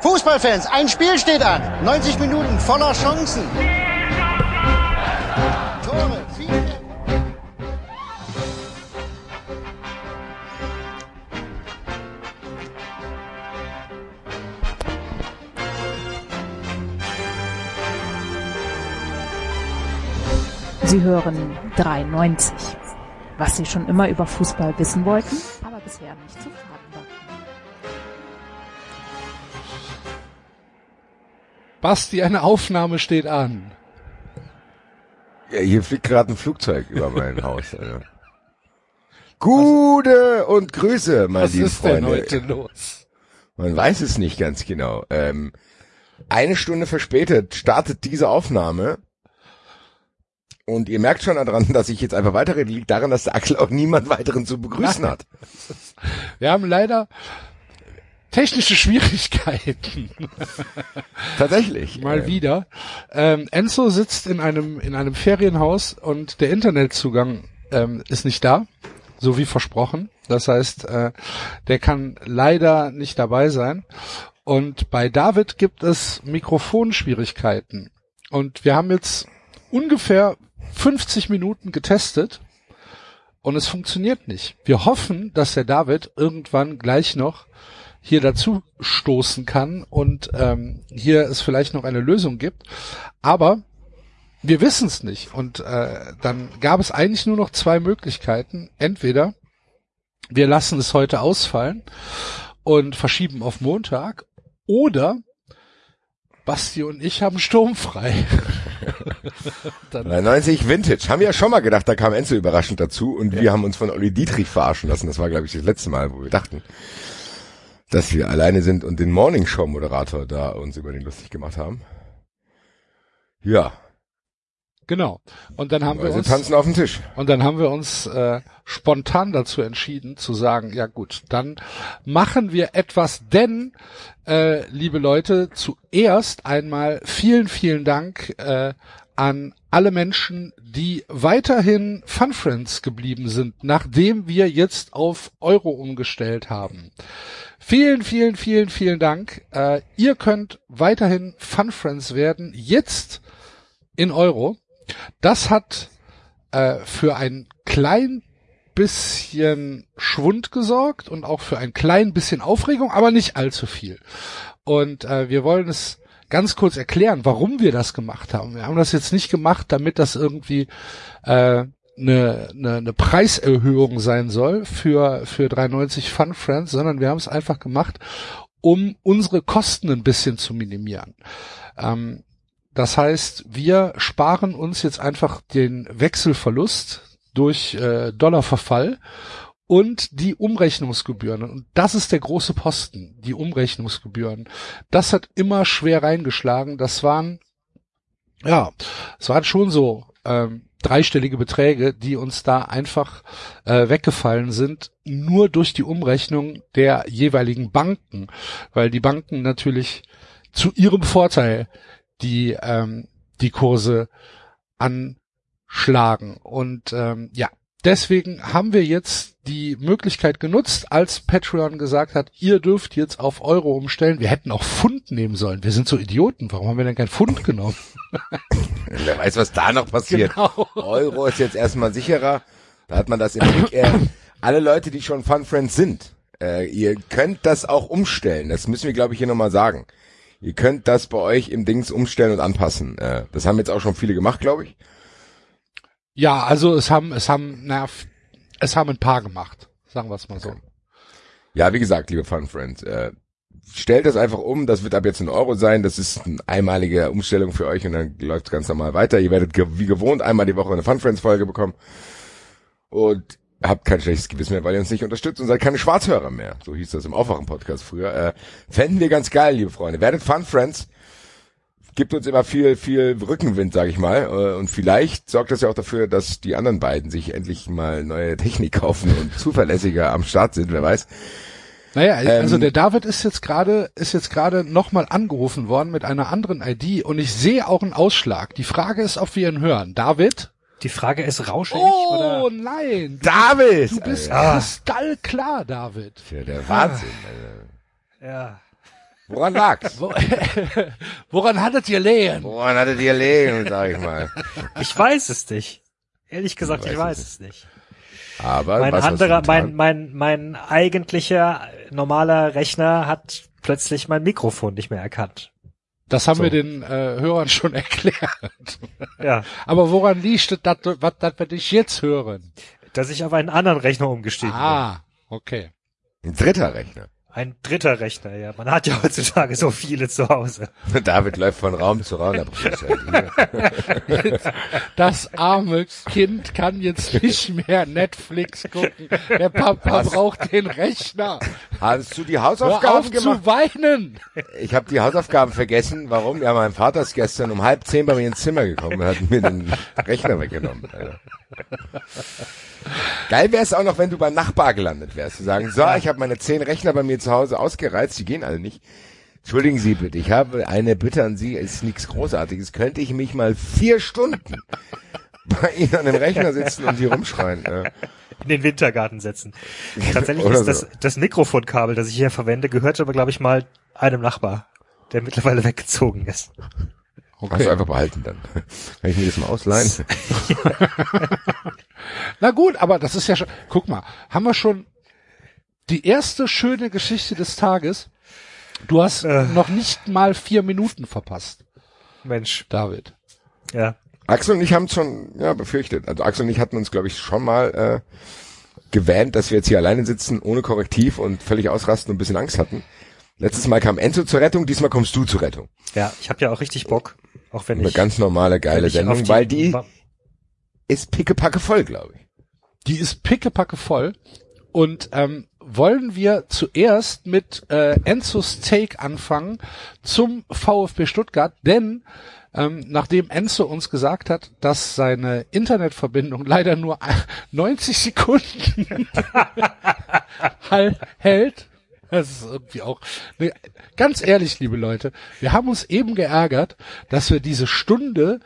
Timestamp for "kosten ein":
179.42-180.02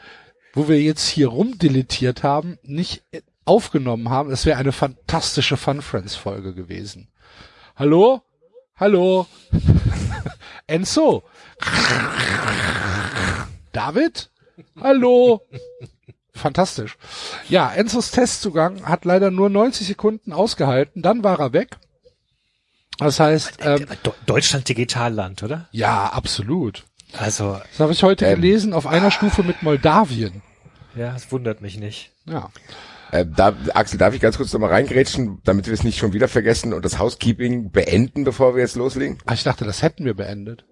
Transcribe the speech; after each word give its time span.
wo 0.53 0.69
wir 0.69 0.81
jetzt 0.81 1.09
hier 1.09 1.29
rumdilettiert 1.29 2.23
haben, 2.23 2.59
nicht 2.63 3.03
aufgenommen 3.47 4.11
haben. 4.11 4.31
Es 4.31 4.45
wäre 4.45 4.59
eine 4.59 4.73
fantastische 4.73 5.57
Fun 5.57 5.81
Friends 5.81 6.15
Folge 6.15 6.55
gewesen. 6.55 7.09
Hallo? 7.77 8.23
Hallo? 8.77 9.27
Enzo? 10.67 11.23
David? 13.73 14.31
Hallo? 14.81 15.43
Fantastisch. 16.33 16.97
Ja, 17.49 17.73
Enzos 17.73 18.11
Testzugang 18.11 18.87
hat 18.87 19.05
leider 19.05 19.31
nur 19.31 19.51
90 19.51 19.87
Sekunden 19.87 20.33
ausgehalten, 20.33 21.03
dann 21.03 21.23
war 21.25 21.39
er 21.39 21.53
weg. 21.53 21.77
Das 22.99 23.19
heißt, 23.21 23.59
ähm, 23.63 23.87
Do 24.05 24.15
Deutschland 24.27 24.69
Digitalland, 24.69 25.43
oder? 25.43 25.69
ja, 25.73 26.07
absolut. 26.07 26.85
Also, 27.17 27.61
Das 27.71 27.81
habe 27.81 27.93
ich 27.93 28.03
heute 28.03 28.27
Ähm. 28.27 28.37
gelesen, 28.41 28.73
auf 28.73 28.87
einer 28.87 29.11
Stufe 29.11 29.43
mit 29.43 29.63
Moldawien. 29.63 30.43
ja, 30.97 31.15
es 31.15 31.31
wundert 31.33 31.61
mich 31.61 31.77
nicht. 31.79 32.11
Ja. 32.27 32.51
Äh, 33.15 33.27
da, 33.27 33.55
Axel, 33.75 33.97
darf 33.97 34.13
ich 34.13 34.21
ganz 34.21 34.37
kurz 34.37 34.53
nochmal 34.53 34.71
reingrätschen, 34.71 35.39
damit 35.45 35.67
wir 35.67 35.73
es 35.73 35.85
nicht 35.85 35.99
schon 35.99 36.13
wieder 36.13 36.27
vergessen 36.27 36.73
und 36.73 36.85
das 36.85 36.99
Housekeeping 36.99 37.71
beenden, 37.71 38.25
bevor 38.25 38.57
wir 38.57 38.63
jetzt 38.63 38.75
loslegen? 38.75 39.19
Ah, 39.25 39.35
ich 39.35 39.45
dachte, 39.45 39.65
das 39.65 39.83
hätten 39.83 40.05
wir 40.05 40.15
beendet. 40.15 40.65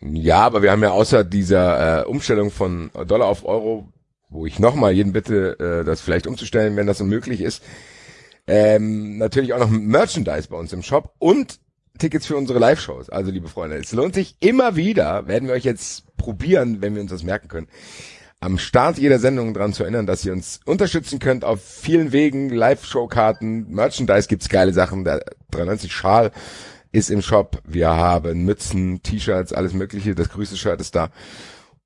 Ja, 0.00 0.42
aber 0.42 0.62
wir 0.62 0.70
haben 0.70 0.84
ja 0.84 0.92
außer 0.92 1.24
dieser 1.24 2.02
äh, 2.02 2.04
Umstellung 2.04 2.52
von 2.52 2.92
Dollar 3.08 3.26
auf 3.26 3.44
Euro, 3.44 3.88
wo 4.28 4.46
ich 4.46 4.60
nochmal 4.60 4.92
jeden 4.92 5.12
bitte, 5.12 5.58
äh, 5.58 5.84
das 5.84 6.00
vielleicht 6.00 6.28
umzustellen, 6.28 6.76
wenn 6.76 6.86
das 6.86 7.02
möglich 7.02 7.40
ist, 7.40 7.64
ähm, 8.46 9.18
natürlich 9.18 9.52
auch 9.52 9.58
noch 9.58 9.70
Merchandise 9.70 10.46
bei 10.50 10.56
uns 10.56 10.72
im 10.72 10.82
Shop 10.82 11.12
und 11.18 11.58
Tickets 11.98 12.26
für 12.26 12.36
unsere 12.36 12.60
Live-Shows. 12.60 13.10
Also, 13.10 13.32
liebe 13.32 13.48
Freunde, 13.48 13.78
es 13.78 13.90
lohnt 13.90 14.14
sich 14.14 14.36
immer 14.38 14.76
wieder, 14.76 15.26
werden 15.26 15.48
wir 15.48 15.54
euch 15.54 15.64
jetzt 15.64 16.16
probieren, 16.18 16.82
wenn 16.82 16.94
wir 16.94 17.02
uns 17.02 17.10
das 17.10 17.24
merken 17.24 17.48
können, 17.48 17.66
am 18.44 18.58
Start 18.58 18.98
jeder 18.98 19.18
Sendung 19.18 19.54
dran 19.54 19.72
zu 19.72 19.84
erinnern, 19.84 20.06
dass 20.06 20.24
ihr 20.24 20.32
uns 20.32 20.60
unterstützen 20.66 21.18
könnt 21.18 21.44
auf 21.44 21.62
vielen 21.64 22.12
Wegen, 22.12 22.50
Live-Show-Karten, 22.50 23.70
Merchandise 23.70 24.28
gibt's 24.28 24.48
geile 24.50 24.72
Sachen, 24.72 25.04
der 25.04 25.24
93 25.50 25.92
Schal 25.92 26.30
ist 26.92 27.10
im 27.10 27.22
Shop, 27.22 27.60
wir 27.64 27.88
haben 27.88 28.44
Mützen, 28.44 29.02
T-Shirts, 29.02 29.52
alles 29.52 29.72
mögliche, 29.72 30.14
das 30.14 30.28
größte 30.28 30.56
Shirt 30.56 30.80
ist 30.80 30.94
da. 30.94 31.08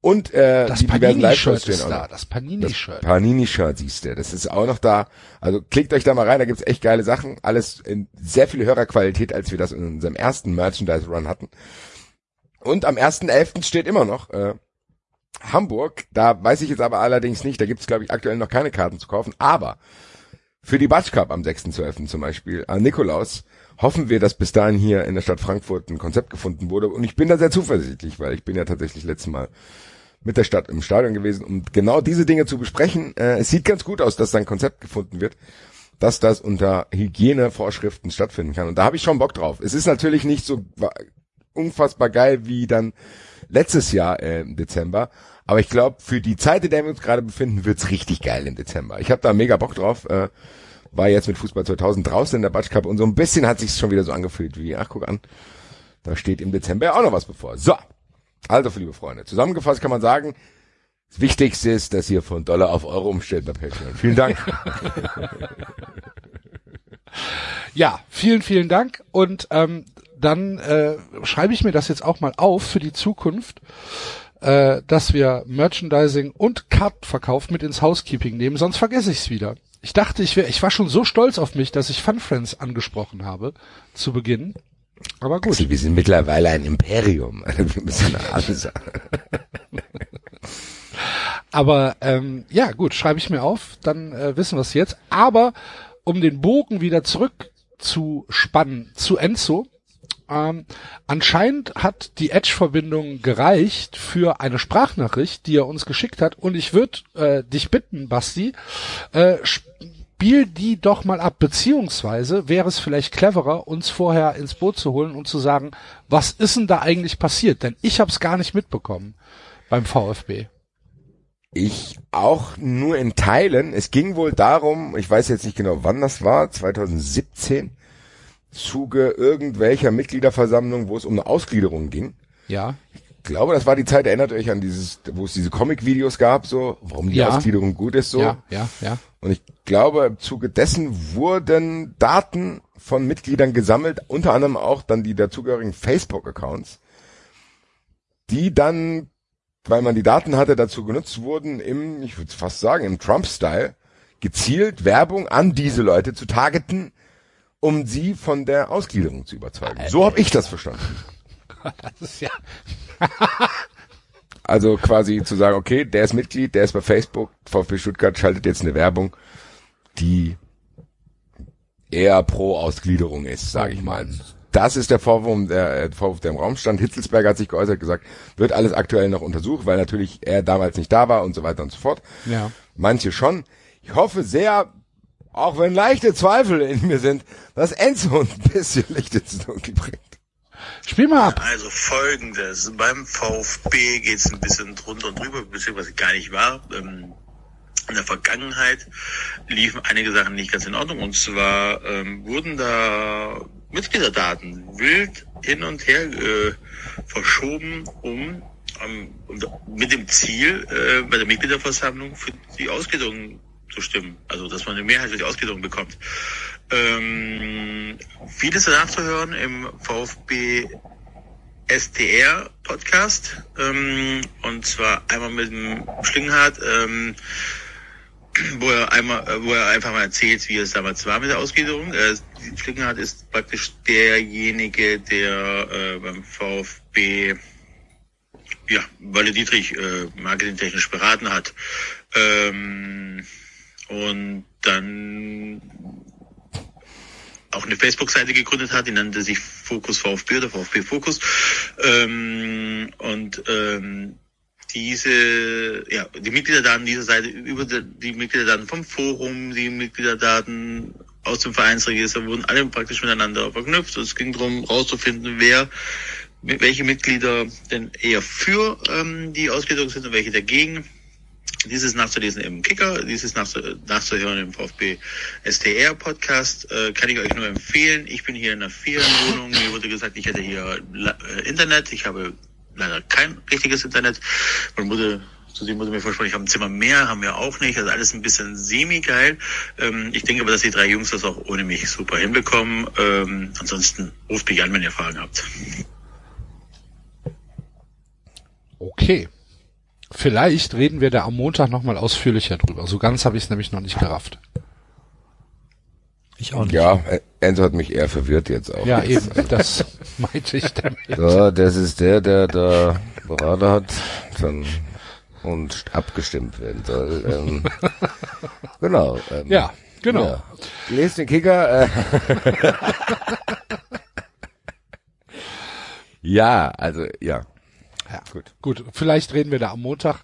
Und 0.00 0.34
äh, 0.34 0.66
Das 0.66 0.80
die 0.80 0.86
diversen 0.86 1.20
Live-Shows 1.20 1.62
stehen 1.62 1.80
auch 1.82 1.88
da, 1.88 1.98
noch. 2.02 2.08
das 2.08 2.26
Panini-Shirt. 2.26 3.00
Panini-Shirt 3.00 3.78
siehst 3.78 4.04
du, 4.04 4.14
das 4.14 4.32
ist 4.32 4.50
auch 4.50 4.66
noch 4.66 4.78
da. 4.78 5.06
Also 5.40 5.60
klickt 5.62 5.92
euch 5.92 6.04
da 6.04 6.12
mal 6.14 6.26
rein, 6.26 6.38
da 6.40 6.44
gibt's 6.44 6.62
echt 6.66 6.82
geile 6.82 7.04
Sachen. 7.04 7.36
Alles 7.42 7.80
in 7.80 8.08
sehr 8.20 8.48
viel 8.48 8.64
höherer 8.64 8.86
Qualität, 8.86 9.32
als 9.32 9.50
wir 9.50 9.58
das 9.58 9.72
in 9.72 9.84
unserem 9.84 10.14
ersten 10.14 10.54
Merchandise-Run 10.54 11.26
hatten. 11.26 11.48
Und 12.60 12.84
am 12.84 12.96
1.11. 12.96 13.64
steht 13.64 13.86
immer 13.86 14.04
noch 14.04 14.30
äh, 14.30 14.54
Hamburg. 15.40 16.04
Da 16.12 16.42
weiß 16.42 16.62
ich 16.62 16.70
jetzt 16.70 16.80
aber 16.80 17.00
allerdings 17.00 17.44
nicht, 17.44 17.60
da 17.60 17.66
gibt's 17.66 17.86
glaube 17.86 18.04
ich 18.04 18.10
aktuell 18.10 18.36
noch 18.36 18.48
keine 18.48 18.70
Karten 18.70 18.98
zu 18.98 19.08
kaufen. 19.08 19.34
Aber 19.38 19.78
für 20.62 20.78
die 20.78 20.88
Batsch 20.88 21.12
Cup 21.12 21.30
am 21.30 21.42
6.12. 21.42 22.06
zum 22.06 22.20
Beispiel, 22.20 22.64
an 22.68 22.82
Nikolaus, 22.82 23.44
hoffen 23.78 24.08
wir, 24.08 24.20
dass 24.20 24.34
bis 24.34 24.52
dahin 24.52 24.78
hier 24.78 25.04
in 25.04 25.14
der 25.14 25.22
Stadt 25.22 25.40
Frankfurt 25.40 25.90
ein 25.90 25.98
Konzept 25.98 26.30
gefunden 26.30 26.68
wurde. 26.70 26.88
Und 26.88 27.04
ich 27.04 27.16
bin 27.16 27.28
da 27.28 27.38
sehr 27.38 27.50
zuversichtlich, 27.50 28.20
weil 28.20 28.34
ich 28.34 28.44
bin 28.44 28.56
ja 28.56 28.64
tatsächlich 28.64 29.04
letztes 29.04 29.28
Mal 29.28 29.48
mit 30.22 30.36
der 30.36 30.44
Stadt 30.44 30.68
im 30.68 30.82
Stadion 30.82 31.14
gewesen, 31.14 31.44
um 31.44 31.64
genau 31.72 32.00
diese 32.00 32.26
Dinge 32.26 32.44
zu 32.44 32.58
besprechen. 32.58 33.16
Äh, 33.16 33.38
es 33.38 33.50
sieht 33.50 33.64
ganz 33.64 33.84
gut 33.84 34.02
aus, 34.02 34.16
dass 34.16 34.32
da 34.32 34.38
ein 34.38 34.44
Konzept 34.46 34.80
gefunden 34.80 35.20
wird, 35.20 35.36
dass 35.98 36.20
das 36.20 36.40
unter 36.40 36.88
Hygienevorschriften 36.92 38.10
stattfinden 38.10 38.52
kann. 38.52 38.68
Und 38.68 38.76
da 38.76 38.84
habe 38.84 38.96
ich 38.96 39.02
schon 39.02 39.18
Bock 39.18 39.34
drauf. 39.34 39.60
Es 39.60 39.74
ist 39.74 39.86
natürlich 39.86 40.24
nicht 40.24 40.44
so 40.44 40.64
unfassbar 41.54 42.10
geil 42.10 42.46
wie 42.46 42.66
dann 42.66 42.92
letztes 43.48 43.92
Jahr 43.92 44.22
äh, 44.22 44.40
im 44.40 44.56
Dezember. 44.56 45.10
Aber 45.46 45.60
ich 45.60 45.68
glaube, 45.68 45.96
für 46.00 46.20
die 46.20 46.36
Zeit, 46.36 46.64
in 46.64 46.70
der 46.70 46.84
wir 46.84 46.90
uns 46.90 47.00
gerade 47.00 47.22
befinden, 47.22 47.64
wird's 47.64 47.90
richtig 47.90 48.20
geil 48.20 48.46
im 48.46 48.54
Dezember. 48.54 49.00
Ich 49.00 49.10
habe 49.10 49.22
da 49.22 49.32
mega 49.32 49.56
Bock 49.56 49.74
drauf. 49.74 50.04
Äh, 50.08 50.28
war 50.90 51.08
jetzt 51.08 51.28
mit 51.28 51.38
Fußball 51.38 51.64
2000 51.64 52.06
draußen 52.06 52.36
in 52.36 52.42
der 52.42 52.50
Batsch 52.50 52.70
Cup 52.70 52.86
und 52.86 52.96
so 52.96 53.04
ein 53.04 53.14
bisschen 53.14 53.46
hat 53.46 53.60
sich's 53.60 53.78
schon 53.78 53.90
wieder 53.90 54.04
so 54.04 54.12
angefühlt 54.12 54.58
wie, 54.58 54.74
ach 54.74 54.88
guck 54.88 55.06
an, 55.06 55.20
da 56.02 56.16
steht 56.16 56.40
im 56.40 56.50
Dezember 56.50 56.86
ja 56.86 56.94
auch 56.94 57.02
noch 57.02 57.12
was 57.12 57.26
bevor. 57.26 57.58
So, 57.58 57.76
also 58.48 58.70
liebe 58.78 58.94
Freunde, 58.94 59.26
zusammengefasst 59.26 59.82
kann 59.82 59.90
man 59.90 60.00
sagen, 60.00 60.34
das 61.10 61.20
Wichtigste 61.20 61.70
ist, 61.70 61.92
dass 61.92 62.08
ihr 62.08 62.22
von 62.22 62.46
Dollar 62.46 62.70
auf 62.70 62.86
Euro 62.86 63.10
umstellt 63.10 63.44
bei 63.44 63.52
Patreon. 63.52 63.94
Vielen 63.96 64.16
Dank. 64.16 64.38
Ja, 67.74 68.00
vielen, 68.08 68.42
vielen 68.42 68.68
Dank. 68.68 69.02
Und 69.12 69.46
ähm, 69.50 69.84
dann 70.20 70.58
äh, 70.58 70.96
schreibe 71.22 71.52
ich 71.52 71.64
mir 71.64 71.72
das 71.72 71.88
jetzt 71.88 72.04
auch 72.04 72.20
mal 72.20 72.32
auf 72.36 72.62
für 72.62 72.80
die 72.80 72.92
Zukunft, 72.92 73.60
äh, 74.40 74.82
dass 74.86 75.12
wir 75.12 75.44
Merchandising 75.46 76.32
und 76.32 76.70
Kartenverkauf 76.70 77.50
mit 77.50 77.62
ins 77.62 77.82
Housekeeping 77.82 78.36
nehmen, 78.36 78.56
sonst 78.56 78.76
vergesse 78.76 79.10
ich 79.10 79.18
es 79.18 79.30
wieder. 79.30 79.54
Ich 79.80 79.92
dachte, 79.92 80.22
ich 80.22 80.36
wäre, 80.36 80.48
ich 80.48 80.62
war 80.62 80.70
schon 80.70 80.88
so 80.88 81.04
stolz 81.04 81.38
auf 81.38 81.54
mich, 81.54 81.72
dass 81.72 81.90
ich 81.90 82.02
Fun 82.02 82.20
Friends 82.20 82.58
angesprochen 82.58 83.24
habe 83.24 83.54
zu 83.94 84.12
Beginn. 84.12 84.54
Aber 85.20 85.40
gut. 85.40 85.52
Also 85.52 85.70
wir 85.70 85.78
sind 85.78 85.94
mittlerweile 85.94 86.50
ein 86.50 86.64
Imperium. 86.64 87.44
Wir 87.56 87.82
müssen 87.82 88.16
alles. 88.32 88.68
Aber 91.52 91.96
ähm, 92.00 92.44
ja, 92.50 92.72
gut, 92.72 92.94
schreibe 92.94 93.18
ich 93.18 93.30
mir 93.30 93.42
auf, 93.42 93.78
dann 93.82 94.12
äh, 94.12 94.36
wissen 94.36 94.56
wir 94.56 94.62
es 94.62 94.74
jetzt. 94.74 94.98
Aber 95.08 95.52
um 96.04 96.20
den 96.20 96.40
Bogen 96.40 96.80
wieder 96.80 97.04
zurück 97.04 97.50
zu 97.78 98.26
spannen 98.28 98.90
zu 98.94 99.16
Enzo, 99.16 99.66
ähm, 100.28 100.66
anscheinend 101.06 101.74
hat 101.74 102.18
die 102.18 102.30
Edge-Verbindung 102.30 103.22
gereicht 103.22 103.96
für 103.96 104.40
eine 104.40 104.58
Sprachnachricht, 104.58 105.46
die 105.46 105.56
er 105.56 105.66
uns 105.66 105.86
geschickt 105.86 106.20
hat. 106.20 106.36
Und 106.36 106.54
ich 106.54 106.74
würde 106.74 106.98
äh, 107.14 107.44
dich 107.44 107.70
bitten, 107.70 108.08
Basti, 108.08 108.52
äh, 109.12 109.38
spiel 110.18 110.46
die 110.46 110.80
doch 110.80 111.04
mal 111.04 111.20
ab, 111.20 111.36
beziehungsweise 111.38 112.48
wäre 112.48 112.68
es 112.68 112.78
vielleicht 112.78 113.12
cleverer, 113.12 113.68
uns 113.68 113.88
vorher 113.88 114.34
ins 114.34 114.54
Boot 114.54 114.76
zu 114.76 114.92
holen 114.92 115.14
und 115.14 115.28
zu 115.28 115.38
sagen, 115.38 115.70
was 116.08 116.32
ist 116.32 116.56
denn 116.56 116.66
da 116.66 116.80
eigentlich 116.80 117.18
passiert? 117.18 117.62
Denn 117.62 117.76
ich 117.82 118.00
habe 118.00 118.10
es 118.10 118.20
gar 118.20 118.36
nicht 118.36 118.54
mitbekommen 118.54 119.14
beim 119.70 119.84
VfB. 119.84 120.46
Ich 121.54 121.98
auch 122.10 122.56
nur 122.58 122.98
in 122.98 123.14
Teilen. 123.14 123.72
Es 123.72 123.90
ging 123.90 124.16
wohl 124.16 124.32
darum, 124.32 124.96
ich 124.96 125.08
weiß 125.08 125.28
jetzt 125.28 125.44
nicht 125.44 125.56
genau, 125.56 125.82
wann 125.82 126.00
das 126.00 126.22
war, 126.22 126.50
2017, 126.50 127.70
Zuge 128.50 129.10
irgendwelcher 129.10 129.90
Mitgliederversammlung, 129.90 130.88
wo 130.88 130.96
es 130.96 131.04
um 131.04 131.12
eine 131.12 131.26
Ausgliederung 131.26 131.90
ging. 131.90 132.14
Ja. 132.48 132.74
Ich 132.94 133.02
glaube, 133.22 133.52
das 133.54 133.66
war 133.66 133.76
die 133.76 133.84
Zeit, 133.84 134.06
erinnert 134.06 134.32
euch 134.32 134.50
an 134.50 134.60
dieses, 134.60 135.00
wo 135.12 135.26
es 135.26 135.34
diese 135.34 135.50
Comic-Videos 135.50 136.18
gab, 136.18 136.46
so, 136.46 136.78
warum 136.80 137.10
die 137.10 137.16
Ja. 137.16 137.28
Ausgliederung 137.28 137.74
gut 137.74 137.94
ist, 137.94 138.10
so. 138.10 138.20
Ja, 138.20 138.38
ja, 138.50 138.68
ja. 138.80 138.98
Und 139.20 139.32
ich 139.32 139.42
glaube, 139.64 140.06
im 140.06 140.18
Zuge 140.18 140.48
dessen 140.48 141.14
wurden 141.14 141.94
Daten 141.98 142.62
von 142.76 143.06
Mitgliedern 143.06 143.52
gesammelt, 143.52 144.00
unter 144.08 144.32
anderem 144.32 144.56
auch 144.56 144.82
dann 144.82 145.02
die 145.02 145.14
dazugehörigen 145.14 145.72
Facebook-Accounts, 145.74 146.78
die 148.30 148.54
dann, 148.54 149.10
weil 149.64 149.82
man 149.82 149.94
die 149.94 150.02
Daten 150.02 150.36
hatte, 150.36 150.56
dazu 150.56 150.84
genutzt 150.84 151.20
wurden, 151.20 151.60
im, 151.60 152.02
ich 152.02 152.16
würde 152.16 152.32
fast 152.32 152.60
sagen, 152.60 152.84
im 152.86 152.98
Trump-Style, 152.98 153.74
gezielt 154.20 154.84
Werbung 154.84 155.28
an 155.28 155.54
diese 155.54 155.82
Leute 155.82 156.14
zu 156.14 156.26
targeten, 156.26 156.92
um 157.60 157.86
sie 157.86 158.14
von 158.14 158.44
der 158.44 158.70
Ausgliederung 158.70 159.26
zu 159.26 159.36
überzeugen. 159.36 159.82
So 159.88 160.04
habe 160.04 160.20
ich 160.20 160.30
das 160.30 160.48
verstanden. 160.48 160.80
Das 161.82 162.00
ist 162.00 162.20
ja. 162.20 162.30
Also 164.44 164.78
quasi 164.78 165.22
zu 165.24 165.36
sagen, 165.36 165.56
okay, 165.56 165.84
der 165.84 166.04
ist 166.04 166.14
Mitglied, 166.14 166.54
der 166.54 166.64
ist 166.64 166.72
bei 166.72 166.80
Facebook, 166.80 167.30
VfB 167.44 167.76
Stuttgart 167.76 168.18
schaltet 168.18 168.46
jetzt 168.46 168.62
eine 168.62 168.74
Werbung, 168.74 169.14
die 169.98 170.38
eher 171.90 172.22
pro 172.22 172.56
Ausgliederung 172.56 173.26
ist, 173.26 173.52
sage 173.52 173.74
ich 173.74 173.82
mal. 173.82 174.08
Das 174.52 174.76
ist 174.76 174.90
der 174.90 174.98
Vorwurf, 174.98 175.48
der, 175.48 175.82
äh, 175.82 175.90
Vorwurf, 175.92 176.20
der 176.20 176.30
im 176.30 176.38
Raum 176.38 176.56
stand. 176.56 176.80
Hitzelsberger 176.80 177.28
hat 177.28 177.36
sich 177.36 177.48
geäußert, 177.48 177.78
gesagt, 177.78 178.06
wird 178.38 178.52
alles 178.52 178.72
aktuell 178.72 179.10
noch 179.10 179.20
untersucht, 179.20 179.66
weil 179.66 179.76
natürlich 179.76 180.20
er 180.22 180.42
damals 180.42 180.78
nicht 180.78 180.90
da 180.90 181.10
war 181.10 181.24
und 181.24 181.34
so 181.34 181.42
weiter 181.42 181.62
und 181.62 181.70
so 181.70 181.78
fort. 181.78 182.00
Ja. 182.24 182.50
Manche 182.74 183.12
schon. 183.12 183.44
Ich 183.82 183.94
hoffe 183.94 184.22
sehr, 184.22 184.72
auch 185.38 185.58
wenn 185.58 185.74
leichte 185.74 186.14
Zweifel 186.14 186.60
in 186.60 186.86
mir 186.86 186.98
sind, 186.98 187.24
dass 187.54 187.72
Enzo 187.72 188.20
ein 188.20 188.50
bisschen 188.52 188.84
Licht 188.88 189.14
ins 189.14 189.38
Dunkel 189.38 189.74
bringt. 189.74 189.98
Spiel 190.86 191.08
mal 191.08 191.28
ab. 191.28 191.40
Also 191.44 191.70
folgendes, 191.70 192.72
beim 192.76 193.06
VfB 193.06 194.00
geht's 194.00 194.32
ein 194.32 194.40
bisschen 194.40 194.74
drunter 194.74 195.08
und 195.08 195.18
drüber, 195.18 195.44
beziehungsweise 195.44 195.92
gar 195.92 196.12
nicht 196.12 196.32
wahr. 196.32 196.60
Ähm, 196.72 197.12
in 197.88 197.94
der 197.94 198.04
Vergangenheit 198.04 198.86
liefen 199.48 199.80
einige 199.84 200.12
Sachen 200.12 200.34
nicht 200.34 200.52
ganz 200.52 200.66
in 200.66 200.74
Ordnung 200.74 201.00
und 201.00 201.14
zwar 201.14 201.82
ähm, 201.86 202.24
wurden 202.26 202.58
da 202.58 203.40
Mitgliederdaten 203.70 204.78
wild 204.78 205.26
hin 205.42 205.62
und 205.62 205.86
her 205.86 206.02
äh, 206.02 206.52
verschoben, 207.06 207.84
um 208.02 208.42
ähm, 208.84 209.14
mit 209.66 209.92
dem 209.92 210.06
Ziel, 210.08 210.66
äh, 210.70 211.02
bei 211.02 211.16
der 211.16 211.26
Mitgliederversammlung 211.26 212.14
für 212.14 212.32
die 212.58 212.68
Ausgliederung 212.68 213.40
zu 213.72 213.80
stimmen. 213.80 214.16
Also 214.28 214.48
dass 214.48 214.66
man 214.66 214.76
eine 214.76 214.84
Mehrheit 214.84 215.10
für 215.10 215.16
die 215.16 215.24
Ausgliederung 215.24 215.60
bekommt. 215.60 215.98
Ähm, 216.70 217.98
vieles 218.28 218.66
nachzuhören 218.66 219.32
im 219.32 219.68
VfB 219.80 220.68
STR 221.70 222.50
Podcast. 222.62 223.42
Ähm, 223.58 224.22
und 224.42 224.66
zwar 224.66 225.02
einmal 225.08 225.30
mit 225.30 225.50
dem 225.50 225.86
Schlingenhardt, 226.02 226.58
ähm, 226.62 227.14
wo 228.58 228.70
er 228.70 228.92
einmal, 228.92 229.28
äh, 229.28 229.42
wo 229.42 229.52
er 229.52 229.68
einfach 229.68 229.92
mal 229.92 230.02
erzählt, 230.02 230.48
wie 230.48 230.56
es 230.56 230.72
damals 230.72 231.04
war 231.06 231.20
mit 231.20 231.30
der 231.30 231.38
Ausgliederung. 231.38 231.92
Äh, 231.92 232.16
Schlingenhardt 232.56 232.98
ist 232.98 233.30
praktisch 233.30 233.72
derjenige, 233.86 234.98
der 234.98 235.68
äh, 235.70 235.98
beim 235.98 236.24
VfB 236.24 237.36
ja, 238.68 238.84
Walle 238.98 239.32
Dietrich 239.32 239.76
äh, 239.76 240.08
marketingtechnisch 240.16 240.90
beraten 240.90 241.30
hat. 241.30 241.54
Ähm, 242.14 243.26
und 243.88 244.44
dann 244.62 245.60
auch 247.52 247.64
eine 247.64 247.76
Facebook-Seite 247.76 248.32
gegründet 248.32 248.72
hat, 248.72 248.86
die 248.86 248.92
nannte 248.92 249.22
sich 249.22 249.38
Fokus 249.38 249.98
VfB 249.98 250.38
oder 250.38 250.50
VfB 250.50 250.82
Fokus. 250.82 251.20
Ähm, 251.82 252.90
und 252.98 253.42
ähm, 253.48 254.18
diese, 254.74 255.84
ja, 255.90 256.06
die 256.08 256.30
Mitgliederdaten 256.30 256.84
dieser 256.84 257.02
Seite, 257.02 257.28
über 257.28 257.64
die, 257.64 258.12
Mitgliederdaten 258.12 258.66
vom 258.66 258.84
Forum, 258.84 259.54
die 259.54 259.70
Mitgliederdaten 259.70 260.94
aus 261.24 261.40
dem 261.40 261.54
Vereinsregister 261.54 262.24
wurden 262.26 262.44
alle 262.44 262.66
praktisch 262.66 263.00
miteinander 263.00 263.50
verknüpft. 263.52 263.96
Es 263.96 264.14
ging 264.14 264.32
darum, 264.32 264.64
rauszufinden, 264.64 265.36
wer 265.38 265.68
welche 266.42 266.84
Mitglieder 266.84 267.46
denn 267.70 267.90
eher 268.00 268.22
für 268.22 268.78
ähm, 268.88 269.32
die 269.32 269.50
Ausgliederung 269.50 269.90
sind 269.90 270.06
und 270.06 270.12
welche 270.12 270.30
dagegen. 270.30 270.84
Dieses 271.66 271.94
nachzulesen 271.94 272.42
im 272.42 272.62
Kicker, 272.62 273.04
dieses 273.04 273.34
nachzu 273.34 273.60
nachzuhören 273.86 274.38
im 274.38 274.52
VfB 274.52 274.98
STR 275.44 275.94
Podcast, 275.94 276.70
äh, 276.70 276.92
kann 276.92 277.10
ich 277.10 277.18
euch 277.18 277.34
nur 277.34 277.46
empfehlen. 277.46 278.06
Ich 278.06 278.24
bin 278.24 278.36
hier 278.36 278.52
in 278.52 278.62
einer 278.62 278.70
Ferienwohnung. 278.70 279.50
Mir 279.50 279.72
wurde 279.72 279.88
gesagt, 279.88 280.16
ich 280.16 280.26
hätte 280.26 280.40
hier 280.40 280.80
äh, 280.94 281.48
Internet. 281.48 281.92
Ich 281.92 282.06
habe 282.06 282.32
leider 282.76 283.02
kein 283.02 283.38
richtiges 283.50 283.84
Internet. 283.84 284.20
Man 284.76 284.88
wurde 284.88 285.20
Zudem 285.58 285.80
wurde 285.80 285.90
mir 285.90 286.00
versprochen, 286.00 286.28
ich 286.28 286.34
habe 286.34 286.44
ein 286.44 286.46
Zimmer 286.46 286.68
mehr, 286.68 287.08
haben 287.08 287.20
wir 287.20 287.36
auch 287.36 287.58
nicht. 287.58 287.76
Also 287.78 287.90
alles 287.90 288.14
ein 288.14 288.22
bisschen 288.22 288.56
semi-geil. 288.56 289.38
Ähm, 289.78 290.10
ich 290.12 290.22
denke 290.22 290.42
aber, 290.42 290.52
dass 290.52 290.60
die 290.60 290.70
drei 290.70 290.86
Jungs 290.86 291.10
das 291.10 291.24
auch 291.24 291.36
ohne 291.46 291.64
mich 291.64 291.90
super 291.90 292.16
hinbekommen. 292.16 292.86
Ähm, 292.96 293.52
ansonsten 293.58 294.12
ruft 294.30 294.48
mich 294.48 294.62
an, 294.62 294.72
wenn 294.72 294.82
ihr 294.82 294.92
Fragen 294.92 295.18
habt. 295.18 295.42
Okay. 298.78 299.28
Vielleicht 300.10 300.74
reden 300.74 301.00
wir 301.00 301.10
da 301.10 301.24
am 301.24 301.36
Montag 301.36 301.70
nochmal 301.70 301.98
ausführlicher 301.98 302.56
drüber. 302.56 302.86
So 302.86 302.98
ganz 302.98 303.24
habe 303.24 303.36
ich 303.36 303.44
es 303.44 303.50
nämlich 303.50 303.72
noch 303.72 303.80
nicht 303.80 303.98
gerafft. 303.98 304.38
Ich 306.38 306.54
auch 306.54 306.64
nicht. 306.64 306.72
Ja, 306.72 307.00
Enzo 307.40 307.64
hat 307.64 307.74
mich 307.74 307.92
eher 307.92 308.08
verwirrt 308.08 308.48
jetzt 308.48 308.74
auch. 308.74 308.86
Ja, 308.86 309.02
eben. 309.02 309.28
Das 309.48 309.84
meinte 310.18 310.56
ich 310.56 310.72
damit. 310.72 310.98
So, 311.14 311.50
das 311.50 311.76
ist 311.76 312.00
der, 312.00 312.20
der 312.20 312.46
da 312.46 313.00
Berater 313.26 313.72
hat 313.72 313.92
dann 314.40 314.64
und 315.42 315.84
abgestimmt 315.92 316.58
werden 316.60 316.82
soll. 316.84 317.24
Ähm, 317.28 317.64
genau. 318.80 319.18
Ähm, 319.30 319.46
Ja, 319.48 319.72
genau. 320.02 320.24
Ja. 320.24 320.42
Lest 320.90 321.18
den 321.18 321.26
Kicker. 321.26 321.82
Äh. 321.82 321.88
ja, 326.22 326.68
also 326.70 327.04
ja. 327.20 327.42
Ja, 328.10 328.20
gut. 328.32 328.54
Gut, 328.62 328.84
vielleicht 328.92 329.34
reden 329.34 329.50
wir 329.50 329.58
da 329.58 329.70
am 329.72 329.80
Montag. 329.82 330.20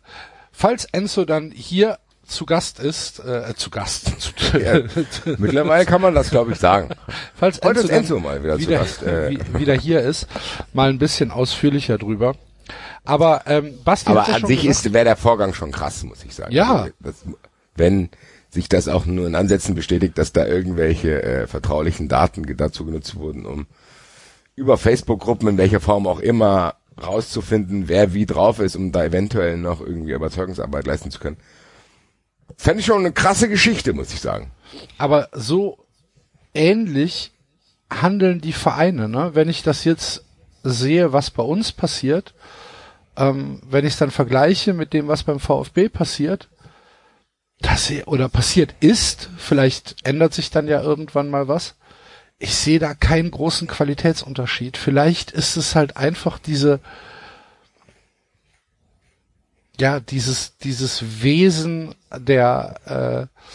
Falls 0.52 0.84
Enzo 0.92 1.24
dann 1.24 1.50
hier 1.50 1.98
zu 2.26 2.46
Gast 2.46 2.78
ist, 2.80 3.18
äh, 3.20 3.52
zu 3.56 3.68
Gast, 3.70 4.12
zu, 4.20 4.32
Ja, 4.58 4.80
Mittlerweile 5.38 5.84
kann 5.84 6.00
man 6.00 6.14
das, 6.14 6.30
glaube 6.30 6.52
ich, 6.52 6.58
sagen. 6.58 6.88
falls 7.34 7.60
Heute 7.62 7.80
ist 7.80 7.90
dann 7.90 7.96
Enzo 7.98 8.18
mal 8.18 8.42
wieder 8.42 8.58
zu 8.58 8.66
Gast, 8.68 9.02
äh. 9.02 9.30
wie- 9.30 9.58
wieder 9.60 9.74
hier 9.74 10.00
ist, 10.00 10.26
mal 10.72 10.88
ein 10.88 10.98
bisschen 10.98 11.30
ausführlicher 11.30 11.98
drüber. 11.98 12.34
Aber 13.04 13.42
ähm, 13.46 13.74
Basti 13.84 14.10
Aber 14.10 14.26
an 14.26 14.46
sich 14.46 14.62
gesagt. 14.62 14.86
ist 14.86 14.92
wäre 14.94 15.04
der 15.04 15.16
Vorgang 15.16 15.52
schon 15.52 15.70
krass, 15.70 16.02
muss 16.04 16.24
ich 16.24 16.34
sagen. 16.34 16.52
Ja. 16.52 16.74
Also, 16.84 16.92
das, 17.00 17.14
wenn 17.76 18.08
sich 18.48 18.68
das 18.70 18.88
auch 18.88 19.04
nur 19.04 19.26
in 19.26 19.34
Ansätzen 19.34 19.74
bestätigt, 19.74 20.16
dass 20.16 20.32
da 20.32 20.46
irgendwelche 20.46 21.22
äh, 21.22 21.46
vertraulichen 21.46 22.08
Daten 22.08 22.44
dazu 22.56 22.86
genutzt 22.86 23.16
wurden, 23.16 23.44
um 23.44 23.66
über 24.56 24.78
Facebook-Gruppen 24.78 25.48
in 25.48 25.58
welcher 25.58 25.80
Form 25.80 26.06
auch 26.06 26.20
immer 26.20 26.76
rauszufinden, 27.02 27.88
wer 27.88 28.14
wie 28.14 28.26
drauf 28.26 28.60
ist, 28.60 28.76
um 28.76 28.92
da 28.92 29.04
eventuell 29.04 29.56
noch 29.56 29.80
irgendwie 29.80 30.12
Überzeugungsarbeit 30.12 30.86
leisten 30.86 31.10
zu 31.10 31.18
können. 31.18 31.36
Fände 32.56 32.80
ich 32.80 32.86
schon 32.86 33.00
eine 33.00 33.12
krasse 33.12 33.48
Geschichte, 33.48 33.92
muss 33.92 34.12
ich 34.12 34.20
sagen. 34.20 34.50
Aber 34.98 35.28
so 35.32 35.84
ähnlich 36.52 37.32
handeln 37.90 38.40
die 38.40 38.52
Vereine, 38.52 39.08
ne? 39.08 39.30
Wenn 39.34 39.48
ich 39.48 39.62
das 39.62 39.84
jetzt 39.84 40.24
sehe, 40.62 41.12
was 41.12 41.30
bei 41.30 41.42
uns 41.42 41.72
passiert, 41.72 42.34
ähm, 43.16 43.60
wenn 43.68 43.84
ich 43.84 43.94
es 43.94 43.98
dann 43.98 44.10
vergleiche 44.10 44.72
mit 44.72 44.92
dem, 44.92 45.08
was 45.08 45.22
beim 45.22 45.40
VfB 45.40 45.88
passiert, 45.88 46.48
das 47.60 47.86
hier- 47.86 48.08
oder 48.08 48.28
passiert 48.28 48.74
ist, 48.80 49.30
vielleicht 49.36 49.96
ändert 50.04 50.34
sich 50.34 50.50
dann 50.50 50.68
ja 50.68 50.82
irgendwann 50.82 51.30
mal 51.30 51.48
was, 51.48 51.76
ich 52.38 52.54
sehe 52.54 52.78
da 52.78 52.94
keinen 52.94 53.30
großen 53.30 53.68
Qualitätsunterschied. 53.68 54.76
Vielleicht 54.76 55.30
ist 55.30 55.56
es 55.56 55.74
halt 55.74 55.96
einfach 55.96 56.38
diese, 56.38 56.80
ja, 59.78 60.00
dieses, 60.00 60.56
dieses 60.58 61.22
Wesen 61.22 61.94
der, 62.14 63.30
äh, 63.30 63.50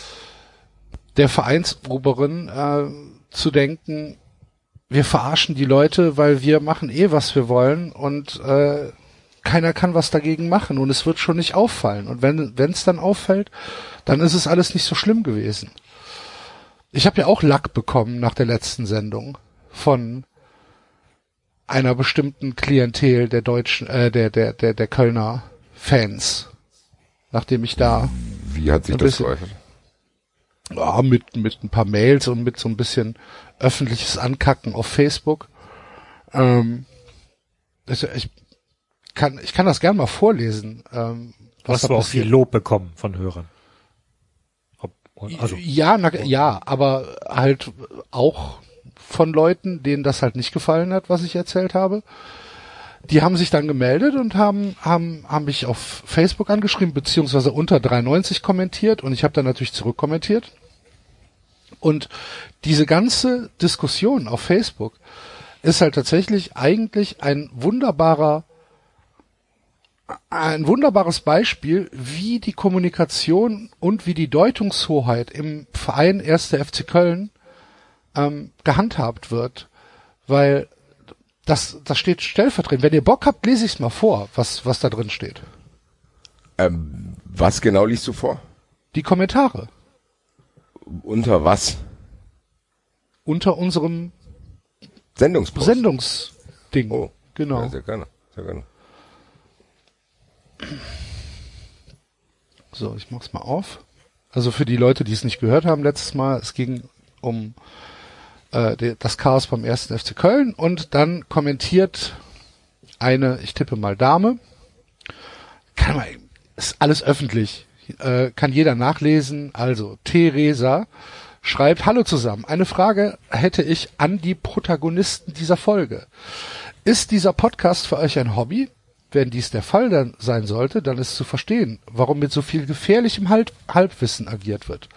der 1.18 1.30
Vereinsoberin 1.30 2.50
äh, 2.50 3.36
zu 3.36 3.52
denken, 3.52 4.18
wir 4.90 5.06
verarschen 5.06 5.54
die 5.56 5.66
Leute, 5.66 6.18
weil 6.18 6.42
wir 6.42 6.60
machen 6.60 6.90
eh, 6.90 7.12
was 7.12 7.36
wir 7.36 7.48
wollen 7.48 7.92
und 7.92 8.40
äh, 8.40 8.92
keiner 9.44 9.74
kann 9.74 9.94
was 9.94 10.10
dagegen 10.10 10.50
machen 10.50 10.78
und 10.78 10.90
es 10.90 11.06
wird 11.06 11.20
schon 11.20 11.38
nicht 11.38 11.54
auffallen. 11.54 12.08
Und 12.08 12.22
wenn 12.22 12.72
es 12.72 12.84
dann 12.84 13.00
auffällt, 13.00 13.52
dann 14.06 14.20
ist 14.20 14.34
es 14.34 14.48
alles 14.48 14.74
nicht 14.74 14.84
so 14.84 14.96
schlimm 14.96 15.24
gewesen. 15.24 15.72
Ich 16.92 17.06
habe 17.06 17.22
ja 17.22 17.28
auch 17.28 17.44
Lack 17.44 17.74
bekommen 17.74 18.20
nach 18.20 18.34
der 18.34 18.46
letzten 18.46 18.86
Sendung 18.86 19.38
von 19.70 20.26
einer 21.68 21.94
bestimmten 21.94 22.56
Klientel 22.56 23.30
der 23.30 23.42
deutschen, 23.42 23.88
äh, 23.88 24.10
der, 24.10 24.30
der, 24.32 24.54
der, 24.54 24.74
der 24.74 24.88
Kölner 24.88 25.44
Fans. 25.74 26.50
Nachdem 27.32 27.64
ich 27.64 27.76
da. 27.76 28.10
Wie 28.54 28.72
hat 28.72 28.86
sich 28.86 28.98
das 28.98 29.18
geäußert? 29.18 29.50
Ja, 30.72 31.02
mit, 31.02 31.36
mit 31.36 31.64
ein 31.64 31.70
paar 31.70 31.86
Mails 31.86 32.28
und 32.28 32.44
mit 32.44 32.58
so 32.58 32.68
ein 32.68 32.78
bisschen 32.78 33.16
öffentliches 33.60 34.18
Ankacken 34.18 34.74
auf 34.74 34.88
Facebook. 34.88 35.48
Ähm, 36.34 36.86
also 37.88 38.08
ich 38.16 38.30
kann, 39.14 39.40
ich 39.44 39.54
kann 39.54 39.66
das 39.66 39.80
gern 39.80 39.98
mal 39.98 40.08
vorlesen. 40.08 40.84
Ähm, 40.92 41.34
was 41.66 41.84
Hast 41.84 41.90
du 41.90 41.96
auch 41.96 42.06
viel 42.06 42.28
Lob 42.28 42.52
bekommen 42.52 42.92
von 42.96 43.18
Hörern? 43.18 43.48
Also. 45.40 45.56
Ja, 45.58 45.98
na, 45.98 46.14
ja, 46.24 46.60
aber 46.66 47.16
halt 47.28 47.72
auch 48.12 48.60
von 48.96 49.34
Leuten, 49.34 49.84
denen 49.84 50.04
das 50.04 50.22
halt 50.22 50.36
nicht 50.36 50.54
gefallen 50.54 50.94
hat, 50.94 51.10
was 51.10 51.24
ich 51.24 51.36
erzählt 51.36 51.74
habe. 51.74 52.04
Die 53.10 53.22
haben 53.22 53.38
sich 53.38 53.50
dann 53.50 53.68
gemeldet 53.68 54.16
und 54.16 54.36
haben, 54.36 54.76
haben, 54.82 55.26
haben 55.28 55.46
mich 55.46 55.66
auf 55.66 56.04
Facebook 56.06 56.50
angeschrieben, 56.50 56.94
beziehungsweise 56.94 57.52
unter 57.52 57.80
93 57.80 58.42
kommentiert 58.42 59.02
und 59.02 59.14
ich 59.14 59.24
habe 59.24 59.34
dann 59.34 59.46
natürlich 59.46 59.74
zurückkommentiert. 59.74 60.52
Und 61.80 62.10
diese 62.66 62.86
ganze 62.86 63.50
Diskussion 63.62 64.28
auf 64.28 64.42
Facebook 64.42 64.94
ist 65.64 65.82
halt 65.82 65.96
tatsächlich 65.96 66.56
eigentlich 66.56 67.24
ein 67.24 67.50
wunderbarer 67.54 68.44
ein 70.30 70.68
wunderbares 70.68 71.22
Beispiel, 71.22 71.90
wie 71.92 72.40
die 72.40 72.54
Kommunikation 72.54 73.70
und 73.80 74.06
wie 74.08 74.14
die 74.14 74.30
Deutungshoheit 74.30 75.32
im 75.32 75.68
Verein 75.74 76.22
1. 76.22 76.48
FC 76.48 76.88
Köln 76.88 77.32
ähm, 78.16 78.52
gehandhabt 78.64 79.32
wird. 79.32 79.70
Weil 80.28 80.68
das, 81.46 81.80
das 81.84 81.98
steht 81.98 82.22
stellvertretend. 82.22 82.84
Wenn 82.84 82.94
ihr 82.94 83.04
Bock 83.04 83.26
habt, 83.26 83.46
lese 83.46 83.66
ich 83.66 83.74
es 83.74 83.80
mal 83.80 83.90
vor, 83.90 84.30
was, 84.36 84.66
was 84.66 84.80
da 84.80 84.90
drin 84.90 85.10
steht. 85.10 85.42
Ähm, 86.58 87.16
was 87.26 87.62
genau 87.62 87.86
liest 87.86 88.08
du 88.08 88.14
vor? 88.14 88.42
Die 88.96 89.04
Kommentare. 89.04 89.70
Unter 91.04 91.44
was? 91.44 91.78
Unter 93.24 93.58
unserem 93.58 94.12
Sendungspost. 95.18 95.66
Sendungsding. 95.66 96.92
Oh, 96.92 97.12
genau. 97.36 97.62
Ja, 97.64 97.70
sehr 97.70 97.82
gerne, 97.82 98.08
sehr 98.34 98.44
gerne. 98.44 98.64
So, 102.72 102.96
ich 102.96 103.12
mach's 103.12 103.34
mal 103.34 103.42
auf. 103.42 103.84
Also 104.32 104.52
für 104.52 104.66
die 104.66 104.78
Leute, 104.78 105.04
die 105.04 105.14
es 105.14 105.24
nicht 105.24 105.40
gehört 105.40 105.66
haben 105.66 105.84
letztes 105.84 106.14
Mal, 106.14 106.38
es 106.40 106.54
ging 106.54 106.84
um 107.22 107.54
äh, 108.52 108.96
das 109.00 109.18
Chaos 109.18 109.48
beim 109.48 109.66
ersten 109.66 109.98
FC 109.98 110.16
Köln 110.16 110.54
und 110.54 110.94
dann 110.94 111.28
kommentiert 111.30 112.16
eine, 113.00 113.40
ich 113.42 113.54
tippe 113.54 113.76
mal 113.76 113.96
Dame, 113.96 114.38
kann 115.76 115.96
man, 115.96 116.06
ist 116.56 116.76
alles 116.80 117.02
öffentlich, 117.02 117.66
äh, 118.00 118.32
kann 118.32 118.54
jeder 118.54 118.76
nachlesen. 118.76 119.52
Also 119.54 119.98
Theresa 120.04 120.88
schreibt, 121.42 121.86
hallo 121.86 122.04
zusammen, 122.04 122.46
eine 122.46 122.66
Frage 122.66 123.18
hätte 123.30 123.64
ich 123.64 123.90
an 123.98 124.22
die 124.22 124.36
Protagonisten 124.36 125.34
dieser 125.34 125.58
Folge. 125.58 126.06
Ist 126.84 127.12
dieser 127.12 127.34
Podcast 127.34 127.88
für 127.88 127.98
euch 127.98 128.20
ein 128.20 128.36
Hobby? 128.36 128.70
Wenn 129.12 129.32
dies 129.32 129.50
der 129.50 129.64
Fall 129.64 129.90
dann 129.90 130.14
sein 130.20 130.46
sollte, 130.46 130.82
dann 130.84 131.00
ist 131.00 131.16
zu 131.16 131.24
verstehen, 131.24 131.80
warum 131.92 132.20
mit 132.20 132.32
so 132.32 132.44
viel 132.44 132.68
gefährlichem 132.68 133.30
Halb 133.30 133.52
Halbwissen 133.68 134.28
agiert 134.28 134.70
wird. 134.70 134.88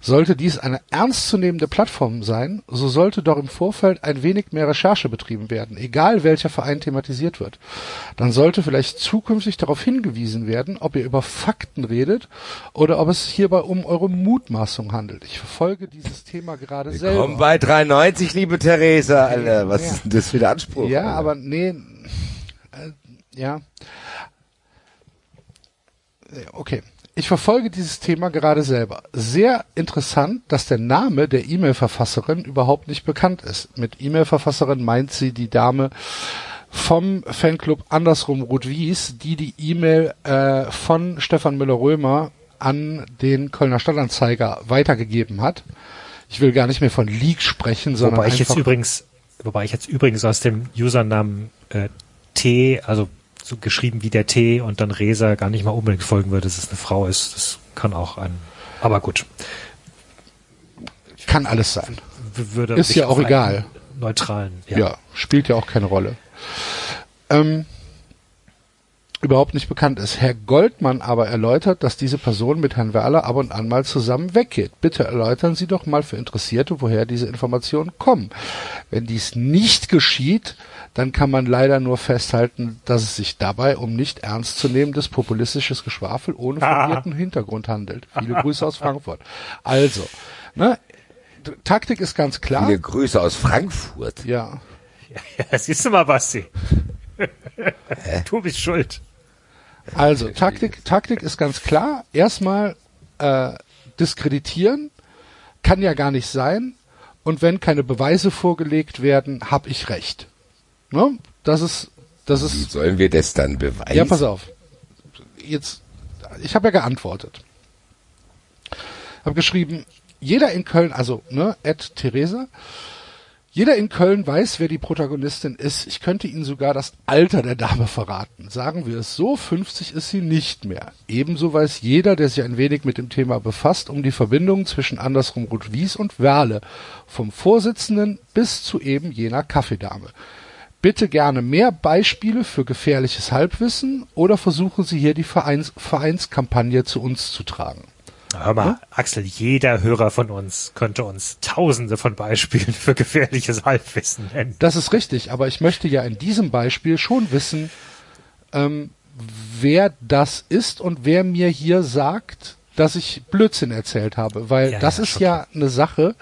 Sollte 0.00 0.36
dies 0.36 0.58
eine 0.58 0.82
ernstzunehmende 0.90 1.66
Plattform 1.66 2.24
sein, 2.24 2.62
so 2.68 2.88
sollte 2.88 3.22
doch 3.22 3.38
im 3.38 3.48
Vorfeld 3.48 4.04
ein 4.04 4.22
wenig 4.22 4.46
mehr 4.52 4.68
Recherche 4.68 5.08
betrieben 5.08 5.50
werden, 5.50 5.78
egal 5.78 6.24
welcher 6.24 6.50
Verein 6.50 6.80
thematisiert 6.80 7.40
wird. 7.40 7.58
Dann 8.16 8.30
sollte 8.30 8.62
vielleicht 8.62 8.98
zukünftig 8.98 9.56
darauf 9.56 9.82
hingewiesen 9.82 10.46
werden, 10.46 10.76
ob 10.78 10.96
ihr 10.96 11.04
über 11.04 11.22
Fakten 11.22 11.84
redet 11.84 12.28
oder 12.74 12.98
ob 12.98 13.08
es 13.08 13.28
hierbei 13.28 13.60
um 13.60 13.86
eure 13.86 14.10
Mutmaßung 14.10 14.92
handelt. 14.92 15.24
Ich 15.24 15.38
verfolge 15.38 15.88
dieses 15.88 16.24
Thema 16.24 16.56
gerade 16.56 16.92
Wir 16.92 16.98
selber. 16.98 17.22
Kommen 17.22 17.38
bei 17.38 17.56
93, 17.56 18.34
liebe 18.34 18.58
Theresa, 18.58 19.26
Alter. 19.26 19.70
Was 19.70 19.86
ja. 19.86 19.92
ist 19.92 20.04
denn 20.04 20.10
das 20.10 20.28
für 20.28 20.36
ein 20.36 20.44
Anspruch? 20.44 20.86
Ja, 20.86 21.00
Alter? 21.00 21.14
aber 21.14 21.34
nee, 21.34 21.74
ja. 23.36 23.60
Okay. 26.52 26.82
Ich 27.16 27.28
verfolge 27.28 27.70
dieses 27.70 28.00
Thema 28.00 28.28
gerade 28.28 28.64
selber. 28.64 29.04
Sehr 29.12 29.64
interessant, 29.76 30.42
dass 30.48 30.66
der 30.66 30.78
Name 30.78 31.28
der 31.28 31.48
E-Mail-Verfasserin 31.48 32.44
überhaupt 32.44 32.88
nicht 32.88 33.04
bekannt 33.04 33.42
ist. 33.42 33.78
Mit 33.78 34.00
E-Mail-Verfasserin 34.00 34.82
meint 34.84 35.12
sie 35.12 35.30
die 35.30 35.48
Dame 35.48 35.90
vom 36.70 37.22
Fanclub 37.22 37.84
Andersrum 37.88 38.42
Ruth 38.42 38.68
Wies, 38.68 39.16
die 39.18 39.36
die 39.36 39.54
E-Mail 39.58 40.12
äh, 40.24 40.64
von 40.72 41.20
Stefan 41.20 41.56
Müller-Römer 41.56 42.32
an 42.58 43.06
den 43.22 43.52
Kölner 43.52 43.78
Stadtanzeiger 43.78 44.60
weitergegeben 44.66 45.40
hat. 45.40 45.62
Ich 46.28 46.40
will 46.40 46.50
gar 46.50 46.66
nicht 46.66 46.80
mehr 46.80 46.90
von 46.90 47.06
Leak 47.06 47.42
sprechen, 47.42 47.94
sondern 47.94 48.16
wobei 48.16 48.28
ich 48.28 48.40
jetzt 48.40 48.56
übrigens, 48.56 49.04
wobei 49.44 49.64
ich 49.64 49.70
jetzt 49.70 49.88
übrigens 49.88 50.24
aus 50.24 50.40
dem 50.40 50.66
Usernamen 50.76 51.50
äh, 51.68 51.90
T, 52.34 52.80
also 52.84 53.08
so 53.44 53.58
geschrieben 53.58 54.02
wie 54.02 54.08
der 54.08 54.26
T 54.26 54.62
und 54.62 54.80
dann 54.80 54.90
Resa 54.90 55.34
gar 55.34 55.50
nicht 55.50 55.64
mal 55.64 55.70
unbedingt 55.70 56.02
folgen 56.02 56.30
würde, 56.30 56.44
dass 56.46 56.56
es 56.56 56.68
eine 56.68 56.78
Frau 56.78 57.06
ist. 57.06 57.36
Das 57.36 57.58
kann 57.74 57.92
auch 57.92 58.16
ein, 58.16 58.32
aber 58.80 59.00
gut. 59.00 59.26
Kann 61.26 61.44
alles 61.44 61.74
sein. 61.74 61.98
Würde 62.34 62.74
ist 62.74 62.94
ja 62.94 63.06
auch 63.06 63.18
egal. 63.18 63.66
Neutralen. 64.00 64.62
Ja. 64.66 64.78
ja. 64.78 64.98
spielt 65.12 65.48
ja 65.48 65.56
auch 65.56 65.66
keine 65.66 65.86
Rolle. 65.86 66.16
Ähm, 67.28 67.66
überhaupt 69.24 69.54
nicht 69.54 69.68
bekannt 69.68 69.98
ist. 69.98 70.20
Herr 70.20 70.34
Goldmann 70.34 71.00
aber 71.00 71.26
erläutert, 71.28 71.82
dass 71.82 71.96
diese 71.96 72.18
Person 72.18 72.60
mit 72.60 72.76
Herrn 72.76 72.94
Werler 72.94 73.24
ab 73.24 73.36
und 73.36 73.52
an 73.52 73.68
mal 73.68 73.84
zusammen 73.84 74.34
weggeht. 74.34 74.72
Bitte 74.80 75.04
erläutern 75.04 75.54
Sie 75.54 75.66
doch 75.66 75.86
mal 75.86 76.02
für 76.02 76.16
Interessierte, 76.16 76.80
woher 76.80 77.06
diese 77.06 77.26
Informationen 77.26 77.92
kommen. 77.98 78.30
Wenn 78.90 79.06
dies 79.06 79.34
nicht 79.34 79.88
geschieht, 79.88 80.56
dann 80.92 81.10
kann 81.10 81.30
man 81.30 81.46
leider 81.46 81.80
nur 81.80 81.96
festhalten, 81.96 82.80
dass 82.84 83.02
es 83.02 83.16
sich 83.16 83.38
dabei 83.38 83.76
um 83.76 83.96
nicht 83.96 84.20
ernstzunehmendes 84.20 85.08
populistisches 85.08 85.82
Geschwafel 85.82 86.34
ohne 86.36 86.60
fundierten 86.60 87.12
Hintergrund 87.12 87.66
handelt. 87.68 88.06
Viele 88.16 88.34
Grüße 88.34 88.64
aus 88.64 88.76
Frankfurt. 88.76 89.20
Also, 89.64 90.06
ne, 90.54 90.78
Taktik 91.64 92.00
ist 92.00 92.14
ganz 92.14 92.40
klar. 92.40 92.66
Viele 92.66 92.78
Grüße 92.78 93.20
aus 93.20 93.34
Frankfurt. 93.34 94.24
Ja. 94.24 94.60
Ja, 95.10 95.44
ja 95.50 95.58
siehst 95.58 95.84
du 95.84 95.90
mal, 95.90 96.04
Basti. 96.04 96.46
du 98.30 98.40
bist 98.40 98.60
schuld. 98.60 99.00
Also, 99.94 100.30
Taktik, 100.30 100.84
Taktik 100.84 101.22
ist 101.22 101.36
ganz 101.36 101.62
klar. 101.62 102.04
Erstmal 102.12 102.76
äh, 103.18 103.52
diskreditieren 104.00 104.90
kann 105.62 105.82
ja 105.82 105.94
gar 105.94 106.10
nicht 106.10 106.26
sein. 106.26 106.74
Und 107.22 107.40
wenn 107.42 107.58
keine 107.58 107.82
Beweise 107.82 108.30
vorgelegt 108.30 109.02
werden, 109.02 109.50
habe 109.50 109.68
ich 109.70 109.88
recht. 109.88 110.28
Ne? 110.90 111.18
Das 111.42 111.62
ist, 111.62 111.90
das 112.26 112.42
ist. 112.42 112.54
Wie 112.54 112.70
sollen 112.70 112.98
wir 112.98 113.08
das 113.10 113.32
dann 113.32 113.58
beweisen? 113.58 113.96
Ja, 113.96 114.04
pass 114.04 114.22
auf. 114.22 114.50
Jetzt, 115.38 115.80
ich 116.42 116.54
habe 116.54 116.68
ja 116.68 116.70
geantwortet. 116.70 117.42
Habe 119.24 119.34
geschrieben, 119.34 119.86
jeder 120.20 120.52
in 120.52 120.64
Köln, 120.64 120.92
also 120.92 121.22
ne, 121.30 121.56
Ed 121.62 121.96
Theresa, 121.96 122.46
jeder 123.56 123.76
in 123.76 123.88
Köln 123.88 124.26
weiß, 124.26 124.58
wer 124.58 124.66
die 124.66 124.78
Protagonistin 124.78 125.54
ist. 125.54 125.86
Ich 125.86 126.00
könnte 126.00 126.26
Ihnen 126.26 126.42
sogar 126.42 126.74
das 126.74 126.92
Alter 127.06 127.40
der 127.40 127.54
Dame 127.54 127.86
verraten. 127.86 128.50
Sagen 128.50 128.84
wir 128.84 128.98
es 128.98 129.14
so, 129.14 129.36
50 129.36 129.94
ist 129.94 130.10
sie 130.10 130.22
nicht 130.22 130.64
mehr. 130.64 130.90
Ebenso 131.06 131.52
weiß 131.52 131.80
jeder, 131.82 132.16
der 132.16 132.28
sich 132.28 132.42
ein 132.42 132.56
wenig 132.56 132.82
mit 132.82 132.98
dem 132.98 133.10
Thema 133.10 133.38
befasst, 133.38 133.90
um 133.90 134.02
die 134.02 134.10
Verbindung 134.10 134.66
zwischen 134.66 134.98
andersrum 134.98 135.44
Ruth 135.44 135.72
Wies 135.72 135.94
und 135.94 136.18
Werle, 136.18 136.62
vom 137.06 137.30
Vorsitzenden 137.30 138.18
bis 138.34 138.64
zu 138.64 138.80
eben 138.80 139.12
jener 139.12 139.44
Kaffeedame. 139.44 140.08
Bitte 140.82 141.08
gerne 141.08 141.40
mehr 141.40 141.70
Beispiele 141.70 142.42
für 142.42 142.64
gefährliches 142.64 143.30
Halbwissen 143.30 144.04
oder 144.16 144.36
versuchen 144.36 144.82
Sie 144.82 144.98
hier 144.98 145.14
die 145.14 145.22
Vereins 145.22 145.72
Vereinskampagne 145.76 146.82
zu 146.82 147.00
uns 147.00 147.30
zu 147.30 147.44
tragen. 147.44 147.84
Hör 148.42 148.54
mal, 148.54 148.78
Axel, 148.90 149.24
jeder 149.24 149.82
Hörer 149.82 150.10
von 150.10 150.30
uns 150.30 150.72
könnte 150.74 151.04
uns 151.04 151.38
tausende 151.40 151.96
von 151.96 152.14
Beispielen 152.14 152.72
für 152.72 152.94
gefährliches 152.94 153.64
Halbwissen 153.64 154.30
nennen. 154.32 154.56
Das 154.58 154.76
ist 154.76 154.92
richtig, 154.92 155.30
aber 155.32 155.46
ich 155.48 155.60
möchte 155.60 155.88
ja 155.88 156.02
in 156.02 156.18
diesem 156.18 156.50
Beispiel 156.50 156.98
schon 156.98 157.30
wissen, 157.30 157.70
ähm, 158.52 158.90
wer 159.60 159.94
das 160.00 160.44
ist 160.48 160.80
und 160.80 161.04
wer 161.04 161.24
mir 161.24 161.48
hier 161.48 161.82
sagt, 161.82 162.56
dass 162.76 162.96
ich 162.96 163.22
Blödsinn 163.30 163.70
erzählt 163.70 164.16
habe, 164.16 164.50
weil 164.50 164.72
Ja, 164.72 164.78
das 164.80 164.96
ja, 164.98 165.02
ist 165.02 165.20
ja 165.20 165.46
eine 165.54 165.68
Sache, 165.68 166.16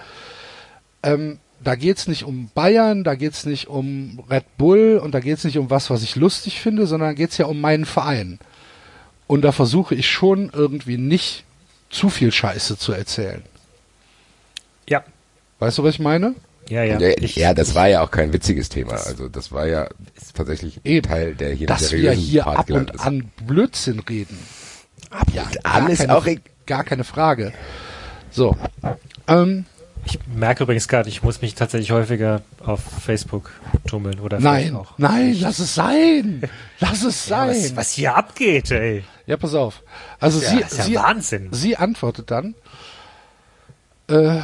ähm, 1.02 1.38
da 1.64 1.76
geht's 1.76 2.08
nicht 2.08 2.24
um 2.24 2.50
Bayern, 2.54 3.04
da 3.04 3.14
geht's 3.14 3.46
nicht 3.46 3.68
um 3.68 4.22
Red 4.28 4.44
Bull 4.58 5.00
und 5.02 5.12
da 5.12 5.20
geht's 5.20 5.44
nicht 5.44 5.58
um 5.58 5.70
was, 5.70 5.90
was 5.90 6.02
ich 6.02 6.16
lustig 6.16 6.60
finde, 6.60 6.86
sondern 6.86 7.10
da 7.10 7.14
geht's 7.14 7.38
ja 7.38 7.46
um 7.46 7.60
meinen 7.60 7.84
Verein. 7.84 8.38
Und 9.28 9.42
da 9.42 9.52
versuche 9.52 9.94
ich 9.94 10.10
schon 10.10 10.50
irgendwie 10.52 10.98
nicht 10.98 11.44
zu 11.92 12.10
viel 12.10 12.32
Scheiße 12.32 12.76
zu 12.76 12.92
erzählen. 12.92 13.42
Ja, 14.88 15.04
Weißt 15.60 15.78
du, 15.78 15.84
was 15.84 15.94
ich 15.94 16.00
meine? 16.00 16.34
ja, 16.68 16.82
ja. 16.82 16.98
Ja, 16.98 17.10
Ich- 17.18 17.36
ja, 17.36 17.54
das 17.54 17.74
war 17.76 17.86
ja 17.86 18.02
auch 18.02 18.10
kein 18.10 18.32
witziges 18.32 18.68
Thema. 18.68 18.94
Also 18.94 19.28
das 19.28 19.52
war 19.52 19.66
ja 19.66 19.88
tatsächlich 20.34 20.80
Eben. 20.84 21.06
Teil 21.08 21.34
der 21.36 21.52
hier 21.54 21.68
Dass 21.68 21.92
wir 21.92 22.10
hier 22.12 22.42
Part 22.42 22.58
ab 22.58 22.70
und 22.70 22.90
ist. 22.90 23.00
an 23.00 23.30
Blödsinn 23.46 24.00
reden. 24.00 24.38
Ab 25.10 25.28
Ja, 25.32 25.44
und 25.44 25.62
gar 25.62 25.74
an 25.74 25.88
ist 25.88 25.98
keine- 26.00 26.16
auch 26.16 26.26
e- 26.26 26.40
Gar 26.66 26.82
keine 26.84 27.04
Frage. 27.04 27.52
So. 28.30 28.56
Ähm, 29.28 29.66
Ich 30.04 30.18
merke 30.34 30.64
übrigens 30.64 30.88
gerade, 30.88 31.08
ich 31.08 31.22
muss 31.22 31.42
mich 31.42 31.54
tatsächlich 31.54 31.92
häufiger 31.92 32.42
auf 32.64 32.80
Facebook 32.80 33.50
tummeln 33.86 34.18
oder 34.18 34.40
nein, 34.40 34.74
auch. 34.74 34.98
nein, 34.98 35.36
lass 35.40 35.58
es 35.60 35.74
sein. 35.76 36.42
Lass 36.80 37.04
es 37.04 37.28
Ja, 37.28 37.46
sein. 37.46 37.48
was, 37.50 37.76
was 37.76 37.90
hier 37.92 38.14
abgeht, 38.16 38.70
ey. 38.72 39.04
Ja, 39.26 39.36
pass 39.36 39.54
auf. 39.54 39.82
Also 40.18 40.40
Ja, 40.40 40.48
sie, 40.48 40.58
ja 40.60 40.68
sie, 40.68 40.94
Wahnsinn. 40.96 41.48
sie 41.52 41.76
antwortet 41.76 42.30
dann, 42.32 42.54
äh, 44.08 44.40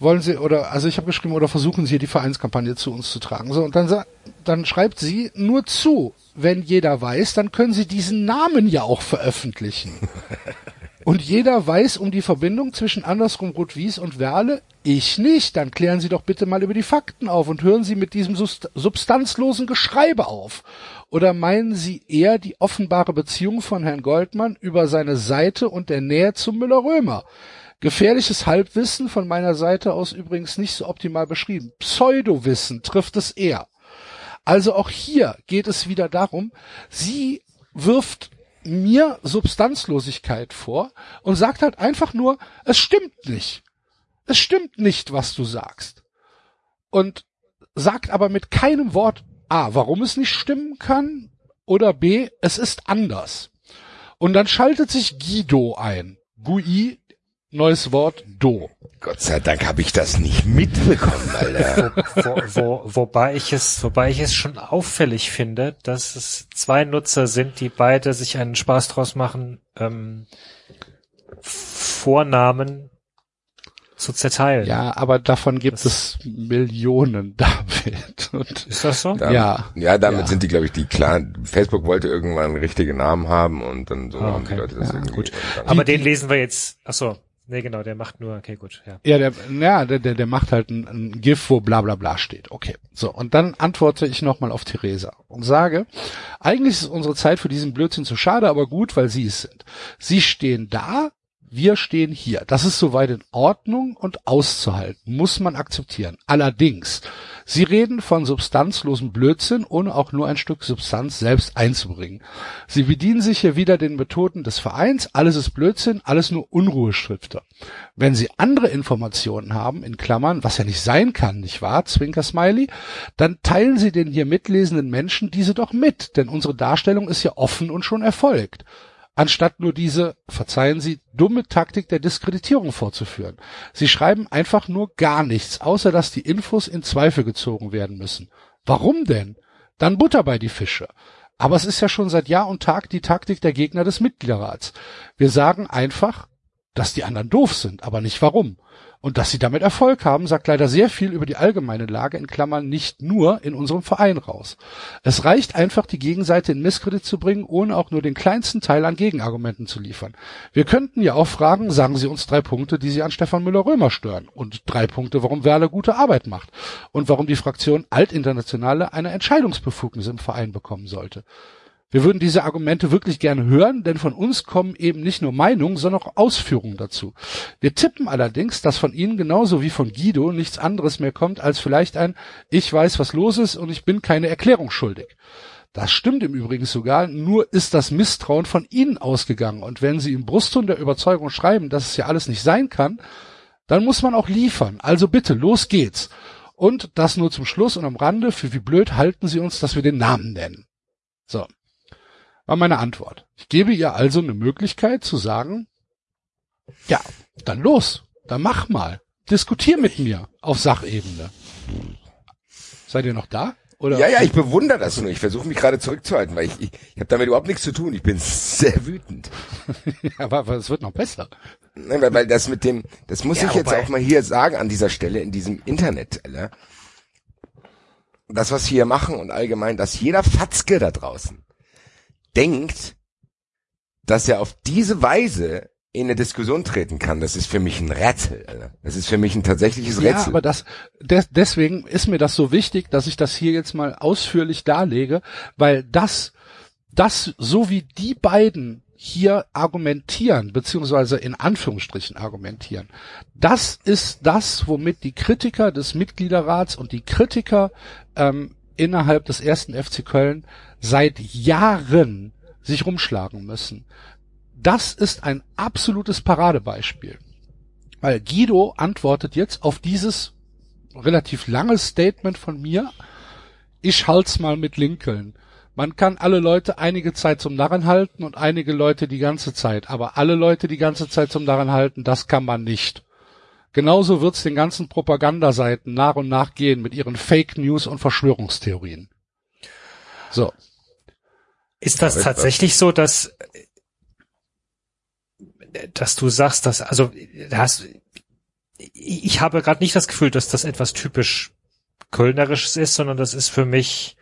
wollen 0.00 0.20
Sie, 0.20 0.36
oder, 0.36 0.72
also 0.72 0.88
ich 0.88 0.98
habe 0.98 1.06
geschrieben, 1.06 1.32
oder 1.34 1.48
versuchen 1.48 1.86
Sie 1.86 1.98
die 1.98 2.06
Vereinskampagne 2.08 2.74
zu 2.74 2.92
uns 2.92 3.10
zu 3.12 3.18
tragen. 3.18 3.52
So, 3.52 3.62
und 3.64 3.74
dann, 3.76 4.04
dann 4.44 4.66
schreibt 4.66 4.98
sie 4.98 5.30
nur 5.34 5.64
zu, 5.64 6.12
wenn 6.34 6.62
jeder 6.62 7.00
weiß, 7.00 7.32
dann 7.34 7.50
können 7.52 7.72
Sie 7.72 7.86
diesen 7.86 8.24
Namen 8.26 8.68
ja 8.68 8.82
auch 8.82 9.00
veröffentlichen. 9.00 9.92
Und 11.06 11.22
jeder 11.22 11.64
weiß 11.64 11.98
um 11.98 12.10
die 12.10 12.20
Verbindung 12.20 12.72
zwischen 12.72 13.04
andersrum 13.04 13.50
Rot-Wies 13.50 13.98
und 13.98 14.18
Werle. 14.18 14.60
Ich 14.82 15.18
nicht. 15.18 15.56
Dann 15.56 15.70
klären 15.70 16.00
Sie 16.00 16.08
doch 16.08 16.22
bitte 16.22 16.46
mal 16.46 16.64
über 16.64 16.74
die 16.74 16.82
Fakten 16.82 17.28
auf 17.28 17.46
und 17.46 17.62
hören 17.62 17.84
Sie 17.84 17.94
mit 17.94 18.12
diesem 18.12 18.34
substanzlosen 18.34 19.68
Geschreibe 19.68 20.26
auf. 20.26 20.64
Oder 21.08 21.32
meinen 21.32 21.76
Sie 21.76 22.02
eher 22.08 22.40
die 22.40 22.60
offenbare 22.60 23.12
Beziehung 23.12 23.62
von 23.62 23.84
Herrn 23.84 24.02
Goldmann 24.02 24.58
über 24.60 24.88
seine 24.88 25.16
Seite 25.16 25.68
und 25.68 25.90
der 25.90 26.00
Nähe 26.00 26.34
zum 26.34 26.58
Müller-Römer? 26.58 27.22
Gefährliches 27.78 28.48
Halbwissen 28.48 29.08
von 29.08 29.28
meiner 29.28 29.54
Seite 29.54 29.92
aus 29.92 30.10
übrigens 30.10 30.58
nicht 30.58 30.74
so 30.74 30.88
optimal 30.88 31.28
beschrieben. 31.28 31.70
Pseudowissen 31.78 32.82
trifft 32.82 33.16
es 33.16 33.30
eher. 33.30 33.68
Also 34.44 34.74
auch 34.74 34.90
hier 34.90 35.36
geht 35.46 35.68
es 35.68 35.88
wieder 35.88 36.08
darum, 36.08 36.50
sie 36.90 37.42
wirft 37.74 38.35
mir 38.66 39.18
Substanzlosigkeit 39.22 40.52
vor 40.52 40.92
und 41.22 41.36
sagt 41.36 41.62
halt 41.62 41.78
einfach 41.78 42.14
nur, 42.14 42.38
es 42.64 42.78
stimmt 42.78 43.26
nicht. 43.26 43.62
Es 44.26 44.38
stimmt 44.38 44.78
nicht, 44.78 45.12
was 45.12 45.34
du 45.34 45.44
sagst. 45.44 46.02
Und 46.90 47.24
sagt 47.74 48.10
aber 48.10 48.28
mit 48.28 48.50
keinem 48.50 48.94
Wort 48.94 49.24
A, 49.48 49.74
warum 49.74 50.02
es 50.02 50.16
nicht 50.16 50.30
stimmen 50.30 50.78
kann 50.78 51.30
oder 51.64 51.92
B, 51.92 52.28
es 52.40 52.58
ist 52.58 52.88
anders. 52.88 53.50
Und 54.18 54.32
dann 54.32 54.46
schaltet 54.46 54.90
sich 54.90 55.18
Guido 55.18 55.74
ein. 55.74 56.16
Gui, 56.42 56.98
neues 57.50 57.92
Wort, 57.92 58.24
Do. 58.26 58.70
Gott 59.00 59.20
sei 59.20 59.40
Dank 59.40 59.64
habe 59.66 59.82
ich 59.82 59.92
das 59.92 60.18
nicht 60.18 60.46
mitbekommen, 60.46 61.30
Alter. 61.38 61.92
wo, 62.16 62.42
wo, 62.54 62.82
wobei 62.86 63.34
ich 63.36 63.52
es, 63.52 63.82
wobei 63.84 64.10
ich 64.10 64.20
es 64.20 64.34
schon 64.34 64.58
auffällig 64.58 65.30
finde, 65.30 65.76
dass 65.82 66.16
es 66.16 66.48
zwei 66.54 66.84
Nutzer 66.84 67.26
sind, 67.26 67.60
die 67.60 67.68
beide 67.68 68.14
sich 68.14 68.38
einen 68.38 68.54
Spaß 68.56 68.88
draus 68.88 69.14
machen, 69.14 69.60
ähm, 69.78 70.26
Vornamen 71.40 72.90
zu 73.96 74.12
zerteilen. 74.12 74.66
Ja, 74.66 74.94
aber 74.96 75.18
davon 75.18 75.58
gibt 75.58 75.74
Das- 75.84 75.84
es 75.86 76.18
Millionen, 76.24 77.34
David. 77.38 78.28
Und 78.32 78.66
Ist 78.66 78.84
das 78.84 79.00
so? 79.02 79.14
Damit, 79.14 79.34
Ja. 79.34 79.70
ja, 79.74 79.96
damit 79.98 80.20
Ja. 80.22 80.26
sind 80.26 80.42
die, 80.42 80.48
glaube 80.48 80.66
ich, 80.66 80.72
die 80.72 80.84
klar. 80.84 81.20
Facebook 81.44 81.84
wollte 81.86 82.08
irgendwann 82.08 82.56
richtige 82.56 82.92
Namen 82.92 83.28
haben 83.28 83.62
und 83.62 83.90
dann 83.90 84.10
so 84.10 84.18
Ah, 84.18 84.32
haben 84.32 84.44
die 84.44 84.52
okay. 84.52 84.60
Leute 84.60 84.74
das 84.74 84.88
Ja, 84.88 84.94
irgendwie. 84.94 85.14
gut. 85.14 85.32
Aber 85.64 85.84
Die- 85.84 85.92
den 85.92 86.02
lesen 86.02 86.28
wir 86.28 86.36
jetzt. 86.36 86.78
Ach 86.84 86.92
so, 86.92 87.16
nee, 87.46 87.62
genau, 87.62 87.82
der 87.82 87.94
macht 87.94 88.20
nur. 88.20 88.36
Okay, 88.36 88.56
gut, 88.56 88.82
ja. 88.86 88.98
ja, 89.04 89.18
der, 89.18 89.32
ja, 89.50 89.84
der, 89.84 89.98
der, 89.98 90.14
der 90.14 90.26
macht 90.26 90.52
halt 90.52 90.70
ein, 90.70 90.86
ein 90.86 91.20
GIF, 91.20 91.50
wo 91.50 91.60
bla 91.60 91.80
bla 91.80 91.94
bla 91.94 92.18
steht. 92.18 92.50
Okay. 92.50 92.76
So, 92.92 93.12
und 93.12 93.34
dann 93.34 93.54
antworte 93.54 94.06
ich 94.06 94.22
nochmal 94.22 94.52
auf 94.52 94.64
Theresa 94.64 95.12
und 95.28 95.42
sage, 95.42 95.86
eigentlich 96.40 96.82
ist 96.82 96.86
unsere 96.86 97.14
Zeit 97.14 97.38
für 97.38 97.48
diesen 97.48 97.74
Blödsinn 97.74 98.04
zu 98.04 98.16
schade, 98.16 98.48
aber 98.48 98.66
gut, 98.66 98.96
weil 98.96 99.08
sie 99.08 99.26
es 99.26 99.42
sind. 99.42 99.64
Sie 99.98 100.20
stehen 100.20 100.68
da, 100.70 101.10
wir 101.50 101.76
stehen 101.76 102.12
hier. 102.12 102.42
Das 102.46 102.64
ist 102.64 102.78
soweit 102.78 103.10
in 103.10 103.22
Ordnung 103.30 103.96
und 103.96 104.26
auszuhalten, 104.26 105.16
muss 105.16 105.40
man 105.40 105.56
akzeptieren. 105.56 106.16
Allerdings, 106.26 107.02
Sie 107.44 107.62
reden 107.62 108.00
von 108.00 108.26
substanzlosem 108.26 109.12
Blödsinn, 109.12 109.64
ohne 109.68 109.94
auch 109.94 110.12
nur 110.12 110.26
ein 110.26 110.36
Stück 110.36 110.64
Substanz 110.64 111.18
selbst 111.18 111.56
einzubringen. 111.56 112.22
Sie 112.66 112.82
bedienen 112.84 113.20
sich 113.20 113.40
hier 113.40 113.54
wieder 113.54 113.78
den 113.78 113.96
Methoden 113.96 114.42
des 114.42 114.58
Vereins, 114.58 115.14
alles 115.14 115.36
ist 115.36 115.50
Blödsinn, 115.50 116.00
alles 116.04 116.30
nur 116.30 116.52
Unruhestifter. 116.52 117.42
Wenn 117.94 118.14
Sie 118.14 118.28
andere 118.36 118.68
Informationen 118.68 119.54
haben, 119.54 119.84
in 119.84 119.96
Klammern, 119.96 120.42
was 120.42 120.58
ja 120.58 120.64
nicht 120.64 120.80
sein 120.80 121.12
kann, 121.12 121.40
nicht 121.40 121.62
wahr, 121.62 121.84
Zwinker 121.84 122.22
Smiley, 122.22 122.68
dann 123.16 123.38
teilen 123.42 123.78
Sie 123.78 123.92
den 123.92 124.10
hier 124.10 124.26
mitlesenden 124.26 124.90
Menschen 124.90 125.30
diese 125.30 125.54
doch 125.54 125.72
mit, 125.72 126.16
denn 126.16 126.28
unsere 126.28 126.54
Darstellung 126.54 127.08
ist 127.08 127.22
ja 127.22 127.32
offen 127.36 127.70
und 127.70 127.84
schon 127.84 128.02
erfolgt 128.02 128.64
anstatt 129.16 129.58
nur 129.58 129.72
diese, 129.72 130.16
verzeihen 130.28 130.80
Sie, 130.80 131.00
dumme 131.12 131.42
Taktik 131.42 131.88
der 131.88 131.98
Diskreditierung 131.98 132.70
vorzuführen. 132.70 133.36
Sie 133.72 133.88
schreiben 133.88 134.28
einfach 134.30 134.68
nur 134.68 134.94
gar 134.94 135.24
nichts, 135.24 135.60
außer 135.60 135.90
dass 135.90 136.12
die 136.12 136.20
Infos 136.20 136.68
in 136.68 136.84
Zweifel 136.84 137.24
gezogen 137.24 137.72
werden 137.72 137.98
müssen. 137.98 138.30
Warum 138.64 139.04
denn? 139.04 139.36
Dann 139.78 139.98
Butter 139.98 140.22
bei 140.22 140.38
die 140.38 140.48
Fische. 140.48 140.88
Aber 141.38 141.56
es 141.56 141.64
ist 141.64 141.80
ja 141.80 141.88
schon 141.88 142.08
seit 142.08 142.28
Jahr 142.28 142.48
und 142.48 142.62
Tag 142.62 142.88
die 142.88 143.00
Taktik 143.00 143.40
der 143.40 143.52
Gegner 143.52 143.84
des 143.84 144.00
Mitgliederrats. 144.00 144.72
Wir 145.16 145.30
sagen 145.30 145.66
einfach, 145.66 146.28
dass 146.74 146.92
die 146.94 147.04
anderen 147.04 147.30
doof 147.30 147.54
sind, 147.54 147.82
aber 147.82 148.00
nicht 148.00 148.20
warum. 148.22 148.58
Und 149.06 149.18
dass 149.18 149.30
sie 149.30 149.38
damit 149.38 149.62
Erfolg 149.62 150.04
haben, 150.04 150.26
sagt 150.26 150.48
leider 150.48 150.66
sehr 150.66 150.90
viel 150.90 151.12
über 151.12 151.26
die 151.26 151.36
allgemeine 151.36 151.86
Lage 151.86 152.16
in 152.16 152.26
Klammern 152.26 152.68
nicht 152.68 153.02
nur 153.02 153.40
in 153.44 153.54
unserem 153.54 153.82
Verein 153.82 154.18
raus. 154.18 154.56
Es 155.04 155.24
reicht 155.24 155.54
einfach, 155.54 155.86
die 155.86 156.00
Gegenseite 156.00 156.50
in 156.50 156.60
Misskredit 156.60 157.04
zu 157.04 157.16
bringen, 157.20 157.44
ohne 157.44 157.76
auch 157.76 157.92
nur 157.92 158.02
den 158.02 158.14
kleinsten 158.14 158.60
Teil 158.60 158.84
an 158.84 158.96
Gegenargumenten 158.96 159.68
zu 159.68 159.78
liefern. 159.78 160.16
Wir 160.52 160.64
könnten 160.64 161.02
ja 161.02 161.14
auch 161.14 161.28
fragen, 161.28 161.70
sagen 161.70 161.96
Sie 161.96 162.08
uns 162.08 162.26
drei 162.26 162.40
Punkte, 162.40 162.80
die 162.80 162.90
Sie 162.90 163.04
an 163.04 163.12
Stefan 163.12 163.44
Müller-Römer 163.44 163.92
stören 163.92 164.26
und 164.34 164.62
drei 164.66 164.88
Punkte, 164.88 165.22
warum 165.22 165.44
Werle 165.44 165.68
gute 165.68 165.94
Arbeit 165.94 166.26
macht 166.26 166.48
und 166.90 167.08
warum 167.08 167.28
die 167.28 167.36
Fraktion 167.36 167.86
Altinternationale 167.90 168.92
eine 168.92 169.12
Entscheidungsbefugnis 169.12 170.08
im 170.08 170.18
Verein 170.18 170.50
bekommen 170.50 170.88
sollte. 170.88 171.22
Wir 171.90 172.02
würden 172.02 172.18
diese 172.18 172.42
Argumente 172.42 172.90
wirklich 172.90 173.20
gerne 173.20 173.44
hören, 173.44 173.84
denn 173.84 173.96
von 173.96 174.12
uns 174.12 174.42
kommen 174.42 174.74
eben 174.76 175.02
nicht 175.02 175.22
nur 175.22 175.30
Meinungen, 175.30 175.76
sondern 175.76 176.02
auch 176.02 176.16
Ausführungen 176.16 176.76
dazu. 176.76 177.14
Wir 177.60 177.74
tippen 177.74 178.08
allerdings, 178.08 178.60
dass 178.60 178.76
von 178.76 178.92
Ihnen 178.92 179.16
genauso 179.16 179.62
wie 179.62 179.70
von 179.70 179.92
Guido 179.92 180.32
nichts 180.32 180.58
anderes 180.58 180.98
mehr 180.98 181.12
kommt 181.12 181.40
als 181.40 181.60
vielleicht 181.60 181.96
ein 181.96 182.16
Ich 182.50 182.72
weiß, 182.72 182.98
was 182.98 183.12
los 183.12 183.38
ist 183.38 183.54
und 183.54 183.70
ich 183.70 183.84
bin 183.84 184.02
keine 184.02 184.26
Erklärung 184.28 184.70
schuldig. 184.72 185.16
Das 185.72 185.92
stimmt 185.92 186.24
im 186.24 186.34
Übrigen 186.34 186.64
sogar, 186.64 187.06
nur 187.06 187.52
ist 187.52 187.72
das 187.72 187.92
Misstrauen 187.92 188.46
von 188.46 188.66
Ihnen 188.68 188.98
ausgegangen 188.98 189.62
und 189.62 189.80
wenn 189.80 190.00
Sie 190.00 190.12
im 190.12 190.26
Brustton 190.26 190.66
der 190.66 190.78
Überzeugung 190.78 191.30
schreiben, 191.30 191.68
dass 191.68 191.86
es 191.86 191.96
ja 191.96 192.06
alles 192.06 192.26
nicht 192.26 192.42
sein 192.42 192.68
kann, 192.68 193.00
dann 193.68 193.84
muss 193.84 194.02
man 194.02 194.14
auch 194.14 194.28
liefern. 194.28 194.78
Also 194.80 195.06
bitte, 195.06 195.34
los 195.34 195.68
geht's. 195.68 196.08
Und 196.54 196.90
das 196.94 197.16
nur 197.16 197.30
zum 197.30 197.44
Schluss 197.44 197.76
und 197.76 197.84
am 197.84 197.96
Rande, 197.96 198.32
für 198.32 198.52
wie 198.52 198.58
blöd 198.58 198.94
halten 198.94 199.28
Sie 199.28 199.38
uns, 199.38 199.60
dass 199.60 199.76
wir 199.76 199.82
den 199.82 199.98
Namen 199.98 200.32
nennen. 200.32 200.66
So 201.26 201.46
war 202.46 202.56
meine 202.56 202.78
Antwort. 202.78 203.26
Ich 203.36 203.48
gebe 203.48 203.72
ihr 203.72 203.94
also 203.94 204.20
eine 204.20 204.34
Möglichkeit 204.34 205.04
zu 205.04 205.16
sagen, 205.16 205.66
ja, 206.88 207.00
dann 207.44 207.60
los, 207.60 208.04
dann 208.26 208.42
mach 208.42 208.68
mal. 208.68 209.00
Diskutier 209.28 209.76
mit 209.76 209.98
mir 209.98 210.28
auf 210.40 210.58
Sachebene. 210.60 211.30
Seid 212.86 213.04
ihr 213.04 213.14
noch 213.14 213.26
da? 213.26 213.56
Oder? 213.78 213.98
Ja, 213.98 214.08
ja, 214.08 214.22
ich 214.22 214.32
bewundere 214.32 214.78
das 214.78 214.98
nur. 215.00 215.10
Ich 215.10 215.18
versuche 215.18 215.46
mich 215.46 215.56
gerade 215.56 215.78
zurückzuhalten, 215.78 216.34
weil 216.34 216.46
ich, 216.46 216.60
ich, 216.60 216.70
ich 216.72 216.96
habe 216.96 217.06
damit 217.06 217.26
überhaupt 217.26 217.48
nichts 217.48 217.62
zu 217.62 217.72
tun. 217.72 217.92
Ich 217.92 218.02
bin 218.02 218.18
sehr 218.18 218.86
wütend. 218.86 219.30
aber, 220.18 220.38
aber 220.38 220.54
es 220.54 220.70
wird 220.70 220.80
noch 220.80 220.92
besser. 220.92 221.28
Nein, 221.74 222.00
weil, 222.00 222.14
weil 222.14 222.26
das 222.26 222.48
mit 222.48 222.64
dem, 222.64 222.84
das 223.08 223.24
muss 223.24 223.42
Ja, 223.42 223.48
ich 223.48 223.54
jetzt 223.54 223.74
auch 223.74 223.88
mal 223.88 224.00
hier 224.00 224.22
sagen 224.22 224.56
an 224.56 224.68
dieser 224.68 224.88
Stelle 224.88 225.20
in 225.20 225.32
diesem 225.32 225.60
Internet, 225.66 226.20
Alter. 226.24 226.52
Das, 228.28 228.50
was 228.50 228.64
wir 228.70 228.76
hier 228.76 228.86
machen 228.86 229.16
und 229.16 229.30
allgemein, 229.30 229.76
dass 229.76 230.00
jeder 230.00 230.22
Fatzke 230.22 230.78
da 230.78 230.90
draußen 230.90 231.45
denkt, 232.36 232.96
dass 234.04 234.28
er 234.28 234.40
auf 234.40 234.56
diese 234.66 235.02
Weise 235.02 235.70
in 235.92 236.06
eine 236.06 236.14
Diskussion 236.14 236.62
treten 236.62 236.98
kann, 236.98 237.20
das 237.20 237.36
ist 237.36 237.46
für 237.46 237.58
mich 237.58 237.80
ein 237.80 237.90
Rätsel. 237.90 238.70
Das 238.82 238.96
ist 238.96 239.08
für 239.08 239.16
mich 239.16 239.34
ein 239.34 239.42
tatsächliches 239.42 239.96
Ja, 240.02 240.10
Rätsel. 240.10 240.28
aber 240.28 240.42
das, 240.42 240.64
des, 241.00 241.28
deswegen 241.30 241.86
ist 241.86 242.06
mir 242.06 242.18
das 242.18 242.34
so 242.34 242.52
wichtig, 242.52 242.90
dass 242.90 243.06
ich 243.06 243.16
das 243.16 243.34
hier 243.34 243.52
jetzt 243.52 243.72
mal 243.72 243.94
ausführlich 243.94 244.62
darlege, 244.64 245.22
weil 245.56 245.84
das, 245.84 246.34
das, 246.92 247.34
so 247.38 247.70
wie 247.70 247.82
die 247.82 248.14
beiden 248.14 248.82
hier 248.94 249.46
argumentieren, 249.54 250.52
beziehungsweise 250.52 251.16
in 251.16 251.34
Anführungsstrichen 251.34 252.16
argumentieren, 252.16 252.88
das 253.34 253.78
ist 253.84 254.20
das, 254.22 254.68
womit 254.68 255.02
die 255.02 255.12
Kritiker 255.12 255.72
des 255.72 255.94
Mitgliederrats 255.94 256.76
und 256.76 256.92
die 256.92 257.02
Kritiker 257.02 257.72
ähm, 258.16 258.54
innerhalb 258.76 259.24
des 259.24 259.40
ersten 259.40 259.74
FC 259.74 260.04
Köln 260.04 260.46
seit 260.80 261.18
Jahren 261.20 262.32
sich 262.62 262.86
rumschlagen 262.86 263.44
müssen. 263.44 263.84
Das 264.54 264.94
ist 264.94 265.24
ein 265.24 265.42
absolutes 265.56 266.20
Paradebeispiel. 266.20 267.18
Weil 268.00 268.20
Guido 268.20 268.74
antwortet 268.76 269.36
jetzt 269.36 269.62
auf 269.62 269.78
dieses 269.78 270.32
relativ 270.94 271.46
lange 271.46 271.78
Statement 271.78 272.38
von 272.38 272.60
mir. 272.60 272.90
Ich 273.80 274.06
halt's 274.06 274.38
mal 274.38 274.56
mit 274.56 274.76
Lincoln. 274.76 275.34
Man 275.74 275.94
kann 275.94 276.16
alle 276.16 276.40
Leute 276.40 276.78
einige 276.78 277.12
Zeit 277.12 277.40
zum 277.40 277.54
Narren 277.54 277.84
halten 277.84 278.24
und 278.24 278.36
einige 278.36 278.72
Leute 278.72 279.08
die 279.08 279.18
ganze 279.18 279.52
Zeit. 279.52 279.90
Aber 279.90 280.16
alle 280.16 280.34
Leute 280.34 280.68
die 280.68 280.78
ganze 280.78 281.08
Zeit 281.08 281.30
zum 281.30 281.44
Narren 281.44 281.70
halten, 281.70 282.02
das 282.02 282.26
kann 282.26 282.44
man 282.44 282.64
nicht. 282.64 283.05
Genauso 283.76 284.22
wird's 284.22 284.42
den 284.42 284.54
ganzen 284.54 284.88
Propagandaseiten 284.88 285.92
nach 285.92 286.16
und 286.16 286.30
nach 286.30 286.54
gehen 286.54 286.80
mit 286.80 286.94
ihren 286.94 287.14
Fake 287.14 287.58
News 287.58 287.86
und 287.86 287.98
Verschwörungstheorien. 287.98 289.10
So. 290.30 290.54
Ist 291.78 292.00
das 292.00 292.22
tatsächlich 292.22 292.78
so, 292.78 292.90
dass 292.90 293.36
dass 295.92 296.16
du 296.16 296.30
sagst, 296.30 296.64
dass 296.64 296.80
also 296.80 297.12
hast 297.52 297.86
ich 298.78 299.42
habe 299.42 299.60
gerade 299.60 299.84
nicht 299.84 299.94
das 299.94 300.08
Gefühl, 300.08 300.30
dass 300.30 300.48
das 300.48 300.64
etwas 300.64 300.94
typisch 300.94 301.52
Kölnerisches 302.10 302.78
ist, 302.78 302.94
sondern 302.94 303.18
das 303.18 303.34
ist 303.34 303.50
für 303.50 303.66
mich 303.66 304.16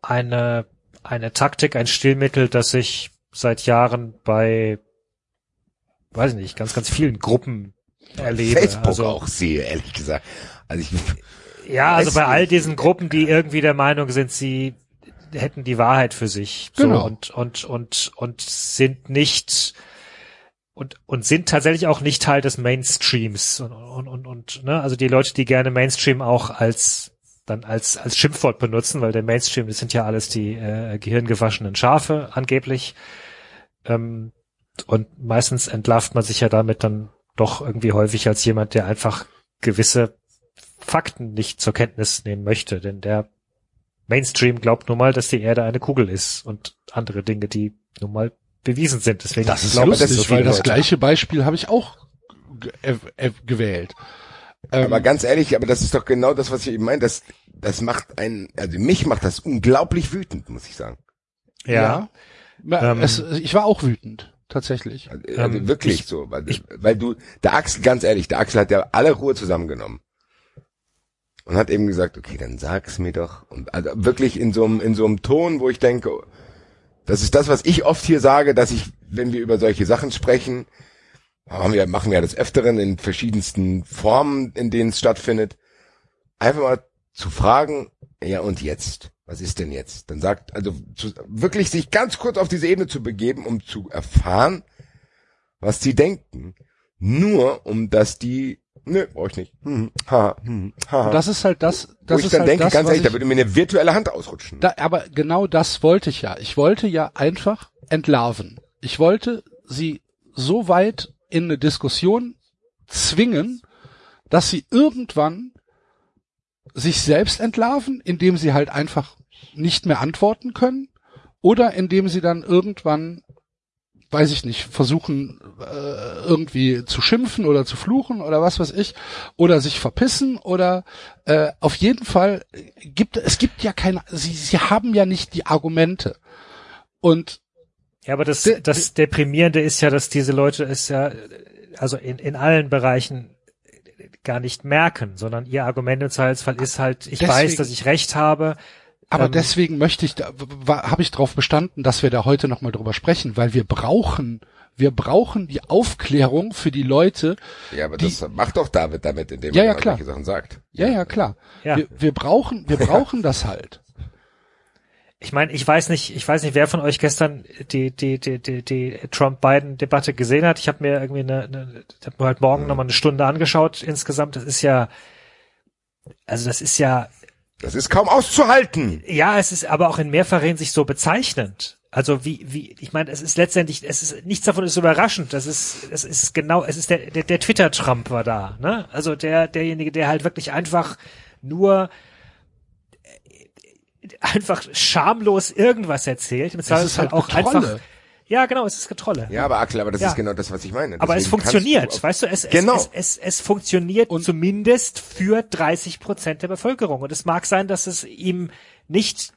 eine 0.00 0.66
eine 1.02 1.34
Taktik, 1.34 1.76
ein 1.76 1.86
Stilmittel, 1.86 2.48
das 2.48 2.72
ich 2.72 3.10
seit 3.32 3.66
Jahren 3.66 4.14
bei 4.24 4.78
weiß 6.16 6.32
ich 6.32 6.38
nicht, 6.38 6.56
ganz, 6.56 6.74
ganz 6.74 6.88
vielen 6.90 7.18
Gruppen 7.18 7.74
erlebe. 8.16 8.60
Facebook 8.60 8.86
also, 8.86 9.06
auch 9.06 9.26
sehe, 9.26 9.62
ehrlich 9.62 9.92
gesagt. 9.92 10.24
Also 10.68 10.82
ich, 10.82 11.70
Ja, 11.72 11.94
also 11.94 12.12
bei 12.12 12.24
all 12.24 12.46
diesen 12.46 12.76
Gruppen, 12.76 13.08
die 13.08 13.28
irgendwie 13.28 13.60
der 13.60 13.74
Meinung 13.74 14.10
sind, 14.10 14.30
sie 14.30 14.74
hätten 15.32 15.64
die 15.64 15.78
Wahrheit 15.78 16.14
für 16.14 16.28
sich. 16.28 16.70
So, 16.74 16.84
Genau. 16.84 17.04
und, 17.04 17.30
und, 17.30 17.64
und, 17.64 18.12
und 18.16 18.40
sind 18.40 19.08
nicht, 19.08 19.74
und, 20.74 20.96
und 21.06 21.24
sind 21.24 21.48
tatsächlich 21.48 21.86
auch 21.86 22.00
nicht 22.00 22.22
Teil 22.22 22.40
des 22.40 22.58
Mainstreams. 22.58 23.60
Und, 23.60 23.72
und, 23.72 24.08
und, 24.08 24.26
und 24.26 24.64
ne? 24.64 24.80
also 24.80 24.96
die 24.96 25.08
Leute, 25.08 25.34
die 25.34 25.44
gerne 25.44 25.70
Mainstream 25.70 26.22
auch 26.22 26.50
als, 26.50 27.12
dann 27.44 27.64
als, 27.64 27.96
als 27.96 28.16
Schimpfwort 28.16 28.58
benutzen, 28.58 29.00
weil 29.00 29.12
der 29.12 29.22
Mainstream, 29.22 29.66
das 29.66 29.78
sind 29.78 29.92
ja 29.92 30.04
alles 30.04 30.28
die 30.28 30.54
äh, 30.54 30.98
gehirngewaschenen 30.98 31.74
Schafe 31.74 32.30
angeblich. 32.32 32.94
Ähm, 33.84 34.32
und 34.86 35.06
meistens 35.22 35.68
entlarvt 35.68 36.14
man 36.14 36.24
sich 36.24 36.40
ja 36.40 36.48
damit 36.48 36.84
dann 36.84 37.10
doch 37.36 37.60
irgendwie 37.60 37.92
häufig 37.92 38.28
als 38.28 38.44
jemand, 38.44 38.74
der 38.74 38.86
einfach 38.86 39.26
gewisse 39.60 40.16
Fakten 40.78 41.34
nicht 41.34 41.60
zur 41.60 41.72
Kenntnis 41.72 42.24
nehmen 42.24 42.44
möchte, 42.44 42.80
denn 42.80 43.00
der 43.00 43.28
Mainstream 44.06 44.60
glaubt 44.60 44.88
nun 44.88 44.98
mal, 44.98 45.12
dass 45.12 45.28
die 45.28 45.40
Erde 45.40 45.64
eine 45.64 45.80
Kugel 45.80 46.08
ist 46.08 46.46
und 46.46 46.76
andere 46.92 47.22
Dinge, 47.22 47.48
die 47.48 47.74
nun 48.00 48.12
mal 48.12 48.32
bewiesen 48.62 49.00
sind. 49.00 49.24
Deswegen 49.24 49.46
Das 49.46 49.64
ist 49.64 49.72
glauben 49.72 49.90
lustig, 49.90 50.10
so 50.10 50.22
viele 50.22 50.38
weil 50.38 50.44
das 50.44 50.58
Leute. 50.58 50.70
gleiche 50.70 50.96
Beispiel 50.98 51.44
habe 51.44 51.56
ich 51.56 51.68
auch 51.68 51.96
äh, 52.82 52.94
äh, 53.16 53.30
gewählt. 53.44 53.94
Ähm, 54.72 54.84
aber 54.84 55.00
ganz 55.00 55.24
ehrlich, 55.24 55.54
aber 55.56 55.66
das 55.66 55.82
ist 55.82 55.94
doch 55.94 56.04
genau 56.04 56.34
das, 56.34 56.50
was 56.50 56.66
ich 56.66 56.74
eben 56.74 56.84
meine. 56.84 56.98
Das, 57.00 57.22
das 57.52 57.80
macht 57.80 58.18
einen, 58.18 58.48
also 58.56 58.78
mich 58.78 59.06
macht 59.06 59.24
das 59.24 59.40
unglaublich 59.40 60.12
wütend, 60.12 60.48
muss 60.48 60.66
ich 60.66 60.76
sagen. 60.76 60.98
Ja, 61.64 62.08
ja. 62.64 62.92
Ähm, 62.92 63.00
es, 63.00 63.18
ich 63.18 63.54
war 63.54 63.64
auch 63.64 63.82
wütend, 63.82 64.34
tatsächlich. 64.48 65.10
Also, 65.10 65.22
also 65.42 65.58
Ähm, 65.58 65.68
wirklich 65.68 66.00
ich- 66.00 66.06
so, 66.06 66.30
weil, 66.30 66.48
ich- 66.48 66.62
weil 66.76 66.96
du, 66.96 67.14
der 67.42 67.54
Axel, 67.54 67.82
ganz 67.82 68.02
ehrlich, 68.04 68.28
der 68.28 68.38
Axel 68.40 68.60
hat 68.60 68.70
ja 68.70 68.88
alle 68.92 69.12
Ruhe 69.12 69.34
zusammengenommen. 69.34 70.00
Und 71.44 71.56
hat 71.56 71.70
eben 71.70 71.86
gesagt, 71.86 72.18
okay, 72.18 72.36
dann 72.36 72.58
sag's 72.58 72.98
mir 72.98 73.12
doch. 73.12 73.48
Und 73.50 73.72
also 73.72 73.90
wirklich 73.94 74.38
in 74.40 74.52
so 74.52 74.64
einem, 74.64 74.80
in 74.80 74.94
so 74.96 75.04
einem 75.06 75.22
Ton, 75.22 75.60
wo 75.60 75.70
ich 75.70 75.78
denke, 75.78 76.10
das 77.04 77.22
ist 77.22 77.36
das, 77.36 77.46
was 77.46 77.64
ich 77.64 77.84
oft 77.84 78.04
hier 78.04 78.18
sage, 78.18 78.52
dass 78.52 78.72
ich, 78.72 78.86
wenn 79.08 79.32
wir 79.32 79.40
über 79.40 79.58
solche 79.58 79.86
Sachen 79.86 80.10
sprechen, 80.10 80.66
haben 81.48 81.72
wir, 81.72 81.86
machen 81.86 82.10
wir 82.10 82.20
das 82.20 82.36
öfteren 82.36 82.80
in 82.80 82.98
verschiedensten 82.98 83.84
Formen, 83.84 84.50
in 84.56 84.70
denen 84.70 84.90
es 84.90 84.98
stattfindet, 84.98 85.56
einfach 86.40 86.62
mal 86.62 86.84
zu 87.16 87.30
fragen, 87.30 87.90
ja 88.22 88.40
und 88.40 88.62
jetzt? 88.62 89.10
Was 89.24 89.40
ist 89.40 89.58
denn 89.58 89.72
jetzt? 89.72 90.10
Dann 90.10 90.20
sagt, 90.20 90.54
also 90.54 90.72
zu, 90.94 91.12
wirklich 91.26 91.70
sich 91.70 91.90
ganz 91.90 92.18
kurz 92.18 92.38
auf 92.38 92.48
diese 92.48 92.68
Ebene 92.68 92.86
zu 92.86 93.02
begeben, 93.02 93.44
um 93.44 93.60
zu 93.60 93.88
erfahren, 93.88 94.62
was 95.58 95.80
die 95.80 95.94
denken. 95.94 96.54
Nur 96.98 97.66
um 97.66 97.90
dass 97.90 98.18
die, 98.18 98.60
nö, 98.84 99.06
brauch 99.12 99.28
ich 99.30 99.36
nicht. 99.36 99.52
Hm, 99.62 99.90
ha, 100.08 100.36
hm, 100.44 100.74
ha. 100.90 101.06
Und 101.06 101.14
das 101.14 101.26
ist 101.26 101.44
halt 101.44 101.62
das, 101.62 101.88
Wo 101.88 101.94
das 102.06 102.20
ich 102.20 102.26
ist 102.26 102.34
dann 102.34 102.40
halt 102.40 102.50
denke, 102.50 102.64
das, 102.64 102.72
ganz 102.72 102.88
ehrlich, 102.88 103.02
da 103.02 103.08
ich, 103.08 103.14
würde 103.14 103.24
mir 103.26 103.32
eine 103.32 103.54
virtuelle 103.54 103.94
Hand 103.94 104.10
ausrutschen. 104.10 104.60
da, 104.60 104.74
aber 104.76 105.08
genau 105.08 105.46
das 105.46 105.82
wollte 105.82 106.10
ich 106.10 106.22
ja. 106.22 106.36
Ich 106.38 106.56
wollte 106.56 106.86
ja 106.86 107.10
einfach 107.14 107.70
entlarven. 107.88 108.60
Ich 108.80 108.98
wollte 108.98 109.42
sie 109.64 110.02
so 110.34 110.68
weit 110.68 111.12
in 111.28 111.44
eine 111.44 111.58
Diskussion 111.58 112.36
zwingen, 112.86 113.62
dass 114.28 114.50
sie 114.50 114.64
irgendwann 114.70 115.52
sich 116.74 117.00
selbst 117.00 117.40
entlarven, 117.40 118.00
indem 118.04 118.36
sie 118.36 118.52
halt 118.52 118.68
einfach 118.68 119.16
nicht 119.54 119.86
mehr 119.86 120.00
antworten 120.00 120.52
können 120.52 120.88
oder 121.40 121.74
indem 121.74 122.08
sie 122.08 122.20
dann 122.20 122.42
irgendwann, 122.42 123.22
weiß 124.10 124.30
ich 124.32 124.44
nicht, 124.44 124.64
versuchen 124.64 125.40
äh, 125.60 126.26
irgendwie 126.26 126.84
zu 126.84 127.00
schimpfen 127.00 127.44
oder 127.44 127.64
zu 127.64 127.76
fluchen 127.76 128.20
oder 128.20 128.40
was 128.40 128.58
weiß 128.58 128.72
ich 128.72 128.94
oder 129.36 129.60
sich 129.60 129.80
verpissen 129.80 130.38
oder 130.38 130.84
äh, 131.24 131.52
auf 131.60 131.74
jeden 131.76 132.04
Fall 132.04 132.44
gibt 132.82 133.16
es 133.16 133.38
gibt 133.38 133.62
ja 133.62 133.72
keine, 133.72 134.02
sie 134.10 134.32
sie 134.32 134.58
haben 134.58 134.94
ja 134.94 135.06
nicht 135.06 135.34
die 135.34 135.46
Argumente. 135.46 136.18
Und 137.00 137.40
Ja, 138.04 138.14
aber 138.14 138.24
das, 138.24 138.48
das 138.62 138.94
Deprimierende 138.94 139.60
ist 139.60 139.80
ja, 139.80 139.90
dass 139.90 140.08
diese 140.08 140.32
Leute 140.32 140.64
es 140.64 140.88
ja, 140.88 141.12
also 141.78 141.96
in, 141.96 142.18
in 142.18 142.36
allen 142.36 142.68
Bereichen 142.68 143.35
gar 144.24 144.40
nicht 144.40 144.64
merken, 144.64 145.12
sondern 145.16 145.46
ihr 145.46 145.64
Argument 145.64 146.02
im 146.02 146.10
Zweifelsfall 146.10 146.56
ist 146.60 146.78
halt, 146.78 147.06
ich 147.06 147.18
Deswegen- 147.20 147.30
weiß, 147.32 147.56
dass 147.56 147.70
ich 147.70 147.84
recht 147.86 148.14
habe. 148.14 148.56
Aber 149.08 149.26
Ähm, 149.26 149.32
deswegen 149.32 149.78
möchte 149.78 150.04
ich, 150.04 150.14
da, 150.16 150.32
habe 150.66 151.00
ich 151.02 151.10
darauf 151.12 151.34
bestanden, 151.34 151.82
dass 151.82 152.02
wir 152.02 152.10
da 152.10 152.24
heute 152.24 152.48
nochmal 152.48 152.72
drüber 152.72 152.92
sprechen, 152.92 153.36
weil 153.36 153.54
wir 153.54 153.62
brauchen, 153.64 154.40
wir 154.76 154.90
brauchen 154.90 155.46
die 155.46 155.62
Aufklärung 155.62 156.52
für 156.52 156.70
die 156.72 156.82
Leute. 156.82 157.36
ja, 157.74 157.84
aber 157.86 157.96
die- 157.96 158.06
das 158.06 158.28
macht 158.30 158.56
doch 158.56 158.68
David 158.68 159.04
damit, 159.04 159.30
indem 159.32 159.54
Ja, 159.54 159.62
er 159.62 159.66
ja, 159.68 159.74
klar. 159.74 159.94
solche 159.96 160.10
Sachen 160.10 160.24
sagt. 160.24 160.60
Ja, 160.72 160.88
ja, 160.88 161.04
klar. 161.04 161.36
Ja. 161.64 161.76
Wir, 161.76 161.86
wir 161.96 162.12
brauchen, 162.12 162.68
wir 162.68 162.76
brauchen 162.78 163.22
das 163.22 163.44
halt. 163.44 163.80
Ich 165.18 165.32
meine, 165.32 165.50
ich 165.52 165.66
weiß 165.66 165.88
nicht, 165.88 166.14
ich 166.14 166.28
weiß 166.28 166.42
nicht, 166.42 166.54
wer 166.54 166.66
von 166.68 166.80
euch 166.80 166.98
gestern 166.98 167.44
die 167.72 167.90
die 167.90 168.18
die 168.20 168.38
die, 168.38 168.62
die 168.62 168.98
Trump-Biden-Debatte 169.10 170.12
gesehen 170.12 170.44
hat. 170.44 170.58
Ich 170.58 170.68
habe 170.68 170.84
mir 170.84 171.00
irgendwie 171.00 171.20
eine, 171.20 171.44
eine 171.44 171.84
ich 172.00 172.06
habe 172.06 172.16
mir 172.18 172.26
halt 172.26 172.40
morgen 172.42 172.66
nochmal 172.66 172.84
eine 172.84 172.92
Stunde 172.92 173.24
angeschaut 173.24 173.82
insgesamt. 173.82 174.36
Das 174.36 174.44
ist 174.44 174.60
ja, 174.60 174.88
also 176.26 176.46
das 176.46 176.60
ist 176.60 176.76
ja, 176.78 177.08
Das 177.60 177.74
ist 177.74 177.88
kaum 177.88 178.08
auszuhalten. 178.08 179.02
ja, 179.06 179.38
es 179.38 179.52
ist 179.52 179.64
aber 179.64 179.88
auch 179.88 179.98
in 179.98 180.10
mehrfacher 180.10 180.44
Hinsicht 180.44 180.72
so 180.72 180.84
bezeichnend. 180.84 181.78
Also 181.90 182.26
wie 182.26 182.44
wie 182.46 182.76
ich 182.78 182.92
meine, 182.92 183.10
es 183.10 183.22
ist 183.22 183.38
letztendlich, 183.38 183.82
es 183.88 184.02
ist 184.02 184.26
nichts 184.26 184.44
davon 184.44 184.64
ist 184.64 184.76
überraschend. 184.76 185.32
Das 185.32 185.46
ist 185.46 185.88
es 185.90 186.04
ist 186.04 186.34
genau, 186.34 186.62
es 186.62 186.76
ist 186.76 186.90
der 186.90 187.10
der, 187.10 187.22
der 187.22 187.40
Twitter-Trump 187.40 188.10
war 188.10 188.22
da, 188.22 188.58
ne? 188.60 188.86
Also 188.92 189.16
der 189.16 189.48
derjenige, 189.48 189.92
der 189.92 190.08
halt 190.08 190.24
wirklich 190.24 190.52
einfach 190.52 190.98
nur 191.40 191.88
einfach 194.20 194.62
schamlos 194.72 195.50
irgendwas 195.50 196.06
erzählt. 196.06 196.54
Im 196.54 196.60
Es 196.60 196.66
ist 196.66 196.68
Zweifelsfall 196.68 197.04
halt 197.06 197.12
auch 197.12 197.28
Getrolle. 197.28 197.56
einfach. 197.72 197.80
Ja, 198.28 198.46
genau, 198.46 198.66
es 198.66 198.76
ist 198.76 198.88
Getrolle. 198.88 199.28
Ja, 199.30 199.44
aber 199.44 199.58
Axel, 199.58 199.80
aber 199.80 199.92
das 199.92 200.00
Ja. 200.00 200.08
ist 200.08 200.16
genau 200.16 200.32
das, 200.32 200.50
was 200.50 200.64
ich 200.64 200.72
meine. 200.72 201.00
Aber 201.00 201.14
es 201.16 201.24
Deswegen 201.24 201.30
funktioniert, 201.42 201.96
du 201.96 202.02
weißt 202.02 202.22
du, 202.22 202.26
es, 202.26 202.48
Genau. 202.50 202.74
es, 202.74 202.88
es, 202.92 203.16
es, 203.16 203.18
es 203.18 203.40
funktioniert 203.40 204.10
Und- 204.10 204.24
zumindest 204.24 204.98
für 204.98 205.42
30 205.42 206.00
Prozent 206.00 206.42
der 206.42 206.48
Bevölkerung. 206.48 207.02
Und 207.02 207.12
es 207.12 207.24
mag 207.24 207.46
sein, 207.46 207.68
dass 207.68 207.86
es 207.86 208.02
ihm 208.02 208.50
nicht 208.88 209.32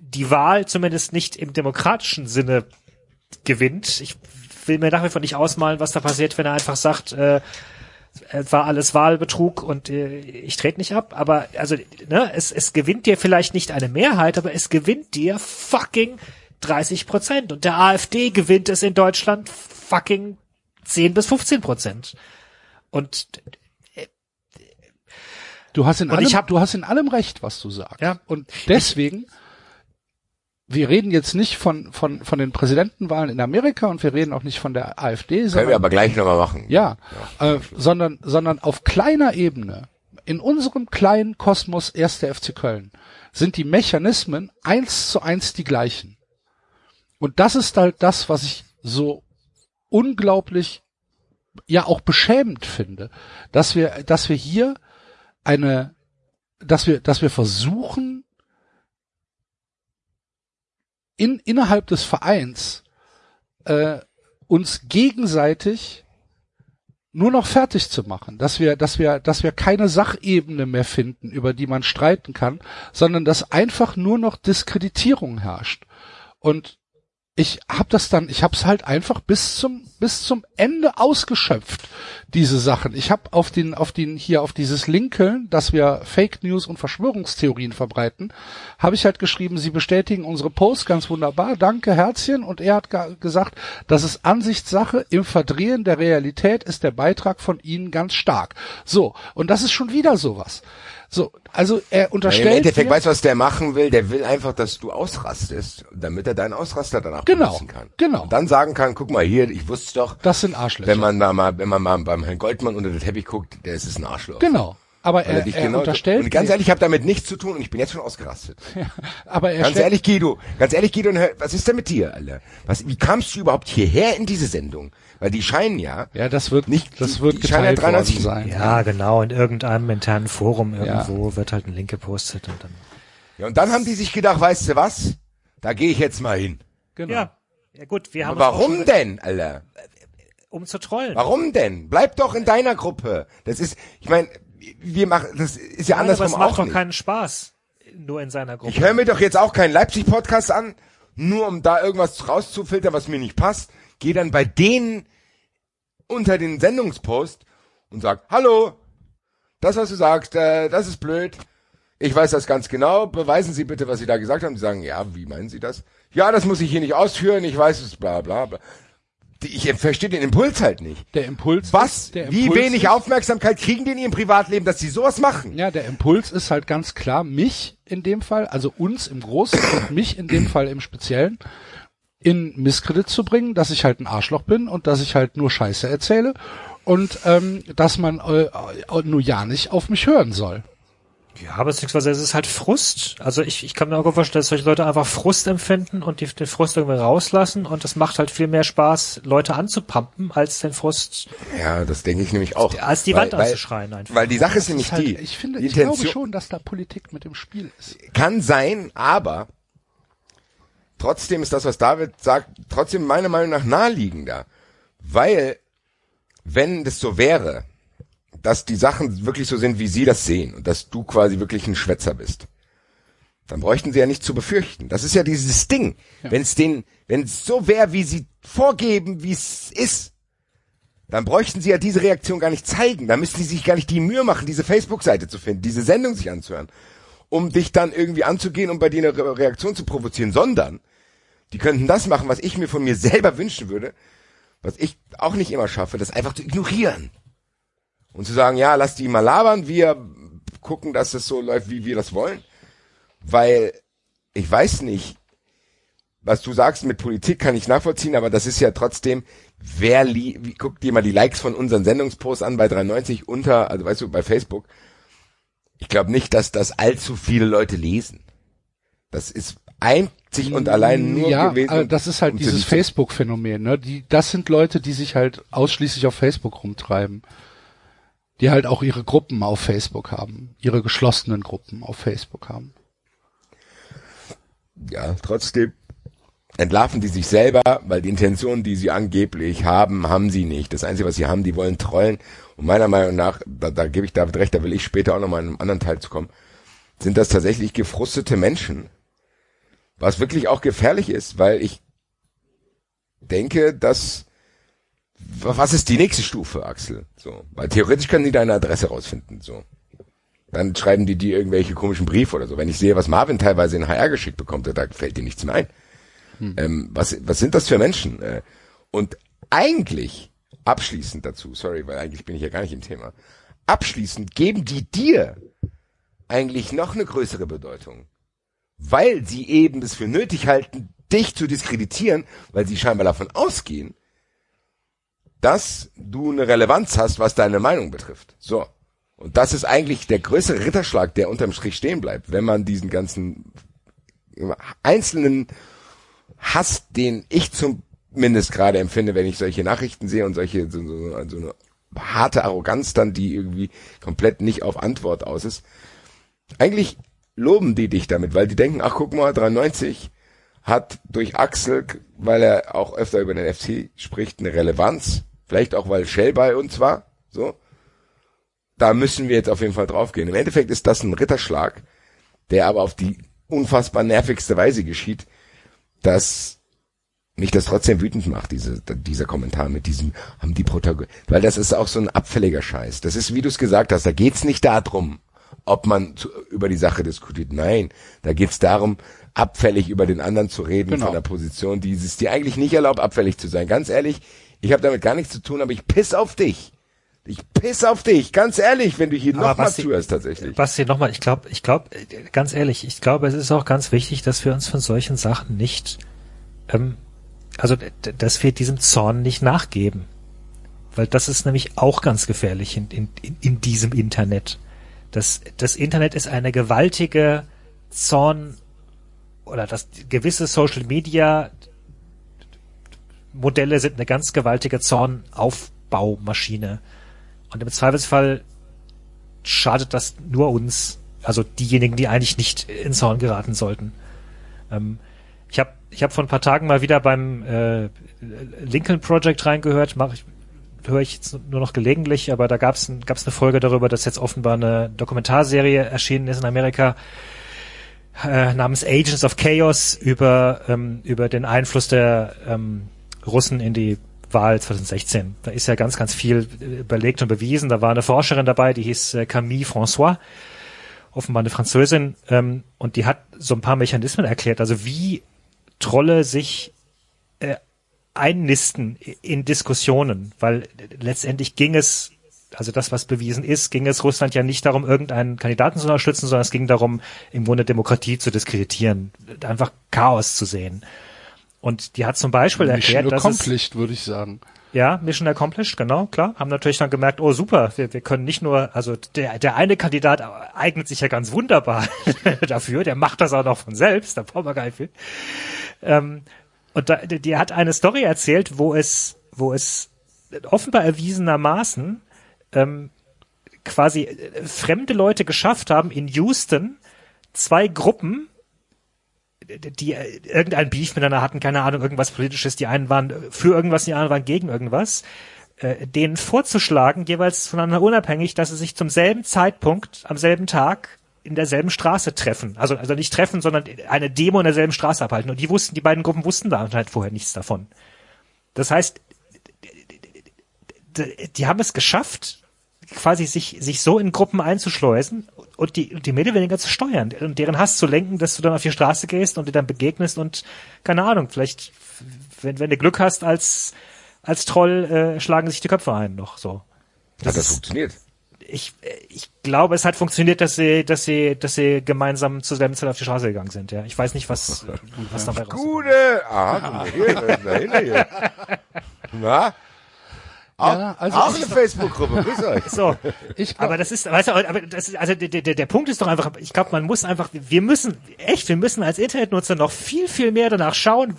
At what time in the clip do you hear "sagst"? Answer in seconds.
27.70-28.00, 159.96-160.34, 256.52-256.84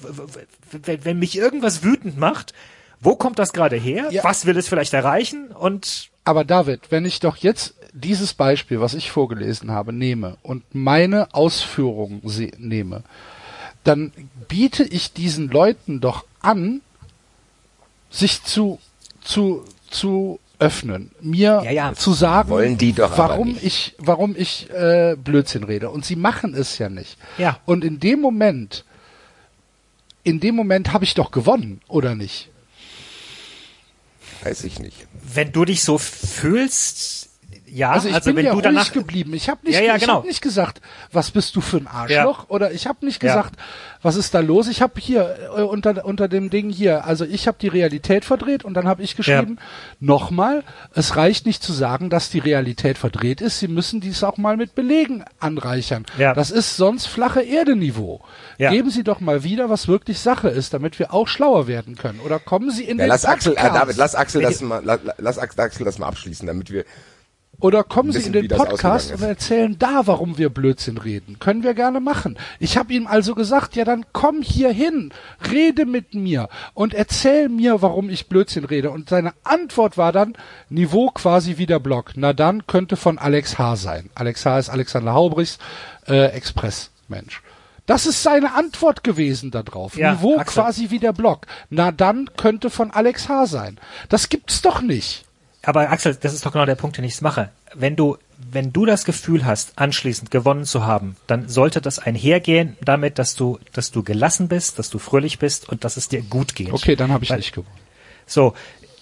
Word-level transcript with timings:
wenn, 0.72 1.06
wenn 1.06 1.20
mich 1.20 1.38
irgendwas 1.38 1.84
wütend 1.84 2.18
macht, 2.18 2.54
wo 3.00 3.16
kommt 3.16 3.39
das 3.39 3.52
gerade 3.52 3.76
her? 3.76 4.08
Ja. 4.12 4.24
Was 4.24 4.46
will 4.46 4.58
es 4.58 4.70
vielleicht 4.70 4.94
erreichen? 4.94 5.48
Und 5.48 6.10
aber 6.24 6.46
David, 6.46 6.92
wenn 6.92 7.06
ich 7.06 7.20
doch 7.20 7.36
jetzt 7.38 7.74
dieses 7.94 8.34
Beispiel, 8.34 8.80
was 8.80 8.94
ich 8.94 9.12
vorgelesen 9.12 9.72
habe, 9.72 9.92
nehme 9.92 10.38
und 10.44 10.64
meine 10.74 11.34
Ausführungen 11.34 12.22
nehme, 12.58 13.04
dann 13.84 14.12
biete 14.48 14.84
ich 14.84 15.14
diesen 15.14 15.50
Leuten 15.50 16.00
doch 16.00 16.26
an, 16.42 16.82
sich 18.12 18.44
zu 18.44 18.80
zu, 19.22 19.64
zu 19.90 20.40
öffnen, 20.60 21.12
mir 21.22 21.62
ja, 21.66 21.72
ja. 21.72 21.94
zu 21.94 22.14
sagen, 22.14 22.50
Wollen 22.50 22.78
die 22.78 22.94
doch 22.94 23.18
warum 23.18 23.58
ich, 23.62 23.96
warum 23.98 24.36
ich 24.38 24.70
äh, 24.70 25.16
Blödsinn 25.16 25.64
rede. 25.64 25.90
Und 25.90 26.06
sie 26.06 26.16
machen 26.16 26.54
es 26.54 26.78
ja 26.78 26.90
nicht. 26.90 27.18
Ja. 27.38 27.60
Und 27.66 27.84
in 27.84 28.00
dem 28.00 28.22
Moment, 28.22 28.86
in 30.24 30.40
dem 30.40 30.56
Moment 30.56 30.94
habe 30.94 31.04
ich 31.04 31.16
doch 31.16 31.32
gewonnen, 31.32 31.82
oder 31.88 32.16
nicht? 32.16 32.50
Weiß 34.44 34.64
ich 34.64 34.80
nicht. 34.80 35.08
Wenn 35.24 35.52
du 35.52 35.66
dich 35.66 35.84
so 35.84 35.98
fühlst, 35.98 37.21
ja, 37.74 37.92
Also 37.92 38.08
also, 38.10 38.18
ich 38.20 38.26
bin 38.26 38.36
wenn 38.36 38.46
ja 38.46 38.52
du 38.52 38.56
ruhig 38.58 38.64
danach, 38.64 38.92
geblieben. 38.92 39.34
Ich 39.34 39.50
habe 39.50 39.66
nicht, 39.66 39.76
Ja, 39.76 39.82
ja, 39.82 39.96
ich 39.96 40.02
genau. 40.02 40.16
hab 40.18 40.26
nicht 40.26 40.42
gesagt, 40.42 40.82
was 41.12 41.32
bist 41.32 41.56
du 41.56 41.62
für 41.62 41.78
ein 41.78 41.88
Arschloch? 41.88 42.50
Oder 42.50 42.72
ich 42.72 42.88
habe 42.88 43.06
nicht 43.06 43.20
gesagt, 43.20 43.56
was 44.02 44.16
ist 44.16 44.34
da 44.34 44.40
los? 44.40 44.68
Ich 44.68 44.82
habe 44.82 45.00
hier 45.00 45.38
äh, 45.56 45.62
unter 45.62 46.06
unter 46.06 46.28
dem 46.28 46.50
Ding 46.50 46.70
hier, 46.70 47.06
also 47.06 47.24
ich 47.26 47.48
habe 47.48 47.58
die 47.62 47.68
Realität 47.68 48.26
verdreht 48.26 48.66
und 48.66 48.74
dann 48.74 48.88
habe 48.88 49.04
ich 49.04 49.16
geschrieben, 49.16 49.58
nochmal, 50.00 50.64
es 50.94 51.16
reicht 51.16 51.46
nicht 51.46 51.64
zu 51.64 51.72
sagen, 51.74 52.10
dass 52.10 52.30
die 52.30 52.40
Realität 52.40 52.98
verdreht 52.98 53.42
ist. 53.42 53.60
Sie 53.60 53.68
müssen 53.68 54.02
dies 54.02 54.24
auch 54.24 54.38
mal 54.38 54.58
mit 54.58 54.76
Belegen 54.76 55.24
anreichern. 55.40 56.06
Ja. 56.18 56.34
Das 56.34 56.52
ist 56.52 56.76
sonst 56.78 57.06
flache 57.08 57.42
Erdeniveau. 57.42 58.22
Ja. 58.58 58.72
Geben 58.72 58.90
Sie 58.90 59.04
doch 59.04 59.20
mal 59.20 59.44
wieder, 59.44 59.70
was 59.70 59.88
wirklich 59.88 60.20
Sache 60.20 60.50
ist, 60.50 60.74
damit 60.74 61.00
wir 61.00 61.14
auch 61.14 61.28
schlauer 61.28 61.68
werden 61.68 61.96
können. 61.96 62.20
Oder 62.20 62.40
kommen 62.40 62.72
Sie 62.72 62.84
in 62.84 62.98
Ja, 62.98 63.06
den 63.06 63.10
lass 63.10 63.26
Axel, 63.26 63.54
äh. 63.54 63.62
David, 63.62 63.98
lass 63.98 64.16
Axel 64.16 64.42
das 64.42 64.62
mal, 64.62 64.84
la- 64.84 65.00
la- 65.04 65.16
lass 65.18 65.38
Axel 65.38 65.86
das 65.86 66.00
mal 66.00 66.08
abschließen, 66.08 66.46
damit 66.48 66.72
wir, 66.72 66.86
Oder 67.62 67.84
kommen 67.84 68.12
Sie 68.12 68.20
wissen, 68.20 68.34
in 68.34 68.47
den 68.47 68.57
Podcast 68.57 69.14
und 69.14 69.22
erzählen 69.22 69.78
da, 69.78 70.01
warum 70.05 70.38
wir 70.39 70.49
Blödsinn 70.49 70.97
reden. 70.97 71.38
Können 71.39 71.64
wir 71.64 71.76
gerne 71.76 71.99
machen. 71.99 72.38
Ich 72.59 72.76
habe 72.76 72.91
ihm 72.93 73.05
also 73.05 73.36
gesagt, 73.36 73.76
ja 73.76 73.86
dann 73.86 74.05
komm 74.14 74.41
hier 74.41 74.72
hin, 74.72 75.14
rede 75.51 75.86
mit 75.86 76.16
mir 76.16 76.49
und 76.74 76.93
erzähl 76.95 77.49
mir, 77.49 77.82
warum 77.82 78.09
ich 78.09 78.28
Blödsinn 78.28 78.66
rede. 78.66 78.89
Und 78.89 79.09
seine 79.09 79.34
Antwort 79.43 79.97
war 79.97 80.12
dann, 80.12 80.36
Niveau 80.70 81.12
quasi 81.12 81.57
wie 81.57 81.68
der 81.68 81.80
Blog. 81.80 82.14
Na 82.16 82.34
dann 82.34 82.66
könnte 82.66 82.97
von 82.97 83.20
Alex 83.20 83.59
H. 83.59 83.76
sein. 83.76 84.09
Alex 84.16 84.45
H. 84.45 84.57
ist 84.57 84.70
Alexander 84.70 85.14
Haubrichs, 85.14 85.59
äh, 86.07 86.28
Express-Mensch. 86.32 87.41
Das 87.86 88.05
ist 88.05 88.24
seine 88.24 88.55
Antwort 88.55 89.03
gewesen 89.03 89.51
darauf. 89.51 89.97
Ja, 89.97 90.14
Niveau 90.14 90.38
Axel. 90.38 90.64
quasi 90.64 90.89
wie 90.89 90.99
der 90.99 91.14
Blog. 91.14 91.45
Na 91.70 91.91
dann 91.91 92.30
könnte 92.38 92.70
von 92.70 92.89
Alex 92.89 93.30
H. 93.30 93.45
sein. 93.45 93.80
Das 94.09 94.30
gibt's 94.30 94.62
doch 94.62 94.82
nicht. 94.82 95.26
Aber 95.64 95.89
Axel, 95.91 96.16
das 96.16 96.34
ist 96.34 96.45
doch 96.45 96.51
genau 96.51 96.66
der 96.66 96.76
Punkt, 96.76 96.97
den 96.97 97.03
ich 97.05 97.22
mache. 97.22 97.49
Wenn 97.74 97.95
du, 97.95 98.18
wenn 98.51 98.74
du 98.74 98.86
das 98.86 99.05
Gefühl 99.05 99.45
hast, 99.45 99.74
anschließend 99.78 100.32
gewonnen 100.32 100.66
zu 100.66 100.86
haben, 100.86 101.16
dann 101.28 101.47
sollte 101.47 101.82
das 101.82 101.99
einhergehen 101.99 102.78
damit, 102.84 103.20
dass 103.20 103.36
du, 103.36 103.59
dass 103.74 103.91
du 103.91 104.03
gelassen 104.03 104.47
bist, 104.47 104.80
dass 104.80 104.89
du 104.89 104.97
fröhlich 104.97 105.39
bist 105.39 105.70
und 105.70 105.84
dass 105.84 105.97
es 105.97 106.07
dir 106.09 106.22
gut 106.22 106.55
geht. 106.55 106.74
Okay, 106.74 106.95
dann 106.95 107.12
habe 107.12 107.24
ich 107.24 107.30
Weil- 107.30 107.38
nicht 107.38 107.53
gewonnen. 107.53 107.78
So. 108.26 108.53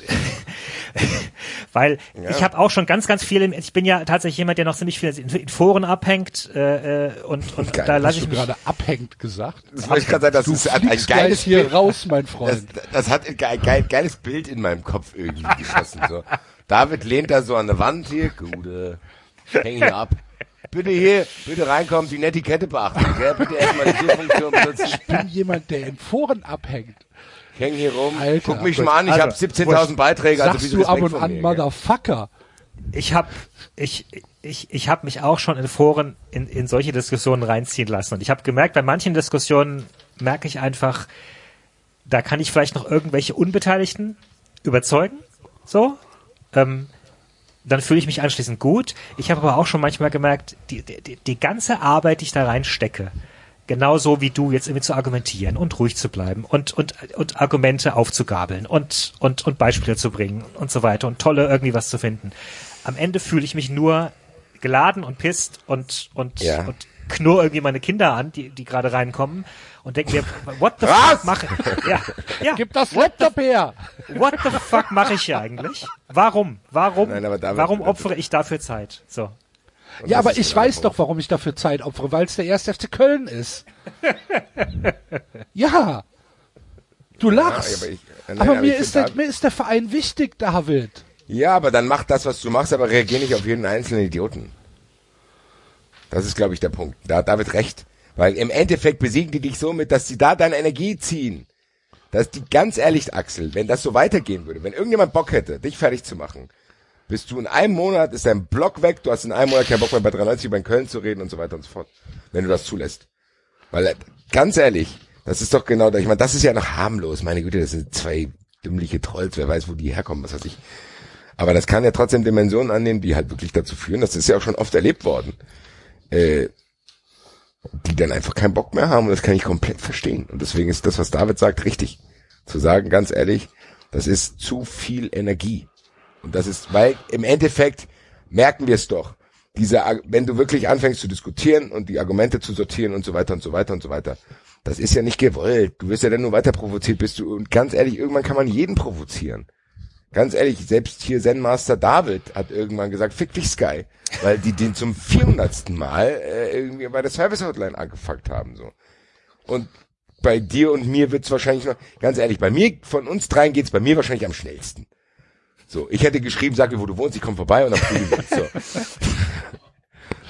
Weil 1.73 1.97
ich 2.29 2.43
habe 2.43 2.57
auch 2.57 2.69
schon 2.71 2.85
ganz, 2.85 3.07
ganz 3.07 3.23
viele, 3.23 3.45
ich 3.55 3.73
bin 3.73 3.85
ja 3.85 4.03
tatsächlich 4.05 4.37
jemand, 4.37 4.57
der 4.57 4.65
noch 4.65 4.75
ziemlich 4.75 4.99
viel 4.99 5.09
in, 5.17 5.29
in 5.29 5.47
Foren 5.47 5.83
abhängt 5.85 6.49
äh, 6.55 7.07
äh, 7.07 7.21
und, 7.23 7.57
und 7.57 7.73
Geil, 7.73 7.85
da 7.85 7.93
Hast 7.95 8.01
lasse 8.01 8.17
du 8.19 8.23
ich 8.25 8.29
mich, 8.29 8.39
gerade 8.39 8.55
abhängt 8.65 9.19
gesagt? 9.19 9.63
das 9.75 9.89
wollte 9.89 10.01
ich 10.03 10.07
gerade 10.07 10.21
sagen, 10.23 10.33
das 10.33 10.45
Du 10.45 10.53
ist 10.53 10.67
ein, 10.69 10.89
ein 10.89 10.99
geiles 11.07 11.41
hier 11.41 11.59
Bild. 11.61 11.73
raus, 11.73 12.05
mein 12.07 12.23
Das, 12.23 12.31
Freund. 12.31 12.63
das 12.91 13.09
hat 13.09 13.27
ein 13.27 13.37
geil, 13.37 13.57
geil, 13.59 13.85
geiles 13.87 14.15
Bild 14.15 14.47
in 14.47 14.61
meinem 14.61 14.83
Kopf 14.83 15.13
irgendwie 15.15 15.45
geschossen. 15.57 16.01
So. 16.09 16.23
David 16.67 17.03
lehnt 17.03 17.31
da 17.31 17.41
so 17.41 17.55
an 17.55 17.67
der 17.67 17.79
Wand 17.79 18.07
hier, 18.09 18.29
Gude, 18.29 18.99
häng 19.51 19.77
hier 19.77 19.95
ab. 19.95 20.09
Bitte 20.71 20.91
hier, 20.91 21.25
bitte 21.47 21.65
reinkommen, 21.67 22.09
die 22.11 22.19
Netiquette 22.19 22.67
beachten, 22.67 23.03
gell? 23.17 23.33
Bitte 23.35 23.55
erstmal 23.55 23.85
die 23.91 23.97
Suchfunktion 24.05 24.51
benutzen. 24.51 24.85
Ich 24.85 24.99
bin 25.07 25.27
jemand, 25.29 25.71
der 25.71 25.87
in 25.87 25.97
Foren 25.97 26.43
abhängt. 26.43 26.95
Ich 27.59 27.65
häng 27.65 27.73
hier 27.73 27.93
rum, 27.93 28.15
Alter, 28.17 28.53
guck 28.53 28.61
mich 28.61 28.77
mal 28.77 28.99
an, 28.99 29.07
ich 29.07 29.13
Also, 29.13 29.23
habe 29.23 29.33
17.000 29.33 29.95
Beiträge, 29.97 30.43
also 30.43 30.57
Sagst 30.57 30.73
du 30.73 30.85
ab 30.85 31.01
und 31.01 31.13
an 31.13 31.33
mir? 31.33 31.41
Motherfucker? 31.41 32.29
ich 32.93 33.13
habe 33.13 33.27
ich 33.75 34.05
ich 34.41 34.67
ich 34.71 34.87
habe 34.87 35.05
mich 35.05 35.21
auch 35.21 35.37
schon 35.39 35.57
in 35.57 35.67
Foren 35.67 36.15
in, 36.31 36.47
in 36.47 36.67
solche 36.67 36.93
Diskussionen 36.93 37.43
reinziehen 37.43 37.89
lassen 37.89 38.13
und 38.13 38.21
ich 38.21 38.29
habe 38.29 38.43
gemerkt, 38.43 38.75
bei 38.75 38.81
manchen 38.81 39.13
Diskussionen 39.13 39.85
merke 40.21 40.47
ich 40.47 40.59
einfach, 40.61 41.07
da 42.05 42.21
kann 42.21 42.39
ich 42.39 42.51
vielleicht 42.51 42.75
noch 42.75 42.89
irgendwelche 42.89 43.33
Unbeteiligten 43.33 44.15
überzeugen, 44.63 45.17
so. 45.65 45.97
Ähm, 46.53 46.87
dann 47.65 47.81
fühle 47.81 47.99
ich 47.99 48.05
mich 48.05 48.21
anschließend 48.21 48.57
gut. 48.59 48.95
Ich 49.17 49.29
habe 49.29 49.41
aber 49.41 49.57
auch 49.57 49.67
schon 49.67 49.81
manchmal 49.81 50.09
gemerkt, 50.09 50.55
die, 50.69 50.81
die, 50.81 51.17
die 51.17 51.39
ganze 51.39 51.81
Arbeit, 51.81 52.21
die 52.21 52.25
ich 52.25 52.31
da 52.31 52.45
reinstecke, 52.45 53.11
genauso 53.69 54.19
wie 54.19 54.31
du 54.31 54.51
jetzt 54.51 54.67
irgendwie 54.67 54.81
zu 54.81 54.95
argumentieren 54.95 55.55
und 55.55 55.77
ruhig 55.79 55.95
zu 55.95 56.09
bleiben 56.09 56.43
und, 56.43 56.73
und, 56.73 56.95
und 57.15 57.39
Argumente 57.39 57.95
aufzugabeln 57.95 58.65
und, 58.65 59.13
und, 59.19 59.45
und 59.45 59.59
Beispiele 59.59 59.95
zu 59.95 60.09
bringen 60.09 60.43
und 60.55 60.71
so 60.71 60.81
weiter 60.81 61.07
und 61.07 61.19
tolle 61.19 61.47
irgendwie 61.47 61.75
was 61.75 61.87
zu 61.89 61.99
finden. 61.99 62.31
Am 62.83 62.97
Ende 62.97 63.19
fühle 63.19 63.43
ich 63.45 63.53
mich 63.53 63.69
nur 63.69 64.11
geladen 64.59 65.03
und 65.03 65.19
pisst 65.19 65.59
und, 65.67 66.09
und, 66.15 66.41
Ja. 66.41 66.65
und 66.65 66.75
knurr 67.09 67.43
irgendwie 67.43 67.61
meine 67.61 67.79
Kinder 67.79 68.13
an, 68.13 68.31
die, 68.31 68.49
die 68.49 68.65
gerade 68.65 68.91
reinkommen 68.91 69.45
und 69.83 69.97
denke 69.97 70.13
mir, 70.13 70.23
what 70.59 70.73
the 70.79 70.87
Was? 70.87 71.11
fuck 71.19 71.23
mache 71.25 71.47
ja, 71.87 72.01
ja, 72.41 72.53
Gib 72.55 72.73
das 72.73 72.93
Laptop 72.93 73.37
her! 73.37 73.75
what 74.15 74.33
the 74.43 74.49
fuck 74.49 74.89
mache 74.89 75.13
ich 75.13 75.21
hier 75.21 75.39
eigentlich? 75.39 75.85
Warum? 76.07 76.59
Warum? 76.71 77.09
Nein, 77.09 77.23
aber 77.23 77.37
David- 77.37 77.57
warum 77.57 77.81
opfere 77.81 78.15
ich 78.15 78.31
dafür 78.31 78.59
Zeit? 78.59 79.03
So. 79.07 79.29
Und 80.01 80.09
Ja, 80.09 80.19
aber 80.19 80.31
ich 80.37 80.49
genau 80.49 80.61
weiß 80.61 80.81
doch, 80.81 80.97
warum 80.97 81.19
ich 81.19 81.27
dafür 81.27 81.55
Zeit 81.55 81.81
opfere, 81.81 82.11
weil 82.11 82.25
es 82.25 82.35
der 82.35 82.45
erste 82.45 82.73
FC 82.73 82.91
Köln 82.91 83.27
ist. 83.27 83.65
ja. 85.53 86.03
Du 87.19 87.29
lachst. 87.29 87.81
aber 87.83 87.91
ich- 87.91 87.99
nein, 88.27 88.39
aber 88.39 88.51
aber 88.51 88.61
mir, 88.61 88.77
ist 88.77 88.95
der, 88.95 89.11
mir 89.13 89.25
ist 89.27 89.43
der 89.43 89.51
Verein 89.51 89.91
wichtig, 89.91 90.37
David. 90.37 91.03
Ja, 91.27 91.55
aber 91.55 91.69
dann 91.71 91.87
mach 91.87 92.03
das, 92.03 92.25
was 92.25 92.41
du 92.41 92.49
machst, 92.49 92.73
aber 92.73 92.89
reagier 92.89 93.19
nicht 93.19 93.35
auf 93.35 93.45
jeden 93.45 93.65
einzelnen 93.65 94.05
Idioten. 94.05 94.51
Das 96.09 96.25
ist, 96.25 96.35
glaube 96.35 96.53
ich, 96.53 96.59
der 96.59 96.69
Punkt. 96.69 96.97
Da 97.05 97.17
hat 97.17 97.27
David 97.27 97.53
recht. 97.53 97.85
Weil 98.15 98.33
im 98.35 98.49
Endeffekt 98.49 98.99
besiegen 98.99 99.31
die 99.31 99.39
dich 99.39 99.59
so 99.59 99.71
mit, 99.71 99.91
dass 99.91 100.07
sie 100.07 100.17
da 100.17 100.35
deine 100.35 100.57
Energie 100.57 100.97
ziehen. 100.97 101.45
Dass 102.11 102.31
die, 102.31 102.43
ganz 102.49 102.77
ehrlich, 102.77 103.13
Axel, 103.13 103.53
wenn 103.53 103.67
das 103.67 103.83
so 103.83 103.93
weitergehen 103.93 104.45
würde, 104.47 104.63
wenn 104.63 104.73
irgendjemand 104.73 105.13
Bock 105.13 105.31
hätte, 105.31 105.59
dich 105.59 105.77
fertig 105.77 106.03
zu 106.03 106.15
machen, 106.15 106.49
bist 107.09 107.31
du 107.31 107.39
in 107.39 107.47
einem 107.47 107.73
Monat, 107.73 108.13
ist 108.13 108.25
dein 108.25 108.45
Block 108.45 108.81
weg, 108.81 109.03
du 109.03 109.11
hast 109.11 109.25
in 109.25 109.33
einem 109.33 109.49
Monat 109.49 109.67
keinen 109.67 109.79
Bock 109.79 109.91
mehr 109.91 109.99
bei 109.99 110.11
93 110.11 110.45
über 110.45 110.61
Köln 110.61 110.87
zu 110.87 110.99
reden 110.99 111.21
und 111.21 111.29
so 111.29 111.37
weiter 111.37 111.55
und 111.55 111.63
so 111.63 111.69
fort. 111.69 111.89
Wenn 112.31 112.43
du 112.45 112.49
das 112.49 112.63
zulässt. 112.63 113.07
Weil, 113.71 113.87
äh, 113.87 113.95
ganz 114.31 114.55
ehrlich, 114.55 114.97
das 115.25 115.41
ist 115.41 115.53
doch 115.53 115.65
genau. 115.65 115.93
Ich 115.93 116.05
meine, 116.05 116.17
das 116.17 116.35
ist 116.35 116.43
ja 116.43 116.53
noch 116.53 116.77
harmlos. 116.77 117.23
Meine 117.23 117.41
Güte, 117.41 117.59
das 117.59 117.71
sind 117.71 117.93
zwei 117.93 118.31
dümmliche 118.63 119.01
Trolls, 119.01 119.37
wer 119.37 119.47
weiß, 119.47 119.67
wo 119.67 119.73
die 119.73 119.93
herkommen, 119.93 120.23
was 120.23 120.33
weiß 120.33 120.45
ich. 120.45 120.57
Aber 121.35 121.53
das 121.53 121.67
kann 121.67 121.83
ja 121.83 121.91
trotzdem 121.91 122.23
Dimensionen 122.23 122.69
annehmen, 122.69 123.01
die 123.01 123.15
halt 123.15 123.29
wirklich 123.29 123.53
dazu 123.53 123.75
führen, 123.75 124.01
das 124.01 124.15
ist 124.15 124.27
ja 124.27 124.37
auch 124.37 124.41
schon 124.41 124.55
oft 124.55 124.75
erlebt 124.75 125.05
worden, 125.05 125.33
äh, 126.09 126.49
die 127.87 127.95
dann 127.95 128.11
einfach 128.11 128.35
keinen 128.35 128.53
Bock 128.53 128.73
mehr 128.73 128.89
haben 128.89 129.05
und 129.05 129.11
das 129.11 129.21
kann 129.21 129.35
ich 129.35 129.43
komplett 129.43 129.81
verstehen. 129.81 130.25
Und 130.25 130.41
deswegen 130.41 130.69
ist 130.69 130.85
das, 130.85 130.99
was 130.99 131.11
David 131.11 131.39
sagt, 131.39 131.65
richtig. 131.65 131.99
Zu 132.45 132.59
sagen, 132.59 132.89
ganz 132.89 133.11
ehrlich, 133.11 133.47
das 133.91 134.05
ist 134.05 134.39
zu 134.39 134.65
viel 134.65 135.09
Energie. 135.11 135.67
Und 136.23 136.35
das 136.35 136.47
ist, 136.47 136.73
weil 136.73 136.95
im 137.11 137.23
Endeffekt 137.23 137.87
merken 138.29 138.67
wir 138.67 138.75
es 138.75 138.87
doch. 138.87 139.15
Diese, 139.57 139.81
wenn 140.05 140.25
du 140.25 140.37
wirklich 140.37 140.69
anfängst 140.69 141.01
zu 141.01 141.07
diskutieren 141.07 141.71
und 141.71 141.89
die 141.89 141.99
Argumente 141.99 142.39
zu 142.39 142.53
sortieren 142.53 142.93
und 142.93 143.03
so 143.03 143.13
weiter 143.13 143.33
und 143.33 143.43
so 143.43 143.51
weiter 143.51 143.73
und 143.73 143.83
so 143.83 143.89
weiter, 143.89 144.17
das 144.63 144.79
ist 144.79 144.93
ja 144.93 145.01
nicht 145.01 145.17
gewollt. 145.17 145.75
Du 145.79 145.89
wirst 145.89 146.03
ja 146.03 146.09
dann 146.09 146.21
nur 146.21 146.31
weiter 146.31 146.51
provoziert, 146.51 146.99
bist 146.99 147.19
du, 147.19 147.35
und 147.35 147.49
ganz 147.49 147.73
ehrlich, 147.73 147.97
irgendwann 147.97 148.23
kann 148.23 148.35
man 148.35 148.47
jeden 148.47 148.75
provozieren. 148.75 149.47
Ganz 150.11 150.33
ehrlich, 150.33 150.57
selbst 150.57 151.03
hier 151.03 151.21
Zen 151.21 151.39
Master 151.39 151.77
David 151.77 152.33
hat 152.33 152.49
irgendwann 152.49 152.89
gesagt, 152.89 153.13
fick 153.13 153.31
dich 153.31 153.47
Sky, 153.49 153.85
weil 154.23 154.39
die 154.39 154.53
den 154.53 154.73
zum 154.73 154.95
400. 154.95 155.69
Mal 155.69 156.07
äh, 156.07 156.57
irgendwie 156.57 156.87
bei 156.87 157.01
der 157.01 157.11
Service 157.11 157.43
Hotline 157.43 157.77
angefuckt 157.77 158.29
haben 158.29 158.55
so. 158.55 158.71
Und 159.45 159.67
bei 160.21 160.39
dir 160.39 160.71
und 160.71 160.87
mir 160.87 161.11
wird's 161.11 161.29
wahrscheinlich 161.31 161.65
noch, 161.65 161.75
ganz 161.99 162.17
ehrlich, 162.17 162.39
bei 162.39 162.49
mir, 162.49 162.77
von 162.81 163.07
uns 163.07 163.29
dreien 163.29 163.53
geht's 163.53 163.71
bei 163.71 163.79
mir 163.79 163.95
wahrscheinlich 163.95 164.25
am 164.25 164.33
schnellsten. 164.33 164.87
So, 165.71 165.87
ich 165.91 166.01
hätte 166.01 166.19
geschrieben, 166.19 166.55
sag 166.55 166.71
mir, 166.71 166.79
wo 166.79 166.87
du 166.87 166.97
wohnst, 166.97 167.15
ich 167.15 167.21
komme 167.21 167.37
vorbei 167.37 167.63
und 167.63 167.71
dann 167.71 167.79
prügeln 167.79 168.09
wir 168.09 168.17
uns. 168.17 168.29
So. 168.29 168.45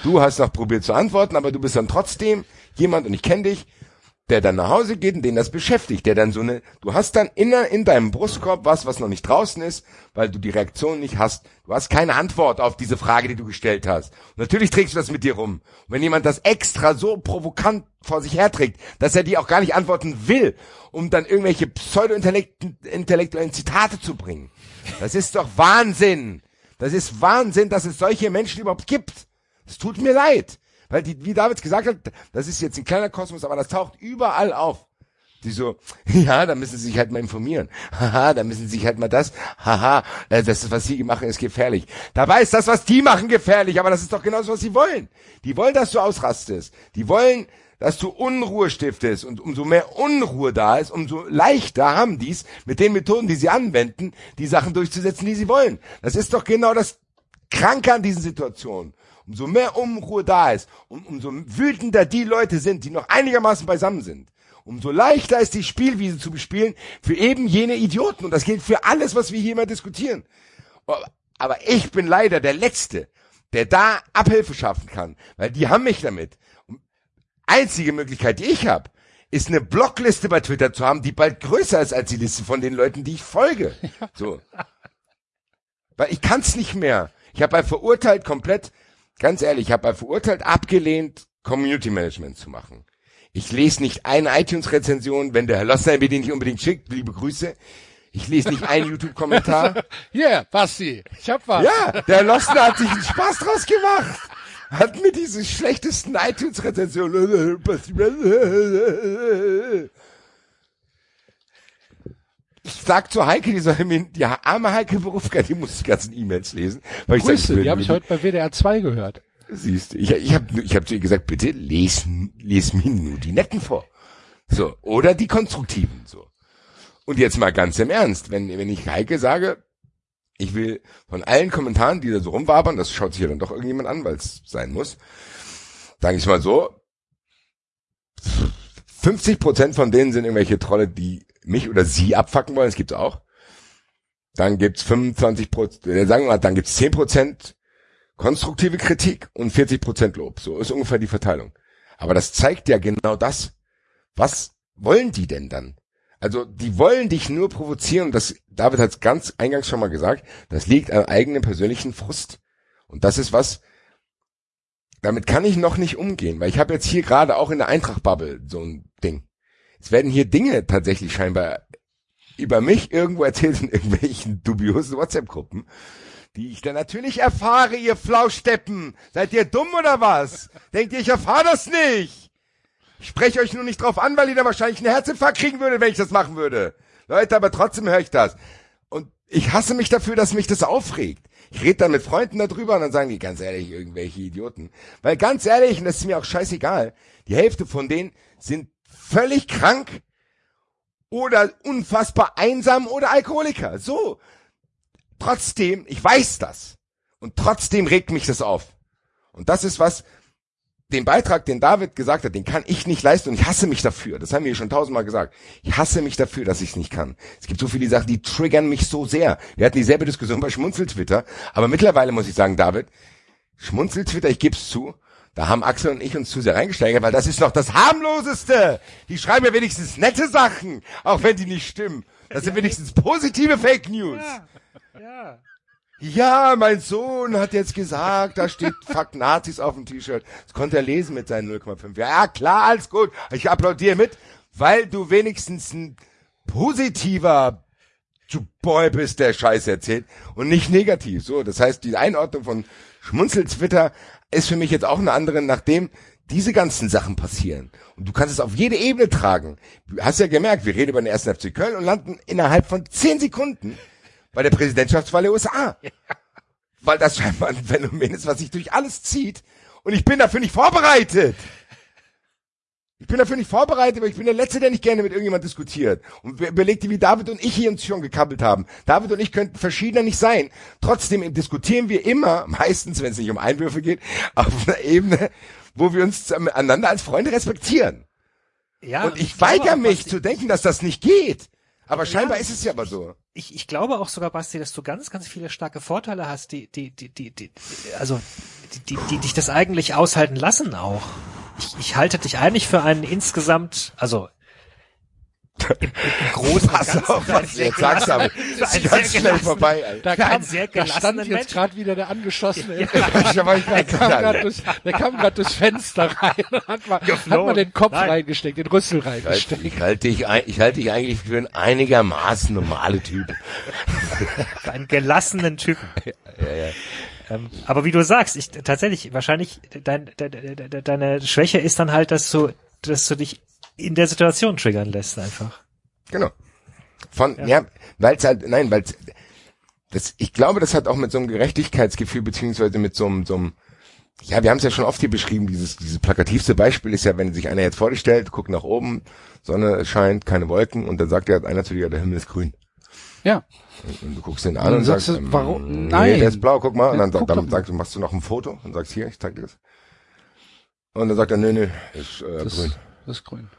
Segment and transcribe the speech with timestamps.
[0.03, 3.43] Du hast noch probiert zu antworten, aber du bist dann trotzdem jemand, und ich kenne
[3.43, 3.67] dich,
[4.29, 7.15] der dann nach Hause geht und den das beschäftigt, der dann so eine, du hast
[7.15, 9.83] dann in, in deinem Brustkorb was, was noch nicht draußen ist,
[10.13, 11.45] weil du die Reaktion nicht hast.
[11.65, 14.13] Du hast keine Antwort auf diese Frage, die du gestellt hast.
[14.13, 15.55] Und natürlich trägst du das mit dir rum.
[15.55, 19.61] Und wenn jemand das extra so provokant vor sich herträgt, dass er dir auch gar
[19.61, 20.55] nicht antworten will,
[20.91, 24.51] um dann irgendwelche pseudo-intellektuellen Zitate zu bringen.
[24.99, 26.41] Das ist doch Wahnsinn.
[26.77, 29.13] Das ist Wahnsinn, dass es solche Menschen überhaupt gibt.
[29.65, 30.59] Es tut mir leid.
[30.89, 31.97] Weil die, wie David gesagt hat,
[32.31, 34.85] das ist jetzt ein kleiner Kosmos, aber das taucht überall auf.
[35.43, 37.69] Die so, ja, da müssen sie sich halt mal informieren.
[37.97, 39.31] Haha, da müssen sie sich halt mal das.
[39.57, 41.85] Haha, äh, das was sie machen, ist gefährlich.
[42.13, 44.73] Dabei ist das, was die machen, gefährlich, aber das ist doch genau das, was sie
[44.73, 45.07] wollen.
[45.43, 46.73] Die wollen, dass du ausrastest.
[46.95, 47.47] Die wollen,
[47.79, 49.25] dass du Unruhe stiftest.
[49.25, 53.49] Und umso mehr Unruhe da ist, umso leichter haben die's mit den Methoden, die sie
[53.49, 55.79] anwenden, die Sachen durchzusetzen, die sie wollen.
[56.01, 56.99] Das ist doch genau das
[57.49, 58.93] kranker an diesen Situationen,
[59.25, 64.01] umso mehr Unruhe da ist und umso wütender die Leute sind, die noch einigermaßen beisammen
[64.01, 64.29] sind,
[64.65, 68.25] umso leichter ist die Spielwiese zu bespielen für eben jene Idioten.
[68.25, 70.23] Und das gilt für alles, was wir hier mal diskutieren.
[71.37, 73.07] Aber ich bin leider der Letzte,
[73.53, 76.37] der da Abhilfe schaffen kann, weil die haben mich damit.
[77.49, 78.91] Einzige Möglichkeit, die ich habe,
[79.31, 82.61] ist eine Blockliste bei Twitter zu haben, die bald größer ist als die Liste von
[82.61, 83.75] den Leuten, die ich folge.
[84.13, 84.39] So.
[85.97, 87.11] Weil ich kann's nicht mehr.
[87.33, 88.71] Ich habe bei verurteilt komplett,
[89.19, 92.85] ganz ehrlich, ich habe bei verurteilt abgelehnt, Community Management zu machen.
[93.33, 97.11] Ich lese nicht eine iTunes-Rezension, wenn der Herr Lossner mir den nicht unbedingt schickt, liebe
[97.11, 97.55] Grüße.
[98.11, 99.83] Ich lese nicht einen YouTube-Kommentar.
[100.13, 101.63] Yeah, Basti, ich hab was.
[101.63, 104.28] Ja, der Lossner hat sich einen Spaß draus gemacht.
[104.69, 107.59] Hat mir diese schlechtesten iTunes-Rezensionen.
[112.61, 116.13] Ich sag zu Heike, die soll mir, die arme Heike Berufka, die muss die ganzen
[116.13, 116.81] E-Mails lesen.
[117.07, 119.23] Weil ich Grüße, sag, die habe ich heute bei WDR 2 gehört.
[119.47, 122.05] Siehst du, ich, ich habe ich hab zu ihr gesagt, bitte les,
[122.37, 123.85] les mir nur die netten vor.
[124.47, 126.27] So, oder die konstruktiven, so.
[127.05, 129.63] Und jetzt mal ganz im Ernst, wenn, wenn ich Heike sage,
[130.39, 133.51] ich will von allen Kommentaren, die da so rumwabern, das schaut sich ja dann doch
[133.51, 134.97] irgendjemand an, weil es sein muss,
[136.01, 136.81] sage ich mal so,
[139.01, 142.93] 50 Prozent von denen sind irgendwelche Trolle, die mich oder sie abfacken wollen, das gibt's
[142.93, 143.21] auch.
[144.35, 147.55] Dann gibt's 25 Prozent, äh, sagen wir mal, dann gibt's 10 Prozent
[148.15, 150.39] konstruktive Kritik und 40 Prozent Lob.
[150.39, 151.53] So ist ungefähr die Verteilung.
[151.97, 153.53] Aber das zeigt ja genau das.
[154.15, 155.78] Was wollen die denn dann?
[156.19, 160.25] Also die wollen dich nur provozieren das, David hat es ganz eingangs schon mal gesagt,
[160.49, 162.39] das liegt am eigenen persönlichen Frust.
[162.87, 163.61] Und das ist was,
[165.01, 167.69] damit kann ich noch nicht umgehen, weil ich habe jetzt hier gerade auch in der
[167.69, 169.23] Eintracht-Bubble so ein Ding.
[169.79, 171.67] Es werden hier Dinge tatsächlich scheinbar
[172.37, 175.67] über mich irgendwo erzählt in irgendwelchen dubiosen WhatsApp-Gruppen,
[176.35, 178.95] die ich dann natürlich erfahre, ihr Flausteppen.
[179.13, 180.49] Seid ihr dumm oder was?
[180.73, 182.28] Denkt ihr, ich erfahre das nicht?
[182.99, 185.79] Ich spreche euch nur nicht drauf an, weil ihr da wahrscheinlich einen Herzinfarkt kriegen würdet,
[185.79, 186.75] wenn ich das machen würde.
[187.07, 188.35] Leute, aber trotzdem höre ich das.
[188.89, 191.27] Und ich hasse mich dafür, dass mich das aufregt.
[191.51, 194.69] Ich rede dann mit Freunden darüber und dann sagen die ganz ehrlich, irgendwelche Idioten.
[195.01, 196.93] Weil ganz ehrlich, und das ist mir auch scheißegal,
[197.27, 200.01] die Hälfte von denen sind völlig krank
[201.09, 203.79] oder unfassbar einsam oder Alkoholiker.
[203.79, 204.19] So.
[205.17, 206.77] Trotzdem, ich weiß das.
[207.19, 208.67] Und trotzdem regt mich das auf.
[209.31, 210.03] Und das ist was,
[210.91, 213.83] den Beitrag, den David gesagt hat, den kann ich nicht leisten und ich hasse mich
[213.83, 214.17] dafür.
[214.17, 215.35] Das haben wir schon tausendmal gesagt.
[215.61, 217.15] Ich hasse mich dafür, dass ich es nicht kann.
[217.39, 219.37] Es gibt so viele Sachen, die triggern mich so sehr.
[219.55, 222.87] Wir hatten dieselbe Diskussion bei Schmunzeltwitter, aber mittlerweile muss ich sagen, David,
[223.57, 224.95] Schmunzeltwitter, ich geb's zu,
[225.35, 228.81] da haben Axel und ich uns zu sehr reingesteigert, weil das ist noch das harmloseste.
[229.09, 232.03] Die schreiben ja wenigstens nette Sachen, auch wenn die nicht stimmen.
[232.29, 234.23] Das sind wenigstens positive Fake News.
[234.95, 234.99] Ja.
[234.99, 235.39] ja.
[236.01, 240.23] Ja, mein Sohn hat jetzt gesagt, da steht Fuck Nazis auf dem T-Shirt.
[240.45, 241.97] Das konnte er lesen mit seinen 0,5.
[241.97, 243.11] Ja, klar, alles gut.
[243.31, 244.17] Ich applaudiere mit,
[244.53, 245.97] weil du wenigstens ein
[246.47, 247.65] positiver
[248.61, 251.23] Boy bist, der Scheiße erzählt und nicht negativ.
[251.23, 252.65] So, das heißt, die Einordnung von
[253.01, 253.91] Schmunzel-Twitter
[254.31, 255.89] ist für mich jetzt auch eine andere, nachdem
[256.29, 257.71] diese ganzen Sachen passieren.
[257.95, 259.57] Und du kannst es auf jede Ebene tragen.
[259.87, 262.85] Du hast ja gemerkt, wir reden über den ersten FC Köln und landen innerhalb von
[262.85, 263.77] zehn Sekunden
[264.33, 265.77] bei der Präsidentschaftswahl der USA.
[265.81, 265.91] Ja.
[266.81, 269.43] Weil das scheinbar ein Phänomen ist, was sich durch alles zieht.
[269.83, 271.35] Und ich bin dafür nicht vorbereitet.
[273.01, 275.43] Ich bin dafür nicht vorbereitet, weil ich bin der Letzte, der nicht gerne mit irgendjemand
[275.43, 276.03] diskutiert.
[276.21, 278.65] Und überleg dir, wie David und ich hier uns schon gekabbelt haben.
[278.85, 280.49] David und ich könnten verschiedener nicht sein.
[280.81, 284.01] Trotzdem diskutieren wir immer, meistens, wenn es nicht um Einwürfe geht,
[284.35, 285.31] auf einer Ebene,
[285.75, 288.05] wo wir uns einander als Freunde respektieren.
[288.81, 291.49] Ja, und ich weigere mich zu denken, dass das nicht geht.
[291.89, 293.15] Aber scheinbar ja, ist es ja aber so.
[293.33, 296.71] Ich, ich glaube auch sogar, Basti, dass du ganz, ganz viele starke Vorteile hast, die,
[296.71, 297.51] die, die, die, die
[297.97, 298.21] also
[298.73, 301.01] die, die, die dich das eigentlich aushalten lassen auch.
[301.57, 304.29] Ich, ich halte dich eigentlich für einen insgesamt, also
[305.79, 309.83] im, im großen Pass Ganzen auf, was du jetzt sagst, aber ist ganz schnell vorbei.
[309.85, 310.01] Alter.
[310.01, 310.43] Da, kam,
[310.73, 312.81] da stand jetzt gerade wieder der angeschossene.
[312.81, 312.87] Ja.
[312.87, 317.53] der kam gerade durch, der kam gerade durchs Fenster rein und hat mal, hat mal
[317.53, 318.09] den Kopf Nein.
[318.09, 319.63] reingesteckt, den Rüssel reingesteckt.
[319.63, 323.27] Ich halte dich, ich halte dich eigentlich für einen einigermaßen normale Typ.
[324.61, 325.87] Für einen gelassenen Typen.
[326.05, 326.13] Ja,
[326.45, 326.71] ja, ja.
[327.29, 331.79] Ähm, aber wie du sagst, ich tatsächlich wahrscheinlich dein, de, de, de, deine Schwäche ist
[331.79, 332.49] dann halt, dass du,
[332.81, 333.41] dass du dich
[333.79, 335.61] in der Situation triggern lässt einfach.
[336.11, 336.29] Genau.
[337.11, 337.65] Von, ja, ja
[337.97, 338.83] weil es halt, nein, weil
[339.91, 343.35] das, ich glaube, das hat auch mit so einem Gerechtigkeitsgefühl beziehungsweise mit so einem, so
[343.35, 343.53] einem
[344.23, 347.17] ja, wir haben es ja schon oft hier beschrieben, dieses, dieses plakativste Beispiel ist ja,
[347.17, 349.01] wenn sich einer jetzt vor dich stellt, guckt nach oben,
[349.43, 352.53] Sonne scheint, keine Wolken und dann sagt ja einer zu dir, der Himmel ist grün.
[353.23, 353.45] Ja.
[353.87, 355.89] Und, und du guckst den Und an dann und sagst sagst, du, ähm, warum- Nee,
[355.89, 356.19] nein.
[356.19, 356.89] der ist blau, guck mal.
[356.89, 359.17] Und dann, dann, dann sagst du, machst du noch ein Foto und sagst, hier, ich
[359.19, 359.57] zeig dir das.
[360.93, 362.73] Und dann sagt er, nee, nee, ist äh, Das, grün.
[363.05, 363.49] das ist grün.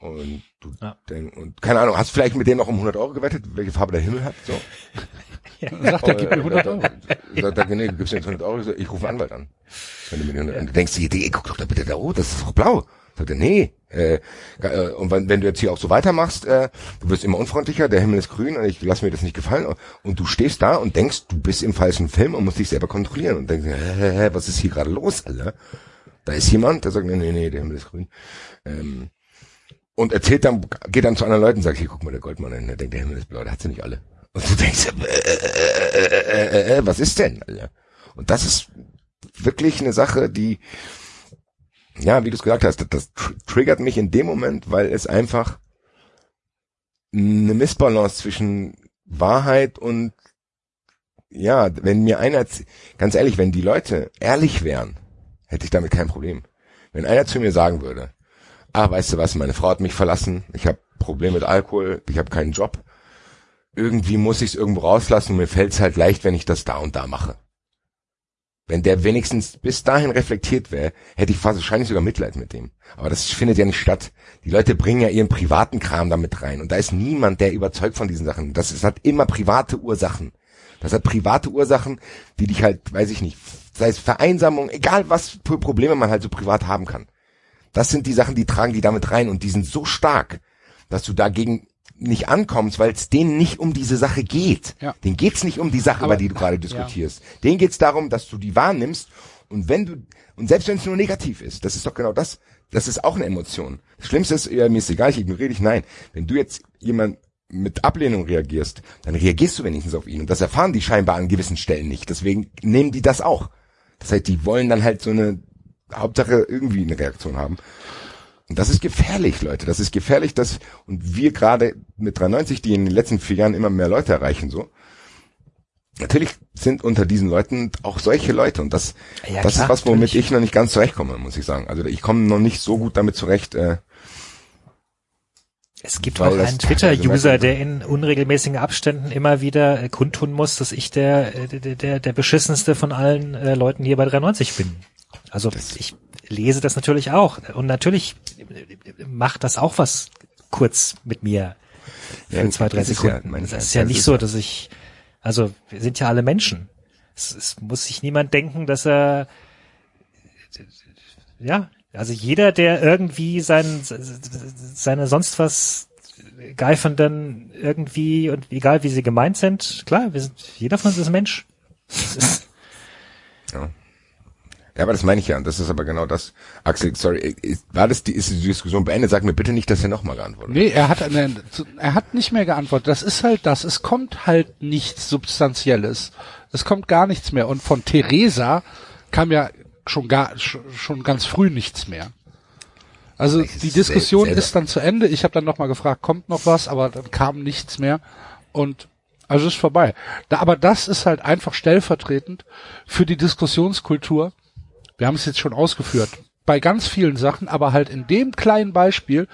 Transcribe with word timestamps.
Und 0.00 0.42
du 0.60 0.72
Ja. 0.80 0.96
denk, 1.10 1.36
und 1.36 1.60
keine 1.60 1.80
Ahnung, 1.80 1.96
hast 1.96 2.10
du 2.10 2.14
vielleicht 2.14 2.36
mit 2.36 2.46
dem 2.46 2.58
noch 2.58 2.68
um 2.68 2.74
100 2.76 2.96
Euro 2.96 3.12
gewettet, 3.12 3.44
welche 3.54 3.72
Farbe 3.72 3.92
der 3.92 4.00
Himmel 4.00 4.22
hat? 4.24 4.34
So. 4.46 4.52
Dann 5.60 5.82
sagt 5.82 6.06
er, 6.06 6.14
gib 6.14 6.30
mir 6.30 6.36
100 6.36 6.66
Euro. 6.68 6.80
Sagt 6.80 7.58
er, 7.58 7.64
nee, 7.66 7.88
du 7.88 7.94
gibst 7.94 8.12
mir 8.12 8.18
jetzt 8.20 8.28
100 8.28 8.42
Euro. 8.42 8.60
Ich, 8.76 8.90
rufe 8.90 9.08
einen 9.08 9.16
Anwalt 9.16 9.32
an. 9.32 9.48
Wenn 10.10 10.20
du 10.20 10.26
mir 10.26 10.32
die 10.32 10.38
100, 10.38 10.60
und 10.60 10.66
du 10.68 10.72
denkst 10.72 10.94
dir, 10.94 11.08
ey, 11.12 11.30
guck 11.30 11.48
doch 11.48 11.56
da 11.56 11.64
bitte 11.64 11.84
da 11.84 11.94
rot, 11.96 12.18
das 12.18 12.30
ist 12.30 12.42
doch 12.42 12.52
blau. 12.52 12.86
Sagt 13.16 13.30
er, 13.30 13.36
nee. 13.36 13.72
Äh, 13.88 14.20
äh, 14.60 14.90
und 14.90 15.10
wenn, 15.10 15.28
wenn 15.28 15.40
du 15.40 15.48
jetzt 15.48 15.58
hier 15.58 15.72
auch 15.72 15.78
so 15.78 15.90
weitermachst, 15.90 16.44
äh, 16.44 16.68
du 17.00 17.10
wirst 17.10 17.24
immer 17.24 17.38
unfreundlicher, 17.38 17.88
der 17.88 18.00
Himmel 18.00 18.20
ist 18.20 18.28
grün 18.28 18.56
und 18.56 18.64
ich 18.66 18.80
lass 18.82 19.02
mir 19.02 19.10
das 19.10 19.22
nicht 19.22 19.34
gefallen. 19.34 19.66
Und 20.04 20.20
du 20.20 20.26
stehst 20.26 20.62
da 20.62 20.76
und 20.76 20.94
denkst, 20.94 21.26
du 21.26 21.40
bist 21.40 21.64
im 21.64 21.74
falschen 21.74 22.08
Film 22.08 22.36
und 22.36 22.44
musst 22.44 22.60
dich 22.60 22.68
selber 22.68 22.86
kontrollieren 22.86 23.36
und 23.38 23.50
denkst, 23.50 23.66
hä, 23.66 23.94
hä, 24.12 24.30
was 24.32 24.48
ist 24.48 24.58
hier 24.58 24.70
gerade 24.70 24.90
los, 24.90 25.26
Alter? 25.26 25.54
Da 26.24 26.34
ist 26.34 26.52
jemand, 26.52 26.84
der 26.84 26.92
sagt, 26.92 27.06
nee, 27.06 27.16
nee, 27.16 27.32
nee, 27.32 27.50
der 27.50 27.62
Himmel 27.62 27.78
ist 27.78 27.90
grün. 27.90 28.08
Ähm, 28.64 29.08
und 29.98 30.12
erzählt 30.12 30.44
dann, 30.44 30.64
geht 30.92 31.04
dann 31.04 31.16
zu 31.16 31.24
anderen 31.24 31.42
Leuten 31.42 31.58
und 31.58 31.64
sagt, 31.64 31.76
hier, 31.76 31.88
guck 31.88 32.04
mal, 32.04 32.12
der 32.12 32.20
Goldmann, 32.20 32.52
der 32.52 32.76
denkt, 32.76 32.94
der 32.94 33.00
Himmel 33.00 33.18
ist 33.18 33.28
blau, 33.28 33.42
der 33.42 33.50
hat 33.50 33.60
sie 33.60 33.66
nicht 33.66 33.82
alle. 33.82 34.00
Und 34.32 34.48
du 34.48 34.54
denkst, 34.54 34.86
äh, 34.86 35.04
äh, 35.04 36.06
äh, 36.06 36.46
äh, 36.46 36.76
äh, 36.76 36.86
was 36.86 37.00
ist 37.00 37.18
denn, 37.18 37.42
Alter? 37.42 37.72
Und 38.14 38.30
das 38.30 38.44
ist 38.44 38.70
wirklich 39.36 39.80
eine 39.80 39.92
Sache, 39.92 40.30
die, 40.30 40.60
ja, 41.98 42.24
wie 42.24 42.30
du 42.30 42.36
es 42.36 42.44
gesagt 42.44 42.62
hast, 42.62 42.80
das, 42.80 42.88
das 42.88 43.12
tr 43.12 43.34
triggert 43.46 43.80
mich 43.80 43.98
in 43.98 44.12
dem 44.12 44.26
Moment, 44.26 44.70
weil 44.70 44.86
es 44.86 45.08
einfach 45.08 45.58
eine 47.12 47.54
Missbalance 47.54 48.18
zwischen 48.18 48.76
Wahrheit 49.04 49.80
und 49.80 50.12
ja, 51.28 51.70
wenn 51.82 52.04
mir 52.04 52.20
einer, 52.20 52.46
ganz 52.98 53.16
ehrlich, 53.16 53.36
wenn 53.36 53.50
die 53.50 53.62
Leute 53.62 54.12
ehrlich 54.20 54.62
wären, 54.62 54.96
hätte 55.48 55.64
ich 55.64 55.70
damit 55.70 55.90
kein 55.90 56.06
Problem. 56.06 56.44
Wenn 56.92 57.04
einer 57.04 57.26
zu 57.26 57.40
mir 57.40 57.50
sagen 57.50 57.82
würde, 57.82 58.14
ah, 58.72 58.90
weißt 58.90 59.12
du 59.12 59.16
was, 59.18 59.34
meine 59.34 59.54
Frau 59.54 59.68
hat 59.68 59.80
mich 59.80 59.94
verlassen, 59.94 60.44
ich 60.52 60.66
habe 60.66 60.78
Probleme 60.98 61.34
mit 61.34 61.44
Alkohol, 61.44 62.02
ich 62.08 62.18
habe 62.18 62.30
keinen 62.30 62.52
Job, 62.52 62.82
irgendwie 63.74 64.16
muss 64.16 64.42
ich 64.42 64.50
es 64.50 64.56
irgendwo 64.56 64.80
rauslassen 64.80 65.32
und 65.32 65.38
mir 65.38 65.46
fällt 65.46 65.72
es 65.72 65.80
halt 65.80 65.96
leicht, 65.96 66.24
wenn 66.24 66.34
ich 66.34 66.44
das 66.44 66.64
da 66.64 66.78
und 66.78 66.96
da 66.96 67.06
mache. 67.06 67.36
Wenn 68.66 68.82
der 68.82 69.02
wenigstens 69.02 69.56
bis 69.56 69.82
dahin 69.82 70.10
reflektiert 70.10 70.70
wäre, 70.70 70.92
hätte 71.16 71.32
ich 71.32 71.42
wahrscheinlich 71.42 71.88
sogar 71.88 72.02
Mitleid 72.02 72.36
mit 72.36 72.52
dem. 72.52 72.70
Aber 72.98 73.08
das 73.08 73.24
findet 73.24 73.56
ja 73.56 73.64
nicht 73.64 73.80
statt. 73.80 74.12
Die 74.44 74.50
Leute 74.50 74.74
bringen 74.74 75.00
ja 75.00 75.08
ihren 75.08 75.30
privaten 75.30 75.78
Kram 75.78 76.10
damit 76.10 76.42
rein. 76.42 76.60
Und 76.60 76.70
da 76.70 76.76
ist 76.76 76.92
niemand, 76.92 77.40
der 77.40 77.54
überzeugt 77.54 77.96
von 77.96 78.08
diesen 78.08 78.26
Sachen. 78.26 78.52
Das, 78.52 78.70
ist, 78.70 78.84
hat 78.84 78.98
immer 79.04 79.24
private 79.24 79.78
Ursachen. 79.78 80.32
Das 80.80 80.92
hat 80.92 81.02
private 81.02 81.48
Ursachen, 81.48 81.98
die 82.38 82.46
dich 82.46 82.62
halt, 82.62 82.92
weiß 82.92 83.08
ich 83.10 83.22
nicht, 83.22 83.38
sei 83.74 83.88
es 83.88 83.98
Vereinsamung, 83.98 84.68
egal 84.68 85.08
was 85.08 85.38
für 85.44 85.58
Probleme 85.58 85.94
man 85.94 86.10
halt 86.10 86.22
so 86.22 86.28
privat 86.28 86.66
haben 86.66 86.84
kann. 86.84 87.06
Das 87.72 87.90
sind 87.90 88.06
die 88.06 88.12
Sachen, 88.12 88.34
die 88.34 88.46
tragen 88.46 88.72
die 88.72 88.80
damit 88.80 89.10
rein 89.10 89.28
und 89.28 89.42
die 89.42 89.50
sind 89.50 89.66
so 89.66 89.84
stark, 89.84 90.40
dass 90.88 91.02
du 91.02 91.12
dagegen 91.12 91.66
nicht 91.96 92.28
ankommst, 92.28 92.78
weil 92.78 92.92
es 92.92 93.08
denen 93.08 93.36
nicht 93.38 93.58
um 93.58 93.72
diese 93.72 93.96
Sache 93.96 94.22
geht. 94.22 94.76
Ja. 94.80 94.94
Denen 95.04 95.16
geht's 95.16 95.42
nicht 95.42 95.58
um 95.58 95.70
die 95.70 95.80
Sache, 95.80 96.04
Aber- 96.04 96.14
über 96.14 96.16
die 96.16 96.28
du 96.28 96.34
gerade 96.34 96.58
diskutierst. 96.58 97.22
Denen 97.42 97.58
geht's 97.58 97.78
darum, 97.78 98.08
dass 98.08 98.28
du 98.28 98.38
die 98.38 98.54
wahrnimmst 98.54 99.08
und 99.48 99.68
wenn 99.68 99.86
du 99.86 99.96
und 100.36 100.46
selbst 100.48 100.68
wenn 100.68 100.76
es 100.78 100.86
nur 100.86 100.94
negativ 100.96 101.42
ist, 101.42 101.64
das 101.64 101.74
ist 101.74 101.84
doch 101.86 101.94
genau 101.94 102.12
das. 102.12 102.38
Das 102.70 102.86
ist 102.86 103.02
auch 103.02 103.16
eine 103.16 103.24
Emotion. 103.24 103.80
Das 103.96 104.06
Schlimmste 104.08 104.34
ist, 104.36 104.46
ja, 104.50 104.68
mir 104.68 104.78
ist 104.78 104.90
egal, 104.90 105.10
ich 105.10 105.18
ignoriere 105.18 105.48
dich. 105.48 105.60
Nein, 105.60 105.82
wenn 106.12 106.26
du 106.28 106.34
jetzt 106.36 106.62
jemand 106.78 107.18
mit 107.50 107.82
Ablehnung 107.82 108.24
reagierst, 108.26 108.82
dann 109.02 109.14
reagierst 109.16 109.58
du 109.58 109.64
wenigstens 109.64 109.94
auf 109.94 110.06
ihn. 110.06 110.20
Und 110.20 110.30
das 110.30 110.40
erfahren 110.42 110.72
die 110.74 110.82
scheinbar 110.82 111.16
an 111.16 111.26
gewissen 111.28 111.56
Stellen 111.56 111.88
nicht. 111.88 112.08
Deswegen 112.10 112.50
nehmen 112.62 112.92
die 112.92 113.02
das 113.02 113.20
auch. 113.20 113.50
Das 113.98 114.12
heißt, 114.12 114.28
die 114.28 114.44
wollen 114.44 114.68
dann 114.68 114.84
halt 114.84 115.00
so 115.02 115.10
eine 115.10 115.38
Hauptsache 115.94 116.46
irgendwie 116.48 116.82
eine 116.82 116.98
Reaktion 116.98 117.36
haben. 117.36 117.56
Und 118.48 118.58
das 118.58 118.70
ist 118.70 118.80
gefährlich, 118.80 119.42
Leute. 119.42 119.66
Das 119.66 119.78
ist 119.78 119.92
gefährlich, 119.92 120.34
dass, 120.34 120.58
und 120.86 121.16
wir 121.16 121.32
gerade 121.32 121.74
mit 121.96 122.18
93, 122.18 122.62
die 122.62 122.74
in 122.74 122.86
den 122.86 122.94
letzten 122.94 123.18
vier 123.18 123.36
Jahren 123.36 123.54
immer 123.54 123.70
mehr 123.70 123.88
Leute 123.88 124.12
erreichen, 124.12 124.50
so. 124.50 124.70
Natürlich 126.00 126.30
sind 126.54 126.84
unter 126.84 127.04
diesen 127.06 127.28
Leuten 127.28 127.72
auch 127.82 127.98
solche 127.98 128.32
Leute 128.32 128.62
und 128.62 128.72
das, 128.72 128.94
Ja, 129.26 129.42
das 129.42 129.54
klar, 129.54 129.64
ist 129.64 129.68
was, 129.70 129.86
womit 129.86 130.00
natürlich. 130.02 130.26
ich 130.26 130.30
noch 130.30 130.40
nicht 130.40 130.52
ganz 130.52 130.72
zurechtkomme, 130.72 131.18
muss 131.18 131.36
ich 131.36 131.44
sagen. 131.44 131.68
Also 131.68 131.84
ich 131.84 132.00
komme 132.00 132.20
noch 132.20 132.38
nicht 132.38 132.60
so 132.60 132.78
gut 132.78 132.96
damit 132.96 133.16
zurecht, 133.16 133.56
äh, 133.56 133.78
Es 135.82 136.00
gibt 136.00 136.20
Weil 136.20 136.28
auch 136.40 136.46
einen 136.46 136.58
Twitter-User, 136.58 137.38
der 137.38 137.58
in 137.58 137.82
unregelmäßigen 137.82 138.58
Abständen 138.58 139.10
immer 139.10 139.40
wieder 139.40 139.82
äh, 139.82 139.88
kundtun 139.88 140.32
muss, 140.32 140.56
dass 140.56 140.70
ich 140.72 140.90
der, 140.90 141.34
äh, 141.34 141.48
der, 141.48 141.74
der, 141.74 142.00
der 142.00 142.12
beschissenste 142.12 142.76
von 142.76 142.92
allen 142.92 143.34
äh, 143.34 143.54
Leuten 143.54 143.84
hier 143.84 143.96
bei 143.96 144.04
93 144.04 144.54
bin. 144.54 144.76
Also 145.30 145.50
ich 145.76 145.94
lese 146.28 146.60
das 146.60 146.76
natürlich 146.76 147.10
auch. 147.10 147.38
Und 147.54 147.66
natürlich 147.66 148.16
macht 149.06 149.44
das 149.44 149.58
auch 149.58 149.78
was 149.78 150.10
kurz 150.50 150.94
mit 151.04 151.22
mir 151.22 151.56
für 152.30 152.36
Ja, 152.38 152.50
zwei, 152.50 152.68
drei 152.68 152.78
das 152.78 152.88
ja- 152.88 152.94
Sekunden. 152.94 153.30
mein- 153.30 153.44
Es 153.44 153.52
ist 153.52 153.56
das 153.58 153.74
ja 153.74 153.84
nicht 153.84 153.98
ja- 153.98 154.02
so, 154.02 154.16
dass 154.16 154.34
ich, 154.34 154.70
also 155.20 155.52
wir 155.70 155.80
sind 155.80 155.98
ja 156.00 156.08
alle 156.08 156.22
Menschen. 156.22 156.68
Es, 157.16 157.34
es 157.34 157.60
muss 157.60 157.84
sich 157.86 158.02
niemand 158.02 158.32
denken, 158.32 158.66
dass 158.66 158.86
er 158.86 159.26
ja, 161.40 161.70
also 161.92 162.12
jeder, 162.12 162.52
der 162.52 162.82
irgendwie 162.82 163.40
sein, 163.40 163.80
seine 163.82 165.06
sonst 165.06 165.38
was 165.38 165.88
Geifernden 166.56 167.50
irgendwie 167.54 168.30
und 168.30 168.50
egal 168.50 168.82
wie 168.82 168.88
sie 168.88 169.02
gemeint 169.02 169.36
sind, 169.36 169.82
klar, 169.86 170.12
wir 170.12 170.20
sind, 170.20 170.34
jeder 170.58 170.78
von 170.78 170.90
uns 170.90 170.98
ist 170.98 171.06
ein 171.06 171.12
Mensch. 171.12 171.46
Das 171.88 172.46
Ja. 173.52 173.70
Ja, 174.78 174.84
aber 174.84 174.92
das 174.92 175.02
meine 175.02 175.20
ich 175.20 175.26
ja. 175.28 175.36
Und 175.36 175.44
das 175.46 175.58
ist 175.60 175.68
aber 175.70 175.84
genau 175.84 176.06
das. 176.06 176.32
Axel, 176.64 176.94
sorry, 176.94 177.34
ist, 177.42 177.66
war 177.72 177.88
das 177.88 178.04
die, 178.04 178.12
ist 178.12 178.30
die 178.30 178.40
Diskussion 178.40 178.84
beendet? 178.84 179.10
Sag 179.10 179.24
mir 179.24 179.32
bitte 179.34 179.52
nicht, 179.52 179.68
dass 179.70 179.82
er 179.82 179.88
nochmal 179.88 180.16
geantwortet 180.16 180.54
hat. 180.54 180.62
Nee, 180.62 180.68
er 180.70 180.88
hat, 180.88 181.02
eine, 181.02 181.34
er 181.78 181.94
hat 181.94 182.14
nicht 182.14 182.30
mehr 182.30 182.44
geantwortet. 182.46 182.86
Das 182.86 183.02
ist 183.02 183.24
halt 183.24 183.40
das. 183.44 183.64
Es 183.64 183.82
kommt 183.82 184.26
halt 184.28 184.62
nichts 184.62 185.08
Substanzielles. 185.10 186.12
Es 186.52 186.64
kommt 186.64 186.86
gar 186.88 187.06
nichts 187.08 187.32
mehr. 187.32 187.48
Und 187.48 187.60
von 187.60 187.84
Theresa 187.84 188.62
kam 189.10 189.32
ja 189.32 189.50
schon 189.84 190.06
gar, 190.06 190.38
schon, 190.38 191.02
ganz 191.02 191.24
früh 191.26 191.50
nichts 191.50 191.88
mehr. 191.88 192.12
Also 193.16 193.42
die 193.42 193.70
Diskussion 193.72 194.26
selber- 194.26 194.38
ist 194.38 194.54
dann 194.54 194.68
zu 194.68 194.78
Ende. 194.78 195.08
Ich 195.08 195.24
habe 195.24 195.32
dann 195.34 195.44
nochmal 195.44 195.66
gefragt, 195.66 196.02
kommt 196.02 196.28
noch 196.28 196.46
was, 196.46 196.68
aber 196.68 196.88
dann 196.88 197.10
kam 197.10 197.42
nichts 197.42 197.80
mehr. 197.80 198.00
Und 198.52 198.86
also 199.26 199.48
ist 199.48 199.56
vorbei. 199.56 199.94
Da, 200.28 200.38
aber 200.38 200.56
das 200.56 200.86
ist 200.88 201.04
halt 201.04 201.20
einfach 201.20 201.52
stellvertretend 201.52 202.44
für 202.86 203.04
die 203.06 203.16
Diskussionskultur. 203.16 204.32
Wir 204.98 205.06
haben 205.06 205.14
es 205.14 205.24
jetzt 205.24 205.38
schon 205.38 205.54
ausgeführt. 205.54 206.10
Bei 206.44 206.60
ganz 206.60 206.88
vielen 206.88 207.16
Sachen, 207.16 207.48
aber 207.48 207.72
halt 207.72 207.88
in 207.88 208.06
dem 208.06 208.32
kleinen 208.32 208.72
Beispiel 208.72 209.28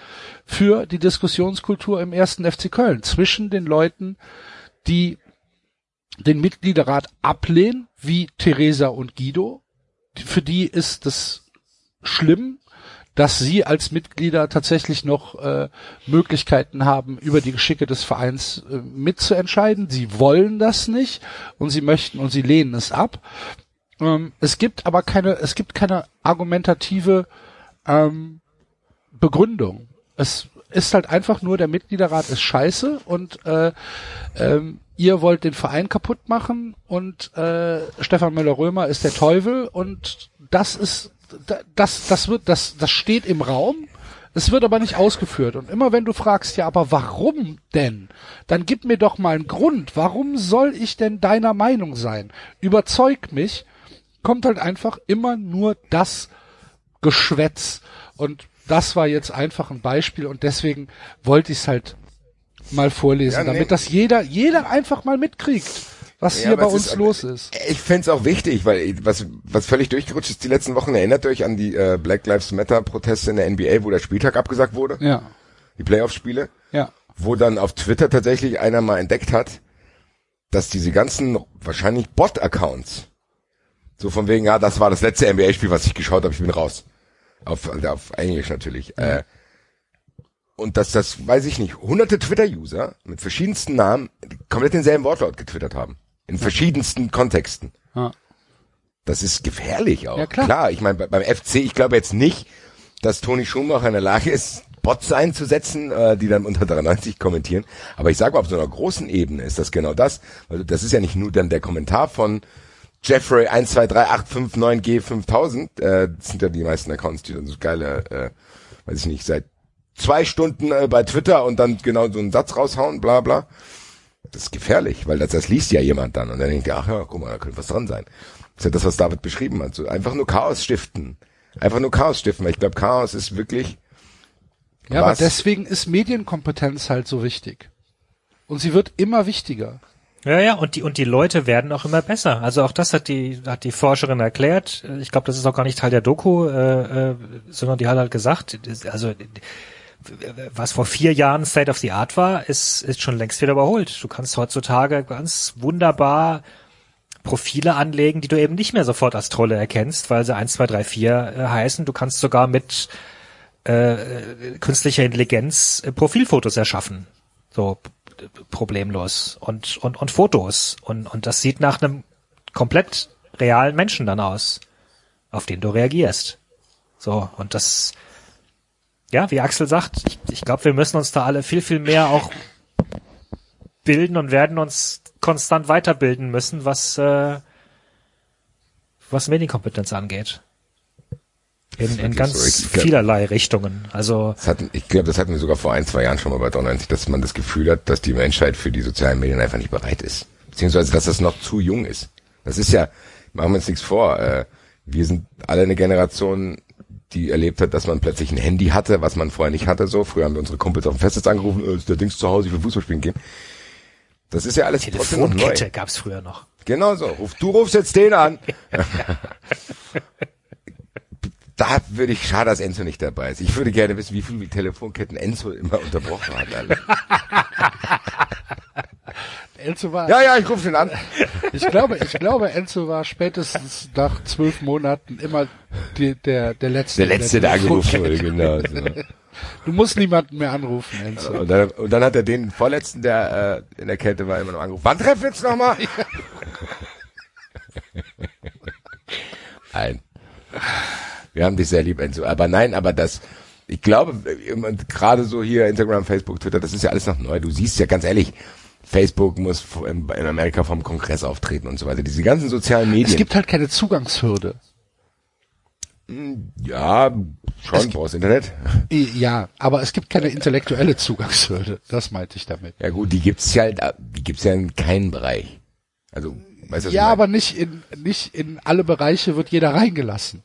für 0.45 0.87
die 0.87 0.99
Diskussionskultur 0.99 2.01
im 2.01 2.13
ersten 2.13 2.51
FC 2.51 2.71
Köln 2.71 3.03
zwischen 3.03 3.51
den 3.51 3.65
Leuten, 3.65 4.17
die 4.87 5.19
den 6.19 6.41
Mitgliederrat 6.41 7.07
ablehnen, 7.23 7.89
wie 8.01 8.29
Theresa 8.39 8.89
und 8.89 9.17
Guido. 9.17 9.63
Für 10.17 10.43
die 10.43 10.67
ist 10.67 11.07
das 11.07 11.47
schlimm, 12.03 12.59
dass 13.15 13.39
sie 13.39 13.65
als 13.65 13.93
Mitglieder 13.93 14.49
tatsächlich 14.49 15.05
noch 15.05 15.37
äh, 15.37 15.69
Möglichkeiten 16.07 16.85
haben, 16.85 17.19
über 17.19 17.41
die 17.41 17.53
Geschicke 17.53 17.87
des 17.87 18.03
Vereins 18.03 18.65
äh, 18.69 18.77
mitzuentscheiden. 18.77 19.89
Sie 19.89 20.19
wollen 20.19 20.59
das 20.59 20.89
nicht 20.89 21.23
und 21.59 21.71
sie 21.71 21.81
möchten 21.81 22.19
und 22.19 22.31
sie 22.31 22.43
lehnen 22.43 22.75
es 22.75 22.91
ab. 22.91 23.21
Ähm, 24.01 24.33
es 24.41 24.59
gibt 24.59 24.87
aber 24.87 25.03
keine, 25.03 25.33
es 25.39 25.55
gibt 25.55 25.75
keine 25.75 26.05
argumentative 26.23 27.27
ähm, 27.87 28.41
Begründung. 29.13 29.89
Es 30.17 30.49
ist 30.71 30.95
halt 30.95 31.09
einfach 31.09 31.43
nur, 31.43 31.57
der 31.57 31.69
Mitgliederrat 31.69 32.29
ist 32.31 32.41
scheiße 32.41 33.01
und 33.05 33.45
äh, 33.47 33.73
ähm, 34.37 34.81
ihr 34.97 35.21
wollt 35.21 35.45
den 35.45 35.55
Verein 35.55 35.89
kaputt 35.89 36.29
machen 36.29 36.75
und 36.87 37.37
äh, 37.37 37.81
Stefan 38.01 38.35
Müller-Römer 38.35 38.87
ist 38.89 39.05
der 39.05 39.13
Teufel 39.15 39.69
und 39.69 40.31
das 40.51 40.77
ist 40.77 41.13
da- 41.47 41.61
das 41.75 42.07
das 42.09 42.29
wird 42.29 42.49
das 42.49 42.77
das 42.77 42.91
steht 42.91 43.27
im 43.27 43.43
Raum. 43.43 43.89
Es 44.37 44.51
wird 44.51 44.65
aber 44.65 44.81
nicht 44.81 44.97
ausgeführt. 44.97 45.55
Und 45.55 45.71
immer 45.71 45.93
wenn 45.93 46.05
du 46.05 46.13
fragst, 46.13 46.57
ja, 46.57 46.67
aber 46.67 46.91
warum 46.91 47.59
denn? 47.73 48.09
Dann 48.49 48.67
gib 48.67 48.85
mir 48.85 48.99
doch 48.99 49.17
mal 49.17 49.37
einen 49.37 49.47
Grund. 49.47 49.97
Warum 49.97 50.37
soll 50.39 50.75
ich 50.75 50.97
denn 50.97 51.21
deiner 51.21 51.55
Meinung 51.55 51.95
sein? 51.95 52.33
Überzeug 52.61 53.31
mich. 53.31 53.65
Kommt 54.25 54.45
halt 54.47 54.59
einfach 54.59 54.99
immer 55.07 55.37
nur 55.37 55.77
das 55.91 56.29
Geschwätz. 57.03 57.81
Und 58.17 58.45
das 58.67 58.97
war 58.97 59.07
jetzt 59.07 59.31
einfach 59.31 59.71
ein 59.71 59.81
Beispiel 59.81 60.27
und 60.27 60.43
deswegen 60.43 60.89
wollte 61.23 61.53
ich 61.53 61.59
es 61.59 61.69
halt 61.69 61.97
mal 62.71 62.91
vorlesen, 62.91 63.37
Ja, 63.37 63.45
nee. 63.45 63.53
damit 63.53 63.71
das 63.71 63.89
jeder, 63.89 64.23
jeder 64.23 64.71
einfach 64.71 65.05
mal 65.05 65.19
mitkriegt, 65.19 65.69
was 66.19 66.41
Ja, 66.43 66.49
hier 66.49 66.57
bei 66.57 66.67
es 66.67 66.73
uns 66.73 66.87
ist- 66.87 66.97
los 66.97 67.23
ist. 67.25 67.55
Ich 67.69 67.79
fänd's 67.79 68.09
auch 68.09 68.25
wichtig, 68.25 68.65
weil 68.65 69.05
was, 69.05 69.27
was 69.43 69.67
völlig 69.67 69.91
durchgerutscht 69.91 70.31
ist 70.31 70.45
die 70.45 70.49
letzten 70.49 70.75
Wochen, 70.75 70.95
erinnert 70.95 71.27
euch 71.27 71.45
an 71.45 71.59
die 71.59 71.75
äh, 71.77 71.99
Black 72.03 72.27
Lives 72.27 72.53
Matter 72.53 72.81
Proteste 72.81 73.31
in 73.31 73.37
der 73.37 73.47
NBA, 73.51 73.83
wo 73.85 73.91
der 73.91 73.99
Spieltag 73.99 74.37
abgesagt 74.37 74.75
wurde, 74.75 74.97
Ja, 75.01 75.23
die 75.77 75.85
Playoff-Spiele. 75.85 76.49
ja, 76.73 76.91
wo 77.17 77.37
dann 77.37 77.59
auf 77.59 77.75
Twitter 77.75 78.09
tatsächlich 78.09 78.59
einer 78.61 78.81
mal 78.81 78.99
entdeckt 78.99 79.31
hat, 79.33 79.61
dass 80.51 80.71
diese 80.71 80.91
ganzen 80.91 81.37
wahrscheinlich 81.61 82.09
Bot-Accounts, 82.11 83.09
so 83.97 84.11
von 84.11 84.29
wegen, 84.29 84.45
ja, 84.45 84.59
das 84.59 84.81
war 84.81 84.91
das 84.91 85.01
letzte 85.01 85.33
NBA-Spiel, 85.33 85.71
was 85.71 85.87
ich 85.87 85.95
geschaut 85.95 86.25
habe, 86.25 86.35
ich 86.35 86.41
bin 86.41 86.51
raus. 86.51 86.85
Auf, 87.45 87.69
auf 87.85 88.11
Englisch 88.17 88.49
natürlich. 88.49 88.97
Äh, 88.99 89.23
und 90.57 90.77
dass 90.77 90.93
das, 90.93 91.27
weiß 91.27 91.47
ich 91.47 91.59
nicht, 91.59 91.77
hunderte 91.77 92.19
Twitter-User 92.19 92.95
mit 93.05 93.21
verschiedensten 93.21 93.75
Namen 93.75 94.11
komplett 94.49 94.75
denselben 94.75 95.05
Wortlaut 95.05 95.37
getwittert 95.37 95.75
haben. 95.75 95.97
In 96.27 96.39
verschiedensten 96.39 97.11
Kontexten. 97.11 97.73
Ja. 97.95 98.13
Das 99.05 99.23
ist 99.23 99.45
gefährlich 99.45 100.09
auch. 100.09 100.19
Ja, 100.19 100.27
klar. 100.27 100.47
klar 100.47 100.71
ich 100.71 100.81
meine, 100.81 101.07
beim 101.07 101.23
FC, 101.23 101.57
ich 101.57 101.75
glaube 101.75 101.97
jetzt 101.97 102.15
nicht, 102.15 102.47
dass 103.03 103.21
Toni 103.21 103.45
Schumacher 103.45 103.89
in 103.89 103.93
der 103.93 104.01
Lage 104.01 104.31
ist, 104.31 104.63
Bots 104.83 105.13
einzusetzen, 105.13 105.91
äh, 105.91 106.17
die 106.17 106.29
dann 106.29 106.47
unter 106.47 106.65
93 106.67 107.19
kommentieren. 107.19 107.65
Aber 107.97 108.11
ich 108.11 108.17
sage 108.17 108.35
mal, 108.35 108.41
auf 108.41 108.49
so 108.49 108.57
einer 108.57 108.69
großen 108.69 109.09
Ebene 109.09 109.43
ist 109.43 109.59
das 109.59 109.73
genau 109.73 109.95
das. 109.95 110.21
Also 110.49 110.63
das 110.63 110.83
ist 110.83 110.93
ja 110.93 111.01
nicht 111.01 111.17
nur 111.17 111.33
dann 111.33 111.49
der 111.49 111.61
Kommentar 111.61 112.09
von 112.09 112.43
Jeffrey 113.05 113.47
123859G5000, 113.49 115.81
äh, 115.81 116.09
das 116.17 116.29
sind 116.29 116.43
ja 116.43 116.49
die 116.49 116.65
meisten 116.65 116.91
Accounts, 116.91 117.23
die 117.23 117.35
dann 117.35 117.47
so 117.47 117.57
geile, 117.59 118.05
äh, 118.11 118.31
weiß 118.87 119.01
ich 119.01 119.07
nicht, 119.07 119.25
seit 119.25 119.45
zwei 119.95 120.25
Stunden 120.25 120.73
äh, 120.73 120.89
bei 120.89 121.03
Twitter 121.03 121.45
und 121.45 121.57
dann 121.59 121.79
genau 121.79 122.09
so 122.11 122.19
einen 122.19 122.33
Satz 122.33 122.57
raushauen, 122.57 123.01
bla 123.01 123.21
bla. 123.21 123.47
Das 124.33 124.45
ist 124.45 124.53
gefährlich, 124.53 125.07
weil 125.07 125.19
das, 125.19 125.31
das 125.31 125.49
liest 125.49 125.71
ja 125.71 125.81
jemand 125.81 126.17
dann 126.17 126.31
und 126.31 126.39
dann 126.39 126.49
denkt 126.49 126.67
er, 126.67 126.79
ach 126.79 126.89
ja, 126.89 127.05
guck 127.05 127.21
mal, 127.21 127.31
da 127.31 127.39
könnte 127.39 127.59
was 127.59 127.67
dran 127.67 127.87
sein. 127.87 128.05
Das 128.57 128.59
ist 128.59 128.65
ja 128.65 128.71
das, 128.71 128.85
was 128.85 128.97
David 128.97 129.23
beschrieben 129.23 129.63
hat. 129.63 129.75
So 129.75 129.87
einfach 129.87 130.15
nur 130.15 130.27
Chaos 130.27 130.65
stiften. 130.65 131.19
Einfach 131.61 131.81
nur 131.81 131.91
Chaos 131.91 132.21
stiften, 132.21 132.45
weil 132.45 132.53
ich 132.53 132.59
glaube, 132.59 132.75
Chaos 132.75 133.15
ist 133.15 133.37
wirklich. 133.37 133.79
Ja, 134.89 135.03
aber 135.03 135.13
was- 135.13 135.19
deswegen 135.19 135.67
ist 135.67 135.87
Medienkompetenz 135.87 136.91
halt 136.91 137.07
so 137.07 137.23
wichtig. 137.23 137.71
Und 138.47 138.61
sie 138.61 138.73
wird 138.73 138.93
immer 138.97 139.27
wichtiger. 139.27 139.81
Ja, 140.25 140.41
ja, 140.41 140.55
und 140.55 140.75
die, 140.75 140.83
und 140.83 140.97
die 140.97 141.05
Leute 141.05 141.47
werden 141.47 141.71
auch 141.71 141.85
immer 141.85 142.01
besser. 142.01 142.43
Also 142.43 142.65
auch 142.65 142.73
das 142.73 142.95
hat 142.95 143.09
die, 143.09 143.43
hat 143.47 143.65
die 143.65 143.73
Forscherin 143.73 144.21
erklärt. 144.21 144.85
Ich 145.01 145.11
glaube, 145.11 145.27
das 145.27 145.37
ist 145.37 145.45
auch 145.45 145.55
gar 145.55 145.65
nicht 145.65 145.79
Teil 145.79 145.91
der 145.91 146.01
Doku, 146.01 146.49
äh, 146.49 147.11
äh, 147.11 147.15
sondern 147.51 147.77
die 147.77 147.87
hat 147.87 147.99
halt 147.99 148.11
gesagt, 148.11 148.59
also 148.91 149.13
was 150.55 150.73
vor 150.73 150.87
vier 150.87 151.13
Jahren 151.13 151.45
State 151.45 151.71
of 151.71 151.79
the 151.79 151.93
Art 151.93 152.17
war, 152.17 152.49
ist, 152.49 152.83
ist 152.83 153.03
schon 153.03 153.19
längst 153.19 153.41
wieder 153.43 153.53
überholt. 153.53 154.03
Du 154.03 154.09
kannst 154.09 154.37
heutzutage 154.37 155.05
ganz 155.05 155.55
wunderbar 155.57 156.43
Profile 157.23 157.75
anlegen, 157.75 158.21
die 158.21 158.29
du 158.29 158.39
eben 158.39 158.55
nicht 158.55 158.75
mehr 158.75 158.85
sofort 158.85 159.15
als 159.15 159.31
Trolle 159.31 159.57
erkennst, 159.57 160.11
weil 160.11 160.25
sie 160.25 160.35
1, 160.35 160.53
2, 160.53 160.67
3, 160.67 160.85
4 160.85 161.35
äh, 161.37 161.49
heißen. 161.49 161.85
Du 161.85 161.93
kannst 161.93 162.21
sogar 162.21 162.47
mit 162.47 162.89
äh, 163.65 163.97
künstlicher 164.61 165.05
Intelligenz 165.05 165.83
äh, 165.85 165.93
Profilfotos 165.93 166.57
erschaffen. 166.57 167.07
So 167.51 167.79
problemlos. 168.51 169.37
Und, 169.41 169.77
und, 169.79 169.97
und 169.97 170.11
Fotos. 170.11 170.77
Und, 170.83 171.07
und 171.07 171.27
das 171.27 171.41
sieht 171.41 171.61
nach 171.61 171.81
einem 171.81 172.05
komplett 172.53 173.11
realen 173.39 173.77
Menschen 173.77 174.07
dann 174.07 174.21
aus, 174.21 174.61
auf 175.31 175.47
den 175.47 175.61
du 175.61 175.71
reagierst. 175.71 176.39
So, 176.99 177.29
und 177.37 177.55
das, 177.55 177.93
ja, 179.11 179.31
wie 179.31 179.41
Axel 179.41 179.67
sagt, 179.67 180.03
ich, 180.07 180.19
ich 180.31 180.41
glaube, 180.43 180.65
wir 180.65 180.75
müssen 180.75 180.97
uns 180.97 181.13
da 181.13 181.25
alle 181.25 181.43
viel, 181.43 181.61
viel 181.61 181.81
mehr 181.81 182.09
auch 182.09 182.31
bilden 183.85 184.17
und 184.17 184.31
werden 184.31 184.59
uns 184.59 185.03
konstant 185.21 185.69
weiterbilden 185.69 186.31
müssen, 186.31 186.65
was, 186.65 186.97
äh, 186.99 187.41
was 189.11 189.29
Medienkompetenz 189.29 189.93
angeht. 189.93 190.43
In, 191.79 191.99
in 191.99 192.15
ganz 192.15 192.33
so. 192.35 192.81
Vielerlei 192.81 193.27
Richtungen. 193.27 193.87
Also, 193.93 194.35
hatten, 194.47 194.71
ich 194.73 194.89
glaube, 194.89 195.07
das 195.07 195.19
hatten 195.19 195.33
wir 195.33 195.39
sogar 195.39 195.57
vor 195.57 195.73
ein, 195.73 195.87
zwei 195.87 196.05
Jahren 196.05 196.19
schon 196.19 196.33
mal 196.33 196.39
bei 196.39 196.51
93, 196.51 196.89
dass 196.89 197.09
man 197.09 197.21
das 197.21 197.35
Gefühl 197.35 197.71
hat, 197.71 197.89
dass 197.89 198.01
die 198.01 198.13
Menschheit 198.13 198.57
für 198.57 198.71
die 198.71 198.83
sozialen 198.83 199.19
Medien 199.19 199.41
einfach 199.41 199.59
nicht 199.59 199.71
bereit 199.71 200.03
ist. 200.03 200.27
Beziehungsweise, 200.51 200.93
dass 200.93 201.05
das 201.05 201.21
noch 201.21 201.41
zu 201.41 201.61
jung 201.61 201.85
ist. 201.85 202.11
Das 202.45 202.59
ist 202.59 202.71
ja, 202.73 202.89
machen 203.33 203.53
wir 203.53 203.57
uns 203.57 203.69
nichts 203.69 203.83
vor, 203.83 204.19
äh, 204.21 204.45
wir 204.87 205.05
sind 205.07 205.27
alle 205.47 205.63
eine 205.63 205.75
Generation, 205.75 206.59
die 207.13 207.31
erlebt 207.31 207.61
hat, 207.61 207.75
dass 207.75 207.87
man 207.87 208.01
plötzlich 208.01 208.31
ein 208.31 208.37
Handy 208.37 208.67
hatte, 208.67 209.01
was 209.01 209.17
man 209.17 209.31
vorher 209.31 209.51
nicht 209.51 209.67
hatte, 209.67 209.87
so. 209.87 210.05
Früher 210.05 210.25
haben 210.25 210.35
wir 210.35 210.41
unsere 210.41 210.59
Kumpels 210.59 210.87
auf 210.87 210.95
dem 210.95 211.01
Festnetz 211.01 211.27
angerufen, 211.27 211.65
äh, 211.65 211.75
ist 211.75 211.89
der 211.89 211.97
Dings 211.97 212.19
zu 212.19 212.29
Hause, 212.29 212.49
ich 212.49 212.55
will 212.55 212.61
Fußball 212.61 212.83
spielen 212.83 213.01
gehen. 213.01 213.15
Das 214.31 214.47
ist 214.47 214.57
ja 214.57 214.67
alles. 214.67 214.83
Telefonkette 214.83 215.71
gab's 215.71 215.97
früher 215.97 216.21
noch. 216.21 216.47
Genau 216.65 216.97
so. 216.97 217.07
Ruf, 217.07 217.35
du 217.35 217.51
rufst 217.51 217.75
jetzt 217.75 217.95
den 217.95 218.15
an. 218.15 218.39
da 221.57 221.79
würde 221.89 222.13
ich, 222.13 222.27
schade, 222.27 222.51
dass 222.51 222.61
Enzo 222.61 222.83
nicht 222.85 223.01
dabei 223.01 223.31
ist. 223.31 223.41
Ich 223.41 223.55
würde 223.57 223.71
gerne 223.71 223.97
wissen, 223.97 224.15
wie 224.15 224.23
viele 224.23 224.49
Telefonketten 224.49 225.17
Enzo 225.17 225.51
immer 225.51 225.81
unterbrochen 225.81 226.35
hat. 226.37 226.49
Enzo 229.59 229.93
war, 229.93 230.09
Ja, 230.09 230.23
ja, 230.23 230.37
ich 230.37 230.49
rufe 230.49 230.65
den 230.65 230.75
an. 230.75 230.91
ich 231.53 231.67
glaube, 231.69 231.99
ich 231.99 232.13
glaube, 232.13 232.51
Enzo 232.51 232.89
war 232.89 233.05
spätestens 233.05 233.89
nach 233.95 234.23
zwölf 234.25 234.63
Monaten 234.63 235.19
immer 235.21 235.47
die, 235.97 236.15
der, 236.17 236.55
der 236.55 236.71
letzte. 236.71 237.07
Der 237.07 237.19
letzte, 237.19 237.37
in 237.39 237.43
der 237.43 237.53
angerufen 237.53 238.01
wurde, 238.01 238.19
genau. 238.19 238.61
So. 238.61 239.03
Du 239.65 239.73
musst 239.73 239.97
niemanden 239.97 240.39
mehr 240.39 240.53
anrufen, 240.53 241.07
Enzo. 241.07 241.33
Und, 241.41 241.51
dann, 241.51 241.71
und 241.71 241.93
dann 241.93 242.03
hat 242.03 242.17
er 242.17 242.25
den 242.25 242.51
vorletzten, 242.51 243.03
der 243.03 243.65
äh, 243.79 243.81
in 243.81 243.87
der 243.89 243.97
Kälte 243.97 244.27
war, 244.27 244.41
immer 244.41 244.53
noch 244.53 244.61
angerufen. 244.61 244.85
Wann 244.85 244.99
treffen 244.99 245.23
wir 245.23 245.29
uns 245.29 245.43
nochmal? 245.43 245.77
Nein. 249.73 250.01
Wir 251.35 251.45
haben 251.45 251.57
dich 251.57 251.69
sehr 251.69 251.83
lieb, 251.83 252.01
Enzo. 252.01 252.25
Aber 252.25 252.49
nein, 252.49 252.75
aber 252.75 252.93
das, 252.93 253.21
ich 253.67 253.83
glaube, 253.83 254.15
gerade 254.89 255.25
so 255.25 255.43
hier 255.43 255.67
Instagram, 255.67 256.05
Facebook, 256.05 256.41
Twitter, 256.41 256.61
das 256.61 256.73
ist 256.73 256.83
ja 256.83 256.91
alles 256.91 257.07
noch 257.07 257.19
neu. 257.19 257.41
Du 257.41 257.51
siehst 257.51 257.79
ja 257.79 257.87
ganz 257.87 258.05
ehrlich, 258.05 258.33
Facebook 258.85 259.39
muss 259.39 259.65
in 259.87 260.09
Amerika 260.11 260.63
vom 260.63 260.83
Kongress 260.83 261.25
auftreten 261.25 261.67
und 261.67 261.79
so 261.79 261.87
weiter. 261.87 262.03
Diese 262.03 262.23
ganzen 262.23 262.49
sozialen 262.49 262.91
Medien. 262.91 263.11
Es 263.11 263.17
gibt 263.17 263.35
halt 263.35 263.49
keine 263.49 263.69
Zugangshürde. 263.69 264.55
ja, 266.63 267.13
schon, 267.63 267.91
brauchst 267.91 268.15
Internet. 268.15 268.53
Ja, 268.91 269.49
aber 269.59 269.83
es 269.83 269.93
gibt 269.93 270.11
keine 270.11 270.29
intellektuelle 270.29 270.97
Zugangshürde. 270.97 271.81
Das 271.89 272.11
meinte 272.11 272.37
ich 272.37 272.47
damit. 272.47 272.75
Ja 272.79 272.91
gut, 272.91 273.11
die 273.13 273.21
gibt's 273.21 273.55
ja, 273.55 273.71
die 273.73 274.23
gibt's 274.23 274.45
ja 274.45 274.53
in 274.53 274.77
keinem 274.77 275.11
Bereich. 275.11 275.59
Also, 276.13 276.37
weißt 276.69 276.87
du, 276.87 276.91
Ja, 276.91 277.09
aber 277.09 277.27
nicht 277.27 277.57
in, 277.57 277.83
nicht 277.97 278.35
in 278.35 278.61
alle 278.65 278.85
Bereiche 278.85 279.35
wird 279.37 279.49
jeder 279.49 279.75
reingelassen. 279.75 280.43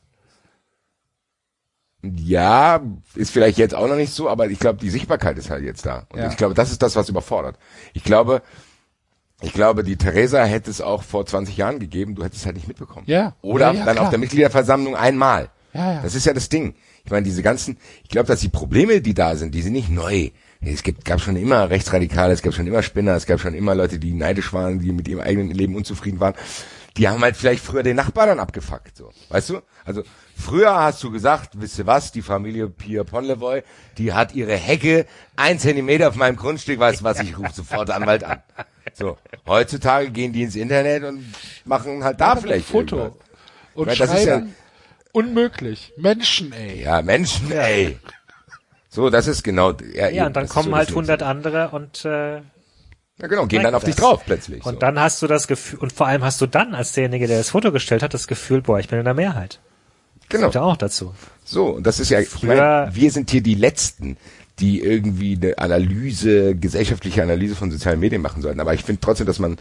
Ja, 2.02 2.80
ist 3.14 3.30
vielleicht 3.30 3.58
jetzt 3.58 3.74
auch 3.74 3.86
noch 3.86 3.96
nicht 3.96 4.12
so, 4.12 4.28
aber 4.28 4.48
ich 4.48 4.58
glaube, 4.58 4.78
die 4.78 4.88
Sichtbarkeit 4.90 5.36
ist 5.36 5.50
halt 5.50 5.64
jetzt 5.64 5.84
da. 5.84 6.06
Und 6.10 6.18
Ja. 6.20 6.28
ich 6.28 6.36
glaube, 6.36 6.54
das 6.54 6.70
ist 6.72 6.82
das, 6.82 6.96
was 6.96 7.08
überfordert. 7.08 7.58
Ich 7.92 8.04
glaube, 8.04 8.42
ich 9.42 9.52
glaube, 9.52 9.84
die 9.84 9.96
Theresa 9.96 10.42
hätte 10.44 10.70
es 10.70 10.80
auch 10.80 11.02
vor 11.02 11.26
20 11.26 11.56
Jahren 11.56 11.78
gegeben, 11.78 12.14
du 12.14 12.24
hättest 12.24 12.40
es 12.42 12.46
halt 12.46 12.56
nicht 12.56 12.68
mitbekommen. 12.68 13.04
Ja. 13.06 13.34
Oder 13.42 13.72
Ja, 13.72 13.72
ja, 13.72 13.84
dann 13.84 13.94
klar. 13.96 14.04
auf 14.06 14.10
der 14.10 14.18
Mitgliederversammlung 14.18 14.96
einmal. 14.96 15.50
Ja, 15.72 15.94
ja. 15.94 16.02
Das 16.02 16.14
ist 16.14 16.26
ja 16.26 16.32
das 16.32 16.48
Ding. 16.48 16.74
Ich 17.04 17.10
meine, 17.10 17.24
diese 17.24 17.42
ganzen, 17.42 17.76
ich 18.02 18.10
glaube, 18.10 18.26
dass 18.28 18.40
die 18.40 18.48
Probleme, 18.48 19.00
die 19.00 19.14
da 19.14 19.36
sind, 19.36 19.54
die 19.54 19.62
sind 19.62 19.72
nicht 19.72 19.88
neu. 19.90 20.30
Es 20.62 20.82
gibt, 20.82 21.06
gab 21.06 21.20
schon 21.20 21.36
immer 21.36 21.70
Rechtsradikale, 21.70 22.34
es 22.34 22.42
gab 22.42 22.52
schon 22.52 22.66
immer 22.66 22.82
Spinner, 22.82 23.14
es 23.14 23.24
gab 23.26 23.40
schon 23.40 23.54
immer 23.54 23.74
Leute, 23.74 23.98
die 23.98 24.12
neidisch 24.12 24.52
waren, 24.52 24.78
die 24.80 24.92
mit 24.92 25.08
ihrem 25.08 25.20
eigenen 25.20 25.50
Leben 25.52 25.74
unzufrieden 25.74 26.20
waren. 26.20 26.34
Die 26.98 27.08
haben 27.08 27.22
halt 27.22 27.36
vielleicht 27.36 27.64
früher 27.64 27.82
den 27.82 27.96
Nachbarn 27.96 28.28
dann 28.28 28.40
abgefuckt, 28.40 28.94
so. 28.96 29.10
Weißt 29.30 29.48
du? 29.48 29.60
Also, 29.86 30.02
früher 30.40 30.74
hast 30.74 31.02
du 31.02 31.10
gesagt, 31.10 31.50
wisst 31.54 31.78
ihr 31.78 31.86
was, 31.86 32.12
die 32.12 32.22
Familie 32.22 32.68
Pierre 32.68 33.04
Ponlevoy, 33.04 33.62
die 33.98 34.12
hat 34.12 34.34
ihre 34.34 34.56
Hecke 34.56 35.06
ein 35.36 35.58
Zentimeter 35.58 36.08
auf 36.08 36.16
meinem 36.16 36.36
Grundstück, 36.36 36.78
weißt 36.78 37.00
du 37.00 37.04
was, 37.04 37.20
ich 37.20 37.38
rufe 37.38 37.52
sofort 37.52 37.88
den 37.88 37.96
Anwalt 37.96 38.24
an. 38.24 38.42
So. 38.94 39.18
Heutzutage 39.46 40.10
gehen 40.10 40.32
die 40.32 40.42
ins 40.42 40.56
Internet 40.56 41.04
und 41.04 41.24
machen 41.64 42.02
halt 42.02 42.20
da 42.20 42.28
Machen 42.30 42.42
vielleicht 42.42 42.68
ein 42.68 42.72
Foto. 42.72 42.96
irgendwas. 42.96 43.18
Und 43.74 43.86
Weil 43.86 43.96
das 43.96 44.10
ist 44.14 44.24
ja- 44.26 44.32
schreiben, 44.38 44.54
unmöglich. 45.12 45.92
Menschen, 45.96 46.52
ey. 46.52 46.82
Ja, 46.82 47.02
Menschen, 47.02 47.52
ey. 47.52 47.98
So, 48.88 49.08
das 49.10 49.26
ist 49.26 49.42
genau. 49.44 49.72
Ja, 49.72 50.08
Ja, 50.08 50.08
eben, 50.08 50.26
und 50.26 50.36
dann 50.36 50.48
kommen 50.48 50.70
so 50.70 50.76
halt 50.76 50.88
100 50.90 51.22
andere 51.22 51.68
und 51.70 52.04
äh, 52.04 52.36
Ja, 52.36 52.42
genau, 53.28 53.46
gehen 53.46 53.62
dann 53.62 53.74
auf 53.74 53.84
dich 53.84 53.94
das. 53.94 54.04
drauf 54.04 54.22
plötzlich. 54.26 54.64
und 54.64 54.74
so. 54.74 54.78
dann 54.80 54.98
hast 54.98 55.22
du 55.22 55.26
das 55.28 55.46
Gefühl 55.46 55.78
und 55.78 55.92
vor 55.92 56.06
allem 56.08 56.24
hast 56.24 56.40
du 56.40 56.46
dann 56.46 56.74
als 56.74 56.92
derjenige, 56.92 57.26
der 57.28 57.38
das 57.38 57.50
Foto 57.50 57.70
gestellt 57.70 58.02
hat, 58.02 58.14
das 58.14 58.26
Gefühl, 58.26 58.62
boah, 58.62 58.80
ich 58.80 58.88
bin 58.88 58.98
in 58.98 59.04
der 59.04 59.14
Mehrheit. 59.14 59.60
Genau. 60.30 60.44
Kommt 60.44 60.54
ja 60.54 60.62
auch 60.62 60.76
dazu. 60.76 61.14
So, 61.44 61.66
und 61.66 61.86
das 61.86 62.00
ist 62.00 62.10
ja, 62.10 62.20
ich 62.20 62.42
meine, 62.42 62.90
wir 62.92 63.10
sind 63.10 63.30
hier 63.30 63.42
die 63.42 63.54
Letzten, 63.54 64.16
die 64.58 64.80
irgendwie 64.80 65.36
eine 65.36 65.58
Analyse, 65.58 66.54
gesellschaftliche 66.54 67.22
Analyse 67.22 67.54
von 67.54 67.70
sozialen 67.70 68.00
Medien 68.00 68.22
machen 68.22 68.42
sollten. 68.42 68.60
Aber 68.60 68.74
ich 68.74 68.84
finde 68.84 69.00
trotzdem, 69.00 69.26
dass 69.26 69.38
man 69.38 69.58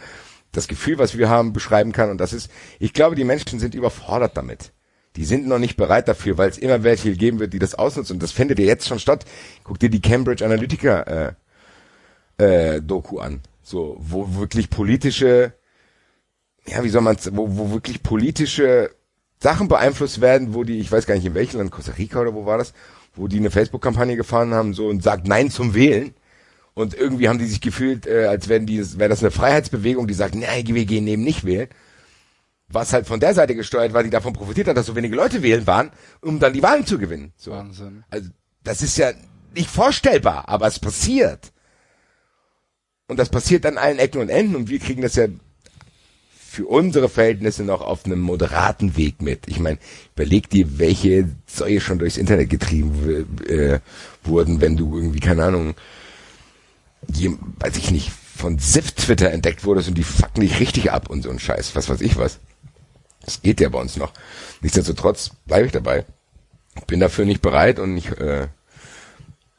das 0.51 0.67
Gefühl, 0.67 0.97
was 0.97 1.17
wir 1.17 1.29
haben, 1.29 1.53
beschreiben 1.53 1.91
kann. 1.91 2.09
Und 2.09 2.19
das 2.19 2.33
ist, 2.33 2.49
ich 2.79 2.93
glaube, 2.93 3.15
die 3.15 3.23
Menschen 3.23 3.59
sind 3.59 3.75
überfordert 3.75 4.35
damit. 4.35 4.71
Die 5.15 5.25
sind 5.25 5.47
noch 5.47 5.59
nicht 5.59 5.75
bereit 5.75 6.07
dafür, 6.07 6.37
weil 6.37 6.49
es 6.49 6.57
immer 6.57 6.83
welche 6.83 7.13
geben 7.13 7.39
wird, 7.39 7.53
die 7.53 7.59
das 7.59 7.75
ausnutzen. 7.75 8.15
Und 8.15 8.23
das 8.23 8.31
findet 8.31 8.59
ja 8.59 8.65
jetzt 8.65 8.87
schon 8.87 8.99
statt. 8.99 9.25
Guck 9.63 9.79
dir 9.79 9.89
die 9.89 10.01
Cambridge 10.01 10.45
Analytica 10.45 11.35
äh, 12.37 12.75
äh, 12.75 12.81
Doku 12.81 13.19
an. 13.19 13.41
So, 13.63 13.97
wo 13.99 14.35
wirklich 14.35 14.69
politische, 14.69 15.53
ja, 16.65 16.83
wie 16.83 16.89
soll 16.89 17.01
man 17.01 17.17
wo, 17.31 17.57
wo 17.57 17.71
wirklich 17.71 18.03
politische 18.03 18.91
Sachen 19.41 19.67
beeinflusst 19.67 20.21
werden, 20.21 20.53
wo 20.53 20.63
die, 20.63 20.79
ich 20.79 20.91
weiß 20.91 21.05
gar 21.05 21.15
nicht 21.15 21.25
in 21.25 21.33
welchem 21.33 21.57
Land, 21.57 21.71
Costa 21.71 21.93
Rica 21.93 22.19
oder 22.19 22.33
wo 22.33 22.45
war 22.45 22.57
das, 22.57 22.73
wo 23.15 23.27
die 23.27 23.37
eine 23.37 23.51
Facebook-Kampagne 23.51 24.15
gefahren 24.15 24.53
haben, 24.53 24.73
so 24.73 24.87
und 24.87 25.01
sagt 25.01 25.27
Nein 25.27 25.49
zum 25.49 25.73
Wählen. 25.73 26.13
Und 26.73 26.93
irgendwie 26.93 27.27
haben 27.27 27.39
die 27.39 27.45
sich 27.45 27.61
gefühlt, 27.61 28.05
äh, 28.05 28.27
als 28.27 28.47
wären 28.47 28.65
die, 28.65 28.79
wäre 28.99 29.09
das 29.09 29.21
eine 29.21 29.31
Freiheitsbewegung, 29.31 30.07
die 30.07 30.13
sagt, 30.13 30.35
nein, 30.35 30.67
wir 30.67 30.85
gehen 30.85 31.07
eben 31.07 31.23
nicht 31.23 31.45
wählen. 31.45 31.67
Was 32.67 32.93
halt 32.93 33.07
von 33.07 33.19
der 33.19 33.33
Seite 33.33 33.55
gesteuert 33.55 33.93
war, 33.93 34.03
die 34.03 34.11
davon 34.11 34.33
profitiert 34.33 34.67
hat, 34.67 34.77
dass 34.77 34.85
so 34.85 34.95
wenige 34.95 35.15
Leute 35.15 35.41
wählen 35.41 35.65
waren, 35.65 35.91
um 36.21 36.39
dann 36.39 36.53
die 36.53 36.61
Wahlen 36.61 36.85
zu 36.85 36.99
gewinnen. 36.99 37.33
So. 37.35 37.51
Wahnsinn. 37.51 38.03
Also, 38.09 38.29
das 38.63 38.81
ist 38.81 38.97
ja 38.97 39.11
nicht 39.55 39.69
vorstellbar, 39.69 40.47
aber 40.47 40.67
es 40.67 40.79
passiert. 40.79 41.51
Und 43.07 43.17
das 43.17 43.29
passiert 43.29 43.65
an 43.65 43.77
allen 43.77 43.97
Ecken 43.97 44.21
und 44.21 44.29
Enden 44.29 44.55
und 44.55 44.69
wir 44.69 44.79
kriegen 44.79 45.01
das 45.01 45.15
ja 45.15 45.27
für 46.49 46.65
unsere 46.65 47.09
Verhältnisse 47.09 47.63
noch 47.63 47.81
auf 47.81 48.05
einem 48.05 48.21
moderaten 48.21 48.97
Weg 48.97 49.21
mit. 49.21 49.47
Ich 49.47 49.59
meine, 49.59 49.77
überleg 50.15 50.49
dir, 50.49 50.79
welche 50.79 51.29
Säue 51.45 51.79
schon 51.79 51.99
durchs 51.99 52.17
Internet 52.17 52.49
getrieben 52.49 53.27
äh, 53.47 53.79
wurden, 54.23 54.59
wenn 54.59 54.75
du 54.75 54.95
irgendwie, 54.97 55.19
keine 55.19 55.43
Ahnung, 55.43 55.75
je, 57.07 57.29
weiß 57.59 57.77
ich 57.77 57.91
nicht, 57.91 58.11
von 58.35 58.57
Ziff 58.57 58.93
Twitter 58.93 59.29
entdeckt 59.29 59.63
wurdest 59.63 59.89
und 59.89 59.97
die 59.97 60.03
fucken 60.03 60.41
dich 60.41 60.59
richtig 60.59 60.91
ab 60.91 61.07
und 61.09 61.21
so 61.21 61.29
ein 61.29 61.37
Scheiß, 61.37 61.75
was 61.75 61.87
weiß 61.87 62.01
ich 62.01 62.17
was. 62.17 62.39
Das 63.23 63.43
geht 63.43 63.61
ja 63.61 63.69
bei 63.69 63.79
uns 63.79 63.95
noch. 63.95 64.11
Nichtsdestotrotz 64.61 65.29
bleibe 65.45 65.67
ich 65.67 65.71
dabei. 65.71 66.05
Bin 66.87 66.99
dafür 66.99 67.25
nicht 67.25 67.43
bereit 67.43 67.77
und 67.77 67.95
ich, 67.95 68.09
äh, 68.17 68.47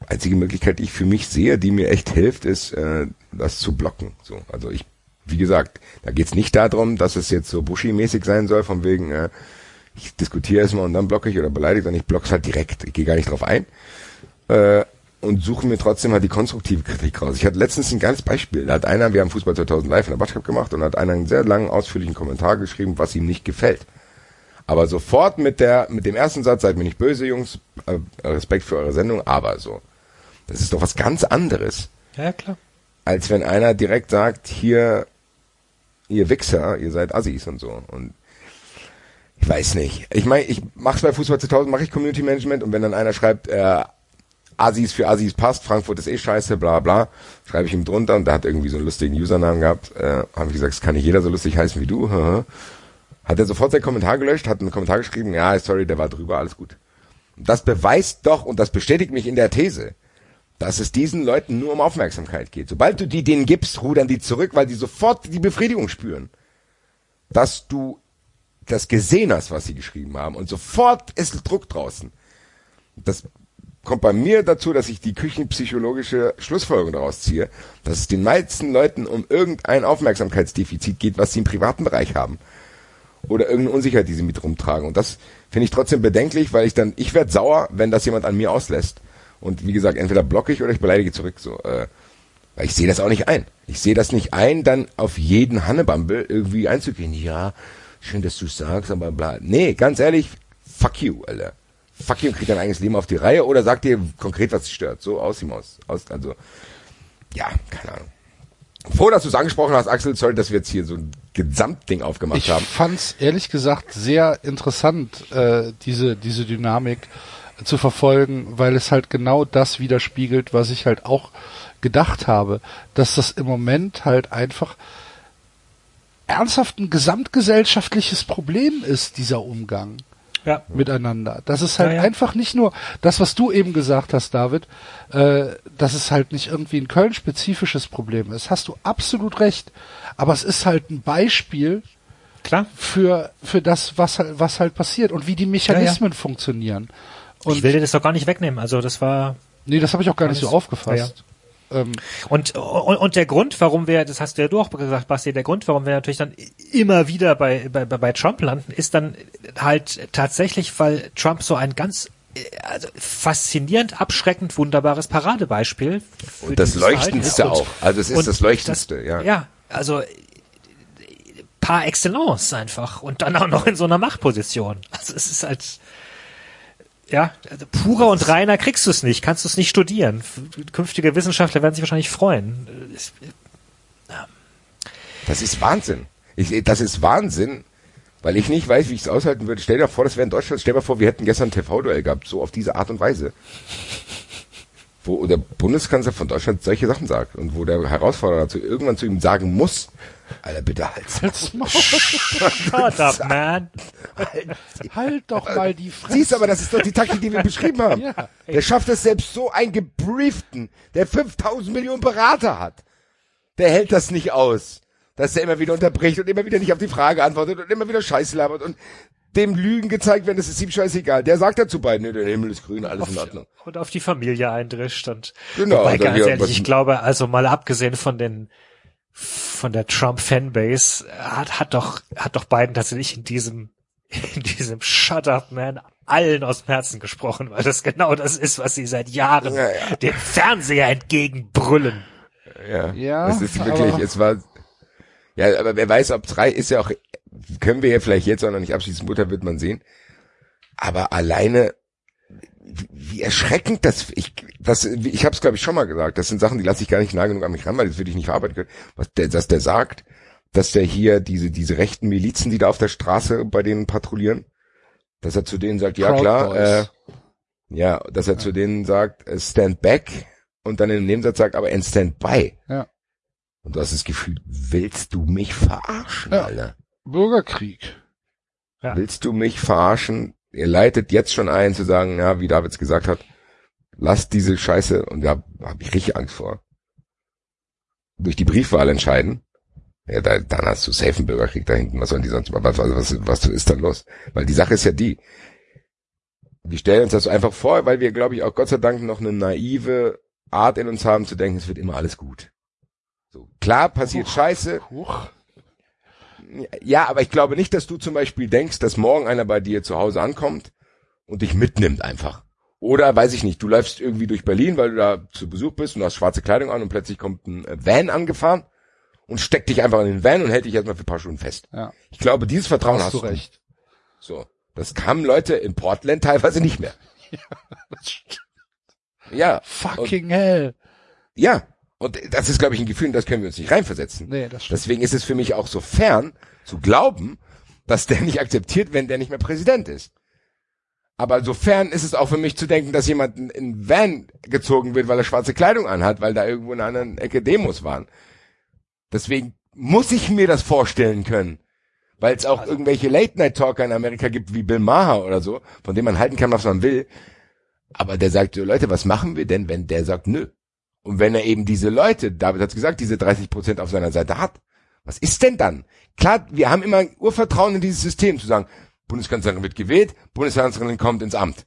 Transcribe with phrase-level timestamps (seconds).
[0.08, 3.76] einzige Möglichkeit, die ich für mich sehe, die mir echt hilft, ist, äh, das zu
[3.76, 4.14] blocken.
[4.24, 4.84] So, also ich,
[5.30, 9.10] wie gesagt, da geht's nicht darum, dass es jetzt so Bushy-mäßig sein soll, von wegen,
[9.12, 9.28] äh,
[9.96, 12.84] ich diskutiere erstmal und dann blocke ich oder beleidige, sondern ich block's halt direkt.
[12.84, 13.66] Ich gehe gar nicht drauf ein.
[14.48, 14.84] Äh,
[15.20, 17.36] und suche mir trotzdem halt die konstruktive Kritik raus.
[17.36, 18.64] Ich hatte letztens ein geiles Beispiel.
[18.64, 21.12] Da hat einer, wir haben Fußball 2000 live in der Batschkap gemacht und hat einer
[21.12, 23.82] einen sehr langen, ausführlichen Kommentar geschrieben, was ihm nicht gefällt.
[24.66, 28.64] Aber sofort mit der, mit dem ersten Satz, seid mir nicht böse, Jungs, äh, Respekt
[28.64, 29.82] für eure Sendung, aber so.
[30.46, 32.56] Das ist doch was ganz anderes, Ja, klar.
[33.04, 35.06] als wenn einer direkt sagt, hier,
[36.10, 37.82] ihr Wichser, ihr seid Assis und so.
[37.88, 38.14] Und
[39.40, 40.06] ich weiß nicht.
[40.12, 43.12] Ich meine, ich mach's bei Fußball 2000, mache ich Community Management und wenn dann einer
[43.12, 43.82] schreibt, äh,
[44.56, 47.08] Assis für Assis passt, Frankfurt ist eh scheiße, bla bla,
[47.46, 50.46] schreibe ich ihm drunter und der hat irgendwie so einen lustigen Usernamen gehabt, äh, habe
[50.48, 52.10] ich gesagt, es kann nicht jeder so lustig heißen wie du,
[53.24, 56.38] hat er sofort seinen Kommentar gelöscht, hat einen Kommentar geschrieben, ja, sorry, der war drüber,
[56.38, 56.76] alles gut.
[57.38, 59.94] Das beweist doch, und das bestätigt mich in der These,
[60.60, 62.68] dass es diesen Leuten nur um Aufmerksamkeit geht.
[62.68, 66.28] Sobald du die denen gibst, rudern die zurück, weil die sofort die Befriedigung spüren.
[67.30, 67.98] Dass du
[68.66, 72.12] das gesehen hast, was sie geschrieben haben und sofort ist Druck draußen.
[72.94, 73.24] Das
[73.84, 77.48] kommt bei mir dazu, dass ich die küchenpsychologische Schlussfolgerung daraus ziehe,
[77.82, 82.38] dass es den meisten Leuten um irgendein Aufmerksamkeitsdefizit geht, was sie im privaten Bereich haben.
[83.28, 84.86] Oder irgendeine Unsicherheit, die sie mit rumtragen.
[84.86, 85.16] Und das
[85.50, 88.52] finde ich trotzdem bedenklich, weil ich dann, ich werde sauer, wenn das jemand an mir
[88.52, 89.00] auslässt.
[89.40, 91.34] Und wie gesagt, entweder blocke ich oder ich beleidige zurück.
[91.38, 91.86] So, äh,
[92.56, 93.46] weil ich sehe das auch nicht ein.
[93.66, 97.12] Ich sehe das nicht ein, dann auf jeden Hannebumble irgendwie einzugehen.
[97.14, 97.54] Ja,
[98.00, 99.38] schön, dass du sagst, aber bla.
[99.40, 100.28] Nee, ganz ehrlich,
[100.64, 101.52] fuck you, Alter.
[101.94, 104.64] Fuck you und krieg dein eigenes Leben auf die Reihe oder sag dir konkret, was
[104.64, 105.02] dich stört.
[105.02, 105.78] So aus ihm aus.
[105.86, 106.34] aus also,
[107.34, 108.08] ja, keine Ahnung.
[108.96, 110.16] Froh, dass du es angesprochen hast, Axel.
[110.16, 112.64] Sorry, dass wir jetzt hier so ein Gesamtding aufgemacht Ich haben.
[112.64, 117.00] fand's ehrlich gesagt sehr interessant, äh, diese, diese Dynamik
[117.64, 121.30] zu verfolgen, weil es halt genau das widerspiegelt, was ich halt auch
[121.80, 122.60] gedacht habe,
[122.94, 124.76] dass das im Moment halt einfach
[126.26, 129.96] ernsthaft ein gesamtgesellschaftliches Problem ist, dieser Umgang
[130.44, 130.62] Ja.
[130.68, 131.42] miteinander.
[131.44, 132.02] Das ist halt Ja, ja.
[132.02, 134.68] einfach nicht nur das, was du eben gesagt hast, David,
[135.12, 135.46] äh,
[135.76, 138.48] dass es halt nicht irgendwie ein Köln-spezifisches Problem ist.
[138.50, 139.72] Hast du absolut recht.
[140.16, 141.82] Aber es ist halt ein Beispiel
[142.44, 142.66] Klar.
[142.76, 146.88] für, für das, was halt, was halt passiert und wie die Mechanismen funktionieren.
[147.44, 148.58] Und ich will dir das doch gar nicht wegnehmen.
[148.58, 149.36] Also das war
[149.66, 151.24] nee, das habe ich auch gar nicht so aufgefasst.
[151.72, 151.92] Ähm,
[152.28, 155.32] Und, und, und der Grund, warum wir, das hast du ja du auch gesagt, Basti,
[155.32, 156.34] der Grund, warum wir natürlich dann
[156.72, 159.14] immer wieder bei, bei, bei Trump landen, ist dann
[159.56, 166.02] halt tatsächlich, weil Trump so ein ganz äh, also faszinierend, abschreckend, wunderbares Paradebeispiel
[166.40, 167.46] Und das Leuchtendste ist.
[167.48, 167.66] Und- auch.
[167.80, 169.22] Also es ist und das Leuchtendste, ja.
[169.22, 170.06] Ja, also äh,
[171.60, 174.78] par excellence einfach und dann auch noch in so einer Machtposition.
[174.90, 175.78] Also es ist halt
[177.10, 180.22] ja, also purer und reiner kriegst du es nicht, kannst du es nicht studieren.
[180.72, 182.66] Künftige Wissenschaftler werden sich wahrscheinlich freuen.
[185.26, 186.06] Das ist Wahnsinn.
[186.36, 187.64] Ich, das ist Wahnsinn,
[188.22, 189.60] weil ich nicht weiß, wie ich es aushalten würde.
[189.60, 190.60] Stell dir vor, das wäre in Deutschland.
[190.60, 193.32] Stell dir vor, wir hätten gestern ein TV-Duell gehabt, so auf diese Art und Weise.
[195.04, 199.06] Wo der Bundeskanzler von Deutschland solche Sachen sagt und wo der Herausforderer zu irgendwann zu
[199.06, 199.88] ihm sagen muss,
[200.42, 201.22] Alter, bitte halt's.
[201.22, 201.68] halt's Maul.
[201.68, 203.70] Shut up, man.
[204.94, 206.14] halt doch mal die Fresse.
[206.14, 208.00] Siehst aber, das ist doch die Taktik, die wir beschrieben haben.
[208.10, 208.28] Ja.
[208.46, 212.82] Der schafft es selbst so einen gebrieften, der 5000 Millionen Berater hat.
[213.58, 214.80] Der hält das nicht aus.
[215.16, 217.86] Dass er immer wieder unterbricht und immer wieder nicht auf die Frage antwortet und immer
[217.88, 218.76] wieder Scheiße labert und
[219.36, 221.22] dem Lügen gezeigt werden, das ist ihm scheißegal.
[221.22, 223.46] Der sagt dazu beiden, nee, der Himmel ist grün, alles in Ordnung.
[223.64, 227.46] Und auf die Familie eindrischt und Genau, wobei dann ganz ehrlich, ich glaube, also mal
[227.46, 228.48] abgesehen von den
[229.12, 233.70] von der Trump Fanbase hat hat doch hat doch Biden tatsächlich in diesem
[234.34, 238.58] in diesem Shut up man allen aus dem Herzen gesprochen, weil das genau das ist,
[238.58, 239.96] was sie seit Jahren Ja, ja.
[239.96, 242.02] dem Fernseher entgegenbrüllen.
[242.68, 244.36] Ja, Ja, es ist wirklich, aber- es war,
[245.36, 246.90] ja, aber wer weiß, ob drei ist ja auch,
[247.60, 249.82] können wir ja vielleicht jetzt auch noch nicht abschließen, Mutter wird man sehen.
[250.76, 251.74] Aber alleine,
[252.90, 256.38] wie erschreckend das, ich, das, ich habe es glaube ich schon mal gesagt, das sind
[256.40, 258.16] Sachen, die lasse ich gar nicht nah genug an mich ran, weil das würde ich
[258.16, 260.04] nicht verarbeiten können, was der, dass der sagt,
[260.52, 264.44] dass der hier diese, diese rechten Milizen, die da auf der Straße bei denen patrouillieren,
[265.20, 266.58] dass er zu denen sagt, ja Proud klar, Boys.
[266.58, 266.84] äh,
[267.72, 270.10] ja, dass er zu denen sagt, äh, stand back
[270.64, 272.58] und dann in dem Nebensatz sagt, aber and stand by.
[272.68, 272.88] Ja.
[273.62, 276.44] Und du hast das Gefühl, willst du mich verarschen, Ja.
[276.44, 276.76] Alter?
[277.04, 277.96] Bürgerkrieg.
[278.82, 278.96] Ja.
[278.96, 280.34] Willst du mich verarschen?
[280.52, 283.24] Ihr leitet jetzt schon ein zu sagen, ja, wie Davids gesagt hat,
[283.96, 286.62] lasst diese Scheiße, und da habe ich richtig Angst vor,
[288.18, 289.42] durch die Briefwahl entscheiden.
[290.06, 292.00] Ja, da, dann hast du safe einen Bürgerkrieg da hinten.
[292.00, 294.04] Was sollen die sonst, was, was, was, was ist dann los?
[294.32, 295.18] Weil die Sache ist ja die,
[296.64, 299.02] wir stellen uns das so einfach vor, weil wir, glaube ich, auch Gott sei Dank
[299.02, 300.18] noch eine naive
[300.50, 302.50] Art in uns haben zu denken, es wird immer alles gut.
[303.32, 305.30] So, klar passiert Scheiße, Huch.
[306.82, 309.82] Ja, aber ich glaube nicht, dass du zum Beispiel denkst, dass morgen einer bei dir
[309.82, 310.72] zu Hause ankommt
[311.26, 312.44] und dich mitnimmt einfach.
[312.80, 315.96] Oder weiß ich nicht, du läufst irgendwie durch Berlin, weil du da zu Besuch bist
[315.96, 318.64] und hast schwarze Kleidung an und plötzlich kommt ein äh, Van angefahren
[319.26, 321.38] und steckt dich einfach in den Van und hält dich erstmal für ein paar Stunden
[321.38, 321.68] fest.
[321.72, 323.60] Ja, Ich glaube, dieses Vertrauen hast hast, du recht.
[324.18, 324.46] So.
[324.74, 326.94] Das kamen Leute in Portland teilweise nicht mehr.
[329.30, 330.74] Ja, Fucking hell.
[331.34, 331.62] ja.
[332.02, 334.26] Und das ist, glaube ich, ein Gefühl, das können wir uns nicht reinversetzen.
[334.30, 334.80] Nee, das stimmt.
[334.80, 336.32] Deswegen ist es für mich auch so fern
[336.64, 337.38] zu glauben,
[337.86, 340.12] dass der nicht akzeptiert, wenn der nicht mehr Präsident ist.
[341.18, 345.08] Aber sofern ist es auch für mich zu denken, dass jemand in Van gezogen wird,
[345.08, 348.06] weil er schwarze Kleidung anhat, weil da irgendwo in einer anderen Ecke Demos waren.
[349.12, 351.58] Deswegen muss ich mir das vorstellen können.
[352.18, 356.06] Weil es auch irgendwelche Late-Night-Talker in Amerika gibt, wie Bill Maher oder so, von dem
[356.06, 357.06] man halten kann, was man will.
[357.92, 360.46] Aber der sagt so, Leute, was machen wir denn, wenn der sagt, nö?
[361.02, 364.38] Und wenn er eben diese Leute, David hat's gesagt, diese 30 Prozent auf seiner Seite
[364.38, 364.60] hat,
[365.04, 365.84] was ist denn dann?
[366.16, 368.66] Klar, wir haben immer Urvertrauen in dieses System, zu sagen,
[369.08, 371.66] Bundeskanzlerin wird gewählt, Bundeskanzlerin kommt ins Amt.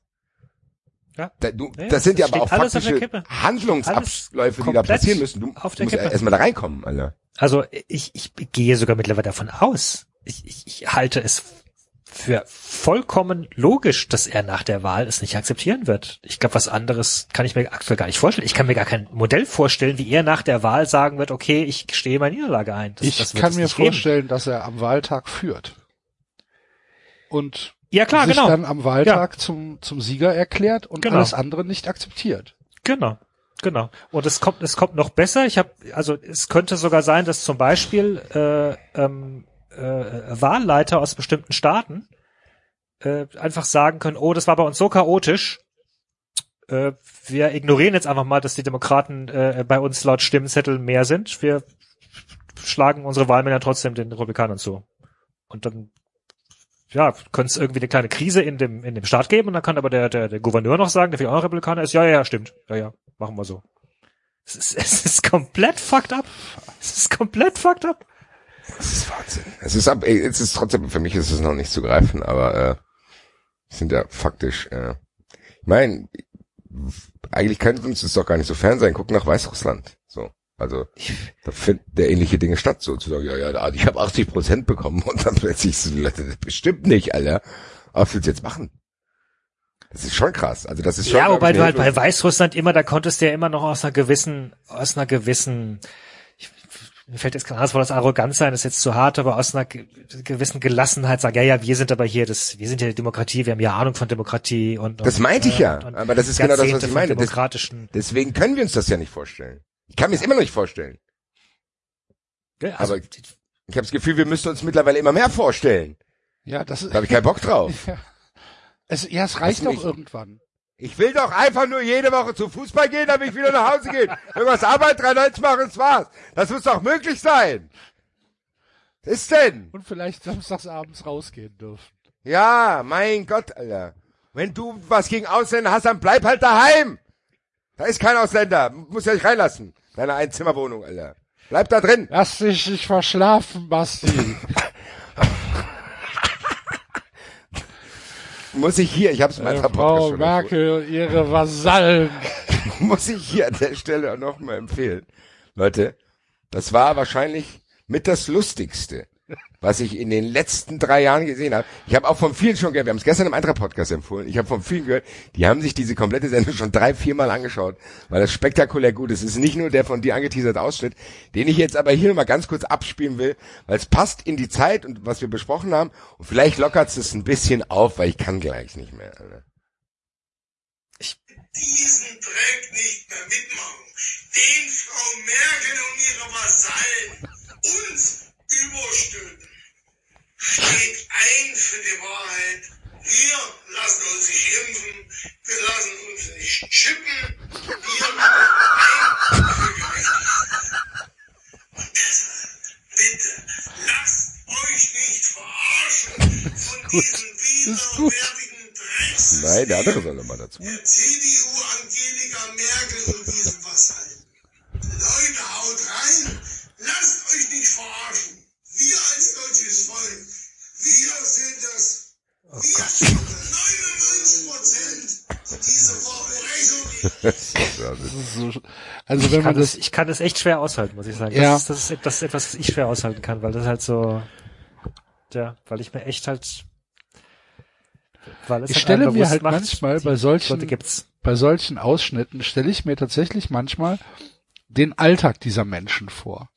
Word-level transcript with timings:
Ja. 1.18 1.32
Da, 1.40 1.52
du, 1.52 1.72
Ja, 1.78 1.88
das 1.88 2.04
sind 2.04 2.20
ja 2.20 2.28
steht 2.28 2.42
aber 2.42 2.44
auch 2.44 2.50
faktische. 2.50 3.24
Handlungsabläufe, 3.28 4.64
die 4.64 4.74
da 4.74 4.84
passieren 4.84 5.20
müssen. 5.20 5.42
Du, 5.42 5.52
auf 5.56 5.76
du 5.76 5.84
musst 5.84 5.96
Kippe. 5.96 6.10
erstmal 6.10 6.32
da 6.32 6.38
reinkommen, 6.38 6.84
Alter. 6.86 7.16
Also 7.38 7.64
ich, 7.88 8.12
ich 8.14 8.34
gehe 8.52 8.78
sogar 8.78 8.96
mittlerweile 8.96 9.24
davon 9.24 9.50
aus. 9.50 10.08
Ich, 10.24 10.46
ich, 10.46 10.68
ich 10.68 10.94
halte 10.94 11.22
es 11.22 11.44
für 12.14 12.44
vollkommen 12.48 13.48
logisch, 13.56 14.08
dass 14.08 14.28
er 14.28 14.44
nach 14.44 14.64
der 14.64 14.84
Wahl 14.84 15.08
es 15.08 15.22
nicht 15.22 15.36
akzeptieren 15.36 15.88
wird. 15.88 16.20
Ich 16.22 16.40
glaube, 16.40 16.56
was 16.56 16.68
anderes 16.68 17.28
kann 17.34 17.46
ich 17.46 17.56
mir 17.56 17.72
aktuell 17.74 17.98
gar 17.98 18.06
nicht 18.06 18.20
vorstellen. 18.20 18.46
Ich 18.46 18.54
kann 18.54 18.68
mir 18.68 18.76
gar 18.76 18.86
kein 18.86 19.08
Modell 19.12 19.46
vorstellen, 19.46 19.98
wie 19.98 20.10
er 20.12 20.24
nach 20.24 20.42
der 20.44 20.64
Wahl 20.64 20.86
sagen 20.88 21.18
wird, 21.18 21.32
okay, 21.32 21.64
ich 21.64 21.88
stehe 21.92 22.20
meine 22.20 22.36
Niederlage 22.36 22.74
ein. 22.76 22.96
Das, 22.96 23.08
Ich 23.08 23.18
das 23.18 23.34
kann 23.34 23.54
mir 23.56 23.64
nicht 23.64 23.76
geben. 23.76 23.88
vorstellen, 23.92 24.28
dass 24.28 24.48
er 24.48 24.64
am 24.64 24.80
Wahltag 24.80 25.28
führt. 25.28 25.74
Und 27.30 27.74
Ja 27.90 28.06
klar, 28.06 28.26
sich 28.28 28.36
genau. 28.36 28.48
dann 28.48 28.66
am 28.66 28.84
Wahltag 28.84 29.40
zum, 29.40 29.80
zum 29.82 30.02
Sieger 30.02 30.34
erklärt 30.34 30.86
und 30.88 31.02
Genau. 31.02 31.18
alles 31.18 31.34
andere 31.34 31.66
nicht 31.66 31.88
akzeptiert. 31.88 32.56
Genau, 32.84 33.18
genau. 33.62 33.90
Und 34.12 34.26
es 34.26 34.40
kommt, 34.40 34.62
es 34.62 34.76
kommt 34.76 34.96
noch 34.96 35.10
besser. 35.10 35.46
Ich 35.46 35.58
habe, 35.58 35.72
also 35.94 36.16
es 36.16 36.48
könnte 36.50 36.78
sogar 36.78 37.02
sein, 37.02 37.26
dass 37.26 37.44
zum 37.44 37.58
Beispiel 37.58 38.22
äh, 38.34 39.02
ähm, 39.02 39.46
äh, 39.78 40.42
Wahlleiter 40.42 41.00
aus 41.00 41.16
bestimmten 41.16 41.54
Staaten 41.54 42.08
äh, 43.00 43.28
einfach 43.38 43.66
sagen 43.66 44.00
können: 44.00 44.18
Oh, 44.18 44.34
das 44.34 44.48
war 44.48 44.56
bei 44.56 44.64
uns 44.64 44.78
so 44.78 44.90
chaotisch. 44.90 45.60
Äh, 46.68 46.94
wir 47.28 47.54
ignorieren 47.54 47.94
jetzt 47.94 48.08
einfach 48.08 48.24
mal, 48.24 48.42
dass 48.42 48.56
die 48.56 48.64
Demokraten 48.64 49.28
äh, 49.28 49.66
bei 49.68 49.80
uns 49.80 50.04
laut 50.04 50.22
Stimmzettel 50.22 50.80
mehr 50.80 51.06
sind. 51.06 51.42
Wir 51.42 51.64
schlagen 52.64 53.06
unsere 53.06 53.28
Wahlmänner 53.30 53.60
trotzdem 53.60 53.96
den 53.96 54.12
Republikanern 54.12 54.58
zu. 54.58 54.84
Und 55.48 55.66
dann 55.66 55.92
ja, 56.94 57.14
könnte 57.32 57.50
es 57.50 57.58
irgendwie 57.58 57.80
eine 57.80 57.88
kleine 57.88 58.10
Krise 58.10 58.42
in 58.42 58.58
dem, 58.58 58.84
in 58.84 58.96
dem 58.96 59.04
Staat 59.04 59.30
geben 59.30 59.48
und 59.48 59.54
dann 59.54 59.64
kann 59.64 59.78
aber 59.78 59.90
der, 59.90 60.10
der, 60.10 60.30
der 60.30 60.40
Gouverneur 60.40 60.78
noch 60.78 60.90
sagen, 60.90 61.12
der 61.12 61.18
vielleicht 61.18 61.32
auch 61.32 61.38
noch 61.38 61.44
Republikaner 61.44 61.82
ist, 61.82 61.94
ja, 61.94 62.04
ja, 62.04 62.12
ja, 62.12 62.26
stimmt. 62.26 62.54
Ja, 62.70 62.76
ja, 62.76 62.94
machen 63.18 63.36
wir 63.36 63.46
so. 63.46 63.64
Es 64.46 64.56
ist, 64.56 64.78
es 64.78 65.06
ist 65.06 65.30
komplett 65.30 65.80
fucked 65.80 66.14
up. 66.14 66.26
Es 66.80 66.98
ist 66.98 67.18
komplett 67.18 67.58
fucked 67.58 67.86
up. 67.86 68.06
Das 68.78 68.92
ist 68.92 69.10
Wahnsinn. 69.10 69.44
Es 69.62 69.76
ist 69.76 69.88
ab, 69.88 70.04
ey, 70.06 70.20
es 70.20 70.40
ist 70.42 70.54
trotzdem, 70.56 70.90
für 70.90 71.00
mich 71.00 71.16
ist 71.16 71.32
es 71.32 71.40
noch 71.40 71.54
nicht 71.54 71.72
zu 71.72 71.82
greifen, 71.82 72.24
aber 72.24 72.56
äh, 72.56 72.76
sind 73.70 73.92
ja 73.92 74.06
faktisch, 74.10 74.68
äh, 74.72 74.92
ich 75.62 75.68
meine, 75.68 76.08
eigentlich 77.32 77.60
könnte 77.60 77.84
uns 77.84 78.02
das 78.02 78.14
doch 78.14 78.26
gar 78.26 78.38
nicht 78.38 78.48
so 78.48 78.54
fern 78.54 78.80
sein. 78.80 78.94
Guck 78.94 79.12
nach 79.12 79.26
Weißrussland. 79.26 79.98
So. 80.08 80.30
Also 80.58 80.86
da 81.44 81.52
finden 81.52 81.84
der 81.88 82.10
ähnliche 82.10 82.38
Dinge 82.38 82.58
statt, 82.58 82.82
sozusagen. 82.82 83.26
Ja, 83.26 83.36
ja, 83.38 83.52
da- 83.52 83.70
ich 83.70 83.86
habe 83.86 84.00
80 84.00 84.28
Prozent 84.28 84.66
bekommen 84.68 85.02
und 85.04 85.26
dann 85.26 85.36
plötzlich 85.36 85.78
so, 85.78 85.94
Leute, 85.96 86.24
das 86.26 86.38
bestimmt 86.38 86.86
nicht, 86.88 87.14
Alter. 87.16 87.42
Aber 87.92 88.04
was 88.06 88.14
willst 88.14 88.28
du 88.28 88.32
jetzt 88.32 88.44
machen? 88.44 88.72
Das 89.92 90.04
ist 90.04 90.16
schon 90.16 90.34
krass. 90.34 90.66
Also 90.66 90.82
das 90.84 90.98
ist 90.98 91.10
schon. 91.10 91.18
Ja, 91.20 91.30
wobei 91.32 91.54
du 91.54 91.64
halt 91.64 91.76
bei 91.78 91.96
Weißrussland 91.96 92.56
immer, 92.56 92.74
da 92.74 92.82
konntest 92.84 93.22
du 93.22 93.28
ja 93.28 93.34
immer 93.34 93.50
noch 93.50 93.64
aus 93.64 93.84
einer 93.84 93.92
gewissen, 93.92 94.56
aus 94.68 94.98
einer 94.98 95.06
gewissen, 95.06 95.80
mir 97.08 97.18
fällt 97.20 97.34
jetzt 97.34 97.46
kein 97.46 97.58
anderes 97.58 97.74
Wort 97.74 97.92
Arroganz 97.92 98.38
sein, 98.38 98.52
das 98.52 98.62
ist 98.62 98.64
jetzt 98.64 98.82
zu 98.82 98.96
hart, 98.96 99.20
aber 99.20 99.38
aus 99.38 99.54
einer 99.54 99.66
ge 99.66 99.86
gewissen 100.24 100.60
Gelassenheit 100.62 101.20
sagen, 101.22 101.36
ja, 101.36 101.42
ja, 101.44 101.62
wir 101.62 101.76
sind 101.76 101.92
aber 101.92 102.06
hier, 102.06 102.26
das, 102.26 102.58
wir 102.60 102.68
sind 102.70 102.80
ja 102.82 102.88
die 102.88 102.96
Demokratie, 102.96 103.46
wir 103.46 103.52
haben 103.54 103.60
ja 103.60 103.76
Ahnung 103.76 103.94
von 103.96 104.08
Demokratie 104.08 104.78
und, 104.78 105.02
und 105.02 105.06
Das 105.06 105.20
meinte 105.20 105.50
ich 105.50 105.60
ja, 105.60 105.76
und, 105.78 105.86
und 105.86 105.96
aber 105.96 106.16
das 106.16 106.28
ist 106.28 106.38
genau 106.38 106.56
das, 106.56 106.72
was 106.72 106.84
ich 106.84 106.92
meine. 106.94 107.08
Das- 107.10 107.18
Demokratischen, 107.18 107.90
Deswegen 107.94 108.34
können 108.34 108.56
wir 108.56 108.64
uns 108.64 108.72
das 108.72 108.88
ja 108.88 108.98
nicht 108.98 109.12
vorstellen. 109.12 109.60
Ich 109.88 109.96
kann 109.98 110.10
mir 110.12 110.16
es 110.16 110.22
immer 110.22 110.36
noch 110.36 110.42
nicht 110.42 110.54
vorstellen. 110.54 110.98
Ja, 112.62 112.76
also, 112.78 112.94
aber- 112.96 113.04
Ich 113.68 113.76
habe 113.76 113.82
das 113.82 113.92
Gefühl, 113.92 114.16
wir 114.18 114.26
müssen 114.26 114.48
uns 114.50 114.64
mittlerweile 114.64 114.98
immer 115.00 115.12
mehr 115.12 115.30
vorstellen. 115.30 115.98
Ja, 116.46 116.64
das 116.64 116.84
ist, 116.84 116.92
Da 116.92 116.96
habe 116.96 117.06
ich 117.06 117.12
keinen 117.12 117.24
Bock 117.24 117.42
drauf. 117.42 117.74
es, 118.88 119.10
ja, 119.10 119.26
es 119.26 119.40
reicht 119.42 119.66
doch 119.66 119.84
irgendwann. 119.84 120.40
Ich 120.84 120.98
will 120.98 121.14
doch 121.14 121.32
einfach 121.32 121.66
nur 121.66 121.80
jede 121.80 122.12
Woche 122.12 122.36
zum 122.36 122.52
Fußball 122.52 122.90
gehen, 122.90 123.08
damit 123.08 123.30
ich 123.30 123.36
wieder 123.36 123.54
nach 123.54 123.72
Hause 123.72 123.90
gehe. 123.90 124.18
Irgendwas 124.36 124.66
Arbeit 124.66 125.00
93 125.00 125.42
machen, 125.42 125.62
das 125.62 125.78
war's. 125.78 126.08
Das 126.36 126.50
muss 126.50 126.64
doch 126.64 126.82
möglich 126.82 127.22
sein. 127.22 127.70
Was 129.06 129.14
ist 129.14 129.32
denn? 129.32 129.70
Und 129.72 129.88
vielleicht 129.88 130.26
samstags 130.26 130.68
abends 130.68 131.06
rausgehen 131.06 131.58
dürfen. 131.58 131.88
Ja, 132.24 132.82
mein 132.84 133.26
Gott, 133.26 133.56
Alter. 133.56 133.94
Wenn 134.34 134.54
du 134.54 134.78
was 134.90 135.08
gegen 135.08 135.26
Ausländer 135.26 135.72
hast, 135.72 135.86
dann 135.86 136.02
bleib 136.02 136.26
halt 136.26 136.44
daheim. 136.44 137.00
Da 137.78 137.86
ist 137.86 138.02
kein 138.02 138.18
Ausländer. 138.18 138.70
Muss 138.70 139.06
ja 139.06 139.14
nicht 139.14 139.24
reinlassen. 139.24 139.74
Deine 139.96 140.16
Einzimmerwohnung, 140.16 140.84
Alter. 140.84 141.16
Bleib 141.48 141.70
da 141.70 141.80
drin. 141.80 142.10
Lass 142.12 142.40
dich 142.40 142.68
nicht 142.68 142.88
verschlafen, 142.88 143.70
Basti. 143.70 144.36
Muss 148.54 148.78
ich 148.78 148.92
hier, 148.92 149.12
ich 149.12 149.22
hab's 149.22 149.38
in 149.40 149.44
Äh, 149.48 149.54
meiner 149.54 149.62
Frau 149.62 149.70
Podcast 149.70 150.10
schon 150.10 150.20
Merkel 150.20 150.88
ihre 150.90 151.32
Vasallen. 151.32 152.10
muss 152.80 153.10
ich 153.10 153.28
hier 153.28 153.48
an 153.48 153.58
der 153.60 153.76
Stelle 153.76 154.14
auch 154.14 154.18
noch 154.18 154.40
mal 154.40 154.58
empfehlen. 154.58 155.06
Leute, 155.56 155.96
das 156.52 156.72
war 156.74 156.96
wahrscheinlich 156.96 157.62
mit 157.88 158.08
das 158.08 158.28
Lustigste, 158.28 159.08
was 159.64 159.80
ich 159.80 159.98
in 159.98 160.10
den 160.10 160.26
letzten 160.26 160.78
drei 160.78 161.02
Jahren 161.02 161.26
gesehen 161.26 161.56
habe. 161.56 161.66
Ich 161.88 161.96
habe 161.96 162.08
auch 162.08 162.18
von 162.18 162.36
vielen 162.36 162.58
schon 162.58 162.74
gehört, 162.74 162.86
wir 162.86 162.92
haben 162.92 162.98
es 162.98 163.04
gestern 163.04 163.28
im 163.28 163.34
Eintracht-Podcast 163.34 163.92
empfohlen, 163.94 164.28
ich 164.28 164.38
habe 164.38 164.48
von 164.48 164.62
vielen 164.62 164.86
gehört, 164.86 165.06
die 165.36 165.48
haben 165.48 165.62
sich 165.62 165.74
diese 165.74 165.96
komplette 165.96 166.28
Sendung 166.30 166.54
schon 166.54 166.72
drei, 166.72 166.94
viermal 166.94 167.32
angeschaut, 167.32 167.78
weil 168.10 168.20
das 168.20 168.32
spektakulär 168.32 168.92
gut 168.92 169.10
ist. 169.10 169.24
Es 169.24 169.32
ist 169.32 169.38
nicht 169.38 169.56
nur 169.56 169.70
der 169.70 169.86
von 169.86 170.02
dir 170.02 170.16
angeteaserte 170.16 170.62
Ausschnitt, 170.62 170.96
den 171.34 171.48
ich 171.48 171.58
jetzt 171.58 171.78
aber 171.78 171.92
hier 171.92 172.10
noch 172.10 172.16
mal 172.16 172.26
ganz 172.26 172.48
kurz 172.48 172.66
abspielen 172.66 173.18
will, 173.18 173.38
weil 173.66 173.78
es 173.78 173.86
passt 173.86 174.24
in 174.24 174.36
die 174.36 174.50
Zeit 174.50 174.86
und 174.86 175.06
was 175.06 175.22
wir 175.22 175.30
besprochen 175.30 175.74
haben 175.74 175.92
und 176.18 176.26
vielleicht 176.26 176.58
lockert 176.58 176.96
es 176.96 177.14
ein 177.14 177.24
bisschen 177.24 177.64
auf, 177.64 177.98
weil 177.98 178.10
ich 178.10 178.18
kann 178.18 178.42
gleich 178.42 178.76
nicht 178.76 178.94
mehr. 178.94 179.14
Alter. 179.20 179.44
diesen 181.56 182.20
Dreck 182.20 182.72
nicht 182.74 183.10
mehr 183.10 183.26
mitmachen. 183.30 183.84
Den 184.36 184.70
Frau 184.70 185.18
Merkel 185.26 185.78
und 185.80 186.00
ihre 186.10 186.34
Vasallen 186.34 187.34
uns 187.64 188.34
überstülpen. 188.50 189.53
Steht 190.46 191.08
ein 191.10 191.56
für 191.56 191.82
die 191.82 192.02
Wahrheit. 192.02 192.64
Wir 193.02 193.40
lassen 193.76 194.04
uns 194.14 194.28
nicht 194.28 194.52
impfen. 194.68 195.10
Wir 195.46 195.62
lassen 195.62 195.92
uns 196.12 196.36
nicht 196.36 196.70
chippen. 196.70 197.40
Wir 197.50 198.14
machen 198.14 198.50
ein 199.30 199.46
für 199.56 199.74
Gerechtigkeit. 199.74 201.12
Und 201.72 201.92
deshalb, 201.96 202.60
bitte, 202.98 203.30
lasst 203.88 204.32
euch 204.48 204.94
nicht 204.94 205.26
verarschen 205.28 206.58
von 206.58 206.90
diesen 206.92 207.30
widerwärtigen 207.40 208.74
Drecks. 208.74 209.32
Nein, 209.44 209.68
der 209.70 209.78
andere 209.78 210.02
soll 210.02 210.14
nochmal 210.14 210.38
dazu. 210.40 210.62
Der 210.62 210.84
CDU 210.84 211.62
Angelika 211.80 212.48
Merkel 212.48 213.14
und 213.16 213.28
diesen 213.28 213.64
Vasallen. 213.64 214.26
Leute, 214.74 215.54
haut 215.56 215.80
rein. 215.88 216.42
Lasst 216.80 217.34
euch 217.34 217.50
nicht 217.50 217.70
verarschen. 217.70 218.44
Wir 218.76 218.98
als 219.16 219.36
deutsches 219.36 219.86
Volk, 219.86 220.33
wir 220.84 221.26
sind 221.26 221.64
das. 221.64 222.16
wir 222.52 222.62
sind 222.62 223.16
99 223.16 224.50
Prozent 224.50 225.24
dieser 225.66 225.96
Verbrechung. 225.96 226.84
So, 228.36 228.62
also 229.06 229.32
wenn 229.32 229.40
Ich 229.40 229.46
man 229.46 229.54
kann, 229.54 229.56
das, 229.56 229.72
das, 229.72 229.80
ich 229.80 229.92
kann 229.92 230.08
das 230.08 230.20
echt 230.20 230.40
schwer 230.40 230.60
aushalten, 230.60 230.96
muss 230.96 231.08
ich 231.08 231.16
sagen. 231.16 231.36
Ja. 231.36 231.54
Das, 231.54 231.62
ist, 231.62 231.70
das, 231.70 231.92
ist, 231.92 232.06
das 232.06 232.16
ist 232.16 232.22
etwas, 232.24 232.54
was 232.54 232.60
ich 232.60 232.68
schwer 232.68 232.88
aushalten 232.88 233.22
kann, 233.22 233.42
weil 233.42 233.52
das 233.52 233.66
halt 233.66 233.82
so, 233.82 234.22
ja, 235.34 235.56
weil 235.68 235.82
ich 235.82 235.94
mir 235.94 236.06
echt 236.06 236.28
halt, 236.28 236.66
weil 238.48 238.64
es 238.64 238.70
ich 238.70 238.76
halt 238.78 238.84
stelle 238.84 239.12
mir 239.12 239.30
halt 239.30 239.42
macht, 239.42 239.54
manchmal 239.54 240.00
bei 240.00 240.16
solchen, 240.16 240.68
bei 241.22 241.36
solchen 241.36 241.78
Ausschnitten 241.78 242.44
stelle 242.44 242.70
ich 242.70 242.86
mir 242.86 242.96
tatsächlich 242.96 243.50
manchmal 243.50 244.00
den 244.68 244.98
Alltag 244.98 245.40
dieser 245.40 245.66
Menschen 245.66 246.10
vor. 246.10 246.50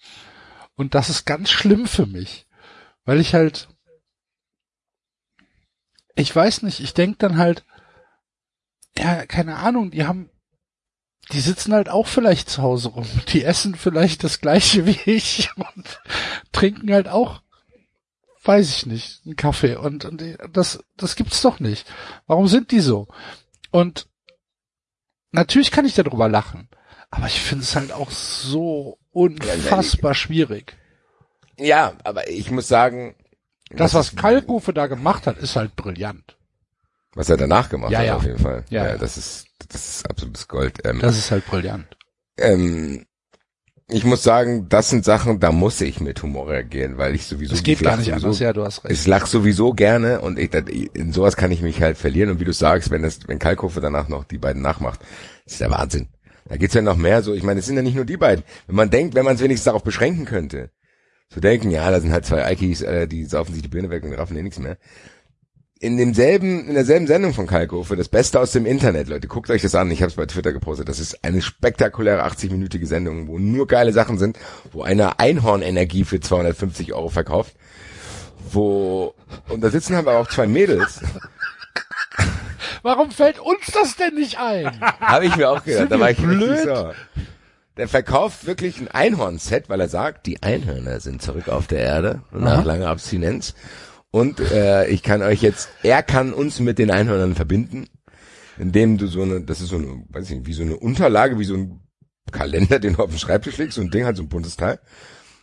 Und 0.74 0.94
das 0.94 1.08
ist 1.08 1.24
ganz 1.24 1.50
schlimm 1.50 1.86
für 1.86 2.06
mich, 2.06 2.46
weil 3.04 3.20
ich 3.20 3.34
halt, 3.34 3.68
ich 6.16 6.34
weiß 6.34 6.62
nicht, 6.62 6.80
ich 6.80 6.94
denk 6.94 7.18
dann 7.20 7.36
halt, 7.36 7.64
ja, 8.98 9.26
keine 9.26 9.56
Ahnung, 9.56 9.90
die 9.90 10.06
haben, 10.06 10.30
die 11.30 11.40
sitzen 11.40 11.74
halt 11.74 11.88
auch 11.88 12.06
vielleicht 12.06 12.48
zu 12.50 12.62
Hause 12.62 12.88
rum, 12.88 13.06
die 13.28 13.44
essen 13.44 13.76
vielleicht 13.76 14.24
das 14.24 14.40
gleiche 14.40 14.86
wie 14.86 14.98
ich 15.04 15.50
und 15.56 16.00
trinken 16.50 16.92
halt 16.92 17.08
auch, 17.08 17.42
weiß 18.42 18.68
ich 18.70 18.86
nicht, 18.86 19.20
einen 19.24 19.36
Kaffee 19.36 19.76
und, 19.76 20.04
und 20.04 20.22
das, 20.52 20.82
das 20.96 21.16
gibt's 21.16 21.42
doch 21.42 21.60
nicht. 21.60 21.86
Warum 22.26 22.48
sind 22.48 22.70
die 22.70 22.80
so? 22.80 23.08
Und 23.70 24.08
natürlich 25.32 25.70
kann 25.70 25.84
ich 25.84 25.94
darüber 25.94 26.28
lachen, 26.28 26.68
aber 27.10 27.26
ich 27.26 27.40
finde 27.40 27.64
es 27.64 27.76
halt 27.76 27.92
auch 27.92 28.10
so 28.10 28.98
unfassbar 29.10 30.14
schwierig. 30.14 30.76
Ja, 31.58 31.94
aber 32.04 32.28
ich 32.30 32.50
muss 32.50 32.68
sagen, 32.68 33.16
Das, 33.70 33.94
was 33.94 34.14
Kalkofe 34.16 34.72
da 34.72 34.86
gemacht 34.86 35.26
hat, 35.26 35.38
ist 35.38 35.56
halt 35.56 35.74
brillant. 35.76 36.36
was 37.14 37.28
er 37.28 37.36
danach 37.36 37.68
gemacht 37.68 37.90
Ja, 37.92 37.98
hat, 38.00 38.06
ja. 38.06 38.16
auf 38.16 38.24
jeden 38.24 38.38
Fall. 38.38 38.64
Ja, 38.70 38.86
Ja, 38.86 38.96
das 38.98 39.16
ist, 39.16 39.46
das 39.68 39.88
ist 39.88 40.08
absolutes 40.10 40.46
Gold. 40.48 40.78
Ähm, 40.86 41.00
Das 41.00 41.16
ist 41.18 41.30
halt 41.30 41.46
brillant. 41.46 41.86
ähm, 42.38 43.06
ich 43.88 44.04
muss 44.04 44.24
sagen, 44.24 44.68
das 44.68 44.90
sind 44.90 45.04
Sachen, 45.04 45.38
da 45.38 45.52
muss 45.52 45.80
ich 45.80 46.00
mit 46.00 46.20
Humor 46.22 46.48
reagieren, 46.48 46.98
weil 46.98 47.14
ich 47.14 47.24
sowieso 47.26 47.54
Das 47.54 47.62
geht 47.62 47.80
gar 47.84 47.96
nicht 47.96 48.06
sowieso, 48.08 48.26
anders. 48.26 48.38
Ja, 48.40 48.52
du 48.52 48.64
hast 48.64 48.82
recht. 48.84 48.92
Ich 48.92 49.06
lach 49.06 49.26
sowieso 49.26 49.74
gerne 49.74 50.20
und 50.22 50.40
ich, 50.40 50.52
in 50.94 51.12
sowas 51.12 51.36
kann 51.36 51.52
ich 51.52 51.62
mich 51.62 51.80
halt 51.80 51.96
verlieren. 51.96 52.30
Und 52.30 52.40
wie 52.40 52.44
du 52.44 52.52
sagst, 52.52 52.90
wenn 52.90 53.02
das, 53.02 53.20
wenn 53.28 53.38
Kalkofe 53.38 53.80
danach 53.80 54.08
noch 54.08 54.24
die 54.24 54.38
beiden 54.38 54.60
nachmacht, 54.60 54.98
ist 55.44 55.60
der 55.60 55.70
Wahnsinn. 55.70 56.08
Da 56.48 56.56
geht's 56.56 56.74
ja 56.74 56.82
noch 56.82 56.96
mehr 56.96 57.22
so. 57.22 57.32
Ich 57.32 57.44
meine, 57.44 57.60
es 57.60 57.66
sind 57.66 57.76
ja 57.76 57.82
nicht 57.82 57.94
nur 57.94 58.04
die 58.04 58.16
beiden. 58.16 58.44
Wenn 58.66 58.74
man 58.76 58.90
denkt, 58.90 59.14
wenn 59.14 59.24
man 59.24 59.36
es 59.36 59.40
wenigstens 59.40 59.66
darauf 59.66 59.84
beschränken 59.84 60.24
könnte, 60.24 60.70
zu 61.28 61.40
denken, 61.40 61.70
ja, 61.70 61.90
da 61.90 62.00
sind 62.00 62.12
halt 62.12 62.24
zwei 62.24 62.44
Eikis, 62.44 62.82
äh, 62.82 63.06
die 63.08 63.24
saufen 63.24 63.52
sich 63.52 63.62
die 63.62 63.68
Birne 63.68 63.90
weg 63.90 64.04
und 64.04 64.12
raffen 64.14 64.36
eh 64.36 64.42
nichts 64.42 64.58
mehr. 64.58 64.76
In 65.78 65.98
demselben, 65.98 66.68
in 66.68 66.74
derselben 66.74 67.06
Sendung 67.06 67.34
von 67.34 67.46
Kalkofe, 67.46 67.96
das 67.96 68.08
Beste 68.08 68.40
aus 68.40 68.52
dem 68.52 68.64
Internet, 68.64 69.08
Leute, 69.08 69.28
guckt 69.28 69.50
euch 69.50 69.60
das 69.60 69.74
an. 69.74 69.90
Ich 69.90 70.00
habe 70.00 70.08
es 70.08 70.16
bei 70.16 70.24
Twitter 70.24 70.54
gepostet. 70.54 70.88
Das 70.88 70.98
ist 70.98 71.22
eine 71.22 71.42
spektakuläre 71.42 72.24
80-minütige 72.24 72.86
Sendung, 72.86 73.28
wo 73.28 73.38
nur 73.38 73.66
geile 73.66 73.92
Sachen 73.92 74.16
sind, 74.16 74.38
wo 74.72 74.82
einer 74.82 75.20
Einhornenergie 75.20 76.04
für 76.04 76.18
250 76.18 76.94
Euro 76.94 77.10
verkauft, 77.10 77.56
wo 78.50 79.14
und 79.48 79.60
da 79.60 79.68
sitzen 79.68 79.96
aber 79.96 80.16
auch 80.18 80.28
zwei 80.28 80.46
Mädels. 80.46 81.02
Warum 82.82 83.10
fällt 83.10 83.38
uns 83.38 83.66
das 83.74 83.96
denn 83.96 84.14
nicht 84.14 84.38
ein? 84.38 84.80
Habe 84.80 85.26
ich 85.26 85.36
mir 85.36 85.50
auch 85.50 85.62
gedacht. 85.62 85.90
Da 85.90 85.98
war 86.00 86.06
wir 86.06 86.10
ich 86.12 86.18
blöd? 86.18 86.58
sauer. 86.64 86.94
Der 87.76 87.88
verkauft 87.88 88.46
wirklich 88.46 88.80
ein 88.80 88.88
Einhorn-Set, 88.88 89.68
weil 89.68 89.80
er 89.80 89.88
sagt, 89.88 90.26
die 90.26 90.42
Einhörner 90.42 91.00
sind 91.00 91.20
zurück 91.20 91.48
auf 91.48 91.66
der 91.66 91.80
Erde 91.80 92.22
nach 92.30 92.64
langer 92.64 92.88
Abstinenz. 92.88 93.54
Und 94.10 94.40
äh, 94.40 94.86
ich 94.86 95.02
kann 95.02 95.20
euch 95.22 95.42
jetzt, 95.42 95.68
er 95.82 96.02
kann 96.02 96.32
uns 96.32 96.58
mit 96.60 96.78
den 96.78 96.90
Einhörnern 96.90 97.34
verbinden, 97.34 97.86
indem 98.56 98.96
du 98.96 99.08
so 99.08 99.22
eine, 99.22 99.42
das 99.42 99.60
ist 99.60 99.68
so 99.68 99.76
eine, 99.76 100.04
weiß 100.08 100.30
ich 100.30 100.36
nicht, 100.36 100.46
wie 100.46 100.54
so 100.54 100.62
eine 100.62 100.76
Unterlage, 100.78 101.38
wie 101.38 101.44
so 101.44 101.54
ein 101.54 101.80
Kalender, 102.32 102.78
den 102.80 102.94
du 102.94 103.02
auf 103.02 103.10
den 103.10 103.18
Schreibtisch 103.18 103.58
legst, 103.58 103.74
so 103.74 103.82
ein 103.82 103.90
Ding, 103.90 104.06
halt 104.06 104.16
so 104.16 104.22
ein 104.22 104.30
buntes 104.30 104.56
Teil. 104.56 104.80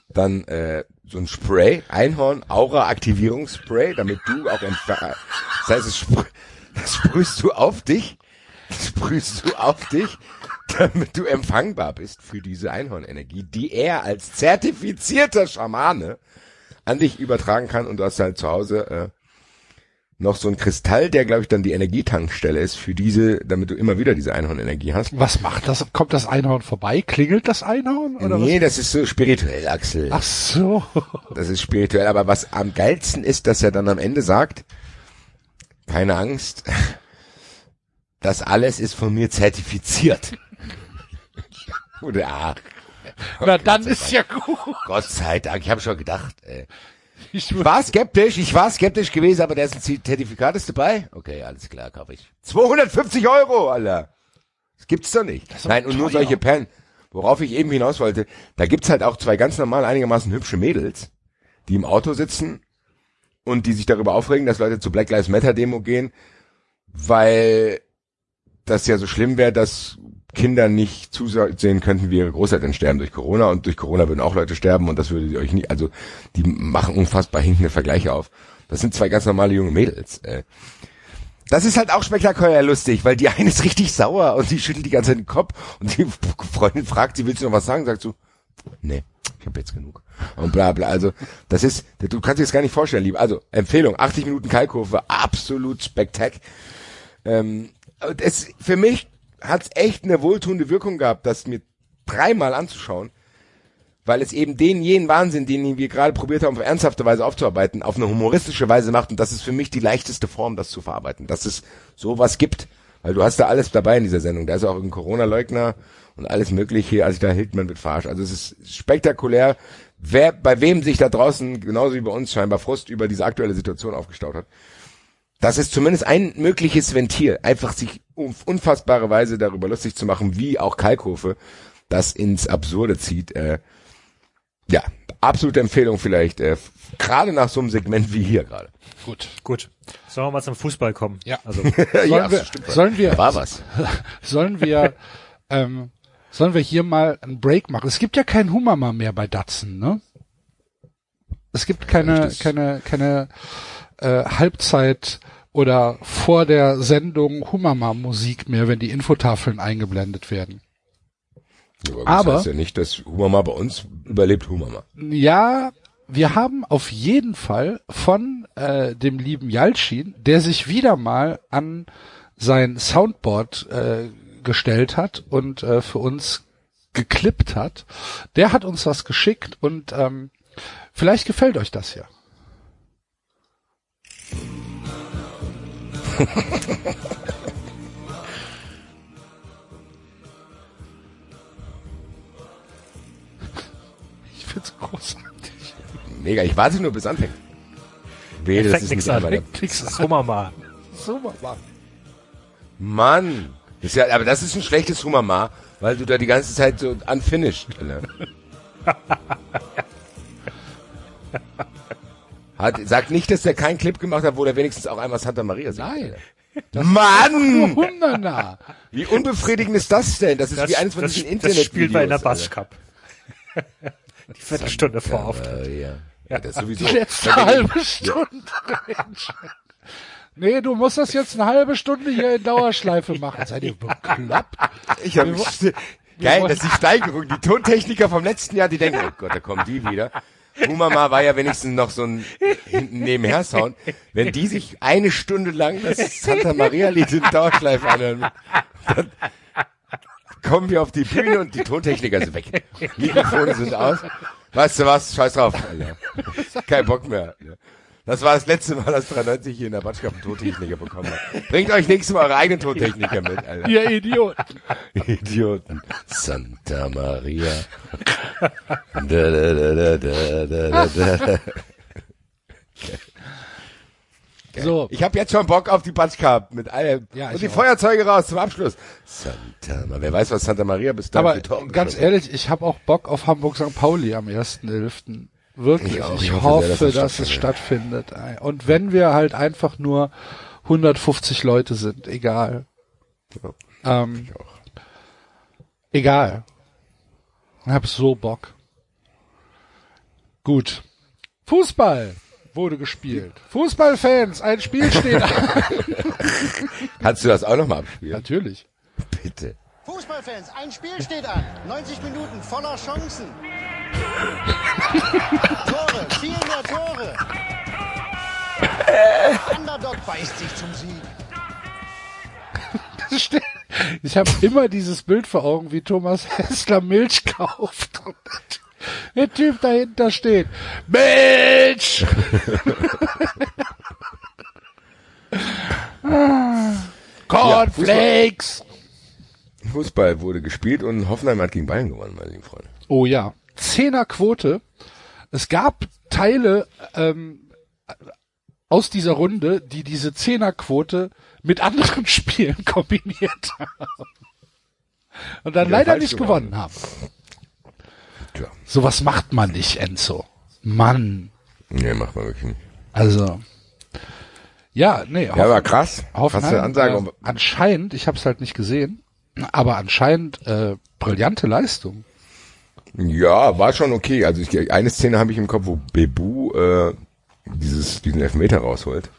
Dann 0.09 0.43
äh, 0.45 0.83
so 1.07 1.19
ein 1.19 1.27
Spray, 1.27 1.83
Einhorn, 1.87 2.43
Aura-Aktivierungsspray, 2.47 3.93
damit 3.93 4.19
du 4.25 4.49
auch 4.49 4.61
entfer- 4.61 5.15
Das 5.67 5.85
heißt, 5.85 5.97
spr 5.97 6.25
das 6.75 6.95
sprühst 6.95 7.43
du 7.43 7.51
auf 7.51 7.83
dich, 7.83 8.17
das 8.69 8.87
sprühst 8.87 9.45
du 9.45 9.53
auf 9.55 9.87
dich, 9.89 10.17
damit 10.77 11.17
du 11.17 11.25
empfangbar 11.25 11.93
bist 11.93 12.21
für 12.21 12.41
diese 12.41 12.71
Einhornenergie, 12.71 13.43
die 13.43 13.71
er 13.71 14.03
als 14.03 14.33
zertifizierter 14.33 15.47
Schamane 15.47 16.17
an 16.85 16.99
dich 16.99 17.19
übertragen 17.19 17.67
kann 17.67 17.87
und 17.87 17.97
du 17.97 18.03
hast 18.03 18.19
halt 18.19 18.37
zu 18.37 18.49
Hause 18.49 18.89
äh, 18.89 19.09
noch 20.17 20.35
so 20.35 20.47
ein 20.47 20.57
Kristall, 20.57 21.09
der 21.09 21.25
glaube 21.25 21.41
ich 21.41 21.47
dann 21.47 21.63
die 21.63 21.71
Energietankstelle 21.71 22.59
ist 22.59 22.75
für 22.75 22.95
diese, 22.95 23.39
damit 23.39 23.69
du 23.69 23.75
immer 23.75 23.97
wieder 23.97 24.15
diese 24.15 24.33
Einhornenergie 24.33 24.93
hast. 24.93 25.17
Was 25.17 25.41
macht 25.41 25.67
das? 25.67 25.85
Kommt 25.93 26.13
das 26.13 26.25
Einhorn 26.27 26.61
vorbei? 26.61 27.01
Klingelt 27.01 27.47
das 27.47 27.61
Einhorn? 27.63 28.17
Oder 28.17 28.37
nee, 28.37 28.59
das 28.59 28.77
ist 28.77 28.91
so 28.91 29.05
spirituell, 29.05 29.67
Axel. 29.67 30.09
was? 30.09 30.17
Ach 30.17 30.23
so. 30.23 30.83
Das 31.35 31.49
ist 31.49 31.61
spirituell, 31.61 32.07
aber 32.07 32.27
was 32.27 32.53
am 32.53 32.73
geilsten 32.73 33.23
ist, 33.23 33.47
dass 33.47 33.63
er 33.63 33.71
dann 33.71 33.89
am 33.89 33.97
Ende 33.97 34.21
sagt, 34.21 34.65
keine 35.87 36.15
Angst, 36.15 36.63
das 38.19 38.41
alles 38.41 38.79
ist 38.79 38.93
von 38.93 39.13
mir 39.13 39.29
zertifiziert. 39.29 40.37
Oder, 42.03 42.27
ah, 42.27 42.55
Na, 43.39 43.57
dann 43.57 43.85
ist 43.85 44.11
ja 44.11 44.23
gut. 44.23 44.57
Gott 44.85 45.03
sei 45.05 45.39
Dank, 45.39 45.63
ich 45.63 45.69
habe 45.69 45.81
schon 45.81 45.97
gedacht, 45.97 46.35
ey. 46.43 46.67
Ich 47.31 47.51
Ich 47.51 47.65
war 47.65 47.81
skeptisch, 47.81 48.37
ich 48.37 48.53
war 48.53 48.69
skeptisch 48.69 49.11
gewesen, 49.11 49.41
aber 49.41 49.55
der 49.55 49.65
ist 49.65 49.75
ein 49.75 50.03
Zertifikat 50.03 50.55
ist 50.55 50.69
dabei. 50.69 51.07
Okay, 51.11 51.43
alles 51.43 51.69
klar, 51.69 51.89
kaufe 51.91 52.13
ich. 52.13 52.31
250 52.41 53.27
Euro, 53.27 53.69
Alter. 53.69 54.13
Das 54.77 54.87
gibt's 54.87 55.11
doch 55.11 55.23
nicht. 55.23 55.47
Nein, 55.65 55.85
und 55.85 55.97
nur 55.97 56.09
solche 56.09 56.37
Perlen. 56.37 56.67
Worauf 57.11 57.41
ich 57.41 57.51
eben 57.51 57.71
hinaus 57.71 57.99
wollte, 57.99 58.25
da 58.55 58.65
gibt's 58.65 58.89
halt 58.89 59.03
auch 59.03 59.17
zwei 59.17 59.37
ganz 59.37 59.57
normal 59.57 59.85
einigermaßen 59.85 60.31
hübsche 60.31 60.57
Mädels, 60.57 61.11
die 61.69 61.75
im 61.75 61.85
Auto 61.85 62.13
sitzen 62.13 62.61
und 63.43 63.67
die 63.67 63.73
sich 63.73 63.85
darüber 63.85 64.15
aufregen, 64.15 64.47
dass 64.47 64.57
Leute 64.57 64.79
zur 64.79 64.91
Black 64.91 65.09
Lives 65.11 65.29
Matter 65.29 65.53
Demo 65.53 65.81
gehen, 65.81 66.11
weil 66.87 67.81
das 68.65 68.87
ja 68.87 68.97
so 68.97 69.05
schlimm 69.05 69.37
wäre, 69.37 69.53
dass 69.53 69.99
Kinder 70.33 70.67
nicht 70.67 71.13
zusehen 71.13 71.79
könnten, 71.79 72.09
wie 72.09 72.17
ihre 72.17 72.31
Großeltern 72.31 72.73
sterben 72.73 72.99
durch 72.99 73.11
Corona 73.11 73.49
und 73.49 73.65
durch 73.65 73.77
Corona 73.77 74.07
würden 74.07 74.21
auch 74.21 74.35
Leute 74.35 74.55
sterben 74.55 74.89
und 74.89 74.97
das 74.97 75.11
würde 75.11 75.29
sie 75.29 75.37
euch 75.37 75.53
nicht, 75.53 75.69
also 75.69 75.89
die 76.35 76.43
machen 76.43 76.95
unfassbar 76.95 77.41
hinkende 77.41 77.69
Vergleiche 77.69 78.13
auf. 78.13 78.31
Das 78.67 78.81
sind 78.81 78.93
zwei 78.93 79.09
ganz 79.09 79.25
normale 79.25 79.53
junge 79.53 79.71
Mädels. 79.71 80.19
Äh. 80.19 80.43
Das 81.49 81.65
ist 81.65 81.77
halt 81.77 81.91
auch 81.91 82.03
spektakulär 82.03 82.63
lustig, 82.63 83.05
weil 83.05 83.15
die 83.15 83.29
eine 83.29 83.49
ist 83.49 83.63
richtig 83.63 83.93
sauer 83.93 84.35
und 84.35 84.49
sie 84.49 84.59
schüttelt 84.59 84.85
die 84.85 84.89
ganze 84.89 85.11
Zeit 85.11 85.19
den 85.19 85.25
Kopf 85.25 85.53
und 85.79 85.97
die 85.97 86.07
Freundin 86.51 86.85
fragt 86.85 87.17
sie, 87.17 87.27
willst 87.27 87.41
du 87.41 87.45
noch 87.45 87.53
was 87.53 87.65
sagen? 87.65 87.85
Sagt 87.85 88.01
so, 88.01 88.15
nee, 88.81 89.03
ich 89.39 89.45
habe 89.45 89.59
jetzt 89.59 89.73
genug. 89.75 90.01
Und 90.35 90.51
bla 90.51 90.71
bla. 90.71 90.87
Also 90.87 91.11
das 91.49 91.63
ist, 91.63 91.85
du 91.99 92.21
kannst 92.21 92.39
dir 92.39 92.43
das 92.43 92.51
gar 92.51 92.61
nicht 92.61 92.73
vorstellen, 92.73 93.03
lieb. 93.03 93.19
Also 93.19 93.41
Empfehlung, 93.51 93.95
80 93.99 94.25
Minuten 94.25 94.49
Kalkurve, 94.49 95.09
absolut 95.09 95.83
spektak. 95.83 96.33
Ähm, 97.25 97.69
es, 98.17 98.47
für 98.59 98.75
mich 98.75 99.07
hat's 99.43 99.69
echt 99.75 100.03
eine 100.03 100.21
wohltuende 100.21 100.69
Wirkung 100.69 100.97
gehabt, 100.97 101.25
das 101.25 101.47
mir 101.47 101.61
dreimal 102.05 102.53
anzuschauen, 102.53 103.11
weil 104.05 104.21
es 104.21 104.33
eben 104.33 104.57
den 104.57 104.81
jenen 104.81 105.07
Wahnsinn, 105.07 105.45
den 105.45 105.77
wir 105.77 105.87
gerade 105.87 106.13
probiert 106.13 106.43
haben, 106.43 106.57
auf 106.57 106.63
ernsthafte 106.63 107.05
Weise 107.05 107.25
aufzuarbeiten, 107.25 107.83
auf 107.83 107.95
eine 107.95 108.09
humoristische 108.09 108.67
Weise 108.67 108.91
macht. 108.91 109.11
Und 109.11 109.19
das 109.19 109.31
ist 109.31 109.41
für 109.41 109.51
mich 109.51 109.69
die 109.69 109.79
leichteste 109.79 110.27
Form, 110.27 110.55
das 110.55 110.69
zu 110.69 110.81
verarbeiten, 110.81 111.27
dass 111.27 111.45
es 111.45 111.63
sowas 111.95 112.37
gibt. 112.37 112.67
Weil 113.01 113.13
du 113.13 113.23
hast 113.23 113.37
da 113.37 113.47
alles 113.47 113.69
dabei 113.71 113.97
in 113.97 114.03
dieser 114.03 114.21
Sendung. 114.21 114.47
Da 114.47 114.55
ist 114.55 114.63
auch 114.63 114.81
ein 114.81 114.89
Corona-Leugner 114.89 115.75
und 116.15 116.25
alles 116.25 116.51
mögliche. 116.51 117.05
Also 117.05 117.19
da 117.19 117.31
hielt 117.31 117.53
man 117.53 117.65
mit 117.65 117.77
verarscht. 117.77 118.07
Also 118.07 118.23
es 118.23 118.31
ist 118.31 118.73
spektakulär, 118.73 119.57
wer, 119.97 120.31
bei 120.31 120.61
wem 120.61 120.83
sich 120.83 120.97
da 120.97 121.09
draußen, 121.09 121.59
genauso 121.59 121.95
wie 121.95 122.01
bei 122.01 122.11
uns 122.11 122.31
scheinbar 122.31 122.59
Frust 122.59 122.89
über 122.89 123.09
diese 123.09 123.25
aktuelle 123.25 123.53
Situation 123.53 123.93
aufgestaut 123.93 124.35
hat. 124.35 124.47
Das 125.43 125.57
ist 125.57 125.73
zumindest 125.73 126.07
ein 126.07 126.31
mögliches 126.37 126.93
Ventil, 126.93 127.37
einfach 127.43 127.73
sich 127.73 127.99
auf 128.15 128.43
unfassbare 128.45 129.09
Weise 129.09 129.37
darüber 129.37 129.67
lustig 129.67 129.93
zu 129.93 130.05
machen, 130.05 130.37
wie 130.37 130.57
auch 130.57 130.77
Kalkofe 130.77 131.35
das 131.89 132.13
ins 132.13 132.47
Absurde 132.47 132.97
zieht. 132.97 133.35
Äh, 133.35 133.59
ja, 134.71 134.83
absolute 135.19 135.59
Empfehlung 135.59 135.99
vielleicht, 135.99 136.39
äh, 136.39 136.55
gerade 136.97 137.33
nach 137.33 137.49
so 137.49 137.59
einem 137.59 137.69
Segment 137.69 138.13
wie 138.13 138.23
hier 138.23 138.45
gerade. 138.45 138.69
Gut. 139.03 139.27
Gut. 139.43 139.69
Sollen 140.07 140.27
wir 140.27 140.31
mal 140.31 140.41
zum 140.41 140.55
Fußball 140.55 140.93
kommen? 140.93 141.19
Ja. 141.25 141.39
Also, 141.43 141.61
Sollen, 142.07 142.31
wir, 142.31 142.45
sollen 142.67 142.97
wir, 142.97 143.17
war 143.17 143.35
was. 143.35 143.63
sollen 144.21 144.61
wir, 144.61 144.93
ähm, 145.49 145.91
sollen 146.31 146.53
wir 146.53 146.61
hier 146.61 146.83
mal 146.83 147.19
einen 147.19 147.41
Break 147.41 147.69
machen? 147.69 147.89
Es 147.89 147.99
gibt 147.99 148.15
ja 148.15 148.23
keinen 148.23 148.53
Hummermann 148.53 148.95
mehr 148.95 149.11
bei 149.11 149.27
Datsen, 149.27 149.77
ne? 149.77 149.99
Es 151.51 151.65
gibt 151.65 151.89
keine, 151.89 152.31
keine, 152.39 152.81
keine 152.85 153.27
äh, 153.97 154.23
Halbzeit 154.23 155.19
oder 155.53 155.97
vor 156.01 156.45
der 156.45 156.81
Sendung 156.81 157.51
Hummermann 157.51 158.01
Musik 158.01 158.49
mehr, 158.49 158.67
wenn 158.67 158.79
die 158.79 158.89
Infotafeln 158.89 159.59
eingeblendet 159.59 160.29
werden. 160.31 160.61
Ja, 161.87 161.93
aber 161.93 162.07
Aber- 162.07 162.23
das 162.31 162.37
heißt 162.39 162.47
ja 162.47 162.53
nicht, 162.53 162.77
dass 162.77 163.03
Humama 163.05 163.41
bei 163.41 163.51
uns 163.53 163.85
überlebt 164.05 164.49
Humama. 164.49 164.83
Ja, 164.95 165.71
wir 166.07 166.35
haben 166.35 166.65
auf 166.65 166.91
jeden 166.91 167.33
Fall 167.35 167.79
von 167.89 168.47
äh, 168.55 168.95
dem 168.95 169.19
lieben 169.19 169.49
Yalcin, 169.49 170.15
der 170.17 170.41
sich 170.41 170.67
wieder 170.67 170.97
mal 170.97 171.39
an 171.49 171.85
sein 172.35 172.77
Soundboard 172.77 173.67
äh, 173.71 174.09
gestellt 174.43 174.97
hat 174.97 175.23
und 175.29 175.63
äh, 175.63 175.81
für 175.81 175.99
uns 175.99 176.43
geklippt 176.93 177.55
hat, 177.55 177.85
der 178.35 178.51
hat 178.51 178.65
uns 178.65 178.85
was 178.85 179.05
geschickt 179.05 179.57
und 179.61 179.93
ähm, 179.93 180.29
vielleicht 180.93 181.25
gefällt 181.25 181.57
euch 181.57 181.71
das 181.71 181.95
ja. 181.95 182.03
ich 194.37 194.45
find's 194.45 194.73
großartig. 194.79 195.75
Mega, 196.21 196.43
ich 196.43 196.55
warte 196.55 196.81
nur 196.81 196.91
bis 196.91 197.05
anfängt. 197.05 197.33
Wehe, 198.45 198.63
das 198.63 198.83
ist 198.83 198.89
nix 198.89 199.05
nicht 199.05 199.15
an. 199.15 199.43
Nix 199.61 199.79
so 199.79 200.07
mal. 200.07 200.51
Mann. 202.79 203.53
Das 203.81 203.91
ist 203.91 203.95
ja, 203.95 204.13
aber 204.13 204.25
das 204.25 204.43
ist 204.43 204.55
ein 204.55 204.61
schlechtes 204.61 205.03
Humama, 205.03 205.49
weil 205.79 205.97
du 205.97 206.05
da 206.05 206.17
die 206.17 206.25
ganze 206.25 206.53
Zeit 206.53 206.79
so 206.79 206.95
unfinished. 207.07 207.67
Alter. 207.79 208.01
Hat, 212.63 212.79
sagt 212.87 213.11
nicht, 213.11 213.29
dass 213.29 213.41
der 213.41 213.53
keinen 213.53 213.77
Clip 213.77 213.99
gemacht 213.99 214.23
hat, 214.23 214.37
wo 214.37 214.45
der 214.45 214.55
wenigstens 214.55 214.87
auch 214.87 214.97
einmal 214.97 215.19
Santa 215.19 215.43
Maria 215.43 215.71
singt. 215.73 215.87
Nein. 215.89 216.15
Mann! 216.73 217.75
Wunderbar. 217.75 218.57
Wie 218.91 219.05
unbefriedigend 219.05 219.75
ist 219.75 219.91
das 219.91 220.19
denn? 220.19 220.37
Das 220.37 220.51
ist 220.51 220.59
Das, 220.59 220.69
wie 220.69 220.75
eines 220.77 220.93
von 220.93 221.03
das, 221.03 221.13
diesen 221.13 221.39
das 221.39 221.63
spielt 221.63 221.91
man 221.91 222.03
in 222.03 222.09
der 222.09 222.17
Internetvideos, 222.17 222.21
Bass 222.21 222.49
Cup. 222.49 222.75
Die 224.35 224.41
Viertelstunde 224.41 225.01
vor 225.01 225.25
auf. 225.25 225.39
Alter. 225.39 225.63
Äh, 225.65 225.81
ja. 225.81 225.95
ja, 226.29 226.39
das 226.39 226.55
ist 226.55 226.61
sowieso. 226.61 226.85
Die 226.85 226.93
letzte 226.93 227.35
halbe 227.35 227.79
Stunde. 227.83 228.27
Nee, 230.35 230.61
du 230.61 230.75
musst 230.75 230.97
das 230.97 231.13
jetzt 231.13 231.39
eine 231.39 231.45
halbe 231.45 231.75
Stunde 231.75 232.09
hier 232.11 232.35
in 232.35 232.43
Dauerschleife 232.43 233.13
machen. 233.19 233.45
Seid 233.45 233.63
ihr 233.63 233.75
bekloppt? 233.75 234.55
Ich 235.03 235.17
hab 235.17 235.25
Wir 235.25 235.33
mich, 235.33 235.41
wo- 235.41 235.71
geil, 236.23 236.41
das 236.43 236.53
ist 236.53 236.63
die 236.63 236.75
Steigerung. 236.75 237.27
Die 237.27 237.39
Tontechniker 237.39 238.09
vom 238.09 238.23
letzten 238.23 238.55
Jahr, 238.55 238.69
die 238.69 238.77
denken, 238.77 238.99
oh 239.05 239.11
Gott, 239.17 239.35
da 239.35 239.39
kommen 239.39 239.63
die 239.67 239.83
wieder. 239.85 240.11
Umama 240.67 241.11
war 241.11 241.23
ja 241.23 241.35
wenigstens 241.35 241.71
noch 241.73 241.89
so 241.89 242.03
ein 242.03 242.25
hinten 242.65 242.99
nebenher 242.99 243.43
Sound. 243.43 243.75
Wenn 244.13 244.31
die 244.31 244.47
sich 244.47 244.77
eine 244.81 245.11
Stunde 245.11 245.51
lang 245.51 245.81
das 245.81 246.21
Santa 246.21 246.53
Maria 246.53 246.89
Lied 246.89 247.11
in 247.11 247.23
Dauerschleife 247.31 247.87
anhören, 247.87 248.25
dann 248.95 249.11
kommen 250.41 250.69
wir 250.69 250.81
auf 250.81 250.91
die 250.91 251.03
Bühne 251.03 251.39
und 251.39 251.55
die 251.55 251.63
Tontechniker 251.63 252.19
sind 252.19 252.33
weg. 252.33 252.63
Mikrofone 252.97 253.55
sind 253.55 253.73
aus. 253.73 253.99
Weißt 254.53 254.79
du 254.79 254.85
was? 254.85 255.15
Scheiß 255.15 255.33
drauf, 255.33 255.55
Alter. 255.55 255.97
Kein 256.67 256.85
Bock 256.85 257.07
mehr. 257.07 257.35
Das 258.05 258.21
war 258.21 258.33
das 258.33 258.45
letzte 258.47 258.75
Mal, 258.75 258.91
dass 258.91 259.07
93 259.07 259.57
hier 259.57 259.67
in 259.67 259.71
der 259.73 259.79
Batschka 259.81 260.09
einen 260.09 260.21
Tontechniker 260.21 260.75
bekommen 260.75 261.09
hat. 261.09 261.47
Bringt 261.47 261.71
euch 261.71 261.87
nächstes 261.87 262.13
Mal 262.13 262.25
eure 262.25 262.35
eigenen 262.35 262.59
Tontechniker 262.59 263.21
mit, 263.21 263.45
Alter. 263.45 263.69
Ihr 263.69 263.89
Idioten. 263.91 264.43
Idioten. 264.93 265.81
Santa 266.07 266.89
Maria. 266.89 267.51
Da, 268.41 268.49
da, 269.01 269.29
da, 269.31 269.73
da, 269.73 269.97
da, 269.97 270.45
da, 270.45 270.87
da, 270.87 271.17
da. 271.17 271.39
So, 274.61 274.87
Ich 274.91 275.01
habe 275.01 275.17
jetzt 275.17 275.31
schon 275.31 275.47
Bock 275.47 275.67
auf 275.67 275.81
die 275.81 275.91
Batschka 275.91 276.47
mit 276.51 276.69
allem. 276.69 277.07
Ja, 277.15 277.31
Und 277.31 277.41
die 277.41 277.47
auch. 277.49 277.53
Feuerzeuge 277.53 278.05
raus 278.05 278.27
zum 278.27 278.37
Abschluss. 278.37 278.75
Santa 279.03 279.87
Maria. 279.87 280.01
Wer 280.01 280.13
weiß, 280.13 280.29
was 280.29 280.43
Santa 280.43 280.63
Maria 280.63 280.93
bis 280.93 281.09
dahin 281.09 281.41
aber 281.43 281.67
ganz 281.67 281.97
ehrlich, 281.97 282.31
ich 282.31 282.49
habe 282.49 282.63
auch 282.65 282.77
Bock 282.79 283.09
auf 283.09 283.25
Hamburg 283.25 283.55
St. 283.55 283.73
Pauli 283.73 284.13
am 284.13 284.27
1.11. 284.27 285.27
Wirklich. 285.55 285.95
Ich 285.95 286.01
auch. 286.01 286.21
Ich 286.21 286.31
hoffe, 286.31 286.43
hoffe 286.43 286.91
sehr, 286.91 287.01
dass, 287.03 287.19
es 287.19 287.31
stattfindet. 287.31 288.11
Und 288.41 288.67
wenn 288.67 288.91
wir 288.91 289.13
halt 289.13 289.33
einfach 289.35 289.77
nur 289.77 290.11
150 290.63 291.43
Leute 291.43 291.75
sind, 291.75 292.07
egal. 292.07 292.65
Ähm, 293.83 294.27
Ich 294.29 294.35
auch. 294.35 294.59
egal. 295.91 296.43
Ich 297.65 297.71
hab 297.71 297.87
so 297.87 298.15
Bock. 298.15 298.53
Gut. 300.43 300.83
Fußball 301.45 302.15
wurde 302.53 302.77
gespielt. 302.77 303.33
Fußballfans, 303.49 304.41
ein 304.41 304.61
Spiel 304.61 304.91
steht 304.91 305.21
an. 305.21 305.29
Kannst 306.99 307.23
du 307.23 307.27
das 307.27 307.43
auch 307.43 307.55
nochmal 307.55 307.79
abspielen? 307.79 308.13
Natürlich. 308.13 308.67
Bitte. 309.23 309.55
Fußballfans, 309.85 310.49
ein 310.55 310.71
Spiel 310.71 311.01
steht 311.01 311.25
an. 311.25 311.43
90 311.67 312.01
Minuten 312.03 312.41
voller 312.41 312.75
Chancen. 312.75 313.25
Tore, 315.67 316.07
viel 316.19 316.29
mehr 316.29 316.63
Tore. 316.67 317.15
Underdog 319.57 320.05
beißt 320.05 320.39
sich 320.39 320.55
zum 320.55 320.73
Sieg. 320.73 321.01
Ich 324.01 324.17
habe 324.17 324.29
immer 324.41 324.67
dieses 324.67 325.03
Bild 325.03 325.27
vor 325.27 325.43
Augen, 325.43 325.71
wie 325.71 325.81
Thomas 325.81 326.37
Hessler 326.37 326.81
Milch 326.81 327.25
kauft. 327.25 328.01
Und 328.05 328.15
der 329.15 329.31
Typ 329.31 329.61
dahinter 329.61 330.11
steht. 330.11 330.47
Milch! 330.87 332.05
Cornflakes! 337.27 338.63
Fußball 339.71 340.19
wurde 340.21 340.41
gespielt 340.41 340.83
und 340.83 341.07
Hoffenheim 341.09 341.41
hat 341.41 341.51
gegen 341.51 341.65
Bayern 341.65 341.89
gewonnen, 341.89 342.15
meine 342.15 342.31
lieben 342.31 342.43
Freunde. 342.43 342.69
Oh 342.89 343.05
ja. 343.05 343.33
Zehnerquote. 343.55 344.61
Es 345.31 345.49
gab 345.49 345.85
Teile 346.09 346.67
ähm, 346.95 347.51
aus 348.69 348.89
dieser 348.89 349.13
Runde, 349.13 349.61
die 349.61 349.83
diese 349.83 350.13
Zehnerquote 350.13 351.09
mit 351.41 351.61
anderen 351.61 352.05
Spielen 352.05 352.63
kombiniert 352.65 353.51
haben. 353.59 353.87
Und 355.43 355.55
dann 355.55 355.69
Ja, 355.69 355.77
leider 355.77 355.97
nicht 355.97 356.17
gewonnen 356.17 356.55
haben. 356.55 356.73
Tja. 358.33 358.47
Sowas 358.65 359.01
macht 359.01 359.31
man 359.33 359.51
nicht, 359.51 359.77
Enzo. 359.77 360.25
Mann. 360.63 361.31
Nee, 361.69 361.93
macht 361.93 362.15
man 362.15 362.25
wirklich 362.25 362.43
nicht. 362.45 362.59
Also. 362.93 363.39
Ja, 364.73 365.03
nee. 365.07 365.25
Ja, 365.25 365.33
aber 365.35 365.61
krass. 365.61 366.03
Krasse 366.13 366.63
Ansage. 366.63 366.97
äh, 366.97 367.11
anscheinend, 367.21 367.93
ich 367.93 368.07
habe 368.07 368.17
es 368.17 368.25
halt 368.25 368.41
nicht 368.41 368.55
gesehen, 368.55 369.03
aber 369.51 369.77
anscheinend 369.77 370.45
äh, 370.47 370.77
brillante 370.97 371.45
Leistung. 371.45 372.05
Ja, 372.97 373.57
war 373.57 373.73
schon 373.73 373.91
okay. 373.91 374.25
Also 374.25 374.41
ich, 374.41 374.71
eine 374.71 374.89
Szene 374.89 375.17
habe 375.17 375.31
ich 375.31 375.37
im 375.37 375.47
Kopf, 375.47 375.65
wo 375.65 375.79
Bebu 375.91 376.51
äh, 376.53 376.93
dieses, 377.45 378.01
diesen 378.01 378.21
Elfmeter 378.21 378.59
rausholt. 378.59 379.09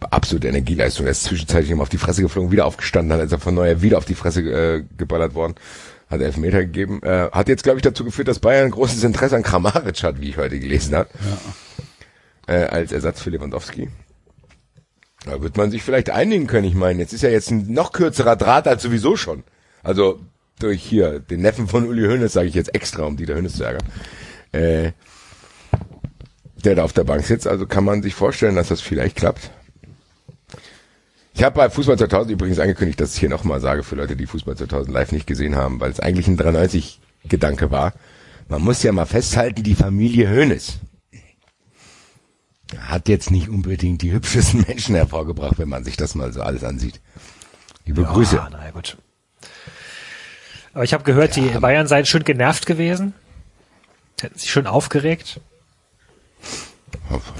Absolute 0.00 0.48
Energieleistung. 0.48 1.04
Er 1.04 1.12
ist 1.12 1.24
zwischenzeitlich 1.24 1.70
immer 1.70 1.82
auf 1.82 1.90
die 1.90 1.98
Fresse 1.98 2.22
geflogen, 2.22 2.50
wieder 2.50 2.64
aufgestanden, 2.64 3.12
hat 3.12 3.20
als 3.20 3.32
er 3.32 3.38
von 3.38 3.54
neuer 3.54 3.82
wieder 3.82 3.98
auf 3.98 4.06
die 4.06 4.14
Fresse 4.14 4.40
äh, 4.40 4.84
geballert 4.96 5.34
worden, 5.34 5.56
hat 6.08 6.22
Elfmeter 6.22 6.60
gegeben. 6.60 7.02
Äh, 7.02 7.28
hat 7.30 7.48
jetzt, 7.48 7.64
glaube 7.64 7.78
ich, 7.78 7.82
dazu 7.82 8.04
geführt, 8.04 8.28
dass 8.28 8.38
Bayern 8.38 8.66
ein 8.66 8.70
großes 8.70 9.04
Interesse 9.04 9.36
an 9.36 9.42
Kramaric 9.42 10.02
hat, 10.02 10.20
wie 10.22 10.30
ich 10.30 10.38
heute 10.38 10.58
gelesen 10.58 10.94
habe. 10.94 11.10
Äh, 12.46 12.64
als 12.64 12.92
Ersatz 12.92 13.20
für 13.20 13.30
Lewandowski. 13.30 13.90
Da 15.26 15.42
wird 15.42 15.58
man 15.58 15.70
sich 15.70 15.82
vielleicht 15.82 16.08
einigen 16.08 16.46
können. 16.46 16.66
Ich 16.66 16.74
meine, 16.74 16.98
jetzt 17.00 17.12
ist 17.12 17.22
ja 17.22 17.28
jetzt 17.28 17.50
ein 17.50 17.72
noch 17.72 17.92
kürzerer 17.92 18.36
Draht 18.36 18.66
als 18.66 18.82
sowieso 18.82 19.16
schon. 19.16 19.44
Also 19.82 20.20
durch 20.62 20.82
hier 20.82 21.20
den 21.20 21.40
Neffen 21.40 21.68
von 21.68 21.86
Uli 21.86 22.06
Hoeneß, 22.06 22.32
sage 22.32 22.48
ich 22.48 22.54
jetzt 22.54 22.74
extra, 22.74 23.04
um 23.04 23.16
Dieter 23.16 23.36
Hoeneß 23.36 23.54
zu 23.54 23.64
ärgern. 23.64 23.84
Äh, 24.52 24.92
der 26.64 26.74
da 26.74 26.84
auf 26.84 26.92
der 26.92 27.04
Bank 27.04 27.24
sitzt. 27.24 27.46
Also 27.46 27.66
kann 27.66 27.84
man 27.84 28.02
sich 28.02 28.14
vorstellen, 28.14 28.56
dass 28.56 28.68
das 28.68 28.80
vielleicht 28.80 29.16
klappt. 29.16 29.50
Ich 31.32 31.42
habe 31.42 31.56
bei 31.56 31.70
Fußball 31.70 31.96
2000 31.96 32.32
übrigens 32.32 32.58
angekündigt, 32.58 33.00
dass 33.00 33.14
ich 33.14 33.20
hier 33.20 33.28
nochmal 33.28 33.60
sage 33.60 33.82
für 33.82 33.96
Leute, 33.96 34.16
die 34.16 34.26
Fußball 34.26 34.56
2000 34.56 34.92
live 34.92 35.12
nicht 35.12 35.26
gesehen 35.26 35.56
haben, 35.56 35.80
weil 35.80 35.90
es 35.90 36.00
eigentlich 36.00 36.28
ein 36.28 36.38
93-Gedanke 36.38 37.70
war. 37.70 37.94
Man 38.48 38.62
muss 38.62 38.82
ja 38.82 38.92
mal 38.92 39.06
festhalten, 39.06 39.62
die 39.62 39.74
Familie 39.74 40.28
Hoeneß. 40.28 40.80
hat 42.78 43.08
jetzt 43.08 43.30
nicht 43.30 43.48
unbedingt 43.48 44.02
die 44.02 44.12
hübschesten 44.12 44.64
Menschen 44.68 44.96
hervorgebracht, 44.96 45.58
wenn 45.58 45.68
man 45.68 45.84
sich 45.84 45.96
das 45.96 46.14
mal 46.14 46.32
so 46.32 46.42
alles 46.42 46.64
ansieht. 46.64 47.00
Liebe 47.86 48.02
Grüße. 48.02 48.36
Ja, 48.36 48.48
na 48.50 48.70
gut. 48.70 48.98
Aber 50.72 50.84
ich 50.84 50.92
habe 50.92 51.04
gehört, 51.04 51.36
die 51.36 51.48
Bayern 51.60 51.86
seien 51.86 52.06
schön 52.06 52.24
genervt 52.24 52.66
gewesen. 52.66 53.14
Hätten 54.20 54.38
sich 54.38 54.50
schön 54.50 54.66
aufgeregt. 54.66 55.40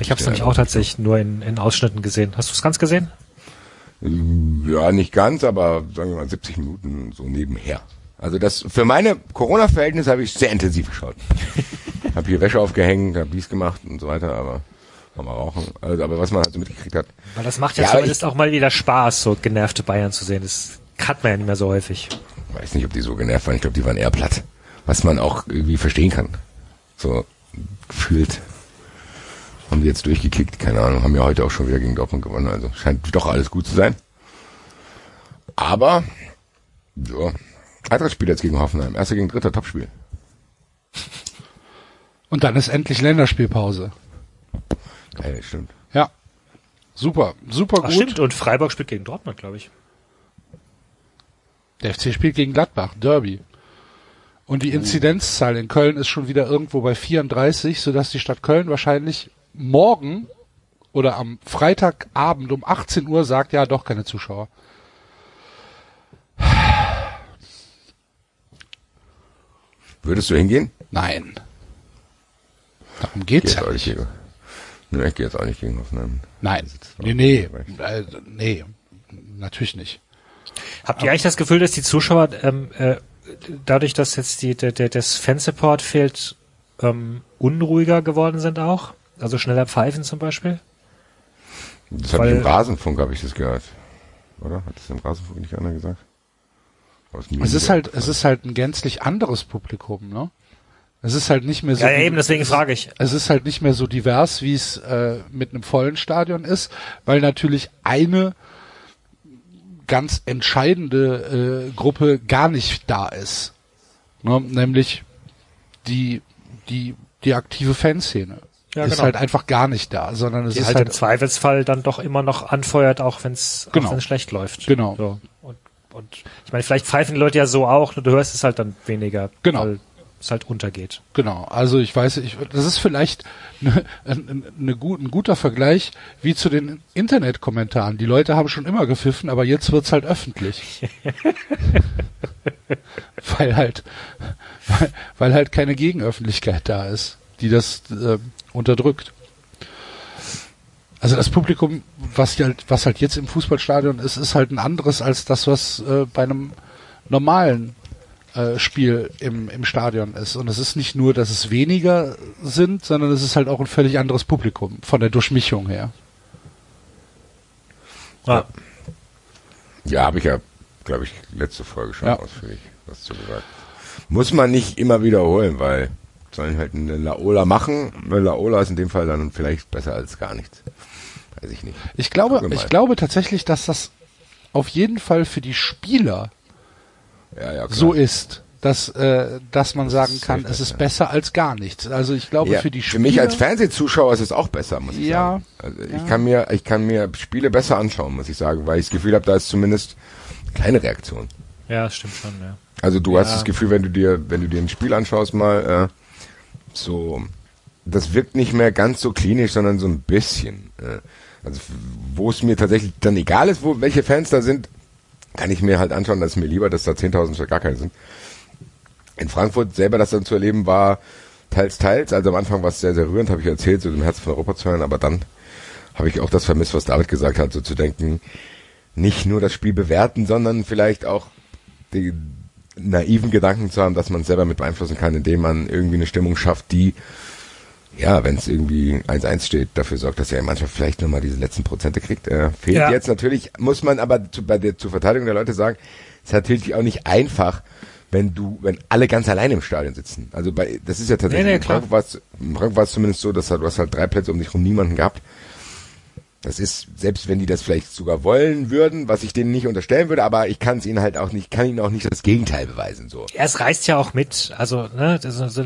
Ich 0.00 0.10
habe 0.10 0.20
es 0.20 0.26
nämlich 0.26 0.42
auch 0.42 0.54
tatsächlich 0.54 0.98
nur 0.98 1.18
in, 1.18 1.42
in 1.42 1.58
Ausschnitten 1.58 2.02
gesehen. 2.02 2.32
Hast 2.36 2.48
du 2.48 2.54
es 2.54 2.62
ganz 2.62 2.78
gesehen? 2.78 3.10
Ja, 4.00 4.90
nicht 4.92 5.12
ganz, 5.12 5.44
aber 5.44 5.84
sagen 5.94 6.10
wir 6.10 6.16
mal 6.16 6.28
70 6.28 6.56
Minuten 6.56 7.12
so 7.12 7.24
nebenher. 7.24 7.82
Also 8.18 8.38
das 8.38 8.64
für 8.68 8.84
meine 8.84 9.16
Corona-Verhältnisse 9.32 10.10
habe 10.10 10.22
ich 10.22 10.32
sehr 10.32 10.50
intensiv 10.50 10.88
geschaut. 10.88 11.16
hab 12.14 12.26
hier 12.26 12.40
Wäsche 12.40 12.60
aufgehängt, 12.60 13.16
hab 13.16 13.30
dies 13.30 13.48
gemacht 13.48 13.82
und 13.88 14.00
so 14.00 14.08
weiter, 14.08 14.34
aber 14.34 14.62
kann 15.14 15.24
man 15.24 15.34
rauchen. 15.34 15.64
Also, 15.80 16.02
aber 16.02 16.18
was 16.18 16.30
man 16.30 16.42
halt 16.42 16.52
so 16.52 16.58
mitgekriegt 16.58 16.94
hat. 16.94 17.06
Weil 17.34 17.44
das 17.44 17.58
macht 17.58 17.76
ja, 17.76 17.84
Ja, 17.84 17.90
zumindest 17.90 18.24
auch 18.24 18.34
mal 18.34 18.52
wieder 18.52 18.70
Spaß, 18.70 19.22
so 19.22 19.36
genervte 19.40 19.82
Bayern 19.82 20.12
zu 20.12 20.24
sehen. 20.24 20.42
Das 20.42 20.80
hat 20.98 21.22
man 21.22 21.32
ja 21.32 21.36
nicht 21.38 21.46
mehr 21.46 21.56
so 21.56 21.68
häufig. 21.68 22.08
Weiß 22.54 22.74
nicht, 22.74 22.84
ob 22.84 22.92
die 22.92 23.00
so 23.00 23.16
genervt 23.16 23.46
waren. 23.46 23.56
Ich 23.56 23.62
glaube, 23.62 23.74
die 23.74 23.84
waren 23.84 23.96
eher 23.96 24.10
platt. 24.10 24.42
Was 24.86 25.04
man 25.04 25.18
auch 25.18 25.46
irgendwie 25.46 25.76
verstehen 25.76 26.10
kann. 26.10 26.28
So 26.96 27.24
gefühlt. 27.88 28.40
Haben 29.70 29.82
die 29.82 29.86
jetzt 29.86 30.06
durchgekickt, 30.06 30.58
keine 30.58 30.80
Ahnung. 30.80 31.02
Haben 31.02 31.14
ja 31.14 31.22
heute 31.22 31.44
auch 31.44 31.50
schon 31.50 31.68
wieder 31.68 31.78
gegen 31.78 31.94
Dortmund 31.94 32.24
gewonnen. 32.24 32.48
Also 32.48 32.70
scheint 32.74 33.14
doch 33.14 33.26
alles 33.26 33.50
gut 33.50 33.66
zu 33.66 33.74
sein. 33.74 33.94
Aber, 35.56 36.02
ja. 36.96 37.32
Weiteres 37.88 38.12
Spiel 38.12 38.28
jetzt 38.28 38.42
gegen 38.42 38.58
Hoffenheim. 38.58 38.94
Erster 38.94 39.14
gegen 39.14 39.28
dritter 39.28 39.52
Topspiel. 39.52 39.88
Und 42.28 42.44
dann 42.44 42.56
ist 42.56 42.68
endlich 42.68 43.00
Länderspielpause. 43.00 43.92
Geil, 45.14 45.42
stimmt. 45.42 45.70
Ja. 45.92 46.10
Super, 46.94 47.34
super 47.48 47.78
Ach, 47.80 47.86
gut. 47.86 47.94
stimmt. 47.94 48.18
Und 48.18 48.34
Freiburg 48.34 48.72
spielt 48.72 48.88
gegen 48.88 49.04
Dortmund, 49.04 49.36
glaube 49.36 49.56
ich. 49.56 49.70
Der 51.82 51.94
FC 51.94 52.12
spielt 52.12 52.36
gegen 52.36 52.52
Gladbach, 52.52 52.94
Derby. 52.94 53.40
Und 54.46 54.62
die 54.62 54.70
Inzidenzzahl 54.70 55.56
in 55.56 55.68
Köln 55.68 55.96
ist 55.96 56.08
schon 56.08 56.28
wieder 56.28 56.46
irgendwo 56.46 56.80
bei 56.80 56.94
34, 56.94 57.80
sodass 57.80 58.10
die 58.10 58.18
Stadt 58.18 58.42
Köln 58.42 58.68
wahrscheinlich 58.68 59.30
morgen 59.52 60.26
oder 60.92 61.16
am 61.16 61.38
Freitagabend 61.46 62.50
um 62.52 62.64
18 62.64 63.06
Uhr 63.06 63.24
sagt, 63.24 63.52
ja, 63.52 63.64
doch 63.64 63.84
keine 63.84 64.04
Zuschauer. 64.04 64.48
Würdest 70.02 70.30
du 70.30 70.36
hingehen? 70.36 70.70
Nein. 70.90 71.34
Darum 73.00 73.24
geht's 73.24 73.54
Geht 73.54 73.64
ja 73.64 73.72
nicht 73.72 73.84
gegen. 73.84 74.06
Ich 75.06 75.14
gehe 75.14 75.26
jetzt 75.26 75.38
auch 75.38 75.44
nicht 75.44 75.60
gegen 75.60 75.78
Hoffenheim. 75.78 76.20
Nein. 76.40 76.66
Nee, 76.98 77.14
nee, 77.14 77.48
äh, 77.78 78.04
nee, 78.26 78.64
natürlich 79.36 79.76
nicht. 79.76 80.00
Habt 80.84 81.02
ihr 81.02 81.10
eigentlich 81.10 81.22
das 81.22 81.36
Gefühl, 81.36 81.58
dass 81.58 81.72
die 81.72 81.82
Zuschauer 81.82 82.28
ähm, 82.42 82.70
äh, 82.78 82.96
dadurch, 83.66 83.94
dass 83.94 84.16
jetzt 84.16 84.42
die, 84.42 84.54
der, 84.54 84.72
der, 84.72 84.88
das 84.88 85.16
Fansupport 85.16 85.82
fehlt, 85.82 86.36
ähm, 86.82 87.22
unruhiger 87.38 88.02
geworden 88.02 88.40
sind 88.40 88.58
auch? 88.58 88.94
Also 89.18 89.38
schneller 89.38 89.66
pfeifen 89.66 90.02
zum 90.02 90.18
Beispiel? 90.18 90.60
Das 91.90 92.12
habe 92.12 92.30
ich 92.30 92.36
im 92.36 92.42
Rasenfunk, 92.42 92.98
habe 93.00 93.12
ich 93.12 93.20
das 93.20 93.34
gehört. 93.34 93.62
Oder? 94.40 94.64
Hat 94.64 94.76
das 94.76 94.88
im 94.90 94.98
Rasenfunk 94.98 95.40
nicht 95.40 95.54
einer 95.54 95.72
gesagt? 95.72 95.98
Es 97.42 97.54
ist 97.54 97.68
halt, 97.68 97.92
es 97.92 98.06
ist 98.06 98.24
halt 98.24 98.44
ein 98.44 98.54
gänzlich 98.54 99.02
anderes 99.02 99.42
Publikum, 99.42 100.08
ne? 100.08 100.30
Es 101.02 101.14
ist 101.14 101.30
halt 101.30 101.44
nicht 101.44 101.62
mehr 101.62 101.76
so. 101.76 101.84
Ja, 101.84 101.92
eben, 101.92 102.14
deswegen 102.14 102.44
frage 102.44 102.72
ich. 102.72 102.90
Es 102.98 103.12
ist 103.12 103.30
halt 103.30 103.44
nicht 103.44 103.62
mehr 103.62 103.72
so 103.72 103.86
divers, 103.86 104.42
wie 104.42 104.54
es 104.54 104.76
äh, 104.76 105.20
mit 105.30 105.52
einem 105.52 105.62
vollen 105.62 105.96
Stadion 105.96 106.44
ist, 106.44 106.70
weil 107.06 107.20
natürlich 107.20 107.70
eine 107.82 108.34
ganz 109.90 110.22
entscheidende 110.24 111.66
äh, 111.68 111.76
Gruppe 111.76 112.18
gar 112.18 112.48
nicht 112.48 112.88
da 112.90 113.08
ist, 113.08 113.52
ne? 114.22 114.40
nämlich 114.40 115.04
die 115.86 116.22
die 116.70 116.94
die 117.24 117.34
aktive 117.34 117.74
Fanszene 117.74 118.38
Ja, 118.74 118.84
ist 118.84 118.92
genau. 118.92 119.02
halt 119.02 119.16
einfach 119.16 119.46
gar 119.46 119.68
nicht 119.68 119.92
da, 119.92 120.14
sondern 120.14 120.46
es 120.46 120.54
Die 120.54 120.60
ist 120.60 120.66
halt, 120.68 120.76
halt, 120.76 120.86
im 120.88 120.92
Zweifelsfall 120.92 121.64
dann 121.64 121.82
doch 121.82 121.98
immer 121.98 122.22
noch 122.22 122.48
anfeuert, 122.50 123.00
auch 123.02 123.22
wenn 123.24 123.32
es 123.32 123.68
Genau. 123.72 123.98
schlecht 124.00 124.30
läuft. 124.30 124.66
Genau. 124.66 124.94
So. 124.96 125.20
Und, 125.42 125.58
und 125.92 126.16
ich 126.46 126.52
meine, 126.52 126.62
vielleicht 126.62 126.86
pfeifen 126.86 127.14
die 127.14 127.20
Leute 127.20 127.36
ja 127.38 127.46
so 127.46 127.66
auch, 127.66 127.96
nur 127.96 128.02
du 128.04 128.12
hörst 128.12 128.34
es 128.34 128.44
halt 128.44 128.58
dann 128.58 128.74
weniger, 128.86 129.28
Genau. 129.42 129.60
weil 129.64 129.80
es 130.20 130.30
halt 130.30 130.48
untergeht. 130.48 131.00
Genau, 131.14 131.44
also 131.44 131.78
ich 131.78 131.96
weiß, 131.96 132.18
ich, 132.18 132.36
das 132.52 132.66
ist 132.66 132.78
vielleicht 132.78 133.24
ne, 133.60 133.84
ein, 134.04 134.44
eine 134.58 134.76
gut, 134.76 135.00
ein 135.00 135.10
guter 135.10 135.34
Vergleich 135.34 135.92
wie 136.22 136.34
zu 136.34 136.50
den 136.50 136.82
Internetkommentaren. 136.94 137.98
Die 137.98 138.06
Leute 138.06 138.36
haben 138.36 138.48
schon 138.48 138.66
immer 138.66 138.86
gepfiffen, 138.86 139.30
aber 139.30 139.44
jetzt 139.44 139.72
wird's 139.72 139.92
halt 139.92 140.04
öffentlich. 140.04 140.88
weil 143.38 143.56
halt, 143.56 143.82
weil, 144.68 144.92
weil 145.18 145.34
halt 145.34 145.52
keine 145.52 145.74
Gegenöffentlichkeit 145.74 146.68
da 146.68 146.86
ist, 146.86 147.16
die 147.40 147.48
das 147.48 147.82
äh, 147.90 148.18
unterdrückt. 148.52 149.12
Also 151.00 151.16
das 151.16 151.30
Publikum, 151.30 151.82
was 152.14 152.38
halt, 152.38 152.66
was 152.68 152.84
halt 152.84 152.98
jetzt 152.98 153.16
im 153.16 153.26
Fußballstadion 153.26 154.00
ist, 154.00 154.18
ist 154.18 154.34
halt 154.34 154.50
ein 154.50 154.58
anderes 154.58 155.00
als 155.00 155.24
das, 155.24 155.46
was 155.46 155.80
äh, 155.80 156.04
bei 156.04 156.24
einem 156.24 156.52
normalen 157.08 157.74
Spiel 158.58 159.10
im, 159.20 159.48
im 159.48 159.64
Stadion 159.64 160.14
ist. 160.14 160.36
Und 160.36 160.48
es 160.48 160.58
ist 160.58 160.76
nicht 160.76 160.94
nur, 160.94 161.14
dass 161.14 161.30
es 161.30 161.50
weniger 161.50 162.16
sind, 162.42 162.84
sondern 162.84 163.10
es 163.10 163.22
ist 163.22 163.36
halt 163.36 163.48
auch 163.48 163.60
ein 163.60 163.66
völlig 163.66 163.98
anderes 163.98 164.24
Publikum 164.24 164.78
von 164.82 165.00
der 165.00 165.10
Durchmischung 165.10 165.68
her. 165.68 165.90
Ja. 168.26 168.44
Ja, 169.84 170.04
habe 170.04 170.18
ich 170.18 170.24
ja, 170.24 170.38
glaube 170.84 171.04
ich, 171.04 171.12
letzte 171.34 171.64
Folge 171.64 171.94
schon 171.94 172.08
Ja. 172.08 172.18
ausführlich 172.18 172.60
was 172.86 173.02
zu 173.02 173.14
gesagt. 173.14 173.44
Muss 174.08 174.32
man 174.32 174.50
nicht 174.50 174.78
immer 174.78 175.02
wiederholen, 175.02 175.58
weil 175.58 175.90
sollen 176.32 176.56
halt 176.58 176.74
eine 176.74 176.96
Laola 176.96 177.44
machen. 177.44 177.92
Eine 178.04 178.20
Laola 178.20 178.60
ist 178.60 178.70
in 178.70 178.76
dem 178.76 178.90
Fall 178.90 179.06
dann 179.06 179.32
vielleicht 179.32 179.70
besser 179.70 179.94
als 179.94 180.18
gar 180.18 180.34
nichts. 180.34 180.62
Weiß 181.40 181.50
ich 181.50 181.64
nicht. 181.64 181.76
Ich 181.96 182.10
glaube, 182.10 182.46
ich 182.52 182.66
glaube 182.68 182.94
tatsächlich, 182.96 183.44
dass 183.44 183.66
das 183.66 183.90
auf 184.52 184.68
jeden 184.68 184.98
Fall 184.98 185.24
für 185.24 185.40
die 185.40 185.54
Spieler 185.54 186.30
Ja, 187.36 187.52
ja, 187.52 187.68
so 187.68 187.92
ist, 187.92 188.42
dass, 188.60 188.88
äh, 188.90 189.40
dass 189.52 189.74
man 189.74 189.88
sagen 189.88 190.12
ist 190.14 190.22
kann, 190.22 190.44
es 190.44 190.60
ist 190.60 190.76
besser. 190.76 191.10
als 191.10 191.32
gar 191.32 191.54
nichts. 191.54 191.86
Also 191.86 192.14
ich 192.14 192.28
glaube, 192.30 192.50
ja, 192.50 192.60
für 192.60 192.70
die 192.70 192.82
für 192.82 192.90
Spieler. 192.90 193.02
mich 193.02 193.20
als 193.20 193.34
Fernsehzuschauer 193.34 194.12
ist 194.12 194.20
es 194.20 194.32
auch 194.32 194.48
besser, 194.48 194.80
muss 194.80 194.96
ich 194.96 195.06
Ja, 195.06 195.40
sagen. 195.62 195.76
Also 195.78 195.96
ich 195.96 196.06
kann 196.06 196.24
mir, 196.24 196.48
ich 196.50 196.64
kann 196.64 196.86
mir 196.86 197.08
Spiele 197.16 197.50
besser 197.50 197.78
anschauen, 197.78 198.14
muss 198.16 198.28
ich 198.28 198.36
sagen, 198.36 198.66
weil 198.66 198.78
ich 198.78 198.86
das 198.86 198.92
Gefühl 198.92 199.14
habe, 199.14 199.24
da 199.24 199.36
ist 199.36 199.48
zumindest 199.48 199.96
keine 200.54 200.82
Reaktion. 200.82 201.28
Ja, 201.68 201.84
das 201.84 201.94
stimmt 201.94 202.14
schon, 202.14 202.32
ja. 202.40 202.56
Also 202.82 202.98
du 202.98 203.18
hast 203.18 203.32
das 203.32 203.44
Gefühl, 203.44 203.70
wenn 203.70 203.82
du 203.82 203.90
dir, 203.90 204.20
wenn 204.28 204.40
du 204.40 204.48
dir 204.48 204.60
ein 204.60 204.68
Spiel 204.68 204.92
anschaust 204.92 205.34
mal, 205.34 205.88
äh, 205.88 206.74
so, 206.74 207.22
das 207.84 208.12
wirkt 208.14 208.34
nicht 208.34 208.52
mehr 208.52 208.72
ganz 208.72 209.00
so 209.00 209.12
klinisch, 209.12 209.52
sondern 209.52 209.78
so 209.78 209.86
ein 209.86 210.00
bisschen. 210.00 210.70
Äh, 210.78 210.98
also 211.44 211.60
wo 212.14 212.30
es 212.30 212.42
mir 212.42 212.56
tatsächlich 212.56 212.92
dann 213.00 213.16
egal 213.16 213.48
ist, 213.48 213.62
wo 213.62 213.80
welche 213.80 214.02
Fans 214.02 214.28
da 214.30 214.42
sind, 214.42 214.68
kann 215.36 215.50
ich 215.50 215.62
mir 215.62 215.78
halt 215.78 215.92
anschauen, 215.92 216.20
dass 216.20 216.36
mir 216.36 216.46
lieber, 216.46 216.70
dass 216.70 216.84
da 216.84 216.92
10.000 216.92 217.34
statt 217.34 217.48
gar 217.48 217.60
keine 217.60 217.76
sind. 217.76 217.92
In 219.16 219.28
Frankfurt 219.28 219.74
selber 219.74 219.98
das 219.98 220.10
dann 220.10 220.24
zu 220.24 220.34
erleben 220.34 220.66
war 220.66 220.98
teils, 221.50 221.78
teils. 221.78 222.12
Also 222.12 222.30
am 222.30 222.36
Anfang 222.36 222.62
war 222.62 222.70
es 222.70 222.80
sehr, 222.80 222.94
sehr 222.94 223.08
rührend, 223.08 223.30
habe 223.30 223.40
ich 223.40 223.46
erzählt, 223.46 223.82
so 223.82 223.90
dem 223.90 224.02
Herz 224.02 224.18
von 224.18 224.32
Europa 224.32 224.54
zu 224.54 224.70
hören, 224.70 224.82
aber 224.82 224.98
dann 224.98 225.20
habe 225.94 226.08
ich 226.08 226.20
auch 226.20 226.30
das 226.30 226.44
vermisst, 226.44 226.72
was 226.72 226.84
David 226.84 227.08
gesagt 227.08 227.38
hat, 227.38 227.52
so 227.52 227.60
zu 227.60 227.74
denken, 227.74 228.20
nicht 228.94 229.26
nur 229.26 229.40
das 229.40 229.52
Spiel 229.52 229.72
bewerten, 229.72 230.26
sondern 230.26 230.64
vielleicht 230.64 231.04
auch 231.04 231.26
die 231.92 232.12
naiven 232.76 233.30
Gedanken 233.30 233.70
zu 233.70 233.82
haben, 233.82 233.94
dass 233.94 234.10
man 234.10 234.22
es 234.22 234.28
selber 234.28 234.44
mit 234.44 234.56
beeinflussen 234.56 234.96
kann, 234.96 235.14
indem 235.14 235.40
man 235.40 235.68
irgendwie 235.68 235.96
eine 235.96 236.06
Stimmung 236.06 236.36
schafft, 236.36 236.72
die, 236.72 236.94
ja, 237.96 238.22
wenn 238.24 238.36
es 238.36 238.48
irgendwie 238.48 238.96
1-1 239.06 239.44
steht, 239.44 239.68
dafür 239.74 239.98
sorgt, 239.98 240.18
dass 240.20 240.30
ja 240.30 240.38
die 240.40 240.44
Mannschaft 240.46 240.74
vielleicht 240.74 241.02
nochmal 241.02 241.20
diese 241.20 241.36
letzten 241.38 241.64
Prozente 241.64 242.00
kriegt. 242.00 242.28
Äh, 242.28 242.50
fehlt 242.50 242.76
Ja. 242.76 242.90
jetzt 242.90 243.08
natürlich, 243.08 243.50
muss 243.58 243.82
man 243.82 243.98
aber 243.98 244.30
zu, 244.30 244.42
bei 244.44 244.58
der, 244.58 244.78
zur 244.78 244.90
Verteidigung 244.90 245.26
der 245.26 245.34
Leute 245.34 245.52
sagen, 245.52 245.76
es 246.22 246.30
ist 246.30 246.32
natürlich 246.34 246.74
auch 246.74 246.82
nicht 246.82 247.06
einfach, 247.06 247.62
wenn 248.12 248.34
du, 248.34 248.58
wenn 248.62 248.78
alle 248.88 249.06
ganz 249.06 249.28
alleine 249.28 249.54
im 249.54 249.62
Stadion 249.62 249.94
sitzen. 249.94 250.28
Also 250.32 250.52
bei, 250.52 250.80
das 250.84 250.98
ist 251.00 251.10
ja 251.10 251.16
tatsächlich, 251.16 251.44
Nee, 251.46 251.50
nee, 251.50 251.56
in 251.56 251.60
klar. 251.60 251.80
Frankfurt 251.82 251.90
war 251.92 251.98
es, 252.00 252.14
in 252.40 252.54
Frankfurt 252.56 252.76
war 252.76 252.84
es 252.84 252.90
zumindest 252.92 253.20
so, 253.20 253.32
dass 253.32 253.48
du 253.48 253.60
hast 253.64 253.78
halt 253.78 253.94
drei 253.94 254.06
Plätze 254.06 254.32
um 254.32 254.38
dich 254.38 254.52
rum 254.54 254.62
niemanden 254.62 254.96
gehabt. 254.96 255.20
Das 256.42 256.58
ist, 256.58 256.86
selbst 256.96 257.28
wenn 257.28 257.38
die 257.38 257.44
das 257.44 257.60
vielleicht 257.60 257.92
sogar 257.94 258.24
wollen 258.24 258.70
würden, 258.70 259.08
was 259.08 259.22
ich 259.24 259.34
denen 259.34 259.50
nicht 259.50 259.66
unterstellen 259.66 260.08
würde, 260.08 260.24
aber 260.24 260.48
ich 260.48 260.58
kann 260.58 260.78
es 260.78 260.86
ihnen 260.86 261.00
halt 261.00 261.18
auch 261.18 261.32
nicht, 261.32 261.50
kann 261.50 261.66
ihnen 261.66 261.80
auch 261.80 261.90
nicht 261.90 262.10
das 262.10 262.22
Gegenteil 262.22 262.66
beweisen, 262.66 263.10
so. 263.10 263.26
Ja, 263.34 263.44
es 263.44 263.60
reißt 263.60 263.86
ja 263.88 263.98
auch 263.98 264.14
mit. 264.14 264.50
Also, 264.56 264.88
ne, 264.96 265.18
das, 265.22 265.38
ist 265.38 265.52
so- 265.54 265.64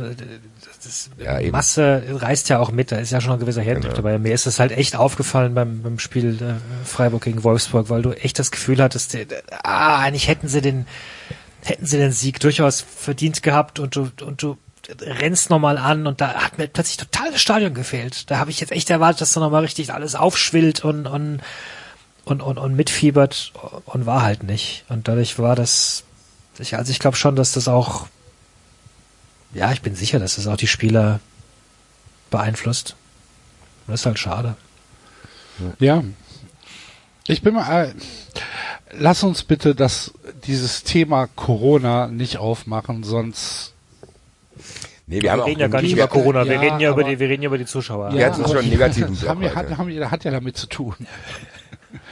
das, 0.84 1.10
Ja, 1.18 1.38
eben. 1.40 1.50
Masse 1.52 2.02
reißt 2.08 2.48
ja 2.48 2.58
auch 2.58 2.70
mit. 2.70 2.92
Da 2.92 2.96
ist 2.96 3.10
ja 3.10 3.20
schon 3.20 3.32
ein 3.32 3.38
gewisser 3.40 3.62
Herdruck 3.62 3.84
Genau. 3.84 3.96
dabei. 3.96 4.18
Mir 4.18 4.34
ist 4.34 4.46
das 4.46 4.58
halt 4.60 4.72
echt 4.72 4.96
aufgefallen 4.96 5.54
beim, 5.54 5.82
beim 5.82 5.98
Spiel 5.98 6.40
äh, 6.42 6.86
Freiburg 6.86 7.22
gegen 7.24 7.42
Wolfsburg, 7.44 7.90
weil 7.90 8.02
du 8.02 8.12
echt 8.12 8.38
das 8.38 8.50
Gefühl 8.50 8.82
hattest, 8.82 9.14
äh, 9.14 9.26
ah, 9.62 9.98
eigentlich 9.98 10.28
hätten 10.28 10.48
sie 10.48 10.60
den, 10.60 10.86
hätten 11.62 11.86
sie 11.86 11.98
den 11.98 12.12
Sieg 12.12 12.40
durchaus 12.40 12.80
verdient 12.82 13.42
gehabt 13.42 13.78
und 13.78 13.96
du, 13.96 14.10
und 14.24 14.42
du 14.42 14.56
rennst 15.00 15.48
nochmal 15.48 15.78
an 15.78 16.06
und 16.06 16.20
da 16.20 16.34
hat 16.34 16.58
mir 16.58 16.68
plötzlich 16.68 16.98
total 16.98 17.32
das 17.32 17.40
Stadion 17.40 17.72
gefehlt. 17.72 18.30
Da 18.30 18.38
habe 18.38 18.50
ich 18.50 18.60
jetzt 18.60 18.70
echt 18.72 18.90
erwartet, 18.90 19.22
dass 19.22 19.32
da 19.32 19.40
nochmal 19.40 19.62
richtig 19.62 19.92
alles 19.94 20.14
aufschwillt 20.14 20.84
und, 20.84 21.06
und, 21.06 21.40
und, 22.26 22.42
und, 22.42 22.58
und 22.58 22.76
mitfiebert 22.76 23.52
und 23.86 24.04
war 24.04 24.22
halt 24.22 24.42
nicht. 24.42 24.84
Und 24.90 25.08
dadurch 25.08 25.38
war 25.38 25.56
das, 25.56 26.04
ich, 26.58 26.76
also 26.76 26.90
ich 26.90 26.98
glaube 26.98 27.16
schon, 27.16 27.34
dass 27.34 27.52
das 27.52 27.66
auch, 27.66 28.08
ja, 29.54 29.72
ich 29.72 29.82
bin 29.82 29.94
sicher, 29.94 30.18
dass 30.18 30.36
das 30.36 30.46
auch 30.46 30.56
die 30.56 30.66
Spieler 30.66 31.20
beeinflusst. 32.30 32.96
Und 33.86 33.92
das 33.92 34.00
ist 34.00 34.06
halt 34.06 34.18
schade. 34.18 34.56
Ja. 35.78 36.02
Ich 37.26 37.42
bin 37.42 37.54
mal, 37.54 37.86
äh, 37.86 37.94
lass 38.92 39.22
uns 39.22 39.44
bitte 39.44 39.74
das, 39.74 40.12
dieses 40.46 40.82
Thema 40.82 41.28
Corona 41.28 42.08
nicht 42.08 42.38
aufmachen, 42.38 43.02
sonst 43.02 43.72
Nee, 45.06 45.20
wir 45.20 45.32
haben 45.32 45.38
wir 45.38 45.44
auch 45.44 45.48
reden 45.48 45.60
ja 45.60 45.68
gar 45.68 45.82
nicht 45.82 45.92
über 45.92 46.08
Corona, 46.08 46.46
wir 46.46 46.54
ja, 46.54 46.60
reden 46.60 46.80
ja 46.80 46.90
über 46.90 47.04
die, 47.04 47.18
wir 47.18 47.28
reden 47.28 47.42
ja 47.42 47.48
über 47.48 47.58
die 47.58 47.66
Zuschauer. 47.66 48.14
Wir 48.14 48.24
hatten 48.24 48.42
schon 48.46 48.58
einen 48.58 48.70
negativen 48.70 49.14
das 49.14 49.28
haben 49.28 49.40
Block 49.40 49.52
wir, 49.52 49.56
hat, 49.56 49.78
haben 49.78 49.88
wir, 49.88 50.10
hat 50.10 50.24
ja 50.24 50.30
damit 50.30 50.56
zu 50.56 50.66
tun. 50.66 50.94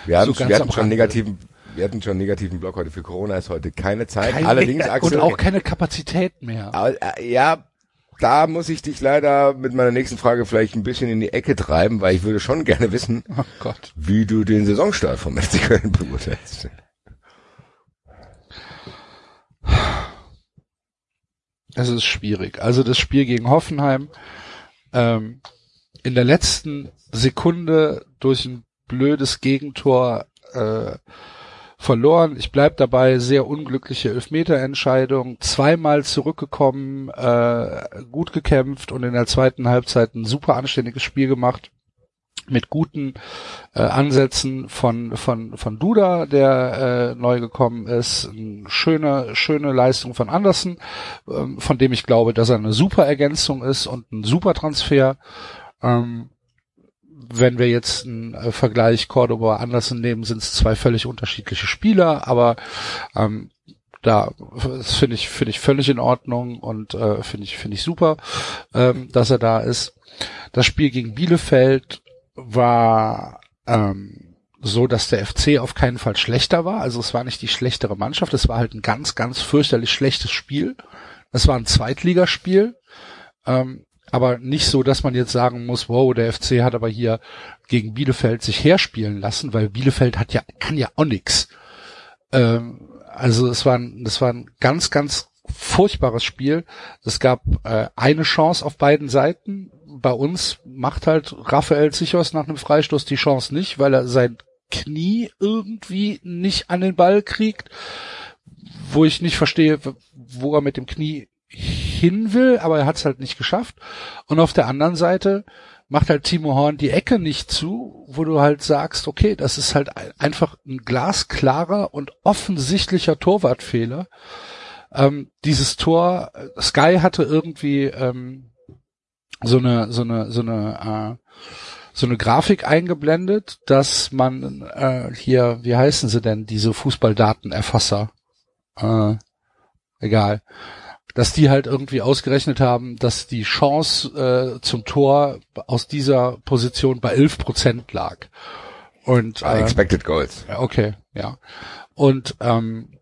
Wir, 0.05 0.19
haben, 0.19 0.35
so 0.35 0.39
wir 0.39 0.55
hatten 0.55 0.71
schon 0.71 0.81
Rande. 0.81 0.89
negativen, 0.95 1.39
wir 1.75 1.85
hatten 1.85 2.03
schon 2.03 2.13
einen 2.13 2.21
negativen 2.21 2.61
Block 2.61 2.77
heute. 2.77 2.91
Für 2.91 3.03
Corona 3.03 3.37
ist 3.37 3.49
heute 3.51 3.71
keine 3.73 4.07
Zeit. 4.07 4.33
Kein- 4.33 4.47
Allerdings, 4.47 4.89
Axel, 4.89 5.19
und 5.19 5.21
auch 5.23 5.37
keine 5.37 5.61
Kapazität 5.61 6.43
mehr. 6.43 6.71
Äh, 7.17 7.31
ja, 7.33 7.65
da 8.21 8.47
muss 8.47 8.69
ich 8.69 8.83
dich 8.83 9.01
leider 9.01 9.55
mit 9.55 9.75
meiner 9.75 9.91
nächsten 9.91 10.17
Frage 10.19 10.47
vielleicht 10.47 10.75
ein 10.77 10.83
bisschen 10.83 11.09
in 11.09 11.21
die 11.21 11.33
Ecke 11.33 11.57
treiben, 11.57 12.01
weil 12.01 12.15
ich 12.15 12.23
würde 12.23 12.41
schon 12.41 12.65
gerne 12.65 12.93
wissen, 12.93 13.25
Oh 13.37 13.73
wie 13.97 14.27
du 14.27 14.45
den 14.45 14.67
Saisonstart 14.67 15.19
vom 15.19 15.37
FC 15.37 15.61
Köln 15.63 15.91
beurteilst. 15.93 16.69
Es 21.75 21.89
ist 21.89 22.05
schwierig. 22.05 22.61
Also 22.61 22.83
das 22.83 22.99
Spiel 22.99 23.25
gegen 23.25 23.49
Hoffenheim 23.49 24.09
ähm, 24.93 25.41
in 26.03 26.15
der 26.15 26.25
letzten 26.25 26.91
Sekunde 27.13 28.05
durch 28.21 28.45
ein 28.45 28.65
blödes 28.89 29.41
Gegentor 29.41 30.27
äh, 30.53 30.97
verloren. 31.83 32.37
Ich 32.39 32.53
bleib 32.53 32.77
dabei, 32.77 33.19
sehr 33.19 33.47
unglückliche 33.47 34.11
Elfmeterentscheidung, 34.11 35.39
zweimal 35.41 36.05
zurückgekommen, 36.05 37.11
äh, 37.11 38.05
gut 38.11 38.33
gekämpft 38.33 38.93
und 38.93 39.03
in 39.03 39.13
der 39.13 39.27
zweiten 39.27 39.69
Halbzeit 39.69 40.15
ein 40.15 40.25
super 40.25 40.57
anständiges 40.57 41.03
Spiel 41.03 41.27
gemacht 41.29 41.71
mit 42.49 42.71
guten 42.71 43.15
äh, 43.75 43.83
Ansätzen 43.83 44.69
von 44.69 45.17
von 45.17 45.57
von 45.57 45.79
Duda, 45.79 46.27
der 46.27 47.15
äh, 47.17 47.21
neu 47.21 47.41
gekommen 47.41 47.87
ist, 47.87 48.29
eine 48.31 48.65
schöne 48.69 49.35
schöne 49.35 49.73
Leistung 49.73 50.15
von 50.15 50.29
Andersen, 50.29 50.79
ähm, 51.29 51.59
von 51.59 51.79
dem 51.79 51.93
ich 51.93 52.05
glaube, 52.05 52.35
dass 52.35 52.51
er 52.51 52.57
eine 52.57 52.73
super 52.73 53.07
Ergänzung 53.07 53.63
ist 53.63 53.87
und 53.87 54.11
ein 54.13 54.25
super 54.25 54.55
Transfer. 54.55 55.17
Ähm, 55.83 56.31
wenn 57.35 57.59
wir 57.59 57.69
jetzt 57.69 58.07
einen 58.07 58.35
äh, 58.35 58.53
Vergleich 58.53 59.09
Cordoba 59.09 59.57
Andersen 59.57 60.01
nehmen, 60.01 60.25
sind 60.25 60.43
es 60.43 60.53
zwei 60.53 60.77
völlig 60.77 61.07
unterschiedliche 61.07 61.67
Spieler, 61.67 62.29
aber 62.29 62.57
ähm, 63.17 63.51
da 64.03 64.33
finde 64.83 65.15
ich 65.15 65.29
finde 65.29 65.51
ich 65.51 65.61
völlig 65.61 65.89
in 65.89 66.01
Ordnung 66.01 66.59
und 66.59 66.95
äh, 66.95 67.23
finde 67.23 67.45
ich 67.45 67.57
finde 67.57 67.77
ich 67.77 67.83
super, 67.83 68.17
ähm, 68.75 69.09
dass 69.13 69.31
er 69.31 69.39
da 69.39 69.61
ist. 69.61 69.95
Das 70.53 70.67
Spiel 70.67 70.91
gegen 70.91 71.15
Bielefeld 71.15 72.03
war 72.35 73.41
ähm, 73.67 74.35
so, 74.61 74.87
dass 74.87 75.09
der 75.09 75.25
FC 75.25 75.59
auf 75.59 75.75
keinen 75.75 75.99
Fall 75.99 76.17
schlechter 76.17 76.65
war. 76.65 76.81
Also 76.81 77.01
es 77.01 77.15
war 77.15 77.25
nicht 77.25 77.43
die 77.43 77.49
schlechtere 77.49 77.97
Mannschaft, 77.97 78.35
es 78.35 78.49
war 78.49 78.59
halt 78.59 78.75
ein 78.75 78.83
ganz, 78.83 79.15
ganz 79.15 79.41
fürchterlich 79.41 79.93
schlechtes 79.93 80.31
Spiel. 80.31 80.77
Es 81.33 81.49
war 81.49 81.57
ein 81.57 81.67
Zweitligaspiel, 81.67 82.77
ähm, 83.47 83.87
aber 84.13 84.39
nicht 84.39 84.67
so, 84.67 84.83
dass 84.83 85.03
man 85.03 85.15
jetzt 85.15 85.33
sagen 85.33 85.67
muss, 85.67 85.89
wow, 85.89 86.13
der 86.15 86.33
FC 86.33 86.63
hat 86.63 86.75
aber 86.75 86.89
hier 86.89 87.19
gegen 87.67 87.95
Bielefeld 87.95 88.43
sich 88.43 88.63
herspielen 88.63 89.19
lassen, 89.19 89.55
weil 89.55 89.71
Bielefeld 89.71 90.19
hat 90.19 90.35
ja 90.35 90.43
kann 90.61 90.77
ja 90.77 90.91
auch 90.95 91.07
nix. 91.07 91.49
Ähm, 92.31 92.91
also 93.09 93.49
es 93.49 93.65
war 93.65 93.79
ein, 93.79 94.05
das 94.05 94.21
war 94.21 94.33
ein 94.33 94.51
ganz, 94.61 94.91
ganz 94.91 95.31
furchtbares 95.47 96.23
Spiel. 96.23 96.65
Es 97.03 97.21
gab 97.21 97.43
äh, 97.65 97.89
eine 97.97 98.23
Chance 98.23 98.65
auf 98.65 98.77
beiden 98.77 99.09
Seiten. 99.09 99.71
Bei 99.87 100.13
uns 100.13 100.59
macht 100.65 101.07
halt 101.07 101.35
Raphael 101.39 101.93
Zichos 101.93 102.35
nach 102.35 102.47
einem 102.47 102.59
Freistoß 102.59 103.07
die 103.07 103.17
Chance 103.17 103.55
nicht, 103.55 103.79
weil 103.79 103.95
er 103.95 104.07
sein 104.07 104.37
Knie 104.71 105.31
irgendwie 105.41 106.21
nicht 106.23 106.69
an 106.69 106.83
den 106.83 106.97
Ball 106.97 107.23
kriegt, 107.23 107.71
wo 108.91 109.07
ich 109.07 109.23
nicht 109.23 109.39
verstehe, 109.39 109.79
wo 110.13 110.55
er 110.55 110.61
mit 110.61 110.77
dem 110.77 110.87
Knie 110.87 111.29
hin 112.03 112.35
will, 112.35 112.59
aber 112.59 112.79
er 112.81 112.87
hat 112.87 112.97
es 112.97 113.05
halt 113.05 113.19
nicht 113.21 113.39
geschafft. 113.39 113.77
Und 114.27 114.41
auf 114.41 114.53
der 114.53 114.67
anderen 114.67 114.97
Seite 114.97 115.45
macht 115.89 116.11
halt 116.11 116.25
Timo 116.25 116.55
Horn 116.55 116.77
die 116.77 116.91
Ecke 116.91 117.19
nicht 117.19 117.51
zu, 117.51 118.07
wo 118.09 118.25
du 118.25 118.41
halt 118.41 118.63
sagst, 118.63 119.09
okay, 119.09 119.37
das 119.37 119.59
ist 119.59 119.75
halt 119.75 119.97
ein- 119.97 120.13
einfach 120.19 120.57
ein 120.67 120.79
glasklarer 120.79 121.95
und 121.95 122.13
offensichtlicher 122.25 123.19
Torwartfehler. 123.19 124.09
Ähm, 124.93 125.31
dieses 125.45 125.77
Tor, 125.77 126.33
äh, 126.35 126.61
Sky 126.61 126.99
hatte 127.01 127.23
irgendwie 127.23 127.85
ähm, 127.85 128.51
so 129.43 129.59
eine 129.59 129.93
so 129.93 130.03
eine 130.03 130.31
so 130.31 130.41
eine 130.43 131.19
äh, 131.19 131.29
so 131.95 132.07
eine 132.07 132.17
Grafik 132.17 132.67
eingeblendet, 132.67 133.59
dass 133.67 134.13
man 134.13 134.63
äh, 134.75 135.11
hier, 135.15 135.59
wie 135.63 135.77
heißen 135.77 136.09
sie 136.09 136.23
denn, 136.23 136.47
diese 136.47 136.73
Fußballdatenerfasser? 136.73 138.11
Äh, 138.77 139.17
egal. 140.01 140.41
Dass 141.15 141.33
die 141.33 141.51
halt 141.51 141.67
irgendwie 141.67 142.01
ausgerechnet 142.01 142.61
haben, 142.61 142.97
dass 142.97 143.27
die 143.27 143.43
Chance 143.43 144.57
äh, 144.57 144.61
zum 144.63 144.85
Tor 144.85 145.41
aus 145.67 145.87
dieser 145.87 146.39
Position 146.45 147.01
bei 147.01 147.11
11 147.11 147.39
Prozent 147.39 147.93
lag. 147.93 148.17
Und 149.05 149.43
Ah, 149.43 149.57
äh, 149.57 149.63
Expected 149.63 150.05
Goals. 150.05 150.47
okay, 150.57 150.95
ja. 151.15 151.39
Und 151.95 152.37
ähm, 152.41 152.99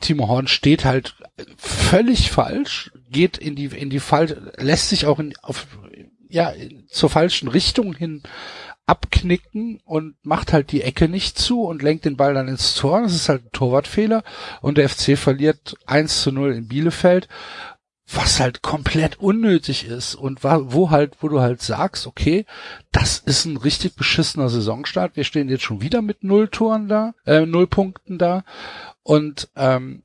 Timo 0.00 0.28
Horn 0.28 0.46
steht 0.46 0.84
halt 0.84 1.16
völlig 1.56 2.30
falsch, 2.30 2.92
geht 3.10 3.38
in 3.38 3.56
die 3.56 3.66
in 3.66 3.90
die 3.90 4.00
Fall, 4.00 4.52
lässt 4.56 4.88
sich 4.88 5.06
auch 5.06 5.18
in 5.18 5.34
auf 5.42 5.66
ja 6.28 6.52
zur 6.88 7.08
falschen 7.10 7.48
Richtung 7.48 7.94
hin 7.94 8.22
abknicken 8.86 9.80
und 9.84 10.14
macht 10.22 10.52
halt 10.52 10.70
die 10.70 10.82
Ecke 10.82 11.08
nicht 11.08 11.38
zu 11.38 11.62
und 11.62 11.82
lenkt 11.82 12.04
den 12.04 12.16
Ball 12.16 12.34
dann 12.34 12.48
ins 12.48 12.74
Tor. 12.74 13.02
Das 13.02 13.14
ist 13.14 13.28
halt 13.28 13.44
ein 13.44 13.52
Torwartfehler 13.52 14.22
und 14.60 14.78
der 14.78 14.88
FC 14.88 15.18
verliert 15.18 15.76
1 15.86 16.22
zu 16.22 16.30
0 16.30 16.52
in 16.52 16.68
Bielefeld, 16.68 17.28
was 18.08 18.38
halt 18.38 18.62
komplett 18.62 19.18
unnötig 19.18 19.86
ist 19.86 20.14
und 20.14 20.44
wo 20.44 20.90
halt, 20.90 21.16
wo 21.20 21.28
du 21.28 21.40
halt 21.40 21.60
sagst, 21.60 22.06
okay, 22.06 22.46
das 22.92 23.18
ist 23.18 23.44
ein 23.44 23.56
richtig 23.56 23.96
beschissener 23.96 24.48
Saisonstart. 24.48 25.16
Wir 25.16 25.24
stehen 25.24 25.48
jetzt 25.48 25.64
schon 25.64 25.82
wieder 25.82 26.02
mit 26.02 26.22
null 26.22 26.46
Toren 26.46 26.88
da, 26.88 27.14
äh, 27.26 27.44
null 27.44 27.66
Punkten 27.66 28.18
da 28.18 28.44
und 29.02 29.48
ähm, 29.56 30.04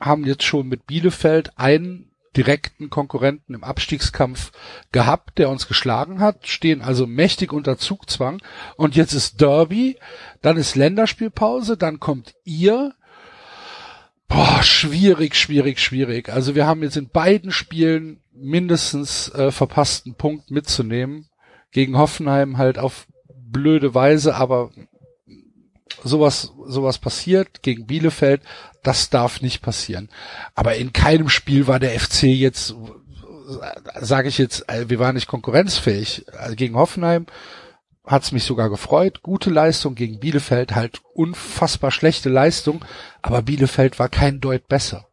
haben 0.00 0.24
jetzt 0.26 0.42
schon 0.42 0.66
mit 0.66 0.86
Bielefeld 0.86 1.56
einen 1.56 2.07
direkten 2.36 2.90
Konkurrenten 2.90 3.54
im 3.54 3.64
Abstiegskampf 3.64 4.52
gehabt, 4.92 5.38
der 5.38 5.48
uns 5.50 5.68
geschlagen 5.68 6.20
hat, 6.20 6.46
stehen 6.46 6.82
also 6.82 7.06
mächtig 7.06 7.52
unter 7.52 7.78
Zugzwang 7.78 8.40
und 8.76 8.96
jetzt 8.96 9.12
ist 9.12 9.40
Derby, 9.40 9.98
dann 10.42 10.56
ist 10.56 10.76
Länderspielpause, 10.76 11.76
dann 11.76 12.00
kommt 12.00 12.34
ihr. 12.44 12.94
Boah, 14.28 14.62
schwierig, 14.62 15.36
schwierig, 15.36 15.80
schwierig. 15.80 16.28
Also 16.28 16.54
wir 16.54 16.66
haben 16.66 16.82
jetzt 16.82 16.96
in 16.98 17.08
beiden 17.08 17.50
Spielen 17.50 18.20
mindestens 18.32 19.30
äh, 19.30 19.50
verpassten 19.50 20.14
Punkt 20.14 20.50
mitzunehmen. 20.50 21.28
Gegen 21.70 21.96
Hoffenheim 21.96 22.58
halt 22.58 22.78
auf 22.78 23.06
blöde 23.28 23.94
Weise, 23.94 24.34
aber 24.34 24.70
sowas, 26.04 26.52
sowas 26.66 26.98
passiert 26.98 27.62
gegen 27.62 27.86
Bielefeld, 27.86 28.42
das 28.82 29.10
darf 29.10 29.40
nicht 29.40 29.62
passieren. 29.62 30.08
Aber 30.54 30.76
in 30.76 30.92
keinem 30.92 31.28
Spiel 31.28 31.66
war 31.66 31.78
der 31.78 31.98
FC 31.98 32.24
jetzt, 32.24 32.74
sage 34.00 34.28
ich 34.28 34.38
jetzt, 34.38 34.68
äh, 34.68 34.88
wir 34.88 34.98
waren 34.98 35.14
nicht 35.14 35.26
konkurrenzfähig. 35.26 36.26
Also 36.36 36.54
gegen 36.54 36.76
Hoffenheim 36.76 37.26
hat's 38.04 38.32
mich 38.32 38.44
sogar 38.44 38.70
gefreut. 38.70 39.22
Gute 39.22 39.50
Leistung 39.50 39.94
gegen 39.94 40.20
Bielefeld, 40.20 40.74
halt 40.74 41.00
unfassbar 41.14 41.90
schlechte 41.90 42.28
Leistung, 42.28 42.84
aber 43.22 43.42
Bielefeld 43.42 43.98
war 43.98 44.08
kein 44.08 44.40
Deut 44.40 44.68
besser. 44.68 45.06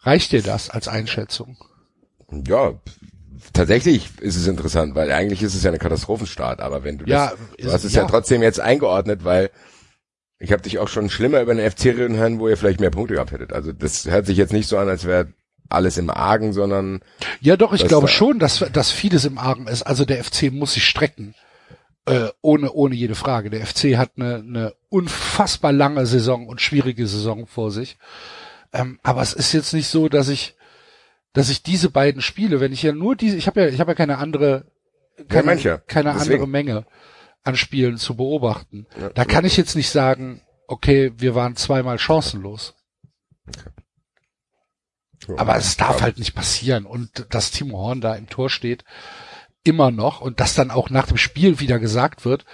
Reicht 0.00 0.32
dir 0.32 0.42
das 0.42 0.68
als 0.68 0.88
Einschätzung? 0.88 1.56
Ja, 2.30 2.74
tatsächlich 3.52 4.08
ist 4.20 4.36
es 4.36 4.46
interessant, 4.46 4.94
weil 4.94 5.10
eigentlich 5.12 5.42
ist 5.42 5.54
es 5.54 5.62
ja 5.62 5.70
eine 5.70 5.78
Katastrophenstart, 5.78 6.60
aber 6.60 6.84
wenn 6.84 6.98
du 6.98 7.04
Ja, 7.06 7.30
das, 7.30 7.38
du 7.58 7.66
ist- 7.66 7.72
hast 7.72 7.84
es 7.84 7.92
ja. 7.94 8.02
ja. 8.02 8.08
trotzdem 8.08 8.42
jetzt 8.42 8.60
eingeordnet, 8.60 9.24
weil 9.24 9.50
ich 10.38 10.52
habe 10.52 10.62
dich 10.62 10.78
auch 10.78 10.88
schon 10.88 11.08
schlimmer 11.10 11.40
über 11.40 11.54
den 11.54 11.70
FC 11.70 11.86
reden 11.86 12.16
hören, 12.16 12.38
wo 12.40 12.48
ihr 12.48 12.56
vielleicht 12.56 12.80
mehr 12.80 12.90
Punkte 12.90 13.14
gehabt 13.14 13.30
hättet. 13.32 13.52
Also 13.52 13.72
das 13.72 14.06
hört 14.06 14.26
sich 14.26 14.36
jetzt 14.36 14.52
nicht 14.52 14.68
so 14.68 14.76
an, 14.78 14.88
als 14.88 15.04
wäre 15.04 15.28
alles 15.68 15.96
im 15.98 16.10
Argen, 16.10 16.52
sondern 16.52 17.00
Ja, 17.40 17.56
doch, 17.56 17.72
ich 17.72 17.86
glaube 17.86 18.06
da- 18.08 18.12
schon, 18.12 18.38
dass, 18.38 18.58
dass 18.72 18.90
vieles 18.90 19.24
im 19.24 19.38
Argen 19.38 19.66
ist. 19.68 19.82
Also 19.82 20.04
der 20.04 20.22
FC 20.22 20.50
muss 20.52 20.74
sich 20.74 20.84
strecken. 20.84 21.34
Äh, 22.04 22.30
ohne, 22.40 22.72
ohne 22.72 22.96
jede 22.96 23.14
Frage. 23.14 23.48
Der 23.48 23.64
FC 23.64 23.96
hat 23.96 24.10
eine, 24.16 24.34
eine 24.36 24.74
unfassbar 24.88 25.70
lange 25.72 26.04
Saison 26.04 26.48
und 26.48 26.60
schwierige 26.60 27.06
Saison 27.06 27.46
vor 27.46 27.70
sich. 27.70 27.96
Ähm, 28.72 28.98
aber 29.04 29.22
es 29.22 29.32
ist 29.34 29.52
jetzt 29.52 29.72
nicht 29.72 29.86
so, 29.86 30.08
dass 30.08 30.28
ich, 30.28 30.56
dass 31.32 31.48
ich 31.48 31.62
diese 31.62 31.90
beiden 31.90 32.22
Spiele, 32.22 32.60
wenn 32.60 32.72
ich 32.72 32.82
ja 32.82 32.92
nur 32.92 33.16
diese, 33.16 33.36
ich 33.36 33.46
habe 33.46 33.62
ja, 33.62 33.68
ich 33.68 33.80
habe 33.80 33.92
ja 33.92 33.94
keine 33.94 34.18
andere, 34.18 34.66
keine, 35.28 35.46
mancher. 35.46 35.78
keine 35.78 36.12
Deswegen. 36.12 36.32
andere 36.34 36.48
Menge 36.48 36.86
an 37.42 37.56
Spielen 37.56 37.96
zu 37.96 38.16
beobachten. 38.16 38.86
Ja, 39.00 39.08
da 39.10 39.24
kann 39.24 39.44
ich 39.44 39.56
jetzt 39.56 39.74
nicht 39.74 39.90
sagen, 39.90 40.42
okay, 40.66 41.12
wir 41.16 41.34
waren 41.34 41.56
zweimal 41.56 41.98
chancenlos. 41.98 42.74
So, 45.26 45.36
Aber 45.38 45.56
es 45.56 45.76
darf 45.76 46.02
halt 46.02 46.18
nicht 46.18 46.34
passieren. 46.34 46.84
Und 46.86 47.26
dass 47.30 47.50
Timo 47.50 47.78
Horn 47.78 48.00
da 48.00 48.14
im 48.14 48.28
Tor 48.28 48.50
steht, 48.50 48.84
immer 49.64 49.92
noch, 49.92 50.20
und 50.20 50.40
dass 50.40 50.54
dann 50.54 50.72
auch 50.72 50.90
nach 50.90 51.06
dem 51.06 51.16
Spiel 51.16 51.60
wieder 51.60 51.78
gesagt 51.78 52.24
wird, 52.24 52.44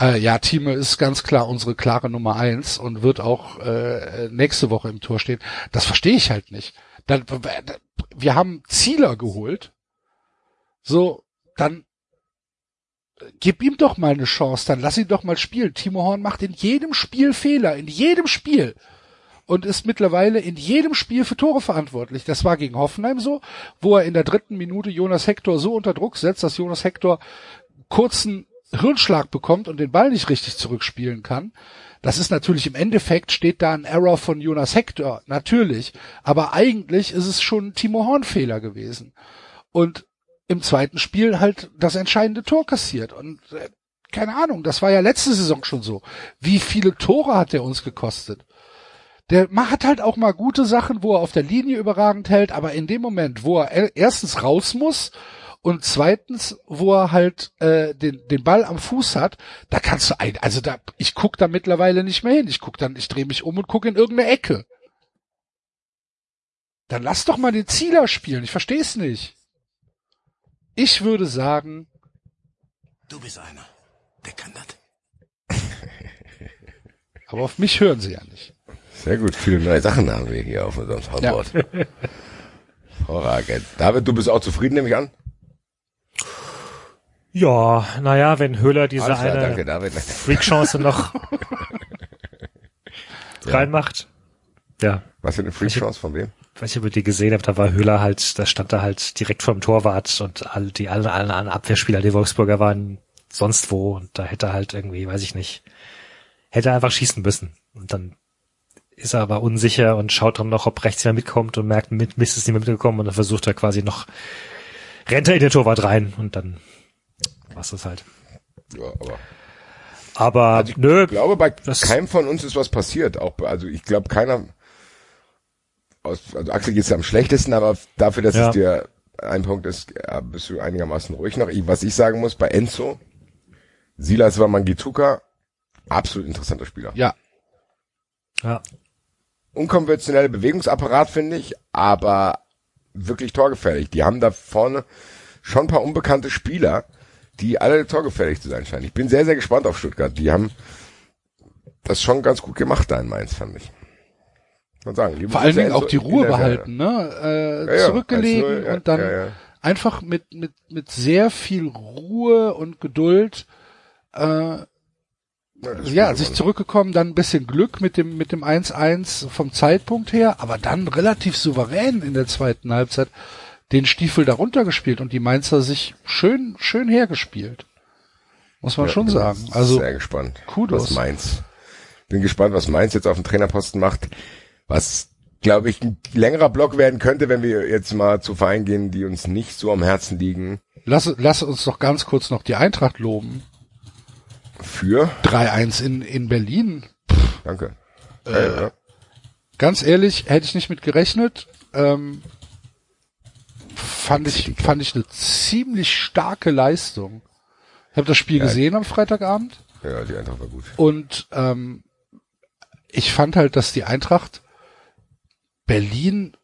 äh, 0.00 0.18
ja, 0.18 0.38
Timo 0.38 0.70
ist 0.70 0.98
ganz 0.98 1.22
klar 1.22 1.48
unsere 1.48 1.76
klare 1.76 2.10
Nummer 2.10 2.36
eins 2.36 2.78
und 2.78 3.02
wird 3.02 3.20
auch 3.20 3.60
äh, 3.60 4.28
nächste 4.30 4.70
Woche 4.70 4.88
im 4.88 5.00
Tor 5.00 5.20
stehen, 5.20 5.38
das 5.70 5.84
verstehe 5.84 6.16
ich 6.16 6.30
halt 6.30 6.50
nicht. 6.50 6.74
Dann, 7.06 7.24
wir 8.14 8.34
haben 8.34 8.62
Zieler 8.68 9.16
geholt, 9.16 9.72
so, 10.82 11.24
dann 11.56 11.84
gib 13.40 13.62
ihm 13.62 13.76
doch 13.76 13.96
mal 13.96 14.12
eine 14.12 14.24
Chance, 14.24 14.66
dann 14.66 14.80
lass 14.80 14.98
ihn 14.98 15.08
doch 15.08 15.22
mal 15.22 15.36
spielen. 15.36 15.74
Timo 15.74 16.02
Horn 16.02 16.22
macht 16.22 16.42
in 16.42 16.52
jedem 16.52 16.94
Spiel 16.94 17.32
Fehler, 17.32 17.76
in 17.76 17.86
jedem 17.86 18.26
Spiel 18.26 18.74
und 19.46 19.64
ist 19.64 19.86
mittlerweile 19.86 20.40
in 20.40 20.56
jedem 20.56 20.94
Spiel 20.94 21.24
für 21.24 21.36
Tore 21.36 21.60
verantwortlich. 21.60 22.24
Das 22.24 22.44
war 22.44 22.56
gegen 22.56 22.76
Hoffenheim 22.76 23.20
so, 23.20 23.40
wo 23.80 23.96
er 23.96 24.04
in 24.04 24.14
der 24.14 24.24
dritten 24.24 24.56
Minute 24.56 24.90
Jonas 24.90 25.26
Hector 25.26 25.58
so 25.58 25.74
unter 25.74 25.94
Druck 25.94 26.16
setzt, 26.16 26.42
dass 26.42 26.56
Jonas 26.56 26.84
Hector 26.84 27.20
kurzen 27.88 28.46
Hirnschlag 28.72 29.30
bekommt 29.30 29.68
und 29.68 29.78
den 29.78 29.92
Ball 29.92 30.10
nicht 30.10 30.28
richtig 30.28 30.56
zurückspielen 30.56 31.22
kann. 31.22 31.52
Das 32.02 32.18
ist 32.18 32.30
natürlich 32.30 32.66
im 32.66 32.74
Endeffekt 32.74 33.32
steht 33.32 33.62
da 33.62 33.72
ein 33.72 33.84
Error 33.84 34.18
von 34.18 34.40
Jonas 34.40 34.74
Hector, 34.74 35.22
natürlich. 35.26 35.92
Aber 36.22 36.52
eigentlich 36.52 37.12
ist 37.12 37.26
es 37.26 37.42
schon 37.42 37.74
Timo 37.74 38.06
Horn 38.06 38.24
Fehler 38.24 38.60
gewesen. 38.60 39.12
Und 39.72 40.06
im 40.48 40.62
zweiten 40.62 40.98
Spiel 40.98 41.40
halt 41.40 41.70
das 41.78 41.96
entscheidende 41.96 42.42
Tor 42.42 42.66
kassiert. 42.66 43.12
Und 43.12 43.40
äh, 43.52 43.68
keine 44.12 44.36
Ahnung, 44.36 44.62
das 44.62 44.82
war 44.82 44.90
ja 44.90 45.00
letzte 45.00 45.34
Saison 45.34 45.64
schon 45.64 45.82
so. 45.82 46.02
Wie 46.40 46.58
viele 46.58 46.94
Tore 46.94 47.34
hat 47.34 47.52
er 47.52 47.64
uns 47.64 47.82
gekostet? 47.82 48.44
Der 49.30 49.48
hat 49.50 49.84
halt 49.84 50.00
auch 50.00 50.16
mal 50.16 50.32
gute 50.32 50.64
Sachen, 50.64 51.02
wo 51.02 51.14
er 51.14 51.20
auf 51.20 51.32
der 51.32 51.42
Linie 51.42 51.78
überragend 51.78 52.30
hält, 52.30 52.52
aber 52.52 52.72
in 52.72 52.86
dem 52.86 53.02
Moment, 53.02 53.42
wo 53.42 53.58
er 53.60 53.96
erstens 53.96 54.44
raus 54.44 54.74
muss 54.74 55.10
und 55.66 55.84
zweitens, 55.84 56.60
wo 56.66 56.94
er 56.94 57.10
halt 57.10 57.50
äh, 57.58 57.92
den, 57.92 58.22
den 58.28 58.44
Ball 58.44 58.64
am 58.64 58.78
Fuß 58.78 59.16
hat, 59.16 59.36
da 59.68 59.80
kannst 59.80 60.08
du 60.08 60.20
ein, 60.20 60.38
also 60.38 60.60
da, 60.60 60.78
ich 60.96 61.16
guck 61.16 61.36
da 61.38 61.48
mittlerweile 61.48 62.04
nicht 62.04 62.22
mehr 62.22 62.34
hin. 62.34 62.46
Ich 62.46 62.60
guck 62.60 62.78
dann, 62.78 62.94
ich 62.94 63.08
drehe 63.08 63.26
mich 63.26 63.42
um 63.42 63.58
und 63.58 63.66
guck 63.66 63.84
in 63.84 63.96
irgendeine 63.96 64.30
Ecke. 64.30 64.64
Dann 66.86 67.02
lass 67.02 67.24
doch 67.24 67.36
mal 67.36 67.50
den 67.50 67.66
Zieler 67.66 68.06
spielen. 68.06 68.44
Ich 68.44 68.52
verstehe 68.52 68.80
es 68.80 68.94
nicht. 68.94 69.34
Ich 70.76 71.02
würde 71.02 71.26
sagen, 71.26 71.88
Du 73.08 73.18
bist 73.18 73.36
einer. 73.36 73.66
Der 74.24 74.34
kann 74.34 74.52
das. 74.54 75.58
aber 77.26 77.42
auf 77.42 77.58
mich 77.58 77.80
hören 77.80 77.98
sie 77.98 78.12
ja 78.12 78.22
nicht. 78.30 78.54
Sehr 78.94 79.18
gut, 79.18 79.34
viele 79.34 79.58
neue 79.58 79.80
Sachen 79.80 80.08
haben 80.12 80.30
wir 80.30 80.42
hier 80.44 80.64
auf 80.64 80.76
unserem 80.76 81.02
Soundboard. 81.02 81.52
Hervorragend. 82.98 83.66
David, 83.78 84.06
du 84.06 84.12
bist 84.12 84.28
auch 84.28 84.38
zufrieden, 84.40 84.76
nehme 84.76 84.86
ich 84.86 84.94
an? 84.94 85.10
Ja, 87.38 87.86
naja, 88.00 88.38
wenn 88.38 88.60
Höhler 88.60 88.88
diese 88.88 89.04
klar, 89.04 89.20
eine 89.20 89.38
danke, 89.38 89.66
David. 89.66 89.92
Freak-Chance 89.92 90.78
noch 90.78 91.12
reinmacht. 93.44 94.08
Ja, 94.80 95.02
Was 95.20 95.34
für 95.34 95.42
eine 95.42 95.52
Free-Chance 95.52 96.00
von 96.00 96.14
wem? 96.14 96.28
weiß 96.54 96.70
nicht, 96.70 96.78
ob 96.78 96.84
ihr 96.84 96.90
die 96.90 97.02
gesehen 97.02 97.34
habt, 97.34 97.46
da 97.46 97.58
war 97.58 97.72
Höhler 97.72 98.00
halt, 98.00 98.38
da 98.38 98.46
stand 98.46 98.72
er 98.72 98.80
halt 98.80 99.20
direkt 99.20 99.42
vorm 99.42 99.60
Torwart 99.60 100.18
und 100.22 100.56
all, 100.56 100.70
die 100.70 100.88
alle 100.88 101.12
alle 101.12 101.34
anderen 101.34 101.48
Abwehrspieler, 101.48 102.00
die 102.00 102.14
Wolfsburger 102.14 102.58
waren 102.58 102.96
sonst 103.30 103.70
wo 103.70 103.94
und 103.94 104.08
da 104.14 104.24
hätte 104.24 104.46
er 104.46 104.52
halt 104.54 104.72
irgendwie, 104.72 105.06
weiß 105.06 105.22
ich 105.22 105.34
nicht, 105.34 105.62
hätte 106.48 106.70
er 106.70 106.76
einfach 106.76 106.90
schießen 106.90 107.22
müssen. 107.22 107.52
Und 107.74 107.92
dann 107.92 108.16
ist 108.96 109.12
er 109.12 109.20
aber 109.20 109.42
unsicher 109.42 109.96
und 109.96 110.10
schaut 110.10 110.38
dann 110.38 110.48
noch, 110.48 110.64
ob 110.64 110.82
rechts 110.84 111.04
jemand 111.04 111.18
mitkommt 111.18 111.58
und 111.58 111.66
merkt, 111.66 111.92
mit 111.92 112.16
Mist 112.16 112.38
ist 112.38 112.46
nicht 112.46 112.54
mehr 112.54 112.60
mitgekommen 112.60 113.00
und 113.00 113.04
dann 113.04 113.14
versucht 113.14 113.46
er 113.46 113.52
quasi 113.52 113.82
noch, 113.82 114.06
rennt 115.10 115.28
er 115.28 115.34
in 115.34 115.40
den 115.40 115.50
Torwart 115.50 115.82
rein 115.82 116.14
und 116.16 116.34
dann 116.34 116.56
war's 117.56 117.70
das 117.70 117.84
halt. 117.84 118.04
Ja, 118.76 118.84
aber 119.00 119.18
Aber 120.14 120.46
Also 120.56 120.70
ich 120.70 120.76
nö, 120.78 121.06
glaube, 121.06 121.36
bei 121.36 121.50
das- 121.50 121.82
keinem 121.82 122.08
von 122.08 122.26
uns 122.28 122.42
ist 122.44 122.56
was 122.56 122.68
passiert. 122.68 123.18
Auch, 123.18 123.36
also 123.40 123.66
ich 123.66 123.82
glaube, 123.82 124.08
keiner, 124.08 124.44
aus, 126.02 126.34
also 126.34 126.52
Axel 126.52 126.72
geht's 126.74 126.88
ja 126.88 126.96
am 126.96 127.02
schlechtesten, 127.02 127.52
aber 127.52 127.76
dafür, 127.96 128.22
dass 128.22 128.34
Ja. 128.34 128.48
es 128.48 128.54
dir 128.54 128.88
ein 129.18 129.42
Punkt 129.42 129.66
ist, 129.66 129.92
bist 130.24 130.50
du 130.50 130.60
einigermaßen 130.60 131.14
ruhig 131.14 131.36
noch. 131.36 131.48
Ich, 131.48 131.66
was 131.66 131.82
ich 131.82 131.94
sagen 131.94 132.20
muss, 132.20 132.34
bei 132.34 132.48
Enzo, 132.48 132.98
Silas 133.98 134.38
Wamangituka, 134.38 135.22
absolut 135.88 136.28
interessanter 136.28 136.66
Spieler. 136.66 136.92
Ja, 136.94 137.14
ja, 138.42 138.62
Unkonventioneller 139.54 140.28
Bewegungsapparat, 140.28 141.08
finde 141.08 141.36
ich, 141.36 141.54
aber 141.72 142.40
wirklich 142.92 143.32
torgefährlich. 143.32 143.88
Die 143.90 144.04
haben 144.04 144.20
da 144.20 144.30
vorne 144.30 144.84
schon 145.40 145.62
ein 145.64 145.68
paar 145.68 145.82
unbekannte 145.82 146.28
Spieler, 146.30 146.84
die 147.40 147.60
alle 147.60 147.86
torgefährlich 147.86 148.40
zu 148.40 148.48
sein 148.48 148.66
scheinen. 148.66 148.84
Ich 148.84 148.92
bin 148.92 149.08
sehr, 149.08 149.24
sehr 149.24 149.34
gespannt 149.34 149.66
auf 149.66 149.78
Stuttgart. 149.78 150.16
Die 150.16 150.30
haben 150.30 150.50
das 151.84 152.02
schon 152.02 152.22
ganz 152.22 152.42
gut 152.42 152.56
gemacht 152.56 152.90
da 152.90 153.00
in 153.00 153.08
Mainz, 153.08 153.34
fand 153.34 153.56
ich. 153.56 153.70
Man 154.84 154.94
sagen, 154.94 155.28
vor 155.28 155.40
allen 155.40 155.56
Dingen 155.56 155.72
auch 155.72 155.86
die 155.86 155.96
Ruhe 155.96 156.26
behalten, 156.26 156.76
ne? 156.76 157.10
Äh, 157.20 157.66
Ja, 157.66 157.74
ja, 157.74 157.86
zurückgelegen 157.86 158.50
1-0, 158.50 158.66
ja, 158.66 158.74
und 158.74 158.88
dann 158.88 159.32
einfach 159.60 160.00
mit, 160.00 160.32
mit, 160.32 160.52
mit 160.68 160.90
sehr 160.90 161.30
viel 161.30 161.66
Ruhe 161.66 162.54
und 162.54 162.80
Geduld 162.80 163.46
äh, 164.12 164.58
Ja, 165.82 166.14
sich 166.14 166.34
zurückgekommen, 166.34 166.92
dann 166.92 167.08
ein 167.08 167.14
bisschen 167.14 167.48
Glück 167.48 167.80
mit 167.80 167.96
dem 167.96 168.16
mit 168.16 168.30
dem 168.30 168.44
1-1 168.44 169.28
vom 169.28 169.52
Zeitpunkt 169.52 170.12
her, 170.12 170.36
aber 170.38 170.56
dann 170.58 170.86
relativ 170.86 171.36
souverän 171.36 172.02
in 172.02 172.14
der 172.14 172.26
zweiten 172.28 172.72
Halbzeit 172.72 173.08
den 173.72 173.86
Stiefel 173.86 174.24
darunter 174.24 174.64
gespielt 174.64 175.00
und 175.00 175.12
die 175.12 175.20
Mainzer 175.20 175.60
sich 175.62 175.94
schön 176.04 176.56
schön 176.58 176.88
hergespielt. 176.88 177.66
Muss 178.60 178.76
man 178.76 178.86
Ja, 178.86 178.92
schon 178.92 179.08
sagen. 179.08 179.48
Also 179.52 179.78
sehr 179.78 179.94
gespannt. 179.94 180.40
Kudos. 180.46 180.84
Was 180.84 180.90
Mainz. 180.92 181.42
Bin 182.08 182.22
gespannt, 182.22 182.54
was 182.54 182.68
Mainz 182.68 182.94
jetzt 182.94 183.06
auf 183.06 183.16
dem 183.16 183.24
Trainerposten 183.24 183.80
macht. 183.80 184.08
Was, 184.68 185.08
glaube 185.42 185.68
ich, 185.70 185.82
ein 185.82 185.98
längerer 186.12 186.48
Block 186.48 186.76
werden 186.78 186.98
könnte, 186.98 187.28
wenn 187.28 187.42
wir 187.42 187.68
jetzt 187.68 187.92
mal 187.94 188.20
zu 188.20 188.34
Vereinen 188.34 188.64
gehen, 188.64 188.90
die 188.90 189.04
uns 189.04 189.26
nicht 189.26 189.58
so 189.58 189.72
am 189.72 189.82
Herzen 189.82 190.18
liegen. 190.18 190.60
lass, 190.84 191.12
lass 191.18 191.42
uns 191.42 191.64
doch 191.64 191.78
ganz 191.78 192.06
kurz 192.06 192.30
noch 192.30 192.42
die 192.42 192.54
Eintracht 192.54 192.98
loben. 192.98 193.42
Für, 194.60 195.10
3-1 195.24 195.82
in 195.84 196.02
in 196.02 196.28
Berlin. 196.28 196.86
danke. 197.44 197.76
Äh, 198.24 198.30
Ja, 198.32 198.60
ja. 198.62 198.70
Ganz 199.58 199.82
ehrlich, 199.82 200.24
hätte 200.28 200.46
ich 200.46 200.54
nicht 200.54 200.70
mit 200.70 200.82
gerechnet. 200.82 201.46
Ähm, 201.74 202.22
fand 203.76 204.26
ich 204.28 204.54
fand 204.60 204.82
ich 204.82 204.94
eine 204.94 205.06
ziemlich 205.06 205.94
starke 205.94 206.50
Leistung. 206.50 207.22
Ich 207.92 207.96
habe 207.96 208.06
das 208.06 208.16
Spiel 208.16 208.40
gesehen 208.40 208.74
am 208.74 208.84
Freitagabend. 208.84 209.58
ja, 209.82 210.04
die 210.04 210.16
Eintracht 210.16 210.40
war 210.40 210.48
gut. 210.48 210.64
Und 210.76 211.28
ähm, 211.32 211.84
ich 212.88 213.12
fand 213.12 213.36
halt, 213.36 213.56
dass 213.56 213.72
die 213.72 213.84
Eintracht 213.84 214.42
Berlin 215.66 216.36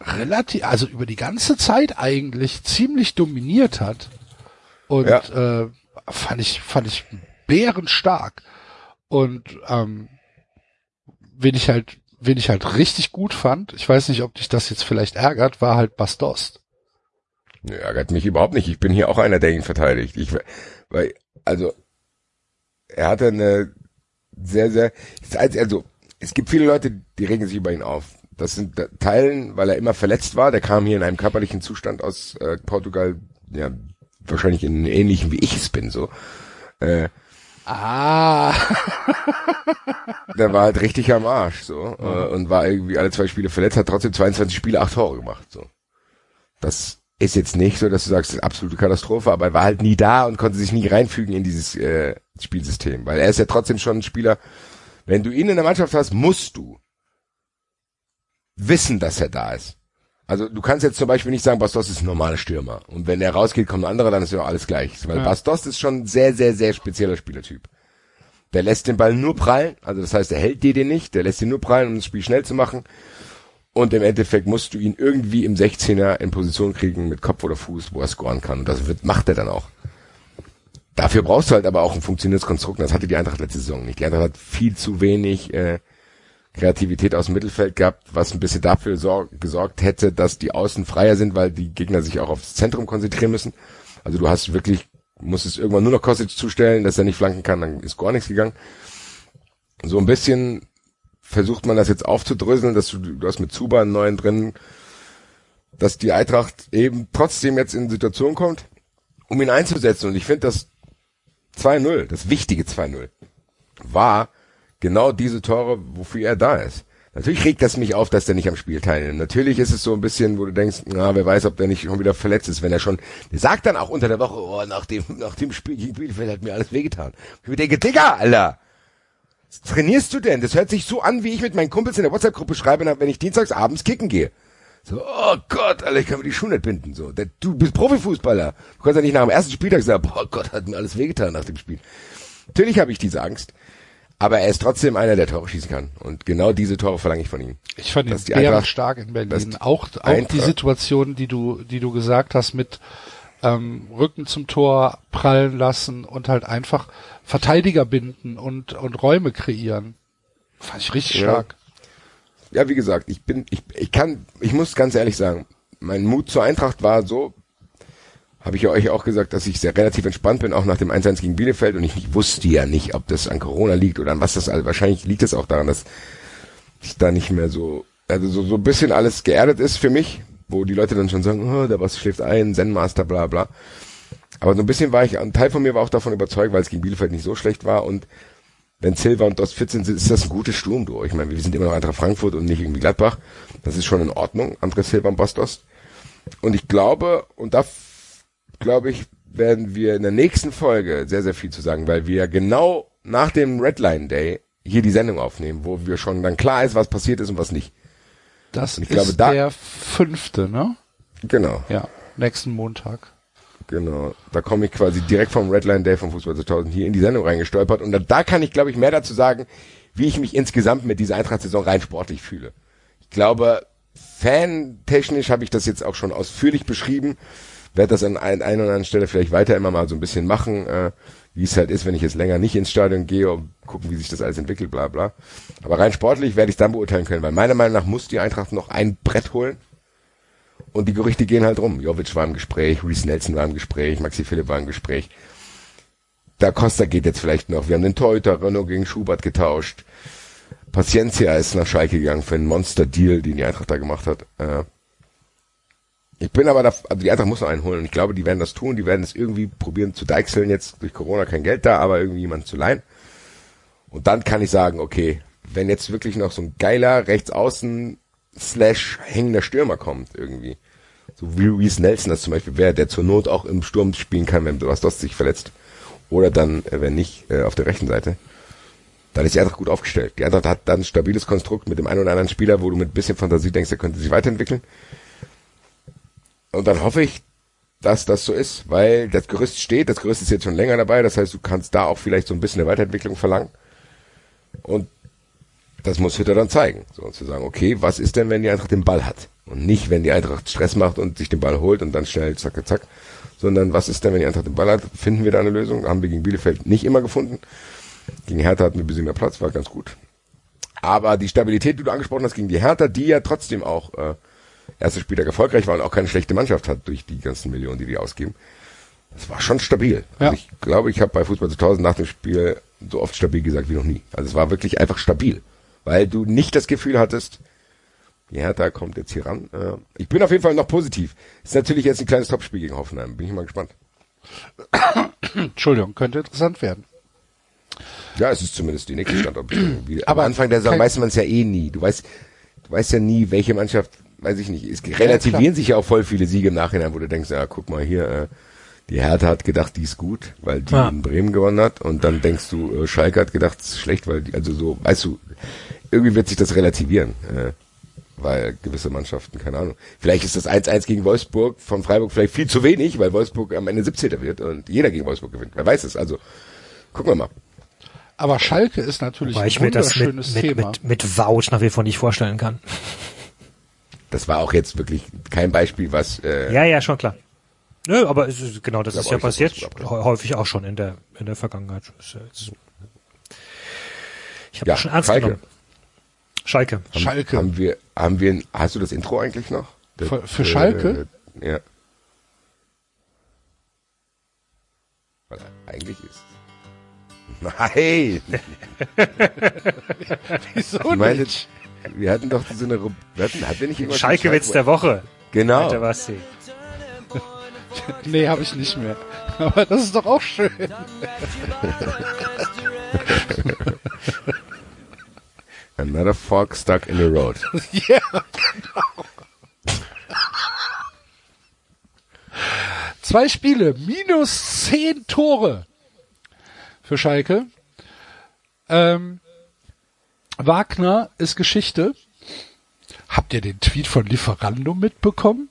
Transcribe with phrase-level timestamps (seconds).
[0.00, 4.08] relativ, also über die ganze Zeit eigentlich ziemlich dominiert hat.
[4.88, 5.68] Und äh,
[6.08, 7.04] fand ich, fand ich
[7.46, 8.42] bärenstark.
[9.08, 10.08] Und ähm,
[11.36, 14.70] wen ich halt, wen ich halt richtig gut fand, ich weiß nicht, ob dich das
[14.70, 16.60] jetzt vielleicht ärgert, war halt Bastost.
[17.62, 18.68] Nö, ärgert mich überhaupt nicht.
[18.68, 20.16] Ich bin hier auch einer, der ihn verteidigt.
[20.16, 20.34] Ich,
[20.88, 21.72] weil, also,
[22.88, 23.72] er hatte eine
[24.40, 24.92] sehr, sehr,
[25.36, 25.84] also,
[26.18, 28.14] es gibt viele Leute, die regen sich über ihn auf.
[28.36, 30.50] Das sind Teilen, weil er immer verletzt war.
[30.50, 33.16] Der kam hier in einem körperlichen Zustand aus äh, Portugal,
[33.52, 33.70] ja,
[34.20, 36.08] wahrscheinlich in ähnlichen wie ich es bin, so.
[36.80, 37.08] Äh,
[37.64, 38.54] Ah,
[40.36, 43.76] der war halt richtig am Arsch, so, äh, und war irgendwie alle zwei Spiele verletzt,
[43.76, 45.66] hat trotzdem 22 Spiele, acht Tore gemacht, so.
[46.60, 49.62] Das ist jetzt nicht so, dass du sagst, das ist absolute Katastrophe, aber er war
[49.64, 53.38] halt nie da und konnte sich nie reinfügen in dieses äh, Spielsystem, weil er ist
[53.38, 54.38] ja trotzdem schon ein Spieler,
[55.06, 56.78] wenn du ihn in der Mannschaft hast, musst du
[58.56, 59.76] wissen, dass er da ist.
[60.26, 62.80] Also du kannst jetzt zum Beispiel nicht sagen, Bastos ist ein normaler Stürmer.
[62.86, 65.06] Und wenn er rausgeht, kommt ein anderer, dann ist ja alles gleich.
[65.06, 65.24] Weil Ja.
[65.24, 67.62] Bastos ist schon ein sehr, sehr, sehr spezieller Spielertyp.
[68.52, 71.22] Der lässt den Ball nur prallen, also das heißt, er hält dir den nicht, der
[71.22, 72.84] lässt ihn nur prallen, um das Spiel schnell zu machen.
[73.72, 77.56] Und im Endeffekt musst du ihn irgendwie im 16er in Position kriegen mit Kopf oder
[77.56, 78.60] Fuß, wo er scoren kann.
[78.60, 79.68] Und das wird, macht er dann auch.
[80.94, 82.78] Dafür brauchst du halt aber auch ein funktionierendes Konstrukt.
[82.78, 83.98] Und das hatte die Eintracht letzte Saison nicht.
[83.98, 85.78] Die Eintracht hat viel zu wenig äh,
[86.54, 90.84] Kreativität aus dem Mittelfeld gehabt, was ein bisschen dafür sor gesorgt hätte, dass die Außen
[90.84, 93.54] freier sind, weil die Gegner sich auch aufs Zentrum konzentrieren müssen.
[94.04, 94.88] Also du hast wirklich,
[95.20, 98.28] musstest irgendwann nur noch Kostic zustellen, dass er nicht flanken kann, dann ist gar nichts
[98.28, 98.52] gegangen.
[99.82, 100.66] So ein bisschen
[101.20, 104.52] versucht man das jetzt aufzudröseln, dass du, du hast mit Zuba einen neuen drin,
[105.78, 108.66] dass die Eintracht eben trotzdem jetzt in Situation kommt,
[109.28, 110.08] um ihn einzusetzen.
[110.08, 110.68] Und ich finde das
[111.58, 113.08] 2-0, das wichtige 2-0,
[113.82, 114.28] war
[114.82, 116.84] genau diese Tore, wofür er da ist.
[117.14, 119.18] Natürlich regt das mich auf, dass der nicht am Spiel teilnimmt.
[119.18, 121.82] Natürlich ist es so ein bisschen, wo du denkst, na, wer weiß, ob der nicht
[121.82, 122.98] schon wieder verletzt ist, wenn er schon,
[123.30, 126.30] der sagt dann auch unter der Woche, oh, nach dem, nach dem Spiel gegen Bielefeld
[126.30, 127.12] hat mir alles wehgetan.
[127.42, 128.58] Ich mir denke, Digga, Alter,
[129.48, 130.40] was trainierst du denn?
[130.40, 133.08] Das hört sich so an, wie ich mit meinen Kumpels in der WhatsApp-Gruppe schreibe, wenn
[133.08, 134.30] ich dienstags abends kicken gehe.
[134.82, 136.94] So, oh Gott, Alter, ich kann mir die Schuhe nicht binden.
[136.94, 138.54] So, der, du bist Profifußballer.
[138.78, 141.34] Du kannst ja nicht nach dem ersten Spieltag sagen, boah Gott, hat mir alles wehgetan
[141.34, 141.78] nach dem Spiel.
[142.46, 143.52] Natürlich habe ich diese Angst.
[144.18, 145.90] Aber er ist trotzdem einer, der Tore schießen kann.
[145.98, 147.56] Und genau diese Tore verlange ich von ihm.
[147.76, 149.56] Ich fand ihn Dass die Eintracht- stark in Berlin.
[149.58, 152.78] Auch, auch die Situation, die du, die du gesagt hast mit
[153.42, 156.88] ähm, Rücken zum Tor prallen lassen und halt einfach
[157.24, 159.94] Verteidiger binden und, und Räume kreieren.
[160.60, 161.30] Fand ich richtig Ja.
[161.30, 161.56] stark.
[162.52, 165.46] Ja, wie gesagt, ich bin, ich, ich kann, ich muss ganz ehrlich sagen,
[165.80, 167.34] mein Mut zur Eintracht war so,
[168.44, 170.90] habe ich ja euch auch gesagt, dass ich sehr relativ entspannt bin, auch nach dem
[170.90, 174.20] 1-1 gegen Bielefeld und ich wusste ja nicht, ob das an Corona liegt oder an
[174.20, 175.84] was das, also wahrscheinlich liegt es auch daran, dass
[176.80, 180.22] ich da nicht mehr so, also so, so ein bisschen alles geerdet ist für mich,
[180.48, 183.48] wo die Leute dann schon sagen, oh, der was schläft ein, Zen-Master, bla bla.
[184.40, 186.62] Aber so ein bisschen war ich, ein Teil von mir war auch davon überzeugt, weil
[186.62, 188.06] es gegen Bielefeld nicht so schlecht war und
[188.80, 191.04] wenn Silva und Dost fit sind, ist das ein gutes Sturmduo.
[191.04, 193.18] Ich meine, wir sind immer noch Eintracht Frankfurt und nicht irgendwie Gladbach.
[193.62, 195.62] Das ist schon in Ordnung, André Silva und Bastos.
[196.40, 197.64] Und ich glaube, und da
[198.62, 202.28] glaube ich, werden wir in der nächsten Folge sehr, sehr viel zu sagen, weil wir
[202.28, 206.74] genau nach dem Redline Day hier die Sendung aufnehmen, wo wir schon dann klar ist,
[206.74, 207.72] was passiert ist und was nicht.
[208.52, 210.76] Das ist glaube, da- der fünfte, ne?
[211.24, 213.12] Genau, Ja, nächsten Montag.
[213.66, 214.14] genau.
[214.32, 217.24] Da komme ich quasi direkt vom Redline Day vom Fußball 2000 hier in die Sendung
[217.26, 219.46] reingestolpert und da, da kann ich, glaube ich, mehr dazu sagen,
[219.94, 222.52] wie ich mich insgesamt mit dieser Eintracht-Saison rein sportlich fühle.
[223.00, 227.16] Ich glaube, fantechnisch habe ich das jetzt auch schon ausführlich beschrieben.
[227.74, 230.26] Werde das an ein, einer oder anderen Stelle vielleicht weiter immer mal so ein bisschen
[230.26, 230.90] machen, äh,
[231.34, 233.96] wie es halt ist, wenn ich jetzt länger nicht ins Stadion gehe und gucken, wie
[233.96, 235.12] sich das alles entwickelt, bla bla.
[235.62, 238.52] Aber rein sportlich werde ich dann beurteilen können, weil meiner Meinung nach muss die Eintracht
[238.52, 239.56] noch ein Brett holen.
[240.72, 241.80] Und die Gerüchte gehen halt rum.
[241.80, 245.10] Jovic war im Gespräch, Reese Nelson war im Gespräch, Maxi Philipp war im Gespräch.
[246.38, 247.68] Da Costa geht jetzt vielleicht noch.
[247.68, 249.84] Wir haben den Torhüter Renault gegen Schubert getauscht.
[250.72, 254.22] Paciencia ist nach Schalke gegangen für einen Monster-Deal, den die Eintracht da gemacht hat.
[254.38, 254.64] Äh,
[256.22, 258.24] ich bin aber da, also die Eintracht muss noch einen holen und ich glaube, die
[258.24, 258.76] werden das tun.
[258.76, 260.50] Die werden es irgendwie probieren zu deichseln.
[260.50, 262.82] Jetzt durch Corona kein Geld da, aber irgendwie jemanden zu leihen.
[263.90, 267.98] Und dann kann ich sagen, okay, wenn jetzt wirklich noch so ein geiler Rechtsaußen
[268.38, 270.58] slash hängender Stürmer kommt irgendwie.
[271.16, 274.24] So wie Reese Nelson das zum Beispiel wäre, der zur Not auch im Sturm spielen
[274.24, 275.50] kann, wenn Bastos sich verletzt.
[276.08, 278.16] Oder dann, äh, wenn nicht, äh, auf der rechten Seite.
[279.12, 280.14] Dann ist die Eintracht gut aufgestellt.
[280.18, 282.76] Die Eintracht hat dann ein stabiles Konstrukt mit dem einen oder anderen Spieler, wo du
[282.76, 284.62] mit ein bisschen Fantasie denkst, der könnte sich weiterentwickeln.
[286.52, 287.22] Und dann hoffe ich,
[287.80, 291.02] dass das so ist, weil das Gerüst steht, das Gerüst ist jetzt schon länger dabei,
[291.02, 293.48] das heißt, du kannst da auch vielleicht so ein bisschen eine Weiterentwicklung verlangen.
[294.62, 294.86] Und
[295.82, 296.84] das muss Hütter dann zeigen.
[296.92, 299.28] So, und zu sagen, okay, was ist denn, wenn die Eintracht den Ball hat?
[299.46, 302.36] Und nicht, wenn die Eintracht Stress macht und sich den Ball holt und dann schnell
[302.36, 302.82] zack, zack,
[303.38, 304.82] sondern was ist denn, wenn die Eintracht den Ball hat?
[304.94, 305.86] Finden wir da eine Lösung?
[305.86, 307.40] Haben wir gegen Bielefeld nicht immer gefunden.
[308.26, 309.96] Gegen Hertha hatten wir ein bisschen mehr Platz, war ganz gut.
[310.80, 314.14] Aber die Stabilität, die du angesprochen hast, gegen die Hertha, die ja trotzdem auch äh,
[314.78, 317.86] erste Spieltag erfolgreich war und auch keine schlechte Mannschaft hat durch die ganzen Millionen, die
[317.86, 318.34] die ausgeben,
[319.14, 320.04] das war schon stabil.
[320.18, 320.30] Ja.
[320.30, 322.60] Also ich glaube, ich habe bei Fußball 2000 nach dem Spiel
[322.90, 324.02] so oft stabil gesagt wie noch nie.
[324.12, 325.42] Also es war wirklich einfach stabil,
[325.84, 327.38] weil du nicht das Gefühl hattest,
[328.30, 329.50] die Hertha kommt jetzt hier ran.
[329.52, 331.14] Äh, ich bin auf jeden Fall noch positiv.
[331.44, 333.16] Ist natürlich jetzt ein kleines Topspiel gegen Hoffenheim.
[333.16, 333.70] Bin ich mal gespannt.
[335.34, 336.84] Entschuldigung, könnte interessant werden.
[338.18, 339.16] Ja, es ist zumindest die nächste.
[339.86, 341.70] Wie- Aber Am Anfang der Saison weiß man es ja eh nie.
[341.70, 342.04] Du weißt,
[342.64, 343.90] du weißt ja nie, welche Mannschaft,
[344.22, 344.64] weiß ich nicht.
[344.64, 347.68] Es relativieren sich ja auch voll viele Siege im Nachhinein, wo du denkst, ja, guck
[347.68, 348.26] mal hier, äh,
[348.90, 350.88] die Hertha hat gedacht, die ist gut, weil die Ja.
[350.88, 351.80] in Bremen gewonnen hat.
[351.80, 354.78] Und dann denkst du, äh, Schalke hat gedacht, es ist schlecht, weil die, also so,
[354.82, 355.18] weißt du,
[355.90, 357.10] irgendwie wird sich das relativieren.
[357.34, 357.52] Äh,
[358.18, 359.74] weil gewisse Mannschaften, keine Ahnung.
[359.98, 363.66] Vielleicht ist das 1-1 gegen Wolfsburg von Freiburg vielleicht viel zu wenig, weil Wolfsburg am
[363.66, 364.20] Ende 17.
[364.22, 365.52] wird und jeder gegen Wolfsburg gewinnt.
[365.56, 365.96] Wer weiß es.
[365.96, 366.18] Also
[366.92, 367.28] gucken wir mal.
[368.18, 370.68] Aber Schalke ist natürlich Weil ein ich mir das mit, mit, Thema.
[370.68, 372.60] mit, mit Vouch nach wie vor nicht vorstellen kann.
[374.12, 377.16] Das war auch jetzt wirklich kein Beispiel, was äh, Ja, ja, schon klar.
[377.88, 379.54] Nö, aber es ist, genau, das ist ja passiert.
[379.82, 381.92] Häufig auch schon in der, in der Vergangenheit.
[381.98, 382.14] Ich
[384.60, 385.26] habe ja, das schon ernst Schalke.
[385.26, 385.42] genommen.
[386.44, 386.82] Schalke.
[386.94, 387.36] Schalke.
[387.38, 389.66] Haben wir, haben wir, hast du das Intro eigentlich noch?
[389.96, 391.06] Das, Für- für Schalke?
[391.40, 391.60] Äh, ja.
[395.30, 396.22] Weil eigentlich ist.
[397.40, 398.22] Nein!
[400.54, 401.48] Wieso Ich meine, nicht?
[401.94, 405.02] Wir hatten doch so eine, wir hatten, hatten wir nicht irgendwas mit Schalke-Witz der Woche.
[405.32, 405.62] Genau.
[405.64, 406.20] Alter, was sie.
[408.04, 408.96] Nee, habe ich nicht mehr.
[409.38, 410.50] Aber das ist doch auch schön.
[415.76, 417.36] Another fork stuck in the road.
[417.72, 419.06] Ja, genau.
[423.00, 425.66] Zwei Spiele, minus zehn Tore
[426.82, 427.46] für Schalke.
[428.68, 429.20] Ähm,
[430.46, 431.94] Wagner ist Geschichte.
[433.08, 435.48] Habt ihr den Tweet von Lieferando mitbekommen?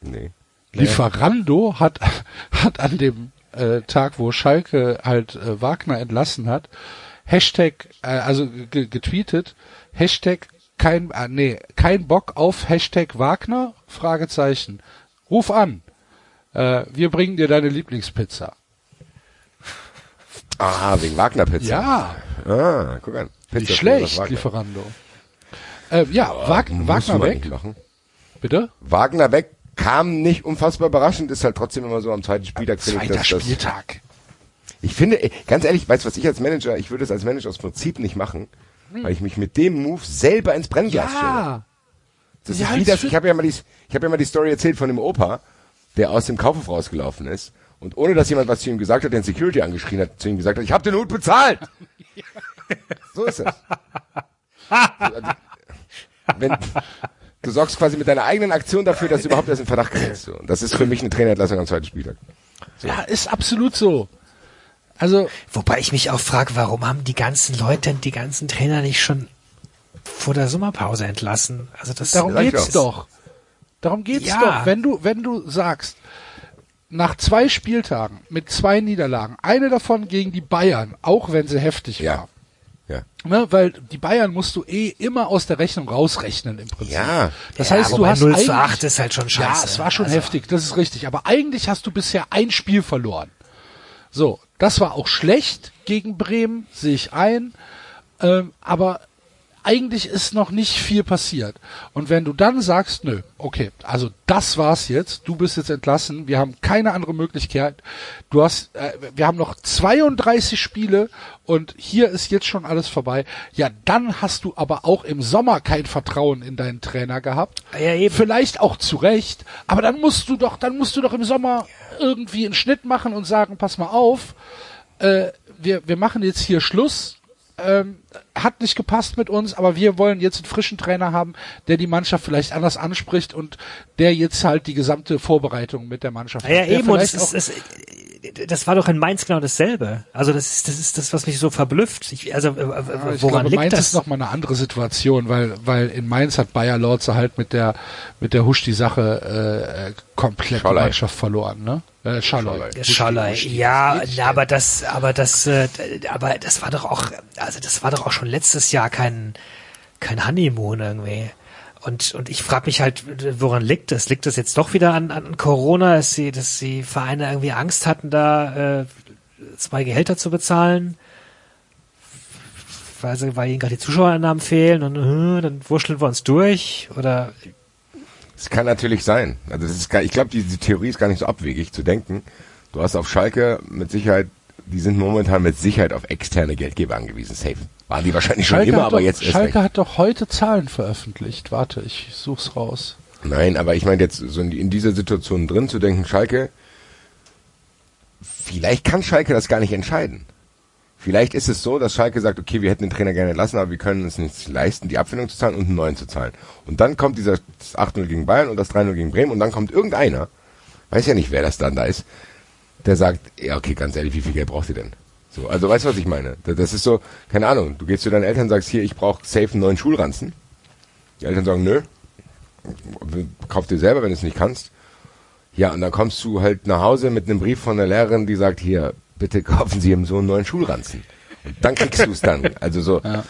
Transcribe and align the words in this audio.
Nee. 0.00 0.30
Lieferando 0.72 1.78
hat, 1.80 2.00
hat 2.50 2.80
an 2.80 2.98
dem 2.98 3.32
äh, 3.52 3.82
Tag, 3.82 4.18
wo 4.18 4.32
Schalke 4.32 5.00
halt 5.04 5.34
äh, 5.36 5.60
Wagner 5.60 5.98
entlassen 5.98 6.48
hat, 6.48 6.68
Hashtag, 7.24 7.88
äh, 8.02 8.08
also 8.08 8.48
ge- 8.48 8.86
getweetet, 8.86 9.54
Hashtag 9.92 10.48
kein, 10.78 11.10
äh, 11.10 11.28
nee, 11.28 11.58
kein 11.76 12.06
Bock 12.08 12.36
auf 12.36 12.68
Hashtag 12.68 13.18
Wagner, 13.18 13.74
Fragezeichen. 13.86 14.80
Ruf 15.30 15.50
an. 15.50 15.82
Äh, 16.54 16.84
wir 16.90 17.10
bringen 17.10 17.36
dir 17.36 17.48
deine 17.48 17.68
Lieblingspizza. 17.68 18.54
Ah, 20.62 20.96
wegen 21.00 21.16
Wagner 21.16 21.44
Pizza. 21.44 21.68
Ja, 21.68 22.16
Ah, 22.46 22.98
guck 23.02 23.14
an. 23.16 23.30
Pizza 23.50 23.58
nicht 23.60 23.76
schlecht, 23.76 24.18
Wagner. 24.18 24.30
Lieferando. 24.30 24.82
Äh, 25.90 26.04
ja, 26.10 26.32
Wag 26.48 26.70
Muss 26.70 26.88
Wagner 26.88 27.20
weg, 27.22 27.40
nicht 27.40 27.50
machen. 27.50 27.76
bitte. 28.40 28.70
Wagner 28.80 29.30
weg 29.32 29.50
kam 29.76 30.22
nicht 30.22 30.44
unfassbar 30.44 30.88
überraschend, 30.88 31.30
ist 31.30 31.44
halt 31.44 31.56
trotzdem 31.56 31.84
immer 31.84 32.00
so 32.00 32.12
am 32.12 32.22
zweiten 32.22 32.44
Spieltag. 32.44 32.78
ich, 32.78 32.84
Zweiter 32.94 33.14
das- 33.14 33.26
Spieltag. 33.26 34.00
Ich 34.80 34.94
finde, 34.94 35.18
ganz 35.46 35.64
ehrlich, 35.64 35.88
weißt 35.88 36.04
du, 36.04 36.08
was 36.08 36.16
ich 36.16 36.26
als 36.26 36.40
Manager, 36.40 36.76
ich 36.76 36.90
würde 36.90 37.04
es 37.04 37.10
als 37.10 37.24
Manager 37.24 37.48
aus 37.48 37.58
Prinzip 37.58 37.98
nicht 37.98 38.16
machen, 38.16 38.48
weil 38.90 39.12
ich 39.12 39.20
mich 39.20 39.36
mit 39.36 39.56
dem 39.56 39.82
Move 39.82 40.00
selber 40.04 40.54
ins 40.54 40.68
Brennglas 40.68 41.10
stelle. 41.10 41.22
Ja, 41.24 41.64
Das 42.44 42.58
Ja, 42.58 42.70
ist 42.70 42.76
wie 42.76 42.84
das, 42.84 43.04
ich 43.04 43.14
habe 43.14 43.28
ja 43.28 43.34
mal 43.34 43.42
die, 43.42 43.48
ich 43.50 43.94
habe 43.94 44.06
ja 44.06 44.08
mal 44.08 44.16
die 44.16 44.24
Story 44.24 44.50
erzählt 44.50 44.76
von 44.76 44.88
dem 44.88 44.98
Opa, 44.98 45.40
der 45.96 46.10
aus 46.10 46.26
dem 46.26 46.36
Kaufhof 46.36 46.68
rausgelaufen 46.68 47.26
ist 47.26 47.52
und 47.82 47.96
ohne 47.96 48.14
dass 48.14 48.30
jemand 48.30 48.48
was 48.48 48.60
zu 48.60 48.70
ihm 48.70 48.78
gesagt 48.78 49.04
hat, 49.04 49.12
den 49.12 49.24
Security 49.24 49.60
angeschrien 49.60 50.00
hat, 50.02 50.20
zu 50.20 50.28
ihm 50.28 50.36
gesagt 50.36 50.56
hat, 50.58 50.64
ich 50.64 50.70
habe 50.72 50.84
den 50.84 50.94
Hut 50.94 51.08
bezahlt. 51.08 51.58
so 53.14 53.24
ist 53.24 53.40
es. 53.40 53.54
Wenn, 56.38 56.56
du 57.42 57.50
sorgst 57.50 57.76
quasi 57.76 57.96
mit 57.96 58.06
deiner 58.06 58.22
eigenen 58.22 58.52
Aktion 58.52 58.84
dafür, 58.84 59.08
dass 59.08 59.22
du 59.22 59.28
überhaupt 59.28 59.48
erst 59.48 59.60
in 59.60 59.66
Verdacht 59.66 59.92
gerätst. 59.92 60.22
So. 60.22 60.38
Und 60.38 60.48
das 60.48 60.62
ist 60.62 60.76
für 60.76 60.86
mich 60.86 61.00
eine 61.00 61.10
Trainerentlassung 61.10 61.58
am 61.58 61.66
zweiten 61.66 61.84
Spieltag. 61.84 62.16
ja, 62.82 63.02
ist 63.02 63.32
absolut 63.32 63.74
so. 63.74 64.08
Also, 64.98 65.28
Wobei 65.52 65.80
ich 65.80 65.90
mich 65.90 66.10
auch 66.10 66.20
frage, 66.20 66.54
warum 66.54 66.86
haben 66.86 67.02
die 67.02 67.14
ganzen 67.14 67.58
Leute, 67.58 67.94
die 67.94 68.12
ganzen 68.12 68.46
Trainer 68.46 68.82
nicht 68.82 69.02
schon 69.02 69.26
vor 70.04 70.34
der 70.34 70.46
Sommerpause 70.46 71.06
entlassen? 71.06 71.68
Also 71.78 71.92
das 71.92 72.12
Darum 72.12 72.36
geht's 72.36 72.70
doch. 72.70 73.08
Darum 73.80 74.04
geht's 74.04 74.28
Ja. 74.28 74.40
doch. 74.40 74.66
Wenn 74.66 74.82
du, 74.82 75.02
wenn 75.02 75.24
du 75.24 75.50
sagst, 75.50 75.96
nach 76.92 77.16
zwei 77.16 77.48
Spieltagen 77.48 78.20
mit 78.28 78.50
zwei 78.50 78.80
Niederlagen, 78.80 79.36
eine 79.42 79.70
davon 79.70 80.08
gegen 80.08 80.30
die 80.30 80.40
Bayern, 80.40 80.94
auch 81.02 81.32
wenn 81.32 81.48
sie 81.48 81.58
heftig 81.58 81.98
Ja. 82.00 82.16
war, 82.18 82.28
Ja. 82.88 83.02
ne, 83.24 83.46
weil 83.50 83.72
die 83.72 83.96
Bayern 83.98 84.32
musst 84.32 84.54
du 84.56 84.64
eh 84.64 84.88
immer 84.98 85.28
aus 85.28 85.46
der 85.46 85.58
Rechnung 85.58 85.88
rausrechnen 85.88 86.58
im 86.58 86.68
Prinzip. 86.68 86.94
Ja. 86.94 87.32
Das 87.56 87.70
Ja, 87.70 87.76
heißt, 87.76 87.92
du 87.96 88.06
hast 88.06 88.20
0 88.20 88.32
zu 88.32 88.36
eigentlich- 88.38 88.50
8 88.50 88.84
ist 88.84 88.98
halt 88.98 89.14
schon 89.14 89.30
scheiße. 89.30 89.60
Ja, 89.60 89.64
es 89.64 89.78
war 89.78 89.90
schon 89.90 90.04
Also- 90.06 90.16
heftig, 90.16 90.46
das 90.48 90.64
ist 90.64 90.76
richtig. 90.76 91.06
Aber 91.06 91.26
eigentlich 91.26 91.68
hast 91.68 91.86
du 91.86 91.90
bisher 91.90 92.26
ein 92.30 92.50
Spiel 92.50 92.82
verloren. 92.82 93.30
So, 94.10 94.38
das 94.58 94.78
war 94.80 94.92
auch 94.94 95.06
schlecht 95.08 95.72
gegen 95.86 96.18
Bremen, 96.18 96.66
sehe 96.72 96.94
ich 96.94 97.12
ein. 97.14 97.54
Ähm, 98.20 98.52
aber 98.60 99.00
eigentlich 99.64 100.06
ist 100.06 100.34
noch 100.34 100.50
nicht 100.50 100.78
viel 100.78 101.04
passiert. 101.04 101.56
Und 101.92 102.08
wenn 102.10 102.24
du 102.24 102.32
dann 102.32 102.60
sagst, 102.60 103.04
nö, 103.04 103.20
okay, 103.38 103.70
also 103.82 104.10
das 104.26 104.58
war's 104.58 104.88
jetzt, 104.88 105.28
du 105.28 105.36
bist 105.36 105.56
jetzt 105.56 105.70
entlassen, 105.70 106.26
wir 106.26 106.38
haben 106.38 106.56
keine 106.60 106.92
andere 106.92 107.14
Möglichkeit. 107.14 107.82
Du 108.30 108.42
hast, 108.42 108.74
äh, 108.74 108.92
wir 109.14 109.26
haben 109.26 109.38
noch 109.38 109.54
32 109.54 110.60
Spiele 110.60 111.10
und 111.44 111.74
hier 111.76 112.08
ist 112.08 112.30
jetzt 112.30 112.46
schon 112.46 112.64
alles 112.64 112.88
vorbei. 112.88 113.24
Ja, 113.52 113.70
dann 113.84 114.20
hast 114.20 114.44
du 114.44 114.52
aber 114.56 114.84
auch 114.84 115.04
im 115.04 115.22
Sommer 115.22 115.60
kein 115.60 115.86
Vertrauen 115.86 116.42
in 116.42 116.56
deinen 116.56 116.80
Trainer 116.80 117.20
gehabt. 117.20 117.62
Ja, 117.72 117.94
eben. 117.94 118.14
Vielleicht 118.14 118.60
auch 118.60 118.76
zu 118.76 118.96
Recht, 118.96 119.44
aber 119.66 119.82
dann 119.82 120.00
musst 120.00 120.28
du 120.28 120.36
doch, 120.36 120.56
dann 120.56 120.78
musst 120.78 120.96
du 120.96 121.00
doch 121.00 121.12
im 121.12 121.24
Sommer 121.24 121.66
irgendwie 122.00 122.44
einen 122.44 122.54
Schnitt 122.54 122.84
machen 122.84 123.12
und 123.12 123.24
sagen, 123.24 123.56
pass 123.56 123.78
mal 123.78 123.86
auf, 123.86 124.34
äh, 124.98 125.28
wir, 125.58 125.86
wir 125.86 125.96
machen 125.96 126.22
jetzt 126.22 126.40
hier 126.40 126.60
Schluss. 126.60 127.18
Ähm, 127.58 127.98
hat 128.34 128.60
nicht 128.60 128.76
gepasst 128.76 129.16
mit 129.18 129.28
uns, 129.28 129.54
aber 129.54 129.76
wir 129.76 129.98
wollen 129.98 130.20
jetzt 130.20 130.36
einen 130.38 130.46
frischen 130.46 130.78
Trainer 130.78 131.12
haben, 131.12 131.34
der 131.68 131.76
die 131.76 131.86
Mannschaft 131.86 132.24
vielleicht 132.24 132.52
anders 132.52 132.76
anspricht 132.76 133.34
und 133.34 133.58
der 133.98 134.14
jetzt 134.14 134.42
halt 134.44 134.66
die 134.66 134.74
gesamte 134.74 135.18
Vorbereitung 135.18 135.86
mit 135.86 136.02
der 136.02 136.10
Mannschaft 136.10 136.48
Ja, 136.48 136.60
hat. 136.60 136.68
Der 136.68 136.78
eben, 136.78 136.88
und 136.88 137.00
das, 137.00 137.10
vielleicht 137.10 137.34
ist, 137.34 137.52
das, 138.34 138.46
das 138.46 138.66
war 138.66 138.74
doch 138.74 138.88
in 138.88 138.98
Mainz 138.98 139.26
genau 139.26 139.40
dasselbe. 139.40 140.04
Also 140.12 140.32
das 140.32 140.50
ist 140.50 140.68
das, 140.68 140.78
ist 140.78 140.96
das 140.96 141.12
was 141.12 141.26
mich 141.26 141.38
so 141.38 141.50
verblüfft. 141.50 142.10
Ich, 142.12 142.34
also 142.34 142.48
äh, 142.50 142.60
Ja, 142.60 143.10
äh, 143.10 143.14
ich 143.16 143.22
woran 143.22 143.42
glaube, 143.42 143.48
liegt 143.50 143.56
Mainz 143.56 143.74
das? 143.74 143.86
ist 143.88 143.94
noch 143.94 144.06
mal 144.06 144.14
eine 144.14 144.28
andere 144.28 144.54
Situation, 144.54 145.28
weil 145.28 145.54
weil 145.64 145.88
in 145.88 146.08
Mainz 146.08 146.38
hat 146.38 146.52
Bayer 146.52 146.78
Lorze 146.78 147.14
halt 147.14 147.36
mit 147.36 147.52
der 147.52 147.74
mit 148.20 148.32
der 148.32 148.46
Husch 148.46 148.62
die 148.62 148.72
Sache 148.72 149.92
äh, 149.94 150.00
komplett 150.16 150.62
die 150.64 150.72
Mannschaft 150.72 151.14
verloren, 151.14 151.62
ne? 151.64 151.82
Äh, 152.04 152.20
Schalai. 152.20 152.70
Schalai. 152.82 153.34
Ja, 153.34 154.02
na, 154.16 154.26
aber 154.26 154.44
das, 154.44 154.82
aber 154.82 155.12
das, 155.12 155.46
äh, 155.46 155.68
aber 156.10 156.38
das 156.38 156.62
war 156.62 156.70
doch 156.70 156.84
auch, 156.84 157.04
also 157.36 157.60
das 157.60 157.82
war 157.82 157.90
doch 157.90 158.06
auch 158.06 158.12
schon 158.12 158.28
letztes 158.28 158.72
Jahr 158.72 158.90
kein, 158.90 159.34
kein 160.00 160.26
Honeymoon 160.26 160.80
irgendwie. 160.80 161.30
Und, 161.82 162.14
und 162.14 162.28
ich 162.28 162.42
frage 162.42 162.66
mich 162.66 162.80
halt, 162.80 163.04
woran 163.40 163.62
liegt 163.62 163.90
das? 163.90 164.08
Liegt 164.08 164.26
das 164.26 164.36
jetzt 164.36 164.56
doch 164.56 164.72
wieder 164.72 164.94
an, 164.94 165.10
an 165.10 165.36
Corona, 165.36 165.96
dass 165.96 166.14
sie, 166.14 166.30
dass 166.30 166.58
die 166.58 166.82
Vereine 166.82 167.28
irgendwie 167.28 167.52
Angst 167.52 167.86
hatten, 167.86 168.10
da 168.10 168.80
äh, 168.80 168.86
zwei 169.56 169.82
Gehälter 169.84 170.16
zu 170.16 170.30
bezahlen? 170.30 170.96
Weil, 173.00 173.16
sie, 173.16 173.34
weil 173.34 173.50
ihnen 173.50 173.58
gerade 173.58 173.74
die 173.74 173.80
Zuschauereinnahmen 173.80 174.40
fehlen 174.40 174.84
und 174.84 174.96
äh, 174.96 175.40
dann 175.40 175.60
wurschteln 175.68 176.00
wir 176.00 176.06
uns 176.06 176.22
durch? 176.22 176.88
Oder 176.96 177.32
Es 178.42 178.50
kann 178.50 178.66
natürlich 178.66 179.04
sein. 179.04 179.36
Also 179.48 179.68
das 179.68 179.76
ist 179.76 179.88
gar, 179.88 180.02
ich 180.02 180.10
glaube, 180.10 180.30
diese 180.30 180.58
Theorie 180.58 180.88
ist 180.88 180.98
gar 180.98 181.06
nicht 181.06 181.20
so 181.20 181.26
abwegig 181.26 181.70
zu 181.70 181.84
denken. 181.84 182.24
Du 182.72 182.82
hast 182.82 182.96
auf 182.96 183.08
Schalke 183.08 183.60
mit 183.68 183.92
Sicherheit, 183.92 184.26
die 184.66 184.80
sind 184.80 184.98
momentan 184.98 185.44
mit 185.44 185.56
Sicherheit 185.56 185.92
auf 185.92 186.10
externe 186.10 186.56
Geldgeber 186.56 186.96
angewiesen. 186.96 187.36
Safe. 187.36 187.54
Waren 187.86 188.02
die 188.02 188.12
wahrscheinlich 188.12 188.48
schon 188.48 188.56
Schalke, 188.56 188.70
immer, 188.70 188.80
hat, 188.80 188.86
aber 188.86 188.96
doch, 188.96 189.04
jetzt 189.04 189.22
Schalke 189.22 189.54
recht. 189.54 189.64
hat 189.64 189.78
doch 189.78 189.96
heute 189.96 190.26
Zahlen 190.26 190.66
veröffentlicht. 190.66 191.52
Warte, 191.52 191.82
ich 191.86 192.08
such's 192.12 192.56
raus. 192.56 192.96
Nein, 193.22 193.56
aber 193.56 193.76
ich 193.76 193.84
meine 193.84 194.02
jetzt 194.02 194.16
so 194.16 194.40
in, 194.40 194.50
in 194.50 194.70
dieser 194.70 194.90
Situation 194.90 195.46
drin 195.46 195.68
zu 195.68 195.78
denken, 195.78 196.04
Schalke, 196.04 196.48
vielleicht 198.20 198.82
kann 198.82 199.04
Schalke 199.04 199.34
das 199.34 199.46
gar 199.46 199.60
nicht 199.60 199.72
entscheiden. 199.72 200.26
Vielleicht 201.02 201.34
ist 201.34 201.48
es 201.48 201.62
so, 201.64 201.80
dass 201.80 201.94
Schalke 201.94 202.20
sagt, 202.20 202.38
okay, 202.38 202.62
wir 202.62 202.70
hätten 202.70 202.84
den 202.84 202.90
Trainer 202.90 203.12
gerne 203.12 203.30
entlassen, 203.30 203.58
aber 203.58 203.70
wir 203.70 203.78
können 203.78 204.06
es 204.06 204.18
nicht 204.18 204.48
leisten, 204.48 204.86
die 204.88 204.98
Abfindung 204.98 205.28
zu 205.28 205.36
zahlen 205.36 205.56
und 205.56 205.66
einen 205.66 205.74
neuen 205.74 205.96
zu 205.96 206.06
zahlen. 206.06 206.32
Und 206.64 206.80
dann 206.80 206.96
kommt 206.96 207.18
dieser 207.18 207.38
das 207.58 207.74
8-0 207.76 208.06
gegen 208.06 208.24
Bayern 208.24 208.48
und 208.48 208.56
das 208.56 208.70
3-0 208.70 208.94
gegen 208.94 209.10
Bremen 209.10 209.32
und 209.32 209.40
dann 209.40 209.50
kommt 209.50 209.72
irgendeiner, 209.72 210.28
weiß 210.90 211.06
ja 211.06 211.14
nicht, 211.14 211.32
wer 211.32 211.42
das 211.42 211.58
dann 211.58 211.74
da 211.74 211.84
ist, 211.86 212.04
der 212.86 212.94
sagt, 212.96 213.18
ja, 213.40 213.56
okay, 213.56 213.74
ganz 213.74 213.96
ehrlich, 213.96 214.14
wie 214.14 214.20
viel 214.20 214.32
Geld 214.32 214.46
braucht 214.46 214.68
ihr 214.68 214.76
denn? 214.76 214.92
So, 215.30 215.48
also 215.48 215.68
weißt 215.68 215.84
du, 215.84 215.88
was 215.88 215.96
ich 215.96 216.06
meine? 216.06 216.36
Das- 216.44 216.54
Das 216.56 216.72
ist 216.72 216.84
so, 216.84 217.00
keine 217.30 217.48
Ahnung, 217.48 217.76
du 217.78 217.86
gehst 217.86 218.04
zu 218.04 218.10
deinen 218.10 218.22
Eltern, 218.24 218.48
sagst 218.48 218.68
hier, 218.68 218.82
ich 218.84 218.94
brauche 218.94 219.26
safe 219.26 219.50
einen 219.52 219.60
neuen 219.60 219.76
Schulranzen. 219.76 220.32
Die 221.20 221.24
Eltern 221.26 221.44
sagen, 221.44 221.64
nö, 221.64 221.80
kauf 223.48 223.66
dir 223.66 223.78
selber, 223.78 224.02
wenn 224.02 224.10
du 224.10 224.14
es 224.14 224.22
nicht 224.22 224.36
kannst. 224.36 224.70
Ja, 225.56 225.72
und 225.72 225.80
dann 225.80 225.90
kommst 225.90 226.22
du 226.24 226.40
halt 226.40 226.66
nach 226.66 226.80
Hause 226.80 227.10
mit 227.10 227.28
einem 227.28 227.40
Brief 227.40 227.58
von 227.60 227.76
der 227.76 227.86
Lehrerin, 227.86 228.26
die 228.26 228.36
sagt, 228.36 228.60
hier, 228.60 228.94
bitte 229.22 229.44
kaufen 229.44 229.80
Sie 229.80 229.90
Ihrem 229.90 230.04
Sohn 230.04 230.18
einen 230.18 230.26
neuen 230.26 230.44
Schulranzen. 230.44 231.04
Und 231.44 231.56
dann 231.60 231.76
kriegst 231.76 232.04
du 232.04 232.10
es 232.10 232.20
dann. 232.20 232.50
Also 232.60 232.82
so. 232.82 233.00
Ja. 233.04 233.22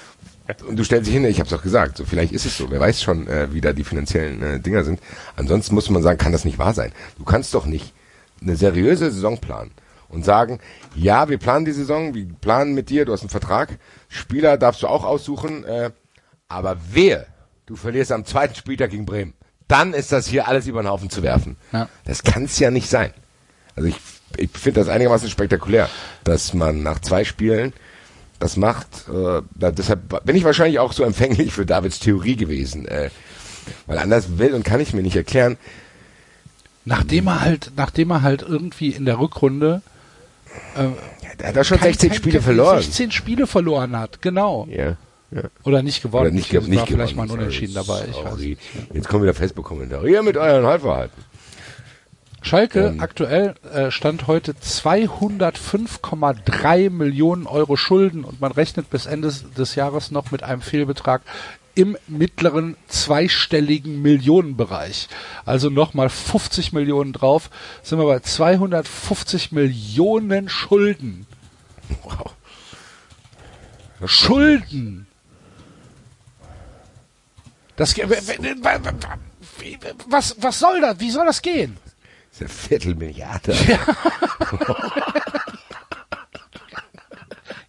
Und 0.66 0.77
du 0.77 0.85
stellst 0.85 1.06
dich 1.06 1.14
hin, 1.14 1.24
ich 1.27 1.39
habe 1.39 1.47
es 1.47 1.52
auch 1.52 1.62
gesagt, 1.62 1.98
so 1.98 2.05
vielleicht 2.06 2.32
ist 2.32 2.47
es 2.47 2.56
so, 2.56 2.70
wer 2.70 2.81
weiß 2.81 3.02
schon, 3.02 3.28
äh, 3.28 3.52
wie 3.52 3.60
da 3.60 3.74
die 3.74 3.85
finanziellen 3.85 4.43
äh, 4.43 4.59
Dinger 4.59 4.85
sind. 4.85 5.01
Ansonsten 5.36 5.74
muss 5.74 5.90
man 5.90 6.02
sagen, 6.02 6.19
kann 6.19 6.32
das 6.32 6.47
nicht 6.47 6.59
wahr 6.59 6.73
sein. 6.73 6.93
Du 7.19 7.24
kannst 7.24 7.52
doch 7.55 7.66
nicht 7.66 7.93
eine 8.40 8.56
seriöse 8.56 9.10
Saison 9.10 9.39
planen 9.39 9.70
und 10.09 10.24
sagen, 10.24 10.59
ja, 10.94 11.28
wir 11.28 11.39
planen 11.39 11.64
die 11.64 11.73
Saison, 11.73 12.14
wir 12.14 12.27
planen 12.40 12.74
mit 12.74 12.89
dir, 12.89 13.05
du 13.05 13.12
hast 13.12 13.20
einen 13.20 13.31
Vertrag, 13.31 13.78
Spieler 14.09 14.56
darfst 14.56 14.82
du 14.82 14.89
auch 14.89 15.05
aussuchen, 15.05 15.64
äh, 15.64 15.90
aber 16.48 16.77
wehe, 16.90 17.27
du 17.66 17.77
verlierst 17.77 18.12
am 18.12 18.24
zweiten 18.24 18.55
Spieltag 18.55 18.90
gegen 18.90 19.06
Bremen, 19.06 19.35
dann 19.69 19.93
ist 19.93 20.10
das 20.10 20.27
hier 20.27 20.48
alles 20.48 20.66
über 20.66 20.82
den 20.82 20.89
Haufen 20.89 21.10
zu 21.10 21.23
werfen. 21.23 21.56
Ja. 21.73 21.89
Das 22.05 22.24
kann 22.24 22.44
es 22.44 22.59
ja 22.59 22.70
nicht 22.70 22.89
sein. 22.89 23.12
Also 23.77 23.89
ich, 23.89 23.97
ich 24.39 24.51
finde 24.53 24.81
das 24.81 24.89
einigermaßen 24.89 25.29
spektakulär, 25.31 25.89
dass 26.25 26.55
man 26.55 26.83
nach 26.83 27.01
zwei 27.01 27.25
Spielen 27.25 27.73
das 28.39 28.57
macht. 28.57 28.89
Äh, 29.09 29.43
da, 29.55 29.71
deshalb 29.71 30.25
bin 30.25 30.37
ich 30.37 30.45
wahrscheinlich 30.45 30.79
auch 30.79 30.93
so 30.93 31.05
empfänglich 31.05 31.53
für 31.53 31.65
Davids 31.67 31.99
Theorie 32.01 32.37
gewesen, 32.37 32.87
äh, 32.87 33.11
weil 33.87 33.99
anders 33.99 34.39
will 34.39 34.55
und 34.55 34.65
kann 34.65 34.81
ich 34.81 34.93
mir 34.93 35.03
nicht 35.03 35.17
erklären. 35.17 35.57
Nachdem 36.85 37.29
er 37.29 37.41
halt, 37.43 37.71
nachdem 37.77 38.11
er 38.11 38.23
halt 38.23 38.43
irgendwie 38.43 38.89
in 38.91 39.05
der 39.05 39.21
Rückrunde 39.21 39.83
äh, 40.77 40.89
Der 41.39 41.49
hat 41.49 41.57
doch 41.57 41.65
schon 41.65 41.79
kein- 41.79 41.91
16 41.93 42.11
kein- 42.11 42.17
Spiele 42.19 42.39
kein- 42.39 42.45
verloren. 42.45 42.83
16 42.83 43.11
Spiele 43.13 43.47
verloren 43.47 43.97
hat, 43.97 44.21
genau. 44.21 44.67
Ja. 44.69 44.97
ja. 45.31 45.43
Oder 45.63 45.83
nicht 45.83 46.03
gewonnen. 46.03 46.27
Oder 46.27 46.35
nicht, 46.35 46.53
Es 46.53 46.67
nicht 46.67 46.79
war 46.81 46.87
vielleicht 46.89 47.17
mal 47.17 47.23
gewonnen. 47.25 47.41
ein 47.43 47.45
Unentschieden 47.47 47.75
dabei. 47.75 48.05
Ich 48.11 48.17
weiß. 48.17 48.31
Sorry. 48.31 48.57
Jetzt 48.93 49.09
kommen 49.09 49.23
wieder 49.23 49.33
Facebook-Kommentare. 49.35 50.11
Ihr 50.11 50.23
mit 50.25 50.37
euren 50.37 50.67
Halbverhalten. 50.67 51.23
Schalke 52.43 52.89
Ähm. 52.89 53.01
aktuell 53.01 53.55
äh, 53.73 53.90
stand 53.90 54.27
heute 54.27 54.52
205,3 54.52 56.90
Millionen 56.90 57.47
Euro 57.47 57.77
Schulden 57.77 58.24
und 58.24 58.40
man 58.40 58.52
rechnet 58.52 58.90
bis 58.90 59.06
Ende 59.06 59.32
des- 59.56 59.74
Jahres 59.77 60.10
noch 60.10 60.31
mit 60.32 60.43
einem 60.43 60.60
Fehlbetrag 60.60 61.23
im 61.74 61.97
mittleren 62.06 62.77
zweistelligen 62.89 64.02
Millionenbereich. 64.02 65.09
Also 65.47 65.70
nochmal 65.70 66.10
50 66.10 66.74
Millionen 66.74 67.14
drauf, 67.14 67.48
sind 67.82 67.98
wir 67.98 68.05
bei 68.06 68.19
250 68.20 69.52
Millionen 69.52 70.51
Schulden. 70.51 71.27
Wow. 72.02 72.35
Schulden! 74.05 75.06
Das, 77.77 77.94
was, 80.09 80.36
was 80.40 80.59
soll 80.59 80.81
das? 80.81 80.98
Wie 81.01 81.10
soll 81.10 81.24
das 81.24 81.40
gehen? 81.40 81.77
Das 82.33 82.41
ist 82.41 82.41
eine 82.41 82.49
Viertelmilliarde. 82.49 83.55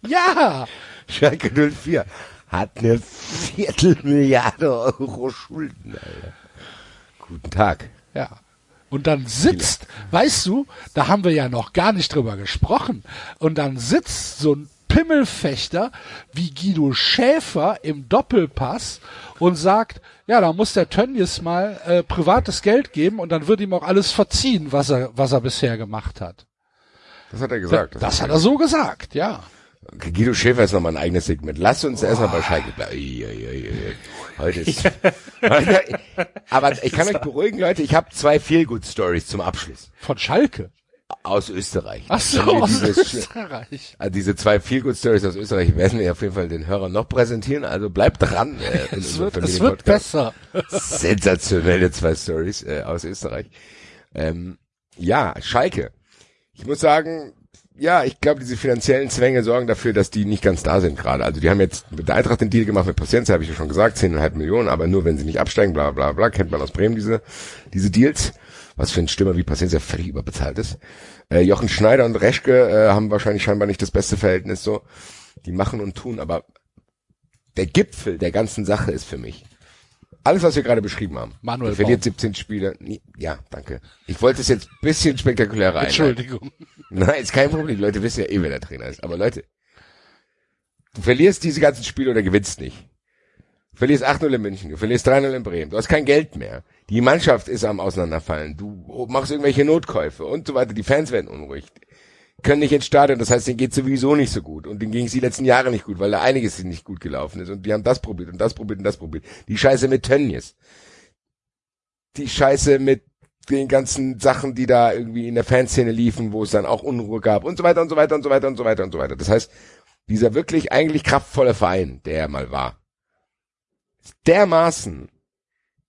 Ja! 0.06 0.66
Schalke 1.08 1.50
04 1.50 2.04
hat 2.48 2.78
eine 2.78 2.98
Viertelmilliarde 2.98 4.70
Euro 4.70 5.30
Schulden, 5.30 5.92
Alter. 5.94 6.32
Guten 7.26 7.50
Tag. 7.50 7.88
Ja. 8.12 8.28
Und 8.90 9.06
dann 9.06 9.26
sitzt, 9.26 9.86
weißt 10.10 10.46
du, 10.46 10.66
da 10.92 11.08
haben 11.08 11.24
wir 11.24 11.32
ja 11.32 11.48
noch 11.48 11.72
gar 11.72 11.92
nicht 11.92 12.14
drüber 12.14 12.36
gesprochen. 12.36 13.02
Und 13.38 13.58
dann 13.58 13.78
sitzt 13.78 14.38
so 14.38 14.54
ein 14.54 14.68
Pimmelfechter 14.94 15.90
wie 16.32 16.54
Guido 16.54 16.92
Schäfer 16.92 17.78
im 17.82 18.08
Doppelpass 18.08 19.00
und 19.40 19.56
sagt, 19.56 20.00
ja, 20.28 20.40
da 20.40 20.52
muss 20.52 20.72
der 20.72 20.88
Tönnies 20.88 21.42
mal 21.42 21.80
äh, 21.84 22.02
privates 22.04 22.62
Geld 22.62 22.92
geben 22.92 23.18
und 23.18 23.30
dann 23.32 23.48
wird 23.48 23.60
ihm 23.60 23.72
auch 23.72 23.82
alles 23.82 24.12
verziehen, 24.12 24.70
was 24.70 24.90
er, 24.90 25.10
was 25.16 25.32
er 25.32 25.40
bisher 25.40 25.76
gemacht 25.76 26.20
hat. 26.20 26.46
Das 27.32 27.40
hat 27.40 27.50
er 27.50 27.58
gesagt. 27.58 27.96
Das 27.98 28.22
hat 28.22 28.30
er 28.30 28.38
so 28.38 28.56
gesagt, 28.56 29.16
ja. 29.16 29.42
Guido 29.98 30.32
Schäfer 30.32 30.62
ist 30.62 30.72
nochmal 30.72 30.92
ein 30.92 31.02
eigenes 31.02 31.26
Segment. 31.26 31.58
Lass 31.58 31.84
uns 31.84 32.04
erstmal 32.04 32.28
bei 32.28 32.42
Schalke 32.42 32.70
bleiben. 32.70 32.92
Ei, 32.92 33.26
ei, 33.26 33.48
ei, 33.48 33.68
ei. 33.68 33.94
Heute 34.38 34.60
ist. 34.60 34.84
Aber 36.50 36.84
ich 36.84 36.92
kann 36.92 37.08
euch 37.08 37.20
beruhigen, 37.20 37.58
Leute, 37.58 37.82
ich 37.82 37.96
habe 37.96 38.10
zwei 38.10 38.38
Feelgood-Stories 38.38 39.26
zum 39.26 39.40
Abschluss. 39.40 39.90
Von 39.96 40.18
Schalke. 40.18 40.70
Aus 41.22 41.48
Österreich. 41.50 42.04
Ach 42.08 42.20
so, 42.20 42.40
aus 42.42 42.80
dieses- 42.80 43.14
Österreich. 43.14 43.94
Also 43.98 44.12
diese 44.12 44.36
zwei 44.36 44.60
Feelgood-Stories 44.60 45.24
aus 45.24 45.36
Österreich 45.36 45.76
werden 45.76 45.98
wir 45.98 46.12
auf 46.12 46.20
jeden 46.22 46.34
Fall 46.34 46.48
den 46.48 46.66
Hörern 46.66 46.92
noch 46.92 47.08
präsentieren. 47.08 47.64
Also 47.64 47.88
bleibt 47.90 48.20
dran. 48.22 48.58
Äh, 48.60 48.94
in 48.94 48.98
Es 49.00 49.18
wird, 49.18 49.36
es 49.38 49.60
wird 49.60 49.84
besser. 49.84 50.34
Sensationelle 50.68 51.90
zwei 51.90 52.14
Stories 52.14 52.62
äh, 52.62 52.82
aus 52.84 53.04
Österreich. 53.04 53.46
Ähm, 54.14 54.58
ja, 54.96 55.34
Schalke. 55.40 55.90
Ich 56.52 56.66
muss 56.66 56.80
sagen, 56.80 57.32
ja, 57.76 58.04
ich 58.04 58.20
glaube, 58.20 58.38
diese 58.40 58.56
finanziellen 58.56 59.10
Zwänge 59.10 59.42
sorgen 59.42 59.66
dafür, 59.66 59.92
dass 59.92 60.10
die 60.10 60.24
nicht 60.24 60.42
ganz 60.42 60.62
da 60.62 60.80
sind 60.80 60.96
gerade. 60.96 61.24
Also 61.24 61.40
die 61.40 61.50
haben 61.50 61.60
jetzt 61.60 61.90
mit 61.90 62.06
der 62.08 62.14
Eintracht 62.14 62.40
den 62.40 62.50
Deal 62.50 62.64
gemacht 62.64 62.86
mit 62.86 62.94
Paciencia, 62.96 63.32
habe 63.32 63.42
ich 63.42 63.50
ja 63.50 63.56
schon 63.56 63.68
gesagt, 63.68 63.98
10,5 63.98 64.34
Millionen, 64.36 64.68
aber 64.68 64.86
nur 64.86 65.04
wenn 65.04 65.18
sie 65.18 65.24
nicht 65.24 65.40
absteigen, 65.40 65.72
bla 65.72 65.90
bla 65.90 66.12
bla, 66.12 66.30
kennt 66.30 66.52
man 66.52 66.62
aus 66.62 66.70
Bremen 66.70 66.94
diese, 66.94 67.20
diese 67.72 67.90
Deals. 67.90 68.32
Was 68.76 68.90
für 68.90 69.00
ein 69.00 69.08
Stürmer 69.08 69.36
wie 69.36 69.44
Paciencia 69.44 69.80
völlig 69.80 70.08
überbezahlt 70.08 70.58
ist. 70.58 70.78
Äh, 71.30 71.40
Jochen 71.40 71.68
Schneider 71.68 72.04
und 72.04 72.16
Reschke 72.16 72.68
äh, 72.68 72.88
haben 72.88 73.10
wahrscheinlich 73.10 73.44
scheinbar 73.44 73.66
nicht 73.66 73.82
das 73.82 73.90
beste 73.90 74.16
Verhältnis 74.16 74.64
so. 74.64 74.82
Die 75.46 75.52
machen 75.52 75.80
und 75.80 75.96
tun, 75.96 76.18
aber 76.18 76.44
der 77.56 77.66
Gipfel 77.66 78.18
der 78.18 78.32
ganzen 78.32 78.64
Sache 78.64 78.90
ist 78.90 79.04
für 79.04 79.18
mich 79.18 79.44
alles, 80.24 80.42
was 80.42 80.56
wir 80.56 80.62
gerade 80.62 80.82
beschrieben 80.82 81.18
haben. 81.18 81.34
Manuel 81.42 81.72
Er 81.72 81.76
verliert 81.76 82.00
Baum. 82.00 82.04
17 82.04 82.34
Spiele. 82.34 82.74
Ja, 83.16 83.38
danke. 83.50 83.80
Ich 84.06 84.20
wollte 84.22 84.40
es 84.40 84.48
jetzt 84.48 84.68
ein 84.68 84.78
bisschen 84.80 85.18
spektakulärer 85.18 85.78
einleiten. 85.78 86.06
Entschuldigung. 86.06 86.50
Nein, 86.90 87.22
ist 87.22 87.32
kein 87.32 87.50
Problem. 87.50 87.76
Die 87.76 87.82
Leute 87.82 88.02
wissen 88.02 88.20
ja 88.20 88.30
eh, 88.30 88.42
wer 88.42 88.50
der 88.50 88.60
Trainer 88.60 88.86
ist. 88.86 89.04
Aber 89.04 89.18
Leute, 89.18 89.44
du 90.94 91.02
verlierst 91.02 91.44
diese 91.44 91.60
ganzen 91.60 91.84
Spiele 91.84 92.10
oder 92.10 92.22
gewinnst 92.22 92.60
nicht. 92.60 92.88
Du 93.72 93.78
verlierst 93.78 94.04
8-0 94.06 94.34
in 94.34 94.42
München, 94.42 94.70
du 94.70 94.76
verlierst 94.76 95.06
3-0 95.08 95.34
in 95.34 95.42
Bremen, 95.42 95.70
du 95.70 95.76
hast 95.76 95.88
kein 95.88 96.04
Geld 96.04 96.36
mehr. 96.36 96.62
Die 96.90 97.00
Mannschaft 97.00 97.48
ist 97.48 97.64
am 97.64 97.80
Auseinanderfallen, 97.80 98.56
du 98.56 99.06
machst 99.08 99.30
irgendwelche 99.30 99.64
Notkäufe 99.64 100.24
und 100.24 100.46
so 100.46 100.54
weiter, 100.54 100.74
die 100.74 100.82
Fans 100.82 101.10
werden 101.10 101.28
unruhig. 101.28 101.64
Können 102.42 102.60
nicht 102.60 102.72
ins 102.72 102.84
Stadion, 102.84 103.18
das 103.18 103.30
heißt, 103.30 103.46
denen 103.46 103.56
geht 103.56 103.72
sowieso 103.72 104.14
nicht 104.14 104.30
so 104.30 104.42
gut. 104.42 104.66
Und 104.66 104.82
denen 104.82 104.92
ging 104.92 105.06
es 105.06 105.12
die 105.12 105.20
letzten 105.20 105.46
Jahre 105.46 105.70
nicht 105.70 105.84
gut, 105.84 105.98
weil 105.98 106.10
da 106.10 106.20
einiges 106.20 106.62
nicht 106.62 106.84
gut 106.84 107.00
gelaufen 107.00 107.40
ist. 107.40 107.48
Und 107.48 107.64
die 107.64 107.72
haben 107.72 107.84
das 107.84 108.00
probiert 108.00 108.28
und 108.28 108.38
das 108.38 108.52
probiert 108.52 108.80
und 108.80 108.84
das 108.84 108.98
probiert. 108.98 109.24
Die 109.48 109.56
Scheiße 109.56 109.88
mit 109.88 110.02
Tönnies. 110.02 110.54
Die 112.18 112.28
Scheiße 112.28 112.78
mit 112.78 113.04
den 113.48 113.68
ganzen 113.68 114.20
Sachen, 114.20 114.54
die 114.54 114.66
da 114.66 114.92
irgendwie 114.92 115.26
in 115.26 115.36
der 115.36 115.44
Fanszene 115.44 115.90
liefen, 115.90 116.32
wo 116.32 116.42
es 116.42 116.50
dann 116.50 116.66
auch 116.66 116.82
Unruhe 116.82 117.20
gab 117.20 117.44
und 117.44 117.56
so 117.56 117.64
weiter 117.64 117.80
und 117.80 117.88
so 117.88 117.96
weiter 117.96 118.14
und 118.14 118.22
so 118.22 118.30
weiter 118.30 118.48
und 118.48 118.56
so 118.56 118.64
weiter 118.64 118.84
und 118.84 118.92
so 118.92 118.98
weiter. 118.98 119.16
Das 119.16 119.30
heißt, 119.30 119.50
dieser 120.08 120.34
wirklich 120.34 120.72
eigentlich 120.72 121.04
kraftvolle 121.04 121.54
Verein, 121.54 122.02
der 122.04 122.18
er 122.18 122.28
mal 122.28 122.50
war, 122.50 122.78
dermaßen 124.26 125.08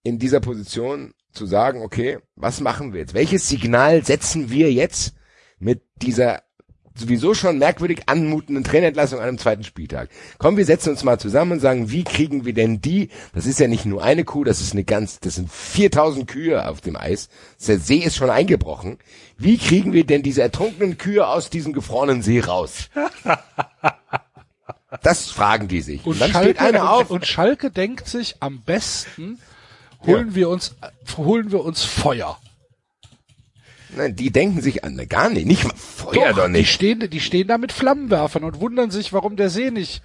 in 0.06 0.20
dieser 0.20 0.40
Position 0.40 1.14
zu 1.34 1.48
sagen, 1.48 1.82
okay, 1.82 2.20
was 2.36 2.62
machen 2.62 2.94
wir 2.94 3.02
jetzt? 3.02 3.16
Welches 3.16 3.50
Signal 3.50 4.06
setzen 4.06 4.52
wir 4.52 4.72
jetzt 4.72 5.16
mit 5.60 5.82
dieser 6.02 6.44
sowieso 6.98 7.34
schon 7.34 7.58
merkwürdig 7.58 8.04
anmutenden 8.06 8.64
Trainerentlassung 8.64 9.20
an 9.20 9.28
einem 9.28 9.38
zweiten 9.40 9.64
Spieltag? 9.64 10.10
Komm, 10.38 10.58
wir 10.58 10.66
setzen 10.66 10.92
uns 10.92 11.04
mal 11.04 11.20
zusammen 11.20 11.54
und 11.54 11.60
sagen, 11.60 11.90
wie 11.92 12.04
kriegen 12.04 12.46
wir 12.46 12.54
denn 12.54 12.82
die? 12.82 13.10
Das 13.34 13.48
ist 13.48 13.60
ja 13.60 13.68
nicht 13.68 13.86
nur 13.86 14.04
eine 14.04 14.24
Kuh, 14.24 14.44
das 14.44 14.62
ist 14.62 14.74
eine 14.74 14.84
ganz, 14.84 15.20
das 15.20 15.36
sind 15.36 15.52
4000 15.52 16.28
Kühe 16.28 16.70
auf 16.70 16.82
dem 16.82 16.96
Eis. 16.96 17.28
Der 17.68 17.80
See 17.80 17.98
ist 17.98 18.16
schon 18.16 18.30
eingebrochen. 18.30 19.00
Wie 19.38 19.58
kriegen 19.58 19.92
wir 19.92 20.06
denn 20.06 20.22
diese 20.22 20.44
ertrunkenen 20.44 21.00
Kühe 21.00 21.28
aus 21.28 21.50
diesem 21.50 21.74
gefrorenen 21.74 22.22
See 22.22 22.40
raus? 22.40 22.90
Das 25.02 25.30
fragen 25.32 25.68
die 25.68 25.82
sich. 25.82 26.06
Und, 26.06 26.14
Und 26.14 26.22
dann 26.22 26.32
Schalke, 26.32 26.50
steht 26.52 26.60
einer 26.62 26.92
auf. 26.92 27.10
Und 27.10 27.26
Schalke 27.26 27.72
denkt 27.72 28.08
sich, 28.08 28.36
am 28.40 28.62
besten 28.62 29.40
holen 30.06 30.36
wir 30.36 30.50
uns, 30.50 30.76
holen 31.18 31.52
wir 31.52 31.64
uns 31.64 31.84
Feuer. 31.84 32.38
Nein, 33.96 34.16
die 34.16 34.32
denken 34.32 34.62
sich 34.62 34.84
an, 34.84 34.96
ne, 34.96 35.08
gar 35.08 35.30
nicht, 35.30 35.46
nicht 35.48 35.64
mal 35.64 35.74
Feuer 35.76 36.34
doch, 36.34 36.46
Die 36.46 36.52
nicht. 36.52 36.72
stehen, 36.74 37.10
die 37.10 37.20
stehen 37.22 37.48
da 37.48 37.58
mit 37.58 37.72
Flammenwerfern 37.72 38.44
und 38.44 38.60
wundern 38.60 38.92
sich, 38.92 39.14
warum 39.14 39.38
der 39.38 39.50
See 39.50 39.72
nicht, 39.72 40.02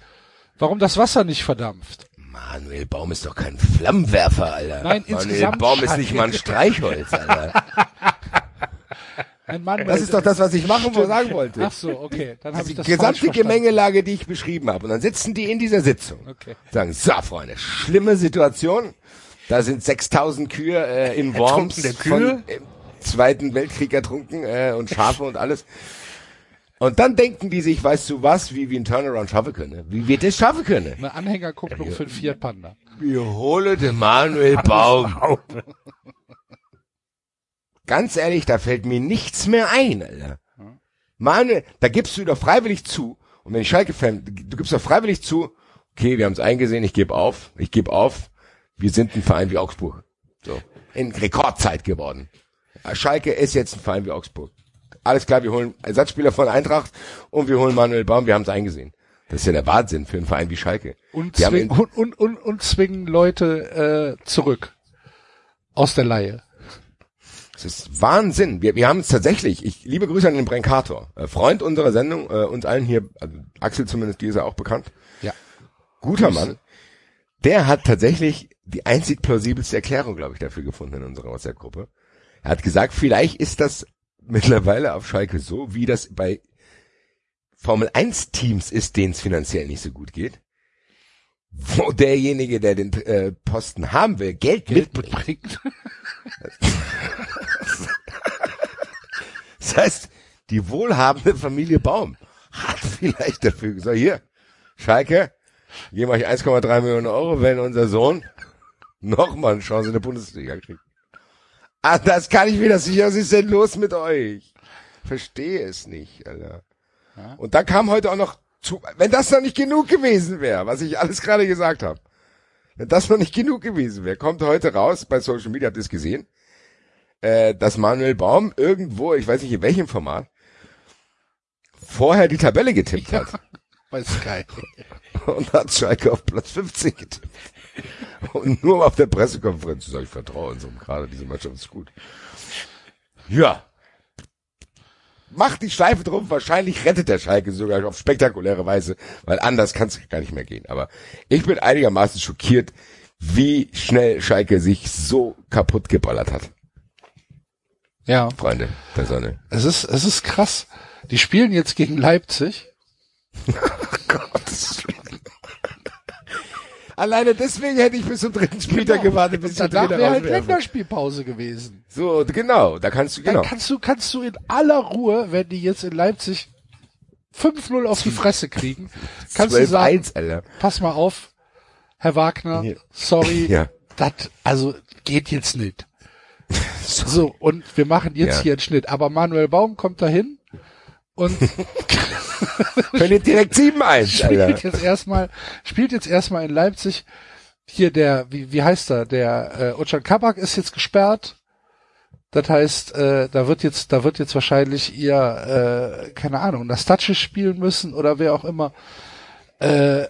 warum 0.59 0.79
das 0.79 0.97
Wasser 0.97 1.23
nicht 1.23 1.43
verdampft. 1.43 2.07
Manuel 2.15 2.85
Baum 2.85 3.11
ist 3.11 3.25
doch 3.25 3.35
kein 3.35 3.57
Flammenwerfer, 3.57 4.53
Alter. 4.53 4.83
Nein, 4.83 5.03
Manuel 5.07 5.23
insgesamt 5.27 5.59
Baum 5.59 5.83
ist 5.83 5.97
nicht 5.97 6.13
mal 6.13 6.25
ein 6.25 6.33
Streichholz, 6.33 7.11
Alter. 7.13 7.63
Ein 9.47 9.65
Mann, 9.65 9.85
Das 9.85 9.99
ist 9.99 10.13
doch 10.13 10.21
das, 10.21 10.39
was 10.39 10.53
ich 10.53 10.65
machen 10.65 10.95
wo 10.95 11.05
sagen 11.05 11.31
wollte. 11.31 11.65
Ach 11.65 11.71
so, 11.73 11.99
okay, 11.99 12.37
dann 12.41 12.55
habe 12.55 12.63
Die 12.63 12.71
ich 12.71 12.77
das 12.77 12.85
gesamte. 12.85 13.29
Gemengelage, 13.31 14.01
die 14.01 14.13
ich 14.13 14.25
beschrieben 14.25 14.69
habe. 14.69 14.85
Und 14.85 14.91
dann 14.91 15.01
sitzen 15.01 15.33
die 15.33 15.51
in 15.51 15.59
dieser 15.59 15.81
Sitzung. 15.81 16.19
Okay. 16.25 16.55
Sagen, 16.71 16.93
so, 16.93 17.11
Freunde, 17.21 17.57
schlimme 17.57 18.15
Situation. 18.15 18.93
Da 19.51 19.63
sind 19.63 19.83
6000 19.83 20.49
Kühe 20.49 20.77
äh, 20.77 21.19
in 21.19 21.35
Worms 21.35 21.83
Ertrunkene 21.83 21.93
von 21.93 22.43
Kühe? 22.45 22.55
im 22.55 22.63
Zweiten 23.01 23.53
Weltkrieg 23.53 23.91
ertrunken 23.91 24.45
äh, 24.45 24.73
und 24.77 24.89
Schafe 24.89 25.23
und 25.23 25.35
alles. 25.35 25.65
Und 26.79 26.99
dann 26.99 27.17
denken 27.17 27.49
die 27.49 27.59
sich, 27.59 27.83
weißt 27.83 28.09
du 28.11 28.23
was, 28.23 28.55
wie 28.55 28.69
wir 28.69 28.77
einen 28.77 28.85
Turnaround 28.85 29.29
schaffen 29.29 29.51
können? 29.51 29.83
Wie 29.89 30.07
wir 30.07 30.17
das 30.17 30.37
schaffen 30.37 30.63
können? 30.63 30.93
Eine 30.93 31.13
Anhängerkupplung 31.13 31.91
für 31.91 32.05
den 32.05 32.09
Fiat 32.09 32.39
Panda. 32.39 32.77
Wir 32.97 33.25
holen 33.25 33.77
den 33.77 33.97
Manuel 33.97 34.55
Baum. 34.55 35.37
Ganz 37.87 38.15
ehrlich, 38.15 38.45
da 38.45 38.57
fällt 38.57 38.85
mir 38.85 39.01
nichts 39.01 39.47
mehr 39.47 39.69
ein, 39.69 40.01
Alter. 40.01 40.39
Manuel, 41.17 41.65
da 41.81 41.89
gibst 41.89 42.15
du 42.15 42.23
doch 42.23 42.37
freiwillig 42.37 42.85
zu. 42.85 43.17
Und 43.43 43.53
wenn 43.53 43.63
ich 43.63 43.67
Schalke-Fan, 43.67 44.23
du 44.23 44.55
gibst 44.55 44.71
doch 44.71 44.79
freiwillig 44.79 45.21
zu, 45.21 45.53
okay, 45.91 46.17
wir 46.17 46.23
haben 46.23 46.33
es 46.33 46.39
eingesehen, 46.39 46.85
ich 46.85 46.93
gebe 46.93 47.13
auf, 47.13 47.51
ich 47.57 47.69
gebe 47.69 47.91
auf, 47.91 48.30
wir 48.81 48.89
sind 48.89 49.15
ein 49.15 49.21
Verein 49.21 49.51
wie 49.51 49.57
Augsburg. 49.57 50.03
So. 50.45 50.61
In 50.93 51.11
Rekordzeit 51.11 51.83
geworden. 51.83 52.29
Schalke 52.93 53.31
ist 53.31 53.53
jetzt 53.53 53.75
ein 53.75 53.79
Verein 53.79 54.05
wie 54.05 54.11
Augsburg. 54.11 54.51
Alles 55.03 55.25
klar, 55.25 55.43
wir 55.43 55.51
holen 55.51 55.73
Ersatzspieler 55.83 56.31
von 56.31 56.47
Eintracht 56.47 56.91
und 57.29 57.47
wir 57.47 57.59
holen 57.59 57.75
Manuel 57.75 58.05
Baum, 58.05 58.25
wir 58.25 58.33
haben 58.33 58.43
es 58.43 58.49
eingesehen. 58.49 58.93
Das 59.29 59.41
ist 59.41 59.45
ja 59.45 59.53
der 59.53 59.65
Wahnsinn 59.65 60.05
für 60.05 60.17
einen 60.17 60.25
Verein 60.25 60.49
wie 60.49 60.57
Schalke. 60.57 60.95
Und, 61.13 61.37
zwing, 61.37 61.69
in- 61.69 61.69
und, 61.69 61.97
und, 61.97 62.19
und, 62.19 62.37
und 62.37 62.61
zwingen 62.61 63.07
Leute 63.07 64.17
äh, 64.19 64.25
zurück. 64.25 64.75
Aus 65.73 65.95
der 65.95 66.03
Laie. 66.03 66.43
Das 67.53 67.63
ist 67.63 68.01
Wahnsinn. 68.01 68.61
Wir, 68.61 68.75
wir 68.75 68.87
haben 68.87 68.99
es 68.99 69.07
tatsächlich, 69.07 69.63
ich 69.63 69.85
liebe 69.85 70.07
Grüße 70.07 70.27
an 70.27 70.33
den 70.33 70.45
Brenkator, 70.45 71.11
äh, 71.15 71.27
Freund 71.27 71.63
unserer 71.63 71.91
Sendung, 71.91 72.29
äh, 72.29 72.43
uns 72.43 72.65
allen 72.65 72.83
hier, 72.83 73.07
also 73.19 73.37
Axel 73.59 73.87
zumindest, 73.87 74.21
die 74.21 74.27
ist 74.27 74.35
ja 74.35 74.43
auch 74.43 74.55
bekannt. 74.55 74.91
Ja. 75.21 75.33
Guter 76.01 76.31
Mann. 76.31 76.57
Der 77.43 77.67
hat 77.67 77.85
tatsächlich 77.85 78.49
die 78.63 78.85
einzig 78.85 79.21
plausibelste 79.21 79.77
Erklärung, 79.77 80.15
glaube 80.15 80.33
ich, 80.33 80.39
dafür 80.39 80.63
gefunden 80.63 80.97
in 80.97 81.03
unserer 81.03 81.31
WhatsApp-Gruppe. 81.31 81.89
Er 82.43 82.51
hat 82.51 82.63
gesagt, 82.63 82.93
vielleicht 82.93 83.37
ist 83.37 83.59
das 83.59 83.85
mittlerweile 84.21 84.93
auf 84.93 85.07
Schalke 85.07 85.39
so, 85.39 85.73
wie 85.73 85.85
das 85.85 86.13
bei 86.13 86.41
Formel 87.55 87.89
1 87.93 88.31
Teams 88.31 88.71
ist, 88.71 88.97
denen 88.97 89.11
es 89.11 89.21
finanziell 89.21 89.67
nicht 89.67 89.81
so 89.81 89.91
gut 89.91 90.13
geht. 90.13 90.41
Wo 91.51 91.91
derjenige, 91.91 92.59
der 92.59 92.75
den 92.75 92.93
äh, 92.93 93.33
Posten 93.33 93.91
haben 93.91 94.19
will, 94.19 94.33
Geld, 94.33 94.65
Geld 94.65 94.95
mitbringt. 94.95 95.59
Das 99.59 99.77
heißt, 99.77 100.09
die 100.49 100.67
wohlhabende 100.67 101.33
Familie 101.35 101.79
Baum 101.79 102.17
hat 102.51 102.79
vielleicht 102.79 103.45
dafür 103.45 103.73
gesagt, 103.73 103.97
hier, 103.97 104.21
Schalke, 104.75 105.31
geben 105.93 106.11
euch 106.11 106.27
1,3 106.27 106.81
Millionen 106.81 107.07
Euro, 107.07 107.41
wenn 107.41 107.59
unser 107.59 107.87
Sohn 107.87 108.25
nochmal 109.01 109.53
eine 109.53 109.61
Chance 109.61 109.89
in 109.89 109.93
der 109.93 109.99
Bundesliga 109.99 110.57
kriegt. 110.57 110.79
Ah, 111.81 111.97
das 111.97 112.29
kann 112.29 112.47
ich 112.47 112.57
mir 112.57 112.69
das 112.69 112.85
sicher. 112.85 113.07
Was 113.07 113.15
ist 113.15 113.31
denn 113.31 113.49
los 113.49 113.75
mit 113.75 113.93
euch? 113.93 114.53
Verstehe 115.03 115.61
es 115.63 115.87
nicht, 115.87 116.27
Alter. 116.27 116.63
Und 117.37 117.55
dann 117.55 117.65
kam 117.65 117.89
heute 117.89 118.11
auch 118.11 118.15
noch 118.15 118.39
zu, 118.61 118.81
wenn 118.97 119.11
das 119.11 119.31
noch 119.31 119.41
nicht 119.41 119.57
genug 119.57 119.87
gewesen 119.87 120.39
wäre, 120.39 120.65
was 120.65 120.81
ich 120.81 120.99
alles 120.99 121.21
gerade 121.21 121.47
gesagt 121.47 121.83
habe, 121.83 121.99
wenn 122.75 122.87
das 122.87 123.09
noch 123.09 123.17
nicht 123.17 123.33
genug 123.33 123.61
gewesen 123.61 124.05
wäre, 124.05 124.15
kommt 124.15 124.41
heute 124.41 124.73
raus 124.73 125.05
bei 125.05 125.19
Social 125.19 125.49
Media, 125.49 125.67
habt 125.67 125.77
ihr 125.77 125.81
es 125.81 125.89
gesehen, 125.89 126.27
äh, 127.21 127.53
dass 127.55 127.77
Manuel 127.77 128.15
Baum 128.15 128.53
irgendwo, 128.55 129.13
ich 129.13 129.27
weiß 129.27 129.41
nicht 129.41 129.51
in 129.51 129.61
welchem 129.61 129.87
Format, 129.87 130.27
vorher 131.83 132.27
die 132.27 132.37
Tabelle 132.37 132.73
getippt 132.73 133.11
hat 133.11 133.39
Bei 133.89 134.03
Sky. 134.03 134.45
und 135.25 135.51
hat 135.51 135.71
Schalke 135.71 136.11
auf 136.11 136.25
Platz 136.25 136.51
15 136.51 136.95
getippt. 136.95 137.27
Und 138.33 138.63
nur 138.63 138.85
auf 138.85 138.95
der 138.95 139.07
Pressekonferenz 139.07 139.85
zu 139.85 139.91
sagen, 139.91 140.03
ich 140.03 140.09
vertraue 140.09 140.51
unserem 140.51 140.77
gerade, 140.77 141.07
diese 141.07 141.25
Mannschaft 141.25 141.55
ist 141.55 141.69
gut. 141.69 141.91
Ja. 143.27 143.63
Macht 145.29 145.61
die 145.61 145.69
Schleife 145.69 146.03
drum, 146.03 146.29
wahrscheinlich 146.29 146.83
rettet 146.83 147.07
der 147.07 147.19
Schalke 147.19 147.53
sogar 147.53 147.85
auf 147.85 147.97
spektakuläre 147.97 148.65
Weise, 148.65 148.97
weil 149.23 149.39
anders 149.39 149.73
kann 149.73 149.87
es 149.87 149.99
gar 150.09 150.19
nicht 150.19 150.33
mehr 150.33 150.43
gehen. 150.43 150.65
Aber 150.67 150.89
ich 151.29 151.45
bin 151.45 151.57
einigermaßen 151.57 152.19
schockiert, 152.19 152.73
wie 153.19 153.69
schnell 153.71 154.21
Schalke 154.21 154.59
sich 154.59 154.91
so 154.91 155.37
kaputt 155.49 155.87
geballert 155.87 156.31
hat. 156.31 156.51
Ja. 158.05 158.29
Freunde 158.31 158.67
der 158.97 159.05
Sonne. 159.05 159.39
Es 159.49 159.63
ist, 159.63 159.85
es 159.85 160.03
ist 160.03 160.23
krass. 160.23 160.67
Die 161.09 161.17
spielen 161.17 161.51
jetzt 161.51 161.75
gegen 161.75 161.97
Leipzig. 161.97 162.67
Alleine 167.01 167.33
deswegen 167.33 167.77
hätte 167.77 167.97
ich 167.97 168.05
bis 168.05 168.19
zum 168.19 168.31
dritten 168.31 168.61
Spieltag 168.61 169.01
gewartet, 169.01 169.41
bis 169.41 169.55
Danach 169.55 169.87
Trainer 169.87 169.97
wäre 169.97 170.11
halt. 170.11 170.23
Länderspielpause 170.23 171.23
gewesen. 171.25 171.83
So, 171.87 172.23
genau, 172.31 172.77
da 172.77 172.91
kannst 172.91 173.17
du, 173.17 173.23
Dann 173.23 173.33
genau. 173.37 173.47
kannst 173.47 173.67
du, 173.71 173.79
kannst 173.79 174.13
du 174.13 174.21
in 174.21 174.33
aller 174.47 174.77
Ruhe, 174.77 175.31
wenn 175.31 175.49
die 175.49 175.59
jetzt 175.63 175.83
in 175.83 175.93
Leipzig 175.93 176.49
5-0 177.35 177.85
auf 177.85 178.03
die 178.03 178.11
Fresse 178.11 178.49
kriegen, 178.49 178.91
kannst 179.33 179.55
du 179.57 179.65
sagen, 179.65 179.97
12-1, 179.97 180.15
Alter. 180.15 180.43
pass 180.59 180.79
mal 180.79 180.91
auf, 180.91 181.31
Herr 181.97 182.13
Wagner, 182.15 182.61
Ja. 182.61 182.75
sorry, 182.91 183.45
Ja. 183.49 183.69
das, 183.95 184.11
also 184.43 184.75
geht 185.03 185.31
jetzt 185.31 185.57
nicht. 185.57 185.87
So, 186.85 187.33
und 187.39 187.63
wir 187.77 187.85
machen 187.87 188.11
jetzt 188.13 188.37
Ja. 188.37 188.41
hier 188.43 188.51
einen 188.53 188.59
Schnitt. 188.59 188.89
Aber 188.89 189.09
Manuel 189.09 189.47
Baum 189.47 189.75
kommt 189.75 190.01
dahin 190.03 190.37
und 191.21 191.37
Verliert 192.93 193.27
direkt 193.27 193.53
7-1, 193.53 193.81
Alter. 193.83 194.09
spielt 194.17 194.63
jetzt 194.63 194.83
erstmal, 194.83 195.29
spielt 195.63 195.91
jetzt 195.91 196.07
erstmal 196.07 196.45
in 196.45 196.51
Leipzig. 196.51 197.05
Hier 197.65 197.91
der, 197.91 198.25
wie, 198.31 198.51
wie 198.51 198.63
heißt 198.63 198.89
er? 198.89 199.05
Der 199.05 199.75
äh, 199.77 199.81
Ocan 199.81 200.03
Kabak 200.03 200.37
ist 200.37 200.55
jetzt 200.55 200.73
gesperrt. 200.73 201.35
Das 202.31 202.49
heißt, 202.49 202.95
äh, 202.95 203.29
da 203.29 203.47
wird 203.47 203.61
jetzt, 203.63 203.91
da 203.91 204.03
wird 204.03 204.17
jetzt 204.17 204.33
wahrscheinlich 204.33 204.97
ihr, 204.97 206.07
äh, 206.07 206.11
keine 206.11 206.39
Ahnung, 206.39 206.65
Nastacic 206.65 207.15
spielen 207.15 207.59
müssen 207.59 207.93
oder 207.93 208.19
wer 208.19 208.33
auch 208.33 208.45
immer. 208.45 208.73
Äh, 209.59 210.05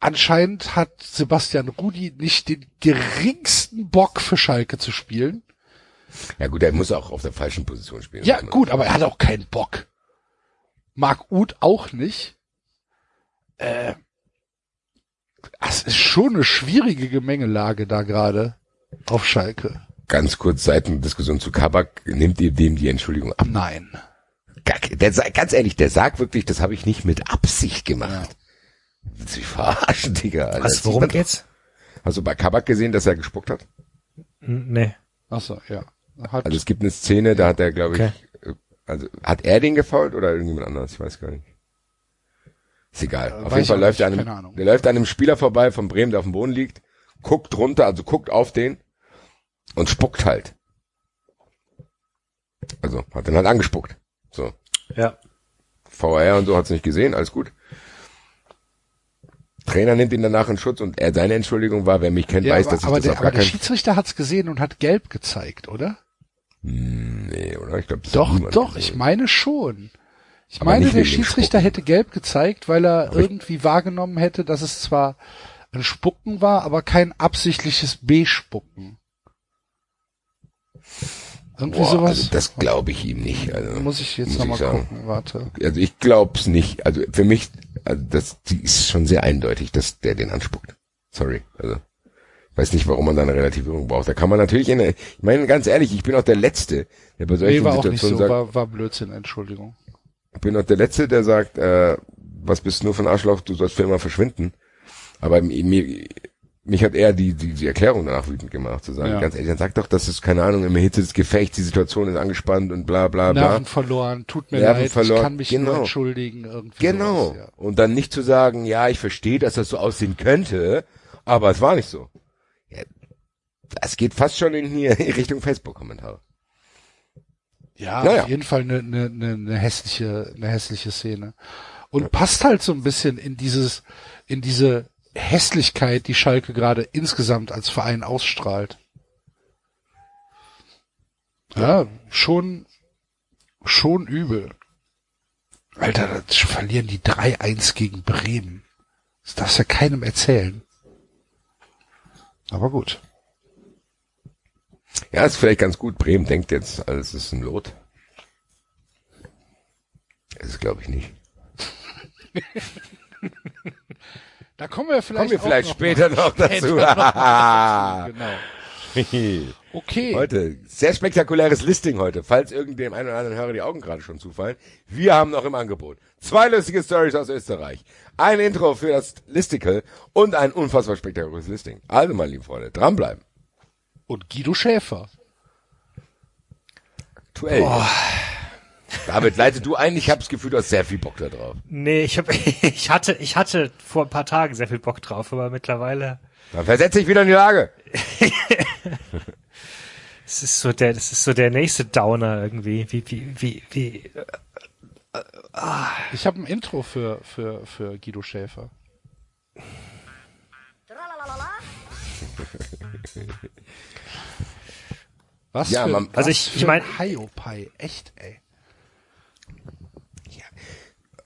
anscheinend 0.00 0.74
hat 0.76 0.90
Sebastian 1.02 1.68
Rudi 1.68 2.12
nicht 2.18 2.48
den 2.48 2.66
geringsten 2.80 3.90
Bock 3.90 4.20
für 4.20 4.36
Schalke 4.36 4.78
zu 4.78 4.90
spielen. 4.90 5.42
Ja 6.38 6.48
gut, 6.48 6.62
er 6.62 6.72
muss 6.72 6.90
auch 6.90 7.10
auf 7.10 7.22
der 7.22 7.32
falschen 7.32 7.64
Position 7.64 8.02
spielen. 8.02 8.24
Ja, 8.24 8.40
gut, 8.40 8.70
aber 8.70 8.86
er 8.86 8.94
hat 8.94 9.02
auch 9.02 9.18
keinen 9.18 9.46
Bock. 9.46 9.86
Marc 10.98 11.30
Uth 11.30 11.54
auch 11.60 11.92
nicht. 11.92 12.36
Äh, 13.58 13.94
das 15.60 15.82
ist 15.84 15.96
schon 15.96 16.34
eine 16.34 16.42
schwierige 16.44 17.08
Gemengelage 17.08 17.86
da 17.86 18.02
gerade 18.02 18.56
auf 19.06 19.24
Schalke. 19.24 19.80
Ganz 20.08 20.38
kurz 20.38 20.64
Seitendiskussion 20.64 21.38
zu 21.38 21.52
Kabak. 21.52 22.02
Nimmt 22.06 22.40
ihr 22.40 22.50
dem 22.50 22.74
die 22.74 22.88
Entschuldigung 22.88 23.32
ab? 23.34 23.46
Nein. 23.48 23.90
Der, 24.66 25.10
ganz 25.30 25.52
ehrlich, 25.52 25.76
der 25.76 25.88
sagt 25.88 26.18
wirklich, 26.18 26.44
das 26.44 26.60
habe 26.60 26.74
ich 26.74 26.84
nicht 26.84 27.04
mit 27.04 27.30
Absicht 27.30 27.86
gemacht. 27.86 28.36
Willst 29.02 29.36
du 29.36 29.38
mich 29.38 29.46
verarschen, 29.46 30.14
Digga? 30.14 30.46
Alter. 30.46 30.64
Was, 30.64 30.72
Das 30.72 30.84
worum 30.84 31.06
geht's? 31.08 31.44
Hast 32.04 32.16
du 32.16 32.22
bei 32.22 32.34
Kabak 32.34 32.66
gesehen, 32.66 32.90
dass 32.90 33.06
er 33.06 33.14
gespuckt 33.14 33.50
hat? 33.50 33.66
Nee. 34.40 34.94
Ach 35.30 35.40
so, 35.40 35.60
ja. 35.68 35.84
Hat, 36.32 36.44
Also 36.46 36.56
es 36.56 36.64
gibt 36.64 36.82
eine 36.82 36.90
Szene, 36.90 37.36
da 37.36 37.46
hat 37.48 37.60
er, 37.60 37.70
glaube 37.70 37.94
ich, 37.96 38.02
Okay. 38.02 38.12
äh, 38.24 38.27
also 38.88 39.06
hat 39.22 39.44
er 39.44 39.60
den 39.60 39.74
gefault 39.74 40.14
oder 40.14 40.32
irgendjemand 40.32 40.66
anderes? 40.66 40.92
Ich 40.92 41.00
weiß 41.00 41.20
gar 41.20 41.30
nicht. 41.30 41.44
Ist 42.90 43.02
egal. 43.02 43.32
Auf 43.44 43.54
jeden 43.54 43.66
Fall 43.66 43.78
läuft 43.78 44.00
er 44.00 44.06
an 44.06 44.18
einem, 44.18 44.54
der 44.54 44.64
läuft 44.64 44.86
an 44.86 44.96
einem 44.96 45.06
Spieler 45.06 45.36
vorbei 45.36 45.70
von 45.70 45.88
Bremen, 45.88 46.10
der 46.10 46.20
auf 46.20 46.26
dem 46.26 46.32
Boden 46.32 46.52
liegt, 46.52 46.80
guckt 47.22 47.56
runter, 47.56 47.86
also 47.86 48.02
guckt 48.02 48.30
auf 48.30 48.52
den 48.52 48.78
und 49.74 49.88
spuckt 49.90 50.24
halt. 50.24 50.54
Also 52.82 53.04
hat 53.14 53.26
den 53.26 53.36
halt 53.36 53.46
angespuckt. 53.46 53.96
So. 54.30 54.52
Ja. 54.96 55.18
VR 55.88 56.36
und 56.38 56.46
so 56.46 56.56
hat's 56.56 56.70
nicht 56.70 56.82
gesehen, 56.82 57.14
alles 57.14 57.32
gut. 57.32 57.52
Trainer 59.66 59.94
nimmt 59.96 60.14
ihn 60.14 60.22
danach 60.22 60.48
in 60.48 60.56
Schutz 60.56 60.80
und 60.80 60.98
er, 60.98 61.12
seine 61.12 61.34
Entschuldigung 61.34 61.84
war, 61.84 62.00
wer 62.00 62.10
mich 62.10 62.26
kennt, 62.26 62.46
ja, 62.46 62.54
weiß, 62.54 62.68
aber, 62.68 62.76
dass 62.76 62.80
ich 62.80 62.86
aber 62.86 62.96
das 62.96 63.02
der, 63.04 63.12
auf 63.12 63.18
aber 63.18 63.30
gar 63.32 63.40
der. 63.40 63.42
Schiedsrichter 63.42 63.96
hat's 63.96 64.16
gesehen 64.16 64.48
und 64.48 64.60
hat 64.60 64.78
gelb 64.78 65.10
gezeigt, 65.10 65.68
oder? 65.68 65.98
Nee, 66.62 67.56
oder? 67.56 67.78
Ich 67.78 67.86
glaube, 67.86 68.02
Doch, 68.12 68.50
doch, 68.50 68.76
ich 68.76 68.94
meine 68.94 69.28
schon. 69.28 69.90
Ich 70.48 70.60
Aber 70.60 70.70
meine, 70.70 70.90
der 70.90 71.04
Schiedsrichter 71.04 71.58
hätte 71.60 71.82
gelb 71.82 72.10
gezeigt, 72.10 72.68
weil 72.68 72.84
er 72.84 73.08
Aber 73.08 73.20
irgendwie 73.20 73.62
wahrgenommen 73.64 74.16
hätte, 74.16 74.44
dass 74.44 74.62
es 74.62 74.80
zwar 74.80 75.16
ein 75.72 75.84
Spucken 75.84 76.40
war, 76.40 76.62
aber 76.62 76.82
kein 76.82 77.12
absichtliches 77.18 77.98
B-Spucken. 78.00 78.98
Irgendwie 81.58 81.80
Boah, 81.80 81.90
sowas. 81.90 82.10
also 82.10 82.30
das 82.30 82.54
glaube 82.54 82.92
ich 82.92 83.04
ihm 83.04 83.20
nicht. 83.20 83.52
Also, 83.52 83.80
muss 83.80 84.00
ich 84.00 84.16
jetzt 84.16 84.38
nochmal 84.38 84.58
gucken, 84.58 85.06
warte. 85.06 85.50
Also 85.60 85.80
ich 85.80 85.98
glaub's 85.98 86.46
nicht. 86.46 86.86
Also 86.86 87.02
für 87.12 87.24
mich, 87.24 87.50
also 87.84 88.02
das 88.08 88.42
die 88.44 88.62
ist 88.62 88.88
schon 88.88 89.06
sehr 89.06 89.24
eindeutig, 89.24 89.72
dass 89.72 89.98
der 89.98 90.14
den 90.14 90.30
anspuckt. 90.30 90.76
Sorry. 91.10 91.42
Also 91.58 91.76
weiß 92.58 92.72
nicht, 92.72 92.86
warum 92.88 93.06
man 93.06 93.16
da 93.16 93.22
eine 93.22 93.34
Relativierung 93.34 93.86
braucht. 93.86 94.08
Da 94.08 94.14
kann 94.14 94.28
man 94.28 94.38
natürlich 94.38 94.68
in, 94.68 94.80
ich 94.80 94.94
meine 95.22 95.46
ganz 95.46 95.66
ehrlich, 95.66 95.94
ich 95.94 96.02
bin 96.02 96.14
auch 96.16 96.22
der 96.22 96.36
Letzte, 96.36 96.86
der 97.18 97.26
bei 97.26 97.36
solchen 97.36 97.58
Nee, 97.58 97.64
war 97.64 97.78
auch 97.78 97.84
nicht 97.84 98.00
Situationen 98.00 98.18
so, 98.18 98.18
sagt, 98.18 98.30
war, 98.30 98.54
war 98.54 98.66
Blödsinn, 98.66 99.12
Entschuldigung. 99.12 99.76
ich 100.34 100.40
bin 100.40 100.56
auch 100.56 100.64
der 100.64 100.76
Letzte, 100.76 101.08
der 101.08 101.22
sagt, 101.24 101.56
äh, 101.56 101.96
was 102.42 102.60
bist 102.60 102.80
du 102.80 102.86
nur 102.86 102.94
für 102.94 103.02
ein 103.02 103.08
Arschloch, 103.08 103.40
du 103.40 103.54
sollst 103.54 103.76
für 103.76 103.84
immer 103.84 103.98
verschwinden. 103.98 104.52
Aber 105.20 105.40
mir, 105.42 106.06
mich 106.64 106.84
hat 106.84 106.94
eher 106.94 107.12
die, 107.12 107.34
die, 107.34 107.54
die 107.54 107.66
Erklärung 107.66 108.06
danach 108.06 108.28
wütend 108.28 108.50
gemacht, 108.50 108.84
zu 108.84 108.92
sagen, 108.92 109.12
Ja. 109.12 109.20
ganz 109.20 109.34
ehrlich, 109.34 109.48
dann 109.48 109.58
sag 109.58 109.74
doch, 109.74 109.86
dass 109.86 110.06
es, 110.08 110.20
keine 110.22 110.42
Ahnung, 110.44 110.64
im 110.64 110.76
Hitze 110.76 111.00
des 111.00 111.14
Gefechts, 111.14 111.56
die 111.56 111.62
Situation 111.62 112.08
ist 112.08 112.16
angespannt 112.16 112.70
und 112.72 112.86
bla 112.86 113.08
bla 113.08 113.32
bla. 113.32 113.48
Nerven 113.50 113.64
verloren, 113.64 114.24
tut 114.26 114.52
mir 114.52 114.60
Nerven 114.60 114.82
leid, 114.82 114.92
verloren, 114.92 115.16
ich 115.16 115.22
kann 115.22 115.36
mich 115.36 115.52
nur 115.52 115.60
genau. 115.60 115.78
entschuldigen. 115.78 116.44
Irgendwie 116.44 116.78
Genau. 116.86 117.24
sowas, 117.26 117.36
ja. 117.38 117.48
Und 117.56 117.78
dann 117.78 117.94
nicht 117.94 118.12
zu 118.12 118.22
sagen, 118.22 118.64
ja, 118.64 118.88
ich 118.88 118.98
verstehe, 118.98 119.38
dass 119.38 119.54
das 119.54 119.68
so 119.70 119.78
aussehen 119.78 120.16
könnte, 120.16 120.84
aber 121.24 121.50
es 121.50 121.60
war 121.60 121.74
nicht 121.74 121.88
so. 121.88 122.08
Ja, 123.74 123.80
das 123.82 123.96
geht 123.96 124.14
fast 124.14 124.38
schon 124.38 124.54
in 124.54 124.66
hier 124.66 124.98
in 124.98 125.12
Richtung 125.12 125.40
Facebook-Kommentare. 125.40 126.20
Ja, 127.76 128.02
Naja. 128.02 128.22
auf 128.24 128.28
jeden 128.28 128.42
Fall 128.42 128.62
eine, 128.62 128.78
eine, 128.78 129.04
eine, 129.06 129.32
eine 129.34 129.58
hässliche, 129.58 130.32
eine 130.34 130.48
hässliche 130.48 130.90
Szene. 130.90 131.34
Und 131.90 132.10
passt 132.10 132.44
halt 132.44 132.62
so 132.62 132.72
ein 132.72 132.82
bisschen 132.82 133.18
in 133.18 133.36
dieses, 133.36 133.82
in 134.26 134.40
diese 134.40 134.90
Hässlichkeit, 135.14 136.06
die 136.06 136.14
Schalke 136.14 136.52
gerade 136.52 136.82
insgesamt 136.82 137.52
als 137.52 137.68
Verein 137.68 138.02
ausstrahlt. 138.02 138.78
Ja, 141.54 141.86
schon, 142.10 142.66
schon 143.64 144.06
übel. 144.06 144.50
Alter, 145.76 146.22
das 146.26 146.36
verlieren 146.36 146.88
die 146.88 146.98
3-1 146.98 147.74
gegen 147.74 148.02
Bremen. 148.02 148.64
Das 149.24 149.34
darfst 149.36 149.58
ja 149.58 149.64
keinem 149.64 150.02
erzählen. 150.02 150.62
Aber 152.50 152.70
gut. 152.70 153.00
Ja, 155.12 155.24
ist 155.24 155.36
vielleicht 155.36 155.60
ganz 155.60 155.78
gut. 155.78 155.98
Bremen 155.98 156.24
denkt 156.26 156.50
jetzt, 156.50 156.88
alles 156.88 157.14
ist 157.14 157.32
ein 157.32 157.42
Lot. 157.42 157.72
Das 160.38 160.48
ist 160.48 160.60
glaube 160.60 160.82
ich 160.82 160.88
nicht. 160.88 161.12
Da 164.56 164.66
kommen 164.68 164.88
wir 164.90 165.02
vielleicht, 165.02 165.18
Kommen 165.18 165.30
wir 165.30 165.38
vielleicht 165.40 165.68
noch 165.68 165.74
später 165.76 166.08
mal. 166.08 166.16
noch 166.16 166.34
dazu. 166.34 166.76
Genau. 168.12 168.34
Okay. 169.72 170.14
Heute, 170.14 170.56
sehr 170.66 170.94
spektakuläres 170.94 171.62
Listing 171.62 171.98
heute, 171.98 172.22
falls 172.24 172.52
irgendeinem 172.52 172.94
einen 172.94 173.08
oder 173.08 173.18
anderen 173.18 173.36
Hörer 173.36 173.52
die 173.52 173.60
Augen 173.60 173.80
gerade 173.80 174.00
schon 174.00 174.18
zufallen. 174.18 174.56
Wir 174.86 175.14
haben 175.14 175.30
noch 175.30 175.44
im 175.44 175.54
Angebot 175.54 175.98
zwei 176.20 176.48
lustige 176.48 176.82
Stories 176.82 177.14
aus 177.14 177.28
Österreich, 177.28 177.84
ein 178.16 178.40
Intro 178.40 178.74
für 178.74 178.88
das 178.88 179.14
Listicle 179.26 179.84
und 180.14 180.34
ein 180.34 180.52
unfassbar 180.52 180.96
spektakuläres 180.96 181.48
Listing. 181.48 181.80
Also, 181.86 182.14
meine 182.14 182.32
lieben 182.32 182.42
Freunde, 182.42 182.70
dranbleiben. 182.70 183.22
Und 184.08 184.28
Guido 184.30 184.54
Schäfer. 184.54 185.08
Aktuell. 187.14 187.62
David, 189.06 189.36
leite 189.36 189.60
du 189.60 189.76
ein. 189.76 189.96
Ich 189.96 190.08
habe 190.08 190.20
das 190.20 190.30
Gefühl, 190.30 190.50
du 190.50 190.56
hast 190.56 190.70
sehr 190.70 190.84
viel 190.84 190.96
Bock 190.96 191.18
da 191.18 191.28
drauf. 191.28 191.56
Nee, 191.66 192.04
ich, 192.04 192.16
hab, 192.16 192.28
ich 192.62 192.90
hatte, 192.90 193.12
ich 193.12 193.36
hatte 193.36 193.70
vor 193.84 194.06
ein 194.06 194.08
paar 194.10 194.24
Tagen 194.24 194.54
sehr 194.54 194.66
viel 194.66 194.78
Bock 194.78 195.02
drauf, 195.02 195.30
aber 195.32 195.50
mittlerweile, 195.50 196.18
Dann 196.52 196.64
versetze 196.64 197.00
ich 197.00 197.06
wieder 197.06 197.20
in 197.20 197.28
die 197.28 197.34
Lage. 197.34 197.70
es 200.26 200.42
ist 200.42 200.58
so 200.58 200.72
der, 200.72 200.94
das 200.94 201.12
ist 201.12 201.24
so 201.24 201.34
der 201.34 201.50
nächste 201.50 201.84
Downer 201.84 202.42
irgendwie, 202.42 202.86
wie, 202.90 203.04
wie, 203.10 203.34
wie, 203.38 203.62
wie, 203.70 204.10
Ich 206.14 206.26
habe 206.26 206.40
ein 206.40 206.46
Intro 206.46 206.82
für, 206.82 207.20
für, 207.22 207.66
für 207.66 207.98
Guido 207.98 208.22
Schäfer. 208.22 208.70
Was 215.52 215.70
Ja, 215.70 215.84
für, 215.84 215.90
man- 215.90 216.08
was 216.08 216.16
Also 216.18 216.30
ich- 216.30 216.54
ich 216.56 216.66
mein- 216.66 216.82
ein 216.82 216.98
Hiopai, 216.98 217.70
echt, 217.78 218.12
ey. 218.16 218.38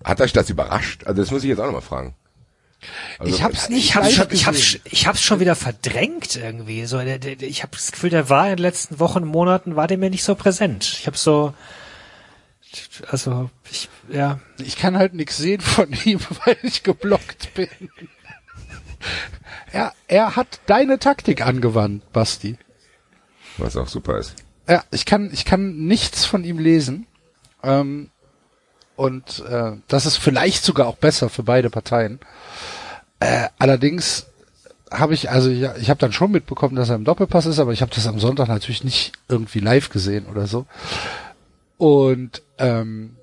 Hat 0.05 0.21
euch 0.21 0.33
das 0.33 0.51
überrascht? 0.51 1.05
Also, 1.07 1.23
das 1.23 1.31
muss 1.31 1.45
ich 1.45 1.49
jetzt 1.51 1.61
auch 1.61 1.67
nochmal 1.67 1.81
fragen. 1.81 2.17
Also, 3.21 3.33
ich 3.37 3.41
hab's 3.45 3.69
nicht 3.69 3.85
ich 3.85 3.95
hab's 3.95 4.13
schon, 4.15 4.27
ich 4.33 4.47
hab's, 4.49 4.79
ich 4.85 5.07
hab's 5.07 5.23
schon 5.23 5.39
wieder 5.39 5.55
verdrängt 5.55 6.35
irgendwie. 6.35 6.87
So, 6.87 6.99
der, 6.99 7.21
der, 7.21 7.41
ich 7.43 7.63
habe 7.63 7.71
das 7.77 7.93
Gefühl, 7.93 8.11
der 8.11 8.29
war 8.29 8.47
in 8.47 8.57
den 8.57 8.63
letzten 8.63 8.99
Wochen, 8.99 9.25
Monaten, 9.25 9.77
war 9.77 9.87
der 9.87 9.99
mir 9.99 10.11
nicht 10.11 10.25
so 10.25 10.35
präsent. 10.35 10.97
Ich 10.99 11.07
habe 11.07 11.17
so, 11.17 11.55
also, 13.09 13.49
ich, 13.71 13.89
ja, 14.09 14.41
Ich 14.59 14.75
kann 14.75 14.97
halt 14.99 15.15
nichts 15.15 15.37
sehen 15.37 15.61
von 15.61 15.93
ihm, 16.05 16.19
weil 16.45 16.57
ich 16.65 16.83
geblockt 16.83 17.55
bin. 17.55 17.69
Er, 19.73 19.93
er 20.07 20.37
hat 20.37 20.61
deine 20.67 20.99
Taktik 20.99 21.45
angewandt, 21.45 22.13
Basti. 22.13 22.59
Was 23.59 23.77
auch 23.77 23.89
super 23.89 24.19
ist. 24.19 24.35
Ja, 24.69 24.85
ich 24.91 25.07
kann, 25.07 25.31
ich 25.33 25.45
kann 25.45 25.87
nichts 25.87 26.25
von 26.25 26.45
ihm 26.45 26.59
lesen. 26.59 27.07
Ähm, 27.63 28.11
und 28.97 29.45
äh, 29.49 29.73
das 29.89 30.07
ist 30.07 30.17
vielleicht 30.17 30.65
sogar 30.65 30.87
auch 30.87 30.97
besser 30.97 31.29
für 31.29 31.43
beide 31.43 31.71
Parteien. 31.71 32.21
Äh, 33.21 33.49
allerdings 33.59 34.27
habe 34.91 35.15
ich, 35.15 35.31
also 35.31 35.51
ja, 35.51 35.75
ich 35.77 35.91
habe 35.91 35.99
dann 35.99 36.13
schon 36.13 36.31
mitbekommen, 36.31 36.77
dass 36.77 36.91
er 36.91 36.97
im 36.97 37.05
Doppelpass 37.05 37.47
ist, 37.47 37.59
aber 37.59 37.73
ich 37.73 37.83
habe 37.83 37.95
das 37.95 38.07
am 38.07 38.21
Sonntag 38.21 38.49
natürlich 38.49 38.85
nicht 38.85 39.13
irgendwie 39.29 39.61
live 39.61 39.89
gesehen 39.89 40.27
oder 40.27 40.47
so. 40.47 40.67
Und 41.79 42.43
ähm, 42.59 43.17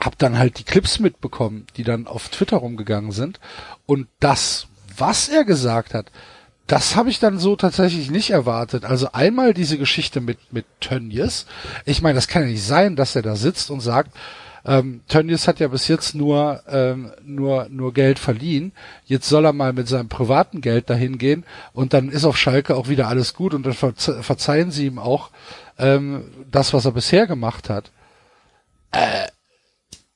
habe 0.00 0.16
dann 0.18 0.38
halt 0.38 0.58
die 0.58 0.64
Clips 0.64 0.98
mitbekommen, 0.98 1.66
die 1.76 1.84
dann 1.84 2.06
auf 2.06 2.28
Twitter 2.28 2.58
rumgegangen 2.58 3.12
sind. 3.12 3.40
Und 3.86 4.08
das, 4.20 4.66
was 4.96 5.28
er 5.28 5.44
gesagt 5.44 5.94
hat, 5.94 6.10
das 6.66 6.96
habe 6.96 7.10
ich 7.10 7.18
dann 7.18 7.38
so 7.38 7.56
tatsächlich 7.56 8.10
nicht 8.10 8.30
erwartet. 8.30 8.84
Also 8.84 9.08
einmal 9.12 9.52
diese 9.52 9.76
Geschichte 9.76 10.20
mit, 10.20 10.38
mit 10.52 10.64
Tönnies. 10.80 11.46
Ich 11.84 12.00
meine, 12.00 12.14
das 12.14 12.28
kann 12.28 12.42
ja 12.42 12.48
nicht 12.48 12.64
sein, 12.64 12.96
dass 12.96 13.14
er 13.14 13.22
da 13.22 13.36
sitzt 13.36 13.70
und 13.70 13.80
sagt, 13.80 14.16
ähm, 14.66 15.02
Tönnies 15.08 15.46
hat 15.46 15.60
ja 15.60 15.68
bis 15.68 15.88
jetzt 15.88 16.14
nur, 16.14 16.62
ähm, 16.66 17.12
nur, 17.22 17.66
nur 17.68 17.92
Geld 17.92 18.18
verliehen. 18.18 18.72
Jetzt 19.04 19.28
soll 19.28 19.44
er 19.44 19.52
mal 19.52 19.74
mit 19.74 19.88
seinem 19.88 20.08
privaten 20.08 20.62
Geld 20.62 20.88
dahin 20.88 21.18
gehen 21.18 21.44
und 21.74 21.92
dann 21.92 22.08
ist 22.08 22.24
auf 22.24 22.38
Schalke 22.38 22.74
auch 22.76 22.88
wieder 22.88 23.08
alles 23.08 23.34
gut 23.34 23.52
und 23.52 23.66
dann 23.66 23.74
verze 23.74 24.22
verzeihen 24.22 24.70
sie 24.70 24.86
ihm 24.86 24.98
auch 24.98 25.30
ähm, 25.78 26.24
das, 26.50 26.72
was 26.72 26.86
er 26.86 26.92
bisher 26.92 27.26
gemacht 27.26 27.68
hat. 27.68 27.90
Äh, 28.90 29.28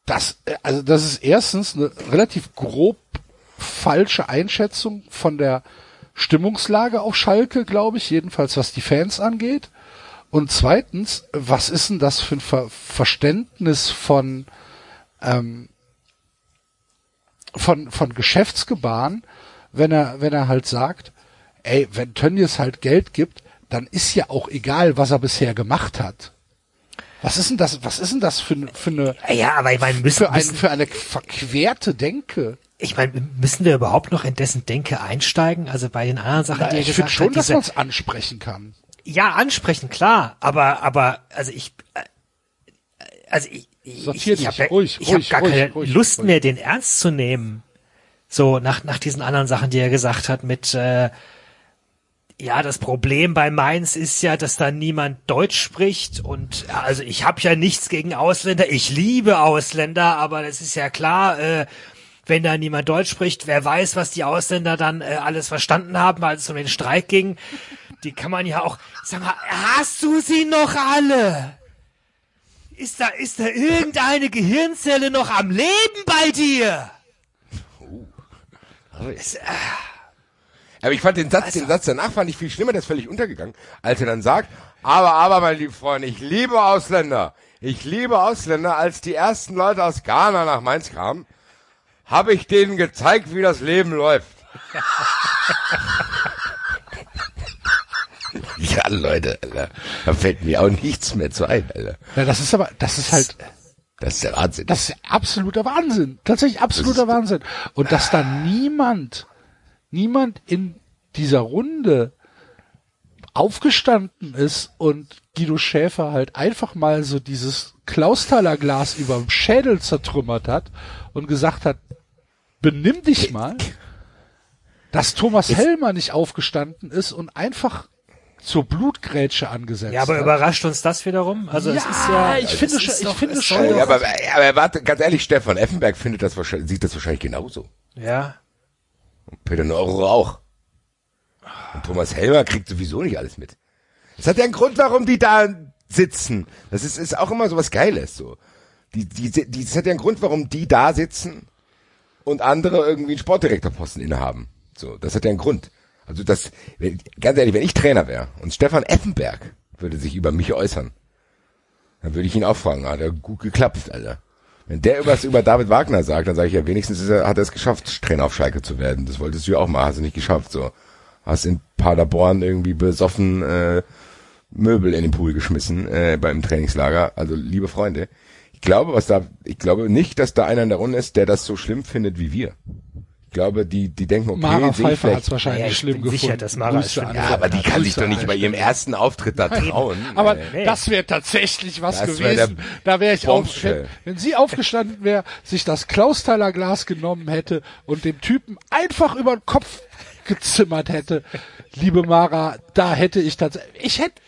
das, 0.07 0.39
äh, 0.47 0.55
also 0.62 0.81
das 0.81 1.05
ist 1.05 1.23
erstens 1.23 1.77
eine 1.77 1.90
relativ 2.11 2.55
grob 2.55 2.97
falsche 3.59 4.29
Einschätzung 4.29 5.05
von 5.11 5.37
der 5.39 5.63
Stimmungslage 6.15 7.01
auf 7.01 7.15
Schalke, 7.17 7.65
glaube 7.65 7.99
ich, 7.99 8.11
jedenfalls 8.11 8.57
was 8.57 8.73
die 8.73 8.81
Fans 8.81 9.21
angeht. 9.21 9.71
Und 10.31 10.51
zweitens, 10.53 11.25
was 11.33 11.71
ist 11.71 11.91
denn 11.91 11.99
das 11.99 12.21
für 12.21 12.37
ein 12.37 12.41
Ver 12.41 12.69
Verständnis 12.71 13.89
von, 13.91 14.47
ähm, 15.23 15.69
von, 17.57 17.91
von 17.91 18.15
Geschäftsgebaren, 18.15 19.25
wenn 19.73 19.93
er, 19.93 20.21
wenn 20.21 20.33
er 20.33 20.49
halt 20.49 20.67
sagt, 20.67 21.13
ey, 21.63 21.89
wenn 21.93 22.15
Tönnies 22.15 22.59
halt 22.59 22.81
Geld 22.81 23.13
gibt, 23.15 23.43
dann 23.69 23.87
ist 23.87 24.15
ja 24.15 24.29
auch 24.29 24.49
egal, 24.49 24.97
was 24.97 25.11
er 25.11 25.19
bisher 25.19 25.55
gemacht 25.55 26.01
hat. 26.01 26.33
Was 27.21 27.37
ist 27.37 27.51
denn 27.51 27.57
das, 27.57 27.83
was 27.85 27.99
ist 27.99 28.13
denn 28.13 28.21
das 28.21 28.41
für, 28.41 28.55
eine- 28.55 28.69
für 28.73 28.91
eine, 28.91 29.17
ja, 29.35 29.55
aber 29.55 29.73
ich 29.73 29.81
meine, 29.81 29.99
müssen, 30.01 30.19
für, 30.19 30.31
ein, 30.31 30.43
für 30.43 30.71
eine 30.71 30.87
verquerte 30.87 31.95
Denke? 31.95 32.59
Ich 32.79 32.97
meine, 32.97 33.21
müssen 33.41 33.65
wir 33.65 33.75
überhaupt 33.75 34.13
noch 34.13 34.25
in 34.25 34.35
dessen 34.35 34.65
Denke 34.65 35.01
einsteigen? 35.01 35.69
Also 35.69 35.89
bei 35.91 36.07
den 36.07 36.19
anderen 36.19 36.45
Sachen, 36.45 36.61
Na, 36.61 36.69
die 36.69 36.77
er 36.77 36.83
ich 36.83 36.87
finde 36.87 37.03
gesagt 37.09 37.13
schon, 37.13 37.27
hat, 37.29 37.37
dass 37.37 37.47
diese, 37.47 37.53
man 37.55 37.63
es 37.63 37.77
ansprechen 37.77 38.39
kann. 38.39 38.75
ja, 39.05 39.33
ansprechen, 39.33 39.89
klar, 39.91 40.37
aber, 40.41 40.83
aber, 40.83 41.21
also 41.35 41.51
ich, 41.53 41.75
äh, 41.95 42.01
also 43.29 43.49
ich, 43.51 43.69
ich, 43.83 44.05
Sortier 44.05 44.35
ich 44.35 44.47
habe 44.47 44.55
ich 44.55 44.61
hab 44.63 44.71
ruhig, 44.71 44.99
gar 45.29 45.41
ruhig, 45.41 45.51
keine 45.53 45.73
ruhig, 45.73 45.91
Lust 45.93 46.19
ruhig. 46.19 46.27
mehr, 46.27 46.41
den 46.41 46.57
ernst 46.57 47.01
zu 47.01 47.11
nehmen. 47.11 47.63
So 48.29 48.59
nach 48.59 48.85
nach 48.85 48.99
diesen 48.99 49.23
anderen 49.23 49.47
Sachen, 49.47 49.71
die 49.71 49.79
er 49.79 49.89
gesagt 49.89 50.29
hat, 50.29 50.45
mit 50.45 50.75
äh, 50.75 51.11
ja, 52.41 52.63
das 52.63 52.79
Problem 52.79 53.35
bei 53.35 53.51
Mainz 53.51 53.97
ist 53.97 54.23
ja, 54.23 54.37
dass 54.37 54.57
da 54.57 54.71
niemand 54.71 55.19
Deutsch 55.27 55.59
spricht 55.59 56.21
und 56.21 56.67
also 56.73 57.03
ich 57.03 57.25
habe 57.25 57.41
ja 57.41 57.57
nichts 57.57 57.89
gegen 57.89 58.15
Ausländer, 58.15 58.71
ich 58.71 58.91
liebe 58.91 59.41
Ausländer, 59.41 60.17
aber 60.19 60.43
das 60.43 60.61
ist 60.61 60.75
ja 60.77 60.91
klar, 60.91 61.41
äh, 61.41 61.67
wenn 62.29 62.43
da 62.43 62.57
niemand 62.57 62.89
Deutsch 62.89 63.11
spricht, 63.11 63.47
wer 63.47 63.65
weiß, 63.65 63.97
was 63.97 64.11
die 64.11 64.25
Ausländer 64.25 64.77
dann 64.77 65.01
äh, 65.01 65.19
alles 65.23 65.49
verstanden 65.49 65.99
haben, 65.99 66.23
als 66.23 66.43
es 66.43 66.51
um 66.51 66.57
den 66.57 66.69
Streik 66.69 67.09
ging. 67.09 67.37
Die 68.05 68.13
kann 68.13 68.31
man 68.31 68.47
ja 68.47 68.63
auch, 68.63 68.79
sag 69.03 69.21
mal, 69.21 69.35
hast 69.67 70.03
du 70.03 70.21
sie 70.21 70.45
noch 70.45 70.75
alle? 70.75 71.59
Ist 72.77 73.01
da, 73.01 73.09
ist 73.09 73.41
da 73.41 73.47
irgendeine 73.47 74.31
Gehirnzelle 74.31 75.11
noch 75.11 75.31
am 75.31 75.51
Leben 75.51 76.05
bei 76.07 76.31
dir? 76.31 76.91
Es, 79.17 79.35
äh, 79.35 79.41
Aber 80.83 80.93
ich 80.93 81.01
fand 81.01 81.17
den 81.17 81.31
Satz, 81.31 81.55
den 81.55 81.67
Satz 81.67 81.87
danach 81.87 82.13
fand 82.13 82.31
ich 82.31 82.37
viel 82.37 82.51
schlimmer, 82.51 82.73
der 82.73 82.81
ist 82.81 82.87
völlig 82.87 83.09
untergegangen, 83.09 83.55
als 83.83 84.01
er 84.01 84.07
dann 84.07 84.23
sagt, 84.23 84.49
aber, 84.83 85.13
aber, 85.13 85.41
mein 85.41 85.59
lieber 85.59 85.73
Freund, 85.73 86.05
ich 86.05 86.21
liebe 86.21 86.63
Ausländer. 86.63 87.35
Ich 87.61 87.85
liebe 87.85 88.21
Ausländer. 88.21 88.77
Als 88.77 89.01
die 89.01 89.15
ersten 89.15 89.55
Leute 89.55 89.83
aus 89.83 90.05
Ghana 90.05 90.45
nach 90.45 90.61
Mainz 90.61 90.93
kamen, 90.93 91.27
habe 92.09 92.35
ich 92.35 92.47
denen 92.47 92.77
gezeigt, 92.77 93.35
wie 93.35 93.43
das 93.43 93.61
Leben 93.61 93.93
läuft. 93.93 94.27
ja, 98.59 98.89
Leute, 98.89 99.39
Alter. 99.43 99.69
Da 100.05 100.13
fällt 100.13 100.43
mir 100.43 100.63
auch 100.63 100.71
nichts 100.71 101.15
mehr 101.15 101.31
zu 101.31 101.47
ein, 101.47 101.69
Alter. 101.75 101.97
Ja, 102.17 102.25
das 102.25 102.41
ist 102.41 102.55
aber, 102.55 102.71
das 102.79 102.99
ist 102.99 103.13
halt, 103.13 103.37
Das 104.01 104.15
ist 104.15 104.25
der 104.25 104.37
Wahnsinn. 104.37 104.67
das 104.67 104.89
ist 104.89 104.97
absoluter 105.09 105.65
Wahnsinn. 105.65 106.19
Tatsächlich 106.25 106.61
absoluter 106.61 107.09
Wahnsinn. 107.09 107.41
Und 107.75 107.93
dass 107.93 108.11
da 108.11 108.23
niemand 108.23 109.27
niemand 109.91 110.43
in 110.47 110.75
dieser 111.17 111.41
Runde 111.41 112.13
aufgestanden 113.35 114.35
ist 114.35 114.73
und 114.79 115.17
Guido 115.37 115.59
Schäfer 115.59 116.13
halt 116.13 116.37
einfach 116.37 116.75
mal 116.75 117.05
so 117.05 117.21
dieses 117.21 117.75
Klausthaler 117.87 118.57
Glas 118.57 118.97
überm 118.97 119.31
Schädel 119.31 119.81
zertrümmert 119.81 120.49
hat 120.49 120.71
und 121.13 121.29
gesagt 121.29 121.65
hat, 121.65 121.79
benimm 122.61 123.03
dich 123.03 123.31
mal, 123.33 123.57
dass 124.93 125.15
Thomas 125.15 125.49
Helmer 125.55 125.93
nicht 125.93 126.13
aufgestanden 126.13 126.91
ist 126.91 127.13
und 127.13 127.37
einfach 127.37 127.89
zur 128.41 128.65
Blutgrätsche 128.65 129.49
angesetzt 129.49 129.93
Ja, 129.93 130.03
aber 130.03 130.15
hat. 130.15 130.23
überrascht 130.23 130.65
uns 130.65 130.81
das 130.81 131.05
wiederum? 131.05 131.49
Also 131.49 131.71
es 131.71 131.85
Ja, 131.85 131.91
ist 131.91 132.09
ja, 132.09 132.39
ich 132.39 132.51
finde 132.55 132.77
es 132.77 132.83
schon- 132.83 132.93
ist 132.95 133.01
ich 133.01 133.07
doch- 133.07 133.17
finde 133.17 133.35
es 133.37 133.45
schon- 133.45 133.65
Ja, 133.77 133.83
aber, 133.83 133.97
aber 133.97 134.57
warte, 134.57 134.83
ganz 134.83 135.01
ehrlich, 135.01 135.23
Stefan 135.25 135.57
Effenberg 135.57 135.97
findet 135.97 136.23
das 136.23 136.37
wahrscheinlich, 136.37 136.69
sieht 136.69 136.85
das 136.85 136.95
wahrscheinlich 136.95 137.21
genauso. 137.21 137.69
ja. 137.95 138.37
Peter 139.45 139.63
Neuro 139.65 140.09
auch. 140.09 140.39
Und 141.75 141.85
Thomas 141.85 142.15
Helmer 142.15 142.45
kriegt 142.45 142.67
sowieso 142.67 143.03
nicht 143.03 143.19
alles 143.19 143.37
mit. 143.37 143.59
Das 144.17 144.27
hat 144.27 144.39
ja 144.39 144.45
einen 144.45 144.55
Grund, 144.55 144.79
warum 144.79 145.05
die 145.05 145.19
da 145.19 145.49
sitzen. 145.87 146.47
Das 146.71 146.83
ist, 146.83 146.97
ist 146.97 147.17
auch 147.19 147.31
immer 147.31 147.47
so 147.51 147.57
was 147.57 147.71
Geiles, 147.71 148.17
so. 148.17 148.39
Die, 148.95 149.05
die, 149.05 149.31
die, 149.31 149.65
das 149.67 149.77
hat 149.77 149.85
ja 149.85 149.91
einen 149.91 150.01
Grund, 150.01 150.23
warum 150.23 150.49
die 150.49 150.67
da 150.67 150.95
sitzen 150.95 151.47
und 152.29 152.43
andere 152.43 152.87
irgendwie 152.87 153.13
einen 153.13 153.19
Sportdirektorposten 153.19 154.03
innehaben. 154.03 154.49
So, 154.77 154.97
das 154.97 155.15
hat 155.15 155.25
ja 155.25 155.31
einen 155.31 155.39
Grund. 155.39 155.71
Also 156.07 156.25
das, 156.25 156.51
ganz 157.21 157.39
ehrlich, 157.39 157.55
wenn 157.55 157.63
ich 157.63 157.75
Trainer 157.75 158.07
wäre 158.07 158.29
und 158.41 158.55
Stefan 158.55 158.83
Effenberg 158.83 159.55
würde 159.77 159.99
sich 159.99 160.15
über 160.15 160.33
mich 160.33 160.53
äußern, 160.53 160.93
dann 162.03 162.15
würde 162.15 162.27
ich 162.27 162.37
ihn 162.37 162.45
auch 162.45 162.57
fragen, 162.57 162.87
hat 162.87 163.01
er 163.01 163.11
gut 163.11 163.41
geklappt, 163.41 163.93
Alter. 163.93 164.19
Wenn 164.67 164.83
der 164.83 165.07
was 165.07 165.25
über 165.25 165.43
David 165.43 165.69
Wagner 165.69 166.03
sagt, 166.03 166.29
dann 166.29 166.37
sage 166.37 166.49
ich 166.49 166.55
ja, 166.55 166.67
wenigstens 166.67 167.09
er, 167.09 167.27
hat 167.27 167.39
er 167.39 167.43
es 167.43 167.53
geschafft, 167.53 168.03
Trainer 168.03 168.25
auf 168.25 168.35
Schalke 168.35 168.63
zu 168.63 168.79
werden. 168.79 169.07
Das 169.07 169.19
wolltest 169.19 169.47
du 169.47 169.53
ja 169.53 169.59
auch 169.59 169.67
mal, 169.67 169.87
hast 169.87 169.99
du 169.99 170.03
nicht 170.03 170.15
geschafft. 170.15 170.53
So, 170.53 170.73
hast 171.25 171.47
in 171.47 171.61
Paderborn 171.77 172.43
irgendwie 172.43 172.75
besoffen 172.75 173.43
äh, 173.43 173.83
Möbel 174.51 174.95
in 174.95 175.03
den 175.03 175.11
Pool 175.11 175.33
geschmissen 175.33 175.89
äh, 175.89 176.19
beim 176.21 176.43
Trainingslager. 176.43 177.13
Also 177.17 177.35
liebe 177.35 177.69
Freunde, 177.69 178.09
ich 178.59 178.63
glaube, 178.63 178.93
was 178.93 179.07
da, 179.07 179.25
ich 179.45 179.57
glaube 179.59 179.89
nicht, 179.89 180.19
dass 180.19 180.35
da 180.35 180.45
einer 180.45 180.65
in 180.65 180.69
der 180.69 180.79
Runde 180.79 180.99
ist, 180.99 181.15
der 181.15 181.27
das 181.27 181.45
so 181.47 181.57
schlimm 181.57 181.85
findet 181.85 182.19
wie 182.19 182.33
wir. 182.33 182.55
Ich 183.27 183.33
glaube, 183.35 183.65
die, 183.67 183.89
die 183.91 184.07
denken, 184.09 184.31
okay, 184.31 184.41
Mara 184.41 184.73
Pfeiffer 184.73 185.15
hat 185.15 185.23
es 185.23 185.31
wahrscheinlich 185.31 185.67
ich 185.71 185.79
schlimm 185.79 185.95
bin 185.95 186.03
gefunden. 186.03 186.19
sicher, 186.21 186.37
dass 186.37 186.57
Mara 186.57 186.73
Grüße 186.73 186.89
schlimm 186.89 187.15
Ja, 187.15 187.29
aber 187.29 187.49
die 187.49 187.63
kann 187.63 187.85
sich 187.85 187.95
doch 187.95 188.09
nicht 188.09 188.27
bei 188.27 188.35
ihrem 188.35 188.55
ersten 188.55 188.95
Auftritt 188.95 189.39
da 189.39 189.49
trauen. 189.49 189.99
Aber 190.17 190.39
Äh, 190.39 190.65
das 190.65 190.89
wäre 190.91 191.05
tatsächlich 191.07 191.81
was 191.83 192.01
Das 192.01 192.19
wär 192.19 192.35
gewesen. 192.35 192.57
der 192.57 192.67
Da 192.95 193.01
wäre 193.01 193.15
ich 193.15 193.29
auch, 193.29 193.47
wenn, 193.63 193.85
wenn 194.05 194.17
sie 194.19 194.35
aufgestanden 194.35 195.05
wäre, 195.05 195.23
sich 195.45 195.65
das 195.65 195.87
Klausthaler 195.87 196.53
Glas 196.53 196.85
genommen 196.87 197.29
hätte 197.29 197.63
und 197.87 198.05
dem 198.05 198.21
Typen 198.21 198.57
einfach 198.71 199.15
über 199.15 199.37
den 199.37 199.47
Kopf 199.47 199.83
gezimmert 200.27 200.89
hätte. 200.89 201.23
Liebe 201.75 202.03
Mara, 202.03 202.57
da 202.75 202.93
hätte 202.95 203.21
ich 203.21 203.37
tatsächlich, 203.37 203.85
ich 203.85 203.99
hätte, 204.01 204.21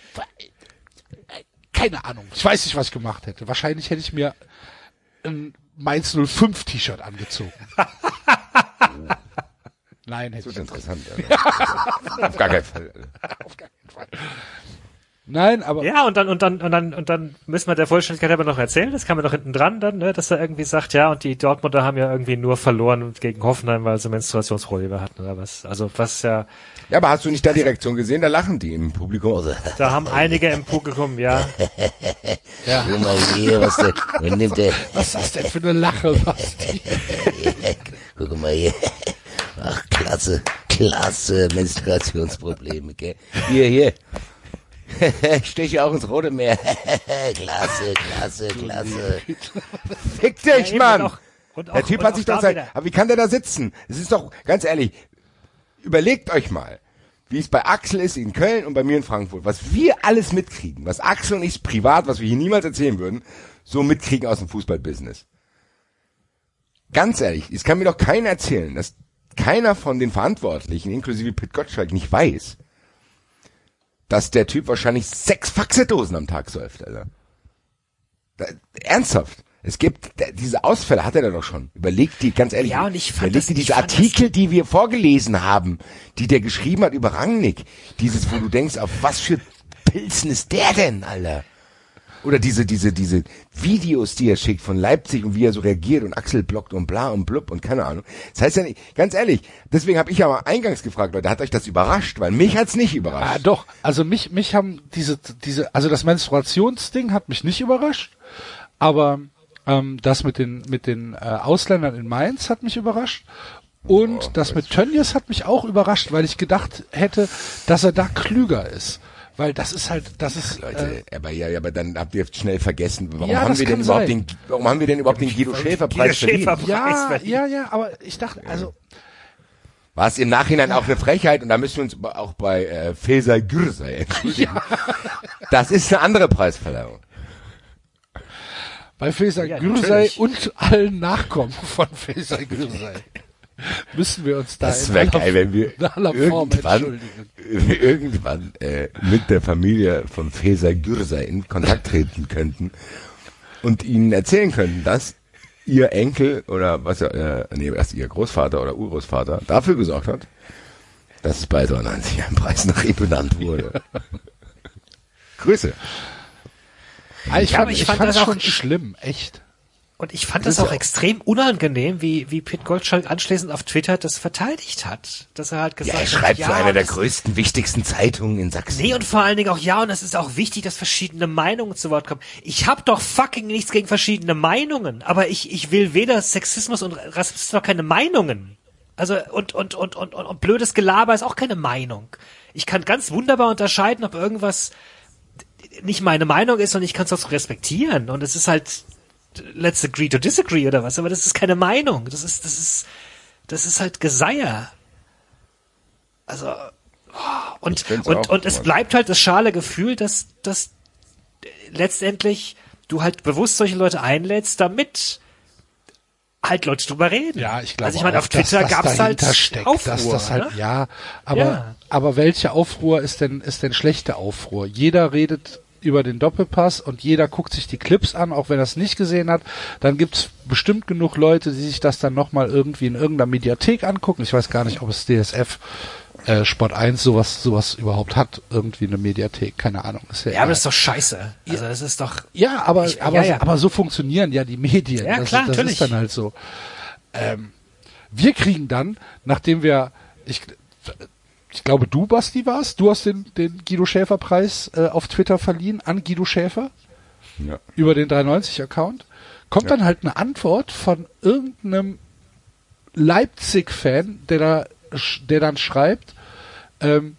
keine 1.73 2.05
Ahnung, 2.05 2.27
ich 2.35 2.45
weiß 2.45 2.65
nicht, 2.67 2.75
was 2.77 2.87
ich 2.87 2.93
gemacht 2.93 3.27
hätte. 3.27 3.47
Wahrscheinlich 3.49 3.91
hätte 3.91 4.01
ich 4.01 4.13
mir 4.13 4.35
ein 5.23 5.55
Mainz 5.77 6.17
05 6.17 6.65
T-Shirt 6.65 7.01
angezogen. 7.01 7.53
Nein, 10.07 10.33
hätte 10.33 10.51
das 10.53 10.57
ich 10.57 10.59
nicht. 10.59 10.71
interessant. 10.71 11.07
Auf 12.23 12.37
gar 12.37 12.49
keinen 12.49 12.65
Fall. 12.65 12.93
Auf 13.45 13.57
gar 13.57 13.69
keinen 13.69 13.91
Fall. 13.91 14.09
Nein, 15.31 15.63
aber 15.63 15.85
Ja, 15.85 16.07
und 16.07 16.17
dann, 16.17 16.29
und 16.29 16.43
dann, 16.43 16.61
und 16.61 16.71
dann, 16.71 16.95
und 16.95 17.09
dann 17.09 17.35
müssen 17.47 17.69
wir 17.69 17.75
der 17.75 17.87
Vollständigkeit 17.87 18.31
aber 18.31 18.45
noch 18.45 18.59
erzählen, 18.59 18.91
das 18.91 19.07
kam 19.07 19.19
ja 19.19 19.23
noch 19.23 19.31
hinten 19.31 19.53
dran 19.53 19.81
dann, 19.81 19.99
ne, 19.99 20.13
dass 20.13 20.31
er 20.31 20.41
irgendwie 20.41 20.65
sagt, 20.65 20.93
ja, 20.93 21.11
und 21.11 21.25
die 21.25 21.37
Dortmunder 21.37 21.85
haben 21.85 21.97
ja 21.97 22.11
irgendwie 22.11 22.37
nur 22.37 22.57
verloren 22.57 23.15
gegen 23.21 23.43
Hoffenheim, 23.43 23.85
weil 23.85 23.99
sie 23.99 24.09
Menstruationsprobleme 24.09 25.01
hatten 25.01 25.23
oder 25.23 25.37
was. 25.37 25.65
Also 25.65 25.91
was 25.97 26.23
ja, 26.23 26.47
Ja, 26.89 26.99
aber 26.99 27.11
hast 27.11 27.25
du 27.25 27.31
nicht 27.31 27.47
da 27.47 27.53
die 27.53 27.63
Reaktion 27.63 27.95
gesehen? 27.97 28.21
Da 28.21 28.29
lachen 28.29 28.59
die 28.59 28.75
im 28.75 28.93
Publikum. 28.93 29.35
Also, 29.35 29.53
da 29.79 29.91
haben 29.91 30.09
einige 30.09 30.49
im 30.49 30.65
Publikum, 30.65 31.19
ja, 31.19 31.47
Guck 32.89 33.01
mal 33.01 33.17
hier, 33.35 33.61
was 33.61 33.77
der, 33.77 33.95
wer 34.21 34.37
nimmt 34.37 34.57
der, 34.57 34.73
was 34.93 35.07
ist 35.07 35.15
das 35.15 35.33
denn 35.33 35.47
für 35.47 35.59
eine 35.59 35.73
Lache, 35.73 36.13
Basti? 36.25 36.81
guck 38.17 38.41
mal 38.41 38.53
hier. 38.53 38.75
Ach, 39.63 39.83
klasse, 39.91 40.43
klasse 40.69 41.49
Menstruationsprobleme, 41.55 42.95
gell? 42.95 43.15
Hier, 43.49 43.67
hier. 43.67 43.93
Steche 45.45 45.85
auch 45.85 45.93
ins 45.93 46.09
Rote 46.09 46.31
Meer. 46.31 46.57
klasse, 47.35 47.95
klasse, 47.95 48.49
klasse. 48.49 49.21
Fick 50.21 50.43
dich, 50.43 50.69
eben, 50.71 50.79
Mann! 50.79 51.03
auch- 51.03 51.19
auch- 51.57 51.63
der 51.75 51.85
Typ 51.85 52.03
hat 52.03 52.17
sich 52.17 52.25
da 52.25 52.35
doch 52.37 52.43
sein, 52.43 52.67
aber 52.73 52.85
wie 52.85 52.91
kann 52.91 53.09
der 53.09 53.17
da 53.17 53.29
sitzen? 53.29 53.73
Es 53.89 53.99
ist 53.99 54.13
doch, 54.13 54.31
ganz 54.45 54.65
ehrlich, 54.65 54.93
überlegt 55.83 56.31
euch 56.31 56.51
mal, 56.51 56.79
wie 57.29 57.39
es 57.39 57.49
bei 57.49 57.65
Axel 57.65 58.01
ist 58.01 58.17
in 58.17 58.33
Köln 58.33 58.65
und 58.67 58.75
bei 58.75 58.83
mir 58.85 58.97
in 58.97 59.03
Frankfurt, 59.03 59.45
was 59.45 59.73
wir 59.75 60.05
alles 60.05 60.33
mitkriegen, 60.33 60.85
was 60.87 61.01
Axel 61.01 61.37
und 61.37 61.43
ich 61.43 61.63
privat, 61.63 62.07
was 62.07 62.21
wir 62.21 62.29
hier 62.29 62.37
niemals 62.37 62.65
erzählen 62.65 62.99
würden, 62.99 63.23
so 63.65 63.83
mitkriegen 63.83 64.29
aus 64.29 64.39
dem 64.39 64.49
Fußballbusiness. 64.49 65.27
Ganz 66.93 67.21
ehrlich, 67.21 67.51
es 67.53 67.63
kann 67.63 67.79
mir 67.79 67.85
doch 67.85 67.97
keiner 67.99 68.31
erzählen, 68.31 68.75
dass 68.75 68.95
keiner 69.37 69.75
von 69.77 69.99
den 70.01 70.11
Verantwortlichen, 70.11 70.91
inklusive 70.93 71.33
Pit 71.33 71.53
Gottschalk, 71.53 71.93
nicht 71.93 72.11
weiß, 72.11 72.57
dass 74.11 74.31
der 74.31 74.47
Typ 74.47 74.69
wahrscheinlich 74.69 75.07
sechs 75.07 75.49
Faxedosen 75.49 76.17
am 76.17 76.27
Tag 76.27 76.51
säuft, 76.51 76.87
Alter. 76.87 77.07
Da, 78.37 78.47
ernsthaft. 78.83 79.45
Es 79.63 79.79
gibt, 79.79 80.11
diese 80.35 80.65
Ausfälle 80.65 81.05
hat 81.05 81.15
er 81.15 81.23
da 81.23 81.31
doch 81.31 81.45
schon. 81.45 81.71
Überlegt 81.75 82.23
die, 82.23 82.33
ganz 82.33 82.53
ehrlich. 82.53 82.73
Ja, 82.73 82.87
und 82.87 82.95
ich 82.95 83.13
fand 83.13 83.31
überlegt 83.31 83.51
ich 83.51 83.57
diese 83.57 83.77
Artikel, 83.77 84.31
die 84.31 84.51
wir 84.51 84.65
vorgelesen 84.65 85.43
haben, 85.43 85.79
die 86.19 86.27
der 86.27 86.41
geschrieben 86.41 86.83
hat 86.83 86.95
über 86.95 87.13
Rangnick. 87.13 87.65
Dieses, 88.01 88.33
wo 88.33 88.39
du 88.39 88.49
denkst, 88.49 88.79
auf 88.79 88.91
was 89.03 89.21
für 89.21 89.39
Pilzen 89.85 90.31
ist 90.31 90.53
der 90.53 90.73
denn, 90.73 91.05
Alter? 91.05 91.45
Oder 92.23 92.39
diese, 92.39 92.67
diese, 92.67 92.93
diese 92.93 93.25
Videos, 93.55 94.15
die 94.15 94.29
er 94.29 94.37
schickt 94.37 94.61
von 94.61 94.77
Leipzig 94.77 95.25
und 95.25 95.35
wie 95.35 95.45
er 95.47 95.53
so 95.55 95.61
reagiert 95.61 96.05
und 96.05 96.13
Axel 96.17 96.43
blockt 96.43 96.75
und 96.75 96.87
bla 96.87 97.09
und 97.09 97.25
blub 97.25 97.51
und 97.51 97.63
keine 97.63 97.87
Ahnung. 97.87 98.05
Das 98.35 98.43
heißt 98.43 98.57
ja 98.59 98.63
nicht, 98.65 98.95
ganz 98.95 99.15
ehrlich, 99.15 99.41
deswegen 99.73 99.99
habe 99.99 100.11
ich 100.11 100.19
ja 100.19 100.29
mal 100.29 100.41
eingangs 100.45 100.83
gefragt, 100.83 101.15
Leute, 101.15 101.31
hat 101.31 101.41
euch 101.41 101.51
das 101.51 101.67
überrascht? 101.67 102.21
Weil 102.21 102.31
mich 102.31 102.57
hat's 102.59 102.77
nicht 102.77 102.93
Ah, 102.95 102.97
überrascht. 102.99 103.47
doch. 103.47 103.67
Also 103.83 104.05
mich, 104.05 104.31
mich 104.33 104.55
haben 104.55 104.83
diese, 104.95 105.19
diese, 105.45 105.75
also 105.75 105.89
das 105.89 106.05
Menstruationsding 106.05 107.13
hat 107.13 107.29
mich 107.29 107.43
nicht 107.45 107.61
überrascht, 107.63 108.17
aber 108.79 109.21
ähm, 109.67 109.99
das 110.03 110.23
mit 110.25 110.39
den, 110.39 110.63
mit 110.69 110.87
den 110.87 111.15
äh, 111.15 111.19
Ausländern 111.19 111.95
in 111.95 112.07
Mainz 112.07 112.51
hat 112.51 112.63
mich 112.63 112.77
überrasascht. 112.77 113.25
Und 113.83 114.25
Oh, 114.27 114.31
das 114.35 114.55
mit 114.55 114.69
Tönnies 114.69 115.15
hat 115.15 115.31
mich 115.31 115.47
auch 115.47 115.65
überrascht, 115.65 116.13
weil 116.13 116.27
ich 116.27 116.37
gedacht 116.37 116.85
hätte, 116.91 117.31
dass 117.67 117.83
er 117.83 117.93
da 117.93 118.09
klüger 118.09 118.69
ist. 118.69 119.01
Weil 119.41 119.55
das 119.55 119.73
ist 119.73 119.89
halt, 119.89 120.05
das 120.19 120.37
ist, 120.37 120.61
Leute, 120.61 121.03
äh, 121.11 121.17
aber 121.17 121.31
ja, 121.31 121.49
ja, 121.49 121.57
aber 121.57 121.71
dann 121.71 121.97
habt 121.99 122.15
ihr 122.15 122.27
schnell 122.31 122.59
vergessen, 122.59 123.09
warum 123.15 123.31
Ja, 123.31 123.41
haben 123.41 123.59
wir 123.59 123.65
denn 123.65 123.81
überhaupt 123.81 124.07
sein. 124.07 124.27
den, 124.27 124.39
warum 124.49 124.69
haben 124.69 124.81
wir 124.81 124.87
denn 124.87 124.99
überhaupt 124.99 125.23
den 125.23 125.31
Guido 125.35 125.55
Schäfer 125.55 125.89
Preis 125.89 126.19
verdient? 126.19 126.45
ja, 126.67 127.07
Preis 127.07 127.23
ja, 127.25 127.47
ja, 127.47 127.69
aber 127.71 127.91
ich 128.03 128.19
dachte, 128.19 128.43
also, 128.47 128.75
War 129.95 130.09
es 130.09 130.19
im 130.19 130.29
Nachhinein 130.29 130.73
auch 130.73 130.85
eine 130.85 130.97
Frechheit 130.97 131.43
und 131.43 131.49
da 131.49 131.57
müssen 131.57 131.77
wir 131.79 131.85
uns 131.85 131.97
auch 132.05 132.35
bei 132.35 132.67
äh, 132.67 132.95
Feser 132.95 133.41
Gürsey 133.41 133.95
entschuldigen. 134.03 134.53
Das 135.51 135.71
ist 135.71 135.91
eine 135.91 136.03
andere 136.03 136.29
Preisverleihung. 136.29 137.01
bei 138.99 139.11
Faisal 139.11 139.49
Ja, 139.49 139.59
Gürsey 139.59 140.11
und 140.19 140.53
allen 140.57 140.99
Nachkommen 140.99 141.53
von 141.53 141.87
Faisal 141.95 142.45
Gürsey 142.45 142.93
müssen 143.97 144.25
wir 144.25 144.39
uns 144.39 144.59
da 144.59 144.69
Das 144.69 144.89
in 144.89 144.97
aller- 144.97 145.11
geil, 145.11 145.35
wenn 145.35 145.53
wir 145.53 145.75
in 145.79 145.85
aller 145.85 146.15
Form 146.15 146.51
irgendwann, 146.51 146.99
entschuldigen. 146.99 147.83
irgendwann 147.83 148.53
äh, 148.61 148.89
mit 149.03 149.29
der 149.31 149.41
Familie 149.41 150.05
von 150.13 150.31
Feser 150.31 150.75
Gürsey 150.75 151.25
in 151.25 151.49
Kontakt 151.49 151.87
treten 151.89 152.29
könnten 152.29 152.71
und 153.63 153.83
ihnen 153.85 154.13
erzählen 154.13 154.53
könnten, 154.53 154.85
dass 154.85 155.15
ihr 155.67 155.93
Enkel 155.93 156.43
oder 156.49 156.85
was 156.85 157.01
ja, 157.01 157.09
äh, 157.09 157.47
nee, 157.57 157.69
erst 157.75 157.95
ihr 157.95 158.09
Großvater 158.09 158.61
oder 158.63 158.75
Urgroßvater 158.77 159.41
dafür 159.47 159.77
gesorgt 159.77 160.09
hat, 160.09 160.27
dass 161.23 161.41
es 161.41 161.47
bei 161.47 161.67
93 161.67 162.23
ein 162.25 162.35
Preis 162.35 162.65
nach 162.65 162.83
ihm 162.83 162.95
benannt 162.95 163.39
wurde. 163.39 163.83
Grüße. 165.39 165.73
Ah, 167.31 167.41
ich 167.41 167.51
Ja, 167.53 167.59
fand, 167.59 167.73
ich 167.73 167.81
ich 167.81 167.87
fand 167.87 168.01
das 168.01 168.15
das 168.15 168.23
auch- 168.23 168.27
schon 168.27 168.41
schlimm, 168.41 168.97
echt. 169.01 169.43
Und 170.01 170.15
ich 170.15 170.27
fand 170.27 170.47
Das 170.47 170.57
das 170.57 170.65
auch 170.65 170.71
ja 170.71 170.77
extrem 170.77 171.21
unangenehm, 171.21 172.01
wie, 172.01 172.31
wie 172.31 172.41
Pete 172.41 172.65
Goldschalk 172.65 173.11
anschließend 173.11 173.53
auf 173.53 173.65
Twitter 173.65 173.99
das 173.99 174.17
verteidigt 174.17 174.87
hat. 174.87 175.29
Dass 175.35 175.53
er 175.53 175.61
halt 175.61 175.77
gesagt 175.77 175.95
Ja, 175.95 176.01
er 176.01 176.07
hat, 176.07 176.09
schreibt 176.11 176.39
ja, 176.39 176.47
für 176.47 176.55
eine 176.55 176.73
der 176.73 176.85
größten, 176.85 177.37
wichtigsten 177.37 177.85
Zeitungen 177.85 178.39
in 178.39 178.51
Sachsen. 178.51 178.81
Nee, 178.81 178.95
und 178.95 179.05
vor 179.05 179.21
allen 179.21 179.37
Dingen 179.37 179.51
auch, 179.51 179.59
ja, 179.59 179.83
und 179.83 179.91
es 179.91 180.03
ist 180.03 180.17
auch 180.17 180.37
wichtig, 180.37 180.63
dass 180.63 180.75
verschiedene 180.75 181.27
Meinungen 181.27 181.77
zu 181.77 181.91
Wort 181.91 182.07
kommen. 182.07 182.23
Ich 182.43 182.67
habe 182.67 182.81
doch 182.83 182.99
fucking 182.99 183.47
nichts 183.47 183.73
gegen 183.73 183.87
verschiedene 183.87 184.33
Meinungen, 184.33 185.03
aber 185.03 185.29
ich, 185.29 185.53
ich 185.53 185.71
will 185.71 185.93
weder 185.93 186.23
Sexismus 186.23 186.81
und 186.81 186.95
Rassismus 186.95 187.53
noch 187.53 187.63
keine 187.63 187.83
Meinungen. 187.83 188.57
Also, 188.97 189.19
und, 189.33 189.55
und, 189.55 189.75
und, 189.75 189.97
und, 189.97 190.15
und, 190.15 190.25
und 190.25 190.41
blödes 190.41 190.73
Gelaber 190.73 191.13
ist 191.13 191.23
auch 191.23 191.37
keine 191.37 191.57
Meinung. 191.57 192.09
Ich 192.55 192.65
kann 192.65 192.87
ganz 192.87 193.11
wunderbar 193.11 193.51
unterscheiden, 193.51 194.07
ob 194.07 194.15
irgendwas 194.15 194.71
nicht 195.83 196.01
meine 196.01 196.25
Meinung 196.25 196.59
ist 196.59 196.75
und 196.75 196.83
ich 196.83 196.95
kann 196.95 197.05
es 197.05 197.13
auch 197.13 197.31
respektieren. 197.31 198.09
Und 198.09 198.23
es 198.23 198.35
ist 198.35 198.49
halt, 198.49 198.85
let's 199.55 199.85
agree 199.85 200.09
to 200.09 200.19
disagree 200.19 200.67
oder 200.67 200.83
was, 200.83 200.99
aber 200.99 201.09
das 201.09 201.27
ist 201.27 201.35
keine 201.35 201.55
Meinung. 201.55 202.05
Das 202.07 202.25
ist, 202.25 202.45
das 202.45 202.59
ist, 202.59 202.87
das 203.47 203.67
ist 203.67 203.81
halt 203.81 204.01
Geseier. 204.01 204.71
Also 206.27 206.53
oh, 207.13 207.57
und 207.61 207.85
und 208.07 208.29
und 208.29 208.47
es 208.47 208.61
bleibt 208.63 208.95
halt 208.95 209.09
das 209.09 209.19
schale 209.19 209.53
Gefühl, 209.53 209.97
dass 209.97 210.27
dass 210.43 210.71
letztendlich 211.71 212.57
du 212.89 213.03
halt 213.03 213.23
bewusst 213.23 213.57
solche 213.57 213.77
Leute 213.77 214.01
einlädst, 214.01 214.61
damit 214.61 215.21
halt 216.43 216.65
Leute 216.67 216.87
drüber 216.87 217.11
reden. 217.11 217.39
Ja, 217.39 217.61
ich 217.61 217.77
glaube 217.77 217.87
Also 217.87 217.99
ich 217.99 218.03
meine, 218.05 218.19
auf 218.19 218.29
Twitter 218.29 218.61
das 218.61 218.71
gab's 218.71 218.99
halt 218.99 219.23
steckt, 219.35 219.67
Aufruhr, 219.67 219.93
dass 219.93 220.09
das 220.09 220.31
halt, 220.31 220.53
ne? 220.53 220.59
ja, 220.59 220.89
aber, 221.25 221.41
Ja. 221.41 221.75
aber 221.89 222.17
welche 222.17 222.53
Aufruhr 222.53 223.03
ist 223.03 223.21
denn, 223.21 223.41
ist 223.41 223.63
denn 223.63 223.75
schlechte 223.75 224.17
Aufruhr? 224.17 224.67
Jeder 224.67 225.13
redet 225.13 225.61
über 225.83 226.03
den 226.03 226.19
Doppelpass 226.19 226.81
und 226.81 227.03
jeder 227.03 227.29
guckt 227.29 227.53
sich 227.53 227.67
die 227.67 227.79
Clips 227.79 228.15
an, 228.15 228.33
auch 228.33 228.49
wenn 228.49 228.59
er 228.59 228.65
es 228.65 228.77
nicht 228.77 228.97
gesehen 228.97 229.31
hat. 229.31 229.43
Dann 229.81 229.97
gibt's 229.99 230.31
bestimmt 230.45 230.87
genug 230.87 231.17
Leute, 231.17 231.53
die 231.53 231.61
sich 231.63 231.81
das 231.81 231.99
dann 231.99 232.15
nochmal 232.15 232.49
irgendwie 232.49 232.87
in 232.87 232.95
irgendeiner 232.95 233.27
Mediathek 233.27 233.85
angucken. 233.85 234.23
Ich 234.23 234.33
weiß 234.33 234.51
gar 234.51 234.65
nicht, 234.65 234.83
ob 234.83 234.89
es 234.91 235.07
DSF 235.07 235.59
äh, 236.27 236.45
Sport 236.45 236.73
1 236.75 237.03
sowas, 237.03 237.43
sowas 237.43 237.75
überhaupt 237.75 238.15
hat, 238.17 238.43
irgendwie 238.51 238.87
eine 238.87 238.99
Mediathek, 238.99 239.57
keine 239.57 239.85
Ahnung. 239.87 240.03
Ist 240.11 240.27
ja, 240.27 240.33
Ja, 240.33 240.43
aber 240.43 240.51
das 240.51 240.59
ist 240.59 240.67
doch 240.67 240.73
scheiße. 240.73 241.35
Also 241.49 241.65
das 241.65 241.81
ist 241.81 242.01
doch 242.01 242.17
Ja, 242.35 242.63
aber, 242.67 242.87
Ich- 242.87 243.03
aber, 243.03 243.17
ja, 243.17 243.23
ja. 243.25 243.41
aber 243.41 243.57
so 243.57 243.69
funktionieren 243.71 244.31
ja 244.33 244.45
die 244.45 244.59
Medien. 244.59 245.07
Ja, 245.07 245.17
das, 245.19 245.29
klar, 245.31 245.43
ist, 245.43 245.49
das 245.51 245.57
natürlich. 245.57 245.81
ist 245.81 245.81
dann 245.81 245.99
halt 245.99 246.11
so. 246.11 246.33
Ähm, 247.15 247.53
wir 248.11 248.35
kriegen 248.35 248.69
dann, 248.69 248.99
nachdem 249.25 249.63
wir, 249.63 249.93
ich, 250.27 250.43
ich 251.53 251.65
glaube, 251.65 251.87
du, 251.87 252.07
Basti, 252.07 252.47
warst, 252.47 252.81
du 252.81 252.91
hast 252.91 253.07
den, 253.07 253.25
den 253.37 253.63
Guido 253.67 253.85
Schäfer 253.87 254.19
Preis 254.19 254.71
äh, 254.75 254.87
auf 254.87 255.09
Twitter 255.09 255.39
verliehen 255.39 255.81
an 255.81 256.05
Guido 256.05 256.25
Schäfer 256.25 256.71
Ja. 257.39 257.59
über 257.77 257.95
den 257.95 258.09
390-Account, 258.09 259.05
kommt 259.49 259.71
dann 259.71 259.85
halt 259.85 259.99
eine 260.03 260.17
Antwort 260.17 260.71
von 260.71 261.07
irgendeinem 261.23 261.99
Leipzig-Fan, 262.95 264.21
der 264.29 264.39
da, 264.39 264.65
der 265.29 265.41
dann 265.41 265.57
schreibt, 265.57 266.15
ähm, 266.81 267.17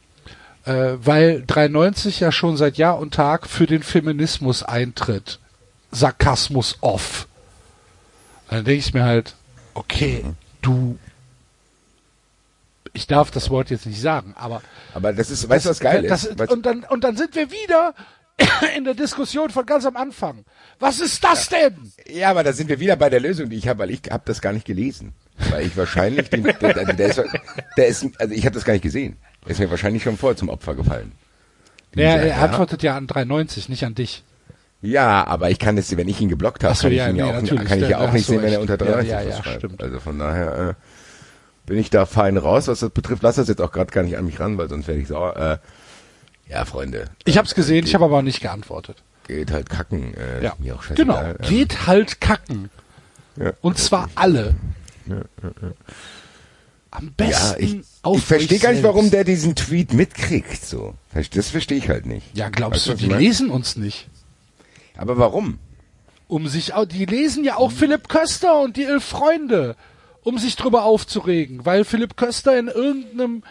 äh, 0.65 0.93
weil 0.97 1.43
390 1.45 2.19
ja 2.19 2.31
schon 2.31 2.57
seit 2.57 2.77
Jahr 2.77 2.99
und 2.99 3.13
Tag 3.13 3.47
für 3.47 3.65
den 3.67 3.83
Feminismus 3.83 4.63
eintritt. 4.63 5.39
Sarkasmus 5.91 6.77
off. 6.81 7.27
Dann 8.49 8.63
denke 8.63 8.79
ich 8.79 8.93
mir 8.93 9.03
halt, 9.03 9.35
okay, 9.73 10.23
du, 10.61 10.97
ich 12.93 13.07
darf 13.07 13.31
das 13.31 13.49
Wort 13.49 13.69
jetzt 13.69 13.85
nicht 13.85 14.01
sagen, 14.01 14.33
aber 14.37 14.61
Aber 14.93 15.13
das 15.13 15.29
ist, 15.29 15.47
weißt 15.47 15.65
du, 15.65 15.69
was 15.69 15.79
geil 15.79 16.03
das, 16.07 16.25
ist? 16.25 16.51
Und, 16.51 16.65
dann, 16.65 16.83
und 16.83 17.03
dann 17.03 17.15
sind 17.17 17.35
wir 17.35 17.49
wieder 17.51 17.93
in 18.77 18.83
der 18.83 18.93
Diskussion 18.93 19.49
von 19.49 19.65
ganz 19.65 19.85
am 19.85 19.95
Anfang. 19.95 20.45
Was 20.79 20.99
ist 20.99 21.23
das 21.23 21.49
denn? 21.49 21.91
Ja, 22.07 22.29
aber 22.29 22.43
da 22.43 22.53
sind 22.53 22.69
wir 22.69 22.79
wieder 22.79 22.95
bei 22.95 23.09
der 23.09 23.19
Lösung, 23.19 23.49
die 23.49 23.57
ich 23.57 23.67
habe, 23.67 23.79
weil 23.79 23.91
ich 23.91 24.01
habe 24.09 24.23
das 24.25 24.41
gar 24.41 24.53
nicht 24.53 24.65
gelesen. 24.65 25.13
Weil 25.49 25.65
ich 25.65 25.77
wahrscheinlich, 25.77 26.29
den, 26.29 26.43
der, 26.43 26.53
der, 26.53 26.93
der, 26.93 27.07
ist, 27.07 27.21
der 27.77 27.87
ist, 27.87 28.07
also 28.19 28.33
ich 28.33 28.45
habe 28.45 28.53
das 28.53 28.65
gar 28.65 28.73
nicht 28.73 28.83
gesehen. 28.83 29.17
Der 29.45 29.51
ist 29.51 29.59
mir 29.59 29.69
wahrscheinlich 29.69 30.03
schon 30.03 30.17
vorher 30.17 30.37
zum 30.37 30.49
Opfer 30.49 30.75
gefallen. 30.75 31.13
Ja, 31.95 32.15
er 32.15 32.41
antwortet 32.41 32.83
ja 32.83 32.95
an 32.95 33.07
390, 33.07 33.69
nicht 33.69 33.83
an 33.83 33.95
dich. 33.95 34.23
Ja, 34.81 35.25
aber 35.27 35.51
ich 35.51 35.59
kann 35.59 35.75
das, 35.75 35.95
wenn 35.95 36.07
ich 36.07 36.19
ihn 36.21 36.29
geblockt 36.29 36.63
habe, 36.63 36.73
so, 36.73 36.83
kann 36.83 36.91
ich 36.91 36.97
ja, 36.97 37.09
ihn 37.09 37.15
ja 37.15 37.25
nee, 37.25 37.31
auch, 37.31 37.41
natürlich, 37.41 37.65
kann 37.67 37.83
ich 37.83 37.89
ja 37.89 37.99
auch 37.99 38.11
nicht 38.11 38.25
sehen, 38.25 38.41
wenn 38.41 38.53
er 38.53 38.61
unter 38.61 38.79
Ja, 38.83 38.93
30 38.93 39.09
ja, 39.09 39.21
ja, 39.21 39.43
schreibt. 39.43 39.57
stimmt. 39.57 39.83
Also 39.83 39.99
von 39.99 40.17
daher 40.17 40.69
äh, 40.69 40.73
bin 41.71 41.79
ich 41.79 41.89
da 41.89 42.05
fein 42.05 42.35
raus, 42.35 42.67
was 42.67 42.81
das 42.81 42.89
betrifft. 42.89 43.23
Lass 43.23 43.37
das 43.37 43.47
jetzt 43.47 43.61
auch 43.61 43.71
gerade 43.71 43.91
gar 43.91 44.03
nicht 44.03 44.17
an 44.17 44.25
mich 44.25 44.41
ran, 44.41 44.57
weil 44.57 44.67
sonst 44.67 44.87
werde 44.87 44.99
ich 44.99 45.07
sauer. 45.07 45.37
Äh, 45.37 46.51
ja, 46.51 46.65
Freunde, 46.65 47.05
Ich 47.23 47.37
habe 47.37 47.47
es 47.47 47.55
gesehen, 47.55 47.85
ich 47.85 47.93
habe 47.95 48.03
aber 48.03 48.21
nicht 48.21 48.41
geantwortet. 48.41 49.01
geht 49.25 49.51
halt 49.51 49.69
kacken. 49.69 50.13
Äh, 50.15 50.43
Ja, 50.43 50.53
mir 50.59 50.75
auch 50.75 50.83
genau. 50.93 51.17
Ähm, 51.21 51.37
Geht 51.43 51.87
halt 51.87 52.19
kacken. 52.19 52.69
Ja. 53.37 53.53
Und 53.61 53.77
zwar 53.77 54.09
alle. 54.15 54.55
Am 56.91 57.13
besten 57.13 57.31
ja, 57.31 57.55
ich, 57.57 57.77
auf 58.01 58.17
ich 58.17 58.25
verstehe 58.25 58.59
gar 58.59 58.73
nicht, 58.73 58.83
warum 58.83 59.09
der 59.11 59.23
diesen 59.23 59.55
Tweet 59.55 59.93
mitkriegt. 59.93 60.65
So, 60.65 60.93
das 61.33 61.47
verstehe 61.49 61.77
ich 61.77 61.87
halt 61.87 62.05
nicht. 62.05 62.35
Ja, 62.35 62.49
glaubst 62.49 62.89
Weißt 62.89 63.01
du, 63.01 63.07
die 63.07 63.13
lesen 63.13 63.49
uns 63.49 63.77
nicht? 63.77 64.09
Aber 64.97 65.17
warum? 65.17 65.57
Um 66.27 66.49
sich, 66.49 66.73
die 66.91 67.05
lesen 67.05 67.45
ja 67.45 67.55
auch 67.55 67.71
Philipp 67.71 68.09
Köster 68.09 68.59
und 68.61 68.75
die 68.75 68.83
Elf 68.83 69.05
Freunde, 69.05 69.77
um 70.23 70.37
sich 70.37 70.55
drüber 70.55 70.83
aufzuregen, 70.83 71.65
weil 71.65 71.83
Philipp 71.85 72.15
Köster 72.17 72.57
in 72.57 72.67
irgendeinem 72.67 73.43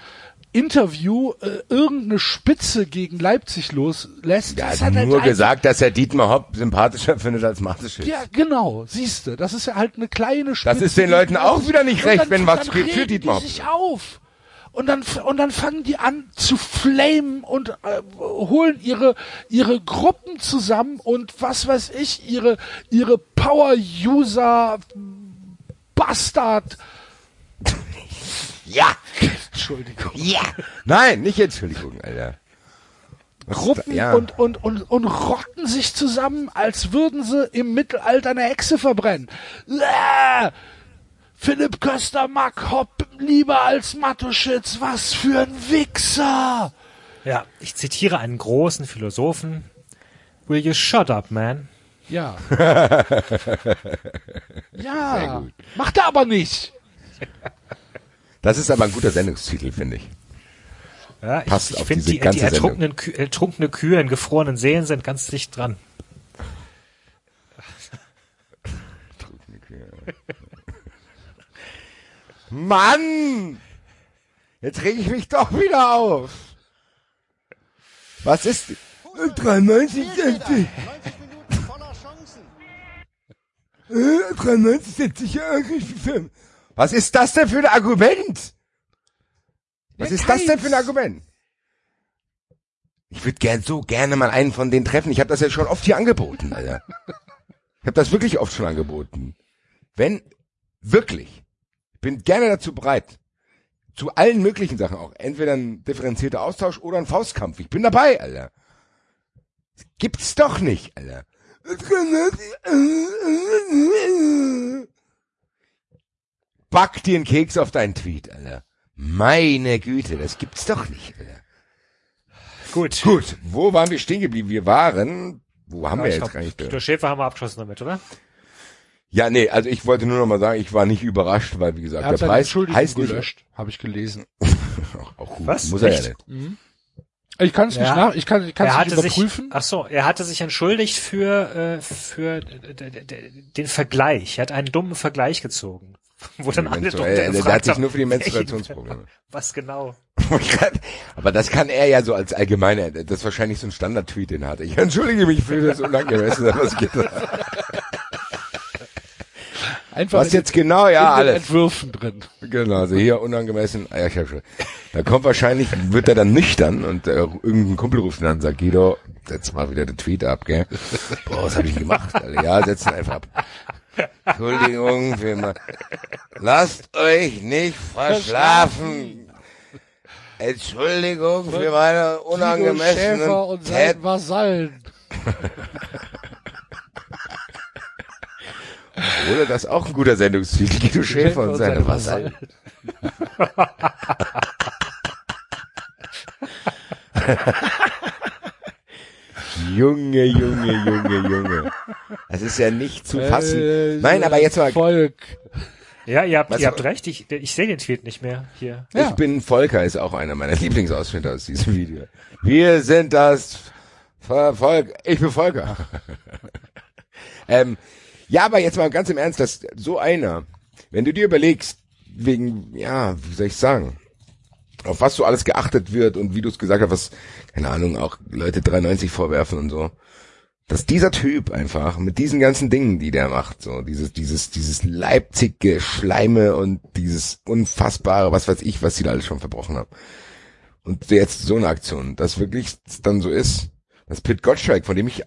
Interview 0.53 1.33
äh, 1.43 1.61
irgendeine 1.69 2.19
Spitze 2.19 2.85
gegen 2.87 3.19
Leipzig 3.21 3.71
loslässt. 3.71 4.59
Der 4.59 4.71
Das 4.71 4.83
hat 4.83 4.95
halt 4.97 5.07
nur 5.07 5.17
einfach- 5.19 5.29
gesagt, 5.29 5.65
dass 5.65 5.81
er 5.81 5.93
Dietmar 5.93 6.29
Hopp 6.29 6.57
sympathischer 6.57 7.19
findet 7.21 7.45
als 7.45 7.61
Mateschitz. 7.61 8.07
Ja, 8.07 8.23
genau, 8.33 8.85
siehste, 8.89 9.37
das 9.37 9.53
ist 9.53 9.67
ja 9.67 9.77
halt 9.77 9.95
eine 9.97 10.09
kleine 10.09 10.57
Spitze. 10.57 10.75
Das 10.75 10.83
ist 10.83 10.97
den 10.97 11.11
Leuten 11.11 11.37
auch 11.37 11.67
wieder 11.69 11.85
nicht 11.85 12.05
recht, 12.05 12.23
dann- 12.23 12.31
wenn 12.31 12.47
was 12.49 12.69
für- 12.69 12.85
für 12.85 13.07
Dietmar 13.07 13.39
die 13.39 13.45
Hopp 13.45 13.49
sich 13.49 13.63
auf. 13.65 14.21
Und 14.73 14.87
dann, 14.87 15.03
und 15.27 15.37
dann 15.37 15.51
fangen 15.51 15.83
die 15.83 15.97
an 15.99 16.31
zu 16.37 16.57
flamen 16.57 17.43
und 17.43 17.71
äh, 17.71 18.03
holen 18.19 18.79
ihre, 18.83 19.17
ihre 19.49 19.81
Gruppen 19.81 20.39
zusammen 20.39 21.01
und 21.03 21.35
was 21.41 21.67
weiß 21.67 21.91
ich, 21.99 22.29
ihre, 22.31 22.57
ihre 22.89 23.19
Power-User 23.19 24.79
Bastard. 26.01 26.79
Ja! 28.65 28.97
Entschuldigung. 29.53 30.13
Ja! 30.15 30.41
Nein, 30.85 31.21
nicht 31.21 31.39
Entschuldigung, 31.39 32.01
Alter. 32.01 32.37
Da- 33.47 33.93
ja. 33.93 34.13
und, 34.15 34.39
und, 34.39 34.63
und, 34.63 34.83
und 34.91 35.05
rotten 35.05 35.67
sich 35.67 35.93
zusammen, 35.95 36.49
als 36.55 36.93
würden 36.93 37.25
sie 37.25 37.49
im 37.53 37.75
Mittelalter 37.75 38.31
eine 38.31 38.45
Hexe 38.45 38.79
verbrennen. 38.79 39.29
Äh, 39.69 40.51
Philipp 41.35 41.81
Köster 41.81 42.29
mag 42.29 42.71
Hopp 42.71 43.07
lieber 43.19 43.63
als 43.63 43.95
Matuschitz. 43.95 44.77
Was 44.81 45.13
für 45.13 45.41
ein 45.41 45.71
Wichser! 45.71 46.73
Ja, 47.25 47.45
ich 47.59 47.75
zitiere 47.75 48.19
einen 48.19 48.39
großen 48.39 48.87
Philosophen. 48.87 49.65
Will 50.47 50.65
you 50.65 50.73
shut 50.73 51.11
up, 51.11 51.31
man? 51.31 51.69
Ja. 52.11 52.37
ja. 54.73 55.45
Macht 55.77 55.97
er 55.97 56.07
aber 56.07 56.25
nicht. 56.25 56.73
Das 58.43 58.59
ist 58.59 58.71
aber 58.71 58.85
ein 58.85 58.93
guter 58.93 59.11
Sendungstitel, 59.11 59.71
finde 59.71 59.97
ich. 59.97 60.09
Ja, 61.23 61.41
Passt 61.41 61.71
ich, 61.71 61.77
ich 61.77 61.83
auf 61.83 61.87
finde, 61.87 62.05
diese 62.05 62.13
die, 62.15 62.21
ganze 62.21 62.39
die 62.39 62.45
ertrunkenen, 62.47 62.97
Kü 62.97 63.13
ertrunkene 63.13 63.69
Kühe 63.69 64.01
in 64.01 64.09
gefrorenen 64.09 64.57
Seen 64.57 64.87
sind 64.87 65.05
ganz 65.05 65.27
dicht 65.27 65.57
dran. 65.57 65.77
Mann! 72.51 73.61
Jetzt 74.61 74.83
reg 74.83 74.99
ich 74.99 75.09
mich 75.09 75.29
doch 75.29 75.53
wieder 75.53 75.95
auf. 75.95 76.31
Was 78.25 78.45
ist... 78.45 78.73
93 79.37 80.07
90 80.07 80.69
Was 86.75 86.93
ist 86.93 87.15
das 87.15 87.33
denn 87.33 87.49
für 87.49 87.59
ein 87.59 87.67
Argument? 87.67 88.55
Was 89.99 90.11
ist 90.11 90.29
das 90.29 90.45
denn 90.47 90.59
für 90.59 90.69
ein. 90.69 90.75
Argument? 90.75 91.23
Ich 93.11 93.25
würde 93.25 93.39
gern 93.39 93.63
so 93.63 93.81
gerne 93.81 94.17
mal 94.17 94.31
einen 94.31 94.53
von 94.53 94.71
denen 94.71 94.85
treffen. 94.85 95.11
Ich 95.11 95.21
habe 95.21 95.29
das 95.29 95.41
ja 95.41 95.51
schon 95.51 95.67
oft 95.67 95.85
hier 95.85 95.97
angeboten, 95.97 96.53
Alter. 96.53 96.83
Ich 97.81 97.87
habe 97.87 97.93
das 97.93 98.13
wirklich 98.13 98.39
oft 98.39 98.55
schon 98.55 98.67
angeboten. 98.67 99.37
Wenn 99.97 100.23
wirklich, 100.81 101.43
ich 101.95 102.01
bin 102.01 102.23
gerne 102.23 102.49
dazu 102.49 102.75
bereit, 102.75 103.19
zu 103.97 104.15
allen 104.15 104.41
möglichen 104.41 104.79
Sachen 104.79 104.97
auch, 104.97 105.13
entweder 105.19 105.55
ein 105.55 105.85
differenzierter 105.85 106.43
Austausch 106.43 106.79
oder 106.79 106.99
ein 106.99 107.07
Faustkampf. 107.07 107.59
Ich 107.59 107.69
bin 107.69 107.83
dabei, 107.83 108.21
Alter. 108.21 108.53
Gibt's 109.99 110.35
doch 110.35 110.61
nicht, 110.61 110.97
Alter. 110.97 111.25
Back 116.71 117.03
dir 117.03 117.17
einen 117.17 117.25
Keks 117.25 117.57
auf 117.59 117.71
deinen 117.71 117.95
Tweet, 117.95 118.31
Alter. 118.31 118.65
Meine 118.95 119.79
Güte, 119.81 120.17
das 120.17 120.39
gibt's 120.39 120.67
doch 120.67 120.89
nicht, 120.89 121.15
Alter. 121.19 121.41
Gut. 122.73 123.03
Gut, 123.03 123.37
wo 123.43 123.73
waren 123.73 123.91
wir 123.91 123.99
stehen 123.99 124.21
geblieben? 124.21 124.49
Wir 124.49 124.65
waren, 124.67 125.43
wo 125.67 125.89
haben 125.89 125.99
Ja, 125.99 126.05
wir 126.05 126.11
jetzt 126.13 126.21
glaub, 126.21 126.33
gar 126.33 126.41
nicht? 126.43 126.57
Guido 126.59 126.79
Schäfer 126.79 127.09
haben 127.09 127.19
wir 127.19 127.25
abgeschlossen 127.25 127.59
damit, 127.61 127.83
oder? 127.83 127.99
Ja, 129.09 129.29
nee, 129.29 129.49
also 129.49 129.69
ich 129.69 129.87
wollte 129.87 130.07
nur 130.07 130.19
noch 130.19 130.27
mal 130.27 130.39
sagen, 130.39 130.61
ich 130.61 130.73
war 130.73 130.87
nicht 130.87 131.03
überrascht, 131.03 131.55
weil 131.59 131.77
wie 131.77 131.83
gesagt, 131.83 132.05
Er 132.05 132.15
der 132.17 132.27
Preis 132.27 132.55
heißt 132.55 132.95
gelöscht, 132.95 133.45
habe 133.55 133.71
ich 133.71 133.79
gelesen. 133.79 134.25
auch, 134.41 135.13
auch 135.19 135.37
gut, 135.37 135.47
Was? 135.49 135.69
muss 135.71 135.83
er 135.83 135.89
ja 135.91 135.99
Echt? 135.99 136.29
nicht. 136.29 136.59
Ich 137.41 137.53
kann 137.53 137.69
es 137.69 137.77
nicht 137.79 137.87
Ja. 137.87 137.97
nach, 137.97 138.15
ich 138.15 138.27
kann, 138.27 138.47
ich 138.47 138.55
kann 138.55 138.67
er 138.67 138.73
es 138.73 138.79
hatte 138.79 138.91
nicht 138.91 139.03
sich, 139.03 139.17
überprüfen. 139.19 139.51
ach 139.53 139.63
so, 139.63 139.87
er 139.87 140.05
hatte 140.05 140.25
sich 140.25 140.41
entschuldigt 140.41 140.97
für, 140.99 141.77
äh, 141.79 141.81
für 141.81 142.41
den 142.41 143.67
Vergleich. 143.67 144.39
Er 144.39 144.43
hat 144.43 144.53
einen 144.53 144.71
dummen 144.71 144.95
Vergleich 144.95 145.43
gezogen. 145.43 145.95
Wo 146.39 146.51
dann 146.53 146.67
alle 146.67 146.91
drunter 146.91 147.07
äh, 147.09 147.33
der 147.33 147.45
hat 147.45 147.65
sich 147.65 147.79
nur 147.79 147.91
für 147.91 147.97
die 147.99 148.05
Menstruationsprobleme. 148.07 149.07
Was 149.31 149.55
genau? 149.55 149.95
Aber 151.17 151.33
das 151.33 151.51
kann 151.51 151.69
er 151.71 151.87
ja 151.87 152.03
so 152.03 152.15
als 152.15 152.33
allgemeiner, 152.35 152.91
das 152.91 153.19
ist 153.21 153.25
wahrscheinlich 153.25 153.59
so 153.59 153.67
ein 153.67 153.73
Standard-Tweet, 153.73 154.31
den 154.31 154.43
er 154.43 154.49
hatte. 154.49 154.65
Ich 154.65 154.77
entschuldige 154.77 155.27
mich 155.27 155.43
für 155.43 155.61
das 155.63 155.81
Unangemessene, 155.81 156.53
was 156.55 156.77
geht. 156.77 156.91
Einfach 160.01 160.21
Was 160.21 160.29
in 160.29 160.31
den- 160.33 160.39
jetzt 160.41 160.53
genau, 160.55 160.89
ja, 160.89 161.13
alles. 161.13 161.37
Entwürfen 161.37 161.93
drin. 161.93 162.21
Genau, 162.41 162.77
also 162.77 162.97
hier 162.97 163.21
unangemessen, 163.21 163.87
ah, 163.91 163.99
ja, 163.99 164.07
ich 164.07 164.17
hab 164.17 164.29
schon. 164.29 164.41
Da 164.95 165.03
kommt 165.03 165.25
wahrscheinlich, 165.25 165.69
wird 165.93 166.09
er 166.09 166.15
dann 166.15 166.33
nüchtern 166.33 166.85
und 166.85 167.07
äh, 167.07 167.17
irgendein 167.17 167.77
Kumpel 167.77 168.01
ruft 168.01 168.23
ihn 168.23 168.27
an 168.27 168.37
und 168.37 168.41
sagt, 168.41 168.59
Guido, 168.59 168.97
setz 169.29 169.53
mal 169.53 169.71
wieder 169.71 169.85
den 169.85 169.99
Tweet 169.99 170.25
ab, 170.25 170.47
gell? 170.47 170.67
Boah, 171.27 171.43
was 171.45 171.57
habe 171.57 171.69
ich 171.69 171.75
gemacht? 171.75 172.15
Alter? 172.15 172.43
Ja, 172.43 172.63
setz 172.65 172.87
ihn 172.87 172.95
einfach 172.95 173.17
ab. 173.17 173.27
Entschuldigung, 174.25 175.19
für 175.19 175.37
mal. 175.37 175.53
Lasst 176.39 176.97
euch 176.97 177.43
nicht 177.43 177.77
verschlafen. 177.77 179.31
Entschuldigung 180.39 181.51
für 181.51 181.71
meine 181.71 182.21
Guido 182.21 182.23
unangemessenen 182.23 183.19
Schäfer 183.19 183.47
und 183.49 183.65
Tät 183.67 183.75
sein 183.97 184.03
Vasallen. 184.03 184.83
Oder 189.33 189.47
das 189.47 189.65
ist 189.65 189.71
auch 189.71 189.87
ein 189.87 189.93
guter 189.93 190.17
Sendungstitel. 190.17 190.79
Guido 190.81 191.03
Schäfer 191.03 191.43
und 191.51 191.57
seine 191.57 191.87
Vasallen. 191.87 192.35
Junge, 199.77 200.25
Junge, 200.25 200.73
Junge, 200.85 201.29
Junge. 201.29 201.71
Das 202.29 202.43
ist 202.43 202.59
ja 202.59 202.71
nicht 202.71 203.07
zu 203.07 203.21
fassen. 203.21 203.61
Äh, 203.61 203.97
Nein, 203.97 204.25
aber 204.25 204.41
jetzt 204.41 204.57
mal, 204.57 204.73
Volk. 204.73 205.15
Ja, 206.07 206.25
ihr 206.25 206.39
habt, 206.39 206.51
Was- 206.51 206.61
ihr 206.61 206.67
habt 206.67 206.83
recht, 206.83 207.07
ich, 207.07 207.31
ich 207.31 207.53
sehe 207.53 207.67
den 207.67 207.79
Tweet 207.79 208.05
nicht 208.05 208.23
mehr 208.23 208.45
hier. 208.59 208.87
Ja. 208.95 209.09
ich 209.09 209.15
bin 209.15 209.41
Volker, 209.41 209.85
ist 209.85 209.97
auch 209.97 210.15
einer 210.15 210.35
meiner 210.35 210.55
Lieblingsausschnitte 210.57 211.33
aus 211.33 211.47
diesem 211.47 211.75
Video. 211.75 212.05
Wir 212.43 212.83
sind 212.83 213.13
das 213.13 213.59
Volk, 214.21 214.95
ich 215.05 215.21
bin 215.21 215.31
Volker. 215.31 215.77
ähm, 217.49 217.77
ja, 218.31 218.45
aber 218.45 218.61
jetzt 218.61 218.77
mal 218.77 218.91
ganz 218.91 219.11
im 219.11 219.19
Ernst, 219.19 219.41
dass 219.41 219.61
so 219.75 219.99
einer, 219.99 220.47
wenn 220.93 221.05
du 221.05 221.13
dir 221.13 221.25
überlegst, 221.25 221.79
wegen, 222.15 222.77
ja, 222.77 223.17
wie 223.21 223.35
soll 223.35 223.47
ich 223.49 223.57
sagen, 223.57 223.99
auf 224.85 225.01
was 225.01 225.17
so 225.17 225.25
alles 225.25 225.45
geachtet 225.45 225.93
wird 225.93 226.17
und 226.17 226.35
wie 226.35 226.41
du 226.41 226.49
es 226.49 226.59
gesagt 226.59 226.81
hast, 226.81 226.91
was, 226.91 227.11
keine 227.53 227.69
Ahnung, 227.69 227.97
auch 227.97 228.19
Leute 228.31 228.63
93 228.63 229.11
vorwerfen 229.11 229.59
und 229.59 229.71
so, 229.71 229.91
dass 230.69 230.87
dieser 230.87 231.11
Typ 231.11 231.51
einfach 231.51 231.99
mit 231.99 232.19
diesen 232.19 232.39
ganzen 232.39 232.71
Dingen, 232.71 233.01
die 233.01 233.11
der 233.11 233.29
macht, 233.29 233.63
so 233.63 233.83
dieses, 233.83 234.13
dieses, 234.13 234.51
dieses 234.51 234.85
leipzige 234.85 235.81
Schleime 235.81 236.55
und 236.55 236.81
dieses 236.97 237.41
unfassbare, 237.45 238.31
was 238.31 238.47
weiß 238.47 238.63
ich, 238.63 238.81
was 238.81 238.95
sie 238.97 239.03
da 239.03 239.11
alles 239.11 239.27
schon 239.27 239.41
verbrochen 239.41 239.77
haben. 239.77 239.91
Und 240.85 241.11
jetzt 241.11 241.43
so 241.43 241.57
eine 241.57 241.67
Aktion, 241.67 242.15
dass 242.15 242.39
wirklich 242.39 242.77
dann 243.03 243.23
so 243.23 243.31
ist, 243.31 243.71
dass 244.07 244.21
Pit 244.21 244.45
Gottschalk, 244.45 244.87
von 244.87 244.95
dem 244.95 245.09
ich 245.09 245.25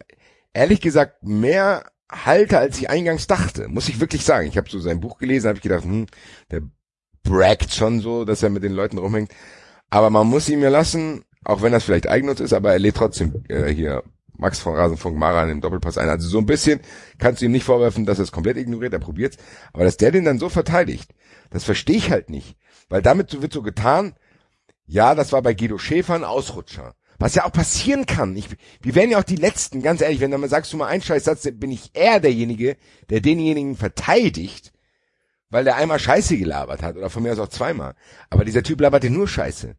ehrlich 0.53 0.79
gesagt 0.79 1.21
mehr 1.23 1.83
halte, 2.25 2.59
als 2.59 2.77
ich 2.77 2.89
eingangs 2.89 3.27
dachte, 3.27 3.67
muss 3.67 3.89
ich 3.89 3.99
wirklich 3.99 4.23
sagen. 4.23 4.47
Ich 4.47 4.57
habe 4.57 4.69
so 4.69 4.79
sein 4.79 4.99
Buch 4.99 5.17
gelesen, 5.17 5.47
habe 5.47 5.57
ich 5.57 5.63
gedacht, 5.63 5.83
hm, 5.83 6.07
der 6.51 6.61
braggt 7.23 7.73
schon 7.73 8.01
so, 8.01 8.25
dass 8.25 8.43
er 8.43 8.49
mit 8.49 8.63
den 8.63 8.73
Leuten 8.73 8.97
rumhängt. 8.97 9.31
Aber 9.89 10.09
man 10.09 10.27
muss 10.27 10.49
ihn 10.49 10.59
mir 10.59 10.69
lassen, 10.69 11.23
auch 11.43 11.61
wenn 11.61 11.71
das 11.71 11.83
vielleicht 11.83 12.07
Eigennutz 12.07 12.39
ist, 12.39 12.53
aber 12.53 12.73
er 12.73 12.79
lädt 12.79 12.95
trotzdem 12.95 13.43
äh, 13.47 13.69
hier 13.73 14.03
Max 14.37 14.59
von 14.59 14.75
Rasenfunk 14.75 15.17
Mara 15.17 15.43
in 15.43 15.49
dem 15.49 15.61
Doppelpass 15.61 15.97
ein. 15.97 16.09
Also 16.09 16.27
so 16.27 16.39
ein 16.39 16.45
bisschen 16.45 16.79
kannst 17.17 17.41
du 17.41 17.45
ihm 17.45 17.51
nicht 17.51 17.63
vorwerfen, 17.63 18.05
dass 18.05 18.19
er 18.19 18.23
es 18.23 18.31
komplett 18.31 18.57
ignoriert, 18.57 18.93
er 18.93 18.99
probiert's. 18.99 19.37
Aber 19.71 19.83
dass 19.83 19.97
der 19.97 20.11
den 20.11 20.25
dann 20.25 20.39
so 20.39 20.49
verteidigt, 20.49 21.13
das 21.49 21.63
verstehe 21.63 21.97
ich 21.97 22.11
halt 22.11 22.29
nicht. 22.29 22.57
Weil 22.89 23.01
damit 23.01 23.41
wird 23.41 23.53
so 23.53 23.61
getan, 23.61 24.15
ja, 24.85 25.15
das 25.15 25.31
war 25.31 25.41
bei 25.41 25.53
Guido 25.53 25.77
Schäfer 25.77 26.15
ein 26.15 26.23
Ausrutscher. 26.23 26.95
Was 27.19 27.35
ja 27.35 27.45
auch 27.45 27.51
passieren 27.51 28.05
kann. 28.05 28.35
Ich, 28.35 28.49
wir 28.81 28.95
wären 28.95 29.11
ja 29.11 29.19
auch 29.19 29.23
die 29.23 29.35
Letzten, 29.35 29.81
ganz 29.81 30.01
ehrlich, 30.01 30.19
wenn 30.19 30.31
du 30.31 30.37
mal 30.37 30.49
sagst 30.49 30.73
du 30.73 30.77
mal 30.77 30.87
einen 30.87 31.03
Scheißsatz, 31.03 31.47
bin 31.53 31.71
ich 31.71 31.91
eher 31.93 32.19
derjenige, 32.19 32.77
der 33.09 33.21
denjenigen 33.21 33.75
verteidigt, 33.75 34.73
weil 35.49 35.63
der 35.63 35.75
einmal 35.75 35.99
Scheiße 35.99 36.37
gelabert 36.37 36.81
hat 36.81 36.97
oder 36.97 37.09
von 37.09 37.23
mir 37.23 37.31
aus 37.31 37.39
auch 37.39 37.49
zweimal. 37.49 37.95
Aber 38.29 38.45
dieser 38.45 38.63
Typ 38.63 38.81
labert 38.81 39.03
dir 39.03 39.11
nur 39.11 39.27
Scheiße. 39.27 39.75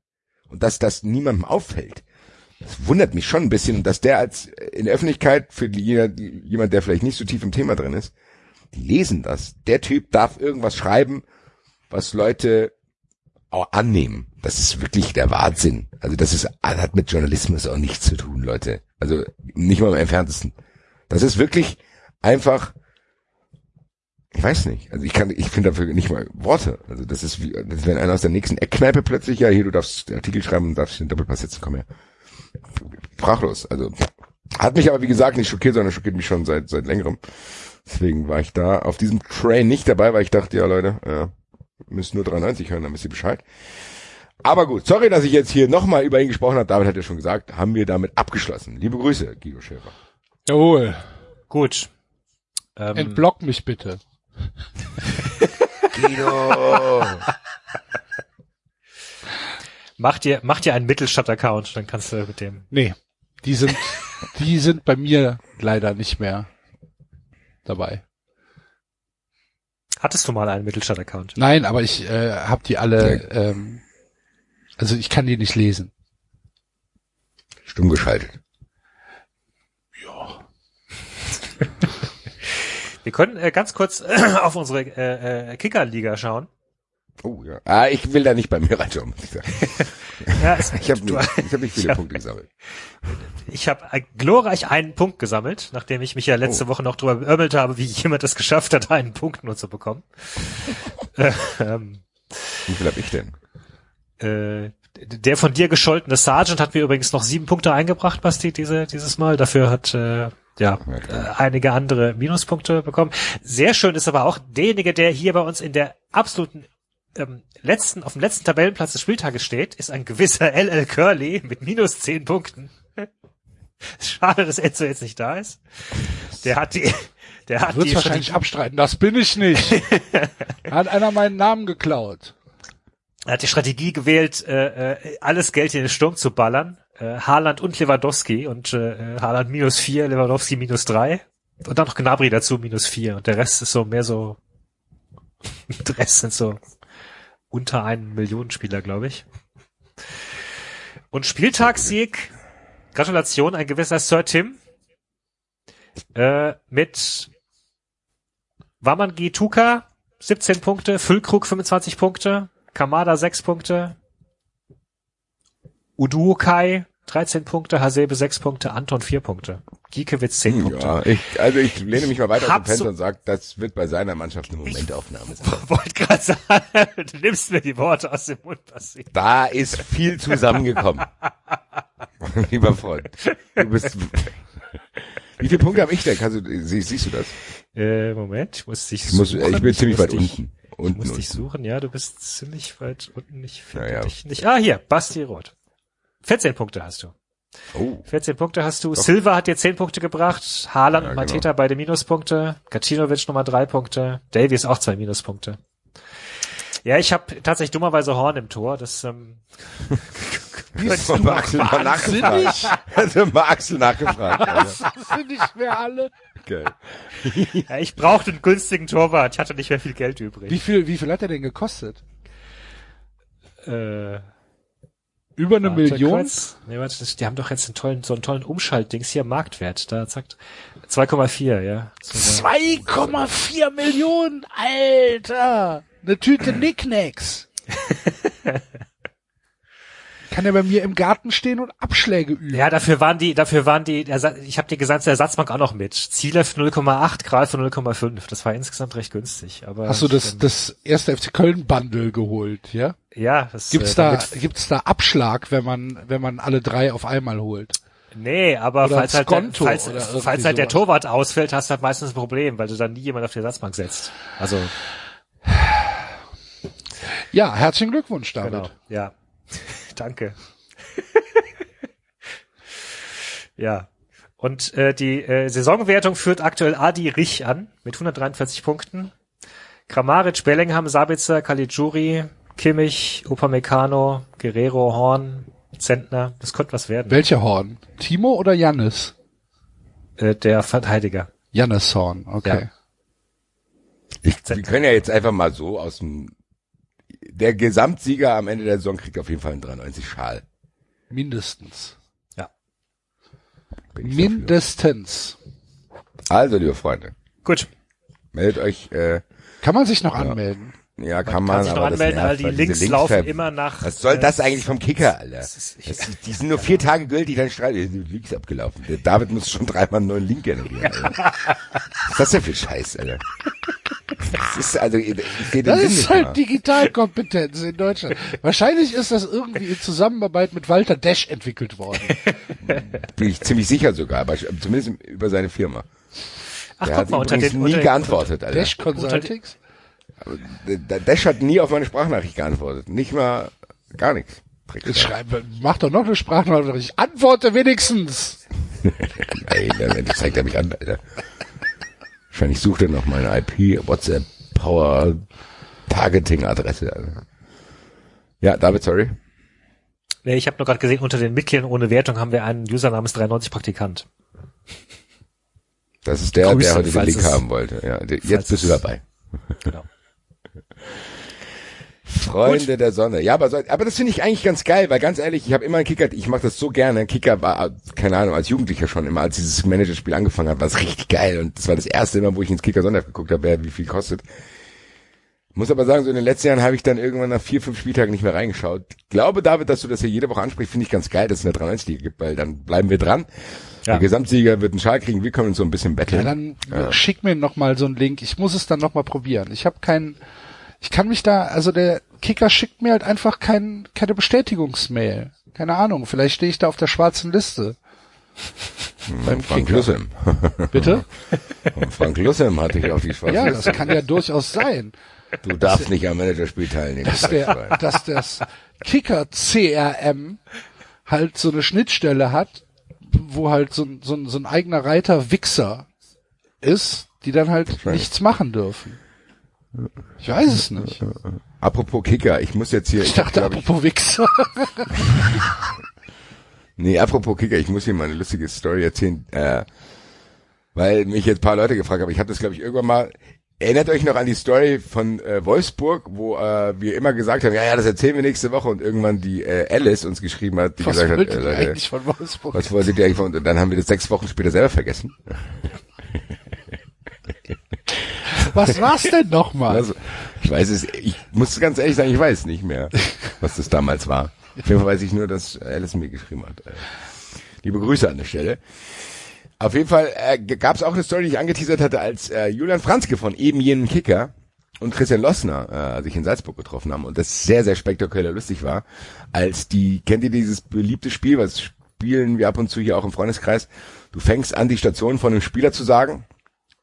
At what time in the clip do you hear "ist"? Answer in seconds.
7.93-8.15, 14.59-14.83, 16.35-16.47, 21.23-21.39, 27.23-27.41, 113.95-114.07, 119.75-119.91, 125.37-125.61, 143.63-143.73, 179.47-179.81, 315.57-315.89, 322.11-322.19, 324.57-324.77, 325.83-326.09, 328.95-329.11, 366.23-366.35, 426.61-427.09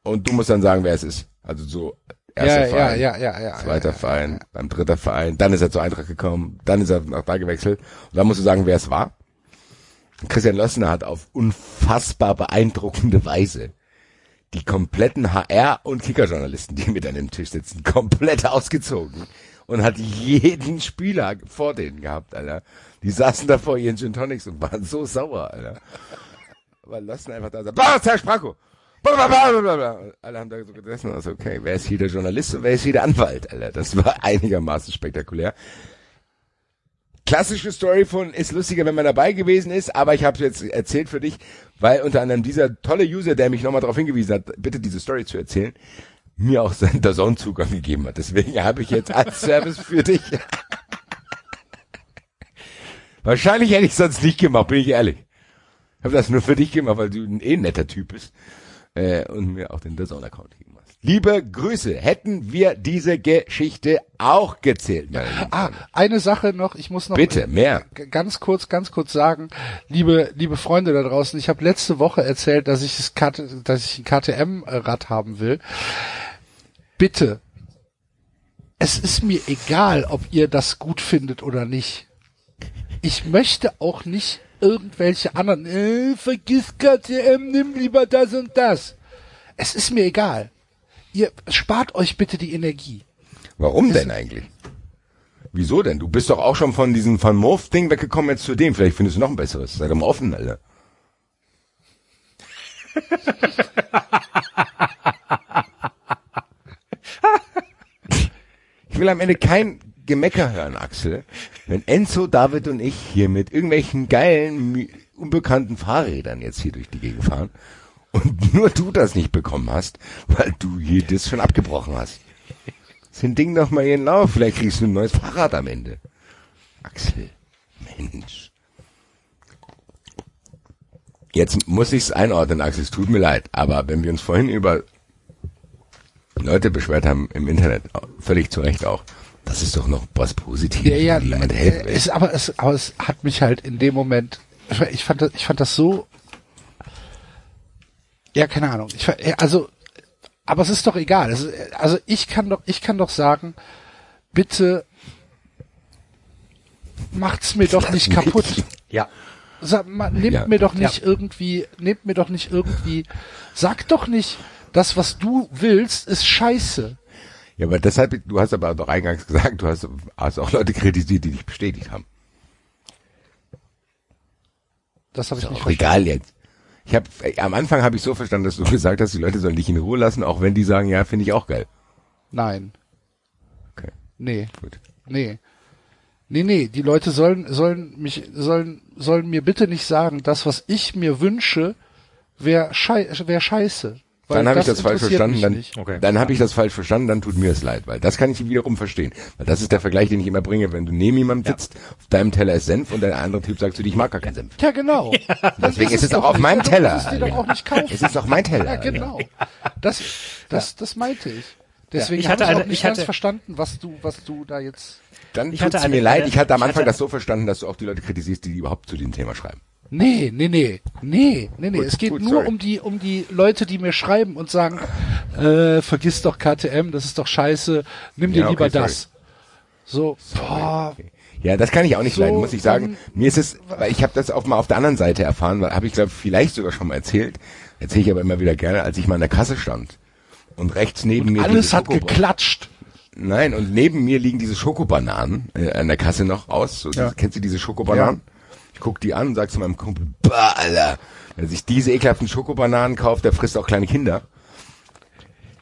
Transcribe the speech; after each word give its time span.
und 0.02 0.28
du 0.28 0.32
musst 0.32 0.50
dann 0.50 0.62
sagen, 0.62 0.82
wer 0.82 0.94
es 0.94 1.04
ist. 1.04 1.28
Also 1.42 1.64
so 1.64 1.96
erster 2.34 2.60
Ja, 2.60 2.66
ja, 2.66 2.68
Verein, 2.68 3.00
ja, 3.00 3.16
ja, 3.16 3.40
ja. 3.40 3.58
zweiter 3.58 3.88
ja, 3.88 3.92
ja. 3.92 3.98
Verein, 3.98 4.38
beim 4.52 4.68
dritter 4.68 4.96
Verein, 4.96 5.38
dann 5.38 5.52
ist 5.52 5.60
er 5.62 5.70
zur 5.70 5.82
Eintracht 5.82 6.08
gekommen, 6.08 6.58
dann 6.64 6.80
ist 6.80 6.90
er 6.90 7.00
nach 7.00 7.22
da 7.22 7.36
gewechselt 7.36 7.80
und 7.80 8.16
dann 8.16 8.26
musst 8.26 8.40
du 8.40 8.44
sagen, 8.44 8.66
wer 8.66 8.76
es 8.76 8.90
war. 8.90 9.16
Christian 10.28 10.56
Lossner 10.56 10.88
hat 10.88 11.02
auf 11.04 11.28
unfassbar 11.32 12.34
beeindruckende 12.36 13.24
Weise 13.24 13.72
die 14.54 14.64
kompletten 14.64 15.32
HR- 15.32 15.80
und 15.82 16.02
Kickerjournalisten, 16.02 16.76
die 16.76 16.90
mit 16.90 17.06
an 17.06 17.14
dem 17.14 17.30
Tisch 17.30 17.50
sitzen, 17.50 17.82
komplett 17.82 18.44
ausgezogen 18.46 19.26
und 19.66 19.82
hat 19.82 19.98
jeden 19.98 20.80
Spieler 20.80 21.36
vor 21.46 21.74
denen 21.74 22.00
gehabt, 22.00 22.34
Alter. 22.34 22.62
Die 23.02 23.10
saßen 23.10 23.48
da 23.48 23.58
vor 23.58 23.78
ihren 23.78 23.96
Gin 23.96 24.12
Tonics 24.12 24.46
und 24.46 24.60
waren 24.60 24.84
so 24.84 25.04
sauer, 25.06 25.50
Alter. 25.52 25.80
Weil 26.82 27.04
Lossner 27.04 27.36
einfach 27.36 27.50
da 27.50 27.64
sagt, 27.64 27.78
was, 27.78 28.04
Herr 28.04 28.18
Spracko? 28.18 28.56
Blablabla. 29.02 30.12
Alle 30.22 30.38
haben 30.38 30.50
da 30.50 30.64
so 30.64 30.72
gesessen 30.72 31.10
und 31.10 31.20
so, 31.22 31.30
okay, 31.30 31.60
wer 31.62 31.74
ist 31.74 31.86
hier 31.86 31.98
der 31.98 32.08
Journalist 32.08 32.54
und 32.54 32.62
wer 32.62 32.72
ist 32.72 32.84
hier 32.84 32.92
der 32.92 33.02
Anwalt, 33.02 33.52
Alter? 33.52 33.72
Das 33.72 33.96
war 33.96 34.16
einigermaßen 34.24 34.92
spektakulär 34.92 35.54
klassische 37.32 37.72
Story 37.72 38.04
von 38.04 38.34
ist 38.34 38.52
lustiger, 38.52 38.84
wenn 38.84 38.94
man 38.94 39.06
dabei 39.06 39.32
gewesen 39.32 39.72
ist, 39.72 39.96
aber 39.96 40.14
ich 40.14 40.22
habe 40.22 40.34
es 40.34 40.40
jetzt 40.40 40.62
erzählt 40.62 41.08
für 41.08 41.20
dich, 41.20 41.38
weil 41.80 42.02
unter 42.02 42.20
anderem 42.20 42.42
dieser 42.42 42.80
tolle 42.82 43.04
User, 43.04 43.34
der 43.34 43.48
mich 43.48 43.62
nochmal 43.62 43.80
darauf 43.80 43.96
hingewiesen 43.96 44.34
hat, 44.34 44.52
bitte 44.58 44.80
diese 44.80 45.00
Story 45.00 45.24
zu 45.24 45.38
erzählen, 45.38 45.72
mir 46.36 46.62
auch 46.62 46.72
seinen 46.74 47.00
Dazone-Zugang 47.00 47.70
gegeben 47.70 48.06
hat. 48.06 48.18
Deswegen 48.18 48.62
habe 48.62 48.82
ich 48.82 48.90
jetzt 48.90 49.14
als 49.14 49.40
Service 49.40 49.78
für 49.78 50.02
dich. 50.02 50.20
Wahrscheinlich 53.22 53.70
hätte 53.70 53.86
ich 53.86 53.94
sonst 53.94 54.22
nicht 54.22 54.38
gemacht, 54.38 54.68
bin 54.68 54.80
ich 54.80 54.88
ehrlich. 54.88 55.16
Ich 56.00 56.04
habe 56.04 56.14
das 56.14 56.28
nur 56.28 56.42
für 56.42 56.56
dich 56.56 56.72
gemacht, 56.72 56.98
weil 56.98 57.08
du 57.08 57.22
ein 57.22 57.40
eh 57.40 57.56
netter 57.56 57.86
Typ 57.86 58.08
bist 58.08 58.34
äh, 58.94 59.26
und 59.28 59.54
mir 59.54 59.72
auch 59.72 59.80
den 59.80 59.96
Dazone-Account 59.96 60.50
gegeben 60.58 60.76
hast. 60.80 60.98
Liebe 61.04 61.42
Grüße, 61.42 61.96
hätten 61.96 62.52
wir 62.52 62.74
diese 62.74 63.18
Geschichte 63.18 63.98
auch 64.18 64.60
gezählt. 64.60 65.10
Ah, 65.50 65.70
eine 65.92 66.20
Sache 66.20 66.52
noch, 66.52 66.76
ich 66.76 66.90
muss 66.90 67.08
noch 67.08 67.16
Bitte, 67.16 67.48
mehr. 67.48 67.84
ganz 68.10 68.38
kurz, 68.38 68.68
ganz 68.68 68.92
kurz 68.92 69.12
sagen, 69.12 69.48
liebe, 69.88 70.32
liebe 70.36 70.56
Freunde 70.56 70.92
da 70.92 71.02
draußen, 71.02 71.38
ich 71.40 71.48
habe 71.48 71.64
letzte 71.64 71.98
Woche 71.98 72.22
erzählt, 72.22 72.68
dass 72.68 72.82
ich 72.82 72.96
das 72.96 73.14
KT, 73.14 73.42
dass 73.64 73.84
ich 73.84 73.98
ein 73.98 74.04
KTM-Rad 74.04 75.10
haben 75.10 75.40
will. 75.40 75.58
Bitte, 76.98 77.40
es 78.78 78.98
ist 78.98 79.22
mir 79.24 79.40
egal, 79.48 80.04
ob 80.04 80.20
ihr 80.30 80.46
das 80.46 80.78
gut 80.78 81.00
findet 81.00 81.42
oder 81.42 81.64
nicht. 81.64 82.06
Ich 83.00 83.24
möchte 83.24 83.72
auch 83.80 84.04
nicht 84.04 84.40
irgendwelche 84.62 85.34
anderen, 85.34 85.66
äh, 85.66 86.16
vergiss 86.16 86.74
KTM, 86.78 87.50
nimm 87.50 87.74
lieber 87.74 88.06
das 88.06 88.32
und 88.32 88.50
das. 88.56 88.94
Es 89.56 89.74
ist 89.74 89.90
mir 89.90 90.04
egal. 90.04 90.50
Ihr 91.12 91.30
spart 91.48 91.94
euch 91.94 92.16
bitte 92.16 92.38
die 92.38 92.54
Energie. 92.54 93.02
Warum 93.58 93.92
denn 93.92 94.10
eigentlich? 94.10 94.44
Wieso 95.52 95.82
denn? 95.82 95.98
Du 95.98 96.08
bist 96.08 96.30
doch 96.30 96.38
auch 96.38 96.56
schon 96.56 96.72
von 96.72 96.94
diesem 96.94 97.22
Van 97.22 97.36
Moof-Ding 97.36 97.90
weggekommen 97.90 98.30
jetzt 98.30 98.44
zu 98.44 98.54
dem. 98.54 98.74
Vielleicht 98.74 98.96
findest 98.96 99.16
du 99.16 99.20
noch 99.20 99.28
ein 99.28 99.36
besseres. 99.36 99.74
Sei 99.74 99.86
doch 99.86 99.94
mal 99.94 100.06
offen, 100.06 100.32
Alter. 100.34 100.58
Ich 108.92 108.98
will 108.98 109.08
am 109.08 109.20
Ende 109.20 109.36
kein 109.36 109.80
Gemecker 110.12 110.52
hören, 110.52 110.76
Axel. 110.76 111.24
Wenn 111.66 111.88
Enzo, 111.88 112.26
David 112.26 112.68
und 112.68 112.80
ich 112.80 112.94
hier 112.94 113.30
mit 113.30 113.50
irgendwelchen 113.50 114.10
geilen, 114.10 114.86
unbekannten 115.16 115.78
Fahrrädern 115.78 116.42
jetzt 116.42 116.60
hier 116.60 116.72
durch 116.72 116.90
die 116.90 116.98
Gegend 116.98 117.24
fahren 117.24 117.48
und 118.10 118.52
nur 118.52 118.68
du 118.68 118.92
das 118.92 119.14
nicht 119.14 119.32
bekommen 119.32 119.70
hast, 119.70 119.98
weil 120.28 120.54
du 120.58 120.78
hier 120.78 121.02
das 121.02 121.30
schon 121.30 121.40
abgebrochen 121.40 121.94
hast. 121.96 122.20
Sind 123.10 123.38
Ding 123.38 123.54
doch 123.54 123.70
mal 123.70 123.86
ihren 123.86 124.04
Lauf. 124.04 124.32
Vielleicht 124.32 124.58
kriegst 124.58 124.82
du 124.82 124.84
ein 124.84 124.92
neues 124.92 125.12
Fahrrad 125.12 125.54
am 125.54 125.66
Ende. 125.66 125.96
Axel, 126.82 127.30
Mensch. 127.96 128.50
Jetzt 131.32 131.66
muss 131.66 131.94
ich's 131.94 132.12
einordnen, 132.12 132.60
Axel. 132.60 132.82
Es 132.82 132.90
tut 132.90 133.08
mir 133.08 133.18
leid. 133.18 133.48
Aber 133.52 133.88
wenn 133.88 134.02
wir 134.02 134.10
uns 134.10 134.20
vorhin 134.20 134.50
über 134.50 134.82
Leute 136.36 136.70
beschwert 136.70 137.06
haben 137.06 137.30
im 137.32 137.48
Internet, 137.48 137.84
völlig 138.18 138.50
zu 138.50 138.60
Recht 138.60 138.84
auch, 138.84 139.04
das 139.44 139.62
ist 139.62 139.76
doch 139.76 139.86
noch 139.88 140.06
was 140.14 140.34
Positives, 140.34 140.90
Ja, 140.90 140.96
ja, 140.96 141.18
jemand 141.18 141.52
äh, 141.52 141.56
helfen 141.56 141.86
will. 141.86 141.94
es, 141.94 142.08
aber 142.08 142.32
es, 142.32 142.58
aber 142.58 142.72
es 142.72 142.94
hat 142.98 143.24
mich 143.24 143.42
halt 143.42 143.60
in 143.62 143.78
dem 143.78 143.94
Moment, 143.94 144.40
ich, 144.90 145.04
fand 145.04 145.20
das, 145.22 145.32
ich 145.34 145.44
fand 145.46 145.60
das 145.60 145.74
so, 145.74 146.06
ja, 148.34 148.46
keine 148.46 148.70
Ahnung, 148.70 148.88
ich, 148.94 149.06
äh, 149.08 149.34
also, 149.38 149.68
aber 150.46 150.62
es 150.62 150.70
ist 150.70 150.86
doch 150.86 150.96
egal, 150.96 151.30
es, 151.32 151.42
ist- 151.42 151.74
also 151.74 151.98
ich 152.06 152.28
kann 152.28 152.48
doch, 152.48 152.62
ich 152.66 152.80
kann 152.80 152.98
doch 152.98 153.10
sagen, 153.10 153.54
bitte 154.32 154.84
macht's 157.12 157.54
mir 157.56 157.68
doch 157.68 157.90
nicht 157.90 158.10
kaputt. 158.10 158.44
Ja. 158.88 159.08
Sag, 159.60 159.86
mal, 159.86 160.10
nehmt 160.10 160.32
Ja. 160.34 160.46
mir 160.46 160.58
doch 160.58 160.74
nicht 160.74 161.02
irgendwie, 161.02 161.66
nehmt 161.78 162.04
mir 162.04 162.14
doch 162.14 162.28
nicht 162.28 162.50
irgendwie, 162.50 163.04
sag 163.54 163.86
doch 163.88 164.06
nicht, 164.06 164.38
das, 164.72 164.96
was 164.96 165.18
du 165.18 165.48
willst, 165.52 166.08
ist 166.08 166.26
scheiße. 166.26 166.96
Ja, 167.62 167.68
aber 167.68 167.78
deshalb, 167.78 168.20
du 168.26 168.40
hast 168.40 168.52
aber 168.52 168.74
doch 168.74 168.88
eingangs 168.88 169.24
gesagt, 169.24 169.62
du 169.62 169.68
hast, 169.68 169.88
hast 170.16 170.40
auch 170.40 170.50
Leute 170.50 170.72
kritisiert, 170.72 171.24
die 171.24 171.30
dich 171.30 171.46
bestätigt 171.46 171.92
haben. 171.92 172.04
Das 175.12 175.30
habe 175.30 175.40
ich 175.40 175.48
nicht 175.48 175.62
auch 175.62 175.70
egal 175.70 176.04
jetzt. 176.04 176.34
Ich 176.84 176.96
habe 176.96 177.06
am 177.36 177.54
Anfang 177.54 177.82
habe 177.82 177.94
ich 177.94 178.02
so 178.02 178.16
verstanden, 178.16 178.46
dass 178.46 178.56
du 178.56 178.64
gesagt 178.70 179.00
hast, 179.00 179.14
die 179.14 179.18
Leute 179.18 179.38
sollen 179.38 179.54
dich 179.54 179.68
in 179.68 179.76
Ruhe 179.76 179.96
lassen, 179.96 180.24
auch 180.24 180.40
wenn 180.40 180.54
die 180.54 180.64
sagen, 180.64 180.88
ja, 180.88 181.04
finde 181.04 181.22
ich 181.22 181.32
auch 181.32 181.46
geil. 181.46 181.66
Nein. 182.32 182.72
Okay, 183.76 183.92
Nee. 184.18 184.48
gut. 184.60 184.80
Nee. 185.06 185.38
Nee, 186.28 186.42
nee, 186.42 186.66
die 186.66 186.82
Leute 186.82 187.12
sollen, 187.12 187.46
sollen 187.52 187.94
mich, 187.96 188.28
sollen, 188.32 188.82
sollen 188.96 189.30
mir 189.30 189.42
bitte 189.42 189.68
nicht 189.68 189.86
sagen, 189.86 190.24
das, 190.24 190.46
was 190.46 190.64
ich 190.66 190.96
mir 190.96 191.20
wünsche, 191.20 191.76
wäre 192.38 192.74
schei 192.74 193.08
wär 193.24 193.40
scheiße. 193.40 194.00
Dann 194.28 194.48
habe 194.48 194.60
ich 194.60 194.66
das 194.66 194.80
falsch 194.80 195.00
verstanden, 195.02 195.40
dann. 195.42 195.64
Okay. 195.76 195.98
dann 196.00 196.18
habe 196.18 196.32
ich 196.32 196.38
das 196.38 196.52
falsch 196.54 196.72
verstanden, 196.72 197.08
dann 197.08 197.20
tut 197.20 197.36
mir 197.36 197.50
es 197.50 197.62
leid, 197.62 197.82
weil 197.86 198.00
das 198.00 198.16
kann 198.16 198.30
ich 198.30 198.48
wiederum 198.48 198.76
verstehen. 198.78 199.12
Weil 199.36 199.46
das 199.46 199.60
ist 199.60 199.72
der 199.72 199.80
Vergleich, 199.80 200.08
den 200.08 200.20
ich 200.20 200.26
immer 200.26 200.40
bringe, 200.40 200.72
wenn 200.72 200.86
du 200.86 200.92
neben 200.92 201.18
jemandem 201.18 201.52
sitzt, 201.52 201.74
auf 201.76 202.06
deinem 202.08 202.30
Teller 202.32 202.54
ist 202.54 202.64
Senf 202.66 202.92
und 202.92 203.02
der 203.02 203.18
andere 203.18 203.42
Typ 203.42 203.58
sagt 203.58 203.76
zu 203.76 203.82
dir, 203.82 203.90
ich 203.90 203.96
mag 203.96 204.10
gar 204.10 204.20
keinen 204.22 204.34
Senf. 204.34 204.54
Ja, 204.60 204.70
genau. 204.70 205.12
Dann 205.42 205.52
Deswegen 205.58 205.90
ist 205.90 206.02
es 206.02 206.10
doch 206.10 206.24
auch 206.24 206.30
auf 206.30 206.38
meinem 206.38 206.62
Teller. 206.62 206.96
es. 207.50 207.90
Es 207.90 208.02
ist 208.02 208.16
auch 208.16 208.26
mein 208.26 208.44
Teller. 208.44 208.64
Ja, 208.64 208.76
genau. 208.76 209.18
Das, 209.80 210.00
das, 210.48 210.76
das 210.76 210.96
meinte 210.96 211.28
ich. 211.28 211.44
Deswegen 211.92 212.20
ich 212.20 212.24
ich 212.26 212.30
hatte 212.30 212.44
habe 212.44 212.52
ich 212.52 212.56
eine- 212.56 212.64
auch 212.64 212.68
nicht 212.68 212.78
ich 212.78 212.82
ganz 212.84 212.98
hatte- 212.98 213.04
verstanden, 213.04 213.54
was 213.58 213.78
du, 213.78 213.98
was 214.00 214.24
du 214.24 214.46
da 214.46 214.60
jetzt. 214.60 215.00
Dann 215.34 215.52
Ich 215.52 215.60
tut's 215.60 215.74
hatte 215.74 215.84
eine- 215.84 215.94
mir 215.96 216.00
leid, 216.00 216.26
ich 216.26 216.38
hatte 216.38 216.54
am 216.54 216.62
Anfang 216.62 216.76
hatte- 216.76 216.86
das 216.86 216.96
so 216.96 217.06
verstanden, 217.08 217.44
dass 217.46 217.58
du 217.58 217.68
auch 217.68 217.76
die 217.76 217.84
Leute 217.84 218.00
kritisierst, 218.00 218.46
die 218.46 218.52
überhaupt 218.52 218.88
zu 218.88 218.96
dem 218.96 219.12
Thema 219.12 219.34
schreiben. 219.34 219.60
Nee, 219.94 220.30
nee, 220.34 220.48
nee, 220.48 220.80
nee, 221.02 221.50
nee, 221.58 221.70
nee. 221.70 221.76
Gut, 221.78 221.86
es 221.86 221.98
geht 221.98 222.10
gut, 222.10 222.22
nur 222.22 222.30
sorry. 222.30 222.46
um 222.48 222.58
die, 222.58 222.80
um 222.80 222.98
die 222.98 223.26
Leute, 223.28 223.66
die 223.66 223.76
mir 223.78 223.92
schreiben 223.92 224.36
und 224.36 224.50
sagen, 224.50 224.78
äh, 225.36 225.82
vergiss 225.82 226.22
doch 226.22 226.38
KTM, 226.38 226.90
das 226.92 227.04
ist 227.04 227.18
doch 227.18 227.26
scheiße, 227.26 227.84
nimm 228.16 228.32
dir 228.32 228.40
Ja, 228.40 228.44
okay, 228.46 228.52
lieber 228.54 228.70
sorry. 228.70 228.84
das. 228.84 229.10
So, 229.84 230.16
boah, 230.34 230.96
Ja, 231.42 231.58
das 231.58 231.70
kann 231.72 231.84
ich 231.84 231.94
auch 231.96 232.02
nicht 232.02 232.14
So, 232.14 232.22
leiden, 232.22 232.38
muss 232.38 232.54
ich 232.54 232.62
sagen. 232.62 232.96
dann- 233.12 233.20
Mir 233.20 233.28
ist 233.28 233.36
es, 233.36 233.58
weil 233.68 233.90
ich 233.92 234.02
habe 234.02 234.12
das 234.14 234.30
auch 234.30 234.46
mal 234.46 234.56
auf 234.56 234.66
der 234.66 234.78
anderen 234.78 234.96
Seite 234.96 235.24
erfahren, 235.24 235.60
weil 235.60 235.72
habe 235.72 235.86
ich 235.86 235.92
glaube 235.92 236.08
vielleicht 236.10 236.54
sogar 236.54 236.72
schon 236.72 236.86
mal 236.88 236.94
erzählt. 236.94 237.38
Erzähle 237.80 238.00
ich 238.02 238.10
aber 238.10 238.20
immer 238.22 238.40
wieder 238.40 238.54
gerne, 238.56 238.84
als 238.84 238.96
ich 238.96 239.06
mal 239.08 239.16
an 239.16 239.20
der 239.20 239.28
Kasse 239.28 239.56
stand 239.58 239.98
und 240.56 240.74
rechts 240.74 241.04
neben 241.04 241.32
mir 241.32 241.42
alles 241.42 241.74
hat 241.74 241.88
geklatscht. 241.90 242.70
Nein, 243.14 243.52
und 243.52 243.74
neben 243.74 244.04
mir 244.04 244.18
liegen 244.18 244.38
diese 244.38 244.54
Schokobananen 244.54 245.50
äh, 245.54 245.72
an 245.72 245.88
der 245.88 245.98
Kasse 245.98 246.24
noch 246.24 246.48
aus. 246.48 246.80
So, 246.80 246.90
Ja. 246.92 247.04
diese, 247.06 247.14
kennst 247.16 247.36
du 247.36 247.40
diese 247.40 247.58
Schokobananen? 247.58 248.22
Ich 248.26 248.31
guck 248.82 249.00
die 249.00 249.14
an 249.14 249.28
und 249.28 249.34
sag 249.36 249.48
zu 249.50 249.60
meinem 249.60 249.76
Kumpel, 249.76 250.08
bah, 250.22 250.54
Alter, 250.56 250.98
wer 251.36 251.46
sich 251.46 251.64
diese 251.64 251.92
ekelhaften 251.92 252.26
Schokobananen 252.26 252.96
kauft, 252.96 253.24
der 253.24 253.32
frisst 253.32 253.56
auch 253.56 253.66
kleine 253.66 253.86
Kinder. 253.86 254.22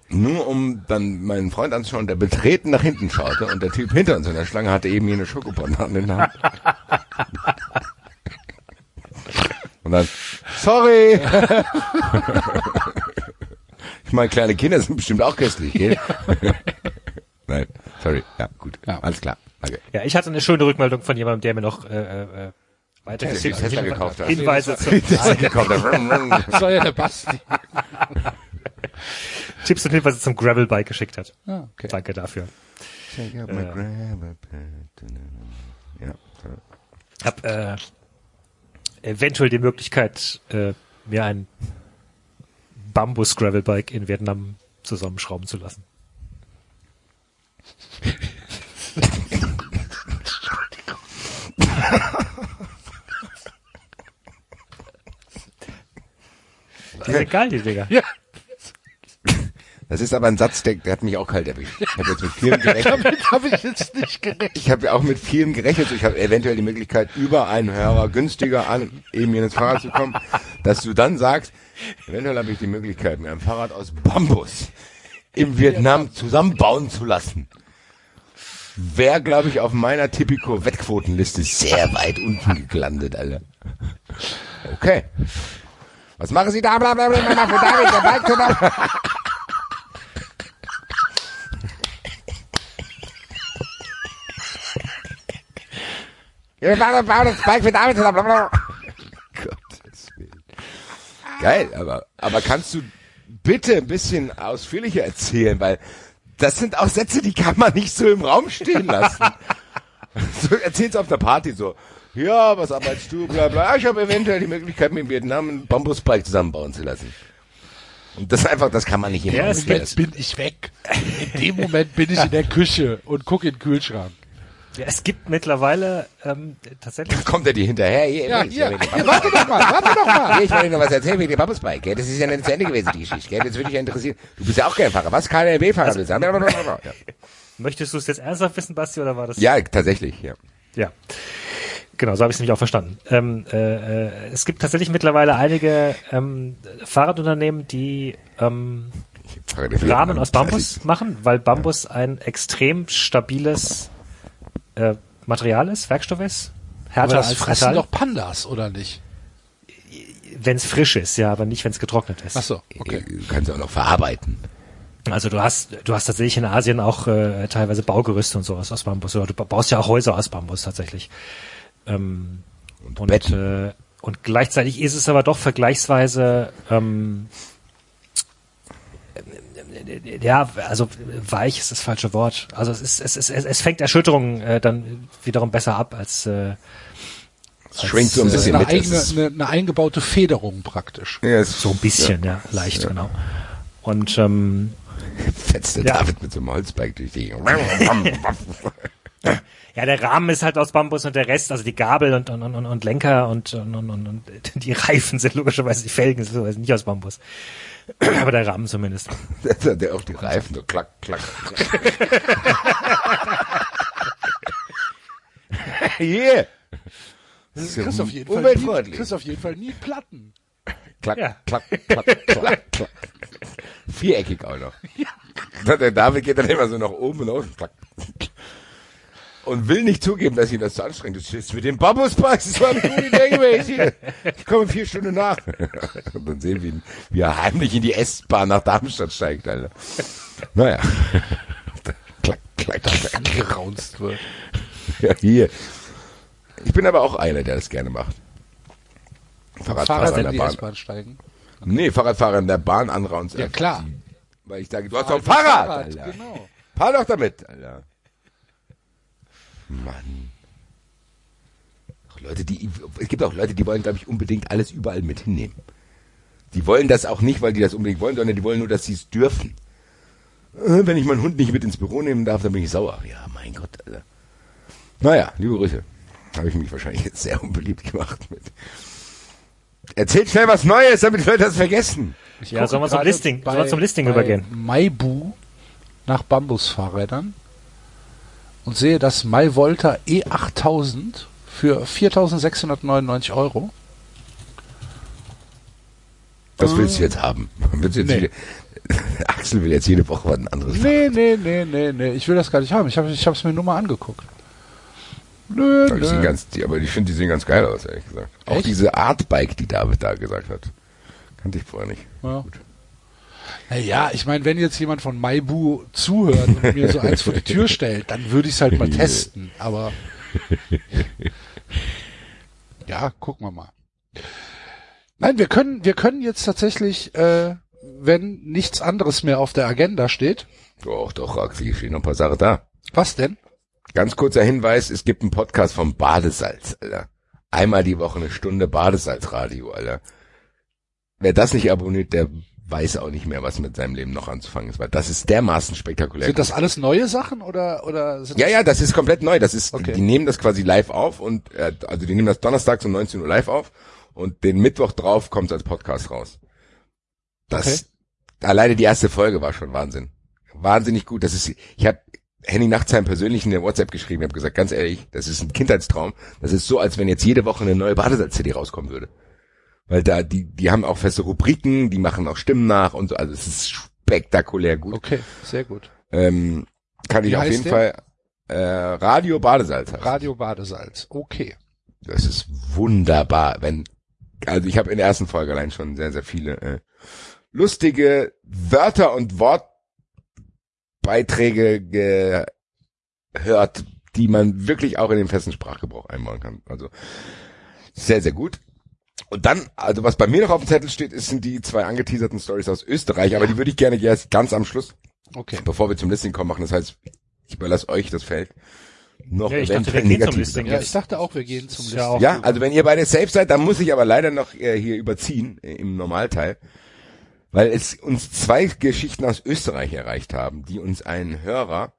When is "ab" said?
185.77-185.95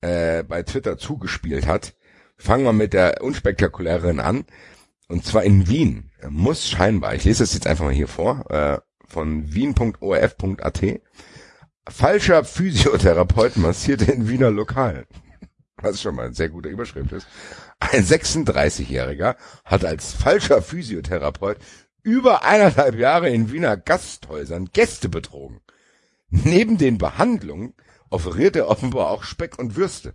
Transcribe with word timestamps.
äh, 0.00 0.42
bei 0.42 0.62
Twitter 0.64 0.98
zugespielt 0.98 1.66
hat. 1.66 1.94
Fangen 2.38 2.64
wir 2.64 2.72
mit 2.72 2.92
der 2.92 3.22
unspektakulären 3.22 4.18
an. 4.18 4.44
Und 5.08 5.24
zwar 5.24 5.44
in 5.44 5.68
Wien. 5.68 6.10
Muss 6.28 6.68
scheinbar, 6.68 7.14
ich 7.14 7.24
lese 7.24 7.42
das 7.42 7.54
jetzt 7.54 7.66
einfach 7.66 7.84
mal 7.84 7.94
hier 7.94 8.08
vor, 8.08 8.50
äh, 8.50 8.78
von 9.06 9.52
wien.orf.at. 9.52 10.82
Falscher 11.88 12.44
Physiotherapeut 12.44 13.56
massierte 13.56 14.10
in 14.10 14.28
Wiener 14.28 14.50
Lokal. 14.50 15.06
Was 15.76 16.02
schon 16.02 16.16
mal 16.16 16.26
eine 16.26 16.34
sehr 16.34 16.48
gute 16.48 16.68
Überschrift 16.68 17.12
ist. 17.12 17.28
Ein 17.78 18.04
36-Jähriger 18.04 19.36
hat 19.64 19.84
als 19.84 20.12
falscher 20.12 20.62
Physiotherapeut 20.62 21.58
über 22.02 22.44
eineinhalb 22.44 22.96
Jahre 22.96 23.30
in 23.30 23.52
Wiener 23.52 23.76
Gasthäusern 23.76 24.70
Gäste 24.72 25.08
betrogen. 25.08 25.60
Neben 26.30 26.78
den 26.78 26.98
Behandlungen 26.98 27.74
offeriert 28.10 28.56
er 28.56 28.68
offenbar 28.68 29.10
auch 29.10 29.22
Speck 29.22 29.58
und 29.58 29.76
Würste. 29.76 30.14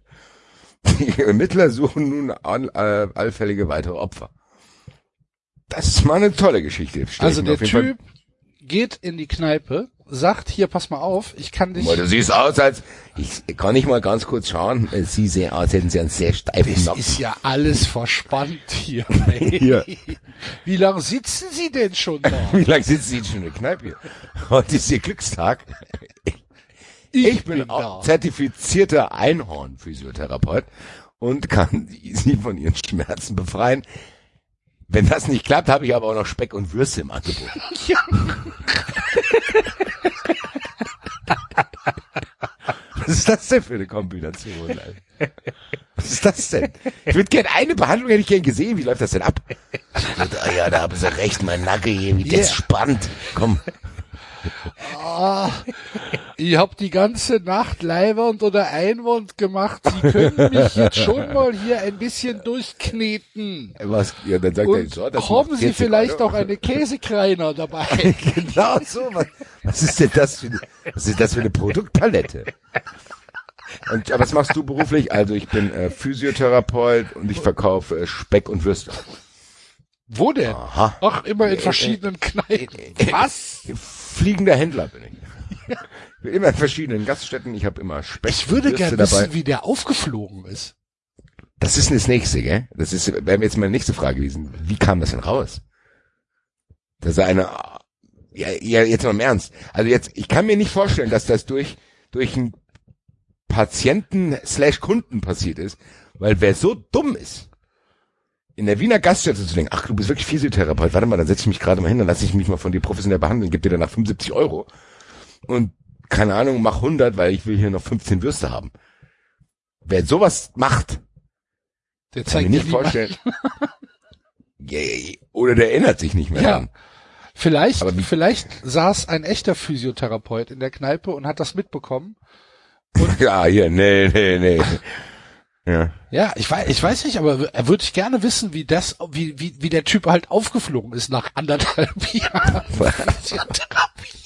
Die 1.00 1.22
Ermittler 1.22 1.70
suchen 1.70 2.10
nun 2.10 2.32
all, 2.32 2.70
all, 2.72 3.12
allfällige 3.14 3.68
weitere 3.68 3.94
Opfer. 3.94 4.32
Das 5.72 5.88
ist 5.88 6.06
mal 6.06 6.16
eine 6.16 6.34
tolle 6.36 6.62
Geschichte. 6.62 7.06
Also 7.20 7.42
ich 7.42 7.48
der 7.48 7.58
Typ 7.58 7.98
geht 8.62 8.98
in 9.02 9.18
die 9.18 9.28
Kneipe, 9.28 9.90
sagt, 10.06 10.50
hier, 10.50 10.68
pass 10.68 10.90
mal 10.90 11.00
auf, 11.00 11.34
ich 11.38 11.52
kann 11.52 11.74
dich... 11.74 11.86
Fall, 11.86 11.96
Boah, 11.96 12.04
du 12.04 12.08
siehst 12.08 12.32
aus, 12.32 12.60
als 12.60 12.84
ich 13.18 13.58
kann 13.58 13.76
ich 13.78 13.86
mal 13.86 14.02
ganz 14.02 14.26
kurz 14.26 14.50
schauen. 14.50 14.90
Sie 15.06 15.28
sehen 15.30 15.52
aus, 15.52 15.72
hätten 15.72 15.90
sie 15.90 16.00
einen 16.00 16.10
sehr 16.10 16.34
steifen 16.34 16.74
Das 16.74 16.86
Nacken. 16.86 17.00
ist 17.00 17.20
ja 17.20 17.36
alles 17.42 17.86
verspannt 17.86 18.70
hier. 18.70 19.06
Hier. 19.40 19.86
Wie 20.66 20.76
lange 20.78 21.02
sitzen 21.02 21.48
Sie 21.52 21.72
denn 21.72 21.96
schon 21.96 22.22
da? 22.22 22.32
Wie 22.52 22.66
lange 22.66 22.84
sitzen 22.84 23.10
Sie 23.10 23.24
schon 23.24 23.38
in 23.38 23.44
der 23.44 23.52
Kneipe 23.52 23.86
hier? 23.86 23.98
Heute 24.50 24.76
ist 24.76 24.92
Ihr 24.92 25.00
Glückstag. 25.00 25.66
Ich, 27.14 27.44
bin, 27.44 27.70
auch 27.70 28.04
zertifizierter 28.04 29.14
Einhorn-Physiotherapeut 29.14 30.66
und 31.20 31.50
kann 31.50 31.88
Sie 31.90 32.36
von 32.38 32.58
Ihren 32.58 32.76
Schmerzen 32.76 33.36
befreien. 33.36 33.84
Wenn 34.92 35.08
das 35.08 35.28
nicht 35.30 35.46
klappt, 35.46 35.70
habe 35.70 35.86
ich 35.86 35.96
aber 35.96 36.08
auch 36.08 36.14
noch 36.16 36.26
Speck 36.26 36.54
und 36.54 36.74
Würste 36.74 37.02
im 37.02 37.12
Angebot. 37.12 37.50
Was 42.96 43.08
ist 43.08 43.30
das 43.30 43.48
denn 43.48 43.64
für 43.64 43.76
eine 43.76 43.88
Kombination? 43.88 44.70
Alter? 44.70 45.32
Was 45.96 46.12
ist 46.12 46.26
das 46.26 46.50
denn? 46.50 46.72
Ich 47.06 47.16
würde 47.16 47.30
gerne 47.30 47.50
eine 47.54 47.76
Behandlung 47.76 48.10
hätte 48.10 48.22
ich 48.22 48.28
gern 48.28 48.42
gesehen. 48.42 48.78
Wie 48.78 48.84
läuft 48.84 49.02
das 49.02 49.12
denn 49.12 49.22
ab? 49.22 49.40
Ah 49.94 50.52
ja, 50.56 50.70
da 50.70 50.82
haben 50.82 50.96
Sie 50.96 51.08
recht, 51.18 51.42
mein 51.44 51.64
Nacken 51.64 51.98
hier, 51.98 52.18
wie 52.18 52.24
das 52.24 52.50
Yeah. 52.50 52.56
spannt. 52.58 53.10
Komm. 53.34 53.60
Ich 56.38 56.58
hab 56.58 56.78
die 56.78 56.90
ganze 56.90 57.36
Nacht 57.36 57.84
leibernd 57.84 58.42
oder 58.44 58.68
Einwand 58.68 59.38
gemacht. 59.38 59.82
Sie 59.84 60.12
können 60.12 60.50
mich 60.52 60.76
jetzt 60.76 60.98
schon 60.98 61.34
mal 61.34 61.54
hier 61.54 61.82
ein 61.82 61.98
bisschen 61.98 62.44
durchkneten. 62.44 63.76
Was? 63.80 64.16
Ja, 64.26 64.40
dann 64.40 64.56
sagt 64.56 64.70
er, 64.70 64.90
so, 64.90 65.06
haben 65.30 65.56
Sie 65.56 65.66
40 65.72 65.76
vielleicht 65.76 66.22
Euro. 66.22 66.26
auch 66.26 66.34
eine 66.34 66.58
Käsekreiner 66.58 67.54
dabei? 67.54 67.86
genau 68.36 68.80
so. 68.86 69.02
Was, 69.12 69.28
was 69.64 69.84
ist 69.84 70.00
denn 70.00 70.12
das 70.14 70.40
für 70.40 70.48
eine, 70.48 70.60
was 70.94 71.08
ist 71.08 71.20
das 71.20 71.34
für 71.34 71.42
eine 71.42 71.50
Produktpalette? 71.50 72.46
Und 73.92 74.10
was 74.10 74.34
machst 74.34 74.56
du 74.56 74.64
beruflich? 74.64 75.12
Also 75.12 75.34
ich 75.34 75.48
bin 75.48 75.74
äh, 75.74 75.90
Physiotherapeut 75.90 77.16
und 77.16 77.32
ich 77.32 77.40
verkaufe 77.40 78.00
äh, 78.00 78.08
Speck 78.08 78.50
und 78.50 78.64
Würste. 78.66 78.92
Wo 80.08 80.34
denn? 80.34 80.54
Aha. 80.54 80.98
Ach, 81.02 81.24
immer 81.24 81.48
in 81.48 81.60
verschiedenen 81.60 82.20
Kneipen. 82.20 82.94
Was? 83.12 83.62
Fliegender 84.12 84.56
Händler 84.56 84.88
bin 84.88 85.04
ich. 85.04 85.12
Ich 85.68 86.24
bin 86.24 86.34
immer 86.34 86.50
in 86.50 86.56
verschiedenen 86.56 87.06
Gaststätten. 87.06 87.54
Ich 87.56 87.66
habe 87.66 87.82
immer 87.82 88.04
Speck 88.04 88.32
Ich 88.32 88.50
würde 88.50 88.74
gerne 88.74 88.98
wissen, 88.98 89.34
wie 89.34 89.44
der 89.44 89.64
aufgeflogen 89.66 90.46
ist. 90.46 90.76
Das 91.60 91.78
ist 91.78 91.92
das 91.92 92.08
nächste, 92.08 92.42
gell? 92.42 92.68
Das 92.76 92.92
ist, 92.94 93.08
wäre 93.26 93.42
jetzt 93.42 93.58
meine 93.58 93.72
nächste 93.72 93.94
Frage 93.94 94.18
gewesen. 94.18 94.54
Wie 94.62 94.78
kam 94.78 95.00
das 95.00 95.12
denn 95.12 95.20
raus? 95.20 95.62
Das 97.00 97.14
ist 97.14 97.20
eine, 97.20 97.50
ja, 98.34 98.50
ja, 98.62 98.84
jetzt 98.84 99.04
mal 99.04 99.12
im 99.12 99.20
Ernst. 99.20 99.54
Also 99.74 99.90
jetzt, 99.90 100.12
ich 100.14 100.28
kann 100.28 100.46
mir 100.46 100.58
nicht 100.58 100.72
vorstellen, 100.72 101.10
dass 101.10 101.26
das 101.26 101.46
durch, 101.46 101.78
durch 102.12 102.36
einen 102.36 102.54
Patienten 103.48 104.38
slash 104.46 104.80
Kunden 104.80 105.22
passiert 105.22 105.60
ist, 105.60 105.78
weil 106.16 106.42
wer 106.42 106.56
so 106.56 106.74
dumm 106.74 107.16
ist, 107.16 107.51
in 108.56 108.66
der 108.66 108.80
Wiener 108.80 109.00
Gaststätte 109.00 109.46
zu 109.46 109.56
denken, 109.56 109.72
ach, 109.74 109.88
du 109.88 109.96
bist 109.96 110.10
wirklich 110.10 110.26
Physiotherapeut, 110.28 110.94
warte 110.94 111.08
mal, 111.08 111.18
dann 111.18 111.28
setze 111.28 111.42
ich 111.42 111.48
mich 111.48 111.60
gerade 111.60 111.82
mal 111.82 111.88
hin, 111.88 111.98
dann 111.98 112.08
lasse 112.08 112.26
ich 112.26 112.34
mich 112.34 112.48
mal 112.48 112.58
von 112.58 112.72
dir 112.72 112.82
professionell 112.82 113.20
behandeln, 113.20 113.50
gib 113.52 113.62
dir 113.62 113.70
danach 113.70 113.90
75 113.90 114.32
Euro 114.34 114.68
und 115.48 115.72
keine 116.10 116.36
Ahnung, 116.36 116.62
mach 116.62 116.76
100, 116.78 117.16
weil 117.18 117.34
ich 117.34 117.46
will 117.46 117.58
hier 117.58 117.70
noch 117.70 117.82
15 117.82 118.22
Würste 118.22 118.52
haben. 118.52 118.72
Wer 119.84 120.06
sowas 120.06 120.52
macht, 120.56 121.00
Der 122.14 122.24
kann 122.24 122.32
zeigt 122.32 122.50
mir 122.50 122.58
nicht 122.58 122.70
vorstellen. 122.70 123.16
Ja. 124.60 124.80
Oder 125.32 125.56
der 125.56 125.72
erinnert 125.72 126.00
sich 126.00 126.14
nicht 126.14 126.30
mehr 126.32 126.42
Ja. 126.42 126.52
dran. 126.52 126.70
Vielleicht, 127.34 127.84
vielleicht 128.02 128.50
saß 128.64 129.08
ein 129.08 129.24
echter 129.24 129.56
Physiotherapeut 129.56 130.52
in 130.52 130.60
der 130.60 130.70
Kneipe 130.70 131.12
und 131.12 131.26
hat 131.26 131.40
das 131.40 131.56
mitbekommen. 131.56 132.16
Ja, 133.20 133.46
hier, 133.46 133.70
nee, 133.70 134.10
nee, 134.10 134.38
nee. 134.38 134.62
Ja. 135.66 135.92
Ja, 136.10 136.34
ich 136.36 136.50
weiß, 136.50 136.68
ich 136.70 136.82
weiß 136.82 137.06
nicht, 137.06 137.18
aber 137.18 137.54
er 137.54 137.68
würde 137.68 137.84
ich 137.84 137.94
gerne 137.94 138.24
wissen, 138.24 138.52
wie 138.54 138.66
das, 138.66 138.96
wie, 139.12 139.40
wie, 139.40 139.56
wie 139.62 139.70
der 139.70 139.84
Typ 139.84 140.08
halt 140.08 140.32
aufgeflogen 140.32 140.94
ist 140.94 141.10
nach 141.10 141.30
anderthalb 141.36 141.94
Jahren 142.14 142.64
Physiotherapie. 142.74 144.18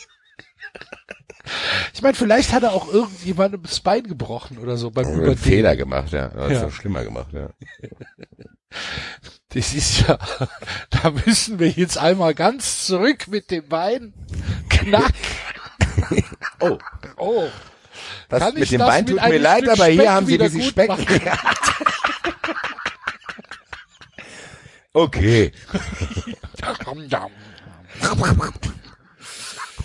Ich 1.93 2.01
meine, 2.01 2.15
vielleicht 2.15 2.53
hat 2.53 2.63
er 2.63 2.73
auch 2.73 2.87
irgendjemandem 2.91 3.61
das 3.63 3.79
Bein 3.81 4.03
gebrochen 4.03 4.57
oder 4.57 4.77
so 4.77 4.89
beim 4.91 5.05
Einen 5.05 5.15
Überdehnen. 5.17 5.37
Fehler 5.37 5.75
gemacht, 5.75 6.11
ja. 6.11 6.29
Das 6.29 6.51
Ja. 6.51 6.57
ist 6.57 6.63
noch 6.63 6.71
schlimmer 6.71 7.03
gemacht, 7.03 7.31
ja. 7.33 7.49
Das 9.49 9.73
ist 9.73 10.07
ja, 10.07 10.17
da 10.89 11.11
müssen 11.11 11.59
wir 11.59 11.69
jetzt 11.69 11.97
einmal 11.97 12.33
ganz 12.33 12.85
zurück 12.85 13.27
mit 13.27 13.51
dem 13.51 13.67
Bein. 13.67 14.13
Knack. 14.69 15.13
Oh, 16.59 16.77
Oh. 17.17 17.47
Das 18.29 18.39
Kann 18.39 18.53
mit 18.53 18.63
ich 18.63 18.69
dem 18.69 18.79
das 18.79 18.87
Bein 18.87 19.05
tut 19.05 19.21
mir 19.21 19.37
leid, 19.37 19.63
Stück 19.63 19.71
aber 19.71 19.85
hier 19.85 20.01
Speck 20.01 20.09
haben 20.09 20.25
sie 20.25 20.37
diesen 20.37 20.61
Speck. 20.61 20.91
Okay. 24.95 25.51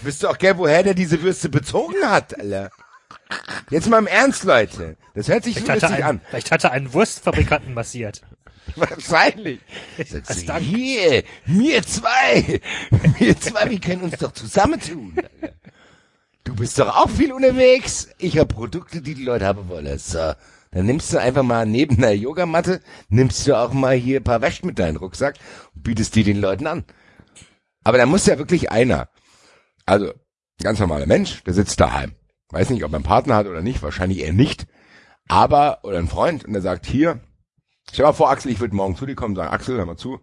Wisst 0.03 0.23
ihr 0.23 0.31
auch 0.31 0.39
gell, 0.39 0.57
woher 0.57 0.85
der 0.85 0.95
diese 0.95 1.21
Würste 1.21 1.49
bezogen 1.49 1.97
hat, 2.05 2.39
Alter? 2.39 2.71
Jetzt 3.71 3.89
mal 3.89 3.99
im 3.99 4.07
Ernst, 4.07 4.45
Leute. 4.45 4.97
Das 5.15 5.27
hört 5.29 5.43
sich 5.45 5.59
Vielleicht 5.59 5.83
lustig 5.83 5.99
er 5.99 6.05
an. 6.07 6.11
einen, 6.11 6.21
vielleicht 6.29 6.51
hat 6.53 6.65
er 6.65 6.71
einen 6.71 6.93
Wurstfabrikanten 6.93 7.75
massiert. 7.75 8.23
Wahrscheinlich. 8.77 9.59
Sagst 9.99 10.31
Als 10.31 10.41
du, 10.41 10.47
Dank. 10.47 10.65
hier, 10.65 11.25
mir 11.47 11.83
zwei. 11.83 12.61
Wir 13.19 13.41
zwei, 13.41 13.69
wir 13.69 13.81
können 13.81 14.03
uns 14.03 14.17
doch 14.19 14.33
zusammentun. 14.33 15.17
Alter. 15.17 15.55
Du 16.45 16.55
bist 16.55 16.79
doch 16.79 16.97
auch 16.97 17.11
viel 17.11 17.33
unterwegs. 17.33 18.09
Ich 18.19 18.39
habe 18.39 18.53
Produkte, 18.53 19.03
die 19.03 19.15
die 19.15 19.25
Leute 19.25 19.47
haben 19.47 19.69
wollen. 19.69 19.99
So, 19.99 20.33
dann 20.73 20.87
nimmst 20.87 21.13
du 21.13 21.21
einfach 21.21 21.43
mal 21.43 21.67
neben 21.67 21.97
einer 21.99 22.13
Yogamatte, 22.13 22.81
nimmst 23.09 23.47
du 23.47 23.57
auch 23.57 23.73
mal 23.73 23.95
hier 23.95 24.21
ein 24.21 24.25
paar 24.25 24.41
Wäsche 24.41 24.65
mit 24.65 24.79
deinem 24.79 24.97
Rucksack 24.97 25.37
und 25.75 25.83
bietest 25.83 26.15
die 26.15 26.25
den 26.25 26.41
Leuten 26.41 26.67
an. 26.67 26.85
Aber 27.83 27.99
da 27.99 28.07
muss 28.07 28.27
ja 28.27 28.39
wirklich 28.39 28.71
einer. 28.71 29.09
Also, 29.87 30.13
ganz 30.63 30.79
normaler 30.79 31.07
Mensch, 31.07 31.43
der 31.45 31.55
sitzt 31.55 31.81
daheim. 31.81 32.15
Weiß 32.51 32.71
nicht, 32.71 32.85
ob 32.85 32.93
er 32.93 32.97
einen 32.97 33.05
Partner 33.05 33.37
hat 33.37 33.47
oder 33.47 33.63
nicht, 33.63 33.83
wahrscheinlich 33.83 34.21
eher 34.21 34.33
nicht. 34.33 34.67
Aber, 35.29 35.81
oder 35.83 35.99
ein 35.99 36.09
Freund, 36.09 36.45
und 36.45 36.53
der 36.53 36.63
sagt, 36.63 36.87
hier, 36.87 37.21
stell 37.93 38.05
mal 38.05 38.13
vor, 38.13 38.31
Axel, 38.31 38.53
ich 38.53 38.61
würde 38.61 38.75
morgen 38.75 38.97
zu 38.97 39.07
dir 39.07 39.15
kommen 39.15 39.37
sagen, 39.37 39.53
Axel, 39.53 39.77
hör 39.77 39.87
mal 39.87 39.97
zu. 39.97 40.21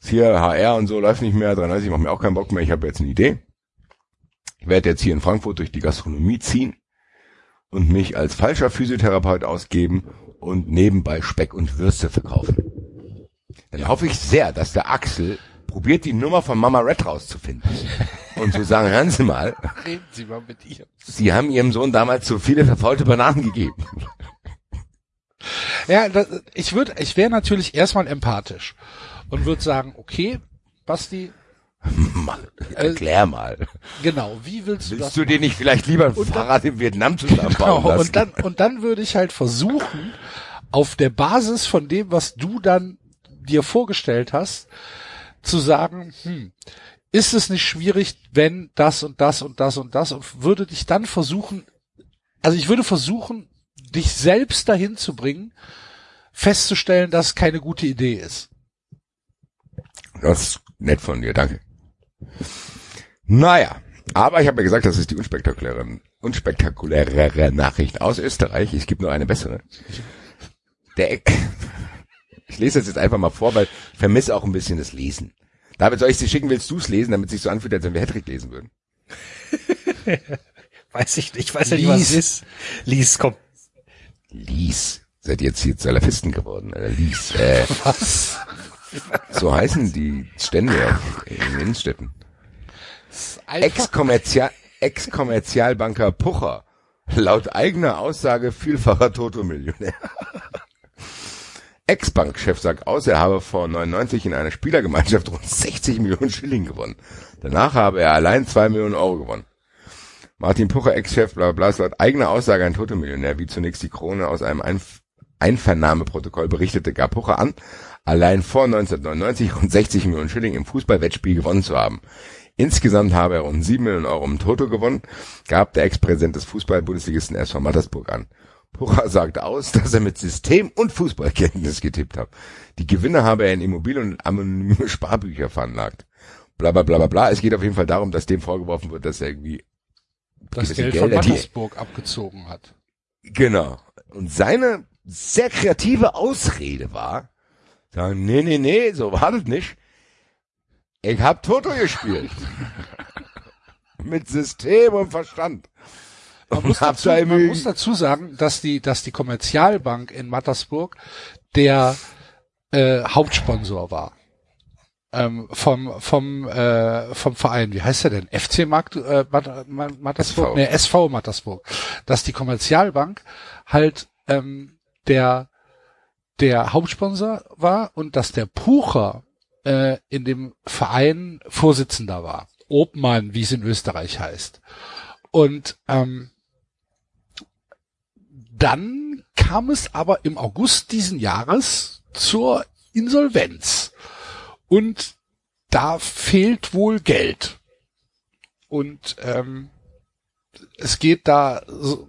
Ist 0.00 0.10
hier 0.10 0.40
HR 0.40 0.76
und 0.76 0.86
so 0.86 1.00
läuft 1.00 1.22
nicht 1.22 1.34
mehr, 1.34 1.54
33, 1.54 1.86
ich 1.86 1.90
mache 1.90 2.02
mir 2.02 2.10
auch 2.10 2.20
keinen 2.20 2.34
Bock 2.34 2.52
mehr, 2.52 2.62
ich 2.62 2.70
habe 2.70 2.86
jetzt 2.86 3.00
eine 3.00 3.10
Idee. 3.10 3.45
Ich 4.66 4.70
werde 4.70 4.88
jetzt 4.88 5.02
hier 5.02 5.12
in 5.12 5.20
Frankfurt 5.20 5.60
durch 5.60 5.70
die 5.70 5.78
Gastronomie 5.78 6.40
ziehen 6.40 6.74
und 7.70 7.88
mich 7.88 8.16
als 8.16 8.34
falscher 8.34 8.68
Physiotherapeut 8.68 9.44
ausgeben 9.44 10.10
und 10.40 10.68
nebenbei 10.68 11.22
Speck 11.22 11.54
und 11.54 11.78
Würste 11.78 12.10
verkaufen. 12.10 12.56
Dann 13.70 13.86
hoffe 13.86 14.06
ich 14.06 14.18
sehr, 14.18 14.52
dass 14.52 14.72
der 14.72 14.90
Axel 14.90 15.38
probiert, 15.68 16.04
die 16.04 16.12
Nummer 16.12 16.42
von 16.42 16.58
Mama 16.58 16.80
Red 16.80 17.06
rauszufinden. 17.06 17.70
Und 18.34 18.54
zu 18.54 18.64
sagen, 18.64 18.88
hören 18.88 19.10
Sie 19.10 19.22
mal, 19.22 19.54
Reden 19.86 20.02
Sie 20.10 20.24
mal 20.24 20.42
mit 20.48 20.66
ihr. 20.66 20.84
Sie 20.98 21.32
haben 21.32 21.52
Ihrem 21.52 21.70
Sohn 21.70 21.92
damals 21.92 22.26
zu 22.26 22.40
viele 22.40 22.64
verfaulte 22.64 23.04
Bananen 23.04 23.44
gegeben. 23.44 23.86
Ja, 25.86 26.08
das, 26.08 26.26
ich 26.54 26.72
würde, 26.72 26.96
ich 26.98 27.16
wäre 27.16 27.30
natürlich 27.30 27.76
erstmal 27.76 28.08
empathisch 28.08 28.74
und 29.30 29.46
würde 29.46 29.62
sagen, 29.62 29.94
okay, 29.96 30.40
Basti, 30.86 31.30
Mal, 32.14 32.50
erklär 32.74 33.26
mal. 33.26 33.56
genau, 34.02 34.38
wie 34.42 34.66
willst 34.66 34.90
du 34.90 34.96
das 34.96 35.06
Willst 35.06 35.16
du 35.16 35.24
dir 35.24 35.38
nicht 35.40 35.56
vielleicht 35.56 35.86
lieber 35.86 36.06
ein 36.06 36.12
Und 36.12 36.26
dann- 36.28 36.34
Fahrrad 36.34 36.64
in 36.64 36.78
Vietnam 36.80 37.16
zusammenbauen 37.18 37.82
Genau, 37.82 37.88
lassen? 37.88 38.00
und 38.06 38.16
dann, 38.16 38.30
und 38.44 38.60
dann 38.60 38.82
würde 38.82 39.02
ich 39.02 39.16
halt 39.16 39.32
versuchen, 39.32 40.12
auf 40.72 40.96
der 40.96 41.10
Basis 41.10 41.66
von 41.66 41.88
dem, 41.88 42.10
was 42.10 42.34
du 42.34 42.58
dann 42.60 42.98
dir 43.28 43.62
vorgestellt 43.62 44.32
hast, 44.32 44.68
zu 45.42 45.58
sagen, 45.58 46.12
hm, 46.22 46.52
ist 47.12 47.32
es 47.34 47.48
nicht 47.50 47.62
schwierig, 47.64 48.18
wenn 48.32 48.70
das 48.74 49.02
und 49.04 49.20
das 49.20 49.42
und 49.42 49.60
das 49.60 49.76
und 49.76 49.94
das 49.94 50.12
und 50.12 50.42
würde 50.42 50.66
dich 50.66 50.86
dann 50.86 51.06
versuchen, 51.06 51.64
also 52.42 52.58
ich 52.58 52.68
würde 52.68 52.82
versuchen, 52.84 53.48
dich 53.94 54.12
selbst 54.12 54.68
dahin 54.68 54.96
zu 54.96 55.14
bringen, 55.14 55.52
festzustellen, 56.32 57.10
dass 57.10 57.26
es 57.28 57.34
keine 57.36 57.60
gute 57.60 57.86
Idee 57.86 58.14
ist. 58.14 58.48
Das 60.20 60.40
ist 60.42 60.60
nett 60.78 61.00
von 61.00 61.22
dir, 61.22 61.32
danke. 61.32 61.60
Naja, 63.26 63.76
aber 64.14 64.40
ich 64.40 64.46
habe 64.48 64.60
ja 64.60 64.64
gesagt, 64.64 64.86
das 64.86 64.98
ist 64.98 65.10
die 65.10 65.16
unspektakuläre, 65.16 66.00
unspektakulärere 66.20 67.52
Nachricht 67.52 68.00
aus 68.00 68.18
Österreich. 68.18 68.72
Es 68.72 68.86
gibt 68.86 69.02
nur 69.02 69.10
eine 69.12 69.26
bessere. 69.26 69.60
Der, 70.96 71.10
Eck- 71.12 71.32
ich 72.46 72.58
lese 72.58 72.78
das 72.78 72.86
jetzt 72.88 72.98
einfach 72.98 73.18
mal 73.18 73.30
vor, 73.30 73.54
weil 73.54 73.68
ich 73.92 73.98
vermisse 73.98 74.34
auch 74.34 74.44
ein 74.44 74.52
bisschen 74.52 74.78
das 74.78 74.92
Lesen. 74.92 75.32
David, 75.78 75.98
soll 75.98 76.10
ich 76.10 76.16
sie 76.18 76.28
schicken, 76.28 76.48
willst 76.48 76.70
du 76.70 76.78
es 76.78 76.88
lesen, 76.88 77.10
damit 77.10 77.26
es 77.26 77.32
sich 77.32 77.42
so 77.42 77.50
anfühlt, 77.50 77.74
als 77.74 77.84
wenn 77.84 77.92
wir 77.94 78.00
Hedrick 78.00 78.26
lesen 78.28 78.50
würden? 78.50 78.70
Weiß 80.92 81.16
ich 81.18 81.34
nicht, 81.34 81.48
ich 81.50 81.54
weiß 81.54 81.70
ja 81.70 81.76
nicht, 81.76 81.88
was 81.88 82.00
es 82.00 82.10
Lies. 82.10 82.18
ist. 82.18 82.44
Lies, 82.86 83.18
komm. 83.18 83.34
Lies. 84.30 85.02
Seid 85.20 85.42
ihr 85.42 85.48
jetzt 85.48 85.62
hier 85.62 85.74
Salafisten 85.76 86.32
geworden, 86.32 86.70
oder 86.72 86.88
Lies. 86.88 87.32
Äh, 87.34 87.64
Was? 87.84 88.38
so 89.30 89.54
heißen 89.54 89.92
die 89.92 90.30
Stände 90.36 90.98
in 91.26 91.60
Innenstädten. 91.60 92.12
Einfach, 93.46 93.66
Ex-Kommerzial, 93.66 94.50
Ex-Kommerzialbanker 94.80 96.12
Pucher. 96.12 96.64
Laut 97.14 97.54
eigener 97.54 97.98
Aussage 97.98 98.50
vielfacher 98.52 99.12
Toto-Millionär. 99.12 99.94
Ex-Bankchef 101.86 102.58
sagt 102.58 102.88
aus, 102.88 103.06
er 103.06 103.20
habe 103.20 103.40
vor 103.40 103.68
99 103.68 104.26
in 104.26 104.34
einer 104.34 104.50
Spielergemeinschaft 104.50 105.30
rund 105.30 105.46
60 105.46 106.00
Millionen 106.00 106.30
Schilling 106.30 106.64
gewonnen. 106.64 106.96
Danach 107.40 107.74
habe 107.74 108.00
er 108.00 108.12
allein 108.12 108.44
2 108.46 108.70
Millionen 108.70 108.96
Euro 108.96 109.18
gewonnen. 109.18 109.44
Martin 110.38 110.66
Pucher, 110.68 110.96
Ex-Chef, 110.96 111.34
bla 111.34 111.52
bla, 111.52 111.68
ist 111.68 111.78
laut 111.78 111.98
eigener 112.00 112.30
Aussage 112.30 112.64
ein 112.64 112.74
Toto-Millionär, 112.74 113.38
wie 113.38 113.46
zunächst 113.46 113.82
die 113.84 113.88
Krone 113.88 114.26
aus 114.26 114.42
einem 114.42 114.60
Einf 114.60 115.00
Einvernahmeprotokoll 115.38 116.48
berichtete, 116.48 116.94
gab 116.94 117.10
Pucher 117.10 117.38
an, 117.38 117.52
allein 118.06 118.42
vor 118.42 118.64
1999 118.64 119.54
rund 119.56 119.70
60 119.70 120.06
Millionen 120.06 120.28
Schilling 120.30 120.54
im 120.54 120.64
Fußballwettspiel 120.64 121.34
gewonnen 121.34 121.62
zu 121.62 121.76
haben. 121.76 122.00
Insgesamt 122.56 123.12
habe 123.12 123.34
er 123.34 123.40
rund 123.42 123.62
7 123.62 123.84
Millionen 123.84 124.06
Euro 124.06 124.24
im 124.24 124.38
Toto 124.38 124.68
gewonnen, 124.70 125.02
gab 125.46 125.74
der 125.74 125.84
Ex-Präsident 125.84 126.36
des 126.36 126.44
Fußball-Bundesligisten 126.44 127.36
SV 127.36 127.60
Mattersburg 127.60 128.10
an. 128.10 128.28
Pucher 128.72 129.08
sagte 129.08 129.44
aus, 129.44 129.72
dass 129.72 129.92
er 129.92 130.00
mit 130.00 130.16
System- 130.18 130.70
und 130.74 130.92
Fußballkenntnis 130.92 131.80
getippt 131.80 132.16
hat. 132.16 132.28
Die 132.78 132.86
Gewinne 132.86 133.22
habe 133.24 133.44
er 133.46 133.52
in 133.52 133.60
Immobilien 133.60 134.12
und 134.12 134.26
anonyme 134.26 134.88
Sparbücher 134.88 135.50
veranlagt. 135.50 136.06
Bla 136.58 136.72
bla 136.72 136.82
bla 136.82 136.96
bla 136.96 137.06
bla. 137.06 137.30
Es 137.30 137.40
geht 137.42 137.54
auf 137.54 137.62
jeden 137.62 137.74
Fall 137.74 137.86
darum, 137.86 138.10
dass 138.10 138.24
dem 138.26 138.40
vorgeworfen 138.40 138.90
wird, 138.90 139.04
dass 139.04 139.20
er 139.20 139.28
irgendwie 139.28 139.64
das 140.50 140.74
Geld 140.74 140.96
von 140.96 141.08
Gelder, 141.08 141.20
die- 141.22 141.28
Mattersburg 141.30 141.76
abgezogen 141.78 142.48
hat. 142.48 142.74
Genau. 143.22 143.78
Und 144.10 144.30
seine 144.32 144.86
sehr 145.04 145.50
kreative 145.50 146.14
Ausrede 146.14 146.92
war, 146.92 147.30
sagen, 147.96 148.24
nee, 148.24 148.42
nee, 148.42 148.58
nee, 148.58 148.92
so 148.92 149.12
war 149.12 149.32
das 149.32 149.44
nicht. 149.44 149.76
Ich 151.02 151.20
hab 151.20 151.42
Toto 151.42 151.70
gespielt. 151.70 152.30
Mit 154.02 154.28
System 154.28 154.92
und 154.94 155.10
Verstand. 155.10 155.68
Man 156.48 156.58
Und 156.60 156.66
muss, 156.68 156.78
dazu, 156.78 157.08
da 157.08 157.24
man 157.24 157.46
muss 157.46 157.64
dazu 157.64 157.94
sagen, 157.94 158.36
dass 158.36 158.60
die, 158.60 158.80
dass 158.80 159.02
die 159.02 159.10
Kommerzialbank 159.10 160.10
in 160.12 160.28
Mattersburg 160.28 160.96
der 161.56 161.96
äh, 162.70 163.02
Hauptsponsor 163.02 163.90
war. 163.90 164.12
Ähm, 165.12 165.48
vom, 165.50 166.00
vom, 166.00 166.46
äh, 166.48 167.14
vom 167.14 167.34
Verein. 167.34 167.72
Wie 167.72 167.82
heißt 167.82 168.04
der 168.04 168.10
denn? 168.10 168.28
FC 168.30 168.66
Markt, 168.66 168.96
äh, 168.96 169.24
Mat 169.30 169.66
Ma- 169.68 169.88
Mattersburg? 169.98 170.48
SV. 170.48 170.54
Nee, 170.56 170.66
SV 170.66 171.08
Mattersburg. 171.08 171.66
Dass 172.04 172.22
die 172.22 172.32
Kommerzialbank 172.32 173.22
halt 173.66 174.08
ähm, 174.28 174.78
der, 175.08 175.48
der 176.40 176.72
Hauptsponsor 176.72 177.44
war 177.56 177.92
und 177.94 178.16
dass 178.16 178.32
der 178.32 178.46
Pucher 178.46 179.22
äh, 179.64 179.98
in 180.08 180.24
dem 180.24 180.54
Verein 180.64 181.40
Vorsitzender 181.48 182.22
war. 182.22 182.48
Obmann, 182.68 183.34
wie 183.34 183.42
es 183.42 183.52
in 183.52 183.62
Österreich 183.62 184.18
heißt. 184.18 184.60
Und 185.30 185.78
ähm, 185.88 186.30
dann 188.52 189.24
kam 189.34 189.70
es 189.70 189.94
aber 189.94 190.24
im 190.24 190.38
August 190.38 190.92
diesen 190.92 191.18
Jahres 191.18 192.02
zur 192.12 192.64
Insolvenz. 192.92 193.92
Und 194.68 195.16
da 195.70 195.98
fehlt 195.98 196.74
wohl 196.74 197.00
Geld. 197.00 197.60
Und 198.68 199.16
ähm, 199.20 199.70
es 200.78 200.98
geht 200.98 201.28
da 201.28 201.62
so 201.66 202.08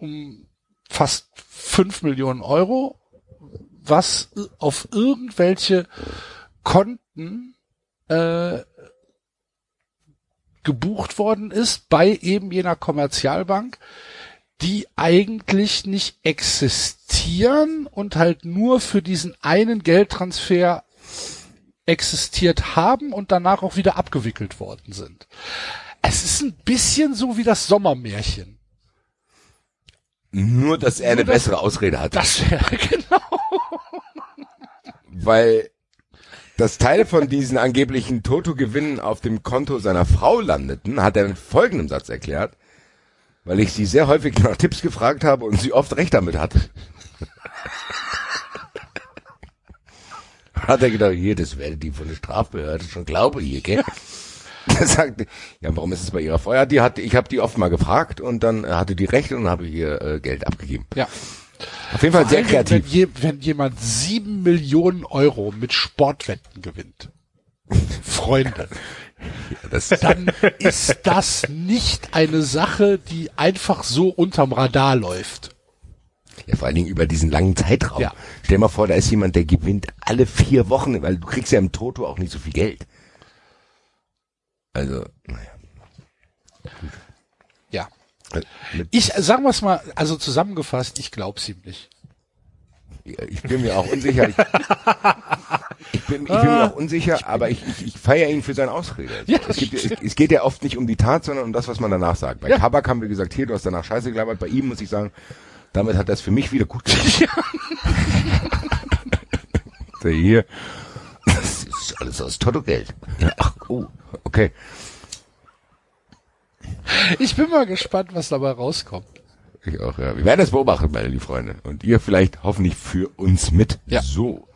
um 0.00 0.46
fast 0.88 1.28
fünf 1.64 2.02
Millionen 2.02 2.42
Euro, 2.42 3.00
was 3.82 4.30
auf 4.58 4.88
irgendwelche 4.92 5.86
Konten 6.62 7.56
äh, 8.08 8.60
gebucht 10.62 11.18
worden 11.18 11.50
ist 11.50 11.88
bei 11.88 12.18
eben 12.22 12.50
jener 12.52 12.76
Kommerzialbank, 12.76 13.78
die 14.60 14.86
eigentlich 14.94 15.84
nicht 15.84 16.18
existieren 16.22 17.86
und 17.86 18.16
halt 18.16 18.44
nur 18.44 18.80
für 18.80 19.02
diesen 19.02 19.34
einen 19.42 19.82
Geldtransfer 19.82 20.84
existiert 21.86 22.76
haben 22.76 23.12
und 23.12 23.32
danach 23.32 23.62
auch 23.62 23.76
wieder 23.76 23.96
abgewickelt 23.96 24.60
worden 24.60 24.92
sind. 24.92 25.26
Es 26.02 26.24
ist 26.24 26.42
ein 26.42 26.52
bisschen 26.64 27.14
so 27.14 27.36
wie 27.36 27.44
das 27.44 27.66
Sommermärchen. 27.66 28.53
Nur, 30.34 30.78
dass 30.78 30.98
er 31.00 31.12
eine 31.12 31.24
Nur, 31.24 31.26
dass- 31.26 31.34
bessere 31.44 31.58
Ausrede 31.60 32.00
hatte. 32.00 32.18
Das 32.18 32.50
wäre 32.50 32.64
genau. 32.88 33.20
weil 35.10 35.70
dass 36.56 36.78
Teile 36.78 37.04
von 37.04 37.28
diesen 37.28 37.58
angeblichen 37.58 38.22
Toto-Gewinnen 38.22 39.00
auf 39.00 39.20
dem 39.20 39.42
Konto 39.42 39.80
seiner 39.80 40.04
Frau 40.06 40.40
landeten, 40.40 41.02
hat 41.02 41.16
er 41.16 41.26
mit 41.26 41.36
folgendem 41.38 41.88
Satz 41.88 42.08
erklärt, 42.08 42.56
weil 43.44 43.58
ich 43.58 43.72
sie 43.72 43.86
sehr 43.86 44.06
häufig 44.06 44.38
nach 44.38 44.56
Tipps 44.56 44.80
gefragt 44.80 45.24
habe 45.24 45.44
und 45.46 45.60
sie 45.60 45.72
oft 45.72 45.96
recht 45.96 46.14
damit 46.14 46.36
hatte. 46.38 46.60
Hat 50.54 50.82
er 50.82 50.90
gedacht, 50.90 51.12
hier, 51.14 51.34
das 51.34 51.58
werde 51.58 51.76
die 51.76 51.90
von 51.90 52.08
der 52.08 52.14
Strafbehörde 52.14 52.84
schon 52.84 53.04
glauben 53.04 53.40
hier, 53.40 53.60
gell? 53.60 53.82
Er 54.80 54.86
sagte, 54.86 55.26
ja, 55.60 55.76
warum 55.76 55.92
ist 55.92 56.02
es 56.02 56.10
bei 56.10 56.20
ihrer 56.20 56.38
Frau? 56.38 56.54
Ja, 56.54 56.66
die 56.66 56.80
hat, 56.80 56.98
ich 56.98 57.14
habe 57.14 57.28
die 57.28 57.40
oft 57.40 57.58
mal 57.58 57.68
gefragt 57.68 58.20
und 58.20 58.42
dann 58.42 58.66
hatte 58.66 58.96
die 58.96 59.04
Recht 59.04 59.32
und 59.32 59.46
habe 59.46 59.66
hier 59.66 60.00
äh, 60.00 60.20
Geld 60.20 60.46
abgegeben. 60.46 60.86
Ja. 60.94 61.06
Auf 61.92 62.02
jeden 62.02 62.14
Fall 62.14 62.28
sehr 62.28 62.42
kreativ. 62.42 62.84
Wenn, 62.84 62.90
je, 62.90 63.08
wenn 63.20 63.40
jemand 63.40 63.78
sieben 63.80 64.42
Millionen 64.42 65.04
Euro 65.04 65.52
mit 65.58 65.72
Sportwetten 65.72 66.62
gewinnt, 66.62 67.10
Freunde, 68.02 68.68
Das, 69.70 69.88
dann 69.88 70.30
ist 70.58 70.98
das 71.04 71.48
nicht 71.48 72.14
eine 72.14 72.42
Sache, 72.42 72.98
die 72.98 73.30
einfach 73.36 73.82
so 73.84 74.08
unterm 74.08 74.52
Radar 74.52 74.96
läuft. 74.96 75.54
ja, 76.46 76.56
vor 76.56 76.66
allen 76.66 76.74
Dingen 76.74 76.88
über 76.88 77.06
diesen 77.06 77.30
langen 77.30 77.56
Zeitraum. 77.56 78.00
Ja. 78.00 78.12
Stell 78.42 78.58
mal 78.58 78.68
vor, 78.68 78.86
da 78.86 78.94
ist 78.94 79.10
jemand, 79.10 79.36
der 79.36 79.44
gewinnt 79.44 79.86
alle 80.00 80.26
vier 80.26 80.68
Wochen, 80.68 81.00
weil 81.02 81.16
du 81.16 81.26
kriegst 81.26 81.52
ja 81.52 81.58
im 81.58 81.72
Toto 81.72 82.06
auch 82.06 82.18
nicht 82.18 82.32
so 82.32 82.38
viel 82.38 82.52
Geld. 82.52 82.86
Also, 84.74 85.04
naja. 85.26 85.50
Ja. 87.70 87.88
Ich, 88.90 89.06
sagen 89.06 89.44
wir 89.44 89.50
es 89.50 89.62
mal, 89.62 89.80
also 89.94 90.16
zusammengefasst, 90.16 90.98
ich 90.98 91.10
glaub's 91.10 91.48
ihm 91.48 91.62
nicht. 91.64 91.88
ich 93.04 93.42
bin 93.42 93.62
mir 93.62 93.76
auch 93.76 93.86
unsicher. 93.86 94.28
Ich, 94.28 94.36
ich, 95.92 96.04
bin, 96.06 96.22
ich 96.22 96.28
bin 96.28 96.40
mir 96.44 96.64
auch 96.64 96.76
unsicher, 96.76 97.26
aber 97.28 97.50
ich, 97.50 97.62
ich, 97.66 97.86
ich 97.86 97.98
feiere 97.98 98.28
ihn 98.30 98.42
für 98.42 98.54
seine 98.54 98.72
Ausrede. 98.72 99.12
Ja, 99.26 99.38
es, 99.46 99.56
gibt, 99.56 99.74
es, 99.74 99.90
es 99.90 100.14
geht 100.16 100.32
ja 100.32 100.42
oft 100.42 100.62
nicht 100.64 100.76
um 100.76 100.86
die 100.86 100.96
Tat, 100.96 101.24
sondern 101.24 101.44
um 101.44 101.52
das, 101.52 101.68
was 101.68 101.80
man 101.80 101.90
danach 101.90 102.16
sagt. 102.16 102.40
Bei 102.40 102.48
Ja. 102.48 102.58
Kabak 102.58 102.88
haben 102.88 103.00
wir 103.00 103.08
gesagt, 103.08 103.34
hier, 103.34 103.46
du 103.46 103.54
hast 103.54 103.66
danach 103.66 103.84
Scheiße 103.84 104.10
gelabert. 104.10 104.38
Bei 104.40 104.48
ihm 104.48 104.66
muss 104.68 104.80
ich 104.80 104.88
sagen, 104.88 105.12
damit 105.72 105.96
hat 105.96 106.08
es 106.08 106.20
für 106.20 106.30
mich 106.30 106.50
wieder 106.52 106.66
gut 106.66 106.84
gemacht. 106.84 107.28
So, 110.02 110.10
hier, 110.10 110.42
das 110.42 110.93
alles 112.04 112.20
aus 112.20 112.38
Toto-Geld. 112.38 112.94
Ja, 113.18 113.32
ach, 113.38 113.54
oh, 113.68 113.86
okay. 114.24 114.52
Ich 117.18 117.34
bin 117.34 117.48
mal 117.48 117.66
gespannt, 117.66 118.10
was 118.12 118.28
dabei 118.28 118.50
rauskommt. 118.50 119.06
Ich 119.64 119.80
auch, 119.80 119.98
ja. 119.98 120.14
Wir 120.14 120.24
werden 120.24 120.40
es 120.40 120.50
beobachten, 120.50 120.90
meine 120.92 121.08
lieben 121.08 121.20
Freunde. 121.20 121.56
Und 121.64 121.82
ihr 121.82 121.98
vielleicht 121.98 122.42
hoffentlich 122.42 122.76
für 122.76 123.08
uns 123.16 123.50
mit. 123.52 123.78
Ja. 123.86 124.02
So. 124.02 124.46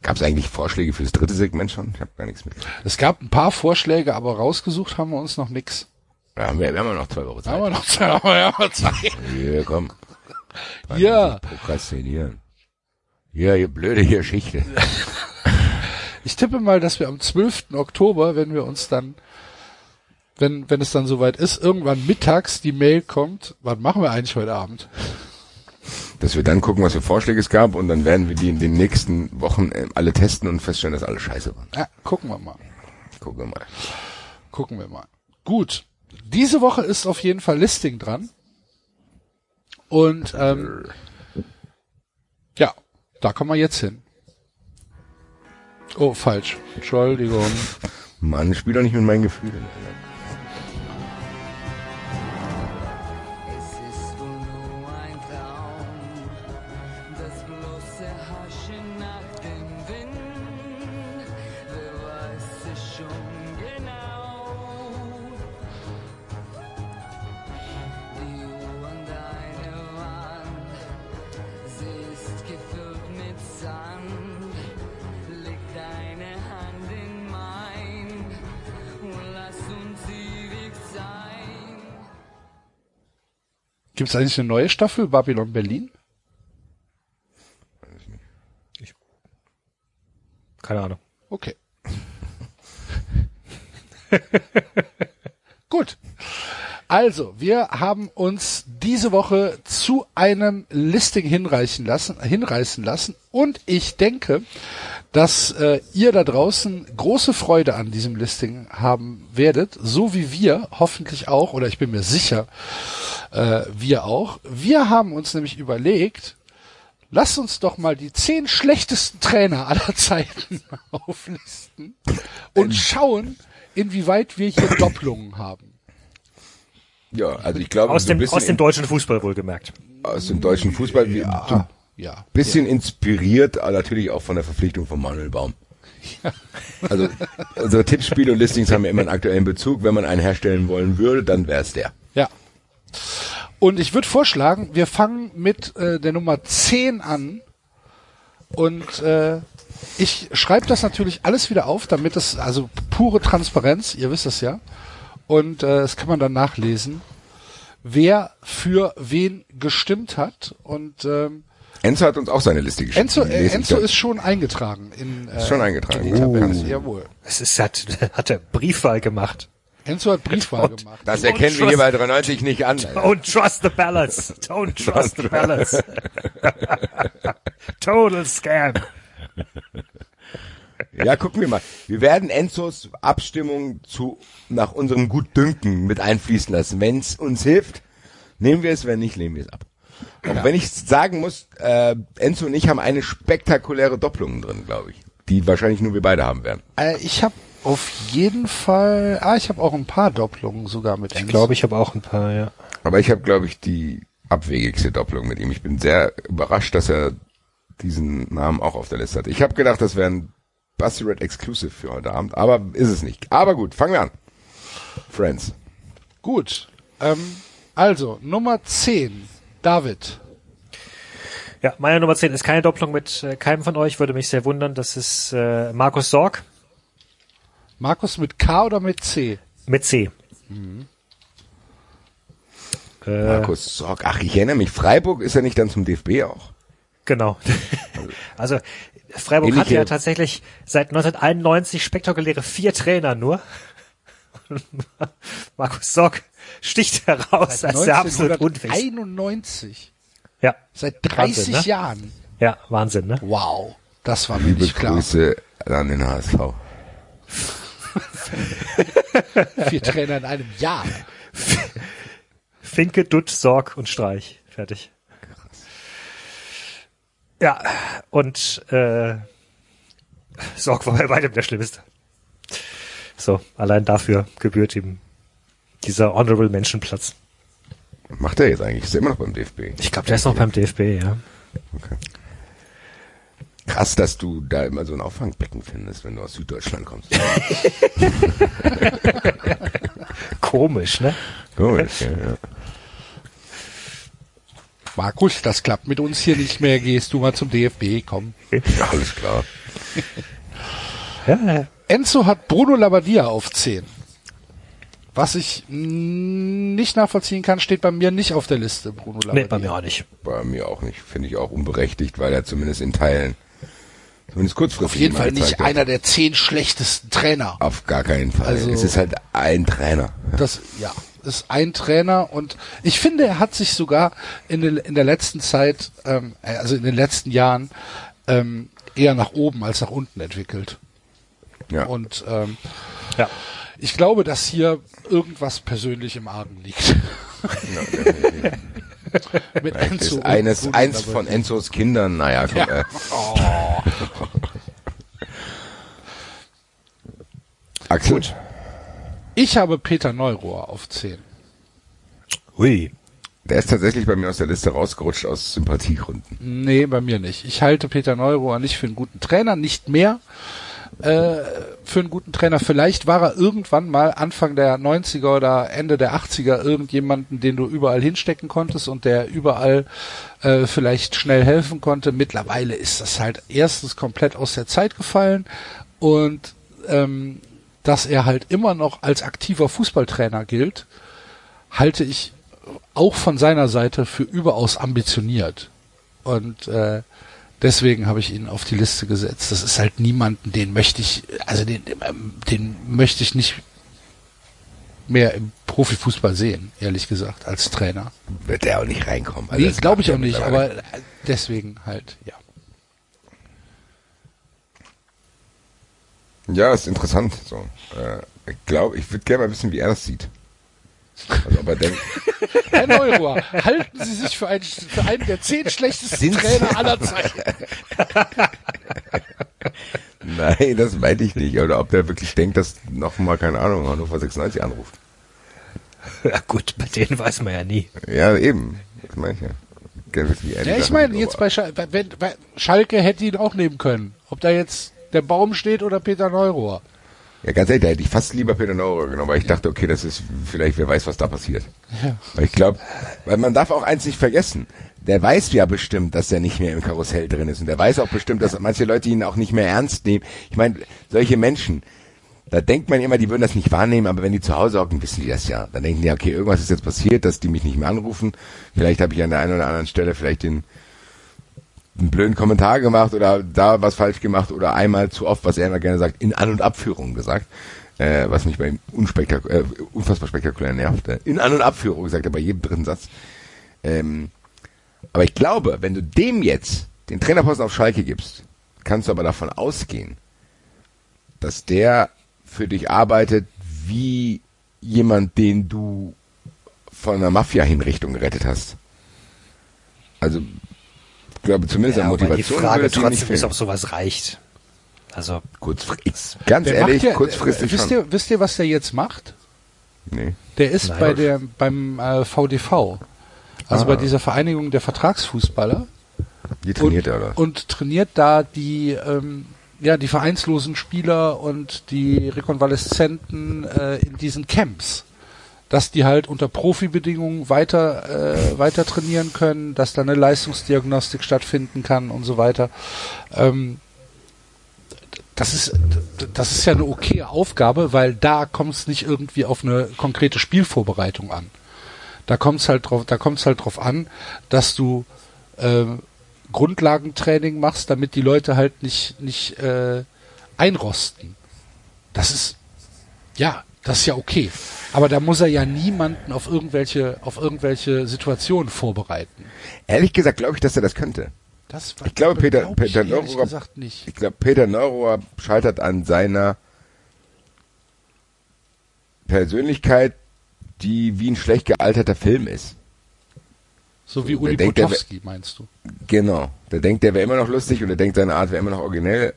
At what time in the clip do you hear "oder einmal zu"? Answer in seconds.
464.50-465.26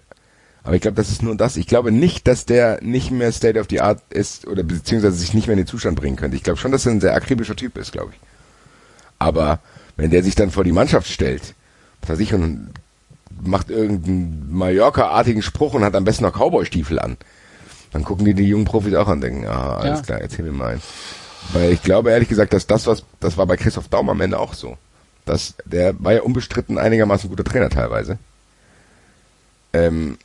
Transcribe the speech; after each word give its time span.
Aber 0.68 0.76
ich 0.76 0.82
glaube, 0.82 0.96
das 0.96 1.10
ist 1.10 1.24
nur 1.24 1.38
das. 1.38 1.56
Ich 1.56 1.66
glaube 1.66 1.94
nicht, 1.94 2.28
dass 2.28 2.46
der 2.46 2.80
nicht 2.84 3.10
mehr 3.10 3.32
State 3.32 3.58
of 3.58 3.68
the 3.70 3.80
Art 3.80 4.02
ist 4.10 4.46
oder 4.48 4.64
beziehungsweise 4.64 5.16
sich 5.16 5.34
nicht 5.34 5.48
mehr 5.48 5.54
in 5.54 5.60
den 5.64 5.66
Zustand 5.68 5.98
bringen 5.98 6.18
könnte. 6.18 6.36
Ich 6.36 6.44
glaube 6.44 6.60
schon, 6.60 6.74
dass 6.74 6.86
er 6.86 6.92
ein 6.92 7.00
sehr 7.00 7.14
akribischer 7.16 7.56
Typ 7.56 7.78
ist, 7.78 7.94
glaube 7.94 8.12
ich. 8.12 8.20
Aber 9.18 9.60
wenn 9.96 10.12
der 10.12 10.24
sich 10.24 10.36
dann 10.36 10.52
vor 10.52 10.66
die 10.66 10.74
Mannschaft 10.74 11.08
stellt, 11.08 11.54
was 12.02 12.10
weiß 12.10 12.20
ich, 12.20 12.34
und 12.34 12.74
macht 13.46 13.70
irgendeinen 13.70 14.48
Mallorca-artigen 14.52 15.42
Spruch 15.42 15.74
und 15.74 15.86
hat 15.86 15.96
am 15.96 16.04
besten 16.04 16.26
noch 16.26 16.34
Cowboy-Stiefel 16.34 17.00
an, 17.00 17.16
dann 17.94 18.04
gucken 18.04 18.26
die 18.26 18.34
die 18.34 18.50
jungen 18.50 18.66
Profis 18.66 18.94
auch 18.96 19.08
an 19.08 19.14
und 19.14 19.22
denken, 19.22 19.48
ah, 19.48 19.78
alles 19.78 20.00
Ja. 20.00 20.06
klar, 20.06 20.20
erzähl 20.20 20.44
mir 20.44 20.52
mal 20.52 20.72
einen. 20.74 20.82
Weil 21.54 21.72
ich 21.72 21.82
glaube 21.82 22.12
ehrlich 22.12 22.28
gesagt, 22.28 22.52
dass 22.52 22.68
das, 22.68 22.88
was, 22.88 23.04
das 23.22 23.38
war 23.38 23.46
bei 23.46 23.56
Christoph 23.56 23.88
Daum 23.88 24.10
am 24.10 24.20
Ende 24.20 24.38
auch 24.38 24.54
so. 24.54 24.78
Das, 25.24 25.54
der 25.64 25.96
war 26.04 26.12
ja 26.12 26.24
unbestritten 26.24 26.78
einigermaßen 26.78 27.30
guter 27.30 27.46
Trainer 27.46 27.70
teilweise. 27.70 28.18
Ähm, 29.72 30.18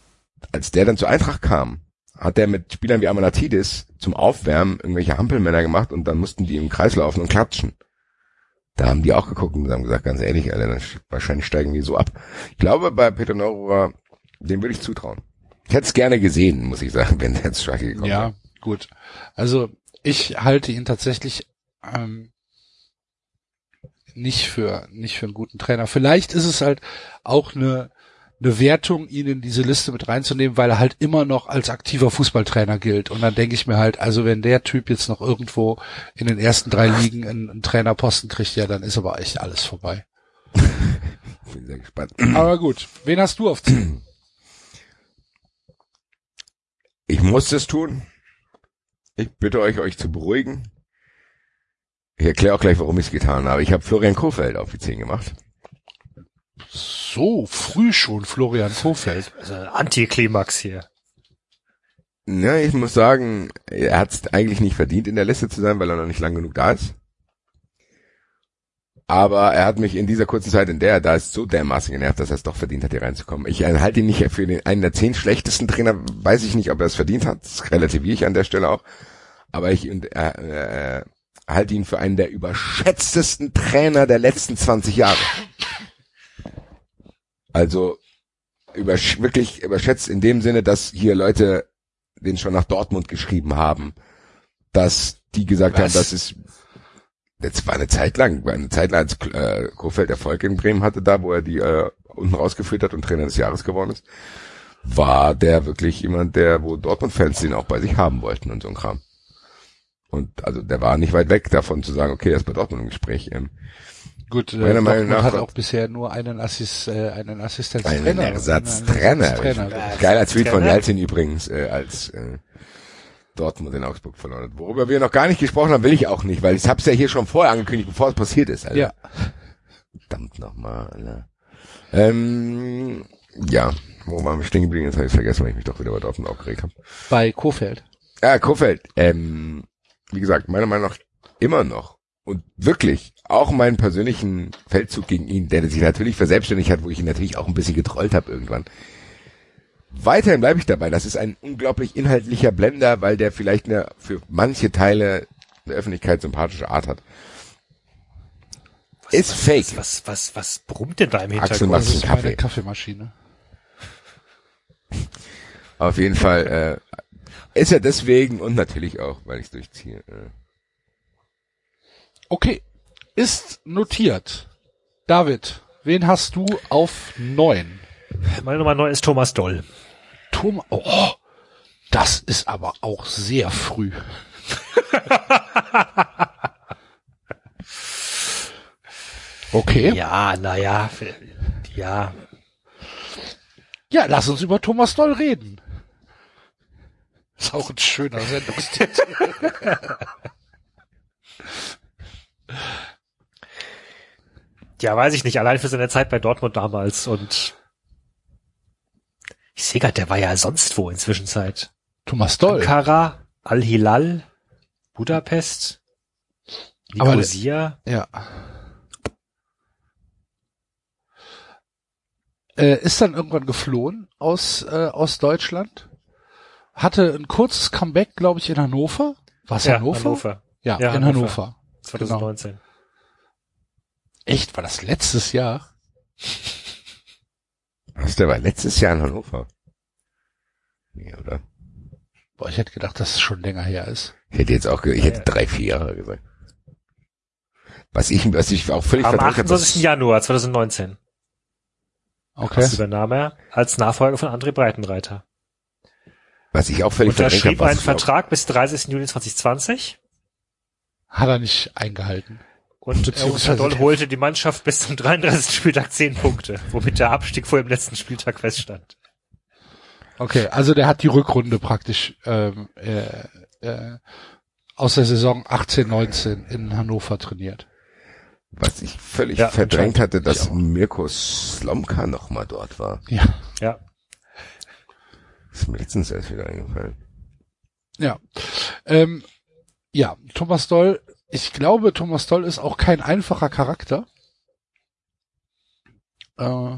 als 0.53 0.71
der 0.71 0.85
dann 0.85 0.97
zur 0.97 1.09
Eintracht 1.09 1.43
kam, 1.43 1.81
hat 2.19 2.37
der 2.37 2.47
mit 2.47 2.73
Spielern 2.73 3.01
wie 3.01 3.09
Amanatidis 3.09 3.87
zum 3.99 4.15
Aufwärmen 4.15 4.79
irgendwelche 4.81 5.17
Hampelmänner 5.19 5.63
gemacht 5.63 5.93
und 5.93 6.05
dann 6.05 6.19
mussten 6.19 6.47
die 6.47 6.57
im 6.57 6.69
Kreis 6.69 6.97
laufen 6.97 7.21
und 7.21 7.29
klatschen. 7.31 7.75
Da 8.77 8.87
haben 8.89 9.03
die 9.03 9.13
auch 9.13 9.29
geguckt 9.29 9.55
und 9.55 9.71
haben 9.71 9.83
gesagt, 9.83 10.05
ganz 10.05 10.21
ehrlich, 10.21 10.53
Alter, 10.53 10.79
wahrscheinlich 11.11 11.45
steigen 11.47 11.73
die 11.75 11.83
so 11.83 11.97
ab. 11.97 12.11
Ich 12.51 12.57
glaube, 12.59 12.91
bei 12.91 13.11
Peter 13.11 13.35
Neururer, 13.35 13.93
dem 14.41 14.63
würde 14.63 14.73
ich 14.75 14.81
zutrauen. 14.81 15.21
Ich 15.69 15.75
hätte 15.75 15.87
es 15.87 15.95
gerne 15.95 16.19
gesehen, 16.21 16.65
muss 16.65 16.83
ich 16.83 16.93
sagen, 16.93 17.17
wenn 17.21 17.35
der 17.35 17.45
jetzt 17.45 17.63
Schalke 17.63 17.87
gekommen 17.89 18.11
Ja, 18.11 18.21
wäre. 18.29 18.35
gut. 18.61 18.89
Also 19.35 19.69
ich 20.03 20.37
halte 20.43 20.73
ihn 20.73 20.85
tatsächlich 20.85 21.47
ähm, 21.95 22.33
nicht 24.15 24.49
für 24.49 24.89
nicht 24.91 25.19
für 25.19 25.27
einen 25.27 25.35
guten 25.35 25.59
Trainer. 25.59 25.87
Vielleicht 25.87 26.35
ist 26.35 26.45
es 26.45 26.61
halt 26.61 26.81
auch 27.25 27.55
eine 27.55 27.91
eine 28.43 28.59
Wertung, 28.59 29.09
ihn 29.09 29.27
in 29.27 29.41
diese 29.41 29.63
Liste 29.63 29.93
mit 29.93 30.09
reinzunehmen, 30.09 30.57
weil 30.57 30.71
er 30.71 30.79
halt 30.79 30.97
immer 30.99 31.25
noch 31.25 31.47
als 31.47 31.71
aktiver 31.71 32.11
Fußballtrainer 32.11 32.79
gilt. 32.79 33.11
Und 33.11 33.21
dann 33.21 33.35
denke 33.35 33.55
ich 33.55 33.67
mir 33.67 33.77
halt, 33.77 34.01
also 34.01 34.25
wenn 34.25 34.43
der 34.43 34.65
Typ 34.65 34.91
jetzt 34.91 35.09
noch 35.09 35.21
irgendwo 35.21 35.79
in 36.15 36.27
den 36.27 36.39
ersten 36.39 36.71
drei 36.71 36.89
Ligen 36.89 37.27
einen, 37.27 37.51
einen 37.51 37.63
Trainerposten 37.63 38.29
kriegt, 38.29 38.57
ja, 38.57 38.67
dann 38.67 38.83
ist 38.83 38.99
aber 38.99 39.21
echt 39.21 39.41
alles 39.41 39.65
vorbei. 39.65 40.05
Bin 41.53 41.67
sehr 41.67 41.79
gespannt. 41.79 42.13
Aber 42.35 42.59
gut, 42.59 42.89
wen 43.05 43.21
hast 43.21 43.39
du 43.39 43.49
auf 43.49 43.63
Ziel? 43.63 44.01
Ich 47.07 47.23
muss 47.23 47.53
es 47.53 47.67
tun. 47.67 48.03
Ich 49.17 49.31
bitte 49.31 49.61
euch, 49.61 49.79
euch 49.79 49.99
zu 49.99 50.11
beruhigen. 50.11 50.71
Ich 52.17 52.27
erkläre 52.27 52.55
auch 52.55 52.61
gleich, 52.61 52.79
warum 52.79 52.99
ich 52.99 53.07
es 53.07 53.13
getan 53.13 53.45
habe. 53.45 53.63
Ich 53.63 53.73
habe 53.73 53.83
Florian 53.83 54.15
Kofeld 54.15 54.57
auf 54.57 54.71
die 54.71 54.79
10 54.79 54.99
gemacht. 54.99 55.35
So 56.71 57.02
früh 57.47 57.93
schon 57.93 58.25
Florian 58.25 58.73
Kofeld. 58.75 59.33
Also 59.39 59.55
Antiklimax 59.55 60.59
hier. 60.59 60.85
Ja, 62.27 62.57
ich 62.57 62.73
muss 62.73 62.95
sagen, 62.95 63.51
er 63.69 63.99
hat 63.99 64.13
es 64.13 64.27
eigentlich 64.29 64.61
nicht 64.61 64.77
verdient, 64.77 65.09
in 65.09 65.17
der 65.17 65.25
Liste 65.25 65.49
zu 65.49 65.61
sein, 65.61 65.79
weil 65.81 65.91
er 65.91 65.97
noch 65.97 66.07
nicht 66.07 66.21
lang 66.21 66.35
genug 66.35 66.55
da 66.55 66.73
ist. 66.73 66.95
Aber 69.09 69.53
er 69.53 69.67
hat 69.67 69.79
mich 69.79 69.97
in 69.97 70.07
dieser 70.07 70.25
kurzen 70.25 70.51
Zeit, 70.51 70.69
in 70.69 70.79
der 70.79 70.93
er 70.93 71.01
da 71.01 71.17
ist, 71.17 71.33
so 71.33 71.45
dermaßen 71.45 71.93
genervt, 71.93 72.21
dass 72.21 72.31
er 72.31 72.37
es 72.37 72.45
doch 72.45 72.57
verdient 72.57 72.85
hat, 72.85 72.93
hier 72.93 73.03
reinzukommen. 73.03 73.47
Ich 73.47 73.63
halte 73.65 74.01
ihn 74.01 74.07
nicht 74.07 74.31
für 74.31 74.47
den, 74.47 74.65
einen 74.65 74.81
der 74.81 74.93
zehn 74.93 75.13
schlechtesten 75.13 75.69
Trainer. 75.69 75.97
Weiß 76.15 76.45
ich 76.45 76.55
nicht, 76.55 76.71
ob 76.71 76.81
er 76.81 76.87
es 76.87 76.95
verdient 76.95 77.27
hat. 77.27 77.45
Das 77.45 77.71
relativiere 77.71 78.15
ich 78.15 78.25
an 78.25 78.35
der 78.35 78.45
Stelle 78.45 78.71
auch. 78.71 78.83
Aber 79.51 79.71
ich 79.71 79.91
und, 79.91 80.11
äh, 80.17 81.01
äh, 81.01 81.05
halte 81.47 81.75
ihn 81.75 81.85
für 81.85 81.99
einen 81.99 82.17
der 82.17 82.31
überschätztesten 82.31 83.53
Trainer 83.53 84.07
der 84.07 84.19
letzten 84.19 84.57
20 84.57 84.97
Jahre. 84.97 85.19
Also 87.53 87.99
übersch 88.75 89.21
wirklich 89.21 89.63
überschätzt 89.63 90.09
in 90.09 90.21
dem 90.21 90.41
Sinne, 90.43 90.63
dass 90.63 90.91
hier 90.91 91.15
Leute 91.15 91.69
den 92.21 92.39
schon 92.39 92.53
nach 92.53 92.65
Dortmund 92.65 93.09
geschrieben 93.09 93.57
haben, 93.57 93.95
dass 94.73 95.19
die 95.35 95.47
gesagt 95.47 95.79
haben, 95.79 95.93
das 95.93 96.13
ist 96.13 96.35
jetzt 97.43 97.67
war 97.67 97.75
eine 97.75 97.89
Zeit 97.89 98.17
lang, 98.17 98.45
war 98.45 98.53
eine 98.53 98.69
Zeit 98.69 98.93
lang, 98.93 99.01
als 99.01 99.17
äh, 99.33 99.69
Kofeld 99.77 100.11
Erfolg 100.11 100.45
in 100.45 100.57
Bremen 100.57 100.83
hatte, 100.83 101.03
da 101.03 101.23
wo 101.23 101.33
er 101.33 101.43
die 101.43 101.59
äh, 101.59 101.91
unten 102.15 102.35
rausgeführt 102.35 102.83
hat 102.83 102.95
und 102.95 103.03
Trainer 103.03 103.25
des 103.25 103.37
Jahres 103.37 103.65
geworden 103.65 103.91
ist, 103.91 104.05
war 104.85 105.35
der 105.35 105.67
wirklich 105.67 106.01
jemand, 106.01 106.37
der, 106.37 106.63
wo 106.63 106.77
Dortmund-Fans 106.77 107.41
den 107.41 107.55
auch 107.55 107.65
bei 107.65 107.81
sich 107.81 107.97
haben 107.97 108.23
wollten 108.23 108.51
und 108.51 108.63
so 108.63 108.69
ein 108.69 108.75
Kram. 108.75 109.01
Und 110.11 110.45
also 110.45 110.61
der 110.63 110.81
war 110.81 110.99
nicht 110.99 111.13
weit 111.13 111.31
weg 111.31 111.51
davon 111.51 111.83
zu 111.83 111.93
sagen, 111.93 112.13
okay, 112.13 112.31
er 112.31 112.37
ist 112.37 112.45
bei 112.45 112.53
Dortmund 112.53 112.83
im 112.83 112.89
Gespräch. 112.89 113.31
Ähm, 113.33 113.51
Gut, 114.33 114.55
äh, 114.55 114.57
Meiner 114.57 114.81
Meinung 114.81 114.85
Dortmund 114.85 115.11
nach 115.11 115.23
hat 115.25 115.35
auch 115.35 115.51
bisher 115.53 115.89
nur 115.89 116.11
einen 116.11 116.41
Assist, 116.41 116.89
äh, 116.89 117.11
einen 117.11 117.43
Assistenztrainer. 117.43 118.11
einen 118.11 118.35
Ersatztrainer. 118.35 119.27
Ersatztrainer. 119.27 119.97
Geiler 120.01 120.27
Tweet 120.27 120.49
von 120.49 120.61
Trainer. 120.61 120.73
Jalzin 120.73 120.97
übrigens, 120.97 121.49
äh, 121.49 121.69
als 121.71 122.09
äh, 122.09 122.39
Dortmund 123.37 123.75
in 123.75 123.85
Augsburg 123.85 124.17
verloren 124.17 124.45
hat. 124.45 124.59
Worüber 124.59 124.89
wir 124.89 125.01
noch 125.01 125.11
gar 125.11 125.29
nicht 125.29 125.39
gesprochen 125.39 125.71
haben, 125.73 125.83
will 125.83 125.93
ich 125.93 126.07
auch 126.07 126.25
nicht, 126.25 126.43
weil 126.43 126.57
ich 126.57 126.67
hab's 126.67 126.87
ja 126.87 126.95
hier 126.95 127.11
schon 127.11 127.27
vorher 127.27 127.53
angekündigt, 127.53 127.91
bevor 127.91 128.09
es 128.09 128.15
passiert 128.15 128.49
ist. 128.49 128.65
Alter. 128.65 128.79
Ja. 128.79 128.93
Verdammt 129.99 130.39
nochmal, 130.39 130.87
Alter. 130.87 131.29
Ähm, 131.93 133.05
ja, 133.35 133.71
wo 134.07 134.25
waren 134.25 134.39
wir 134.39 134.47
stehen 134.47 134.63
geblieben? 134.63 134.87
Jetzt 134.87 134.97
habe 134.97 135.09
ich 135.09 135.13
vergessen, 135.13 135.43
weil 135.43 135.51
ich 135.51 135.57
mich 135.57 135.65
doch 135.67 135.79
wieder 135.79 135.93
bei 135.93 136.01
Dortmund 136.01 136.31
aufgeregt 136.31 136.63
habe. 136.63 136.73
Bei 137.11 137.33
Kofeld. 137.33 137.85
Ja, 138.23 138.39
Kofeld, 138.39 138.81
ähm, 138.97 139.65
wie 140.11 140.21
gesagt, 140.21 140.49
meiner 140.49 140.65
Meinung 140.65 140.89
nach 140.89 140.97
immer 141.39 141.65
noch 141.65 141.99
und 142.25 142.45
wirklich 142.57 143.13
auch 143.33 143.51
meinen 143.51 143.77
persönlichen 143.77 144.51
Feldzug 144.69 145.07
gegen 145.07 145.27
ihn, 145.27 145.49
der 145.49 145.69
sich 145.69 145.81
natürlich 145.81 146.17
verselbstständigt 146.17 146.71
hat, 146.71 146.83
wo 146.83 146.91
ich 146.91 146.99
ihn 146.99 147.07
natürlich 147.07 147.37
auch 147.37 147.49
ein 147.49 147.55
bisschen 147.55 147.75
getrollt 147.75 148.15
habe 148.15 148.31
irgendwann. 148.31 148.65
Weiterhin 149.91 150.41
bleibe 150.41 150.59
ich 150.59 150.67
dabei. 150.67 150.91
Das 150.91 151.05
ist 151.05 151.17
ein 151.17 151.37
unglaublich 151.41 151.97
inhaltlicher 151.97 152.53
Blender, 152.53 153.01
weil 153.01 153.17
der 153.17 153.33
vielleicht 153.33 153.67
eine, 153.67 153.89
für 153.99 154.21
manche 154.29 154.71
Teile 154.71 155.27
der 155.67 155.77
Öffentlichkeit 155.77 156.23
sympathische 156.23 156.69
Art 156.69 156.87
hat. 156.87 157.03
Ist 159.11 159.33
fake. 159.33 159.77
Was, 159.77 160.03
was, 160.07 160.35
was 160.35 160.61
brummt 160.61 161.01
denn 161.01 161.11
da 161.11 161.19
im 161.19 161.39
Axel 161.39 161.41
Hintergrund? 161.41 161.71
Max. 161.71 161.87
Das 161.87 161.95
ist 161.95 162.07
meine 162.07 162.17
Kaffee. 162.23 162.37
Kaffeemaschine. 162.37 163.13
Auf 165.79 165.99
jeden 165.99 166.15
Fall 166.15 166.81
äh, 167.55 167.61
ist 167.61 167.73
er 167.73 167.81
deswegen 167.81 168.41
und 168.41 168.55
natürlich 168.55 169.01
auch, 169.01 169.21
weil 169.25 169.39
ich 169.39 169.47
es 169.47 169.51
durchziehe. 169.51 169.99
Äh. 170.07 170.31
Okay. 172.29 172.63
Ist 173.15 173.61
notiert. 173.65 174.49
David, 175.07 175.63
wen 175.85 176.07
hast 176.07 176.37
du 176.37 176.47
auf 176.71 177.13
neun? 177.19 177.81
Meine 178.43 178.59
Nummer 178.59 178.75
9 178.75 178.91
ist 178.91 179.05
Thomas 179.05 179.35
Doll. 179.35 179.65
Tom, 180.31 180.63
oh, 180.71 181.11
das 181.91 182.21
ist 182.21 182.49
aber 182.49 182.73
auch 182.81 183.07
sehr 183.07 183.51
früh. 183.51 183.93
Okay. 189.53 189.93
Ja, 189.95 190.35
naja, 190.39 190.89
ja. 191.75 192.15
Ja, 193.91 194.07
lass 194.07 194.29
uns 194.29 194.41
über 194.41 194.61
Thomas 194.61 194.95
Doll 194.95 195.13
reden. 195.13 195.61
Ist 197.37 197.53
auch 197.53 197.69
ein 197.69 197.77
schöner 197.77 198.21
Sendungstitel. 198.21 199.03
Ja, 204.83 204.97
weiß 204.97 205.15
ich 205.15 205.25
nicht, 205.25 205.39
allein 205.39 205.59
für 205.59 205.69
seine 205.69 205.89
Zeit 205.89 206.11
bei 206.11 206.19
Dortmund 206.19 206.57
damals 206.57 207.07
und 207.07 207.55
ich 209.55 209.65
sehe 209.65 209.81
grad, 209.81 209.97
der 209.97 210.09
war 210.11 210.19
ja 210.19 210.37
sonst 210.37 210.77
wo 210.77 210.91
inzwischen 210.91 211.27
Zeit. 211.27 211.73
Thomas 212.05 212.39
Doll. 212.39 212.61
Ankara, 212.61 213.27
Al-Hilal, 213.43 214.25
Budapest. 214.95 215.81
Nicosia? 216.95 217.81
Ja. 217.87 218.09
Äh, 222.57 222.79
ist 222.83 223.01
dann 223.01 223.15
irgendwann 223.15 223.47
geflohen 223.47 224.09
aus, 224.19 224.63
äh, 224.63 224.89
aus 224.93 225.19
Deutschland. 225.19 225.89
Hatte 226.75 227.15
ein 227.15 227.29
kurzes 227.29 227.71
Comeback, 227.71 228.17
glaube 228.17 228.41
ich, 228.41 228.51
in 228.51 228.57
Hannover. 228.57 229.15
War 229.47 229.57
es 229.59 229.65
Ja, 229.65 229.77
Hannover? 229.77 229.99
Hannover. 230.01 230.43
Ja, 230.63 230.79
Ja, 230.79 230.95
in 230.95 231.05
Hannover. 231.05 231.47
Hannover. 231.47 231.57
2019. 231.83 232.61
Echt, 234.25 234.57
war 234.57 234.63
das 234.63 234.83
letztes 234.83 235.33
Jahr? 235.33 235.75
Was, 237.95 238.17
der 238.17 238.29
war 238.29 238.39
letztes 238.39 238.81
Jahr 238.81 238.95
in 238.95 239.03
Hannover. 239.03 239.47
Nee, 240.93 241.15
oder? 241.15 241.41
Boah, 242.37 242.49
ich 242.49 242.57
hätte 242.59 242.73
gedacht, 242.73 242.99
dass 243.01 243.15
es 243.15 243.21
schon 243.21 243.41
länger 243.43 243.63
her 243.63 243.87
ist. 243.89 244.15
Ich 244.31 244.39
hätte 244.39 244.53
jetzt 244.53 244.67
auch, 244.67 244.85
ich 244.85 245.05
hätte 245.05 245.19
Ja. 245.19 245.25
drei, 245.25 245.47
vier 245.47 245.67
Jahre 245.67 245.95
gesagt. 245.97 246.23
Was 247.93 248.11
ich, 248.11 248.33
was 248.33 248.51
ich 248.51 248.71
auch 248.71 248.83
völlig 248.83 249.05
Am 249.05 249.11
verdrängt 249.11 249.37
habe, 249.39 249.53
28. 249.55 249.83
Januar 249.83 250.23
2019 250.23 250.97
Okay. 252.35 252.67
übernahm 252.73 253.13
er 253.13 253.37
als 253.51 253.77
Nachfolger 253.77 254.17
von 254.17 254.31
André 254.31 254.53
Breitenreiter. 254.53 255.27
was 256.53 256.71
ich 256.71 256.83
auch 256.85 256.93
völlig 256.93 257.15
verdrängt 257.15 257.35
Unterschrieb 257.45 257.59
habe, 257.61 257.69
einen 257.71 257.79
ich 257.79 257.83
auch- 257.83 257.85
Vertrag 257.85 258.31
bis 258.31 258.47
30. 258.47 258.89
Juli 258.91 259.07
2020 259.07 259.99
Hat 261.09 261.29
er 261.29 261.39
nicht 261.39 261.77
eingehalten. 261.77 262.41
Und 262.85 263.07
Beziehungsweise- 263.07 263.57
Doll 263.57 263.79
holte 263.79 264.09
die 264.09 264.17
Mannschaft 264.17 264.65
bis 264.65 264.81
zum 264.81 264.97
33. 264.97 265.55
Spieltag 265.55 265.93
10 265.93 266.15
Punkte, 266.17 266.59
womit 266.73 266.99
der 266.99 267.11
Abstieg 267.13 267.47
vor 267.47 267.61
dem 267.63 267.69
letzten 267.69 267.95
Spieltag 267.95 268.41
feststand. 268.41 268.97
Okay, 270.19 270.49
also 270.49 270.75
der 270.75 270.87
hat 270.89 271.03
die 271.05 271.09
Rückrunde 271.09 271.59
praktisch 271.61 272.17
ähm, 272.25 272.69
äh, 272.75 273.07
äh, 273.61 273.99
aus 274.75 274.97
der 274.97 275.05
Saison 275.05 275.45
18, 275.49 275.87
19 275.89 276.45
in 276.47 276.77
Hannover 276.77 277.19
trainiert. 277.19 277.69
was 278.51 278.83
ich 278.83 278.99
völlig 278.99 279.39
Ja, 279.39 279.49
verdrängt 279.49 279.99
hatte, 280.01 280.21
dass. 280.21 280.51
Mirko 280.51 281.07
Slomka 281.09 282.07
noch 282.09 282.31
mal 282.31 282.47
dort 282.47 282.79
war. 282.81 283.01
Ja. 283.09 283.23
Ja. 283.61 283.79
ist 285.53 285.69
mir 285.69 285.79
letztens 285.79 286.11
erst 286.11 286.31
wieder 286.33 286.47
eingefallen. 286.47 286.97
Ja. 287.99 288.19
Ähm, 288.87 289.23
ja, 289.93 290.17
Thomas 290.35 290.67
Doll, 290.69 291.01
ich 291.35 291.55
glaube, 291.55 291.95
Thomas 291.95 292.27
Doll 292.27 292.45
ist 292.45 292.59
auch 292.59 292.77
kein 292.77 293.01
einfacher 293.01 293.49
Charakter. 293.49 294.07
Äh, 296.37 296.77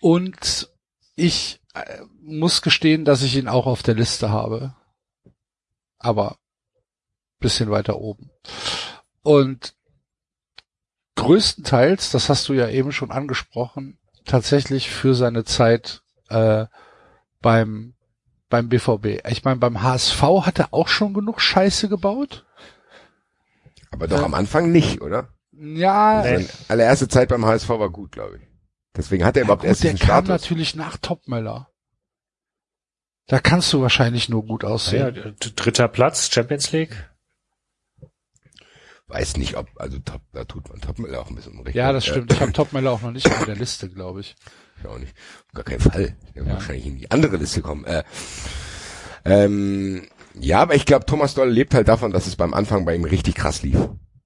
und 0.00 0.68
ich 1.14 1.60
äh, 1.74 2.00
muss 2.20 2.60
gestehen, 2.60 3.04
dass 3.04 3.22
ich 3.22 3.36
ihn 3.36 3.46
auch 3.46 3.66
auf 3.66 3.84
der 3.84 3.94
Liste 3.94 4.30
habe. 4.30 4.74
Aber 5.98 6.38
bisschen 7.38 7.70
weiter 7.70 7.98
oben. 7.98 8.32
Und 9.22 9.76
größtenteils, 11.14 12.10
das 12.10 12.28
hast 12.28 12.48
du 12.48 12.52
ja 12.52 12.68
eben 12.68 12.90
schon 12.90 13.12
angesprochen, 13.12 13.96
tatsächlich 14.24 14.90
für 14.90 15.14
seine 15.14 15.44
Zeit 15.44 16.02
äh, 16.30 16.66
beim 17.40 17.94
beim 18.50 18.68
BVB. 18.68 19.26
Ich 19.28 19.44
meine, 19.44 19.56
beim 19.58 19.82
HSV 19.82 20.20
hat 20.44 20.58
er 20.58 20.74
auch 20.74 20.88
schon 20.88 21.14
genug 21.14 21.40
Scheiße 21.40 21.88
gebaut. 21.88 22.44
Aber 23.90 24.06
doch 24.06 24.18
Ja. 24.18 24.24
am 24.24 24.34
Anfang 24.34 24.70
nicht, 24.70 25.00
oder? 25.00 25.28
Ja. 25.52 26.22
Seine 26.22 26.46
allererste 26.68 27.08
Zeit 27.08 27.28
beim 27.30 27.44
HSV 27.46 27.68
war 27.70 27.90
gut, 27.90 28.12
glaube 28.12 28.36
ich. 28.38 28.42
Deswegen 28.96 29.24
hat 29.24 29.36
er 29.36 29.44
überhaupt 29.44 29.62
gut, 29.62 29.68
erst 29.68 29.84
der 29.84 29.92
diesen 29.92 30.06
kam 30.06 30.24
Status. 30.26 30.42
natürlich 30.42 30.74
nach 30.74 30.96
Topmöller. 30.98 31.68
Da 33.28 33.38
kannst 33.38 33.72
du 33.72 33.80
wahrscheinlich 33.80 34.28
nur 34.28 34.44
gut 34.44 34.64
Ja, 34.64 34.68
aussehen. 34.70 35.14
d- 35.40 35.52
dritter 35.54 35.86
Platz, 35.88 36.30
Champions 36.32 36.72
League. 36.72 37.08
Weiß 39.06 39.36
nicht, 39.36 39.56
ob, 39.56 39.68
also 39.76 39.98
top, 40.00 40.22
da 40.32 40.44
tut 40.44 40.68
man 40.68 40.80
Topmüller 40.80 41.20
auch 41.20 41.28
ein 41.30 41.34
bisschen 41.34 41.58
unrecht. 41.58 41.74
Ja, 41.76 41.92
das 41.92 42.06
stimmt. 42.06 42.32
Ich 42.32 42.40
habe 42.40 42.52
Topmöller 42.52 42.92
auch 42.92 43.02
noch 43.02 43.10
nicht 43.10 43.26
auf 43.26 43.44
der 43.44 43.56
Liste, 43.56 43.88
glaube 43.88 44.20
ich. 44.20 44.36
Ich 44.80 44.86
auch 44.86 44.98
nicht. 44.98 45.14
Auf 45.48 45.54
gar 45.54 45.64
keinen 45.64 45.80
Fall. 45.80 46.16
Der 46.34 46.36
wird 46.36 46.46
Ja. 46.48 46.54
wahrscheinlich 46.54 46.86
in 46.86 46.96
die 46.98 47.10
andere 47.10 47.36
Liste 47.36 47.60
kommen. 47.62 47.84
Äh, 47.84 48.02
ähm, 49.24 50.06
ja, 50.38 50.60
aber 50.60 50.74
ich 50.74 50.86
glaube, 50.86 51.06
Thomas 51.06 51.34
Doll 51.34 51.50
lebt 51.50 51.74
halt 51.74 51.88
davon, 51.88 52.12
dass 52.12 52.26
es 52.26 52.36
beim 52.36 52.54
Anfang 52.54 52.84
bei 52.84 52.94
ihm 52.94 53.04
richtig 53.04 53.34
krass 53.34 53.62
lief. 53.62 53.76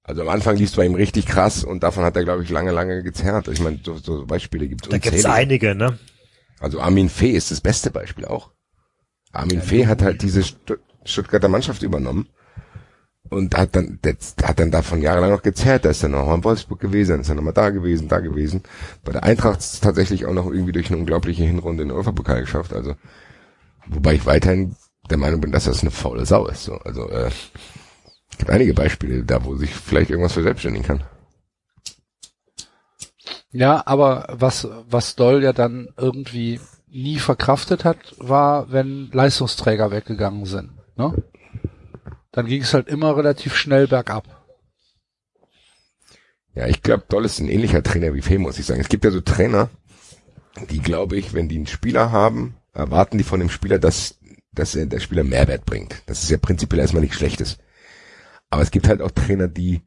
Also 0.03 0.21
am 0.21 0.29
Anfang 0.29 0.55
lief 0.55 0.69
es 0.69 0.75
bei 0.75 0.85
ihm 0.85 0.93
richtig 0.95 1.25
krass 1.25 1.63
und 1.63 1.81
davon 1.83 2.03
hat 2.03 2.15
er, 2.15 2.23
glaube 2.23 2.43
ich, 2.43 2.49
lange, 2.49 2.71
lange 2.71 3.01
gezerrt. 3.03 3.47
Ich 3.47 3.59
meine, 3.59 3.79
so, 3.83 3.97
so 3.97 4.25
Beispiele 4.25 4.67
gibt 4.67 4.85
es 4.85 4.89
Da 4.89 4.97
gibt's 4.99 5.25
einige, 5.25 5.73
ne? 5.75 5.97
Also 6.59 6.79
Armin 6.79 7.09
Fee 7.09 7.31
ist 7.31 7.51
das 7.51 7.59
beste 7.59 7.89
Beispiel 7.91 8.25
auch. 8.25 8.51
Armin 9.31 9.61
Fee 9.61 9.87
hat 9.87 10.01
halt 10.01 10.21
diese 10.21 10.43
Stu- 10.43 10.77
Stuttgarter 11.03 11.47
Mannschaft 11.49 11.81
übernommen 11.83 12.29
und 13.29 13.57
hat 13.57 13.75
dann, 13.75 13.99
der, 14.03 14.15
hat 14.43 14.59
dann 14.59 14.71
davon 14.71 15.01
jahrelang 15.01 15.31
noch 15.31 15.41
gezerrt. 15.41 15.85
Da 15.85 15.89
ist 15.89 16.03
dann 16.03 16.11
noch 16.11 16.25
mal 16.25 16.35
in 16.35 16.43
Wolfsburg 16.43 16.79
gewesen, 16.79 17.11
dann 17.11 17.21
ist 17.21 17.29
er 17.29 17.35
noch 17.35 17.43
mal 17.43 17.51
da 17.51 17.69
gewesen, 17.69 18.07
da 18.07 18.19
gewesen. 18.19 18.63
Bei 19.03 19.11
der 19.11 19.23
Eintracht 19.23 19.59
ist 19.59 19.73
es 19.73 19.79
tatsächlich 19.79 20.25
auch 20.25 20.33
noch 20.33 20.45
irgendwie 20.47 20.71
durch 20.71 20.89
eine 20.89 20.97
unglaubliche 20.97 21.43
Hinrunde 21.43 21.83
in 21.83 21.89
den 21.89 21.95
Europapokal 21.95 22.41
geschafft. 22.41 22.73
Also, 22.73 22.95
wobei 23.87 24.15
ich 24.15 24.25
weiterhin 24.25 24.75
der 25.09 25.17
Meinung 25.17 25.41
bin, 25.41 25.51
dass 25.51 25.65
das 25.65 25.81
eine 25.81 25.91
faule 25.91 26.25
Sau 26.25 26.47
ist. 26.47 26.63
So. 26.63 26.75
Also, 26.75 27.09
äh, 27.09 27.29
gibt 28.37 28.51
einige 28.51 28.73
Beispiele 28.73 29.23
da, 29.23 29.43
wo 29.43 29.55
sich 29.55 29.73
vielleicht 29.73 30.09
irgendwas 30.09 30.33
verselbstständigen 30.33 30.87
kann. 30.87 31.03
Ja, 33.51 33.83
aber 33.85 34.27
was, 34.31 34.67
was 34.89 35.15
Doll 35.15 35.41
ja 35.41 35.53
dann 35.53 35.87
irgendwie 35.97 36.59
nie 36.89 37.19
verkraftet 37.19 37.85
hat, 37.85 37.97
war, 38.17 38.71
wenn 38.71 39.09
Leistungsträger 39.11 39.91
weggegangen 39.91 40.45
sind. 40.45 40.71
Ne? 40.97 41.13
Dann 42.35 42.47
ging 42.47 42.63
es 42.63 42.73
halt 42.73 42.89
immer 42.89 43.15
relativ 43.15 43.55
schnell 43.55 43.87
bergab. 43.87 44.45
Ja, 46.53 46.67
ich 46.67 46.81
glaube, 46.81 47.05
Doll 47.07 47.23
ist 47.23 47.39
ein 47.39 47.47
ähnlicher 47.47 47.81
Trainer 47.81 48.13
wie 48.13 48.21
Fee, 48.21 48.37
muss 48.37 48.59
ich 48.59 48.65
sagen. 48.65 48.81
Es 48.81 48.89
gibt 48.89 49.05
ja 49.05 49.11
so 49.11 49.21
Trainer, 49.21 49.69
die, 50.69 50.79
glaube 50.79 51.15
ich, 51.15 51.33
wenn 51.33 51.47
die 51.47 51.55
einen 51.55 51.65
Spieler 51.65 52.11
haben, 52.11 52.57
erwarten 52.73 53.17
die 53.17 53.23
von 53.23 53.39
dem 53.39 53.49
Spieler, 53.49 53.79
dass, 53.79 54.19
dass 54.51 54.75
er 54.75 54.85
der 54.85 54.99
Spieler 54.99 55.23
Mehrwert 55.23 55.65
bringt. 55.65 56.03
Das 56.07 56.23
ist 56.23 56.29
ja 56.29 56.37
prinzipiell 56.37 56.81
erstmal 56.81 57.01
nichts 57.01 57.15
Schlechtes. 57.15 57.57
Aber 58.49 58.61
es 58.61 58.71
gibt 58.71 58.89
halt 58.89 59.01
auch 59.01 59.11
Trainer, 59.11 59.47
die 59.47 59.83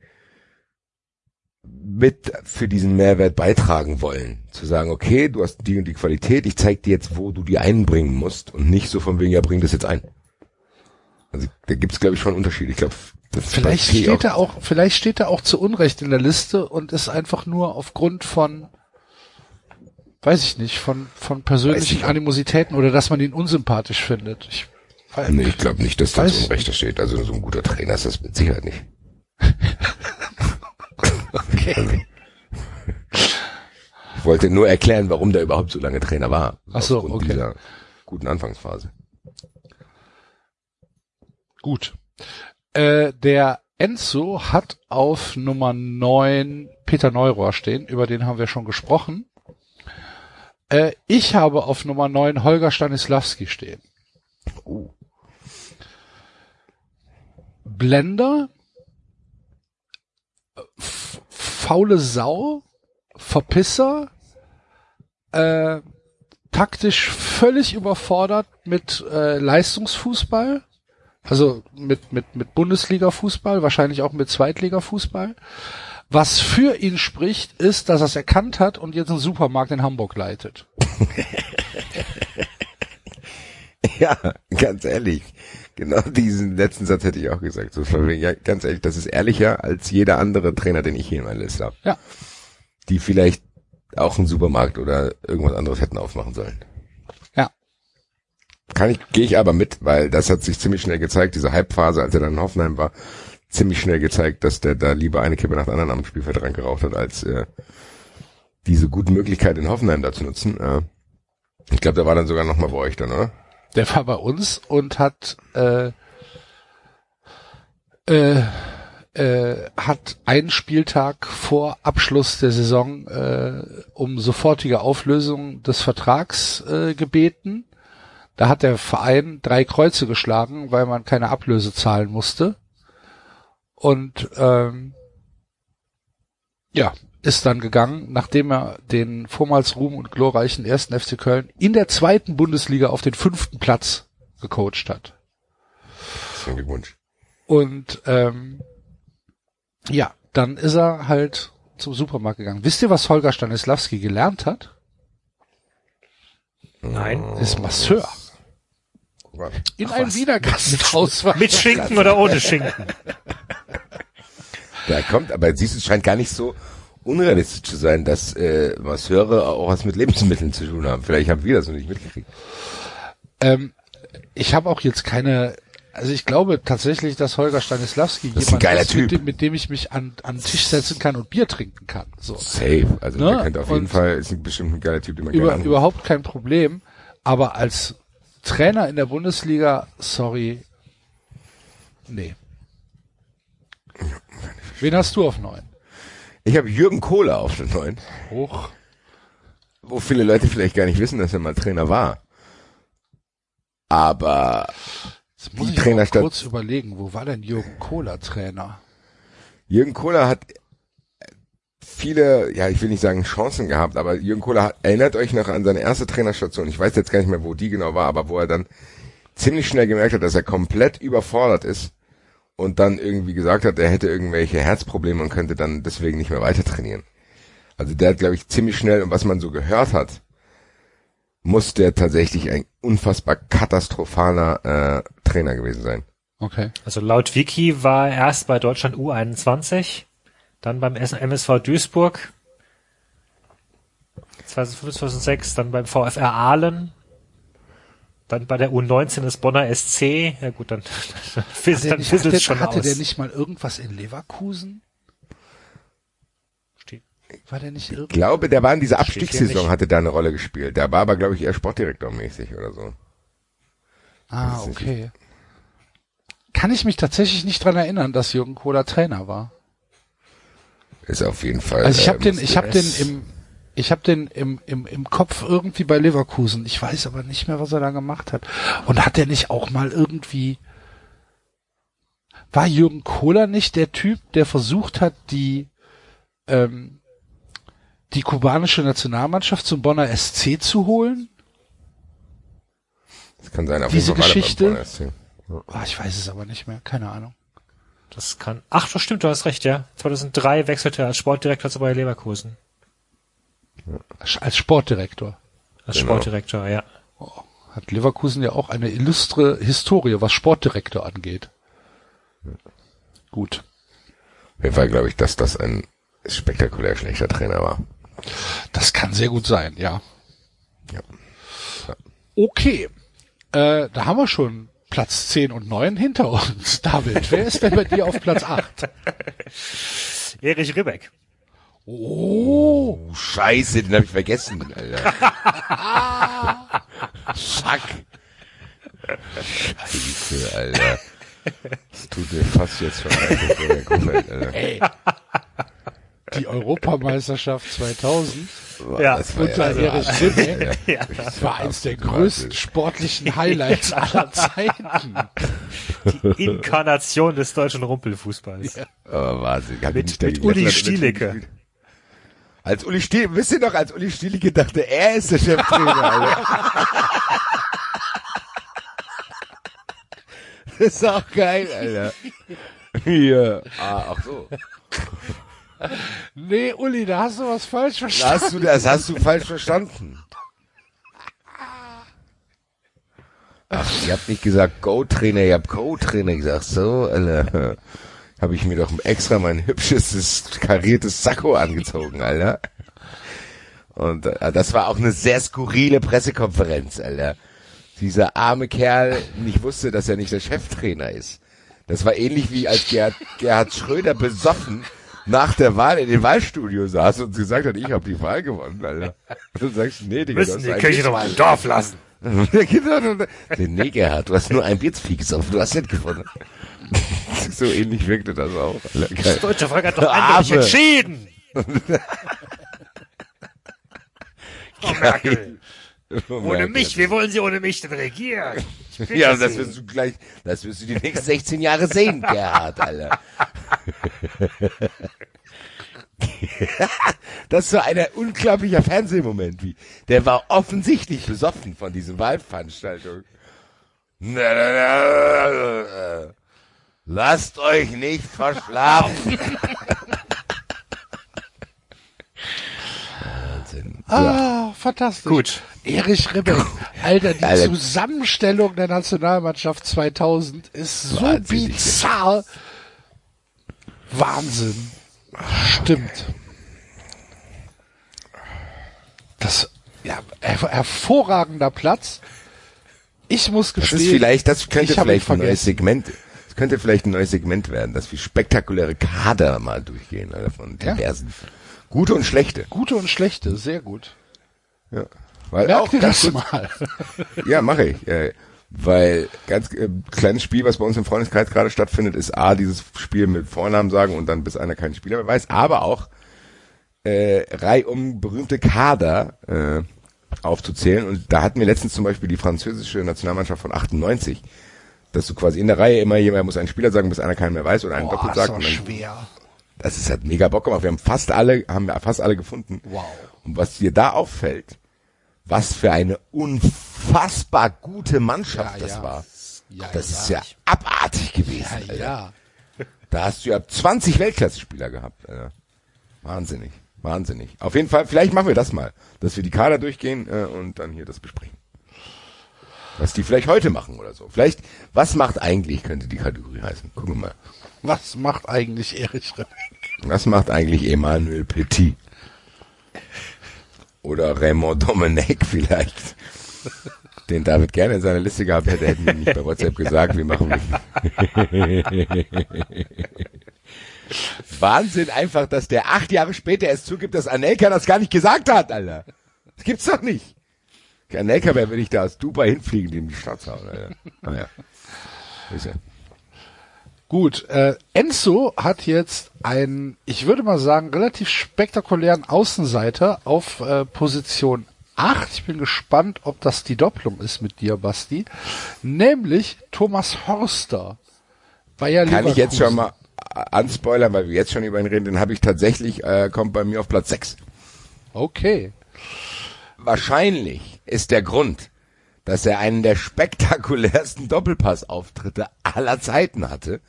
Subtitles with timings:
[1.66, 4.44] mit für diesen Mehrwert beitragen wollen.
[4.52, 7.42] Zu sagen, okay, du hast die und die Qualität, ich zeig dir jetzt, wo du
[7.42, 10.00] die einbringen musst und nicht so von wegen, ja, bring das jetzt ein.
[11.32, 12.70] Also da gibt's, glaube ich, schon Unterschiede.
[12.70, 12.94] Ich glaube,
[13.40, 17.10] Vielleicht steht er auch, vielleicht steht er auch zu Unrecht in der Liste und ist
[17.10, 18.68] einfach nur aufgrund von,
[20.22, 22.04] weiß ich nicht, von, von persönlichen ich.
[22.06, 24.48] Animositäten oder dass man ihn unsympathisch findet.
[24.50, 24.66] Ich,
[25.14, 26.98] weiß- Nee, ich glaube nicht, dass das Weiß- Unrecht steht.
[27.00, 28.84] Also so ein guter Trainer ist das mit Sicherheit nicht.
[31.32, 32.06] okay.
[34.16, 36.58] Ich wollte nur erklären, warum der überhaupt so lange Trainer war.
[36.72, 37.28] Ach so, okay.
[37.28, 37.54] dieser
[38.06, 38.90] guten Anfangsphase.
[41.68, 41.92] Gut.
[42.72, 48.64] Äh, der Enzo hat auf Nummer 9 Peter Neurohr stehen, über den haben wir schon
[48.64, 49.28] gesprochen.
[50.70, 53.82] Äh, ich habe auf Nummer 9 Holger Stanislawski stehen.
[54.64, 54.94] Oh.
[57.64, 58.48] Blender,
[61.28, 62.62] faule Sau,
[63.14, 64.10] Verpisser,
[65.32, 65.82] äh,
[66.50, 70.64] taktisch völlig überfordert mit äh, Leistungsfußball,
[71.28, 75.36] also mit, mit, mit Bundesliga-Fußball, wahrscheinlich auch mit Zweitliga-Fußball.
[76.10, 79.82] Was für ihn spricht, ist, dass er es erkannt hat und jetzt einen Supermarkt in
[79.82, 80.66] Hamburg leitet.
[83.98, 84.16] Ja,
[84.50, 85.22] ganz ehrlich.
[85.76, 87.74] Genau diesen letzten Satz hätte ich auch gesagt.
[87.74, 91.24] So ja, ganz ehrlich, das ist ehrlicher als jeder andere Trainer, den ich hier in
[91.24, 91.76] meiner Liste habe.
[91.84, 91.98] Ja.
[92.88, 93.42] Die vielleicht
[93.96, 96.60] auch einen Supermarkt oder irgendwas anderes hätten aufmachen sollen.
[98.74, 102.02] Kann ich, gehe ich aber mit, weil das hat sich ziemlich schnell gezeigt, diese Hype-Phase,
[102.02, 102.92] als er dann in Hoffenheim war,
[103.48, 106.82] ziemlich schnell gezeigt, dass der da lieber eine Kippe nach der anderen am Spielfeld geraucht
[106.82, 107.46] hat, als äh,
[108.66, 110.60] diese gute Möglichkeit in Hoffenheim da zu nutzen.
[110.60, 110.82] Äh,
[111.70, 113.30] ich glaube, der war dann sogar noch mal bei euch dann, oder?
[113.74, 115.92] Der war bei uns und hat äh,
[118.08, 118.42] äh,
[119.14, 123.62] äh, hat einen Spieltag vor Abschluss der Saison äh,
[123.94, 127.64] um sofortige Auflösung des Vertrags äh, gebeten.
[128.38, 132.54] Da hat der Verein drei Kreuze geschlagen, weil man keine Ablöse zahlen musste.
[133.74, 134.94] Und ähm,
[136.72, 136.92] ja,
[137.22, 141.88] ist dann gegangen, nachdem er den vormals ruhm und glorreichen ersten FC Köln in der
[141.88, 144.08] zweiten Bundesliga auf den fünften Platz
[144.40, 145.14] gecoacht hat.
[146.30, 146.96] Herzlichen Glückwunsch.
[147.46, 148.62] Und ähm,
[149.88, 152.64] ja, dann ist er halt zum Supermarkt gegangen.
[152.64, 154.76] Wisst ihr, was Holger Stanislawski gelernt hat?
[156.82, 157.20] Nein.
[157.40, 158.08] Ist Masseur.
[159.38, 159.52] Was?
[159.76, 161.36] In einem Wiener Gasthaus war.
[161.36, 162.72] Mit Schinken oder ohne Schinken?
[164.88, 166.54] Da kommt, aber siehst du, es scheint gar nicht so
[167.04, 171.02] unrealistisch zu sein, dass äh, Masseure auch was mit Lebensmitteln zu tun haben.
[171.02, 172.26] Vielleicht haben wir das noch nicht mitgekriegt.
[173.40, 173.72] Ähm,
[174.34, 175.54] ich habe auch jetzt keine,
[175.92, 179.18] also ich glaube tatsächlich, dass Holger Stanislawski Das ist ein geiler ist, mit Typ.
[179.20, 182.06] dem, mit dem ich mich an, an den Tisch setzen kann und Bier trinken kann.
[182.20, 182.36] So.
[182.36, 182.86] Safe.
[183.00, 183.30] Also Ne?
[183.32, 185.42] der könnte auf jeden Und Fall, ist ein bestimmt ein geiler Typ, den man Über,
[185.44, 185.66] gerne anruft.
[185.66, 186.82] überhaupt kein Problem.
[187.24, 187.94] Aber als
[188.42, 190.62] Trainer in der Bundesliga, sorry,
[192.06, 192.34] nee.
[194.80, 195.62] Wen hast du auf neun?
[196.44, 197.96] Ich habe Jürgen Kohler auf den neuen,
[198.30, 198.70] Hoch.
[199.82, 202.22] wo viele Leute vielleicht gar nicht wissen, dass er mal Trainer war.
[203.88, 204.66] Aber
[205.36, 208.80] Jetzt muss Die ich mal Trainerstab- kurz überlegen, wo war denn Jürgen Kohler Trainer?
[209.66, 210.44] Jürgen Kohler hat
[211.98, 215.48] viele, ja, ich will nicht sagen Chancen gehabt, aber Jürgen Kohler hat, erinnert euch noch
[215.48, 216.68] an seine erste Trainerstation.
[216.68, 218.66] Ich weiß jetzt gar nicht mehr, wo die genau war, aber wo er dann
[219.34, 221.92] ziemlich schnell gemerkt hat, dass er komplett überfordert ist
[222.56, 226.40] und dann irgendwie gesagt hat, er hätte irgendwelche Herzprobleme und könnte dann deswegen nicht mehr
[226.40, 227.02] weiter trainieren.
[227.76, 230.22] Also der hat, glaube ich, ziemlich schnell, und was man so gehört hat,
[231.42, 236.02] muss der tatsächlich ein unfassbar katastrophaler äh, Trainer gewesen sein.
[236.40, 236.70] Okay.
[236.84, 240.04] Also laut Wiki war er erst bei Deutschland U21,
[240.60, 242.32] dann beim MSV Duisburg
[244.46, 246.92] 2005, 2006, dann beim VfR Aalen,
[248.28, 250.36] dann bei der U19 des Bonner SC.
[250.40, 250.82] Ja gut, dann,
[251.34, 252.82] dann, Hatte, der dann nicht, fisselt schon hatte aus.
[252.84, 254.82] der nicht mal irgendwas in Leverkusen?
[256.76, 257.02] Steht-
[257.50, 258.14] War der nicht Ich irgendwie?
[258.14, 260.76] glaube, der war in dieser Abstiegssaison, hatte da eine Rolle gespielt.
[260.76, 262.94] Der war aber, glaube ich, eher Sportdirektor-mäßig oder so.
[264.30, 265.10] Ah, okay.
[266.54, 269.52] Kann ich mich tatsächlich nicht dran erinnern, dass Jürgen Kohler Trainer war.
[271.08, 271.84] Ist auf jeden Fall.
[271.84, 273.22] Also ich äh, habe den, muss- ich habe den im,
[273.74, 276.66] ich habe den im, im, im Kopf irgendwie bei Leverkusen.
[276.66, 278.46] Ich weiß aber nicht mehr, was er da gemacht hat.
[278.86, 280.58] Und hat er nicht auch mal irgendwie,
[282.52, 285.68] war Jürgen Kohler nicht der Typ, der versucht hat, die,
[286.46, 287.00] ähm,
[288.12, 291.28] die kubanische Nationalmannschaft zum Bonner SC zu holen?
[293.38, 294.86] Das kann sein, auf diese jeden Fall Geschichte-.
[295.68, 297.34] Ah, ich weiß es aber nicht mehr, keine Ahnung.
[298.10, 298.62] Das kann.
[298.70, 299.84] Ach, das stimmt, du hast recht, ja.
[299.96, 302.56] 2003 wechselte er als Sportdirektor zu Bayer Leverkusen.
[304.18, 305.38] Als Sportdirektor
[305.86, 306.12] Als Genau.
[306.12, 306.84] Sportdirektor, ja.
[307.72, 311.50] hat Leverkusen ja auch eine illustre Historie, was Sportdirektor angeht.
[313.30, 313.64] Gut.
[314.58, 315.86] Auf jeden Fall glaube ich, dass das ein
[316.26, 317.78] spektakulär schlechter Trainer war.
[318.72, 320.00] Das kann sehr gut sein, ja.
[320.92, 321.00] Ja.
[322.34, 322.88] Okay.
[323.52, 326.80] Äh, da haben wir schon Platz 10 und 9 hinter uns.
[326.82, 328.88] David, wer ist denn bei dir auf Platz 8?
[330.42, 331.10] Erich Ribbeck.
[331.86, 335.12] Oh, Oh, scheiße, den habe ich vergessen, Alter.
[337.34, 337.80] Fuck.
[339.86, 340.98] Scheiße, Alter.
[341.90, 344.80] Das tut mir fast jetzt schon leid, ey.
[346.36, 348.48] Die Europameisterschaft 2000
[348.98, 351.00] Ja, das war unter also- Erich Ribbeck Ja.
[351.16, 355.14] das war eines der größten sportlichen Highlights aller Zeiten.
[356.38, 358.78] Die Inkarnation des deutschen Rumpelfußballs.
[359.06, 359.78] Oh, Wahnsinn.
[359.82, 361.48] Hat Mit- mit Uli gespielt?
[362.62, 366.88] Als Uli Stielicke, wisst ihr noch, als Uli Stielicke dachte, er ist der Cheftrainer, Alter.
[370.78, 372.12] Das ist auch geil, Alter.
[373.04, 373.62] Hier.
[373.80, 374.48] Ah, ach so.
[376.34, 378.40] Nee, Uli, da hast du was falsch verstanden.
[378.40, 380.18] hast du, das hast du falsch verstanden.
[383.70, 386.64] Ach, ihr habt nicht gesagt Go-Trainer, ihr habt Co-Trainer gesagt.
[386.64, 387.76] So, Alter.
[388.40, 392.60] Habe ich mir doch extra mein hübsches, kariertes Sakko angezogen, Alter.
[393.94, 397.36] Und äh, das war auch eine sehr skurrile Pressekonferenz, Alter.
[398.00, 401.40] Dieser arme Kerl nicht wusste, dass er nicht der Cheftrainer ist.
[401.88, 404.84] Das war ähnlich wie als Gerhard, Gerhard Schröder besoffen
[405.28, 408.84] nach der Wahl in dem Wahlstudio saß und gesagt hat, ich habe die Wahl gewonnen,
[408.84, 409.14] Alter.
[409.54, 411.96] Und du sagst, nee, Digga, Müssen die Kirche doch mal im Dorf lassen.
[412.20, 416.24] Nee, Gerhard, du hast nur ein Bierz gesoffen, du hast nicht gewonnen.
[417.50, 418.74] so ähnlich wirkte das auch.
[418.94, 419.14] Alter.
[419.14, 421.28] Das deutsche Volk hat doch eindeutig entschieden.
[424.80, 425.60] Frau Merkel,
[426.28, 428.64] ohne mich, wie wollen Sie ohne mich denn regieren?
[428.98, 429.58] Ich Ja, das Sie.
[429.58, 433.18] wirst du gleich, das wirst du die nächsten 16 Jahre sehen, Gerhard, Alter.
[437.48, 439.76] Das ist so ein unglaublicher Fernsehmoment, wie,
[440.08, 443.24] der war offensichtlich besoffen von diesen Wahlveranstaltungen.
[447.06, 449.38] Lasst euch nicht verschlafen.
[453.22, 454.04] Wahnsinn.
[454.08, 455.30] Ah, fantastisch.
[455.30, 455.62] Gut.
[455.88, 456.56] Erich Ribbeck.
[457.02, 457.66] Alter, die Alter.
[457.72, 461.72] Zusammenstellung der Nationalmannschaft 2000 ist so Wahnsinnig.
[461.72, 462.44] bizarr.
[464.12, 464.90] Wahnsinn.
[465.74, 466.26] Stimmt.
[469.38, 469.70] Das,
[470.04, 472.20] ja, her hervorragender Platz.
[473.28, 474.00] Ich muss Das gestehen.
[474.00, 475.62] ist vielleicht, das könnte vielleicht ein neues.
[475.64, 476.08] Segment,
[476.46, 480.78] das könnte vielleicht ein neues Segment werden, dass wir spektakuläre Kader mal durchgehen, Alter, von
[480.82, 480.94] Ja.
[480.94, 481.32] diversen.
[481.90, 482.66] Gute und schlechte.
[482.70, 484.14] Gute und schlechte, sehr gut.
[484.90, 485.04] Ja.
[485.50, 486.68] Weil ihr ganz das mal?
[487.46, 488.08] Ja, mache ich.
[488.08, 488.32] Äh,
[488.70, 492.84] weil ganz äh, kleines Spiel, was bei uns im Freundeskreis gerade stattfindet, ist A, dieses
[492.96, 496.08] Spiel mit Vornamen sagen und dann bis einer keinen Spieler mehr weiß, aber auch
[497.04, 499.82] äh, reihum berühmte Kader äh,
[500.42, 501.08] aufzuzählen.
[501.08, 504.42] Und da hatten wir letztens zum Beispiel die französische Nationalmannschaft von 98,
[505.12, 507.54] dass du quasi in der Reihe immer jemand muss einen Spieler sagen, bis einer keinen
[507.54, 508.50] mehr weiß oder einen Boah, doppelt sagt.
[508.50, 509.26] auch und dann, schwer.
[509.78, 510.82] das ist halt mega Bock gemacht.
[510.82, 512.82] Wir haben fast alle, haben wir fast alle gefunden.
[512.84, 513.04] Wow.
[513.44, 514.76] Und was dir da auffällt,
[515.48, 519.02] was für eine unfassbar gute Mannschaft Ja, das ja.
[519.02, 519.24] war.
[519.70, 521.82] Ja, Das ist ja abartig gewesen.
[521.88, 522.32] Ja, ja.
[523.10, 525.28] Da hast du ja 20 Weltklasse-Spieler gehabt.
[525.28, 525.50] Alter.
[526.22, 527.50] Wahnsinnig, wahnsinnig.
[527.58, 530.78] Auf jeden Fall, vielleicht machen wir das mal, dass wir die Kader durchgehen äh, und
[530.78, 531.56] dann hier das besprechen.
[532.98, 534.28] Was die vielleicht heute machen oder so.
[534.28, 534.60] Vielleicht,
[534.92, 536.90] was macht eigentlich, könnte die Kategorie heißen.
[536.94, 537.34] Gucken wir mal.
[537.82, 539.46] Was macht eigentlich Erich Ribbeck?
[540.02, 541.96] Was macht eigentlich Emmanuel Petit?
[544.08, 546.16] Oder Raymond Domenech vielleicht.
[547.28, 550.54] Den David gerne in seiner Liste gehabt hätte, hätten nicht bei WhatsApp gesagt, wir machen
[554.60, 558.50] Wahnsinn einfach, dass der acht Jahre später erst zugibt, dass Anelka das gar nicht gesagt
[558.50, 559.04] hat, Alter.
[559.56, 560.34] Das gibt's doch nicht.
[561.12, 563.90] Anelka wäre, wenn ich da aus Dubai hinfliegen, dem die Stadt hauen, Alter.
[564.22, 564.48] Naja.
[565.54, 565.72] Ist ja.
[567.08, 573.86] Gut, äh, Enzo hat jetzt einen, ich würde mal sagen, relativ spektakulären Außenseiter auf äh,
[573.86, 575.28] Position 8.
[575.32, 578.26] Ich bin gespannt, ob das die Doppelung ist mit dir, Basti.
[578.82, 580.98] Nämlich Thomas Horster.
[581.78, 582.66] Bayer Kann ich jetzt Leverkusen.
[582.66, 582.92] schon mal
[583.52, 586.64] anspoilern, weil wir jetzt schon über ihn reden, den habe ich tatsächlich, äh, kommt bei
[586.64, 587.36] mir auf Platz 6.
[588.12, 588.72] Okay.
[589.78, 591.70] Wahrscheinlich ist der Grund,
[592.28, 596.80] dass er einen der spektakulärsten Doppelpassauftritte aller Zeiten hatte,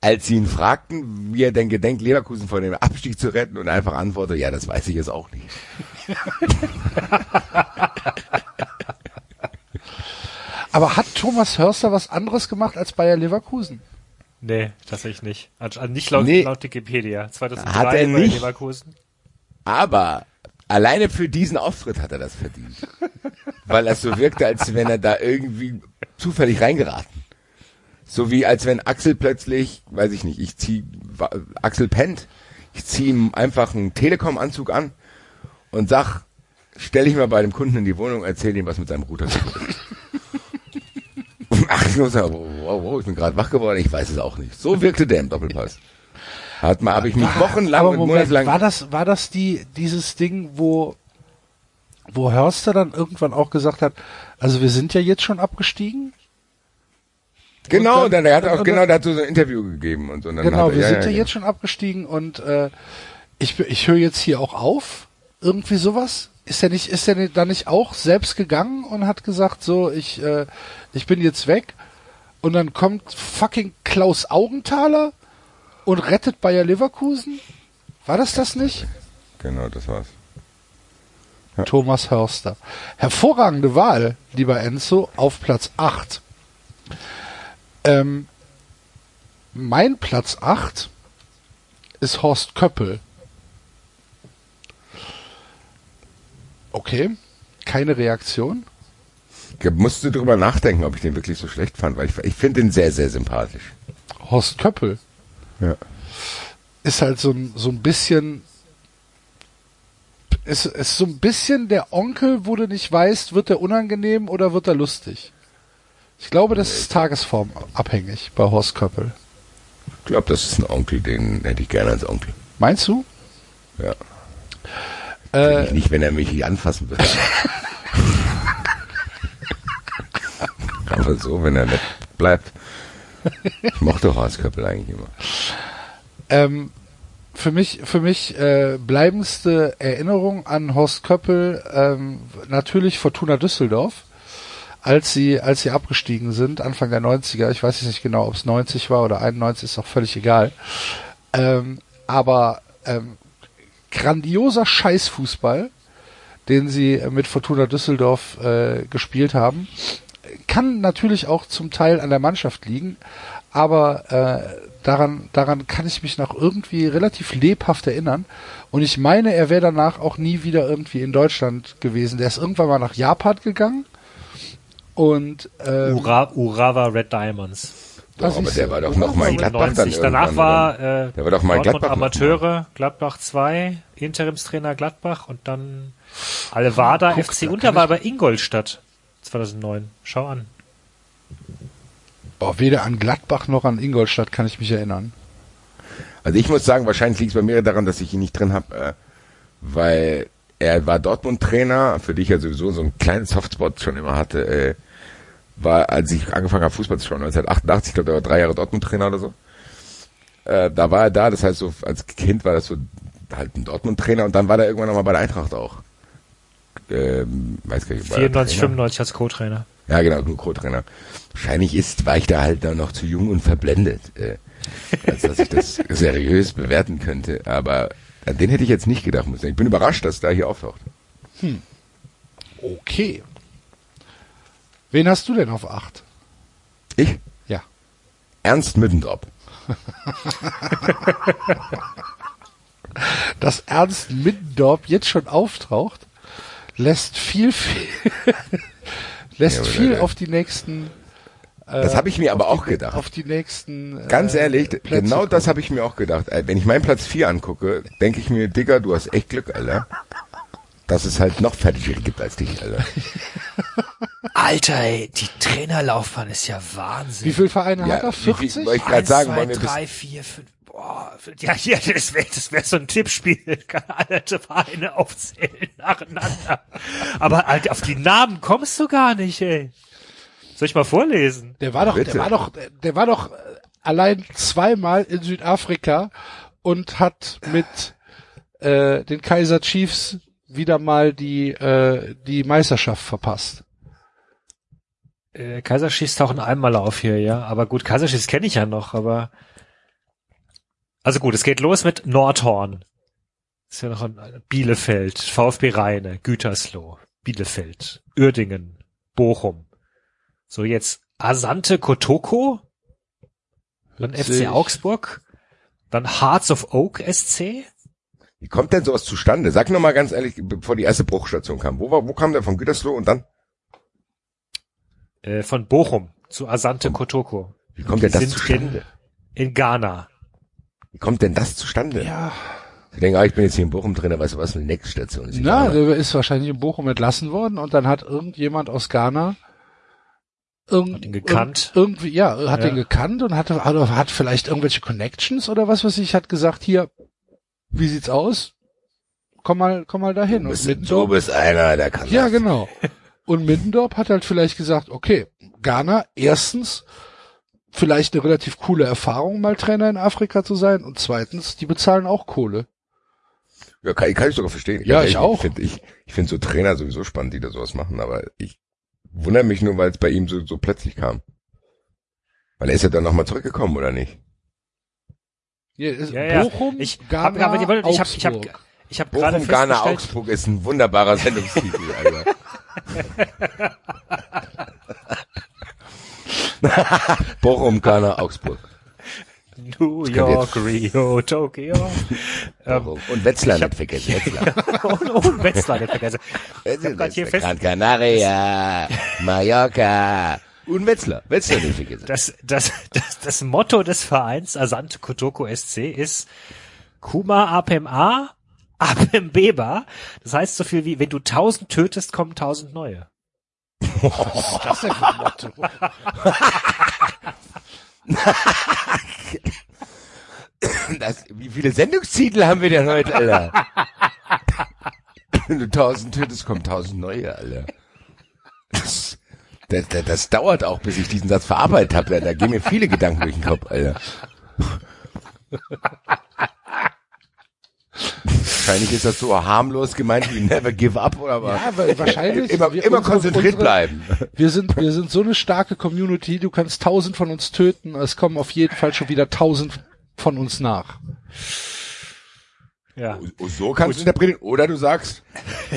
[0.00, 3.68] als sie ihn fragten, wie er denn gedenkt, Leverkusen vor dem Abstieg zu retten und
[3.68, 5.44] einfach antwortete, ja, das weiß ich jetzt auch nicht.
[10.72, 13.80] Aber hat Thomas Hörster was anderes gemacht als Bayer Leverkusen?
[14.40, 15.50] Nee, tatsächlich nicht.
[15.58, 16.42] Also nicht laut, Nee.
[16.42, 17.30] laut Wikipedia.
[17.30, 18.34] 2003 Hat er bei nicht?
[18.34, 18.94] Leverkusen.
[19.64, 20.24] Aber
[20.68, 22.76] alleine für diesen Auftritt hat er das verdient.
[23.70, 25.80] Weil es so wirkte, als wenn er da irgendwie
[26.16, 27.24] zufällig reingeraten.
[28.04, 30.84] So wie als wenn Axel plötzlich, weiß ich nicht, ich zieh
[31.62, 32.26] Axel pennt,
[32.74, 34.92] ich zieh ihm einfach einen Telekom-Anzug an
[35.70, 36.22] und sag,
[36.76, 39.26] stell dich mal bei dem Kunden in die Wohnung, erzähl ihm, was mit seinem Router
[39.26, 39.80] passiert ist.
[41.48, 44.38] Und Axel muss sagen, wow, wow, ich bin gerade wach geworden, ich weiß es auch
[44.38, 44.60] nicht.
[44.60, 45.78] So wirkte der im Doppelpass.
[46.60, 50.16] Hat mal, habe ich mich wochenlang Aber und monatelang war das, war das die, dieses
[50.16, 50.96] Ding, wo,
[52.12, 53.92] wo Hörster dann irgendwann auch gesagt hat,
[54.38, 56.12] also wir sind ja jetzt schon abgestiegen?
[57.68, 60.10] Genau, Und dann, dann- der hat auch genau, dann- der hat so ein Interview gegeben
[60.10, 60.30] und so.
[60.30, 61.18] Und Genau, er, wir ja, sind ja, ja, genau.
[61.18, 62.70] jetzt schon abgestiegen und äh,
[63.38, 65.06] ich, ich höre jetzt hier auch auf.
[65.40, 66.30] Irgendwie sowas?
[66.44, 70.22] Ist er nicht, ist er da nicht auch selbst gegangen und hat gesagt, so, ich,
[70.22, 70.46] äh,
[70.92, 71.74] ich bin jetzt weg
[72.40, 75.12] und dann kommt fucking Klaus Augenthaler
[75.84, 77.38] und rettet Bayer Leverkusen?
[78.06, 78.86] War das das nicht?
[79.38, 80.06] Genau, das war's.
[81.64, 82.56] Thomas Hörster.
[82.96, 86.20] Hervorragende Wahl, lieber Enzo, auf Platz 8.
[87.84, 88.26] Ähm,
[89.54, 90.88] mein Platz 8
[92.00, 93.00] ist Horst Köppel.
[96.72, 97.10] Okay,
[97.64, 98.64] keine Reaktion.
[99.62, 102.60] Ich musste drüber nachdenken, ob ich den wirklich so schlecht fand, weil ich, ich finde
[102.62, 103.72] den sehr, sehr sympathisch.
[104.30, 104.98] Horst Köppel
[105.58, 105.74] Ja.
[106.84, 108.42] ist halt so ein, so ein bisschen,
[110.50, 114.52] ist, ist so ein bisschen der Onkel, wo du nicht weißt, wird er unangenehm oder
[114.52, 115.32] wird er lustig.
[116.18, 119.12] Ich glaube, das ist tagesformabhängig bei Horst Köppel.
[119.86, 122.34] Ich glaube, das ist ein Onkel, den hätte ich gerne als Onkel.
[122.58, 123.04] Meinst du?
[123.78, 123.94] Ja.
[125.32, 127.04] Äh, nicht, wenn er mich nicht anfassen würde.
[130.90, 131.80] Aber so, wenn er nett
[132.18, 132.52] bleibt.
[133.62, 135.06] Ich mochte Horst Köppel eigentlich immer.
[136.28, 136.72] ähm,
[137.40, 144.04] für mich, für mich äh, bleibendste Erinnerung an Horst Köppel ähm, natürlich Fortuna Düsseldorf,
[144.82, 147.50] als sie als sie abgestiegen sind Anfang der 90er.
[147.50, 150.52] Ich weiß jetzt nicht genau, ob es 90 war oder 91, ist auch völlig egal.
[151.32, 153.16] Ähm, aber ähm,
[153.90, 155.70] grandioser Scheißfußball,
[156.48, 159.66] den sie äh, mit Fortuna Düsseldorf äh, gespielt haben,
[160.46, 162.96] kann natürlich auch zum Teil an der Mannschaft liegen,
[163.52, 168.24] aber äh, daran, daran kann ich mich noch irgendwie relativ lebhaft erinnern.
[168.70, 172.18] Und ich meine, er wäre danach auch nie wieder irgendwie in Deutschland gewesen.
[172.18, 173.86] Der ist irgendwann mal nach Japan gegangen.
[174.94, 177.72] Und ähm, Ura, Urawa Red Diamonds.
[178.18, 180.00] Doch, Was aber der war doch noch mal in Gladbach dann 90.
[180.02, 185.40] Danach war äh, Der war doch mal in Gladbach Amateure, Gladbach 2, Interimstrainer Gladbach und
[185.44, 185.92] dann
[186.50, 188.82] Alvada Guck, FC da er bei Ingolstadt
[189.22, 189.90] 2009.
[190.04, 190.46] Schau an.
[192.40, 195.12] Boah, weder an Gladbach noch an Ingolstadt kann ich mich erinnern.
[196.24, 198.52] Also ich muss sagen, wahrscheinlich liegt es bei mir daran, dass ich ihn nicht drin
[198.52, 198.92] habe, äh,
[199.60, 200.26] weil
[200.58, 204.74] er war Dortmund-Trainer, für dich ja sowieso so einen kleinen Softspot schon immer hatte, äh,
[205.56, 208.54] war, als ich angefangen habe, Fußball zu schauen, 1988, ich glaube, der war drei Jahre
[208.54, 209.34] Dortmund-Trainer oder so.
[210.44, 212.76] Äh, da war er da, das heißt so, als Kind war das so
[213.34, 215.82] halt ein Dortmund-Trainer und dann war er irgendwann nochmal bei der Eintracht auch.
[216.90, 218.68] Ähm, weiß gar nicht, war er 94, Trainer?
[218.70, 219.66] 95 als Co-Trainer.
[219.90, 220.84] Ja, genau, nur Co-Trainer.
[221.32, 224.36] Wahrscheinlich ist, war ich da halt dann noch zu jung und verblendet, äh,
[225.04, 227.42] als dass ich das seriös bewerten könnte.
[227.44, 227.88] Aber
[228.24, 229.26] an den hätte ich jetzt nicht gedacht.
[229.26, 230.80] muss ich bin überrascht, dass da hier auftaucht.
[232.62, 233.24] Okay.
[234.92, 236.04] Wen hast du denn auf acht?
[236.94, 237.18] Ich?
[237.48, 237.64] Ja.
[238.44, 239.26] Ernst Middendorp.
[243.38, 246.06] Dass Ernst Middendorp jetzt schon auftaucht,
[246.76, 247.86] lässt viel, viel
[249.40, 250.90] lässt Ja, viel auf die nächsten
[251.66, 252.94] Das habe ich mir aber auch gedacht.
[252.96, 256.28] auf die nächsten Ganz äh, ehrlich, Plätze genau das habe ich mir auch gedacht.
[256.28, 259.54] Äh, Wenn ich meinen Platz 4 angucke, denke ich mir, Digga, du hast echt Glück,
[259.54, 259.86] Alter.
[260.86, 262.84] Dass es halt noch fertigere gibt als dich, Alter.
[264.34, 267.26] Alter, ey, die Trainerlaufbahn ist ja Wahnsinn.
[267.28, 268.08] Wie viele Vereine Ja, hat er?
[268.10, 268.66] wie viel- 40?
[268.66, 270.46] wollte ich gerade sagen, zwei, wollen wir bis, drei, vier, fünf.
[270.70, 273.56] Boah, ja, hier, das wäre das wär so ein Tippspiel.
[273.66, 276.64] Kann alle Vereine aufzählen nacheinander.
[277.18, 279.72] Aber halt, auf die Namen kommst du gar nicht, ey.
[280.54, 281.56] Soll ich mal vorlesen?
[281.60, 282.12] Der war doch, Bitte.
[282.12, 283.36] der war doch, der war doch äh,
[283.80, 286.10] allein zweimal in Südafrika
[286.62, 287.96] und hat mit
[288.60, 293.64] äh, den Kaiser Chiefs wieder mal die äh, die Meisterschaft verpasst.
[295.32, 297.40] Äh, Kaiserschieß tauchen einmal auf hier, ja.
[297.42, 299.30] Aber gut, Kaiserschieß kenne ich ja noch, aber.
[301.02, 302.84] Also gut, es geht los mit Nordhorn.
[303.70, 308.82] Ist ja noch ein Bielefeld, VfB Rheine, Gütersloh, Bielefeld, Uerdingen,
[309.14, 309.66] Bochum.
[310.46, 312.60] So, jetzt Asante Kotoko,
[313.96, 314.14] dann.
[314.14, 315.22] FC Augsburg,
[315.90, 317.64] dann Hearts of Oak SC.
[318.40, 319.52] wie kommt denn sowas zustande?
[319.52, 321.78] Sag nur mal ganz ehrlich, bevor die erste Bruchstation kam.
[321.78, 323.24] Wo, war, wo kam der von Gütersloh und dann?
[325.22, 327.54] Äh, von Bochum zu Asante Kotoko.
[327.74, 328.84] Wie kommt denn das zustande?
[329.34, 330.08] in, in Ghana.
[330.92, 332.02] Wie kommt denn das zustande?
[332.04, 332.32] Ja,
[332.92, 335.28] Ich denke, ah, ich bin jetzt hier in Bochum drin, weißt du was, eine Next-Station
[335.28, 335.38] ist.
[335.40, 335.86] na, egal.
[335.86, 339.36] der ist wahrscheinlich in Bochum entlassen worden und dann hat irgendjemand aus Ghana
[340.68, 341.72] irgend, Hat ihn gekannt.
[341.74, 342.70] Irgend, irgendwie, ja, hat Ja.
[342.70, 346.62] ihn gekannt und hatte, oder hat vielleicht irgendwelche Connections oder was weiß ich, hat gesagt,
[346.62, 346.90] hier,
[347.70, 348.54] wie sieht's aus?
[349.42, 350.42] Komm mal, komm mal dahin.
[350.42, 352.32] du, Und bist, du Middendorf, bist einer, der kann ja, das.
[352.32, 352.68] genau.
[353.26, 355.26] Und Middendorp hat halt vielleicht gesagt, okay,
[355.62, 356.84] Ghana, erstens,
[357.70, 362.06] vielleicht eine relativ coole Erfahrung, mal Trainer in Afrika zu sein und zweitens, die bezahlen
[362.06, 362.66] auch Kohle.
[363.82, 364.82] Ja, kann, kann ich sogar verstehen.
[364.84, 365.34] Ja, ich ehrlich, auch.
[365.34, 368.58] Ich finde ich, ich find so Trainer sowieso spannend, die da sowas machen, aber ich
[369.12, 371.22] wundere mich nur, weil es bei ihm so, so plötzlich kam.
[372.58, 374.18] Weil er ist ja dann nochmal zurückgekommen, oder nicht?
[375.76, 376.42] Ja, ja.
[376.42, 378.60] Bochum, Ich Ghana, hab, wollen, ich habe ich hab, Augsburg.
[378.90, 382.24] ich hab gerade Bochum, Ghana, Augsburg ist ein wunderbarer Sendungstitel, Alter.
[387.40, 388.58] Bochum, Ghana, Augsburg.
[389.78, 391.74] New York, Rio, Tokio.
[392.66, 392.86] ähm.
[392.86, 394.84] Und Wetzlar nicht vergessen, Wetzlar.
[394.84, 396.18] und, und Wetzlar nicht vergessen.
[396.64, 398.88] Ich hab grad hier fest- Gran Canaria,
[399.20, 401.22] Mallorca, Und Wetzlar.
[401.28, 402.04] Wetzlar nicht vergessen.
[402.06, 406.26] Das, das, das, das Motto des Vereins Asante Kotoko SC ist
[407.00, 408.30] Kuma APMA,
[408.78, 409.84] APM Beba.
[410.22, 413.06] Das heißt so viel wie, wenn du tausend tötest, kommen tausend neue.
[414.02, 415.48] Das ist ja für ein Motto.
[420.98, 423.52] Das, wie viele Sendungstitel haben wir denn heute, Alter?
[425.46, 427.66] Wenn du tausend tötest, kommen tausend neue, Alter.
[428.72, 429.18] Das,
[429.68, 432.10] das, das, das dauert auch, bis ich diesen Satz verarbeitet habe.
[432.10, 433.94] Da, da gehen mir viele Gedanken durch den Kopf, Alter.
[438.24, 441.60] Wahrscheinlich ist das so harmlos gemeint wie never give up oder was?
[441.60, 442.50] Ja, wa- wahrscheinlich.
[442.50, 444.02] Immer, Wir- immer unsere- konzentriert unsere- bleiben.
[444.34, 448.16] Wir sind, wir sind so eine starke Community, du kannst tausend von uns töten, es
[448.16, 449.80] kommen auf jeden Fall schon wieder tausend
[450.16, 450.98] von uns nach.
[452.96, 453.18] Ja.
[453.38, 454.40] Oh, So kannst du interpretieren.
[454.42, 455.22] Oder du sagst,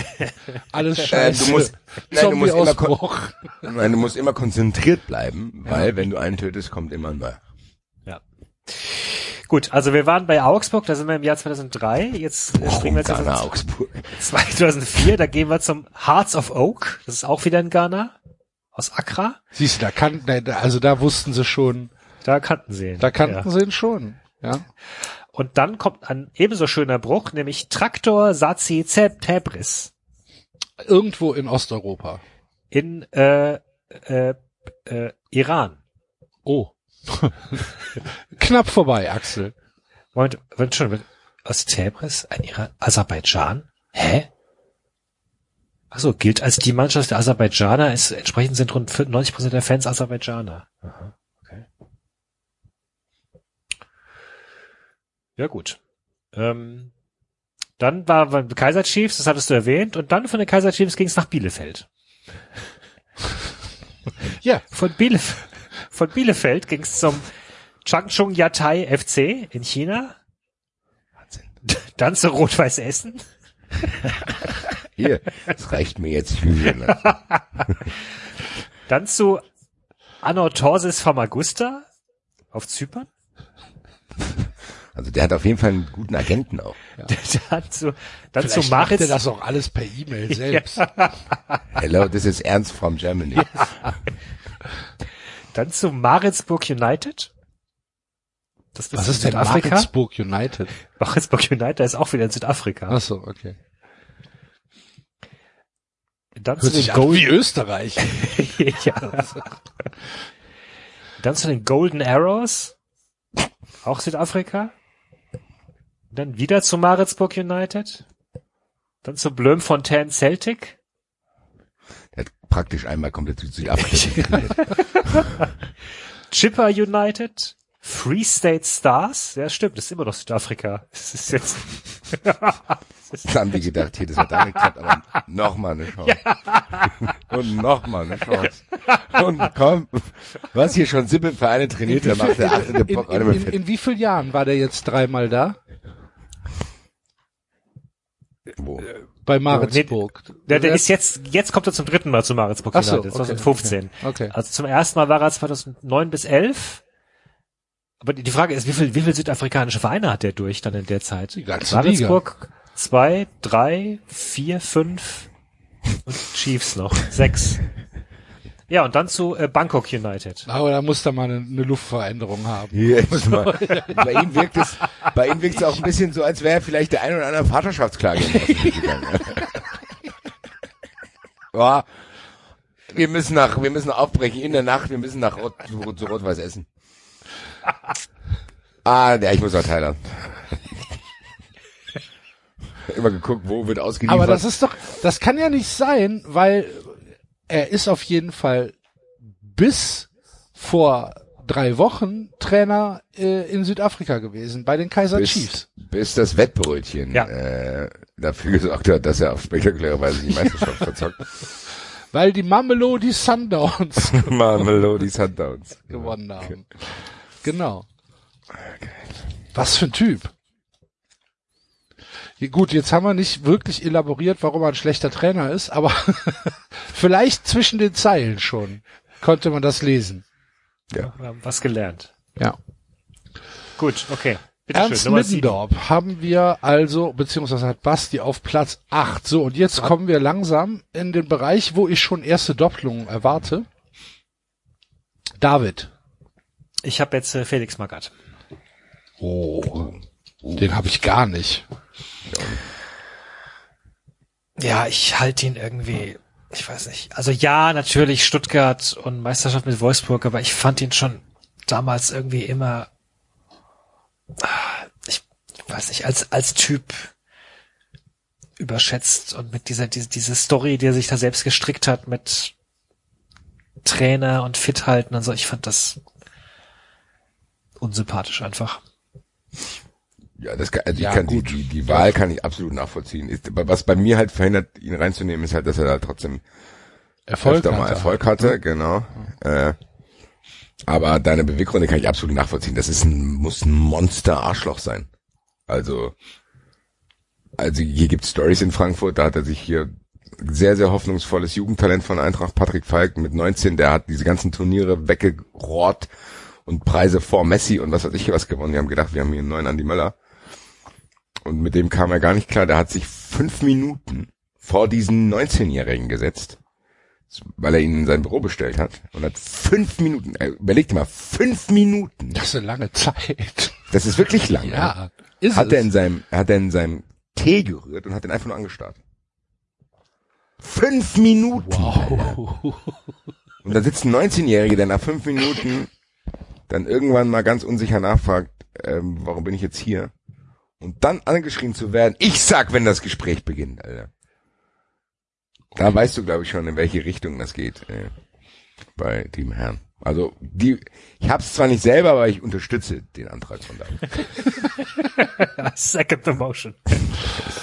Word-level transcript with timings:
Alles 0.72 0.98
äh, 1.00 1.08
scheiße. 1.08 1.46
du 1.46 1.52
musst, 1.52 1.74
nein, 2.12 2.30
du 2.32 2.36
musst 2.36 2.54
immer, 2.54 3.22
nein, 3.62 3.92
du 3.92 3.98
musst 3.98 4.18
immer 4.18 4.34
konzentriert 4.34 5.08
bleiben, 5.08 5.64
weil 5.70 5.96
wenn 5.96 6.10
du 6.10 6.18
einen 6.18 6.38
tötest, 6.38 6.72
kommt 6.72 6.92
immer 6.92 7.10
ein 7.10 7.20
neuer. 7.20 7.40
Gut, 9.48 9.72
also 9.72 9.94
wir 9.94 10.06
waren 10.06 10.26
bei 10.26 10.42
Augsburg, 10.42 10.86
da 10.86 10.96
sind 10.96 11.08
wir 11.08 11.16
im 11.16 11.24
Jahr 11.24 11.38
2003. 11.38 12.12
Jetzt 12.16 12.60
äh, 12.60 12.72
springen 12.72 12.96
wir 12.96 13.02
jetzt 13.02 13.10
Ghana, 13.10 13.42
Augsburg. 13.42 13.90
2004, 14.20 15.18
da 15.18 15.28
gehen 15.28 15.50
wir 15.50 15.60
zum 15.60 15.88
Hearts 15.94 16.36
of 16.36 16.50
Oak. 16.52 17.02
Das 17.06 17.16
ist 17.16 17.24
auch 17.24 17.46
wieder 17.46 17.60
in 17.60 17.70
Ghana. 17.70 18.16
Aus 18.72 18.92
Accra. 18.94 19.36
Siehst 19.52 19.78
du, 19.78 19.86
da 19.86 19.92
kannten, 19.92 20.50
also 20.50 20.80
da 20.80 21.00
wussten 21.00 21.34
sie 21.34 21.46
schon, 21.46 21.92
Da 22.24 22.40
kannten 22.40 22.74
sie 22.74 22.92
ihn. 22.94 23.00
da 23.00 23.12
kannten 23.12 23.36
ja. 23.46 23.50
sie 23.52 23.60
ihn 23.60 23.72
schon, 23.72 24.16
ja. 24.42 24.62
Und 25.32 25.58
dann 25.60 25.78
kommt 25.78 26.10
ein 26.10 26.32
ebenso 26.34 26.66
schöner 26.66 26.98
Bruch, 26.98 27.34
nämlich 27.34 27.70
Traktor 27.70 28.34
Sazi 28.34 28.84
Tebris 28.84 29.94
Irgendwo 30.86 31.34
in 31.34 31.48
Osteuropa. 31.48 32.20
in 32.70 33.04
äh, 33.12 33.60
äh, 34.08 34.34
äh, 34.86 35.14
Iran. 35.30 35.78
Oh. 36.44 36.72
Knapp 38.40 38.70
vorbei, 38.70 39.12
Axel. 39.12 39.54
Moment, 40.14 40.38
Moment 40.52 40.76
schon, 40.76 41.04
aus 41.44 41.66
Tebris, 41.66 42.26
ein 42.26 42.44
Iran, 42.44 42.70
Aserbaidschan? 42.80 43.70
Hä? 43.92 44.30
Achso, 45.90 46.14
gilt 46.14 46.42
als 46.42 46.58
die 46.58 46.74
Mannschaft 46.74 47.12
der 47.12 47.20
Aserbaidschaner, 47.20 47.94
ist, 47.94 48.12
entsprechend 48.12 48.58
sind 48.58 48.74
rund 48.74 49.10
90 49.10 49.36
Prozent 49.36 49.54
der 49.54 49.62
Fans 49.62 49.86
Aserbaidschaner. 49.86 50.68
Aha, 50.82 51.18
okay. 51.44 51.66
Ja, 55.36 55.46
gut. 55.46 55.80
Ähm, 56.34 56.94
dann 57.78 58.08
war 58.08 58.32
war 58.32 58.44
Kaiser 58.48 58.82
Chiefs, 58.82 59.18
das 59.18 59.28
hattest 59.28 59.52
du 59.52 59.54
erwähnt, 59.54 59.96
und 59.96 60.12
dann 60.12 60.28
von 60.28 60.40
den 60.40 60.48
Kaiser 60.48 60.72
Chiefs 60.72 60.96
ging 60.96 61.06
es 61.06 61.16
nach 61.16 61.26
Bielefeld. 61.26 61.88
Ja, 64.42 64.62
Von, 64.72 64.94
Bielef 64.94 65.48
von 65.94 66.10
Bielefeld 66.10 66.68
ging 66.68 66.82
es 66.82 67.00
zum 67.00 67.20
Changchun 67.86 68.34
Yatai 68.34 68.98
FC 68.98 69.48
in 69.54 69.64
China. 69.64 70.16
Dann 71.98 72.16
zu 72.16 72.30
Rot-Weiß 72.30 72.80
Essen. 72.80 73.22
Hier, 74.96 75.22
das 75.46 75.72
reicht 75.72 76.00
mir 76.00 76.12
jetzt. 76.12 76.38
Dann 78.88 79.08
zu 79.08 79.40
Anorthosis 80.22 81.00
Famagusta 81.00 81.84
auf 82.50 82.68
Zypern. 82.68 83.08
Also 84.96 85.12
der 85.12 85.24
hat 85.24 85.34
auf 85.34 85.46
jeden 85.46 85.58
Fall 85.58 85.70
einen 85.70 85.90
guten 85.92 86.16
Agenten 86.16 86.60
auch. 86.60 86.76
Dann 86.98 87.72
zu, 87.72 87.94
dann 88.32 88.50
zu 88.50 88.62
vielleicht 88.62 88.72
macht 88.72 88.92
er 88.92 89.08
das 89.08 89.28
auch 89.28 89.42
alles 89.42 89.70
per 89.70 89.84
E-Mail 89.84 90.34
selbst. 90.36 90.80
Hello, 91.74 92.08
this 92.08 92.26
is 92.26 92.42
Ernst 92.42 92.72
from 92.72 92.98
Germany. 92.98 93.38
Dann 95.54 95.72
zu 95.72 95.92
Maritzburg 95.92 96.70
United. 96.70 97.34
Das 98.74 98.92
Was 98.92 99.06
in 99.06 99.12
ist 99.12 99.24
denn 99.24 99.32
Südafrika? 99.32 99.70
Maritzburg 99.70 100.20
United? 100.20 100.68
Maritzburg 101.00 101.52
United 101.52 101.80
ist 101.82 101.96
auch 101.96 102.12
wieder 102.12 102.26
in 102.26 102.32
Südafrika. 102.32 102.90
Ach 102.90 103.02
so, 103.02 103.16
okay. 103.18 103.56
Dann 106.34 106.60
zu 106.60 106.64
Hört 106.64 106.74
den 106.74 106.82
sich 106.82 106.94
an 106.94 107.02
wie 107.02 107.06
Golden, 107.06 107.28
Österreich. 107.28 107.96
ja. 108.84 109.26
Dann 111.22 111.36
zu 111.36 111.48
den 111.48 111.64
Golden 111.64 112.02
Arrows. 112.02 112.78
Auch 113.86 114.00
Südafrika. 114.00 114.72
Dann 116.12 116.38
wieder 116.38 116.62
zu 116.64 116.78
Maritzburg 116.78 117.38
United. 117.38 118.06
Dann 119.04 119.16
zu 119.16 119.32
Bloemfontein 119.32 120.10
Celtic. 120.10 120.80
Praktisch 122.54 122.86
einmal 122.86 123.10
komplett 123.10 123.40
Südafrika. 123.40 124.42
Chipper 126.32 126.68
United. 126.68 127.56
Free 127.80 128.24
State 128.24 128.64
Stars. 128.64 129.34
Ja, 129.36 129.50
stimmt, 129.50 129.78
das 129.78 129.86
ist 129.86 129.92
immer 129.92 130.06
noch 130.06 130.14
Südafrika. 130.14 130.86
Das 130.92 131.16
ist 131.16 131.32
jetzt, 131.32 131.58
Dann 132.24 133.34
haben 133.34 133.52
die 133.52 133.60
gedacht, 133.60 133.98
hier, 133.98 134.06
das 134.06 134.18
hat 134.18 134.32
damit 134.32 134.54
geklappt, 134.54 134.78
aber 134.78 135.24
nochmal 135.26 135.72
eine 135.72 135.90
Chance. 135.90 136.16
Und 137.30 137.56
nochmal 137.58 138.06
eine 138.06 138.18
Chance. 138.20 138.64
Und 139.24 139.42
komm, 139.56 139.88
was 140.54 140.76
hier 140.76 140.86
schon 140.86 141.08
sieben 141.08 141.36
Vereine 141.36 141.68
trainiert, 141.68 142.06
der 142.06 142.16
macht 142.16 142.38
der 142.38 142.52
achte 142.54 142.72
In, 142.72 142.86
Bock 142.96 143.12
in, 143.12 143.22
in, 143.22 143.40
fit. 143.40 143.54
in 143.54 143.68
wie 143.68 143.78
vielen 143.78 143.98
Jahren 143.98 144.34
war 144.34 144.46
der 144.46 144.58
jetzt 144.58 144.84
dreimal 144.84 145.28
da? 145.28 145.56
Wo? 148.58 148.80
Bei 149.26 149.40
Maritzburg. 149.40 150.24
der, 150.48 150.60
der 150.60 150.74
ist 150.74 150.88
jetzt, 150.88 151.22
jetzt 151.32 151.52
kommt 151.52 151.68
er 151.68 151.74
zum 151.74 151.86
dritten 151.86 152.10
Mal 152.10 152.24
zu 152.24 152.36
Maritzburg 152.36 152.76
Ach 152.76 152.84
so, 152.84 153.00
okay, 153.00 153.10
2015. 153.10 153.90
Okay. 154.04 154.30
Also 154.34 154.52
zum 154.52 154.66
ersten 154.66 155.00
Mal 155.00 155.10
war 155.10 155.22
er 155.22 155.32
2009 155.32 156.10
bis 156.10 156.26
11. 156.26 156.84
Aber 158.00 158.14
die 158.14 158.32
Frage 158.32 158.54
ist, 158.54 158.68
wie 158.68 158.74
viel, 158.74 158.96
wie 158.96 159.02
viel 159.02 159.16
südafrikanische 159.16 159.80
Vereine 159.80 160.12
hat 160.12 160.24
der 160.24 160.34
durch 160.34 160.62
dann 160.62 160.74
in 160.74 160.86
der 160.86 161.00
Zeit? 161.00 161.36
Die 161.36 161.46
ganze 161.46 161.76
Maritzburg, 161.76 162.50
zwei, 162.76 163.28
drei, 163.42 164.00
vier, 164.08 164.60
fünf 164.60 165.30
und 166.06 166.16
Chiefs 166.34 166.76
noch, 166.76 166.94
sechs. 166.96 167.60
Ja, 168.74 168.84
und 168.84 168.96
dann 168.96 169.08
zu 169.08 169.36
äh, 169.36 169.48
Bangkok 169.48 169.94
United. 169.94 170.46
Aber 170.48 170.72
da 170.72 170.82
muss 170.82 171.04
da 171.04 171.12
mal 171.12 171.26
eine, 171.26 171.46
eine 171.48 171.62
Luftveränderung 171.62 172.48
haben. 172.48 172.72
Hier 172.72 172.98
ist 173.12 173.30
mal. 173.30 173.56
Bei 173.94 174.14
ihm 174.14 174.34
wirkt 174.34 174.58
es, 174.58 174.78
bei 175.14 175.28
ihm 175.28 175.44
wirkt 175.44 175.58
es 175.58 175.64
auch 175.64 175.76
ein 175.76 175.84
bisschen 175.84 176.12
so, 176.12 176.24
als 176.24 176.42
wäre 176.42 176.60
vielleicht 176.60 176.92
der 176.92 177.04
ein 177.04 177.14
oder 177.14 177.28
andere 177.28 177.46
Vaterschaftsklage 177.46 178.24
gegangen. 178.24 179.06
Ja, 181.56 181.86
wir 182.96 183.08
müssen 183.10 183.36
nach, 183.36 183.62
wir 183.62 183.70
müssen 183.70 183.92
aufbrechen 183.92 184.42
in 184.42 184.54
der 184.54 184.64
Nacht, 184.64 184.90
wir 184.90 184.98
müssen 184.98 185.20
nach 185.20 185.38
Rot, 185.38 185.54
zu, 185.68 185.94
zu 185.94 186.06
Rot-Weiß 186.08 186.40
essen. 186.40 186.66
Ah, 188.84 189.18
ja, 189.22 189.32
ich 189.34 189.40
muss 189.40 189.54
nach 189.54 189.62
Thailand. 189.62 189.98
Immer 192.96 193.12
geguckt, 193.12 193.44
wo 193.46 193.68
wird 193.68 193.78
ausgeliefert. 193.78 194.20
Aber 194.20 194.26
das 194.26 194.44
ist 194.44 194.64
doch, 194.64 194.74
das 195.04 195.20
kann 195.20 195.38
ja 195.38 195.50
nicht 195.50 195.68
sein, 195.68 196.24
weil 196.26 196.66
er 197.54 197.70
ist 197.70 197.88
auf 197.88 198.04
jeden 198.04 198.32
Fall 198.32 198.74
bis 199.42 200.10
vor 200.54 201.14
drei 201.46 201.78
Wochen 201.78 202.30
Trainer 202.40 203.02
äh, 203.16 203.50
in 203.52 203.64
Südafrika 203.66 204.18
gewesen, 204.20 204.66
bei 204.66 204.78
den 204.78 204.90
Kaiser 204.90 205.18
bis, 205.18 205.30
Chiefs. 205.32 205.68
bis 205.76 206.16
das 206.16 206.36
Wettbrötchen 206.38 207.14
Ja. 207.14 207.26
äh, 207.28 207.90
dafür 208.18 208.52
gesorgt 208.54 208.88
hat, 208.90 209.06
dass 209.06 209.20
er 209.22 209.34
auf 209.34 209.44
spektakuläre 209.44 210.00
Weise 210.00 210.26
die 210.26 210.34
Meisterschaft 210.34 210.78
verzockt. 210.78 211.18
Weil 212.12 212.32
die 212.34 212.44
Mamelodi 212.44 213.12
Sundowns 213.12 214.12
Mamelody 214.30 215.10
Sundowns. 215.10 215.78
gewonnen 215.88 216.32
haben. 216.32 216.66
Genau. 217.44 217.86
Was 219.54 219.78
für 219.78 219.86
ein 219.86 219.92
Typ. 219.92 220.33
Ja, 222.44 222.50
Gut, 222.50 222.74
jetzt 222.74 222.92
haben 222.92 223.06
wir 223.06 223.14
nicht 223.14 223.46
wirklich 223.46 223.86
elaboriert, 223.86 224.40
warum 224.42 224.62
er 224.64 224.70
ein 224.70 224.76
schlechter 224.76 225.10
Trainer 225.10 225.52
ist, 225.52 225.70
aber 225.70 225.90
vielleicht 226.94 227.48
zwischen 227.48 227.80
den 227.80 227.94
Zeilen 227.94 228.40
schon 228.40 228.82
konnte 229.22 229.50
man 229.50 229.62
das 229.62 229.82
lesen. 229.82 230.26
Wir 230.92 231.14
haben 231.20 231.40
was 231.44 231.62
gelernt. 231.62 232.14
Ja. 232.38 232.58
Gut, 233.78 234.06
okay. 234.12 234.38
Bitte 234.66 234.80
Ernst 234.80 235.04
schön. 235.04 235.14
Middendorp 235.14 235.90
haben 235.90 236.22
wir 236.22 236.58
also, 236.62 237.14
beziehungsweise 237.14 237.68
hat 237.68 237.82
Basti 237.82 238.20
auf 238.20 238.44
Platz 238.44 238.82
8. 238.90 239.28
So, 239.28 239.44
und 239.44 239.58
jetzt 239.58 239.82
kommen 239.82 240.08
wir 240.08 240.20
langsam 240.20 240.84
in 240.94 241.12
den 241.12 241.28
Bereich, 241.28 241.76
wo 241.76 241.88
ich 241.88 242.02
schon 242.02 242.24
erste 242.24 242.56
Doppelungen 242.56 243.08
erwarte. 243.08 243.66
David. 245.40 245.90
Ich 246.82 247.02
habe 247.02 247.16
jetzt 247.18 247.36
äh, 247.36 247.46
Felix 247.46 247.78
Magath. 247.78 248.12
Oh, 249.20 249.94
den 250.42 250.76
habe 250.76 250.88
ich 250.88 251.02
gar 251.02 251.26
nicht. 251.26 251.66
Ja, 254.60 254.88
ich 254.88 255.20
halte 255.20 255.46
ihn 255.46 255.56
irgendwie, 255.56 256.18
ich 256.52 256.68
weiß 256.68 256.88
nicht. 256.88 257.18
Also 257.18 257.32
ja, 257.32 257.74
natürlich 257.74 258.26
Stuttgart 258.26 258.94
und 258.94 259.22
Meisterschaft 259.22 259.66
mit 259.66 259.80
Wolfsburg, 259.80 260.26
aber 260.26 260.42
ich 260.42 260.54
fand 260.54 260.82
ihn 260.82 260.92
schon 260.92 261.22
damals 261.66 262.12
irgendwie 262.12 262.44
immer, 262.44 262.90
ah, 264.42 264.86
ich 265.08 265.24
weiß 265.68 265.90
nicht, 265.90 266.06
als, 266.06 266.32
als 266.32 266.54
Typ 266.54 266.94
überschätzt 268.58 269.34
und 269.34 269.52
mit 269.52 269.70
dieser, 269.70 269.88
diese, 269.88 270.08
diese 270.08 270.36
Story, 270.36 270.78
die 270.78 270.88
er 270.88 270.94
sich 270.94 271.08
da 271.08 271.18
selbst 271.18 271.44
gestrickt 271.44 271.88
hat 271.88 272.08
mit 272.08 272.54
Trainer 273.84 274.44
und 274.44 274.58
fit 274.58 274.88
halten 274.88 275.16
und 275.16 275.24
so, 275.24 275.34
ich 275.34 275.48
fand 275.48 275.68
das 275.68 276.00
unsympathisch 277.80 278.42
einfach. 278.42 278.82
Ja, 280.38 280.56
das 280.56 280.72
kann, 280.72 280.84
also 280.86 281.02
Ja, 281.02 281.10
ich 281.10 281.16
kann 281.16 281.26
gut. 281.28 281.50
die, 281.50 281.64
die, 281.64 281.70
die 281.70 281.88
Wahl 281.88 282.12
kann 282.12 282.32
ich 282.32 282.44
absolut 282.44 282.74
nachvollziehen. 282.74 283.30
Ist, 283.30 283.50
was 283.54 283.84
bei 283.84 283.96
mir 283.96 284.18
halt 284.18 284.32
verhindert, 284.32 284.80
ihn 284.80 284.96
reinzunehmen, 284.96 285.44
ist 285.44 285.54
halt, 285.54 285.68
dass 285.68 285.78
er 285.78 285.86
da 285.86 286.00
trotzdem 286.00 286.42
Erfolg 287.26 287.58
öfter 287.58 287.72
mal 287.72 287.84
hatte. 287.84 287.94
Erfolg 287.94 288.26
hatte, 288.26 288.60
genau. 288.60 289.06
Äh, 289.42 289.74
aber 290.86 291.20
deine 291.20 291.44
Beweggründe 291.44 291.88
kann 291.88 292.00
ich 292.00 292.08
absolut 292.08 292.36
nachvollziehen. 292.36 292.76
Das 292.76 292.90
ist 292.90 293.06
ein, 293.06 293.34
muss 293.34 293.64
ein 293.64 293.72
Monster-Arschloch 293.72 294.80
sein. 294.80 295.08
Also, 295.66 296.14
also 297.56 297.82
hier 297.82 298.08
gibt's 298.08 298.32
Stories 298.32 298.62
in 298.62 298.72
Frankfurt, 298.72 299.18
da 299.18 299.26
hat 299.26 299.36
er 299.36 299.44
sich 299.44 299.60
hier 299.60 299.90
sehr, 300.42 300.76
sehr 300.76 300.92
hoffnungsvolles 300.92 301.56
Jugendtalent 301.56 302.04
von 302.04 302.20
Eintracht 302.20 302.56
Patrick 302.56 302.86
Falk 302.86 303.18
mit 303.18 303.34
19, 303.34 303.78
der 303.78 303.92
hat 303.92 304.10
diese 304.10 304.24
ganzen 304.24 304.52
Turniere 304.52 305.08
weggerohrt 305.08 306.10
und 306.66 306.86
Preise 306.86 307.22
vor 307.22 307.46
Messi 307.46 307.80
und 307.80 307.92
was 307.92 308.04
weiß 308.04 308.14
ich 308.14 308.30
was 308.32 308.48
gewonnen. 308.48 308.74
Wir 308.74 308.80
haben 308.80 308.88
gedacht, 308.88 309.14
wir 309.14 309.22
haben 309.22 309.30
hier 309.32 309.40
einen 309.40 309.50
neuen 309.50 309.68
Andi 309.68 309.84
Möller. 309.84 310.16
Und 311.44 311.62
mit 311.62 311.76
dem 311.76 311.90
kam 311.90 312.12
er 312.12 312.20
gar 312.20 312.34
nicht 312.34 312.50
klar. 312.50 312.66
Der 312.66 312.78
hat 312.78 312.90
sich 312.90 313.06
fünf 313.06 313.62
Minuten 313.62 314.30
vor 314.58 314.88
diesen 314.88 315.34
19-Jährigen 315.34 316.08
gesetzt, 316.08 316.58
weil 317.58 317.76
er 317.76 317.82
ihn 317.82 318.00
in 318.00 318.06
sein 318.06 318.22
Büro 318.22 318.40
bestellt 318.40 318.78
hat. 318.78 319.02
Und 319.14 319.24
hat 319.24 319.38
fünf 319.38 320.00
Minuten, 320.00 320.36
äh, 320.36 320.48
überleg 320.48 320.88
dir 320.88 320.96
mal, 320.96 321.06
fünf 321.06 321.70
Minuten. 321.70 322.34
Das 322.34 322.46
ist 322.46 322.56
eine 322.56 322.68
lange 322.68 322.92
Zeit. 322.92 323.74
Das 323.92 324.06
ist 324.06 324.18
wirklich 324.18 324.50
lang. 324.50 324.70
Ja, 324.70 324.96
ne? 324.96 325.12
ist 325.40 325.58
hat 325.58 325.68
es. 325.68 325.74
er 325.74 325.82
in 325.82 325.92
seinem, 325.92 326.24
hat 326.32 326.50
er 326.50 326.58
in 326.58 326.72
seinem 326.72 327.04
Tee 327.36 327.64
gerührt 327.64 328.06
und 328.06 328.14
hat 328.14 328.24
den 328.24 328.32
einfach 328.32 328.48
nur 328.48 328.56
angestarrt. 328.56 328.96
Fünf 330.60 331.18
Minuten. 331.18 331.72
Wow. 331.72 332.74
Und 333.64 333.74
da 333.74 333.82
sitzt 333.82 334.06
ein 334.06 334.16
19-Jähriger, 334.16 334.76
der 334.78 334.86
nach 334.86 335.02
fünf 335.02 335.26
Minuten 335.26 335.88
dann 336.70 336.88
irgendwann 336.88 337.28
mal 337.30 337.44
ganz 337.44 337.64
unsicher 337.64 338.00
nachfragt, 338.00 338.50
ähm, 338.84 339.20
warum 339.22 339.44
bin 339.44 339.54
ich 339.54 339.62
jetzt 339.62 339.78
hier? 339.78 340.12
Und 340.84 341.02
dann 341.04 341.22
angeschrien 341.24 341.74
zu 341.74 341.94
werden, 341.94 342.16
ich 342.20 342.44
sag, 342.44 342.74
wenn 342.74 342.84
das 342.84 343.02
Gespräch 343.02 343.46
beginnt, 343.46 343.86
Alter. 343.86 344.10
Da 345.76 345.94
weißt 345.94 346.18
du, 346.18 346.26
glaube 346.26 346.44
ich, 346.44 346.50
schon, 346.50 346.68
in 346.68 346.76
welche 346.76 347.06
Richtung 347.06 347.40
das 347.40 347.54
geht 347.54 347.90
äh, 347.90 348.10
bei 348.98 349.24
dem 349.24 349.54
Herrn. 349.54 349.80
Also 350.02 350.34
die, 350.42 350.82
ich 351.20 351.30
hab's 351.30 351.54
zwar 351.54 351.68
nicht 351.68 351.82
selber, 351.82 352.12
aber 352.12 352.28
ich 352.28 352.44
unterstütze 352.44 353.02
den 353.16 353.30
Antrag 353.30 353.64
von 353.64 353.78
da. 353.78 353.86
Second 355.76 356.26
the 356.26 356.34
motion. 356.34 356.76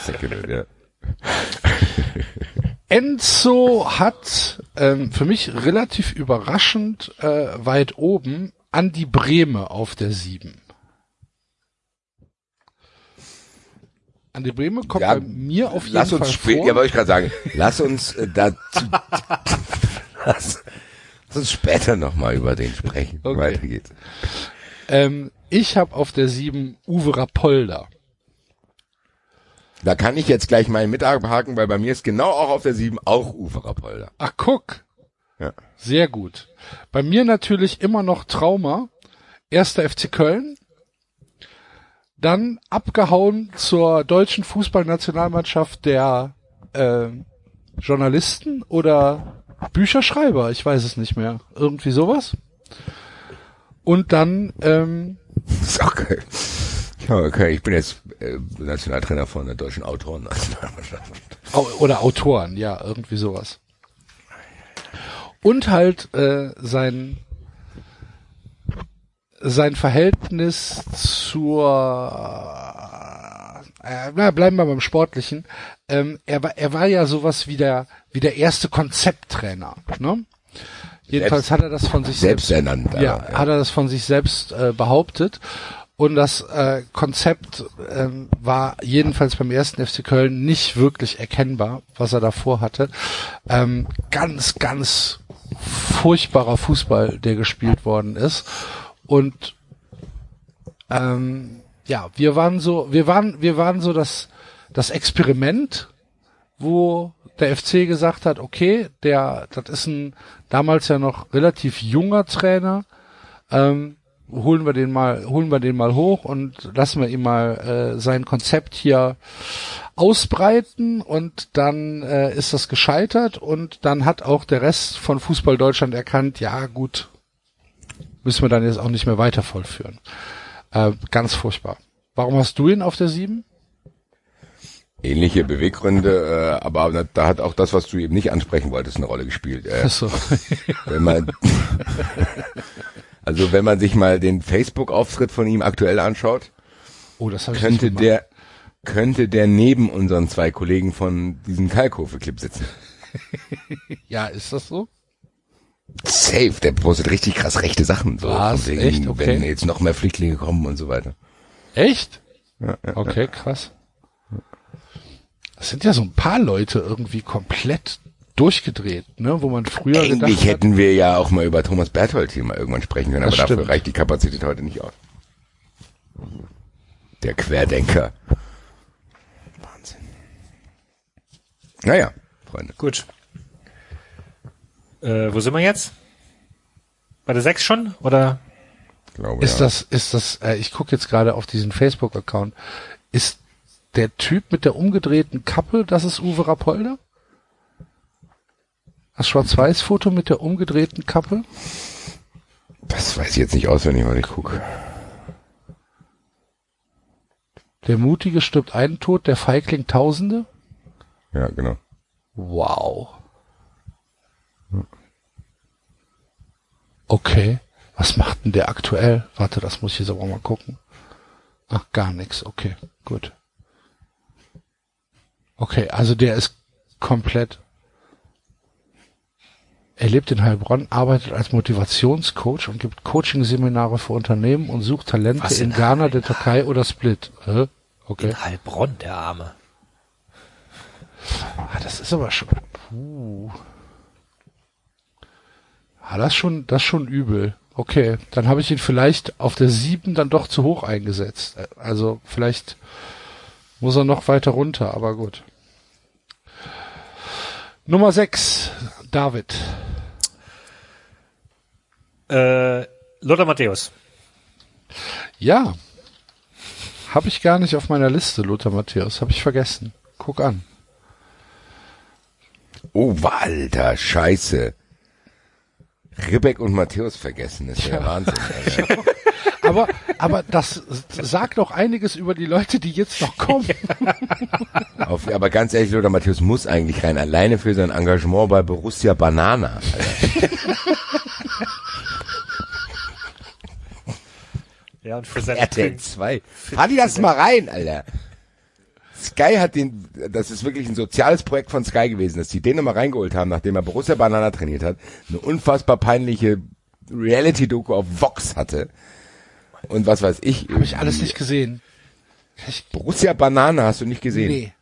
Second, 0.02 0.48
ja. 0.48 0.64
Enzo 2.88 3.98
hat 3.98 4.62
ähm, 4.76 5.12
für 5.12 5.26
mich 5.26 5.52
relativ 5.54 6.12
überraschend 6.12 7.14
äh, 7.18 7.48
weit 7.58 7.98
oben 7.98 8.54
Andi 8.72 9.04
Breme 9.04 9.70
auf 9.70 9.94
der 9.94 10.10
7. 10.10 10.59
Andi 14.32 14.52
Breme 14.52 14.82
kommt 14.82 15.02
Ja, 15.02 15.14
bei 15.14 15.20
mir 15.20 15.72
auf 15.72 15.84
jeden 15.84 15.94
Lass 15.94 16.10
Fall 16.10 16.20
uns 16.20 16.32
später, 16.32 16.58
vor. 16.58 16.66
ja, 16.68 16.74
wollte 16.74 16.86
ich 16.88 16.92
gerade 16.92 17.06
sagen, 17.06 17.32
lass 17.54 17.80
uns 17.80 18.14
äh, 18.14 18.28
dazu, 18.28 18.56
lass, 20.24 20.62
lass 21.28 21.36
uns 21.36 21.50
später 21.50 21.96
nochmal 21.96 22.34
über 22.36 22.54
den 22.54 22.72
sprechen. 22.72 23.20
Okay. 23.24 23.38
Weiter 23.38 23.66
geht's. 23.66 23.90
ähm, 24.88 25.30
ich 25.48 25.76
habe 25.76 25.94
auf 25.96 26.12
der 26.12 26.28
7 26.28 26.76
Uwe 26.86 27.16
Rapolda. 27.16 27.88
Da 29.82 29.94
kann 29.94 30.16
ich 30.16 30.28
jetzt 30.28 30.46
gleich 30.48 30.68
meinen 30.68 30.90
mit 30.90 31.02
abhaken, 31.02 31.56
weil 31.56 31.66
bei 31.66 31.78
mir 31.78 31.90
ist 31.92 32.04
genau 32.04 32.28
auch 32.30 32.50
auf 32.50 32.62
der 32.62 32.74
7 32.74 32.98
auch 33.04 33.32
Uwe 33.34 33.64
Rapolda. 33.64 34.10
Ach, 34.18 34.32
guck. 34.36 34.84
Ja. 35.38 35.54
Sehr 35.76 36.06
gut. 36.06 36.48
Bei 36.92 37.02
mir 37.02 37.24
natürlich 37.24 37.80
immer 37.80 38.02
noch 38.02 38.24
Trauma. 38.24 38.88
Erster 39.48 39.88
FC 39.88 40.12
Köln. 40.12 40.56
Dann 42.20 42.60
abgehauen 42.68 43.50
zur 43.54 44.04
deutschen 44.04 44.44
Fußballnationalmannschaft 44.44 45.84
der 45.84 46.34
äh, 46.72 47.06
Journalisten 47.78 48.62
oder 48.68 49.42
Bücherschreiber. 49.72 50.50
Ich 50.50 50.64
weiß 50.64 50.84
es 50.84 50.96
nicht 50.96 51.16
mehr. 51.16 51.40
Irgendwie 51.54 51.90
sowas. 51.90 52.36
Und 53.84 54.12
dann 54.12 54.52
ähm, 54.62 55.16
Das 55.46 55.60
ist 55.68 55.82
auch 55.82 55.94
geil. 55.94 56.22
Okay, 57.08 57.54
ich 57.54 57.62
bin 57.62 57.74
jetzt 57.74 58.02
äh, 58.20 58.38
Nationaltrainer 58.58 59.26
von 59.26 59.46
der 59.46 59.56
deutschen 59.56 59.82
Autoren-Nationalmannschaft. 59.82 61.12
Au- 61.52 61.66
oder 61.80 62.02
Autoren, 62.02 62.56
ja, 62.56 62.80
irgendwie 62.84 63.16
sowas. 63.16 63.58
Und 65.42 65.68
halt 65.68 66.12
äh, 66.14 66.50
sein 66.60 67.16
sein 69.40 69.74
Verhältnis 69.74 70.84
zur 70.94 71.64
äh, 73.82 74.12
na, 74.14 74.30
bleiben 74.30 74.56
wir 74.56 74.66
beim 74.66 74.80
Sportlichen. 74.80 75.44
Ähm, 75.88 76.18
er 76.26 76.42
war 76.42 76.56
er 76.56 76.72
war 76.72 76.86
ja 76.86 77.06
sowas 77.06 77.46
wie 77.46 77.56
der 77.56 77.86
wie 78.12 78.20
der 78.20 78.36
erste 78.36 78.68
Konzepttrainer. 78.68 79.74
Ne? 79.98 80.24
Jedenfalls 81.06 81.48
Selbst- 81.48 81.50
hat 81.50 81.62
er 81.62 81.70
das 81.70 81.88
von 81.88 82.04
sich 82.04 82.20
selbst 82.20 82.46
selbst, 82.46 82.68
ernannt, 82.68 82.94
ja, 82.94 83.02
ja. 83.02 83.32
hat 83.32 83.48
er 83.48 83.58
das 83.58 83.70
von 83.70 83.88
sich 83.88 84.04
selbst 84.04 84.52
äh, 84.52 84.72
behauptet. 84.76 85.40
Und 85.96 86.14
das 86.14 86.40
äh, 86.40 86.82
Konzept 86.94 87.64
ähm, 87.90 88.30
war 88.40 88.76
jedenfalls 88.82 89.36
beim 89.36 89.50
ersten 89.50 89.84
FC 89.86 90.02
Köln 90.02 90.46
nicht 90.46 90.78
wirklich 90.78 91.20
erkennbar, 91.20 91.82
was 91.94 92.14
er 92.14 92.20
davor 92.20 92.62
hatte. 92.62 92.88
Ähm, 93.50 93.86
ganz, 94.10 94.54
ganz 94.54 95.18
furchtbarer 95.58 96.56
Fußball, 96.56 97.18
der 97.18 97.34
gespielt 97.34 97.84
worden 97.84 98.16
ist. 98.16 98.46
Und 99.10 99.56
ähm, 100.88 101.62
ja, 101.86 102.10
wir 102.14 102.36
waren 102.36 102.60
so, 102.60 102.92
wir 102.92 103.08
waren, 103.08 103.42
wir 103.42 103.56
waren 103.56 103.80
so 103.80 103.92
das, 103.92 104.28
das 104.72 104.90
Experiment, 104.90 105.88
wo 106.60 107.12
der 107.40 107.56
FC 107.56 107.88
gesagt 107.88 108.24
hat, 108.24 108.38
okay, 108.38 108.86
der, 109.02 109.48
das 109.50 109.68
ist 109.68 109.88
ein 109.88 110.14
damals 110.48 110.86
ja 110.86 111.00
noch 111.00 111.34
relativ 111.34 111.82
junger 111.82 112.24
Trainer, 112.24 112.84
ähm, 113.50 113.96
holen 114.30 114.64
wir 114.64 114.74
den 114.74 114.92
mal, 114.92 115.26
holen 115.26 115.50
wir 115.50 115.58
den 115.58 115.76
mal 115.76 115.96
hoch 115.96 116.24
und 116.24 116.70
lassen 116.76 117.00
wir 117.00 117.08
ihm 117.08 117.22
mal 117.22 117.56
äh, 117.96 117.98
sein 117.98 118.24
Konzept 118.24 118.76
hier 118.76 119.16
ausbreiten 119.96 121.00
und 121.00 121.56
dann 121.56 122.04
äh, 122.04 122.32
ist 122.32 122.52
das 122.52 122.68
gescheitert 122.68 123.38
und 123.38 123.84
dann 123.84 124.04
hat 124.04 124.22
auch 124.22 124.44
der 124.44 124.62
Rest 124.62 124.98
von 124.98 125.18
Fußball 125.18 125.56
Deutschland 125.56 125.94
erkannt, 125.94 126.38
ja 126.38 126.66
gut, 126.66 127.08
müssen 128.22 128.42
wir 128.42 128.48
dann 128.48 128.64
jetzt 128.64 128.78
auch 128.78 128.88
nicht 128.88 129.06
mehr 129.06 129.18
weiter 129.18 129.42
vollführen. 129.42 129.98
Äh, 130.72 130.92
ganz 131.10 131.34
furchtbar. 131.34 131.78
Warum 132.14 132.36
hast 132.36 132.58
du 132.58 132.68
ihn 132.68 132.82
auf 132.82 132.96
der 132.96 133.08
7? 133.08 133.44
Ähnliche 135.02 135.44
Beweggründe, 135.44 136.58
äh, 136.60 136.64
aber 136.64 137.04
da 137.14 137.26
hat 137.26 137.40
auch 137.40 137.54
das, 137.54 137.72
was 137.72 137.86
du 137.86 137.96
eben 137.98 138.12
nicht 138.12 138.32
ansprechen 138.32 138.70
wolltest, 138.70 138.98
eine 138.98 139.06
Rolle 139.06 139.24
gespielt. 139.24 139.66
Äh, 139.66 139.82
Achso. 139.84 140.10
wenn 140.86 141.02
man, 141.02 141.30
also 143.22 143.52
wenn 143.52 143.64
man 143.64 143.80
sich 143.80 143.94
mal 143.94 144.20
den 144.20 144.42
Facebook-Auftritt 144.42 145.32
von 145.32 145.46
ihm 145.46 145.62
aktuell 145.62 145.98
anschaut, 145.98 146.52
Oh, 147.20 147.30
könnte 147.52 147.90
der, 147.90 148.26
könnte 148.86 149.28
der 149.28 149.46
neben 149.46 149.90
unseren 149.90 150.26
zwei 150.28 150.50
Kollegen 150.50 150.90
von 150.94 151.38
diesem 151.46 151.68
Kalkofe-Clip 151.68 152.40
sitzen. 152.40 152.64
Ja, 154.06 154.26
ist 154.26 154.52
das 154.52 154.68
so? 154.68 154.88
Safe, 156.04 156.54
der 156.62 156.72
postet 156.72 157.10
richtig 157.10 157.34
krass 157.34 157.62
rechte 157.62 157.84
Sachen. 157.84 158.18
So, 158.18 158.28
Was? 158.28 158.64
von 158.64 158.78
Echt? 158.78 159.06
Okay. 159.06 159.26
Wenn 159.26 159.42
jetzt 159.42 159.66
noch 159.66 159.80
mehr 159.80 159.94
Flüchtlinge 159.94 160.36
kommen 160.36 160.66
und 160.66 160.76
so 160.76 160.88
weiter. 160.88 161.14
Echt? 161.74 162.20
Ja, 162.58 162.76
ja, 162.84 162.96
Okay, 162.96 163.26
krass. 163.26 163.72
Es 165.58 165.70
sind 165.70 165.84
ja 165.84 165.92
so 165.92 166.02
ein 166.02 166.12
paar 166.12 166.38
Leute 166.38 166.78
irgendwie 166.78 167.20
komplett 167.20 168.00
durchgedreht, 168.34 169.20
ne, 169.20 169.42
wo 169.42 169.50
man 169.50 169.66
früher 169.66 170.00
Eigentlich 170.00 170.20
gedacht 170.20 170.32
hat, 170.32 170.44
hätten 170.46 170.76
wir 170.78 170.94
ja 170.94 171.18
auch 171.18 171.30
mal 171.30 171.44
über 171.44 171.62
Thomas 171.62 171.90
Berthold 171.90 172.32
hier 172.32 172.44
mal 172.44 172.56
irgendwann 172.56 172.80
sprechen 172.80 173.12
können, 173.12 173.24
aber 173.24 173.36
dafür 173.36 173.56
stimmt. 173.56 173.68
reicht 173.68 173.86
die 173.86 173.92
Kapazität 173.92 174.42
heute 174.42 174.62
nicht 174.62 174.80
aus. 174.80 174.92
Der 177.22 177.34
Querdenker. 177.34 178.12
Wahnsinn. 179.60 180.00
Naja, 181.84 182.12
Freunde. 182.50 182.72
Gut. 182.78 183.04
Äh, 185.02 185.32
wo 185.32 185.40
sind 185.40 185.54
wir 185.54 185.60
jetzt? 185.60 185.92
Bei 187.24 187.32
der 187.32 187.42
6 187.42 187.62
schon? 187.62 187.94
Oder? 188.00 188.38
Glaube, 189.14 189.44
Ist 189.44 189.60
ja. 189.60 189.66
das, 189.66 189.82
ist 189.82 190.14
das, 190.14 190.36
äh, 190.36 190.56
ich 190.56 190.72
gucke 190.72 190.92
jetzt 190.92 191.08
gerade 191.08 191.34
auf 191.34 191.46
diesen 191.46 191.72
Facebook-Account, 191.72 192.54
ist 193.12 193.38
der 193.96 194.16
Typ 194.16 194.52
mit 194.52 194.64
der 194.64 194.76
umgedrehten 194.76 195.44
Kappe, 195.44 195.84
das 195.84 196.04
ist 196.04 196.20
Uwe 196.20 196.46
Rapolda? 196.46 196.98
Das 199.16 199.28
Schwarz-Weiß-Foto 199.28 200.10
mit 200.10 200.28
der 200.30 200.40
umgedrehten 200.40 201.04
Kappe? 201.04 201.44
Das 202.82 203.18
weiß 203.18 203.30
ich 203.32 203.36
jetzt 203.36 203.54
nicht 203.54 203.68
auswendig, 203.68 204.06
weil 204.06 204.18
ich 204.18 204.26
gucke. 204.26 204.62
Der 207.86 207.98
Mutige 207.98 208.40
stirbt 208.40 208.74
einen 208.74 209.00
Tod, 209.00 209.26
der 209.26 209.36
Feigling 209.36 209.86
Tausende? 209.86 210.46
Ja, 211.32 211.48
genau. 211.48 211.76
Wow. 212.34 213.19
Okay. 217.08 217.58
Was 217.96 218.16
macht 218.16 218.44
denn 218.44 218.52
der 218.52 218.68
aktuell? 218.68 219.28
Warte, 219.36 219.60
das 219.60 219.82
muss 219.82 219.92
ich 219.92 219.98
jetzt 220.00 220.10
aber 220.10 220.24
mal 220.24 220.38
gucken. 220.38 220.78
Ach, 221.68 221.84
gar 221.92 222.12
nichts. 222.12 222.46
Okay, 222.46 222.76
gut. 223.04 223.32
Okay, 225.56 225.88
also 225.90 226.14
der 226.14 226.34
ist 226.34 226.56
komplett. 226.98 227.58
Er 229.96 230.08
lebt 230.08 230.30
in 230.30 230.42
Heilbronn, 230.42 230.86
arbeitet 230.88 231.34
als 231.34 231.52
Motivationscoach 231.52 232.68
und 232.68 232.78
gibt 232.78 233.04
Coaching-Seminare 233.04 233.98
für 233.98 234.14
Unternehmen 234.14 234.70
und 234.70 234.80
sucht 234.80 235.08
Talente 235.08 235.44
Was 235.44 235.60
in 235.60 235.72
in 235.72 235.76
Ghana, 235.76 236.08
der 236.08 236.22
Türkei 236.22 236.64
oder 236.64 236.84
Split. 236.84 237.30
Hä? 237.44 237.66
Okay. 238.06 238.30
In 238.30 238.42
Heilbronn, 238.42 238.96
der 238.98 239.14
Arme. 239.14 239.54
Ah, 241.58 241.78
das 241.82 242.00
ist 242.00 242.14
aber 242.14 242.30
schon. 242.30 242.48
Puh. 242.88 243.50
Ah, 246.10 246.18
das 246.18 246.32
ist 246.32 246.34
schon, 246.34 246.66
das 246.66 246.82
ist 246.82 246.88
schon 246.88 247.06
übel. 247.06 247.54
Okay, 247.72 248.18
dann 248.32 248.48
habe 248.48 248.60
ich 248.60 248.68
ihn 248.72 248.78
vielleicht 248.78 249.38
auf 249.38 249.54
der 249.54 249.68
7 249.68 250.12
dann 250.14 250.28
doch 250.28 250.48
zu 250.48 250.64
hoch 250.64 250.82
eingesetzt. 250.82 251.56
Also 251.76 252.20
vielleicht 252.24 252.76
muss 253.78 253.94
er 253.94 254.02
noch 254.02 254.26
weiter 254.26 254.50
runter, 254.50 254.92
aber 254.92 255.14
gut. 255.14 255.44
Nummer 257.86 258.10
6, 258.10 258.72
David. 259.12 259.54
Äh, 262.28 262.86
Lothar 263.20 263.46
Matthäus. 263.46 263.92
Ja. 265.38 265.74
Habe 267.14 267.28
ich 267.28 267.40
gar 267.40 267.60
nicht 267.60 267.76
auf 267.76 267.88
meiner 267.88 268.10
Liste, 268.10 268.42
Lothar 268.42 268.72
Matthäus. 268.72 269.20
Habe 269.20 269.30
ich 269.30 269.44
vergessen. 269.44 269.92
Guck 270.18 270.40
an. 270.40 270.64
Oh, 272.92 273.14
Alter, 273.22 273.96
scheiße. 273.96 274.74
Ribbeck 276.28 276.58
und 276.58 276.72
Matthäus 276.72 277.16
vergessen, 277.16 277.68
das 277.68 277.78
ist 277.78 277.88
ja, 277.88 278.04
Wahnsinn. 278.04 278.34
Alter. 278.66 279.02
Aber, 279.62 279.88
aber 280.18 280.42
das 280.42 280.82
sagt 281.10 281.58
doch 281.58 281.70
einiges 281.70 282.16
über 282.16 282.34
die 282.34 282.46
Leute, 282.46 282.80
die 282.80 282.90
jetzt 282.90 283.20
noch 283.20 283.36
kommen. 283.36 283.68
Auf, 284.98 285.32
aber 285.32 285.50
ganz 285.50 285.74
ehrlich, 285.74 285.90
Lothar 285.90 286.10
Matthäus 286.10 286.40
muss 286.40 286.66
eigentlich 286.66 287.04
rein, 287.04 287.18
alleine 287.18 287.58
für 287.58 287.74
sein 287.74 287.90
Engagement 287.90 288.48
bei 288.48 288.62
Borussia 288.62 289.14
Banana. 289.14 289.80
Alter. 289.92 290.48
Ja, 295.02 295.16
und 295.16 295.26
für 295.26 295.40
sein 295.40 295.56
RTL 295.56 295.96
2. 295.96 296.42
Fahr 296.44 296.88
die 296.88 296.96
das 296.96 297.18
mal 297.18 297.34
rein, 297.34 297.68
Alter. 297.68 298.04
Sky 299.20 299.56
hat 299.58 299.74
den, 299.74 300.08
das 300.30 300.50
ist 300.50 300.64
wirklich 300.64 300.88
ein 300.88 300.94
soziales 300.94 301.42
Projekt 301.42 301.70
von 301.70 301.84
Sky 301.84 302.08
gewesen, 302.08 302.38
dass 302.38 302.48
die 302.48 302.60
den 302.60 302.76
nochmal 302.76 302.94
reingeholt 302.94 303.34
haben, 303.34 303.50
nachdem 303.50 303.76
er 303.76 303.82
Borussia 303.82 304.14
Banana 304.14 304.50
trainiert 304.50 304.82
hat, 304.82 304.96
eine 305.28 305.38
unfassbar 305.38 305.96
peinliche 305.96 306.58
Reality-Doku 307.10 307.94
auf 307.94 308.06
Vox 308.20 308.56
hatte. 308.56 308.88
Und 309.88 310.06
was 310.06 310.22
weiß 310.22 310.38
ich. 310.42 310.68
Habe 310.70 310.84
ich 310.84 310.96
alles 310.96 311.20
nicht 311.20 311.34
gesehen. 311.34 311.80
Borussia 312.92 313.32
Banana 313.32 313.84
hast 313.84 314.00
du 314.00 314.06
nicht 314.06 314.20
gesehen. 314.20 314.48
Nee. 314.48 314.72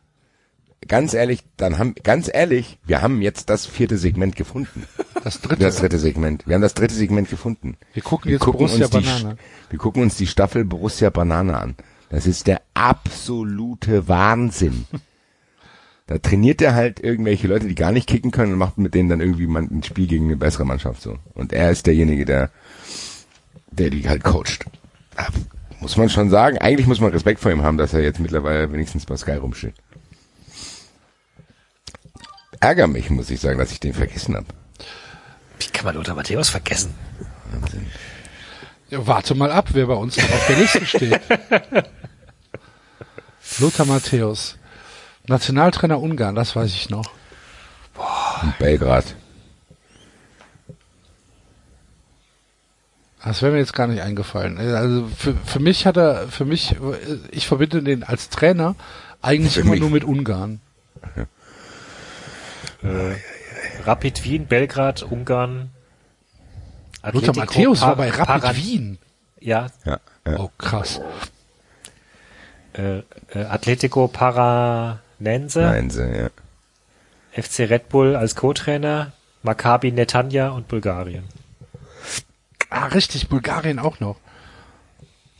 Ganz 0.87 1.13
ehrlich, 1.13 1.43
dann 1.57 1.77
haben, 1.77 1.93
ganz 2.03 2.29
ehrlich, 2.33 2.79
wir 2.85 3.01
haben 3.01 3.21
jetzt 3.21 3.49
das 3.49 3.65
vierte 3.65 3.97
Segment 3.97 4.35
gefunden. 4.35 4.87
Das 5.23 5.41
dritte. 5.41 5.63
Das 5.63 5.75
dritte 5.75 5.99
Segment. 5.99 6.47
Wir 6.47 6.55
haben 6.55 6.61
das 6.61 6.73
dritte 6.73 6.93
Segment 6.95 7.29
gefunden. 7.29 7.75
Wir 7.93 8.01
gucken 8.01 8.31
jetzt 8.31 8.45
Borussia 8.45 8.85
uns 8.85 8.91
die, 8.91 9.01
Banana. 9.01 9.35
wir 9.69 9.79
gucken 9.79 10.01
uns 10.01 10.15
die 10.15 10.27
Staffel 10.27 10.63
Borussia 10.63 11.09
Banana 11.09 11.59
an. 11.59 11.75
Das 12.09 12.25
ist 12.25 12.47
der 12.47 12.61
absolute 12.73 14.07
Wahnsinn. 14.07 14.85
Da 16.07 16.17
trainiert 16.17 16.59
er 16.61 16.73
halt 16.73 16.99
irgendwelche 16.99 17.47
Leute, 17.47 17.67
die 17.67 17.75
gar 17.75 17.91
nicht 17.91 18.07
kicken 18.07 18.31
können 18.31 18.53
und 18.53 18.57
macht 18.57 18.79
mit 18.79 18.95
denen 18.95 19.09
dann 19.09 19.21
irgendwie 19.21 19.45
mal 19.45 19.61
ein 19.61 19.83
Spiel 19.83 20.07
gegen 20.07 20.25
eine 20.25 20.37
bessere 20.37 20.65
Mannschaft 20.65 21.03
so. 21.03 21.19
Und 21.35 21.53
er 21.53 21.69
ist 21.69 21.85
derjenige, 21.85 22.25
der, 22.25 22.49
der 23.69 23.91
die 23.91 24.09
halt 24.09 24.23
coacht. 24.23 24.65
Ja, 25.15 25.27
Muss 25.81 25.97
man 25.97 26.09
schon 26.09 26.31
sagen. 26.31 26.57
Eigentlich 26.57 26.87
muss 26.87 26.99
man 26.99 27.11
Respekt 27.11 27.39
vor 27.39 27.51
ihm 27.51 27.61
haben, 27.61 27.77
dass 27.77 27.93
er 27.93 28.01
jetzt 28.01 28.19
mittlerweile 28.19 28.71
wenigstens 28.73 29.05
bei 29.05 29.15
Sky 29.17 29.33
rumsteht. 29.33 29.75
Ärger 32.59 32.87
mich, 32.87 33.11
muss 33.11 33.29
ich 33.29 33.39
sagen, 33.39 33.59
dass 33.59 33.71
ich 33.71 33.79
den 33.79 33.93
vergessen 33.93 34.35
habe. 34.35 34.47
Wie 35.59 35.67
kann 35.67 35.85
man 35.85 35.95
Lothar 35.95 36.15
Matthäus 36.15 36.49
vergessen? 36.49 36.93
Ja, 38.89 39.05
warte 39.05 39.35
mal 39.35 39.51
ab, 39.51 39.69
wer 39.73 39.85
bei 39.87 39.93
uns 39.93 40.17
noch 40.17 40.29
auf 40.31 40.47
der 40.47 40.57
Liste 40.57 40.85
steht. 40.85 41.19
Lothar 43.59 43.85
Matthäus. 43.85 44.57
Nationaltrainer 45.27 45.99
Ungarn, 45.99 46.35
das 46.35 46.55
weiß 46.55 46.73
ich 46.73 46.89
noch. 46.89 47.11
In 48.43 48.53
Belgrad. 48.57 49.15
Das 53.23 53.41
wäre 53.41 53.51
mir 53.51 53.59
jetzt 53.59 53.73
gar 53.73 53.87
nicht 53.87 54.01
eingefallen. 54.01 54.57
Also 54.57 55.07
für, 55.15 55.35
für 55.45 55.59
mich 55.59 55.85
hat 55.85 55.97
er, 55.97 56.29
für 56.29 56.45
mich, 56.45 56.75
ich 57.31 57.47
verbinde 57.47 57.83
den 57.83 58.03
als 58.03 58.29
Trainer 58.29 58.75
eigentlich 59.21 59.55
Für 59.55 59.61
immer 59.61 59.71
mich- 59.71 59.81
nur 59.81 59.89
mit 59.89 60.03
Ungarn. 60.05 60.61
Äh, 62.81 63.15
Rapid 63.83 64.23
Wien, 64.23 64.47
Belgrad, 64.47 65.03
Ungarn. 65.03 65.71
Lothar 67.01 67.09
Atletico 67.29 67.39
Matthäus 67.39 67.81
war 67.81 67.95
bei 67.95 68.09
Rapid 68.09 68.25
Paran- 68.25 68.55
Wien. 68.55 68.97
Ja, 69.39 69.67
Ja, 69.85 69.99
ja. 70.27 70.37
Oh, 70.39 70.49
krass. 70.57 70.99
äh, 72.73 72.99
äh, 72.99 73.03
Atletico 73.49 74.07
Paranense, 74.07 75.61
Nein, 75.61 75.89
sie, 75.89 76.03
ja. 76.03 76.29
FC 77.31 77.61
Red 77.69 77.89
Bull 77.89 78.15
als 78.15 78.35
Co-Trainer, 78.35 79.13
Maccabi 79.43 79.91
Netanya 79.91 80.49
und 80.49 80.67
Bulgarien. 80.67 81.23
Ah, 82.69 82.87
richtig, 82.87 83.29
Bulgarien 83.29 83.79
auch 83.79 83.99
noch. 83.99 84.17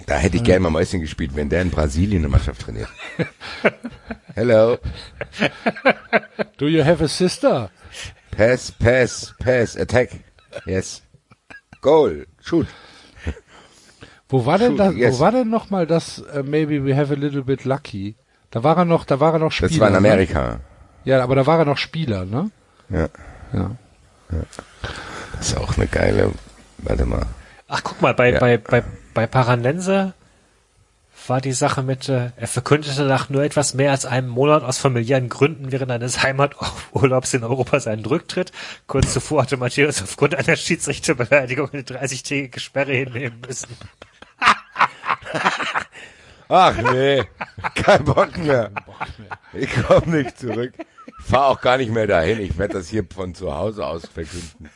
Da 0.07 0.15
hätte 0.17 0.37
ich 0.37 0.43
gerne 0.43 0.61
mal 0.61 0.69
Mäuschen 0.69 1.01
gespielt, 1.01 1.35
wenn 1.35 1.49
der 1.49 1.61
in 1.61 1.69
Brasilien 1.71 2.21
eine 2.21 2.29
Mannschaft 2.29 2.61
trainiert. 2.61 2.87
Hello. 4.33 4.77
Do 6.57 6.67
you 6.67 6.83
have 6.85 7.03
a 7.03 7.07
sister? 7.07 7.69
Pass, 8.31 8.71
pass, 8.71 9.35
pass, 9.39 9.75
attack. 9.75 10.09
Yes. 10.65 11.03
Goal. 11.81 12.27
Shoot. 12.41 12.67
Wo 14.27 14.45
war 14.45 14.57
denn 14.57 14.71
Shoot, 14.77 14.79
das, 14.79 14.95
yes. 14.95 15.15
wo 15.15 15.19
war 15.21 15.31
denn 15.31 15.49
noch 15.49 15.69
mal 15.69 15.87
das 15.87 16.19
äh, 16.19 16.43
Maybe 16.43 16.85
we 16.85 16.95
have 16.95 17.11
a 17.13 17.17
little 17.17 17.43
bit 17.43 17.65
lucky? 17.65 18.15
Da 18.51 18.63
war 18.63 18.77
er 18.77 18.85
noch, 18.85 19.05
da 19.05 19.19
war 19.19 19.33
er 19.33 19.39
noch 19.39 19.51
Spieler. 19.51 19.69
Das 19.69 19.79
war 19.79 19.87
in 19.87 19.93
Ne? 19.93 19.97
Amerika. 20.09 20.59
Ja, 21.05 21.23
aber 21.23 21.35
da 21.35 21.45
war 21.47 21.59
er 21.59 21.65
noch 21.65 21.77
Spieler, 21.77 22.25
ne? 22.25 22.51
Ja. 22.89 23.07
Ja. 23.53 23.71
Das 25.37 25.49
ist 25.49 25.57
auch 25.57 25.77
eine 25.77 25.87
geile, 25.87 26.31
warte 26.79 27.05
mal. 27.05 27.25
Ach, 27.67 27.81
guck 27.83 28.01
mal, 28.01 28.13
bei, 28.13 28.33
Ja. 28.33 28.39
bei, 28.39 28.57
bei, 28.57 28.83
bei 29.13 29.27
Paranense 29.27 30.13
war 31.29 31.41
die 31.41 31.53
Sache 31.53 31.83
mit, 31.83 32.09
äh, 32.09 32.31
er 32.35 32.47
verkündete 32.47 33.03
nach 33.03 33.29
nur 33.29 33.43
etwas 33.43 33.73
mehr 33.73 33.91
als 33.91 34.05
einem 34.05 34.27
Monat 34.29 34.63
aus 34.63 34.79
familiären 34.79 35.29
Gründen 35.29 35.71
während 35.71 35.91
eines 35.91 36.23
Heimaturlaubs 36.23 37.33
in 37.33 37.43
Europa 37.43 37.79
seinen 37.79 38.05
Rücktritt. 38.05 38.51
Kurz 38.87 39.13
zuvor 39.13 39.43
hatte 39.43 39.57
Matthäus 39.57 40.01
aufgrund 40.01 40.35
einer 40.35 40.55
Schiedsrichterbeleidigung 40.55 41.69
eine 41.71 41.83
30-tägige 41.83 42.59
Sperre 42.59 42.93
hinnehmen 42.93 43.41
müssen. 43.47 43.69
Ach 46.49 46.75
nee, 46.91 47.23
kein 47.75 48.03
Bock 48.03 48.35
mehr. 48.37 48.71
Ich 49.53 49.69
komme 49.83 50.23
nicht 50.23 50.39
zurück. 50.39 50.73
Ich 50.77 51.25
fahre 51.25 51.45
auch 51.45 51.61
gar 51.61 51.77
nicht 51.77 51.91
mehr 51.91 52.07
dahin. 52.07 52.39
Ich 52.39 52.57
werde 52.57 52.75
das 52.75 52.87
hier 52.87 53.05
von 53.07 53.35
zu 53.35 53.55
Hause 53.55 53.85
aus 53.85 54.07
verkünden. 54.07 54.69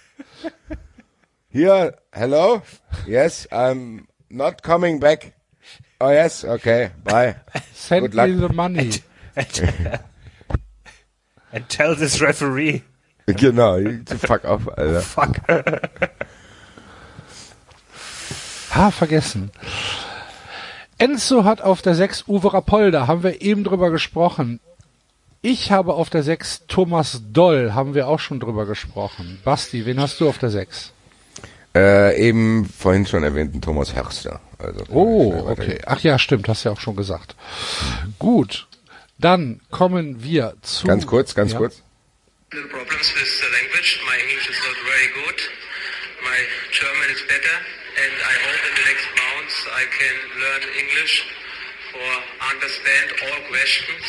Hier, 1.50 1.98
hello? 2.12 2.62
Yes, 3.08 3.50
I'm 3.52 4.06
not 4.30 4.62
coming 4.62 5.00
back. 5.00 5.34
Oh 6.06 6.12
yes, 6.12 6.44
okay, 6.44 6.90
bye. 7.06 7.36
Send 7.74 8.02
Good 8.02 8.14
luck. 8.14 8.28
me 8.30 8.36
the 8.36 8.54
money. 8.54 8.92
And, 9.38 10.00
and 11.54 11.70
tell 11.70 11.96
this 11.96 12.20
referee, 12.22 12.84
Genau, 13.26 13.80
fuck 14.06 14.44
off, 14.44 14.68
Alter. 14.78 15.02
fuck. 15.02 15.40
Ha, 18.72 18.90
vergessen. 18.92 19.52
Enzo 20.98 21.44
hat 21.46 21.62
auf 21.62 21.82
der 21.84 21.96
6 21.96 22.28
Uwe 22.28 22.54
Rapolda, 22.54 23.08
haben 23.08 23.24
wir 23.24 23.42
eben 23.42 23.64
drüber 23.64 23.92
gesprochen. 23.92 24.60
Ich 25.42 25.72
habe 25.72 25.94
auf 25.94 26.10
der 26.10 26.24
6 26.24 26.64
Thomas 26.68 27.22
Doll, 27.32 27.74
haben 27.76 27.94
wir 27.94 28.08
auch 28.08 28.20
schon 28.20 28.40
drüber 28.42 28.66
gesprochen. 28.66 29.40
Basti, 29.46 29.86
wen 29.86 30.02
hast 30.02 30.20
du 30.20 30.28
auf 30.28 30.40
der 30.40 30.50
6? 30.50 30.92
Äh, 31.76 32.18
eben 32.28 32.66
vorhin 32.66 33.06
schon 33.06 33.24
erwähnten 33.24 33.62
Thomas 33.62 33.94
Herster. 33.94 34.42
Also, 34.64 34.86
Oh, 34.90 35.50
okay. 35.50 35.80
Ach 35.86 36.00
ja, 36.02 36.18
stimmt, 36.20 36.48
hast 36.48 36.64
ja 36.64 36.72
auch 36.72 36.80
schon 36.80 36.96
gesagt. 36.96 37.36
Gut, 38.20 38.68
dann 39.18 39.62
kommen 39.70 40.24
wir 40.24 40.56
zu... 40.62 40.88
Ganz 40.88 41.06
kurz, 41.06 41.36
ganz 41.36 41.54
ja. 41.54 41.58
kurz. 41.58 41.84
little 42.54 42.70
problems 42.70 43.10
with 43.18 43.32
the 43.42 43.50
language. 43.50 44.00
My 44.06 44.14
English 44.14 44.46
is 44.46 44.60
not 44.62 44.78
very 44.86 45.10
good. 45.18 45.40
My 46.22 46.40
German 46.70 47.10
is 47.10 47.22
better, 47.26 47.58
and 47.98 48.14
I 48.14 48.36
hope 48.46 48.62
in 48.70 48.74
the 48.78 48.86
next 48.94 49.08
months 49.18 49.56
I 49.74 49.84
can 49.90 50.16
learn 50.38 50.62
English 50.78 51.14
for 51.90 52.10
understand 52.54 53.08
all 53.26 53.40
questions. 53.50 54.06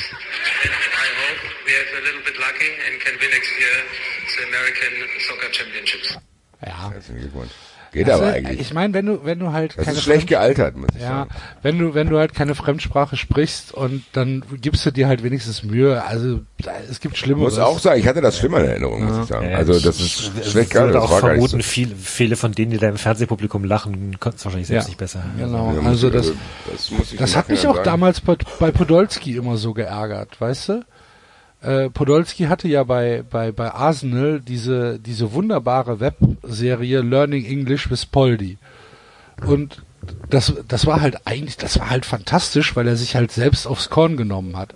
And 0.61 0.73
I 0.77 1.09
hope 1.25 1.41
we 1.65 1.73
have 1.73 1.91
a 2.01 2.03
little 2.05 2.25
bit 2.29 2.37
lucky 2.37 2.71
and 2.85 3.01
can 3.01 3.17
win 3.17 3.33
next 3.33 3.53
year 3.57 3.77
the 4.37 4.43
American 4.53 4.93
Soccer 5.25 5.51
Championships. 5.51 6.09
Ja. 6.61 6.91
Herzlichen 6.93 7.21
Glückwunsch. 7.21 7.53
Geht 7.95 8.11
Also, 8.11 8.25
aber 8.25 8.33
eigentlich. 8.35 8.61
Ich 8.61 8.75
meine, 8.75 8.93
wenn 8.93 9.07
du, 9.07 9.25
wenn 9.25 9.39
du 9.39 9.53
halt 9.53 9.79
das 9.79 9.85
keine 9.87 9.97
ist 9.97 10.03
schlecht 10.03 10.23
Fremd- 10.23 10.29
gealtert, 10.29 10.77
muss 10.77 10.89
ich 10.97 11.01
Ja, 11.03 11.09
sagen. 11.09 11.31
wenn 11.63 11.79
du, 11.79 11.95
wenn 11.95 12.09
du 12.09 12.19
halt 12.19 12.35
keine 12.35 12.55
Fremdsprache 12.55 13.17
sprichst 13.17 13.73
und 13.73 14.03
dann 14.13 14.43
gibst 14.61 14.85
du 14.85 14.91
dir 14.91 15.07
halt 15.09 15.23
wenigstens 15.23 15.63
Mühe. 15.63 16.05
Also 16.05 16.41
es 16.91 17.01
gibt 17.01 17.15
Ich 17.15 17.21
Schlimmeres. 17.21 17.55
muss 17.55 17.59
auch 17.61 17.79
sagen, 17.79 18.01
ich 18.01 18.07
hatte 18.09 18.21
das 18.21 18.37
schlimmer 18.39 18.59
in 18.61 18.67
Erinnerung, 18.67 19.05
muss 19.05 19.19
ich 19.23 19.27
sagen. 19.27 19.49
Ja, 19.49 19.57
Also 19.59 19.75
ich- 19.75 19.83
das 19.85 20.01
ist 20.01 20.33
ich 20.41 20.51
schlecht 20.51 20.71
gealtert. 20.71 20.95
würde 20.95 21.07
Das 21.07 21.11
auch 21.13 21.19
vermuten, 21.21 21.59
so. 21.61 21.63
viele, 21.63 21.95
viele 21.95 22.37
von 22.37 22.53
denen, 22.53 22.73
die 22.73 22.79
da 22.79 22.89
im 22.89 22.97
Fernsehpublikum 22.97 23.63
lachen, 23.65 24.19
konnten 24.19 24.39
es 24.39 24.45
wahrscheinlich 24.45 24.67
selbst 24.69 24.87
Ja. 24.87 24.89
nicht 24.91 24.99
besser. 24.99 25.23
Genau. 25.39 25.73
Ja, 25.81 25.89
Also 25.89 26.09
ich- 26.09 26.13
das, 26.15 26.33
das 26.73 26.91
muss 26.91 27.13
ich 27.13 27.19
das 27.19 27.37
hat 27.37 27.49
mich 27.49 27.67
auch 27.67 27.75
sagen. 27.77 27.85
damals 27.85 28.21
bei, 28.21 28.37
bei 28.59 28.71
Podolski 28.73 29.37
immer 29.37 29.57
so 29.57 29.73
geärgert, 29.73 30.41
weißt 30.41 30.69
du? 30.71 30.85
Äh, 31.65 31.89
Podolski 31.91 32.45
hatte 32.45 32.69
ja 32.69 32.85
bei, 32.85 33.25
bei, 33.29 33.51
bei 33.53 33.73
Arsenal 33.73 34.41
diese, 34.41 34.99
diese 34.99 35.33
wunderbare 35.33 35.99
Webserie 36.01 37.01
Learning 37.01 37.45
English 37.45 37.91
with 37.91 38.07
Poldi. 38.07 38.59
Und 39.47 39.83
das, 40.29 40.53
das 40.69 40.87
war 40.87 41.01
halt 41.01 41.27
eigentlich, 41.27 41.57
das 41.57 41.79
war 41.79 41.91
halt 41.91 42.05
fantastisch, 42.05 42.77
weil 42.77 42.87
er 42.87 42.97
sich 42.97 43.17
halt 43.17 43.33
selbst 43.33 43.67
aufs 43.67 43.89
Korn 43.89 44.17
genommen 44.17 44.57
hat. 44.57 44.75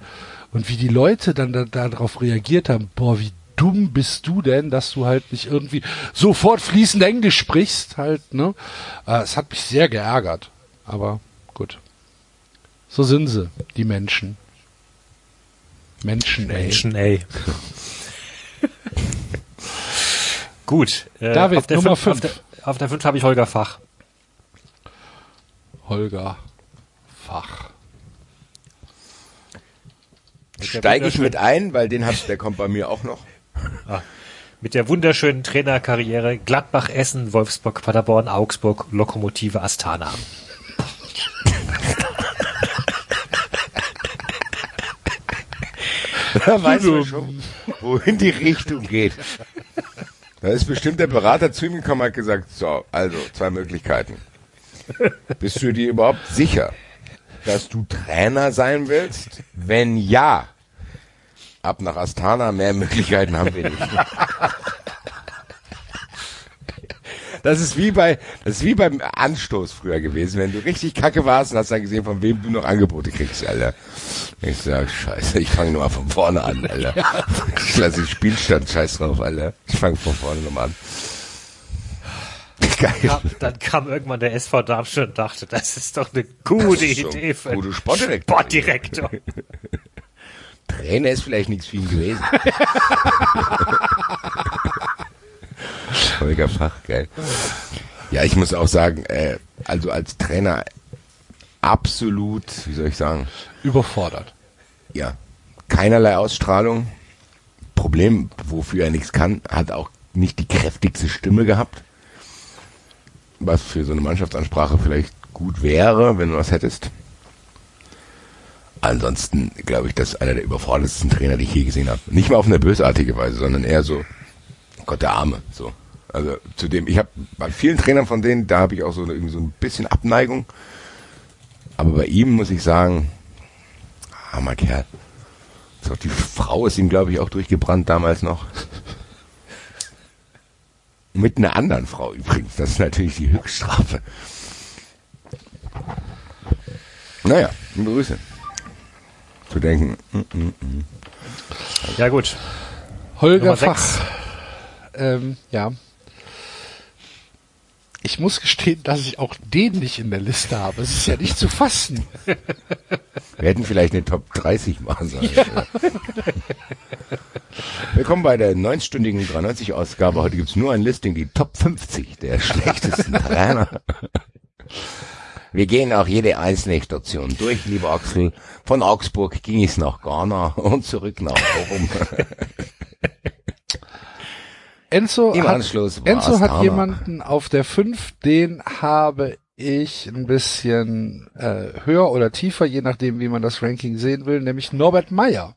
Und 0.52 0.68
wie 0.70 0.76
die 0.76 0.88
Leute 0.88 1.34
dann 1.34 1.52
da, 1.52 1.64
darauf 1.64 2.22
reagiert 2.22 2.70
haben, 2.70 2.90
boah, 2.96 3.20
wie 3.20 3.32
dumm 3.56 3.92
bist 3.92 4.26
du 4.26 4.40
denn, 4.40 4.70
dass 4.70 4.92
du 4.92 5.04
halt 5.04 5.30
nicht 5.30 5.46
irgendwie 5.50 5.82
sofort 6.14 6.60
fließend 6.60 7.02
Englisch 7.02 7.36
sprichst, 7.36 7.98
halt, 7.98 8.32
ne? 8.32 8.54
Äh, 9.06 9.22
Es 9.22 9.36
hat 9.36 9.50
mich 9.50 9.60
sehr 9.60 9.88
geärgert. 9.88 10.50
Aber 10.86 11.20
gut. 11.52 11.78
So 12.88 13.02
sind 13.02 13.26
sie, 13.26 13.50
die 13.76 13.84
Menschen. 13.84 14.38
Menschen, 16.02 16.48
ey. 16.50 16.62
Menschen, 16.64 16.94
ey. 16.94 17.20
Gut. 20.66 21.06
Äh, 21.20 21.32
David, 21.32 21.58
auf 21.58 21.66
der 21.66 21.76
Nummer 21.78 21.96
fünf- 21.96 22.20
fünf. 22.20 22.24
Auf 22.24 22.42
der, 22.56 22.68
auf 22.68 22.78
der 22.78 22.88
5 22.88 23.04
habe 23.04 23.16
ich 23.18 23.24
Holger 23.24 23.46
Fach. 23.46 23.78
Holger 25.88 26.36
Fach. 27.26 27.70
Steige 30.60 31.06
ich 31.06 31.18
mit 31.18 31.36
ein, 31.36 31.72
weil 31.72 31.88
den 31.88 32.04
hat, 32.04 32.28
der 32.28 32.36
kommt 32.36 32.56
bei 32.58 32.68
mir 32.68 32.88
auch 32.90 33.04
noch. 33.04 33.20
Mit 34.60 34.74
der 34.74 34.88
wunderschönen 34.88 35.44
Trainerkarriere 35.44 36.36
Gladbach, 36.38 36.88
Essen, 36.90 37.32
Wolfsburg, 37.32 37.80
Paderborn, 37.80 38.28
Augsburg, 38.28 38.86
Lokomotive 38.90 39.62
Astana. 39.62 40.12
Da 46.46 46.62
weiß 46.62 46.82
man 46.84 47.04
schon, 47.04 47.42
wohin 47.80 48.18
die 48.18 48.30
Richtung 48.30 48.82
geht. 48.82 49.12
Da 50.40 50.48
ist 50.48 50.66
bestimmt 50.66 51.00
der 51.00 51.06
Berater 51.06 51.52
zu 51.52 51.66
ihm 51.66 51.74
gekommen 51.74 52.02
und 52.02 52.06
hat 52.08 52.14
gesagt, 52.14 52.50
so, 52.50 52.84
also 52.92 53.16
zwei 53.32 53.50
Möglichkeiten. 53.50 54.16
Bist 55.38 55.62
du 55.62 55.72
dir 55.72 55.90
überhaupt 55.90 56.26
sicher, 56.28 56.72
dass 57.44 57.68
du 57.68 57.84
Trainer 57.88 58.52
sein 58.52 58.88
willst? 58.88 59.42
Wenn 59.52 59.96
ja, 59.96 60.48
ab 61.62 61.82
nach 61.82 61.96
Astana, 61.96 62.52
mehr 62.52 62.72
Möglichkeiten 62.72 63.36
haben 63.36 63.54
wir 63.54 63.70
nicht. 63.70 63.88
Das 67.42 67.60
ist 67.60 67.76
wie 67.76 67.90
bei, 67.90 68.18
das 68.44 68.56
ist 68.56 68.64
wie 68.64 68.74
beim 68.74 69.00
Anstoß 69.00 69.72
früher 69.72 70.00
gewesen. 70.00 70.38
Wenn 70.38 70.52
du 70.52 70.58
richtig 70.58 70.94
kacke 70.94 71.24
warst 71.24 71.52
und 71.52 71.58
hast 71.58 71.70
dann 71.70 71.82
gesehen, 71.82 72.04
von 72.04 72.22
wem 72.22 72.42
du 72.42 72.50
noch 72.50 72.64
Angebote 72.64 73.10
kriegst, 73.10 73.46
Alter. 73.46 73.74
Ich 74.42 74.58
sag, 74.58 74.90
scheiße, 74.90 75.38
ich 75.38 75.48
fange 75.48 75.72
nur 75.72 75.82
mal 75.82 75.88
von 75.88 76.08
vorne 76.08 76.42
an, 76.42 76.66
Alter. 76.66 76.94
Ich 77.56 77.76
lasse 77.76 78.00
den 78.00 78.06
Spielstand, 78.06 78.68
scheiß 78.68 78.98
drauf, 78.98 79.20
Alter. 79.20 79.52
Ich 79.66 79.76
fange 79.76 79.96
von 79.96 80.14
vorne 80.14 80.40
nochmal 80.40 80.64
an. 80.66 80.74
Geil. 82.78 82.94
Ja, 83.02 83.20
dann 83.40 83.58
kam 83.58 83.88
irgendwann 83.88 84.20
der 84.20 84.34
SV 84.34 84.62
Darmstadt 84.62 85.08
und 85.08 85.18
dachte, 85.18 85.46
das 85.46 85.76
ist 85.76 85.96
doch 85.96 86.12
eine 86.14 86.24
gute 86.44 86.84
Idee 86.84 87.34
für 87.34 87.52
gute 87.52 87.72
Sportdirektor. 87.72 88.36
Sportdirektor. 88.36 89.10
Trainer 90.68 91.10
ist 91.10 91.22
vielleicht 91.22 91.48
nichts 91.48 91.66
für 91.66 91.76
ihn 91.76 91.88
gewesen. 91.88 92.22
Holger 96.20 96.48
Fach, 96.48 96.82
geil. 96.86 97.08
Ja, 98.10 98.24
ich 98.24 98.36
muss 98.36 98.54
auch 98.54 98.68
sagen, 98.68 99.04
äh, 99.06 99.38
also 99.64 99.90
als 99.90 100.16
Trainer 100.16 100.64
absolut, 101.60 102.44
wie 102.66 102.72
soll 102.72 102.86
ich 102.86 102.96
sagen, 102.96 103.26
Überfordert. 103.62 104.34
ja, 104.94 105.16
keinerlei 105.68 106.16
Ausstrahlung. 106.16 106.86
Problem, 107.74 108.30
wofür 108.46 108.84
er 108.84 108.90
nichts 108.90 109.12
kann, 109.12 109.40
hat 109.48 109.70
auch 109.70 109.90
nicht 110.14 110.38
die 110.38 110.48
kräftigste 110.48 111.08
Stimme 111.08 111.44
gehabt. 111.44 111.82
Was 113.38 113.62
für 113.62 113.84
so 113.84 113.92
eine 113.92 114.00
Mannschaftsansprache 114.00 114.78
vielleicht 114.78 115.12
gut 115.32 115.62
wäre, 115.62 116.18
wenn 116.18 116.30
du 116.30 116.36
was 116.36 116.50
hättest. 116.50 116.90
Ansonsten 118.80 119.52
glaube 119.64 119.88
ich, 119.88 119.94
das 119.94 120.10
ist 120.10 120.22
einer 120.22 120.34
der 120.34 120.42
überfordertsten 120.42 121.10
Trainer, 121.10 121.36
die 121.36 121.44
ich 121.44 121.54
je 121.54 121.64
gesehen 121.64 121.88
habe. 121.88 122.00
Nicht 122.06 122.30
mal 122.30 122.36
auf 122.36 122.46
eine 122.46 122.58
bösartige 122.58 123.16
Weise, 123.16 123.36
sondern 123.36 123.64
eher 123.64 123.82
so, 123.82 124.04
Gott 124.86 125.02
der 125.02 125.12
Arme, 125.12 125.42
so. 125.52 125.72
Also 126.12 126.38
zu 126.56 126.68
dem, 126.68 126.86
ich 126.86 126.98
habe 126.98 127.08
bei 127.36 127.50
vielen 127.50 127.76
Trainern 127.76 128.06
von 128.06 128.22
denen, 128.22 128.46
da 128.46 128.60
habe 128.60 128.74
ich 128.74 128.82
auch 128.82 128.92
so, 128.92 129.06
irgendwie 129.06 129.32
so 129.32 129.38
ein 129.38 129.52
bisschen 129.60 129.86
Abneigung. 129.86 130.46
Aber 131.76 131.90
bei 131.90 132.06
ihm 132.06 132.32
muss 132.32 132.50
ich 132.50 132.62
sagen, 132.62 133.10
armer 134.32 134.56
Kerl. 134.56 134.84
So, 135.82 135.94
die 135.94 136.08
Frau 136.08 136.66
ist 136.66 136.78
ihm, 136.78 136.88
glaube 136.88 137.12
ich, 137.12 137.20
auch 137.20 137.28
durchgebrannt 137.28 137.88
damals 137.88 138.22
noch. 138.22 138.46
Mit 141.12 141.38
einer 141.38 141.56
anderen 141.56 141.86
Frau 141.86 142.14
übrigens. 142.14 142.56
Das 142.56 142.70
ist 142.70 142.78
natürlich 142.78 143.16
die 143.16 143.30
Höchststrafe. 143.30 144.02
Naja, 147.24 147.50
liebe 147.74 147.90
Grüße. 147.90 148.18
Zu 149.50 149.60
denken, 149.60 149.96
mm, 150.12 150.18
mm, 150.18 150.54
mm. 150.60 150.84
Ja 151.96 152.08
gut. 152.08 152.36
Holger 153.20 153.44
Nummer 153.44 153.56
Fach. 153.56 154.00
Ähm, 154.94 155.36
ja. 155.50 155.72
Ich 158.02 158.20
muss 158.20 158.40
gestehen, 158.40 158.80
dass 158.84 159.00
ich 159.00 159.18
auch 159.18 159.34
den 159.52 159.72
nicht 159.80 159.98
in 159.98 160.10
der 160.10 160.20
Liste 160.20 160.56
habe. 160.56 160.82
Es 160.82 160.90
ist 160.90 161.06
ja 161.06 161.16
nicht 161.16 161.36
zu 161.36 161.48
fassen. 161.48 162.06
wir 162.26 163.48
hätten 163.48 163.64
vielleicht 163.64 163.92
eine 163.92 164.04
Top 164.04 164.32
30 164.34 164.80
machen 164.80 165.08
sollen. 165.08 165.28
Willkommen 167.94 168.22
bei 168.22 168.36
der 168.36 168.54
9-stündigen 168.54 169.26
93-Ausgabe. 169.26 170.22
Heute 170.22 170.36
gibt's 170.36 170.54
nur 170.54 170.72
ein 170.72 170.82
Listing, 170.82 171.14
die 171.14 171.26
Top 171.26 171.56
50 171.56 172.18
der 172.18 172.38
schlechtesten 172.38 173.14
Trainer. 173.14 173.68
Wir 175.52 175.66
gehen 175.66 175.92
auch 175.92 176.06
jede 176.06 176.38
einzelne 176.38 176.80
Station 176.80 177.34
durch, 177.36 177.66
lieber 177.66 177.90
Axel. 177.90 178.32
Von 178.64 178.82
Augsburg 178.82 179.42
ging 179.42 179.64
es 179.64 179.76
nach 179.76 180.02
Ghana 180.02 180.48
und 180.56 180.84
zurück 180.84 181.20
nach 181.20 181.34
Bochum. 181.34 181.88
Enzo, 184.90 185.32
Im 185.32 185.42
hat, 185.42 185.56
Anschluss 185.56 186.00
Enzo 186.04 186.40
hat 186.40 186.62
jemanden 186.62 187.20
auf 187.20 187.48
der 187.48 187.64
5, 187.64 188.12
den 188.24 188.62
habe 188.62 189.36
ich 189.56 190.06
ein 190.06 190.26
bisschen 190.26 191.28
äh, 191.34 191.84
höher 191.84 192.10
oder 192.10 192.30
tiefer, 192.32 192.64
je 192.64 192.80
nachdem, 192.80 193.20
wie 193.20 193.28
man 193.28 193.42
das 193.42 193.62
Ranking 193.62 193.98
sehen 193.98 194.24
will, 194.24 194.40
nämlich 194.40 194.72
Norbert 194.72 195.10
Meyer. 195.10 195.56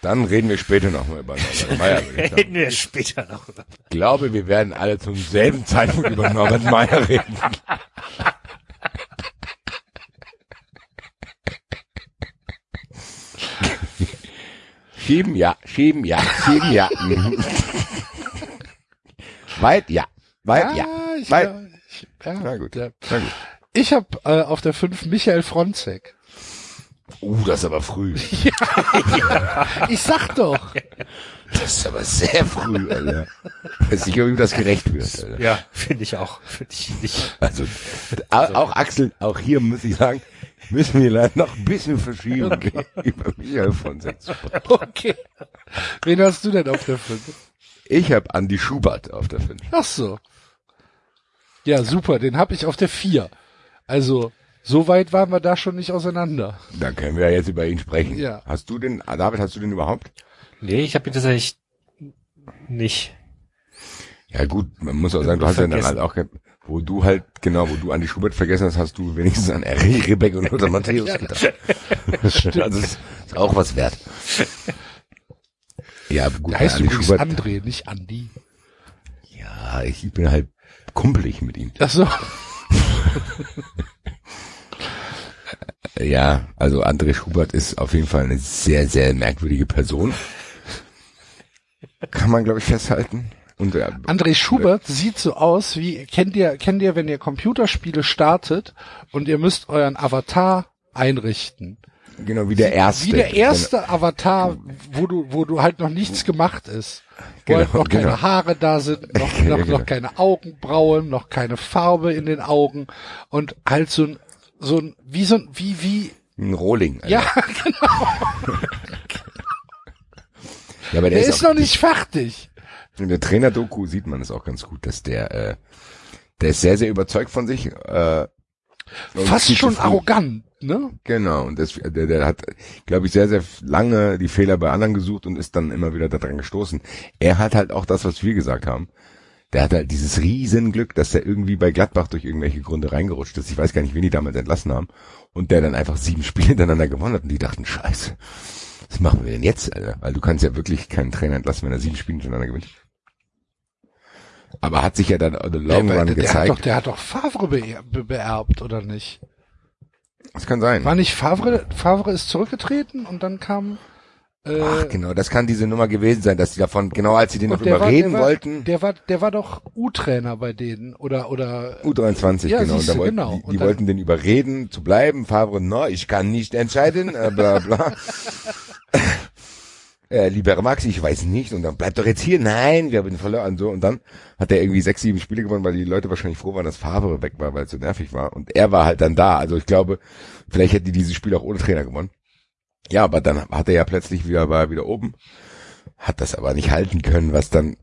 Dann 0.00 0.24
reden 0.24 0.48
wir 0.48 0.56
später 0.56 0.90
nochmal 0.90 1.20
über 1.20 1.36
Norbert 1.36 1.78
Meyer. 1.78 2.02
Reden 2.36 2.54
wir 2.54 2.70
später 2.70 3.26
noch. 3.30 3.48
Ich 3.48 3.90
glaube, 3.90 4.32
wir 4.32 4.46
werden 4.46 4.72
alle 4.72 4.98
zum 4.98 5.16
selben 5.16 5.66
Zeitpunkt 5.66 6.08
über 6.08 6.30
Norbert 6.30 6.64
Meyer 6.64 7.08
reden. 7.08 7.36
Schieben, 14.96 15.34
ja, 15.34 15.56
schieben, 15.64 16.04
ja, 16.04 16.20
schieben, 16.44 16.70
ja. 16.70 16.88
Weit, 19.60 19.90
ja. 19.90 20.04
Weit, 20.44 20.76
ja. 20.76 20.86
ich, 21.20 21.30
Weit. 21.30 21.44
ja, 21.48 21.60
ich, 21.88 22.06
ja, 22.24 22.34
Na 22.34 22.56
gut. 22.56 22.74
ja. 22.76 22.90
Na 23.10 23.18
gut. 23.18 23.28
Ich 23.72 23.92
habe 23.92 24.06
äh, 24.24 24.42
auf 24.42 24.60
der 24.60 24.72
5 24.72 25.06
Michael 25.06 25.42
Fronzek. 25.42 26.14
Uh, 27.22 27.36
das 27.44 27.60
ist 27.60 27.64
aber 27.66 27.82
früh. 27.82 28.14
Ich 29.88 30.00
sag 30.00 30.34
doch. 30.36 30.74
Das 31.52 31.76
ist 31.78 31.86
aber 31.86 32.04
sehr 32.04 32.44
früh, 32.44 32.90
Alter. 32.90 33.26
Weiß 33.90 34.06
nicht, 34.06 34.20
ob 34.20 34.28
ihm 34.28 34.36
das 34.36 34.52
gerecht 34.52 34.92
wird, 34.92 35.24
Alter. 35.24 35.40
Ja, 35.40 35.58
finde 35.72 36.04
ich 36.04 36.16
auch. 36.16 36.40
Finde 36.42 36.72
ich 36.72 36.90
nicht. 37.02 37.36
Also, 37.40 37.64
au- 38.30 38.54
auch 38.54 38.72
Axel, 38.76 39.12
auch 39.18 39.38
hier 39.38 39.58
muss 39.60 39.82
ich 39.84 39.96
sagen, 39.96 40.22
müssen 40.70 41.02
wir 41.02 41.10
leider 41.10 41.32
noch 41.34 41.56
ein 41.56 41.64
bisschen 41.64 41.98
verschieben. 41.98 42.52
Über 43.02 43.32
Michael 43.36 43.72
von 43.72 44.00
sechs. 44.00 44.26
Okay. 44.68 45.16
Wen 46.04 46.20
hast 46.22 46.44
du 46.44 46.50
denn 46.52 46.68
auf 46.68 46.84
der 46.84 46.98
5? 46.98 47.20
Ich 47.90 48.12
habe 48.12 48.32
Andy 48.32 48.56
Schubert 48.56 49.12
auf 49.12 49.26
der 49.26 49.40
5. 49.40 49.60
Ach 49.72 49.82
so. 49.82 50.20
Ja, 51.64 51.82
super, 51.82 52.20
den 52.20 52.36
hab 52.36 52.52
ich 52.52 52.64
auf 52.64 52.76
der 52.76 52.88
4. 52.88 53.28
Also, 53.88 54.30
so 54.62 54.86
weit 54.86 55.12
waren 55.12 55.30
wir 55.32 55.40
da 55.40 55.56
schon 55.56 55.74
nicht 55.74 55.90
auseinander. 55.90 56.56
Dann 56.78 56.94
können 56.94 57.16
wir 57.16 57.24
ja 57.28 57.32
jetzt 57.32 57.48
über 57.48 57.66
ihn 57.66 57.80
sprechen. 57.80 58.16
Ja. 58.16 58.42
Hast 58.46 58.70
du 58.70 58.78
den, 58.78 59.02
David, 59.04 59.40
hast 59.40 59.56
du 59.56 59.60
den 59.60 59.72
überhaupt? 59.72 60.12
Nee, 60.60 60.82
ich 60.82 60.94
habe 60.94 61.10
ihn 61.10 61.12
tatsächlich 61.12 61.58
nicht. 62.68 63.12
Ja 64.28 64.44
gut, 64.44 64.68
man 64.80 64.94
muss 64.94 65.16
auch 65.16 65.24
sagen, 65.24 65.40
du 65.40 65.46
hast 65.46 65.56
ja 65.56 65.62
dann 65.62 65.72
Vergessen. 65.72 65.98
halt 65.98 65.98
auch, 65.98 66.14
wo 66.68 66.80
du 66.80 67.02
halt, 67.02 67.24
genau, 67.40 67.68
wo 67.68 67.74
du 67.74 67.90
Andy 67.90 68.06
Schubert 68.06 68.36
vergessen 68.36 68.66
hast, 68.66 68.78
hast 68.78 68.98
du 68.98 69.16
wenigstens 69.16 69.50
an 69.50 69.64
Eric 69.64 70.06
Rebecca 70.06 70.38
und 70.38 70.48
Lothar 70.50 70.70
Matthäus 70.70 71.12
gedacht. 71.18 71.52
Das 72.22 72.38
stimmt. 72.38 72.60
Also, 72.62 72.80
das 72.80 72.98
ist 73.26 73.36
auch 73.36 73.56
was 73.56 73.74
wert. 73.74 73.98
Ja, 76.10 76.28
gut, 76.28 76.54
heißt 76.58 76.76
Andy 76.76 76.84
übrigens 76.86 77.06
Schubert, 77.06 77.20
André, 77.20 77.64
nicht 77.64 77.88
Andi. 77.88 78.28
ja, 79.30 79.82
ich 79.82 80.12
bin 80.12 80.30
halt 80.30 80.48
kumpelig 80.94 81.40
mit 81.40 81.56
ihm. 81.56 81.72
Ach 81.78 81.90
so. 81.90 82.06
Ja, 85.98 86.48
also 86.56 86.82
André 86.82 87.14
Schubert 87.14 87.52
ist 87.52 87.78
auf 87.78 87.92
jeden 87.92 88.06
Fall 88.06 88.24
eine 88.24 88.38
sehr, 88.38 88.88
sehr 88.88 89.12
merkwürdige 89.12 89.66
Person. 89.66 90.14
Kann 92.10 92.30
man, 92.30 92.44
glaube 92.44 92.58
ich, 92.60 92.64
festhalten. 92.64 93.30
Und 93.58 93.74
äh, 93.74 93.90
André 94.06 94.34
Schubert 94.34 94.86
sieht 94.86 95.18
so 95.18 95.34
aus 95.34 95.76
wie, 95.76 96.06
kennt 96.06 96.34
ihr, 96.34 96.56
kennt 96.56 96.80
ihr, 96.80 96.94
wenn 96.94 97.08
ihr 97.08 97.18
Computerspiele 97.18 98.02
startet 98.02 98.74
und 99.12 99.28
ihr 99.28 99.36
müsst 99.36 99.68
euren 99.68 99.96
Avatar 99.98 100.66
einrichten. 100.94 101.76
Genau 102.24 102.48
wie 102.48 102.54
der 102.54 102.72
erste. 102.72 103.06
Wie 103.06 103.12
der 103.12 103.34
erste 103.34 103.88
Avatar, 103.88 104.56
wo 104.92 105.06
du, 105.06 105.26
wo 105.30 105.44
du 105.44 105.62
halt 105.62 105.78
noch 105.78 105.88
nichts 105.88 106.24
gemacht 106.24 106.68
ist. 106.68 107.02
Wo 107.46 107.54
Genau, 107.54 107.58
halt 107.58 107.74
noch 107.74 107.88
keine 107.88 108.04
genau. 108.04 108.22
Haare 108.22 108.56
da 108.56 108.80
sind, 108.80 109.14
noch, 109.18 109.38
noch, 109.42 109.56
genau. 109.58 109.78
noch 109.78 109.86
keine 109.86 110.18
Augenbrauen, 110.18 111.08
noch 111.08 111.28
keine 111.28 111.56
Farbe 111.56 112.12
in 112.12 112.26
den 112.26 112.40
Augen 112.40 112.86
und 113.28 113.56
halt 113.68 113.90
so 113.90 114.04
ein, 114.04 114.18
so 114.58 114.78
ein, 114.78 114.94
wie 115.04 115.24
so 115.24 115.36
ein, 115.36 115.48
wie, 115.52 115.82
wie, 115.82 116.10
Ein 116.38 116.54
Rohling. 116.54 117.00
Alter. 117.02 117.08
ja, 117.08 117.22
genau. 117.64 118.08
ja 120.92 120.98
aber 120.98 121.10
der, 121.10 121.18
Der 121.18 121.20
ist, 121.20 121.28
ist 121.36 121.42
noch 121.42 121.54
nicht 121.54 121.78
fertig. 121.78 122.50
In 122.98 123.08
der 123.08 123.20
Trainer-Doku 123.20 123.86
sieht 123.86 124.06
man 124.06 124.20
es 124.20 124.30
auch 124.30 124.44
ganz 124.44 124.64
gut, 124.64 124.86
dass 124.86 125.02
der, 125.02 125.34
äh, 125.34 125.56
der 126.40 126.50
ist 126.50 126.60
sehr, 126.60 126.76
sehr 126.76 126.90
überzeugt 126.90 127.30
von 127.30 127.46
sich. 127.46 127.66
Äh, 127.66 128.28
Fast 129.14 129.56
schon 129.56 129.76
arrogant, 129.78 130.44
ne? 130.62 130.90
Genau, 131.04 131.46
und 131.46 131.58
das, 131.58 131.74
der, 131.74 132.06
der 132.06 132.26
hat, 132.26 132.42
glaube 132.86 133.06
ich, 133.06 133.12
sehr, 133.12 133.28
sehr 133.28 133.42
lange 133.62 134.18
die 134.18 134.28
Fehler 134.28 134.56
bei 134.56 134.70
anderen 134.70 134.94
gesucht 134.94 135.26
und 135.26 135.36
ist 135.36 135.56
dann 135.56 135.70
immer 135.70 135.94
wieder 135.94 136.08
daran 136.08 136.38
gestoßen. 136.38 136.80
Er 137.18 137.38
hat 137.38 137.54
halt 137.54 137.72
auch 137.72 137.84
das, 137.84 138.04
was 138.04 138.22
wir 138.22 138.34
gesagt 138.34 138.66
haben. 138.66 138.88
Der 139.52 139.62
hat 139.64 139.72
halt 139.72 139.90
dieses 139.90 140.20
Riesenglück, 140.20 140.94
dass 140.94 141.14
er 141.14 141.26
irgendwie 141.26 141.56
bei 141.56 141.72
Gladbach 141.72 142.06
durch 142.06 142.24
irgendwelche 142.24 142.60
Gründe 142.60 142.92
reingerutscht 142.92 143.36
ist. 143.36 143.50
Ich 143.50 143.58
weiß 143.58 143.72
gar 143.72 143.82
nicht, 143.82 143.94
wen 143.94 144.02
die 144.02 144.10
damals 144.10 144.36
entlassen 144.36 144.72
haben. 144.72 144.88
Und 145.32 145.50
der 145.50 145.60
dann 145.60 145.74
einfach 145.74 145.96
sieben 145.96 146.22
Spiele 146.22 146.48
hintereinander 146.48 146.88
gewonnen 146.88 147.14
hat 147.14 147.24
und 147.24 147.30
die 147.30 147.38
dachten, 147.38 147.64
scheiße, 147.64 148.16
was 148.88 149.00
machen 149.00 149.24
wir 149.24 149.32
denn 149.32 149.42
jetzt, 149.42 149.74
Alter? 149.74 149.96
Weil 150.00 150.12
du 150.12 150.20
kannst 150.20 150.44
ja 150.44 150.54
wirklich 150.54 150.88
keinen 150.88 151.10
Trainer 151.10 151.36
entlassen, 151.36 151.66
wenn 151.66 151.72
er 151.72 151.80
sieben 151.80 151.96
Spiele 151.96 152.18
hintereinander 152.18 152.46
gewinnt. 152.46 152.68
Aber 154.60 154.82
hat 154.82 154.96
sich 154.96 155.08
ja 155.08 155.18
dann 155.18 155.36
on 155.36 155.52
the 155.52 155.58
long 155.58 155.86
der, 155.86 155.98
run 155.98 156.06
der, 156.06 156.14
der, 156.16 156.24
hat 156.24 156.32
gezeigt. 156.32 156.50
doch, 156.50 156.60
der 156.60 156.76
hat 156.76 156.86
doch 156.86 156.98
Favre 156.98 157.48
be 157.48 158.04
beerbt, 158.04 158.62
oder 158.62 158.82
nicht? 158.82 159.20
Das 160.32 160.46
kann 160.46 160.60
sein. 160.60 160.84
War 160.84 160.94
nicht 160.94 161.14
Favre, 161.14 161.66
Favre 161.74 162.12
ist 162.12 162.28
zurückgetreten 162.28 163.06
und 163.06 163.22
dann 163.22 163.40
kam, 163.40 163.78
äh, 164.46 164.58
Ach, 164.62 164.88
genau, 164.88 165.12
das 165.12 165.28
kann 165.28 165.46
diese 165.46 165.66
Nummer 165.66 165.86
gewesen 165.86 166.22
sein, 166.22 166.36
dass 166.38 166.52
die 166.54 166.60
davon, 166.60 166.88
genau 166.90 167.14
als 167.14 167.32
sie 167.32 167.38
den 167.38 167.50
noch 167.50 167.60
war, 167.60 167.76
überreden 167.76 168.12
war, 168.14 168.22
wollten. 168.22 168.64
Der 168.64 168.80
war, 168.80 168.94
der 169.08 169.20
war 169.20 169.30
doch 169.30 169.62
U-Trainer 169.74 170.36
bei 170.38 170.52
denen, 170.54 170.94
oder, 170.94 171.30
oder, 171.30 171.76
U23, 171.84 172.48
Ja, 172.48 172.62
genau. 172.62 172.78
Siehste, 172.78 172.96
wollten, 172.96 173.16
genau. 173.16 173.34
Die, 173.46 173.50
die 173.52 173.56
dann- 173.58 173.66
wollten 173.66 173.86
den 173.86 173.98
überreden 173.98 174.70
zu 174.70 174.82
bleiben. 174.82 175.26
Favre, 175.26 175.60
no, 175.60 175.86
ich 175.86 176.08
kann 176.08 176.30
nicht 176.30 176.54
entscheiden, 176.54 177.14
äh, 177.14 177.30
bla 177.34 177.58
bla. 177.58 177.92
äh, 180.10 180.28
lieber 180.28 180.60
Max, 180.60 180.84
ich 180.84 181.00
weiß 181.00 181.24
nicht. 181.24 181.52
Und 181.52 181.62
dann 181.62 181.76
bleibt 181.76 181.98
doch 181.98 182.04
jetzt 182.04 182.20
hier. 182.20 182.38
Nein, 182.38 182.90
wir 182.90 182.98
haben 182.98 183.08
ihn 183.08 183.18
verloren. 183.18 183.56
So. 183.56 183.70
Und 183.70 183.80
dann 183.80 184.00
hat 184.38 184.50
er 184.52 184.60
irgendwie 184.60 184.80
sechs, 184.80 185.02
sieben 185.02 185.20
Spiele 185.20 185.42
gewonnen, 185.42 185.64
weil 185.64 185.74
die 185.74 185.84
Leute 185.84 186.10
wahrscheinlich 186.10 186.38
froh 186.38 186.54
waren, 186.54 186.64
dass 186.64 186.76
Favre 186.76 187.22
weg 187.22 187.34
war, 187.38 187.54
weil 187.54 187.64
es 187.64 187.70
so 187.70 187.76
nervig 187.78 188.12
war. 188.12 188.34
Und 188.34 188.54
er 188.54 188.72
war 188.72 188.84
halt 188.84 189.00
dann 189.00 189.14
da. 189.14 189.38
Also 189.38 189.56
ich 189.56 189.66
glaube, 189.66 189.98
vielleicht 190.48 190.72
hätte 190.72 190.86
die 190.86 190.92
dieses 190.92 191.14
Spiel 191.14 191.34
auch 191.34 191.42
ohne 191.42 191.58
Trainer 191.58 191.84
gewonnen. 191.84 192.10
Ja, 192.90 193.04
aber 193.04 193.20
dann 193.20 193.48
hat 193.48 193.68
er 193.68 193.74
ja 193.74 193.84
plötzlich 193.84 194.26
wieder, 194.26 194.48
war 194.48 194.62
er 194.62 194.70
wieder 194.70 194.86
oben. 194.86 195.14
Hat 195.96 196.20
das 196.20 196.34
aber 196.34 196.54
nicht 196.54 196.70
halten 196.70 197.02
können, 197.02 197.32
was 197.32 197.50
dann 197.50 197.76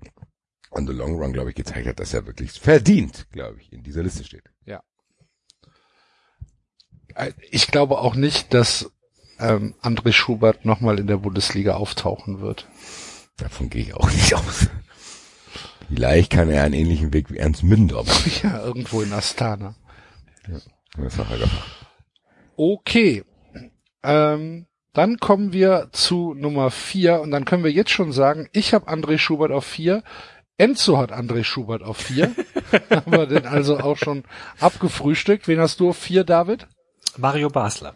on 0.71 0.85
the 0.85 0.93
long 0.93 1.15
run, 1.15 1.33
glaube 1.33 1.49
ich, 1.49 1.55
gezeigt 1.55 1.87
hat, 1.87 1.99
dass 1.99 2.13
er 2.13 2.25
wirklich 2.25 2.51
verdient, 2.59 3.27
glaube 3.31 3.57
ich, 3.61 3.71
in 3.71 3.83
dieser 3.83 4.03
Liste 4.03 4.23
steht. 4.23 4.43
Äh, 7.17 7.33
ich 7.49 7.67
glaube 7.67 7.97
auch 7.99 8.15
nicht, 8.15 8.53
dass 8.53 8.91
ähm, 9.39 9.73
André 9.81 10.13
Schubert 10.13 10.65
nochmal 10.65 10.99
in 10.99 11.07
der 11.07 11.17
Bundesliga 11.17 11.75
auftauchen 11.75 12.41
wird. 12.41 12.67
Davon 13.37 13.69
gehe 13.69 13.83
ich 13.83 13.93
auch 13.93 14.11
nicht 14.11 14.33
aus. 14.33 14.67
Vielleicht 15.89 16.31
kann 16.31 16.49
er 16.49 16.63
einen 16.63 16.73
ähnlichen 16.73 17.13
Weg 17.13 17.31
wie 17.31 17.37
Ernst 17.37 17.63
Mündorf. 17.63 18.07
Ja, 18.43 18.63
irgendwo 18.63 19.01
in 19.01 19.13
Astana. 19.13 19.75
Das 20.97 21.17
war 21.17 21.29
halt. 21.29 21.47
Okay. 22.55 23.23
Ähm, 24.03 24.65
dann 24.93 25.17
kommen 25.17 25.53
wir 25.53 25.89
zu 25.91 26.33
Nummer 26.33 26.71
vier 26.71 27.21
und 27.21 27.31
dann 27.31 27.45
können 27.45 27.63
wir 27.63 27.71
jetzt 27.71 27.91
schon 27.91 28.11
sagen, 28.11 28.49
ich 28.51 28.73
habe 28.73 28.89
André 28.89 29.17
Schubert 29.17 29.51
auf 29.51 29.65
vier, 29.65 30.03
Enzo 30.57 30.97
hat 30.97 31.11
André 31.11 31.43
Schubert 31.43 31.83
auf 31.83 31.97
vier. 31.97 32.33
Haben 32.89 33.11
wir 33.11 33.27
den 33.27 33.45
also 33.45 33.79
auch 33.79 33.97
schon 33.97 34.23
abgefrühstückt. 34.59 35.47
Wen 35.47 35.59
hast 35.59 35.79
du 35.79 35.89
auf 35.89 35.97
vier, 35.97 36.23
David? 36.23 36.67
Mario 37.15 37.49
Basler. 37.49 37.93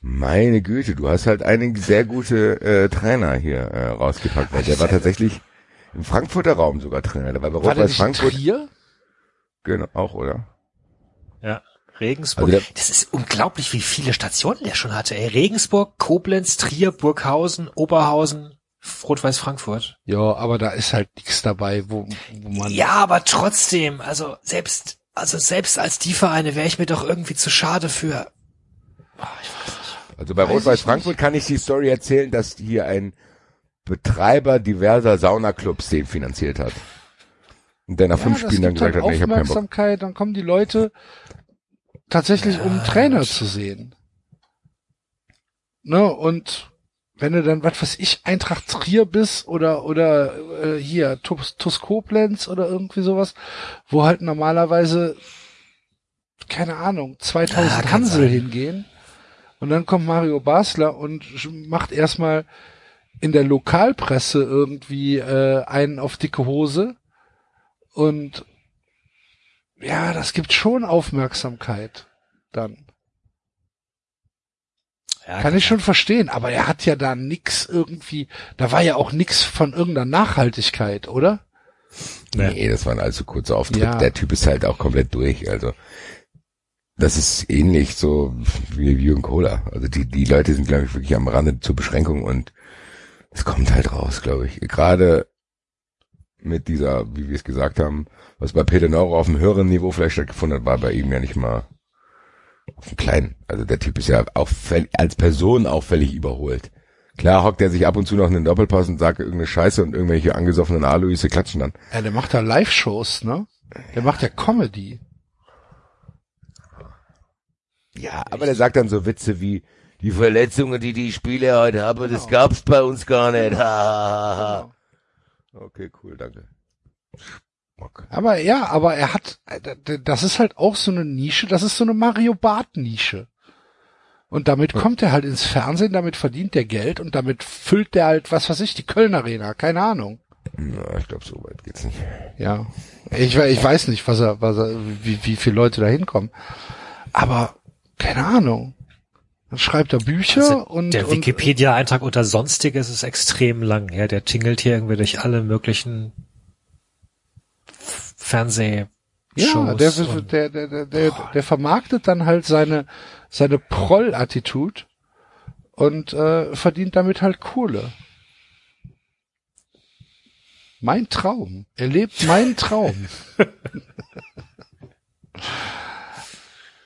Meine 0.00 0.62
Güte, 0.62 0.94
du 0.94 1.08
hast 1.08 1.26
halt 1.26 1.42
einige 1.42 1.80
sehr 1.80 2.04
gute 2.04 2.60
äh, 2.60 2.88
Trainer 2.88 3.34
hier 3.34 3.58
äh, 3.58 3.88
rausgepackt. 3.88 4.52
Weil 4.52 4.62
der 4.62 4.78
war 4.78 4.88
tatsächlich 4.88 5.40
im 5.94 6.04
Frankfurter 6.04 6.52
Raum 6.54 6.80
sogar 6.80 7.02
Trainer. 7.02 7.32
Der 7.32 7.42
war 7.42 7.50
bei 7.50 7.62
War 7.64 7.74
der 7.74 7.84
Rot-Weiß 7.84 7.96
Frankfurt. 7.96 8.32
Trier? 8.34 8.68
Genau, 9.64 9.86
auch, 9.94 10.14
oder? 10.14 10.46
Ja. 11.42 11.62
Regensburg. 12.00 12.46
Also 12.46 12.58
der- 12.60 12.74
das 12.74 12.90
ist 12.90 13.12
unglaublich, 13.12 13.72
wie 13.72 13.80
viele 13.80 14.12
Stationen 14.12 14.60
der 14.64 14.74
schon 14.74 14.94
hatte. 14.94 15.16
Ey. 15.16 15.26
Regensburg, 15.26 15.98
Koblenz, 15.98 16.56
Trier, 16.56 16.92
Burghausen, 16.92 17.68
Oberhausen, 17.74 18.54
Rot-Weiß 19.02 19.38
Frankfurt. 19.38 19.98
Ja, 20.04 20.34
aber 20.36 20.58
da 20.58 20.70
ist 20.70 20.92
halt 20.92 21.08
nichts 21.16 21.42
dabei, 21.42 21.82
wo, 21.88 22.06
wo 22.40 22.48
man. 22.50 22.70
Ja, 22.70 22.90
aber 22.90 23.24
trotzdem, 23.24 24.00
also 24.00 24.36
selbst, 24.42 24.97
also 25.18 25.38
selbst 25.38 25.78
als 25.78 25.98
die 25.98 26.14
Vereine 26.14 26.54
wäre 26.54 26.66
ich 26.66 26.78
mir 26.78 26.86
doch 26.86 27.06
irgendwie 27.06 27.34
zu 27.34 27.50
schade 27.50 27.88
für. 27.88 28.30
Also 30.16 30.34
bei 30.34 30.44
Weiß 30.44 30.50
Rot-Weiß 30.50 30.78
ich 30.78 30.84
Frankfurt 30.84 31.18
kann 31.18 31.34
ich 31.34 31.46
die 31.46 31.58
Story 31.58 31.88
erzählen, 31.88 32.30
dass 32.30 32.56
hier 32.56 32.86
ein 32.86 33.12
Betreiber 33.84 34.58
diverser 34.58 35.18
Saunaclubs 35.18 35.88
den 35.88 36.06
finanziert 36.06 36.58
hat. 36.58 36.72
Und 37.86 37.98
der 38.00 38.08
nach 38.08 38.18
Ja, 38.18 38.24
fünf 38.24 38.38
Spielen 38.40 38.62
dann 38.62 38.80
halt 38.80 38.92
gesagt 38.92 38.96
hat, 38.96 39.04
nee, 39.04 39.16
ich 39.16 39.22
habe 39.22 39.32
keinen 39.32 39.42
Bock. 39.42 39.50
Aufmerksamkeit, 39.56 40.02
dann 40.02 40.14
kommen 40.14 40.34
die 40.34 40.42
Leute 40.42 40.92
tatsächlich, 42.10 42.60
um 42.60 42.72
einen 42.72 42.84
Trainer 42.84 43.22
zu 43.22 43.44
sehen. 43.44 43.94
Ne, 45.82 46.04
und 46.04 46.70
wenn 47.18 47.32
du 47.32 47.42
dann, 47.42 47.62
was 47.64 47.82
weiß 47.82 47.98
ich, 47.98 48.20
Eintracht 48.24 48.68
Trier 48.68 49.04
bist 49.04 49.48
oder 49.48 49.84
oder 49.84 50.34
äh, 50.62 50.78
hier 50.78 51.20
Tus, 51.22 51.56
Tus 51.56 51.80
Koblenz 51.80 52.48
oder 52.48 52.68
irgendwie 52.68 53.02
sowas, 53.02 53.34
wo 53.88 54.04
halt 54.04 54.22
normalerweise 54.22 55.16
keine 56.48 56.76
Ahnung 56.76 57.16
2000 57.18 57.70
Ja, 57.70 57.82
kann 57.82 57.92
Hansel 57.92 58.28
hingehen 58.28 58.84
und 59.60 59.70
dann 59.70 59.86
kommt 59.86 60.06
Mario 60.06 60.40
Basler 60.40 60.96
und 60.96 61.24
macht 61.68 61.92
erstmal 61.92 62.44
in 63.20 63.32
der 63.32 63.44
Lokalpresse 63.44 64.42
irgendwie 64.42 65.18
äh, 65.18 65.64
einen 65.64 65.98
auf 65.98 66.16
dicke 66.16 66.46
Hose 66.46 66.94
und 67.94 68.44
ja, 69.80 70.12
das 70.12 70.32
gibt 70.32 70.52
schon 70.52 70.84
Aufmerksamkeit 70.84 72.06
dann. 72.52 72.87
Ja, 75.28 75.42
Kann 75.42 75.54
ich 75.54 75.66
schon 75.66 75.80
verstehen, 75.80 76.30
aber 76.30 76.50
er 76.50 76.66
hat 76.66 76.86
ja 76.86 76.96
da 76.96 77.14
nix 77.14 77.66
irgendwie, 77.66 78.28
da 78.56 78.72
war 78.72 78.80
ja 78.80 78.96
auch 78.96 79.12
nix 79.12 79.42
von 79.44 79.74
irgendeiner 79.74 80.06
Nachhaltigkeit, 80.06 81.06
oder? 81.06 81.40
Nee. 82.34 82.52
Nee, 82.54 82.68
das 82.70 82.86
war 82.86 82.94
ein 82.94 82.98
allzu 82.98 83.26
kurzer 83.26 83.56
Auftritt. 83.56 83.82
Ja. 83.82 83.98
Der 83.98 84.14
Typ 84.14 84.32
ist 84.32 84.46
halt 84.46 84.64
auch 84.64 84.78
komplett 84.78 85.14
durch. 85.14 85.50
Also 85.50 85.74
das 86.96 87.18
ist 87.18 87.50
ähnlich 87.50 87.96
so 87.96 88.34
wie 88.70 88.90
Jürgen 88.90 89.20
Kohler. 89.20 89.64
Also 89.70 89.86
die, 89.86 90.06
die 90.06 90.24
Leute 90.24 90.54
sind, 90.54 90.66
glaube 90.66 90.86
ich, 90.86 90.94
wirklich 90.94 91.14
am 91.14 91.28
Rande 91.28 91.60
zur 91.60 91.76
Beschränkung 91.76 92.22
und 92.22 92.54
es 93.30 93.44
kommt 93.44 93.74
halt 93.74 93.92
raus, 93.92 94.22
glaube 94.22 94.46
ich. 94.46 94.60
Gerade 94.60 95.28
mit 96.40 96.68
dieser, 96.68 97.04
wie 97.14 97.28
wir 97.28 97.36
es 97.36 97.44
gesagt 97.44 97.80
haben, 97.80 98.06
was 98.38 98.54
bei 98.54 98.64
Peter 98.64 98.88
Neuro 98.88 99.18
auf 99.18 99.28
einem 99.28 99.40
höheren 99.40 99.68
Niveau 99.68 99.90
vielleicht 99.90 100.14
stattgefunden 100.14 100.60
hat, 100.60 100.64
war 100.64 100.78
bei 100.78 100.92
ihm 100.92 101.12
ja 101.12 101.20
nicht 101.20 101.36
mal 101.36 101.66
kleinen. 102.96 103.36
Also 103.46 103.64
der 103.64 103.78
Typ 103.78 103.98
ist 103.98 104.08
ja 104.08 104.24
auch 104.34 104.48
als 104.96 105.16
Person 105.16 105.66
auch 105.66 105.82
völlig 105.82 106.14
überholt. 106.14 106.70
Klar 107.16 107.42
hockt 107.42 107.60
er 107.60 107.70
sich 107.70 107.86
ab 107.86 107.96
und 107.96 108.06
zu 108.06 108.14
noch 108.14 108.28
in 108.28 108.34
den 108.34 108.44
Doppelpass 108.44 108.88
und 108.88 108.98
sagt 108.98 109.18
irgendeine 109.18 109.46
Scheiße 109.46 109.82
und 109.82 109.94
irgendwelche 109.94 110.34
angesoffenen 110.34 110.84
Aloise 110.84 111.28
klatschen 111.28 111.60
dann. 111.60 111.72
Ja, 111.92 112.00
der 112.00 112.12
macht 112.12 112.32
da 112.32 112.40
Live-Shows, 112.40 113.24
ne? 113.24 113.46
Der 113.94 114.02
macht 114.02 114.22
ja 114.22 114.28
Comedy. 114.28 115.00
Ja, 117.96 118.22
aber 118.30 118.46
der 118.46 118.54
sagt 118.54 118.76
dann 118.76 118.88
so 118.88 119.04
Witze 119.04 119.40
wie, 119.40 119.64
die 120.00 120.12
Verletzungen, 120.12 120.80
die 120.80 120.92
die 120.92 121.12
Spieler 121.12 121.60
heute 121.60 121.82
haben, 121.82 122.10
das 122.10 122.28
gab's 122.28 122.62
bei 122.62 122.82
uns 122.82 123.06
gar 123.06 123.32
nicht. 123.32 123.56
Ha. 123.56 124.72
Okay, 125.54 125.90
cool, 126.04 126.16
danke. 126.16 126.46
Aber 128.10 128.38
ja, 128.38 128.66
aber 128.66 128.94
er 128.94 129.14
hat, 129.14 129.38
das 130.04 130.22
ist 130.22 130.38
halt 130.38 130.56
auch 130.56 130.76
so 130.76 130.90
eine 130.90 131.04
Nische, 131.04 131.46
das 131.46 131.62
ist 131.62 131.76
so 131.76 131.84
eine 131.84 131.94
Mario 131.94 132.34
Bart 132.34 132.76
Nische. 132.76 133.28
Und 134.30 134.46
damit 134.48 134.74
kommt 134.74 135.02
er 135.02 135.10
halt 135.10 135.24
ins 135.24 135.44
Fernsehen, 135.44 135.92
damit 135.92 136.14
verdient 136.14 136.54
er 136.54 136.66
Geld 136.66 137.00
und 137.00 137.14
damit 137.14 137.42
füllt 137.42 137.96
er 137.96 138.06
halt, 138.06 138.30
was 138.30 138.50
weiß 138.50 138.60
ich, 138.60 138.74
die 138.74 138.82
Köln 138.82 139.14
Arena, 139.14 139.54
keine 139.54 139.82
Ahnung. 139.82 140.20
Na, 140.56 140.98
ich 140.98 141.08
glaube, 141.08 141.24
so 141.24 141.36
weit 141.44 141.62
geht's 141.64 141.84
nicht. 141.84 141.96
Ja. 142.36 142.66
Ich, 143.10 143.36
ich 143.36 143.64
weiß 143.64 143.88
nicht, 143.88 144.06
was 144.06 144.20
er, 144.20 144.40
was 144.40 144.58
er, 144.58 144.74
wie, 145.02 145.18
wie 145.22 145.36
viele 145.36 145.56
Leute 145.56 145.80
da 145.80 145.86
hinkommen. 145.86 146.30
Aber, 147.12 147.54
keine 147.98 148.24
Ahnung. 148.24 148.74
Dann 149.50 149.58
schreibt 149.58 149.94
er 149.94 149.98
Bücher 149.98 150.42
Also 150.42 150.66
und, 150.66 150.92
der 150.92 151.10
Wikipedia-Eintrag 151.10 152.02
unter 152.02 152.24
Sonstiges 152.24 152.90
ist 152.90 153.02
extrem 153.02 153.62
lang. 153.62 153.90
Ja, 153.92 154.06
der 154.08 154.24
tingelt 154.24 154.60
hier 154.60 154.74
irgendwie 154.74 154.96
durch 154.96 155.20
alle 155.20 155.42
möglichen 155.42 156.12
F- 158.28 158.30
Fernsehshows. 158.30 158.88
ja, 159.36 159.74
der, 159.74 159.98
und- 160.08 160.32
der, 160.32 160.48
der, 160.50 160.68
der, 160.68 160.86
der, 160.86 161.12
der 161.34 161.42
vermarktet 161.42 162.08
dann 162.08 162.26
halt 162.26 162.44
seine, 162.44 162.86
seine 163.28 163.58
Proll-Attitude 163.58 164.82
und 165.72 166.12
äh, 166.12 166.54
verdient 166.56 166.96
damit 166.96 167.22
halt 167.22 167.40
Kohle. 167.40 167.92
Mein 170.80 171.08
Traum. 171.08 171.66
Er 171.76 171.88
lebt 171.88 172.24
meinen 172.24 172.56
Traum. 172.56 173.08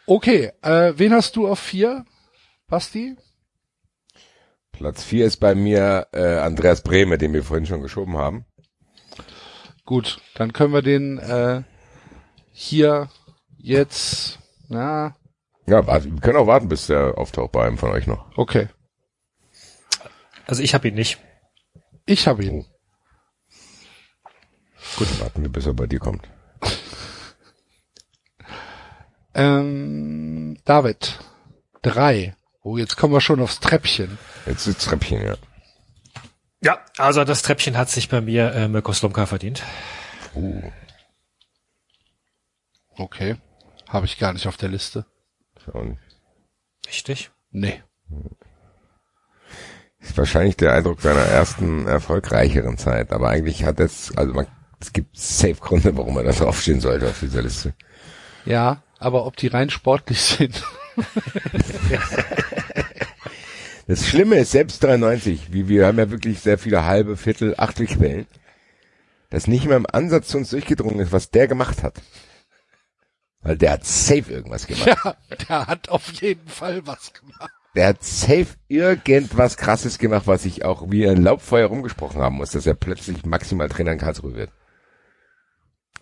okay, 0.07 0.53
äh, 0.63 0.93
wen 0.97 1.13
hast 1.13 1.37
du 1.37 1.47
auf 1.49 1.59
vier, 1.59 2.05
Basti? 2.69 3.17
Platz 4.73 5.05
vier 5.05 5.27
ist 5.27 5.37
bei 5.39 5.55
mir 5.55 6.09
äh, 6.13 6.39
Andreas 6.39 6.83
Brehme, 6.83 7.19
den 7.19 7.33
wir 7.35 7.45
vorhin 7.45 7.67
schon 7.67 7.83
geschoben 7.83 8.17
haben. 8.17 8.47
Gut, 9.85 10.21
dann 10.35 10.53
können 10.53 10.73
wir 10.73 10.83
den 10.83 11.19
äh, 11.19 11.63
hier 12.53 13.09
jetzt, 13.59 14.39
na, 14.69 15.17
Ja, 15.67 15.87
warte, 15.87 16.13
wir 16.13 16.21
können 16.21 16.39
auch 16.39 16.47
warten, 16.47 16.69
bis 16.69 16.87
der 16.87 17.19
auftaucht 17.19 17.53
bei 17.53 17.67
einem 17.67 17.79
von 17.79 17.91
euch 17.91 18.07
noch. 18.07 18.27
okay. 18.37 18.69
Also 20.47 20.63
ich 20.63 20.75
habe 20.75 20.89
ihn 20.89 20.95
nicht. 20.95 21.19
Ich 22.05 22.27
habe 22.27 22.45
ihn. 22.45 22.67
Gut, 24.97 25.21
warten 25.21 25.43
wir, 25.43 25.49
bis 25.51 25.67
er 25.67 25.73
bei 25.73 25.87
dir 25.87 26.01
kommt. 26.01 26.29
Ähm, 29.35 30.59
David, 30.65 31.19
drei. 31.83 32.35
Oh, 32.63 32.77
jetzt 32.77 32.97
kommen 32.97 33.15
wir 33.15 33.21
schon 33.21 33.41
aufs 33.41 33.61
Treppchen. 33.61 34.19
Jetzt 34.47 34.67
ist 34.67 34.85
Treppchen, 34.85 35.25
ja. 35.25 35.37
Ja, 36.63 36.79
also 36.97 37.25
das 37.25 37.43
Treppchen 37.43 37.77
hat 37.77 37.91
sich 37.91 38.09
bei 38.09 38.21
mir 38.21 38.53
äh, 38.53 38.69
Mirko 38.69 38.93
Slomka 38.93 39.27
verdient. 39.27 39.63
Uh, 40.35 40.63
Okay. 42.97 43.37
Habe 43.89 44.07
ich 44.07 44.19
gar 44.19 44.33
nicht 44.33 44.47
auf 44.47 44.57
der 44.57 44.69
Liste. 44.69 45.07
ist 45.57 45.75
auch 45.75 45.85
nicht. 45.85 46.01
Richtig? 46.87 47.31
Nee. 47.51 47.83
Ist 50.01 50.17
wahrscheinlich 50.17 50.57
der 50.57 50.73
Eindruck 50.73 51.01
seiner 51.01 51.21
ersten 51.21 51.87
erfolgreicheren 51.87 52.77
Zeit, 52.77 53.13
aber 53.13 53.29
eigentlich 53.29 53.65
hat 53.65 53.79
es, 53.81 54.17
also 54.17 54.33
man, 54.35 54.47
es 54.81 54.93
gibt 54.93 55.17
safe 55.17 55.55
Gründe, 55.55 55.97
warum 55.97 56.17
er 56.17 56.25
da 56.25 56.33
draufstehen 56.33 56.81
sollte 56.81 57.09
auf 57.09 57.21
dieser 57.21 57.43
Liste. 57.43 57.75
Ja, 58.45 58.83
aber 58.99 59.27
ob 59.27 59.37
die 59.37 59.47
rein 59.47 59.71
sportlich 59.71 60.21
sind. 60.21 60.63
Das 63.93 64.09
Schlimme 64.09 64.37
ist, 64.37 64.53
selbst 64.53 64.83
93, 64.85 65.53
wie 65.53 65.69
wir 65.69 65.87
haben 65.87 65.99
ja 65.99 66.11
wirklich 66.11 66.41
sehr 66.41 66.57
viele 66.57 66.87
halbe, 66.87 67.19
Viertel, 67.19 67.55
Achtelquellen, 67.59 68.27
dass 69.29 69.47
nicht 69.47 69.67
mal 69.67 69.77
im 69.77 69.85
Ansatz 69.85 70.29
zu 70.29 70.39
uns 70.39 70.49
durchgedrungen 70.49 70.99
ist, 70.99 71.13
was 71.13 71.31
der 71.31 71.47
gemacht 71.47 71.83
hat. 71.83 72.01
Weil 73.43 73.59
der 73.59 73.73
hat 73.73 73.85
safe 73.85 74.33
irgendwas 74.33 74.67
gemacht. 74.67 74.87
ja, 74.87 75.17
der 75.47 75.67
hat 75.67 75.91
auf 75.91 76.11
jeden 76.23 76.49
Fall 76.49 76.87
was 76.87 77.13
gemacht. 77.13 77.51
Der 77.75 77.89
hat 77.89 78.03
safe 78.03 78.47
irgendwas 78.67 79.59
krasses 79.59 79.99
gemacht, 79.99 80.27
was 80.27 80.47
ich 80.47 80.65
auch 80.65 80.91
wie 80.91 81.07
ein 81.07 81.23
Laubfeuer 81.23 81.67
rumgesprochen 81.67 82.23
haben 82.23 82.37
muss, 82.37 82.53
dass 82.53 82.65
er 82.65 82.73
plötzlich 82.73 83.27
maximal 83.27 83.69
Trainer 83.69 83.93
in 83.93 83.99
Karlsruhe 83.99 84.35
wird. 84.35 84.53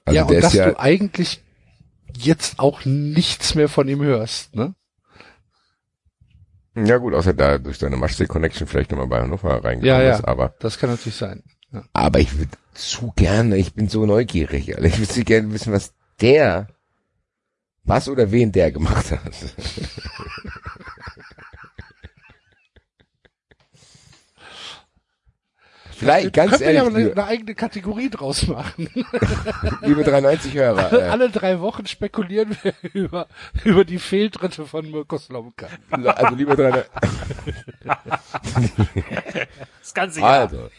Also 0.05 0.17
ja, 0.17 0.25
und 0.27 0.41
dass 0.41 0.53
ja, 0.53 0.71
du 0.71 0.79
eigentlich 0.79 1.43
jetzt 2.17 2.61
auch 2.61 2.85
nichts 2.85 3.57
mehr 3.57 3.69
von 3.69 3.89
ihm 3.89 4.01
hörst, 4.01 4.55
ne? 4.55 4.77
Ja 6.87 6.97
gut, 6.99 7.15
außer 7.15 7.33
da 7.35 7.59
durch 7.59 7.79
seine 7.79 7.97
Maschsee-Connection 7.97 8.67
vielleicht 8.67 8.91
nochmal 8.91 9.07
bei 9.07 9.21
Hannover 9.21 9.51
reingekommen 9.65 9.85
Ja, 9.85 10.03
ja. 10.03 10.15
ist, 10.17 10.25
aber, 10.25 10.55
Das 10.61 10.79
kann 10.79 10.91
natürlich 10.91 11.17
sein. 11.17 11.43
Ja. 11.73 11.83
aber 11.93 12.19
ich 12.19 12.37
würde 12.39 12.51
zu 12.75 13.13
gerne, 13.17 13.57
ich 13.57 13.75
bin 13.75 13.89
so 13.89 14.05
neugierig, 14.07 14.75
Alter. 14.75 14.87
ich 14.87 14.99
würde 14.99 15.13
so 15.13 15.23
gerne 15.23 15.53
wissen, 15.53 15.73
was 15.73 15.93
der, 16.21 16.67
was 17.85 18.09
oder 18.09 18.31
wen 18.33 18.53
der 18.53 18.73
gemacht 18.73 19.11
hat. 19.13 19.21
Vielleicht, 26.01 26.33
ganz 26.33 26.53
Können 26.53 26.61
wir 26.63 26.73
ja 26.73 26.83
ehrlich, 26.83 26.97
eine, 26.97 27.13
eine 27.13 27.25
eigene 27.27 27.55
Kategorie 27.55 28.09
draus 28.09 28.47
machen. 28.47 28.89
liebe 29.83 30.03
93-Hörer, 30.03 30.93
äh, 30.95 31.03
Alle 31.11 31.29
drei 31.29 31.61
Wochen 31.61 31.87
spekulieren 31.87 32.57
wir 32.63 32.73
über, 32.95 33.27
über 33.65 33.85
die 33.85 33.99
Fehltritte 33.99 34.65
von 34.65 34.91
Mirko 34.91 35.19
Slomka. 35.19 35.67
also 35.91 36.35
liebe 36.35 36.57
93 36.57 36.91
Das 39.81 39.93
ganze 39.93 40.21
Jahr. 40.21 40.31
Also, 40.31 40.71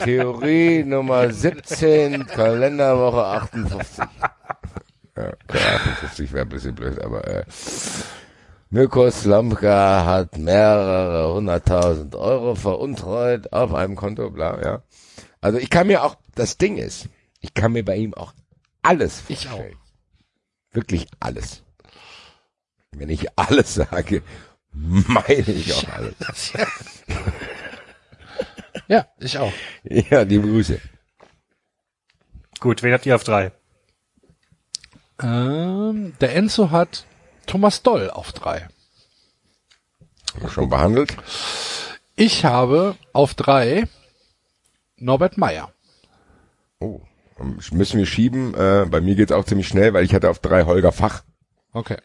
Theorie 0.00 0.84
Nummer 0.84 1.32
17, 1.32 2.26
Kalenderwoche 2.26 3.24
58. 3.24 4.04
Ja, 5.16 5.28
okay, 5.48 5.58
58 5.74 6.32
wäre 6.34 6.44
ein 6.44 6.48
bisschen 6.50 6.74
blöd, 6.74 7.02
aber 7.02 7.26
äh, 7.26 7.44
Mirko 8.74 9.08
Slomka 9.08 10.04
hat 10.04 10.36
mehrere 10.36 11.32
hunderttausend 11.32 12.16
Euro 12.16 12.56
veruntreut 12.56 13.52
auf 13.52 13.72
einem 13.72 13.94
Konto, 13.94 14.30
bla, 14.30 14.60
ja. 14.60 14.82
Also 15.40 15.58
ich 15.58 15.70
kann 15.70 15.86
mir 15.86 16.02
auch, 16.02 16.16
das 16.34 16.58
Ding 16.58 16.76
ist, 16.76 17.08
ich 17.38 17.54
kann 17.54 17.70
mir 17.70 17.84
bei 17.84 17.94
ihm 17.94 18.14
auch 18.14 18.34
alles 18.82 19.22
Ich 19.28 19.46
vorstellen. 19.46 19.76
Wirklich 20.72 21.06
alles. 21.20 21.62
Wenn 22.90 23.10
ich 23.10 23.38
alles 23.38 23.74
sage, 23.74 24.24
meine 24.72 25.52
ich 25.52 25.72
auch 25.72 25.88
alles. 25.90 26.52
Ja, 28.88 29.06
ich 29.20 29.38
auch. 29.38 29.52
Ja, 29.84 30.22
liebe 30.22 30.48
Grüße. 30.48 30.80
Gut, 32.58 32.82
wen 32.82 32.92
habt 32.92 33.06
ihr 33.06 33.14
auf 33.14 33.22
drei? 33.22 33.52
Ähm, 35.22 36.14
der 36.20 36.34
Enzo 36.34 36.72
hat 36.72 37.06
Thomas 37.46 37.82
Doll 37.82 38.10
auf 38.10 38.32
drei. 38.32 38.68
Schon 40.48 40.68
behandelt? 40.68 41.16
Ich 42.16 42.44
habe 42.44 42.96
auf 43.12 43.34
drei 43.34 43.84
Norbert 44.96 45.38
Meyer. 45.38 45.72
Oh, 46.80 47.00
müssen 47.72 47.98
wir 47.98 48.06
schieben. 48.06 48.54
Äh, 48.54 48.86
bei 48.88 49.00
mir 49.00 49.14
geht's 49.14 49.32
auch 49.32 49.44
ziemlich 49.44 49.68
schnell, 49.68 49.94
weil 49.94 50.04
ich 50.04 50.14
hatte 50.14 50.30
auf 50.30 50.38
drei 50.40 50.64
Holger 50.64 50.92
Fach. 50.92 51.22
Okay. 51.72 51.98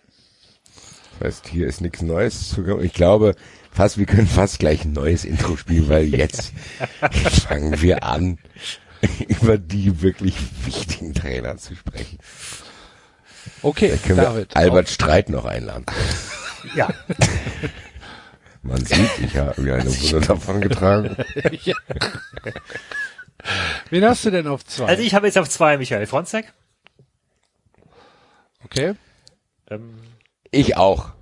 Das 1.19 1.27
heißt, 1.27 1.48
hier 1.48 1.68
ist 1.68 1.82
nichts 1.82 2.01
Neues. 2.01 2.50
zu- 2.50 2.80
Ich 2.80 2.93
glaube, 2.93 3.35
fast, 3.72 3.98
wir 3.98 4.06
können 4.06 4.27
fast 4.27 4.59
gleich 4.59 4.85
ein 4.85 4.93
neues 4.93 5.26
Intro 5.26 5.58
spielen, 5.58 5.90
weil 5.90 6.06
jetzt 6.06 6.53
fangen 7.48 7.82
wir 7.82 8.03
an, 8.03 8.38
über 9.27 9.58
die 9.58 10.01
wirklich 10.01 10.35
wichtigen 10.66 11.14
Trainer 11.14 11.58
zu 11.58 11.76
sprechen. 11.76 12.19
Okay, 13.61 13.98
Können 14.06 14.18
David. 14.18 14.50
wir 14.53 14.58
Albert 14.58 14.90
Streit 14.90 15.30
noch 15.30 15.45
einladen. 15.45 15.85
Ja. 16.76 16.90
Man 18.64 18.85
sieht, 18.85 19.09
ich 19.22 19.38
habe 19.38 19.59
mir 19.61 19.76
eine 19.76 19.85
Wunde 19.90 20.19
davon 20.27 20.59
getragen. 20.59 21.16
ja. 21.64 21.74
Wen 23.90 24.03
hast 24.06 24.26
du 24.26 24.30
denn 24.30 24.45
auf 24.45 24.66
zwei? 24.66 24.85
Also 24.88 25.01
ich 25.01 25.14
habe 25.16 25.26
jetzt 25.26 25.38
auf 25.38 25.48
zwei 25.50 25.77
Michael 25.77 26.06
Fronzek. 26.06 26.51
okay. 28.66 28.93
Ähm, 29.72 30.00
Ich 30.51 30.76
auch. 30.76 31.14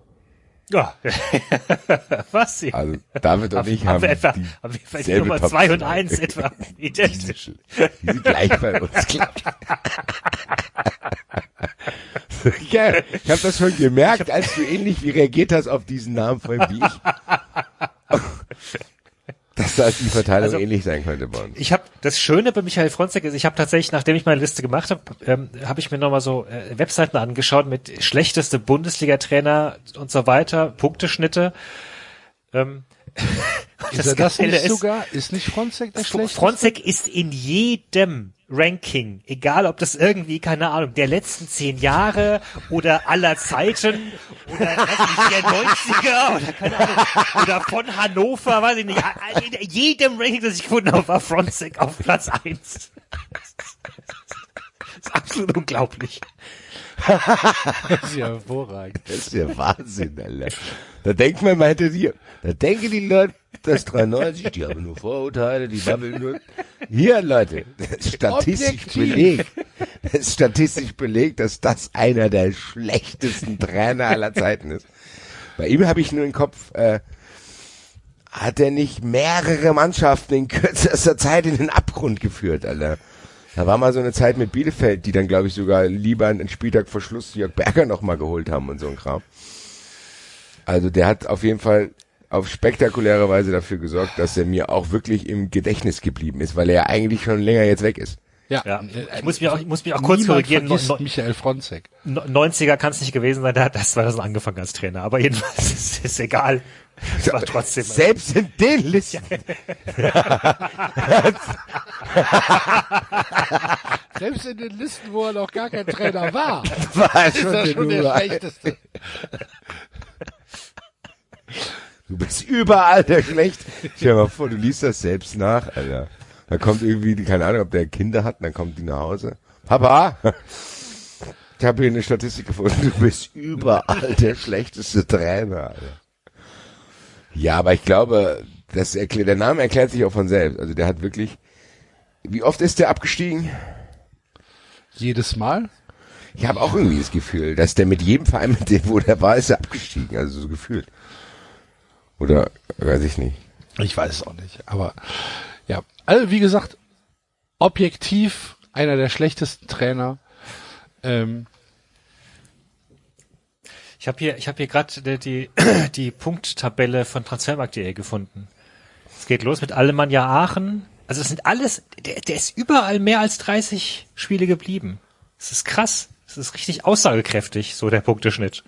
Ja. 0.69 0.93
Was? 2.31 2.59
Sie? 2.59 2.73
Also 2.73 2.95
David 3.21 3.53
und 3.53 3.67
ich 3.67 3.85
haben 3.85 4.01
wir 4.01 4.09
etwa, 4.09 4.33
die 4.33 4.45
haben 4.61 4.73
wir 4.73 5.03
selbe 5.03 5.27
Nummer 5.27 5.39
Top 5.39 5.49
zwei 5.49 5.71
und 5.71 5.81
eins 5.81 6.19
etwa 6.19 6.51
identisch. 6.77 7.51
Die 8.01 8.05
sind 8.05 8.23
gleich 8.23 8.59
bei 8.59 8.81
uns. 8.81 8.91
ja, 12.69 12.97
ich 12.97 13.29
habe 13.31 13.41
das 13.41 13.57
schon 13.57 13.77
gemerkt, 13.77 14.29
als 14.29 14.55
du 14.55 14.61
ähnlich 14.61 15.01
wie 15.03 15.11
reagiert 15.11 15.53
hast 15.53 15.67
auf 15.69 15.85
diesen 15.85 16.15
Namen 16.15 16.41
vorhin 16.41 16.65
wie 16.69 16.79
ich. 16.85 17.01
Dass 19.57 19.75
da 19.75 19.89
die 19.89 20.09
Verteilung 20.09 20.43
Also- 20.43 20.59
ähnlich 20.59 20.83
sein 20.83 21.03
könnte 21.03 21.27
bei 21.27 21.39
uns. 21.39 21.57
Ich 21.57 21.73
habe 21.73 21.83
das 22.01 22.19
Schöne 22.19 22.51
bei 22.51 22.61
Michael 22.61 22.89
Fronzek 22.89 23.23
ist, 23.23 23.33
ich 23.33 23.45
habe 23.45 23.55
tatsächlich, 23.55 23.91
nachdem 23.91 24.15
ich 24.15 24.25
meine 24.25 24.39
Liste 24.39 24.61
gemacht 24.61 24.91
habe, 24.91 25.01
ähm, 25.25 25.49
habe 25.65 25.79
ich 25.79 25.89
mir 25.91 25.97
nochmal 25.97 26.21
so 26.21 26.45
äh, 26.45 26.77
Webseiten 26.77 27.17
angeschaut 27.17 27.67
mit 27.67 28.03
schlechteste 28.03 28.59
Bundesliga-Trainer 28.59 29.77
und 29.97 30.11
so 30.11 30.27
weiter, 30.27 30.67
Punkteschnitte. 30.77 31.53
Ähm, 32.53 32.83
Ist 33.91 34.05
das 34.05 34.37
Geile 34.37 34.51
nicht 34.51 34.63
ist, 34.65 34.69
sogar? 34.69 35.05
Ist 35.11 35.33
nicht 35.33 35.47
Fronzek 35.47 35.93
der 35.93 36.03
schlechteste? 36.03 36.39
Fronzek 36.39 36.79
ist 36.79 37.07
in 37.07 37.31
jedem 37.31 38.33
Ranking, 38.49 39.21
egal 39.25 39.65
ob 39.65 39.77
das 39.77 39.93
irgendwie, 39.95 40.39
keine 40.39 40.69
Ahnung, 40.69 40.93
der 40.93 41.07
letzten 41.07 41.49
zehn 41.49 41.77
Jahre 41.77 42.39
oder 42.69 43.09
aller 43.09 43.35
Zeiten 43.35 44.13
oder 44.47 44.65
weiß 44.65 44.99
nicht, 44.99 45.31
der 45.31 45.43
90er 45.43 46.35
oder 46.37 46.53
keine 46.53 46.77
Ahnung, 46.77 47.43
oder 47.43 47.61
von 47.61 47.97
Hannover, 47.97 48.61
weiß 48.61 48.77
ich 48.77 48.85
nicht, 48.85 49.03
in 49.59 49.69
jedem 49.69 50.17
Ranking, 50.17 50.41
das 50.41 50.55
ich 50.55 50.63
gefunden 50.63 50.93
habe, 50.93 51.07
war 51.07 51.19
Fronzek 51.19 51.79
auf 51.79 51.97
Platz 51.97 52.29
eins. 52.29 52.91
Das 53.11 53.53
ist 54.95 55.15
absolut 55.15 55.57
unglaublich. 55.57 56.21
Das 57.05 58.03
ist 58.03 58.15
ja 58.15 58.27
hervorragend. 58.27 59.01
Das 59.07 59.17
ist 59.17 59.33
ja 59.33 59.57
Wahnsinn, 59.57 60.19
Alter. 60.19 60.55
Da 61.07 61.13
denkt 61.13 61.41
man, 61.41 61.57
man 61.57 61.69
hätte 61.69 61.89
hier, 61.89 62.15
da 62.43 62.51
denken 62.51 62.91
die 62.91 63.07
Leute, 63.07 63.33
das 63.63 63.85
93, 63.85 64.51
die 64.51 64.65
haben 64.65 64.83
nur 64.83 64.97
Vorurteile, 64.97 65.69
die 65.69 65.77
babbeln 65.77 66.21
nur. 66.21 66.37
Hier, 66.89 67.21
Leute, 67.21 67.63
statistisch 68.01 68.67
Objektiv. 68.67 68.93
belegt. 68.93 69.45
Statistisch 70.21 70.93
belegt, 70.97 71.39
dass 71.39 71.61
das 71.61 71.91
einer 71.93 72.29
der 72.29 72.51
schlechtesten 72.51 73.57
Trainer 73.57 74.07
aller 74.07 74.33
Zeiten 74.33 74.71
ist. 74.71 74.85
Bei 75.57 75.69
ihm 75.69 75.87
habe 75.87 76.01
ich 76.01 76.11
nur 76.11 76.25
im 76.25 76.33
Kopf, 76.33 76.73
äh, 76.73 76.99
hat 78.29 78.59
er 78.59 78.71
nicht 78.71 79.01
mehrere 79.01 79.73
Mannschaften 79.73 80.33
in 80.33 80.47
kürzester 80.49 81.15
Zeit 81.15 81.45
in 81.45 81.55
den 81.55 81.69
Abgrund 81.69 82.19
geführt, 82.19 82.65
Alter. 82.65 82.97
Da 83.55 83.65
war 83.65 83.77
mal 83.77 83.93
so 83.93 83.99
eine 83.99 84.11
Zeit 84.11 84.37
mit 84.37 84.51
Bielefeld, 84.51 85.05
die 85.05 85.13
dann, 85.13 85.29
glaube 85.29 85.47
ich, 85.47 85.53
sogar 85.53 85.85
lieber 85.85 86.27
einen 86.27 86.49
Spieltag 86.49 86.89
vor 86.89 86.99
Schluss 86.99 87.33
Jörg 87.33 87.53
Berger 87.53 87.85
nochmal 87.85 88.17
geholt 88.17 88.51
haben 88.51 88.67
und 88.67 88.79
so 88.79 88.89
ein 88.89 88.97
Kram. 88.97 89.21
Also 90.67 90.89
der 90.91 91.07
hat 91.07 91.25
auf 91.27 91.43
jeden 91.43 91.59
Fall 91.59 91.91
auf 92.29 92.47
spektakuläre 92.49 93.29
Weise 93.29 93.51
dafür 93.51 93.77
gesorgt, 93.77 94.19
dass 94.19 94.35
er 94.37 94.45
mir 94.45 94.69
auch 94.69 94.91
wirklich 94.91 95.27
im 95.29 95.49
Gedächtnis 95.49 96.01
geblieben 96.01 96.41
ist, 96.41 96.55
weil 96.57 96.69
er 96.69 96.75
ja 96.75 96.85
eigentlich 96.87 97.23
schon 97.23 97.39
länger 97.39 97.63
jetzt 97.63 97.81
weg 97.83 97.97
ist. 97.97 98.17
Ja, 98.49 98.61
Ja, 98.65 98.79
äh, 98.81 99.17
ich 99.19 99.23
muss 99.23 99.41
mich 99.41 99.49
auch, 99.49 99.59
ich 99.59 99.65
muss 99.65 99.83
mich 99.83 99.93
auch 99.93 100.01
kurz 100.01 100.25
korrigieren. 100.25 100.67
Michael 100.99 101.33
Fronzek. 101.33 101.89
No- 102.05 102.21
90er 102.21 102.77
kann 102.77 102.91
es 102.91 103.01
nicht 103.01 103.11
gewesen 103.11 103.41
sein, 103.43 103.53
da 103.53 103.63
hat 103.65 103.75
das 103.75 103.91
2000 103.91 104.23
angefangen 104.23 104.59
als 104.59 104.71
Trainer. 104.73 105.01
Aber 105.03 105.19
jedenfalls 105.19 105.71
ist, 105.73 106.05
ist 106.05 106.19
egal. 106.19 106.61
Es 107.19 107.31
war 107.31 107.41
trotzdem. 107.43 107.83
Selbst 107.87 108.35
in 108.35 108.49
den 108.59 108.83
Listen. 108.91 109.21
Selbst 114.19 114.45
in 114.47 114.57
den 114.57 114.77
Listen, 114.77 115.11
wo 115.13 115.25
er 115.27 115.33
noch 115.33 115.51
gar 115.51 115.69
kein 115.69 115.85
Trainer 115.85 116.33
war, 116.33 116.63
war 116.95 117.15
er 117.15 117.27
ist 117.27 117.37
schon, 117.39 117.53
er 117.53 117.63
der 117.65 117.73
schon 117.73 117.89
der 117.89 117.97
Nummer 117.99 118.13
eins. 118.13 118.25
schlechteste. 118.27 118.77
Du 122.09 122.17
bist 122.17 122.43
überall 122.43 123.03
der 123.03 123.21
schlecht. 123.21 123.59
Stell 123.97 124.13
dir 124.13 124.15
mal 124.15 124.29
vor, 124.29 124.49
du 124.49 124.55
liest 124.55 124.83
das 124.83 125.01
selbst 125.01 125.37
nach, 125.37 125.75
Alter. 125.75 126.07
Da 126.47 126.57
kommt 126.57 126.81
irgendwie, 126.81 127.15
keine 127.25 127.45
Ahnung, 127.45 127.61
ob 127.61 127.71
der 127.71 127.85
Kinder 127.87 128.23
hat, 128.23 128.39
und 128.39 128.45
dann 128.45 128.53
kommt 128.53 128.77
die 128.77 128.83
nach 128.83 128.99
Hause. 128.99 129.35
Papa, 129.65 130.17
ich 131.59 131.65
habe 131.65 131.83
hier 131.83 131.91
eine 131.91 132.03
Statistik 132.03 132.47
gefunden, 132.47 132.93
du 132.93 133.01
bist 133.01 133.35
überall 133.35 134.15
der 134.15 134.35
schlechteste 134.35 135.05
Trainer, 135.05 135.71
Alter. 135.71 136.01
Ja, 137.33 137.59
aber 137.59 137.73
ich 137.73 137.83
glaube, 137.83 138.45
das 138.73 138.95
erklärt, 138.95 139.27
der 139.27 139.35
Name 139.35 139.61
erklärt 139.61 139.91
sich 139.91 140.05
auch 140.05 140.11
von 140.11 140.27
selbst. 140.27 140.59
Also 140.59 140.73
der 140.73 140.87
hat 140.87 141.01
wirklich, 141.01 141.37
wie 142.23 142.43
oft 142.43 142.61
ist 142.61 142.79
der 142.79 142.89
abgestiegen? 142.89 143.49
Jedes 144.93 145.35
Mal? 145.35 145.69
Ich 146.33 146.45
habe 146.45 146.61
auch 146.61 146.73
irgendwie 146.73 146.99
das 146.99 147.11
Gefühl, 147.11 147.55
dass 147.55 147.75
der 147.75 147.85
mit 147.85 148.01
jedem 148.01 148.25
Verein, 148.25 148.51
mit 148.51 148.69
dem 148.69 148.87
wo 148.87 148.99
der 148.99 149.21
war, 149.21 149.35
ist 149.35 149.49
er 149.49 149.57
abgestiegen. 149.57 150.17
Also 150.17 150.41
so 150.41 150.47
gefühlt. 150.47 150.87
Oder 152.19 152.51
weiß 152.77 153.03
ich 153.03 153.17
nicht. 153.17 153.37
Ich 153.79 153.95
weiß 153.95 154.11
es 154.11 154.23
auch 154.23 154.33
nicht. 154.33 154.59
Aber 154.65 154.93
ja, 155.67 155.81
also 156.05 156.31
wie 156.31 156.39
gesagt, 156.39 156.77
objektiv 157.59 158.55
einer 158.73 158.95
der 158.95 159.09
schlechtesten 159.09 159.67
Trainer. 159.67 160.17
Ähm, 161.03 161.47
Ich 163.99 164.07
habe 164.07 164.19
hier, 164.19 164.37
ich 164.37 164.47
habe 164.47 164.55
hier 164.55 164.67
gerade 164.67 165.01
die, 165.01 165.17
die, 165.17 165.49
die 165.95 166.11
Punkttabelle 166.11 167.03
von 167.03 167.25
Transfermarkt.de 167.25 167.91
gefunden. 167.93 168.47
Es 169.19 169.25
geht 169.25 169.43
los 169.43 169.59
mit 169.59 169.73
Alemannia 169.73 170.25
Aachen. 170.25 170.85
Also 171.07 171.19
es 171.19 171.27
sind 171.27 171.45
alles, 171.45 171.83
der, 172.05 172.21
der 172.21 172.37
ist 172.37 172.57
überall 172.57 172.99
mehr 172.99 173.19
als 173.19 173.37
30 173.39 174.07
Spiele 174.15 174.47
geblieben. 174.47 174.99
Das 175.37 175.51
ist 175.51 175.65
krass. 175.65 176.09
Das 176.25 176.37
ist 176.37 176.53
richtig 176.53 176.85
aussagekräftig, 176.85 177.75
so 177.75 177.89
der 177.89 177.99
Punkteschnitt. 177.99 178.63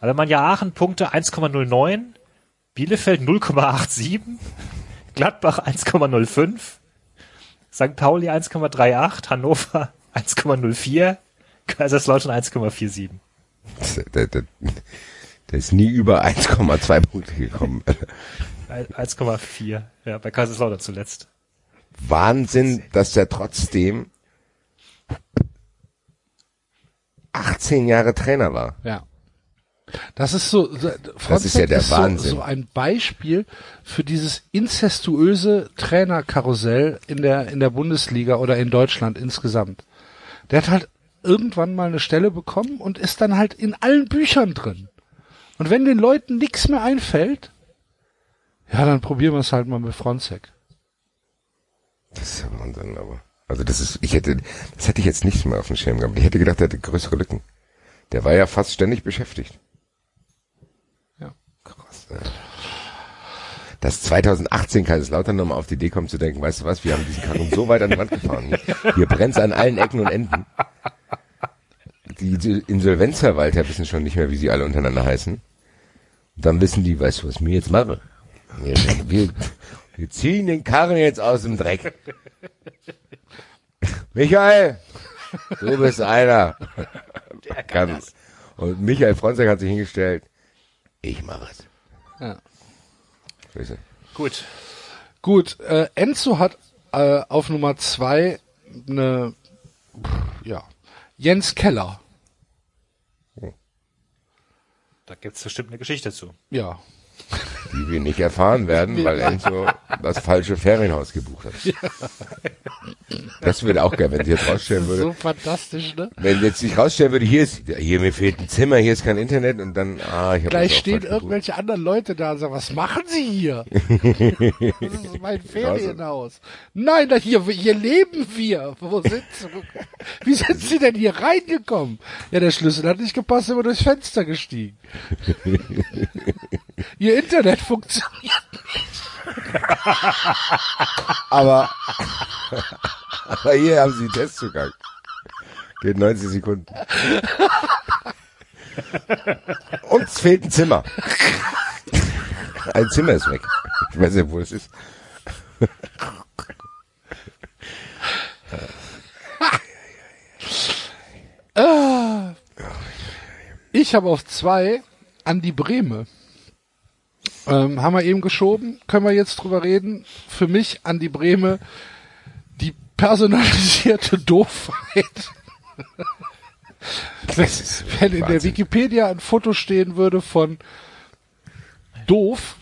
Alemannia 0.00 0.40
Aachen 0.40 0.72
Punkte 0.72 1.12
1,09, 1.12 2.14
Bielefeld 2.74 3.20
0,87, 3.22 4.20
Gladbach 5.14 5.58
1,05, 5.66 6.58
St. 7.72 7.96
Pauli 7.96 8.30
1,38, 8.30 9.28
Hannover 9.30 9.92
1,04, 10.14 11.16
Kaiserslautern 11.66 12.32
1,47. 12.32 13.10
Der, 14.14 14.26
der, 14.26 14.44
der 15.50 15.58
ist 15.58 15.72
nie 15.72 15.88
über 15.88 16.24
1,2 16.24 17.00
Punkte 17.06 17.34
gekommen. 17.34 17.82
1,4. 18.68 19.82
Ja, 20.04 20.18
bei 20.18 20.30
Kaiserslautern 20.30 20.80
zuletzt. 20.80 21.28
Wahnsinn, 22.08 22.84
dass 22.92 23.12
der 23.12 23.28
trotzdem 23.28 24.10
18 27.32 27.88
Jahre 27.88 28.14
Trainer 28.14 28.54
war. 28.54 28.76
ja. 28.84 29.04
Das 30.14 30.34
ist 30.34 30.50
so, 30.50 30.74
so 30.76 30.90
Das 31.28 31.44
ist 31.44 31.56
ja 31.56 31.66
der 31.66 31.80
so, 31.80 31.96
Wahnsinn. 31.96 32.30
so 32.30 32.40
ein 32.42 32.68
Beispiel 32.72 33.46
für 33.82 34.04
dieses 34.04 34.42
incestuöse 34.52 35.70
Trainerkarussell 35.76 37.00
in 37.06 37.22
der, 37.22 37.48
in 37.48 37.60
der 37.60 37.70
Bundesliga 37.70 38.36
oder 38.36 38.56
in 38.56 38.70
Deutschland 38.70 39.18
insgesamt. 39.18 39.84
Der 40.50 40.62
hat 40.62 40.68
halt 40.70 40.88
irgendwann 41.22 41.74
mal 41.74 41.88
eine 41.88 42.00
Stelle 42.00 42.30
bekommen 42.30 42.78
und 42.78 42.98
ist 42.98 43.20
dann 43.20 43.36
halt 43.36 43.54
in 43.54 43.74
allen 43.74 44.08
Büchern 44.08 44.54
drin. 44.54 44.88
Und 45.58 45.70
wenn 45.70 45.84
den 45.84 45.98
Leuten 45.98 46.38
nichts 46.38 46.68
mehr 46.68 46.82
einfällt, 46.82 47.52
ja, 48.72 48.84
dann 48.86 49.00
probieren 49.00 49.34
wir 49.34 49.40
es 49.40 49.52
halt 49.52 49.66
mal 49.66 49.80
mit 49.80 49.94
Fronzek. 49.94 50.52
Das 52.14 52.34
ist 52.34 52.40
ja 52.42 52.58
Wahnsinn, 52.58 52.96
aber. 52.96 53.20
Also 53.46 53.64
das 53.64 53.80
ist, 53.80 53.98
ich 54.00 54.12
hätte, 54.14 54.36
das 54.76 54.86
hätte 54.86 55.00
ich 55.00 55.06
jetzt 55.06 55.24
nicht 55.24 55.44
mehr 55.44 55.58
auf 55.58 55.66
dem 55.66 55.76
Schirm 55.76 55.98
gehabt. 55.98 56.16
Ich 56.16 56.24
hätte 56.24 56.38
gedacht, 56.38 56.60
er 56.60 56.64
hätte 56.64 56.78
größere 56.78 57.16
Lücken. 57.16 57.42
Der 58.12 58.24
war 58.24 58.32
ja 58.32 58.46
fast 58.46 58.72
ständig 58.72 59.02
beschäftigt. 59.02 59.58
Ja. 62.10 62.16
Dass 63.80 64.02
2018 64.02 64.84
Kaiserslautern 64.84 65.36
nochmal 65.36 65.56
auf 65.56 65.66
die 65.66 65.74
Idee 65.74 65.88
kommt 65.88 66.10
zu 66.10 66.18
denken, 66.18 66.42
weißt 66.42 66.60
du 66.60 66.64
was, 66.66 66.84
wir 66.84 66.92
haben 66.92 67.06
diesen 67.06 67.22
Karren 67.22 67.50
so 67.50 67.66
weit 67.66 67.80
an 67.80 67.90
die 67.90 67.98
Wand 67.98 68.10
gefahren. 68.10 68.46
Hier, 68.48 68.94
hier 68.94 69.06
brennt's 69.06 69.38
an 69.38 69.52
allen 69.52 69.78
Ecken 69.78 70.00
und 70.00 70.08
Enden. 70.08 70.44
Die 72.20 72.62
Insolvenzverwalter 72.66 73.66
wissen 73.66 73.86
schon 73.86 74.02
nicht 74.02 74.16
mehr, 74.16 74.30
wie 74.30 74.36
sie 74.36 74.50
alle 74.50 74.66
untereinander 74.66 75.06
heißen. 75.06 75.40
Und 76.36 76.46
dann 76.46 76.60
wissen 76.60 76.84
die, 76.84 77.00
weißt 77.00 77.22
du, 77.22 77.28
was 77.28 77.40
wir 77.40 77.54
jetzt 77.54 77.70
machen? 77.70 78.00
Wir, 78.62 78.74
wir, 79.06 79.28
wir 79.96 80.10
ziehen 80.10 80.46
den 80.46 80.62
Karren 80.62 80.98
jetzt 80.98 81.20
aus 81.20 81.42
dem 81.42 81.56
Dreck. 81.56 81.94
Michael, 84.12 84.78
du 85.60 85.78
bist 85.78 86.02
einer. 86.02 86.56
Der 87.48 87.62
kann 87.62 87.98
Und 88.56 88.82
Michael 88.82 89.14
Fronzek 89.14 89.48
hat 89.48 89.60
sich 89.60 89.70
hingestellt. 89.70 90.24
Ich 91.00 91.22
mache 91.22 91.48
es. 91.50 91.69
Ja. 92.20 92.38
Grüße. 93.52 93.78
Gut. 94.14 94.44
Gut, 95.22 95.58
äh, 95.60 95.88
Enzo 95.94 96.38
hat 96.38 96.56
äh, 96.92 97.22
auf 97.28 97.48
Nummer 97.50 97.76
zwei 97.76 98.38
eine, 98.88 99.34
ja, 100.44 100.64
Jens 101.16 101.54
Keller. 101.54 102.00
Da 105.10 105.16
gibt's 105.16 105.42
bestimmt 105.42 105.70
eine 105.70 105.78
Geschichte 105.78 106.12
zu. 106.12 106.32
Ja. 106.50 106.78
Die 107.72 107.90
wir 107.90 108.00
nicht 108.00 108.20
erfahren 108.20 108.66
werden, 108.66 109.04
weil 109.04 109.20
Enzo 109.20 109.66
das 110.02 110.18
falsche 110.18 110.56
Ferienhaus 110.56 111.12
gebucht 111.12 111.46
hat. 111.46 111.54
Das 113.40 113.62
würde 113.62 113.82
auch 113.82 113.96
geil, 113.96 114.10
wenn 114.10 114.24
sie 114.24 114.32
jetzt 114.32 114.48
rausstellen 114.48 114.86
würde. 114.86 115.02
So 115.02 115.12
fantastisch, 115.12 115.94
ne? 115.96 116.10
Wenn 116.16 116.42
jetzt 116.42 116.58
sich 116.58 116.76
rausstellen 116.76 117.12
würde, 117.12 117.24
hier 117.24 117.42
ist, 117.42 117.62
hier 117.78 118.00
mir 118.00 118.12
fehlt 118.12 118.38
ein 118.38 118.48
Zimmer, 118.48 118.76
hier 118.76 118.92
ist 118.92 119.04
kein 119.04 119.18
Internet 119.18 119.60
und 119.60 119.74
dann, 119.74 120.00
ah, 120.00 120.36
ich 120.36 120.42
habe 120.42 120.50
Gleich 120.50 120.76
stehen 120.76 121.02
irgendwelche 121.02 121.54
anderen 121.54 121.82
Leute 121.82 122.14
da 122.14 122.32
und 122.32 122.38
sagen, 122.38 122.52
was 122.52 122.72
machen 122.72 123.02
Sie 123.06 123.22
hier? 123.22 123.64
Das 124.80 124.94
ist 124.94 125.20
mein 125.20 125.40
Ferienhaus. 125.40 126.40
Nein, 126.74 127.08
da 127.08 127.16
hier, 127.16 127.42
hier 127.44 127.74
leben 127.74 128.26
wir. 128.36 128.74
Wo 128.80 129.00
sind 129.00 129.22
Sie? 129.32 129.46
Wie 130.24 130.34
sind 130.34 130.60
Sie 130.60 130.78
denn 130.78 130.94
hier 130.94 131.14
reingekommen? 131.16 131.98
Ja, 132.30 132.40
der 132.40 132.50
Schlüssel 132.50 132.88
hat 132.88 132.98
nicht 132.98 133.14
gepasst, 133.14 133.46
sind 133.46 133.56
wir 133.56 133.62
durchs 133.62 133.82
Fenster 133.82 134.24
gestiegen. 134.24 134.78
Ihr 136.98 137.18
Internet 137.18 137.60
funktioniert. 137.60 138.42
Aber, 141.30 141.70
aber 143.26 143.52
hier 143.54 143.80
haben 143.80 143.92
Sie 143.92 144.04
einen 144.04 144.12
Testzugang. 144.12 144.70
Geht 145.82 145.98
90 145.98 146.28
Sekunden. 146.28 146.66
Uns 149.88 150.20
fehlt 150.20 150.44
ein 150.44 150.50
Zimmer. 150.50 150.84
Ein 152.74 152.88
Zimmer 152.90 153.12
ist 153.12 153.30
weg. 153.30 153.42
Ich 153.92 154.00
weiß 154.00 154.14
nicht, 154.14 154.30
wo 154.30 154.40
es 154.40 154.52
ist. 154.52 154.70
Ich 163.72 163.94
habe 163.94 164.08
auf 164.08 164.24
zwei 164.24 164.82
an 165.24 165.40
die 165.40 165.52
Breme. 165.52 166.06
Ähm, 167.46 167.80
haben 167.82 167.94
wir 167.94 168.02
eben 168.02 168.20
geschoben, 168.20 168.80
können 168.86 169.06
wir 169.06 169.12
jetzt 169.12 169.36
drüber 169.36 169.62
reden. 169.62 170.04
Für 170.28 170.48
mich 170.48 170.80
an 170.84 170.98
die 170.98 171.08
Breme 171.08 171.58
die 172.60 172.74
personalisierte 172.96 174.18
Doofheit. 174.26 175.30
Das 177.36 177.84
Wenn 178.00 178.14
in 178.14 178.26
der. 178.26 178.42
Wikipedia 178.42 179.08
ein 179.08 179.20
Foto 179.20 179.52
stehen 179.52 179.96
würde 179.96 180.22
von 180.22 180.58
doof, 182.06 182.56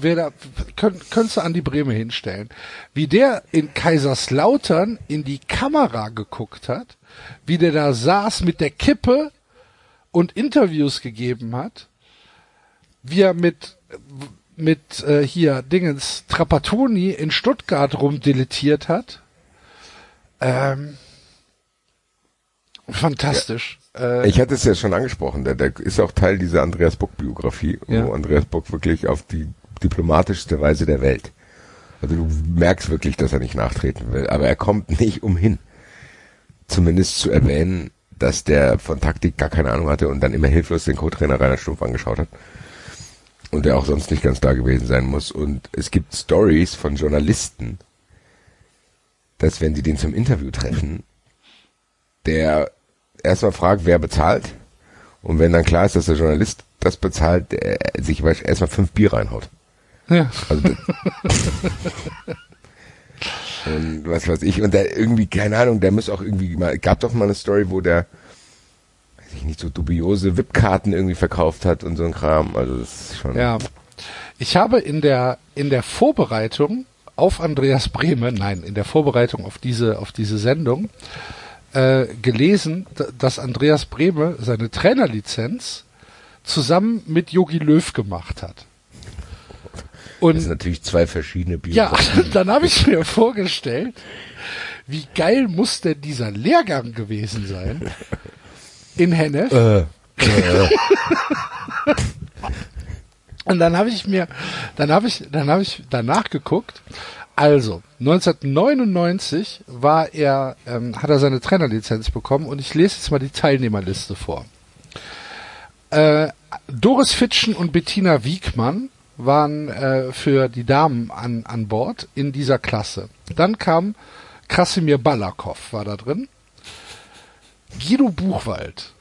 wäre 0.00 0.16
da, 0.16 0.30
könnt, 0.76 1.10
könntest 1.10 1.36
du 1.36 1.40
an 1.40 1.52
die 1.52 1.60
Breme 1.60 1.92
hinstellen. 1.92 2.48
Wie 2.94 3.06
der 3.06 3.42
in 3.52 3.74
Kaiserslautern 3.74 4.98
in 5.08 5.24
die 5.24 5.38
Kamera 5.40 6.08
geguckt 6.08 6.68
hat, 6.68 6.96
wie 7.46 7.58
der 7.58 7.72
da 7.72 7.92
saß 7.92 8.42
mit 8.42 8.60
der 8.60 8.70
Kippe 8.70 9.32
und 10.10 10.32
Interviews 10.32 11.00
gegeben 11.00 11.54
hat, 11.56 11.88
wie 13.02 13.20
er 13.20 13.34
mit 13.34 13.76
mit 14.56 15.02
äh, 15.04 15.26
hier 15.26 15.62
Dingens 15.62 16.24
Trapattoni 16.28 17.10
in 17.10 17.30
Stuttgart 17.30 18.00
rumdilettiert 18.00 18.88
hat. 18.88 19.20
Ähm, 20.40 20.96
fantastisch. 22.88 23.78
Äh, 23.96 24.28
Ich 24.28 24.40
hatte 24.40 24.54
es 24.54 24.64
ja 24.64 24.74
schon 24.74 24.94
angesprochen, 24.94 25.44
der, 25.44 25.54
der 25.54 25.78
ist 25.80 26.00
auch 26.00 26.12
Teil 26.12 26.38
dieser 26.38 26.62
Andreas 26.62 26.96
Bock-Biografie, 26.96 27.78
Ja. 27.88 28.06
wo 28.06 28.12
Andreas 28.12 28.44
Bock 28.44 28.70
wirklich 28.72 29.06
auf 29.08 29.22
die 29.26 29.48
diplomatischste 29.82 30.60
Weise 30.60 30.86
der 30.86 31.00
Welt. 31.00 31.32
Also 32.02 32.16
du 32.16 32.28
merkst 32.54 32.90
wirklich, 32.90 33.16
dass 33.16 33.32
er 33.32 33.38
nicht 33.38 33.54
nachtreten 33.54 34.12
will, 34.12 34.28
aber 34.28 34.46
er 34.46 34.56
kommt 34.56 35.00
nicht 35.00 35.22
umhin, 35.22 35.58
zumindest 36.68 37.18
zu 37.18 37.30
erwähnen, 37.30 37.90
dass 38.18 38.44
der 38.44 38.78
von 38.78 39.00
Taktik 39.00 39.36
gar 39.36 39.50
keine 39.50 39.72
Ahnung 39.72 39.88
hatte 39.88 40.08
und 40.08 40.20
dann 40.20 40.34
immer 40.34 40.46
hilflos 40.48 40.84
den 40.84 40.96
Co-Trainer 40.96 41.40
Rainer 41.40 41.56
Stumpf 41.58 41.82
angeschaut 41.82 42.18
hat. 42.18 42.28
Und 43.54 43.64
der 43.66 43.78
auch 43.78 43.86
sonst 43.86 44.10
nicht 44.10 44.24
ganz 44.24 44.40
da 44.40 44.52
gewesen 44.52 44.88
sein 44.88 45.04
muss. 45.04 45.30
Und 45.30 45.68
es 45.70 45.92
gibt 45.92 46.12
Stories 46.12 46.74
von 46.74 46.96
Journalisten, 46.96 47.78
dass 49.38 49.60
wenn 49.60 49.76
sie 49.76 49.82
den 49.82 49.96
zum 49.96 50.12
Interview 50.12 50.50
treffen, 50.50 51.04
der 52.26 52.72
erstmal 53.22 53.52
fragt, 53.52 53.84
wer 53.84 54.00
bezahlt. 54.00 54.54
Und 55.22 55.38
wenn 55.38 55.52
dann 55.52 55.64
klar 55.64 55.86
ist, 55.86 55.94
dass 55.94 56.06
der 56.06 56.16
Journalist 56.16 56.64
das 56.80 56.96
bezahlt, 56.96 57.52
der 57.52 57.78
sich 58.00 58.24
erstmal 58.24 58.68
fünf 58.68 58.90
Bier 58.90 59.12
reinhaut. 59.12 59.48
ja. 60.08 60.32
Also 60.48 60.62
und 63.66 64.08
was 64.08 64.26
weiß 64.26 64.42
ich. 64.42 64.62
Und 64.62 64.74
der 64.74 64.96
irgendwie, 64.96 65.28
keine 65.28 65.58
Ahnung, 65.58 65.78
der 65.78 65.92
muss 65.92 66.10
auch 66.10 66.20
irgendwie 66.20 66.56
mal, 66.56 66.76
gab 66.78 66.98
doch 67.00 67.12
mal 67.12 67.26
eine 67.26 67.34
Story, 67.34 67.70
wo 67.70 67.80
der, 67.80 68.06
weiß 69.34 69.40
ich 69.40 69.46
nicht, 69.46 69.60
so 69.60 69.68
dubiose 69.68 70.36
VIP-Karten 70.36 70.92
irgendwie 70.92 71.14
verkauft 71.14 71.64
hat 71.64 71.84
und 71.84 71.96
so 71.96 72.04
ein 72.04 72.12
Kram. 72.12 72.56
Also 72.56 72.78
das 72.78 73.10
ist 73.10 73.18
schon. 73.18 73.36
Ja. 73.36 73.58
Ich 74.38 74.56
habe 74.56 74.80
in 74.80 75.00
der, 75.00 75.38
in 75.54 75.70
der 75.70 75.82
Vorbereitung 75.82 76.86
auf 77.16 77.40
Andreas 77.40 77.88
Brehme, 77.88 78.32
nein, 78.32 78.62
in 78.64 78.74
der 78.74 78.84
Vorbereitung 78.84 79.44
auf 79.44 79.58
diese, 79.58 79.98
auf 79.98 80.10
diese 80.10 80.38
Sendung, 80.38 80.90
äh, 81.72 82.06
gelesen, 82.22 82.86
dass 83.18 83.38
Andreas 83.38 83.84
Brehme 83.84 84.36
seine 84.40 84.70
Trainerlizenz 84.70 85.84
zusammen 86.42 87.02
mit 87.06 87.30
Yogi 87.30 87.58
Löw 87.58 87.92
gemacht 87.92 88.42
hat. 88.42 88.66
Das 90.20 90.30
sind 90.32 90.44
Und 90.44 90.48
natürlich 90.48 90.82
zwei 90.82 91.06
verschiedene 91.06 91.60
ja, 91.66 91.88
Biografien. 91.88 92.30
dann 92.32 92.50
habe 92.50 92.66
ich 92.66 92.86
mir 92.86 93.04
vorgestellt, 93.04 93.94
wie 94.86 95.06
geil 95.14 95.48
muss 95.48 95.80
denn 95.80 96.00
dieser 96.00 96.30
Lehrgang 96.30 96.92
gewesen 96.92 97.46
sein 97.46 97.90
in 98.96 99.12
Hennef? 99.12 99.52
Äh, 99.52 99.80
äh, 99.80 99.86
Und 103.44 103.58
dann 103.58 103.76
habe 103.76 103.90
ich 103.90 104.06
mir, 104.06 104.26
dann 104.76 104.90
habe 104.90 105.06
ich, 105.06 105.24
dann 105.30 105.50
habe 105.50 105.62
ich 105.62 105.82
danach 105.90 106.30
geguckt. 106.30 106.80
Also 107.36 107.82
1999 108.00 109.64
war 109.66 110.14
er, 110.14 110.56
ähm, 110.66 111.02
hat 111.02 111.10
er 111.10 111.18
seine 111.18 111.40
Trainerlizenz 111.40 112.10
bekommen 112.10 112.46
und 112.46 112.60
ich 112.60 112.74
lese 112.74 112.96
jetzt 112.96 113.10
mal 113.10 113.18
die 113.18 113.30
Teilnehmerliste 113.30 114.14
vor. 114.14 114.44
Äh, 115.90 116.28
Doris 116.68 117.12
Fitschen 117.12 117.54
und 117.54 117.72
Bettina 117.72 118.24
Wiegmann 118.24 118.88
waren 119.16 119.68
äh, 119.68 120.12
für 120.12 120.48
die 120.48 120.64
Damen 120.64 121.10
an, 121.10 121.44
an 121.46 121.66
Bord 121.68 122.08
in 122.14 122.32
dieser 122.32 122.58
Klasse. 122.58 123.08
Dann 123.34 123.58
kam 123.58 123.94
Krasimir 124.48 124.98
Balakov 124.98 125.72
war 125.72 125.84
da 125.84 125.96
drin. 125.96 126.28
Guido 127.80 128.08
Buchwald. 128.10 128.92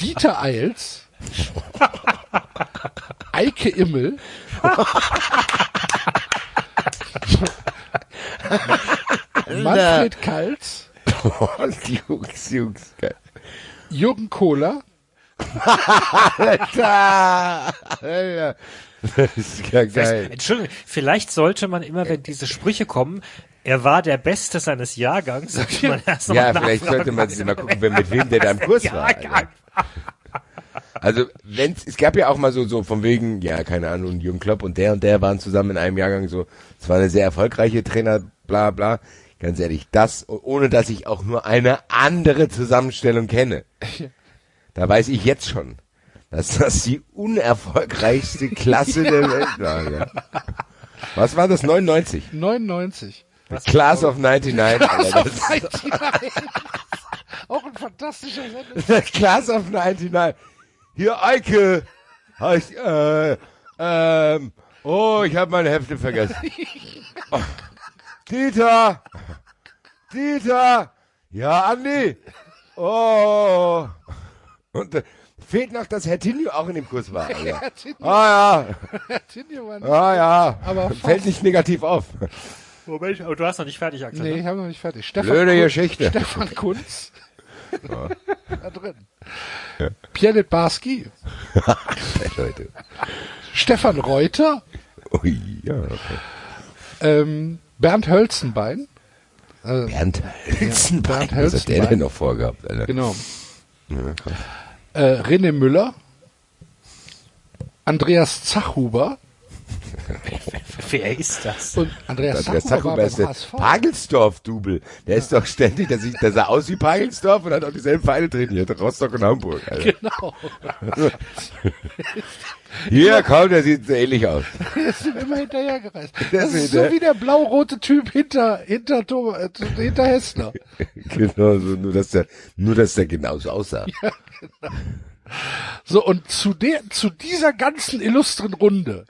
Dieter 0.00 0.40
Eils. 0.42 1.06
Eike 3.32 3.68
Immel. 3.70 4.18
Manfred 9.48 10.22
Kaltz. 10.22 10.90
Jungs, 12.08 12.50
Jungs, 12.50 12.94
geil. 13.00 13.16
Jürgen 13.90 14.30
Kohler. 14.30 14.82
Alter, 16.38 17.74
Alter. 18.00 18.56
Das 19.16 19.36
ist 19.36 19.72
ja 19.72 19.84
geil. 19.84 19.90
Vielleicht, 19.90 20.32
Entschuldigung, 20.32 20.70
vielleicht 20.86 21.30
sollte 21.32 21.68
man 21.68 21.82
immer, 21.82 22.08
wenn 22.08 22.22
diese 22.22 22.46
Sprüche 22.46 22.86
kommen, 22.86 23.22
er 23.64 23.82
war 23.82 24.02
der 24.02 24.18
Beste 24.18 24.60
seines 24.60 24.96
Jahrgangs, 24.96 25.54
sollte 25.54 25.88
man 25.88 26.02
erst 26.06 26.28
noch 26.28 26.36
Ja, 26.36 26.52
mal 26.52 26.62
vielleicht 26.62 26.84
sollte 26.84 27.12
man 27.12 27.28
sich 27.28 27.44
mal 27.44 27.56
gucken, 27.56 27.76
wer 27.80 27.90
mit 27.90 28.10
wem 28.10 28.28
der 28.28 28.40
da 28.40 28.50
im 28.50 28.60
Kurs 28.60 28.84
war. 28.92 29.06
Alter. 29.06 29.48
Also, 30.94 31.26
wenn's, 31.42 31.84
es 31.86 31.96
gab 31.96 32.16
ja 32.16 32.28
auch 32.28 32.36
mal 32.36 32.52
so, 32.52 32.64
so 32.66 32.82
von 32.82 33.02
wegen, 33.02 33.40
ja, 33.42 33.62
keine 33.64 33.90
Ahnung, 33.90 34.20
Jürgen 34.20 34.38
Klopp 34.38 34.62
und 34.62 34.78
der 34.78 34.92
und 34.92 35.02
der 35.02 35.20
waren 35.20 35.38
zusammen 35.38 35.70
in 35.70 35.76
einem 35.78 35.98
Jahrgang 35.98 36.28
so, 36.28 36.46
es 36.80 36.88
war 36.88 36.96
eine 36.96 37.10
sehr 37.10 37.24
erfolgreiche 37.24 37.82
Trainer, 37.84 38.20
bla, 38.46 38.70
bla. 38.70 39.00
Ganz 39.40 39.60
ehrlich, 39.60 39.86
das, 39.90 40.26
ohne 40.28 40.70
dass 40.70 40.88
ich 40.88 41.06
auch 41.06 41.22
nur 41.22 41.44
eine 41.44 41.78
andere 41.90 42.48
Zusammenstellung 42.48 43.26
kenne. 43.26 43.64
Da 44.72 44.88
weiß 44.88 45.08
ich 45.08 45.24
jetzt 45.24 45.48
schon, 45.48 45.76
dass 46.30 46.58
das 46.58 46.82
die 46.84 47.02
unerfolgreichste 47.12 48.48
Klasse 48.48 49.02
der 49.02 49.30
Welt 49.30 49.58
war. 49.58 49.90
Ja. 49.90 50.06
Was 51.16 51.36
war 51.36 51.48
das? 51.48 51.62
99? 51.62 52.32
99. 52.32 53.26
Class 53.64 54.02
of 54.04 54.18
99. 54.18 54.60
Alter, 54.60 55.24
das, 55.24 55.48
99. 55.48 56.32
Auch 57.48 57.64
ein 57.64 57.74
fantastischer 57.74 58.42
Sender. 58.42 58.82
Das 58.86 59.04
Class 59.12 59.48
of 59.50 59.70
99. 59.70 60.34
Hier, 60.96 61.22
Eike. 61.22 61.82
Heißt, 62.40 62.74
äh, 62.74 63.36
ähm, 63.78 64.52
oh, 64.82 65.22
ich 65.24 65.36
habe 65.36 65.50
meine 65.50 65.70
Hefte 65.70 65.96
vergessen. 65.96 66.34
Oh, 67.30 67.40
Dieter. 68.30 69.02
Dieter. 70.12 70.92
Ja, 71.30 71.64
Andi. 71.64 72.16
Oh. 72.76 73.88
Und 74.72 74.94
äh, 74.94 75.02
fehlt 75.46 75.72
noch, 75.72 75.86
dass 75.86 76.06
Herr 76.06 76.18
Tinio 76.18 76.50
auch 76.50 76.68
in 76.68 76.74
dem 76.74 76.88
Kurs 76.88 77.12
war. 77.12 77.26
Alter. 77.28 77.60
Herr 77.60 77.74
Tinio. 77.74 77.96
Ah 78.08 78.64
Herr 79.08 79.26
Tinio 79.26 79.68
war 79.68 79.78
nicht. 79.78 79.88
ja, 79.88 79.94
ah 79.94 80.14
ja. 80.14 80.58
Aber 80.64 80.90
Fällt 80.90 81.24
nicht 81.26 81.42
negativ 81.42 81.82
auf. 81.82 82.04
Moment, 82.86 83.20
aber 83.20 83.36
du 83.36 83.44
hast 83.46 83.58
noch 83.58 83.64
nicht 83.66 83.78
fertig, 83.78 84.04
Axel. 84.04 84.22
Nee, 84.22 84.32
ne? 84.34 84.40
ich 84.40 84.46
habe 84.46 84.58
noch 84.60 84.66
nicht 84.66 84.80
fertig. 84.80 85.06
Stefan 85.06 85.30
Blöde 85.30 85.52
Kunz, 85.52 85.62
Geschichte. 85.64 86.08
Stefan 86.10 86.54
Kunz. 86.54 87.12
da 87.82 88.70
drin. 88.70 88.94
Pierre 90.12 90.44
Barski. 90.44 91.06
Leute. 92.36 92.68
Stefan 93.52 93.98
Reuter, 94.00 94.62
Ui, 95.12 95.38
ja, 95.62 95.74
okay. 95.74 95.98
ähm, 97.00 97.58
Bernd 97.78 98.08
Hölzenbein, 98.08 98.88
äh, 99.64 99.86
Bernd 99.86 100.22
Hölzenbein. 100.60 101.28
Bernd 101.28 101.32
Was 101.32 101.60
hat 101.60 101.68
der 101.68 101.76
Hölzenbein. 101.76 101.88
denn 101.90 101.98
noch 102.00 102.10
vorgehabt, 102.12 102.68
Alter? 102.68 102.86
genau, 102.86 103.14
Ja, 103.88 103.96
äh, 104.94 105.20
René 105.22 105.52
Müller, 105.52 105.94
Andreas 107.84 108.44
Zachhuber 108.44 109.18
Wer 110.90 111.18
ist 111.18 111.44
das? 111.44 111.76
und 111.76 111.90
Andreas 112.06 112.46
war 112.46 112.96
beim 112.96 113.06
ist 113.06 113.18
der 113.18 113.28
HSV. 113.28 113.52
Pagelsdorf-Double. 113.52 114.80
Der 115.06 115.16
ist 115.16 115.32
doch 115.32 115.46
ständig, 115.46 115.88
der, 115.88 115.98
sieht, 115.98 116.20
der 116.20 116.32
sah 116.32 116.44
aus 116.44 116.68
wie 116.68 116.76
Pagelsdorf 116.76 117.44
und 117.44 117.52
hat 117.52 117.64
auch 117.64 117.72
dieselben 117.72 118.02
Vereine 118.02 118.28
trainiert. 118.30 118.78
Rostock 118.80 119.14
und 119.14 119.22
Hamburg. 119.24 119.60
Alter. 119.70 119.92
Genau, 119.92 120.34
Hier, 122.88 123.22
komm, 123.22 123.50
der 123.50 123.62
sieht 123.62 123.86
so 123.86 123.92
ähnlich 123.92 124.26
aus. 124.26 124.44
der 124.74 124.86
ist 124.88 125.06
immer 125.06 125.36
hinterhergereist. 125.36 126.12
Der 126.32 126.40
Das 126.42 126.54
ist 126.54 126.72
so 126.72 126.90
wie 126.90 126.98
der 126.98 127.14
blau-rote 127.14 127.78
Typ 127.78 128.10
hinter, 128.10 128.58
hinter, 128.58 129.00
Thoma- 129.06 129.38
äh, 129.38 129.48
hinter 129.76 130.06
Hessler. 130.06 130.52
Genau, 130.94 131.58
so, 131.58 131.76
nur 131.76 131.92
dass 131.92 132.08
der, 132.08 132.26
nur 132.56 132.74
dass 132.74 132.94
der 132.94 133.06
genauso 133.06 133.50
aussah. 133.50 133.86
So, 135.84 136.04
und 136.04 136.28
zu 136.30 136.52
der, 136.54 136.80
zu 136.90 137.10
dieser 137.10 137.52
ganzen 137.52 138.00
illustren 138.00 138.54
Runde 138.54 139.06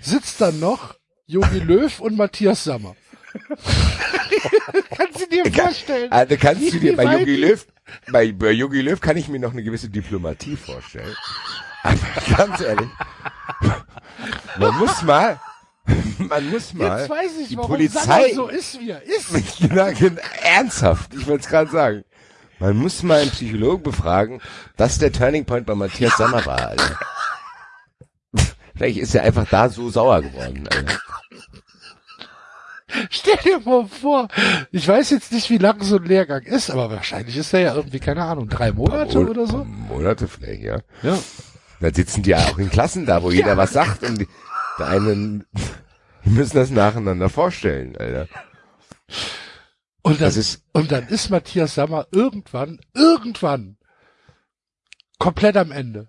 sitzt 0.00 0.40
dann 0.40 0.60
noch 0.60 0.96
Jogi 1.26 1.58
Löw 1.60 2.00
und 2.00 2.16
Matthias 2.16 2.64
Sammer. 2.64 2.96
Kannst 4.96 5.20
du 5.20 5.26
dir 5.26 5.52
vorstellen? 5.52 6.10
Also 6.10 6.36
kannst 6.36 6.72
du 6.72 6.80
dir 6.80 6.96
bei 6.96 7.04
Jogi 7.04 7.36
Löw, 7.36 7.66
bei, 8.10 8.32
bei 8.32 8.50
Jogi 8.50 8.80
Löw 8.80 9.00
kann 9.00 9.16
ich 9.16 9.28
mir 9.28 9.38
noch 9.38 9.52
eine 9.52 9.62
gewisse 9.62 9.88
Diplomatie 9.88 10.56
vorstellen. 10.56 11.14
Aber 11.82 11.96
ganz 12.36 12.60
ehrlich, 12.60 12.88
man 14.58 14.76
muss 14.78 15.02
mal, 15.02 15.40
man 16.18 16.50
muss 16.50 16.74
mal 16.74 17.00
Jetzt 17.00 17.10
weiß 17.10 17.30
ich, 17.42 17.48
die 17.48 17.56
warum 17.56 17.70
Polizei, 17.70 18.32
so 18.34 18.48
ist, 18.48 18.80
wie 18.80 18.90
er 18.90 19.02
ist. 19.02 19.28
genau, 19.60 19.92
genau, 19.92 20.20
ernsthaft, 20.42 21.14
ich 21.14 21.26
wollte 21.26 21.44
es 21.44 21.48
gerade 21.48 21.70
sagen. 21.70 22.04
Man 22.58 22.76
muss 22.76 23.02
mal 23.02 23.22
einen 23.22 23.30
Psychologen 23.30 23.82
befragen, 23.82 24.40
dass 24.76 24.98
der 24.98 25.12
Turning 25.12 25.46
Point 25.46 25.64
bei 25.66 25.74
Matthias 25.74 26.16
Sammer 26.18 26.44
war, 26.44 26.68
Alter. 26.68 26.98
Vielleicht 28.80 28.96
ist 28.96 29.14
er 29.14 29.24
einfach 29.24 29.46
da 29.46 29.68
so 29.68 29.90
sauer 29.90 30.22
geworden, 30.22 30.66
Alter. 30.72 30.98
Stell 33.10 33.36
dir 33.44 33.60
mal 33.60 33.86
vor, 33.86 34.28
ich 34.72 34.88
weiß 34.88 35.10
jetzt 35.10 35.32
nicht, 35.32 35.50
wie 35.50 35.58
lang 35.58 35.82
so 35.82 35.96
ein 35.96 36.04
Lehrgang 36.06 36.44
ist, 36.44 36.70
aber 36.70 36.90
wahrscheinlich 36.90 37.36
ist 37.36 37.52
er 37.52 37.60
ja 37.60 37.74
irgendwie, 37.74 38.00
keine 38.00 38.24
Ahnung, 38.24 38.48
drei 38.48 38.72
Monate 38.72 39.18
Mon- 39.18 39.28
oder 39.28 39.46
so. 39.46 39.64
Monate 39.64 40.26
vielleicht, 40.28 40.62
ja. 40.62 40.78
Ja. 41.02 41.18
Da 41.80 41.92
sitzen 41.92 42.22
die 42.22 42.30
ja 42.30 42.38
auch 42.38 42.56
in 42.56 42.70
Klassen 42.70 43.04
da, 43.04 43.22
wo 43.22 43.30
jeder 43.30 43.58
was 43.58 43.74
sagt 43.74 44.02
und 44.02 44.18
die, 44.18 44.28
der 44.78 44.86
einen, 44.86 45.44
die 46.24 46.30
müssen 46.30 46.56
das 46.56 46.70
nacheinander 46.70 47.28
vorstellen, 47.28 47.98
Alter. 47.98 48.28
Und 50.00 50.22
dann, 50.22 50.28
Das 50.28 50.38
ist, 50.38 50.64
und 50.72 50.90
dann 50.90 51.06
ist 51.08 51.28
Matthias 51.28 51.74
Sammer 51.74 52.06
irgendwann, 52.12 52.80
irgendwann 52.94 53.76
komplett 55.18 55.58
am 55.58 55.70
Ende. 55.70 56.08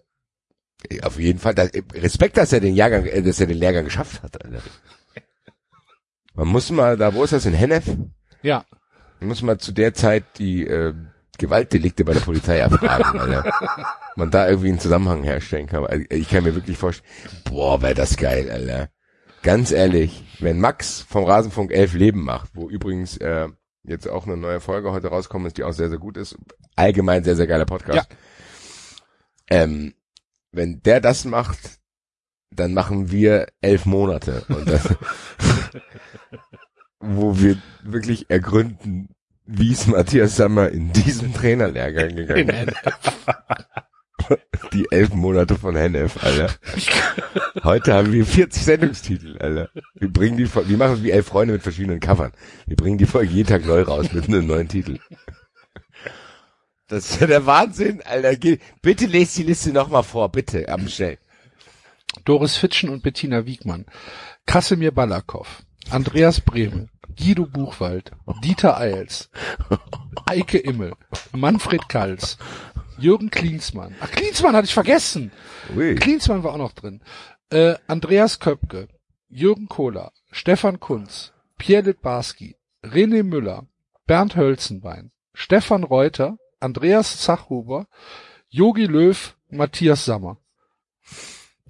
Auf 1.03 1.19
jeden 1.19 1.40
Fall, 1.40 1.56
da, 1.56 1.68
Respekt, 1.93 2.38
dass 2.38 2.53
er 2.53 2.60
den 2.60 2.76
Jahrgang, 2.76 3.06
äh, 3.06 3.22
dass 3.22 3.40
er 3.40 3.48
den 3.48 3.58
Lehrgang 3.58 3.85
geschafft 3.85 4.24
hat, 4.24 4.43
Alter. 4.43 4.61
Man 6.34 6.48
muss 6.48 6.69
mal, 6.72 6.98
da, 6.98 7.14
wo 7.14 7.24
ist 7.24 7.34
das, 7.34 7.45
in 7.45 7.53
Hennef? 7.53 7.85
Ja. 8.42 8.66
Man 9.19 9.30
muss 9.30 9.42
mal 9.42 9.58
zu 9.58 9.72
der 9.72 9.93
Zeit 9.93 10.24
die, 10.38 10.66
äh, 10.66 10.93
Gewaltdelikte 11.42 12.06
bei 12.06 12.14
der 12.14 12.19
Polizei 12.22 12.60
erfragen, 12.60 13.19
Alter. 13.19 13.51
Man 14.16 14.30
da 14.30 14.48
irgendwie 14.48 14.69
einen 14.69 14.80
Zusammenhang 14.80 15.24
herstellen 15.24 15.68
kann. 15.68 15.85
Also, 15.85 16.06
Ich 16.10 16.30
kann 16.30 16.43
mir 16.43 16.56
wirklich 16.56 16.77
vorstellen, 16.77 17.10
boah, 17.45 17.82
wäre 17.82 17.95
das 17.95 18.16
geil, 18.16 18.50
Alter. 18.51 18.90
Ganz 19.42 19.72
ehrlich, 19.72 20.24
wenn 20.40 20.60
Max 20.60 21.01
vom 21.01 21.26
Rasenfunk 21.26 21.72
11 21.72 21.93
Leben 21.95 22.24
macht, 22.24 22.51
wo 22.53 22.69
übrigens 22.69 23.18
äh, 23.18 23.48
jetzt 23.84 24.08
auch 24.08 24.27
eine 24.27 24.38
neue 24.38 24.60
Folge 24.60 24.92
heute 24.92 25.08
rauskommt, 25.08 25.48
ist, 25.48 25.58
die 25.58 25.64
auch 25.64 25.74
sehr, 25.74 25.90
sehr 25.90 25.98
gut 25.98 26.16
ist. 26.16 26.38
Allgemein 26.76 27.24
sehr, 27.24 27.35
sehr 27.35 27.48
geiler 27.48 27.66
Podcast. 27.66 28.08
Ähm, 29.50 29.95
wenn 30.52 30.82
der 30.82 31.00
das 31.02 31.26
macht, 31.26 31.80
dann 32.54 32.74
machen 32.74 33.12
wir 33.12 33.48
elf 33.62 33.86
Monate. 33.86 34.44
Und 34.50 34.70
das, 34.70 34.90
wo 37.00 37.40
wir 37.40 37.58
wirklich 37.84 38.30
ergründen, 38.30 39.10
wie 39.46 39.72
ist 39.72 39.88
Matthias 39.88 40.36
Sammer 40.36 40.70
in 40.70 40.92
diesen 40.94 41.34
Trainerlehrgang 41.34 42.16
gegangen 42.16 42.50
ist. 42.50 42.76
Die 44.74 44.86
elf 44.92 45.14
Monate 45.14 45.56
von 45.56 45.76
Hennef, 45.76 46.24
Alter. 46.24 46.54
Heute 47.64 47.94
haben 47.94 48.14
wir 48.14 48.26
40 48.26 48.64
Sendungstitel, 48.64 49.38
Alter. 49.40 49.70
Wir 49.96 50.14
bringen 50.14 50.38
die, 50.38 50.48
wir 50.54 50.78
machen 50.78 50.94
es 50.94 51.04
wie 51.04 51.12
elf 51.12 51.26
Freunde 51.26 51.54
mit 51.54 51.64
verschiedenen 51.64 52.00
Covern. 52.00 52.32
Wir 52.68 52.78
bringen 52.78 52.98
die 52.98 53.08
Folge 53.08 53.34
jeden 53.34 53.50
Tag 53.50 53.66
neu 53.66 53.82
raus 53.82 54.14
mit 54.14 54.28
einem 54.28 54.46
neuen 54.46 54.68
Titel. 54.68 55.00
Das 56.92 57.10
ist 57.10 57.22
ja 57.22 57.28
der 57.28 57.45
Wahnsinn, 57.45 58.02
Alter. 58.02 58.58
Bitte 58.82 59.06
lest 59.06 59.38
die 59.38 59.44
Liste 59.44 59.72
nochmal 59.72 60.03
vor, 60.03 60.28
bitte, 60.30 60.68
am 60.68 60.90
schnell. 60.90 61.18
Doris 62.26 62.58
Fitschen 62.58 62.90
und 62.90 63.02
Bettina 63.02 63.45
Wiegmann, 63.45 63.86
Kasimir 64.45 64.92
Balakow, 64.92 65.48
Andreas 65.90 66.42
Brehme, 66.42 66.90
Guido 67.18 67.45
Buchwald, 67.45 68.11
Dieter 68.44 68.78
Eils, 68.78 69.30
Eike 70.26 70.58
Immel, 70.58 70.92
Manfred 71.32 71.88
Kals, 71.88 72.38
Jürgen 72.98 73.32
Klinsmann. 73.32 73.95
Ach, 74.02 74.11
Klinsmann 74.11 74.53
hatte 74.53 74.66
ich 74.66 74.74
vergessen. 74.74 75.32
Ui. 75.74 75.95
Klinsmann 75.95 76.44
war 76.44 76.56
auch 76.56 76.58
noch 76.58 76.74
drin. 76.74 77.02
Äh, 77.52 77.76
Andreas 77.88 78.42
Köpke, 78.42 78.90
Jürgen 79.30 79.70
Kohler, 79.70 80.11
Stefan 80.30 80.82
Kunz, 80.82 81.32
Pierre 81.58 81.84
Litbarski, 81.84 82.58
René 82.84 83.24
Müller, 83.24 83.66
Bernd 84.08 84.36
Hölzenbein, 84.36 85.11
Stefan 85.34 85.86
Reuter, 85.86 86.38
Andreas 86.61 87.19
Zachhuber, 87.19 87.88
Jogi 88.49 88.85
Löw, 88.85 89.35
Matthias 89.49 90.06
Sammer. 90.06 90.38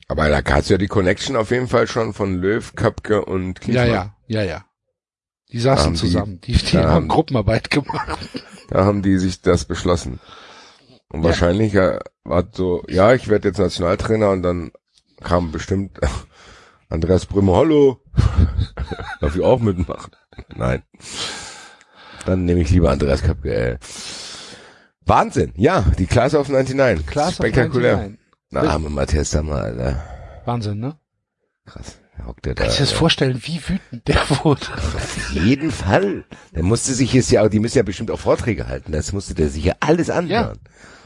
Aber 0.07 0.27
da 0.29 0.41
hast 0.53 0.69
du 0.69 0.73
ja 0.73 0.77
die 0.77 0.87
Connection 0.87 1.35
auf 1.35 1.51
jeden 1.51 1.67
Fall 1.67 1.87
schon 1.87 2.13
von 2.13 2.35
Löw, 2.35 2.75
Köpke 2.75 3.23
und 3.25 3.59
Ja, 3.59 3.63
Klinsmann. 3.63 3.87
ja, 3.87 4.15
ja, 4.27 4.43
ja. 4.43 4.65
Die 5.51 5.59
saßen 5.59 5.93
die- 5.93 5.99
zusammen. 5.99 6.41
Die, 6.41 6.53
die 6.53 6.71
da 6.73 6.83
haben 6.83 6.89
haben- 6.91 7.07
Gruppenarbeit 7.07 7.69
gemacht. 7.71 8.17
Da 8.69 8.85
haben 8.85 9.01
die 9.01 9.17
sich 9.17 9.41
das 9.41 9.65
beschlossen. 9.65 10.19
Und 11.09 11.23
wahrscheinlich 11.23 11.73
ja, 11.73 11.99
war 12.23 12.47
so, 12.53 12.83
ja, 12.87 13.13
ich 13.13 13.27
werde 13.27 13.49
jetzt 13.49 13.57
Nationaltrainer 13.57 14.29
und 14.29 14.43
dann 14.43 14.71
kam 15.21 15.51
bestimmt 15.51 15.99
Andreas 16.89 17.25
Brümmer, 17.25 17.55
hallo, 17.57 18.01
darf 19.21 19.35
ich 19.35 19.41
auch 19.41 19.59
mitmachen? 19.59 20.11
Nein. 20.55 20.83
Dann 22.25 22.45
nehme 22.45 22.61
ich 22.61 22.69
lieber 22.69 22.91
Andreas 22.91 23.21
Köpke. 23.23 23.53
Äh. 23.53 23.77
Wahnsinn, 25.05 25.53
ja, 25.55 25.85
die 25.97 26.05
Class 26.05 26.35
of 26.35 26.49
99. 26.49 27.05
Class 27.05 27.29
of 27.29 27.35
Spektakulär. 27.35 27.95
99. 27.95 28.19
Na, 28.51 28.61
arme 28.61 28.89
Matthias 28.89 29.31
Sammer, 29.31 29.55
Alter. 29.63 30.03
Wahnsinn, 30.45 30.79
ne? 30.79 30.97
Krass. 31.65 31.97
Hockt 32.25 32.45
der 32.45 32.53
da. 32.53 32.63
Kannst 32.63 32.77
du 32.77 32.83
dir 32.83 32.89
das 32.89 32.97
vorstellen, 32.97 33.41
wie 33.45 33.61
wütend 33.67 34.07
der 34.07 34.21
wurde? 34.43 34.67
Auf 34.75 35.31
jeden 35.31 35.71
Fall. 35.71 36.23
Der 36.53 36.63
musste 36.63 36.93
sich 36.93 37.13
jetzt 37.13 37.31
ja 37.31 37.43
auch, 37.43 37.49
die 37.49 37.59
müssen 37.59 37.77
ja 37.77 37.83
bestimmt 37.83 38.11
auch 38.11 38.19
Vorträge 38.19 38.67
halten. 38.67 38.91
Das 38.91 39.11
musste 39.11 39.33
der 39.33 39.49
sich 39.49 39.63
ja 39.63 39.73
alles 39.79 40.09
anhören. 40.09 40.59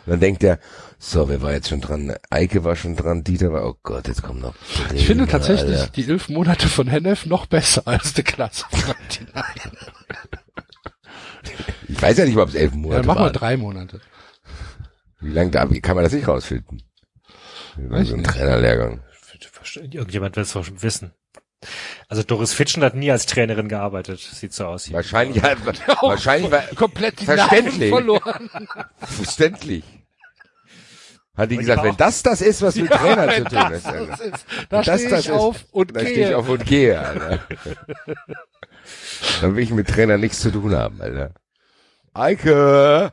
Und 0.05 0.11
dann 0.11 0.19
denkt 0.19 0.43
er, 0.43 0.59
so, 0.99 1.29
wer 1.29 1.41
war 1.41 1.53
jetzt 1.53 1.69
schon 1.69 1.81
dran? 1.81 2.13
Eike 2.29 2.63
war 2.63 2.75
schon 2.75 2.95
dran, 2.95 3.23
Dieter 3.23 3.51
war, 3.51 3.65
oh 3.65 3.75
Gott, 3.81 4.07
jetzt 4.07 4.21
kommt 4.21 4.41
noch. 4.41 4.53
Ich 4.93 5.07
finde 5.07 5.25
tatsächlich 5.25 5.79
Alter. 5.79 5.91
die 5.91 6.07
elf 6.07 6.29
Monate 6.29 6.67
von 6.67 6.87
Hennef 6.87 7.25
noch 7.25 7.45
besser 7.47 7.83
als 7.85 8.13
die 8.13 8.23
Klasse 8.23 8.65
of 8.71 8.87
99. 8.87 9.27
Ich 11.95 12.01
weiß 12.01 12.17
ja 12.17 12.25
nicht, 12.25 12.37
ob 12.37 12.49
es 12.49 12.55
elf 12.55 12.71
Ja, 12.71 12.77
Monate 12.77 12.97
dann 13.01 13.07
mach 13.07 13.15
mal 13.15 13.21
waren. 13.25 13.33
drei 13.33 13.57
Monate. 13.57 14.01
Wie 15.21 15.31
lange 15.31 15.51
da, 15.51 15.69
wie 15.71 15.81
kann 15.81 15.95
man 15.95 16.03
das 16.03 16.13
nicht 16.13 16.27
rausfinden? 16.27 16.83
Weiß 17.77 18.07
so 18.09 18.15
ein. 18.15 18.23
Trainerlehrgang. 18.23 19.01
Irgendjemand 19.91 20.35
wird 20.35 20.45
es 20.47 20.53
doch 20.53 20.63
schon 20.63 20.81
wissen. 20.81 21.13
Also 22.07 22.21
Doris 22.23 22.53
Fitschen 22.53 22.83
hat 22.83 22.95
nie 22.95 23.11
als 23.11 23.25
Trainerin 23.25 23.67
gearbeitet, 23.69 24.19
sieht 24.19 24.53
so 24.53 24.65
aus. 24.65 24.85
Hier. 24.85 24.95
Wahrscheinlich, 24.95 25.41
hat, 25.41 25.57
wahrscheinlich 26.01 26.51
war, 26.51 26.61
Komplett 26.75 27.19
die 27.21 27.25
Verständlich. 27.25 27.89
Verloren. 27.89 28.49
verständlich. 28.99 29.83
Hat 31.35 31.49
die 31.51 31.55
Und 31.55 31.61
gesagt, 31.61 31.83
wenn 31.83 31.97
das 31.97 32.23
das 32.23 32.41
ist, 32.41 32.61
was 32.61 32.75
mit 32.75 32.89
Trainer 32.91 33.29
zu 33.33 33.43
tun 33.45 33.53
das 33.53 33.71
ist, 33.73 33.85
Alter. 33.87 34.23
ist, 34.23 34.45
da 34.69 34.81
Das 34.83 34.85
stehe 34.85 35.09
das 35.09 35.19
ich 35.21 35.25
ist, 35.27 35.31
auf 35.33 35.65
und 35.71 35.95
da 35.95 35.99
stehe 36.01 36.11
ich 36.11 36.15
gehe. 36.27 36.37
auf 36.37 36.47
und 36.49 36.65
gehe, 36.65 36.99
Alter. 36.99 37.39
Dann 39.41 39.55
will 39.55 39.63
ich 39.63 39.71
mit 39.71 39.87
Trainer 39.89 40.17
nichts 40.17 40.39
zu 40.39 40.51
tun 40.51 40.73
haben, 40.75 41.01
Alter. 41.01 41.31
Eike! 42.15 43.11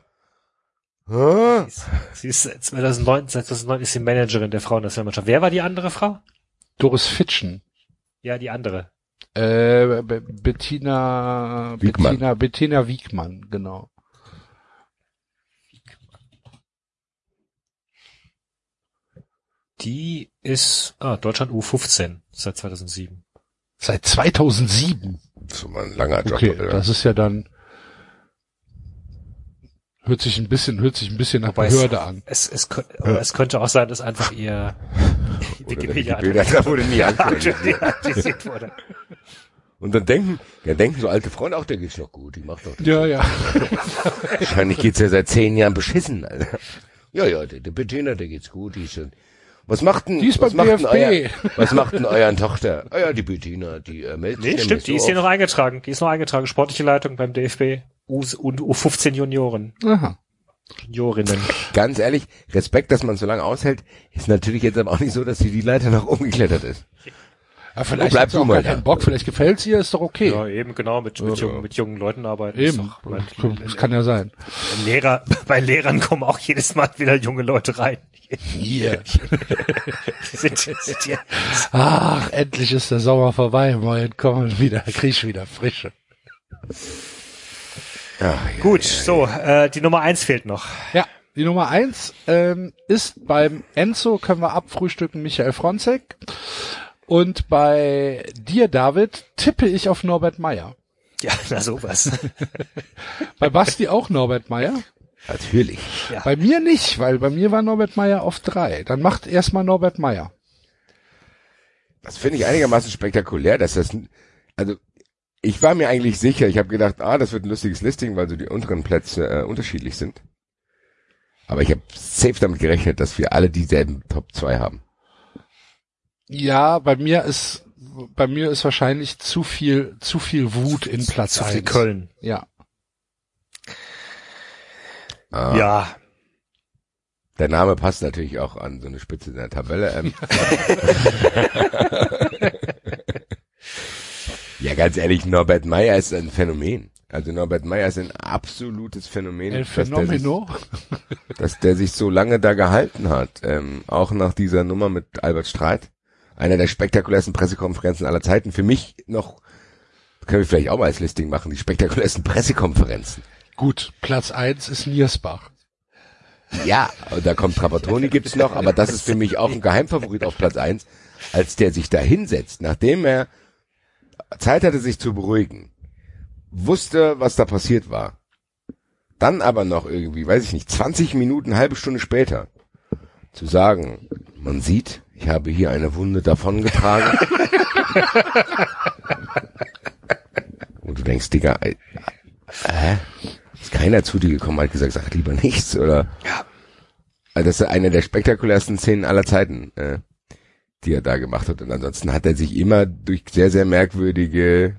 Hä? 1.09 1.65
Sie 2.13 2.29
ist 2.29 2.43
seit 2.43 2.63
2009, 2.63 3.27
seit 3.27 3.45
2009 3.45 3.81
ist 3.81 3.91
sie 3.91 3.99
Managerin 3.99 4.49
der 4.49 4.61
Frauennationalmannschaft. 4.61 5.27
Wer 5.27 5.41
war 5.41 5.49
die 5.49 5.59
andere 5.61 5.91
Frau? 5.91 6.19
Doris 6.77 7.05
Fitschen. 7.07 7.61
Ja, 8.21 8.37
die 8.37 8.49
andere. 8.49 8.91
Äh, 9.33 10.01
Be- 10.03 10.21
Bettina, 10.21 11.75
Wiegmann. 11.81 12.11
Bettina, 12.13 12.33
Bettina 12.35 12.87
Wiegmann, 12.87 13.47
genau. 13.51 13.89
Die 19.81 20.31
ist 20.41 20.95
ah, 20.99 21.17
Deutschland 21.17 21.51
U15 21.51 22.19
seit 22.31 22.55
2007. 22.57 23.25
Seit 23.77 24.05
2007. 24.05 25.19
Das 25.35 25.57
ist 25.57 25.67
mal 25.69 25.83
ein 25.85 25.95
langer 25.97 26.21
Job. 26.23 26.33
Okay, 26.35 26.51
oder? 26.51 26.67
das 26.67 26.87
ist 26.87 27.03
ja 27.03 27.13
dann 27.13 27.49
hört 30.03 30.21
sich 30.21 30.37
ein 30.37 30.49
bisschen 30.49 30.79
hört 30.81 30.95
sich 30.95 31.09
ein 31.09 31.17
bisschen 31.17 31.41
nach 31.41 31.49
Wobei 31.49 31.69
Behörde 31.69 32.01
an. 32.01 32.23
Es, 32.25 32.49
es, 32.49 32.69
aber 32.99 33.19
es 33.19 33.33
könnte 33.33 33.59
auch 33.61 33.67
sein, 33.67 33.87
dass 33.87 34.01
einfach 34.01 34.31
ihr 34.33 34.75
Wikipedia, 35.67 36.19
da 36.21 36.65
wurde 36.65 36.83
nie 36.83 37.03
aktualisiert 37.03 38.45
wurde. 38.45 38.71
Und 39.79 39.93
dann 39.93 40.05
denken, 40.05 40.39
ja, 40.63 40.75
denken 40.75 41.01
so 41.01 41.09
alte 41.09 41.29
Freunde 41.29 41.57
auch, 41.57 41.65
der 41.65 41.75
geht's 41.75 41.97
noch 41.97 42.11
gut, 42.11 42.37
die 42.37 42.41
macht 42.41 42.65
doch. 42.65 42.79
Ja, 42.79 43.05
ja. 43.05 43.21
Wahrscheinlich 44.39 44.77
geht's 44.77 44.99
ja 44.99 45.09
seit 45.09 45.27
zehn 45.27 45.57
Jahren 45.57 45.73
beschissen, 45.73 46.23
Alter. 46.23 46.57
Ja, 47.11 47.25
ja, 47.25 47.45
der, 47.45 47.59
der 47.59 47.71
Bettina, 47.71 48.15
der 48.15 48.27
geht's 48.27 48.49
gut, 48.49 48.75
die 48.75 48.85
ist 48.85 48.93
schon. 48.93 49.11
Was 49.65 49.81
macht 49.81 50.07
denn, 50.07 50.19
Die 50.19 50.27
ist 50.27 50.41
was 50.41 50.53
macht 50.53 50.67
denn 50.69 50.85
euer, 50.85 51.29
was 51.55 51.71
macht 51.73 51.93
denn 51.93 52.05
euren 52.05 52.35
Tochter? 52.35 52.85
Ah 52.89 52.99
ja, 52.99 53.13
die 53.13 53.23
Bettina, 53.23 53.79
die 53.79 54.03
äh, 54.03 54.17
meldet 54.17 54.41
Nee, 54.41 54.51
sich 54.51 54.63
stimmt, 54.63 54.69
nämlich 54.69 54.83
die 54.85 54.95
ist 54.95 55.05
hier 55.05 55.15
noch 55.15 55.25
eingetragen. 55.25 55.81
Die 55.85 55.91
ist 55.91 56.01
noch 56.01 56.09
eingetragen. 56.09 56.47
Sportliche 56.47 56.83
Leitung 56.83 57.15
beim 57.15 57.33
DFB. 57.33 57.81
U 58.07 58.21
und 58.37 58.61
U15 58.61 59.11
Junioren. 59.13 59.73
Aha. 59.85 60.17
Juniorinnen. 60.87 61.39
Ganz 61.73 61.99
ehrlich, 61.99 62.23
Respekt, 62.51 62.91
dass 62.91 63.03
man 63.03 63.17
so 63.17 63.25
lange 63.25 63.43
aushält, 63.43 63.83
ist 64.11 64.27
natürlich 64.27 64.63
jetzt 64.63 64.77
aber 64.77 64.91
auch 64.91 64.99
nicht 64.99 65.13
so, 65.13 65.23
dass 65.23 65.39
sie 65.39 65.51
die 65.51 65.61
Leiter 65.61 65.89
nach 65.89 66.05
oben 66.05 66.25
geklettert 66.25 66.63
ist. 66.63 66.85
Ja, 67.75 67.83
vielleicht 67.83 68.11
bleib 68.11 68.23
hat 68.23 68.31
sie 68.31 68.37
du 68.37 68.43
auch 68.43 68.47
mal 68.47 68.61
keinen 68.61 68.83
Bock, 68.83 69.01
vielleicht 69.01 69.25
gefällt's 69.25 69.65
ihr, 69.65 69.79
ist 69.79 69.93
doch 69.93 70.01
okay. 70.01 70.29
Ja, 70.29 70.47
eben 70.47 70.75
genau, 70.75 71.01
mit, 71.01 71.19
mit, 71.19 71.39
jungen, 71.39 71.61
mit 71.61 71.73
jungen 71.73 71.97
Leuten 71.97 72.25
arbeiten. 72.25 72.59
Eben. 72.59 72.67
Ist 72.69 72.77
doch, 72.77 73.03
mein, 73.03 73.25
Das 73.63 73.75
kann 73.75 73.91
ja 73.91 74.03
sein. 74.03 74.31
Lehrer, 74.85 75.23
bei 75.47 75.59
Lehrern 75.59 75.99
kommen 75.99 76.23
auch 76.23 76.37
jedes 76.39 76.75
Mal 76.75 76.89
wieder 76.97 77.15
junge 77.15 77.41
Leute 77.41 77.77
rein. 77.79 77.97
Hier. 78.29 79.01
Sind, 80.21 80.57
sind 80.57 80.97
hier, 81.03 81.19
Ach, 81.71 82.31
endlich 82.31 82.71
ist 82.71 82.89
der 82.89 82.99
Sommer 82.99 83.31
vorbei. 83.31 83.75
Morgen 83.75 84.15
kommen 84.17 84.57
wieder, 84.57 84.79
krieg 84.79 85.11
ich 85.11 85.27
wieder 85.27 85.45
Frische. 85.45 85.91
Ja, 88.19 88.39
gut, 88.61 88.83
so, 88.83 89.25
äh, 89.25 89.69
die 89.69 89.81
Nummer 89.81 90.01
eins 90.01 90.23
fehlt 90.23 90.45
noch. 90.45 90.67
Ja, 90.93 91.05
die 91.35 91.43
Nummer 91.45 91.69
eins 91.69 92.13
ähm, 92.27 92.73
ist 92.87 93.25
beim 93.25 93.63
Enzo, 93.75 94.17
können 94.19 94.41
wir 94.41 94.53
abfrühstücken, 94.53 95.21
Michael 95.23 95.51
Fronzek. 95.53 96.15
Und 97.07 97.49
bei 97.49 98.23
dir, 98.35 98.67
David, 98.67 99.25
tippe 99.35 99.67
ich 99.67 99.89
auf 99.89 100.03
Norbert 100.03 100.39
Meyer. 100.39 100.75
Ja, 101.21 101.31
na 101.49 101.61
sowas. 101.61 102.11
Bei 103.39 103.49
Basti 103.49 103.87
auch 103.87 104.09
Norbert 104.09 104.49
Meyer. 104.49 104.73
natürlich. 105.27 105.79
Ja. 106.09 106.21
Bei 106.23 106.35
mir 106.35 106.59
nicht, 106.59 106.99
weil 106.99 107.17
bei 107.19 107.29
mir 107.29 107.51
war 107.51 107.61
Norbert 107.61 107.97
Meyer 107.97 108.21
auf 108.23 108.39
drei. 108.39 108.83
Dann 108.83 109.01
macht 109.01 109.25
erstmal 109.25 109.63
Norbert 109.63 109.99
Meyer. 109.99 110.31
Das 112.03 112.17
finde 112.17 112.37
ich 112.37 112.45
einigermaßen 112.45 112.91
spektakulär, 112.91 113.57
dass 113.57 113.75
das, 113.75 113.89
also 114.57 114.75
ich 115.43 115.61
war 115.61 115.75
mir 115.75 115.89
eigentlich 115.89 116.19
sicher, 116.19 116.47
ich 116.47 116.57
habe 116.57 116.69
gedacht, 116.69 117.01
ah, 117.01 117.17
das 117.17 117.33
wird 117.33 117.43
ein 117.45 117.49
lustiges 117.49 117.81
Listing, 117.81 118.15
weil 118.15 118.29
so 118.29 118.37
die 118.37 118.47
unteren 118.47 118.83
Plätze 118.83 119.27
äh, 119.27 119.43
unterschiedlich 119.43 119.97
sind. 119.97 120.21
Aber 121.47 121.61
ich 121.61 121.69
habe 121.69 121.81
safe 121.93 122.39
damit 122.39 122.59
gerechnet, 122.59 123.01
dass 123.01 123.17
wir 123.17 123.33
alle 123.33 123.49
dieselben 123.49 124.01
Top 124.07 124.33
2 124.33 124.57
haben. 124.57 124.81
Ja, 126.27 126.79
bei 126.79 126.95
mir 126.95 127.23
ist 127.23 127.65
bei 128.15 128.27
mir 128.27 128.49
ist 128.49 128.63
wahrscheinlich 128.63 129.19
zu 129.19 129.43
viel 129.43 129.97
zu 129.99 130.17
viel 130.17 130.55
Wut 130.55 130.87
in 130.87 131.05
Platz 131.05 131.33
Zu 131.33 131.43
viel 131.43 131.57
eins. 131.57 131.71
Köln. 131.71 132.09
Ja. 132.21 132.47
Ah, 135.29 135.55
Ja. 135.57 135.95
Der 137.39 137.49
Name 137.49 137.75
passt 137.75 138.03
natürlich 138.03 138.39
auch 138.39 138.55
an 138.55 138.79
so 138.79 138.87
eine 138.87 138.99
Spitze 138.99 139.31
in 139.31 139.35
der 139.35 139.49
Tabelle. 139.49 139.91
Ähm. 139.91 140.13
ja, 144.63 144.75
ganz 144.75 144.95
ehrlich, 144.97 145.25
Norbert 145.25 145.65
Meyer 145.65 145.97
ist 145.97 146.13
ein 146.13 146.29
Phänomen. 146.31 146.89
Also 147.09 147.31
Norbert 147.31 147.65
Meyer 147.65 147.87
ist 147.87 147.99
ein 147.99 148.11
absolutes 148.11 149.07
Phänomen, 149.07 149.53
El 149.53 149.65
dass 149.65 149.89
der, 149.89 150.07
sich, 150.07 150.23
dass 151.37 151.59
der 151.59 151.75
sich 151.75 151.91
so 151.91 152.09
lange 152.09 152.39
da 152.39 152.53
gehalten 152.53 153.09
hat. 153.09 153.41
Ähm, 153.43 153.83
auch 153.87 154.11
nach 154.11 154.33
dieser 154.33 154.63
Nummer 154.63 154.89
mit 154.89 155.23
Albert 155.23 155.47
Streit. 155.47 155.91
Einer 156.35 156.57
der 156.57 156.67
spektakulärsten 156.67 157.33
Pressekonferenzen 157.33 158.07
aller 158.07 158.21
Zeiten. 158.21 158.51
Für 158.51 158.63
mich 158.63 158.95
noch, 159.05 159.41
können 160.25 160.41
wir 160.41 160.47
vielleicht 160.47 160.69
auch 160.69 160.79
mal 160.79 160.85
als 160.85 161.01
Listing 161.01 161.29
machen, 161.29 161.51
die 161.51 161.57
spektakulärsten 161.57 162.23
Pressekonferenzen. 162.23 163.21
Gut, 163.57 163.91
Platz 164.01 164.31
eins 164.31 164.69
ist 164.69 164.87
Niersbach. 164.87 165.51
Ja, 166.65 166.89
da 167.23 167.33
kommt 167.33 167.57
Trapattoni 167.57 168.07
gibt's 168.07 168.35
noch, 168.35 168.55
aber 168.55 168.73
das 168.73 168.91
ist 168.91 169.03
für 169.03 169.15
mich 169.15 169.37
auch 169.37 169.51
ein 169.51 169.61
Geheimfavorit 169.61 170.23
auf 170.23 170.37
Platz 170.37 170.55
eins, 170.55 170.85
als 171.33 171.55
der 171.55 171.73
sich 171.73 171.89
da 171.89 171.99
hinsetzt, 171.99 172.61
nachdem 172.61 173.05
er 173.05 173.27
Zeit 174.39 174.63
hatte, 174.63 174.79
sich 174.79 174.99
zu 174.99 175.13
beruhigen, 175.13 175.71
wusste, 176.51 177.19
was 177.19 177.35
da 177.35 177.45
passiert 177.45 177.89
war. 177.89 178.19
Dann 179.19 179.41
aber 179.41 179.65
noch 179.65 179.85
irgendwie, 179.85 180.27
weiß 180.27 180.43
ich 180.43 180.53
nicht, 180.53 180.69
20 180.69 181.13
Minuten, 181.13 181.55
halbe 181.55 181.75
Stunde 181.75 181.99
später, 181.99 182.47
zu 183.31 183.45
sagen, 183.45 184.07
man 184.35 184.61
sieht, 184.61 185.01
ich 185.15 185.29
habe 185.29 185.49
hier 185.51 185.71
eine 185.71 185.95
Wunde 185.95 186.21
davongetragen. 186.21 187.17
Und 190.81 190.99
du 190.99 191.03
denkst, 191.03 191.29
Digga, 191.29 191.57
äh? 191.61 191.75
Ist 193.61 193.71
keiner 193.71 194.03
zu 194.03 194.19
dir 194.19 194.29
gekommen, 194.29 194.59
hat 194.59 194.71
gesagt, 194.71 194.91
sag 194.91 195.13
lieber 195.13 195.33
nichts, 195.33 195.77
oder? 195.77 196.07
Ja. 196.25 196.45
Also 197.33 197.47
das 197.47 197.61
ist 197.61 197.67
eine 197.67 197.89
der 197.89 198.01
spektakulärsten 198.01 198.77
Szenen 198.77 199.05
aller 199.05 199.23
Zeiten, 199.23 199.71
äh, 199.75 199.99
die 200.85 200.93
er 200.93 201.01
da 201.01 201.17
gemacht 201.17 201.47
hat. 201.49 201.61
Und 201.61 201.71
ansonsten 201.71 202.11
hat 202.13 202.25
er 202.25 202.35
sich 202.35 202.55
immer 202.55 202.85
durch 202.85 203.23
sehr, 203.31 203.49
sehr 203.51 203.65
merkwürdige 203.65 204.75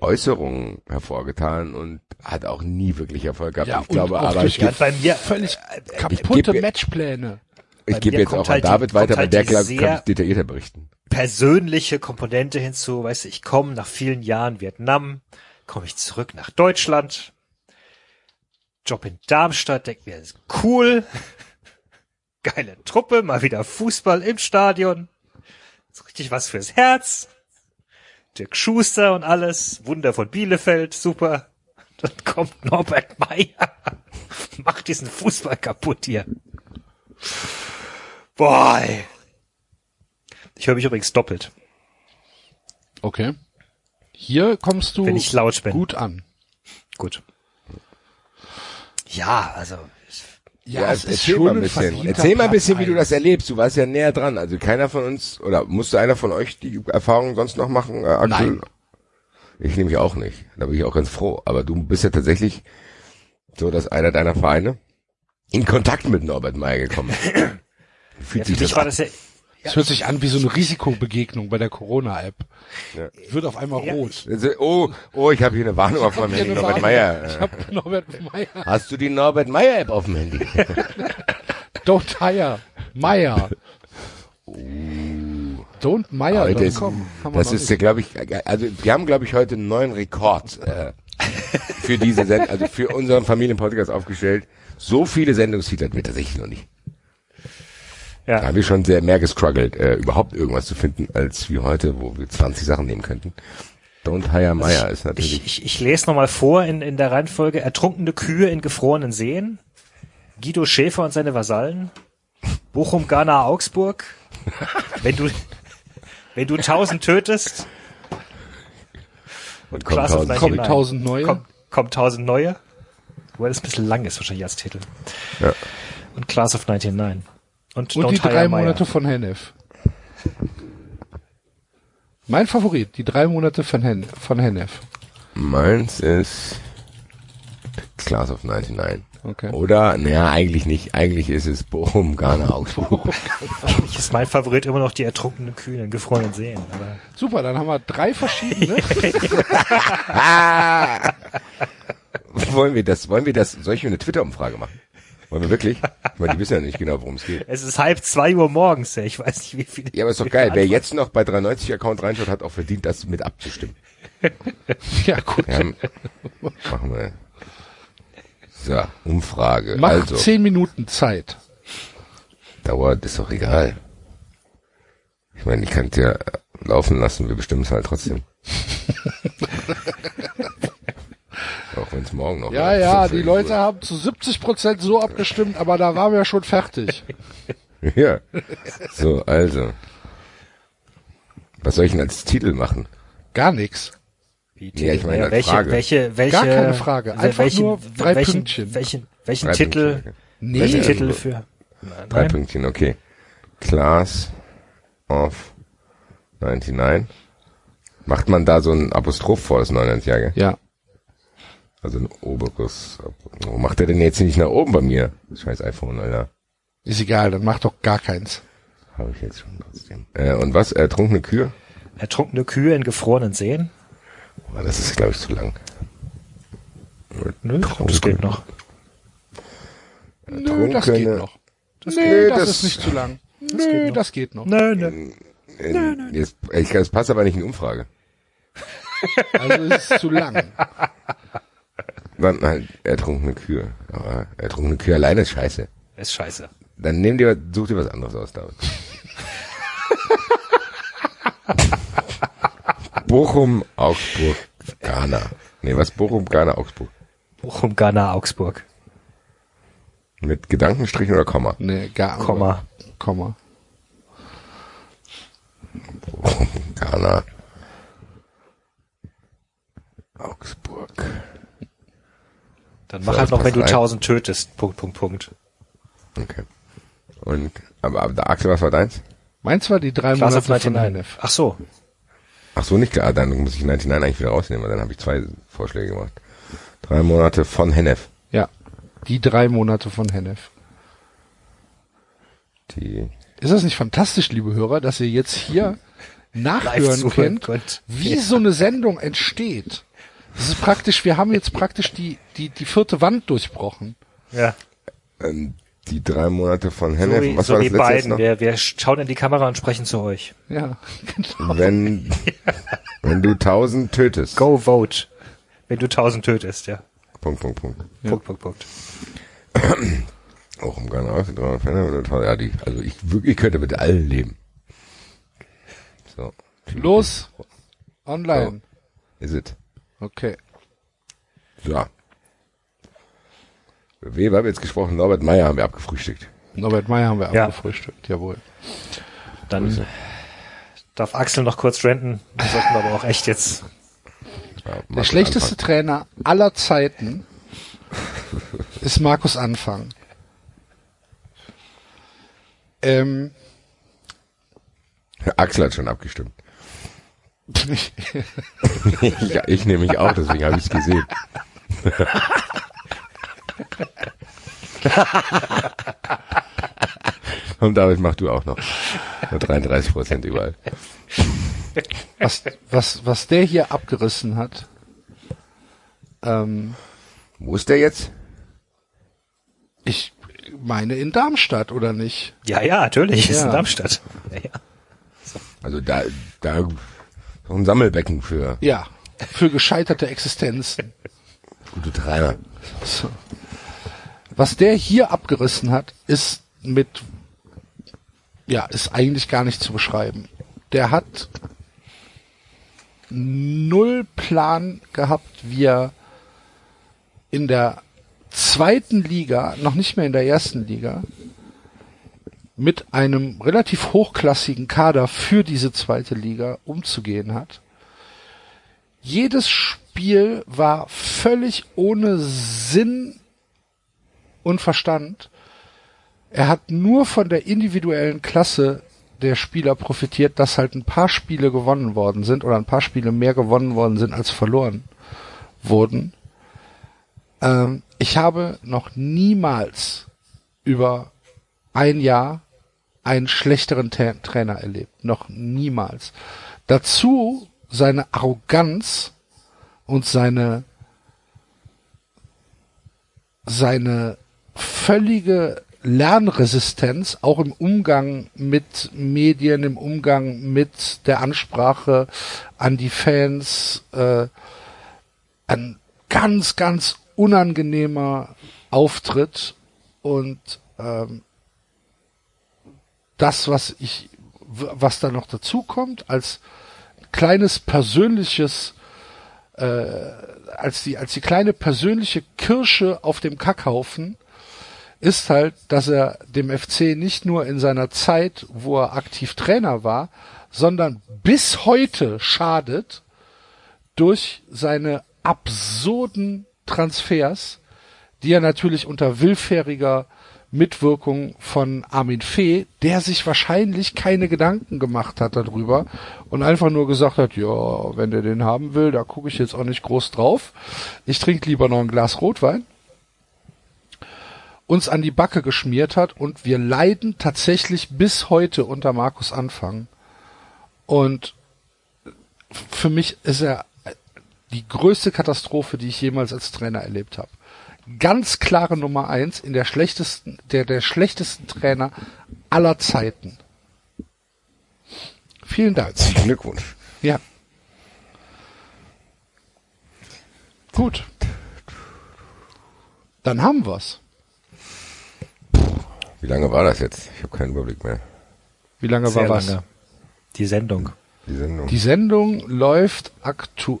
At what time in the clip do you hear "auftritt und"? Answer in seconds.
468.70-470.38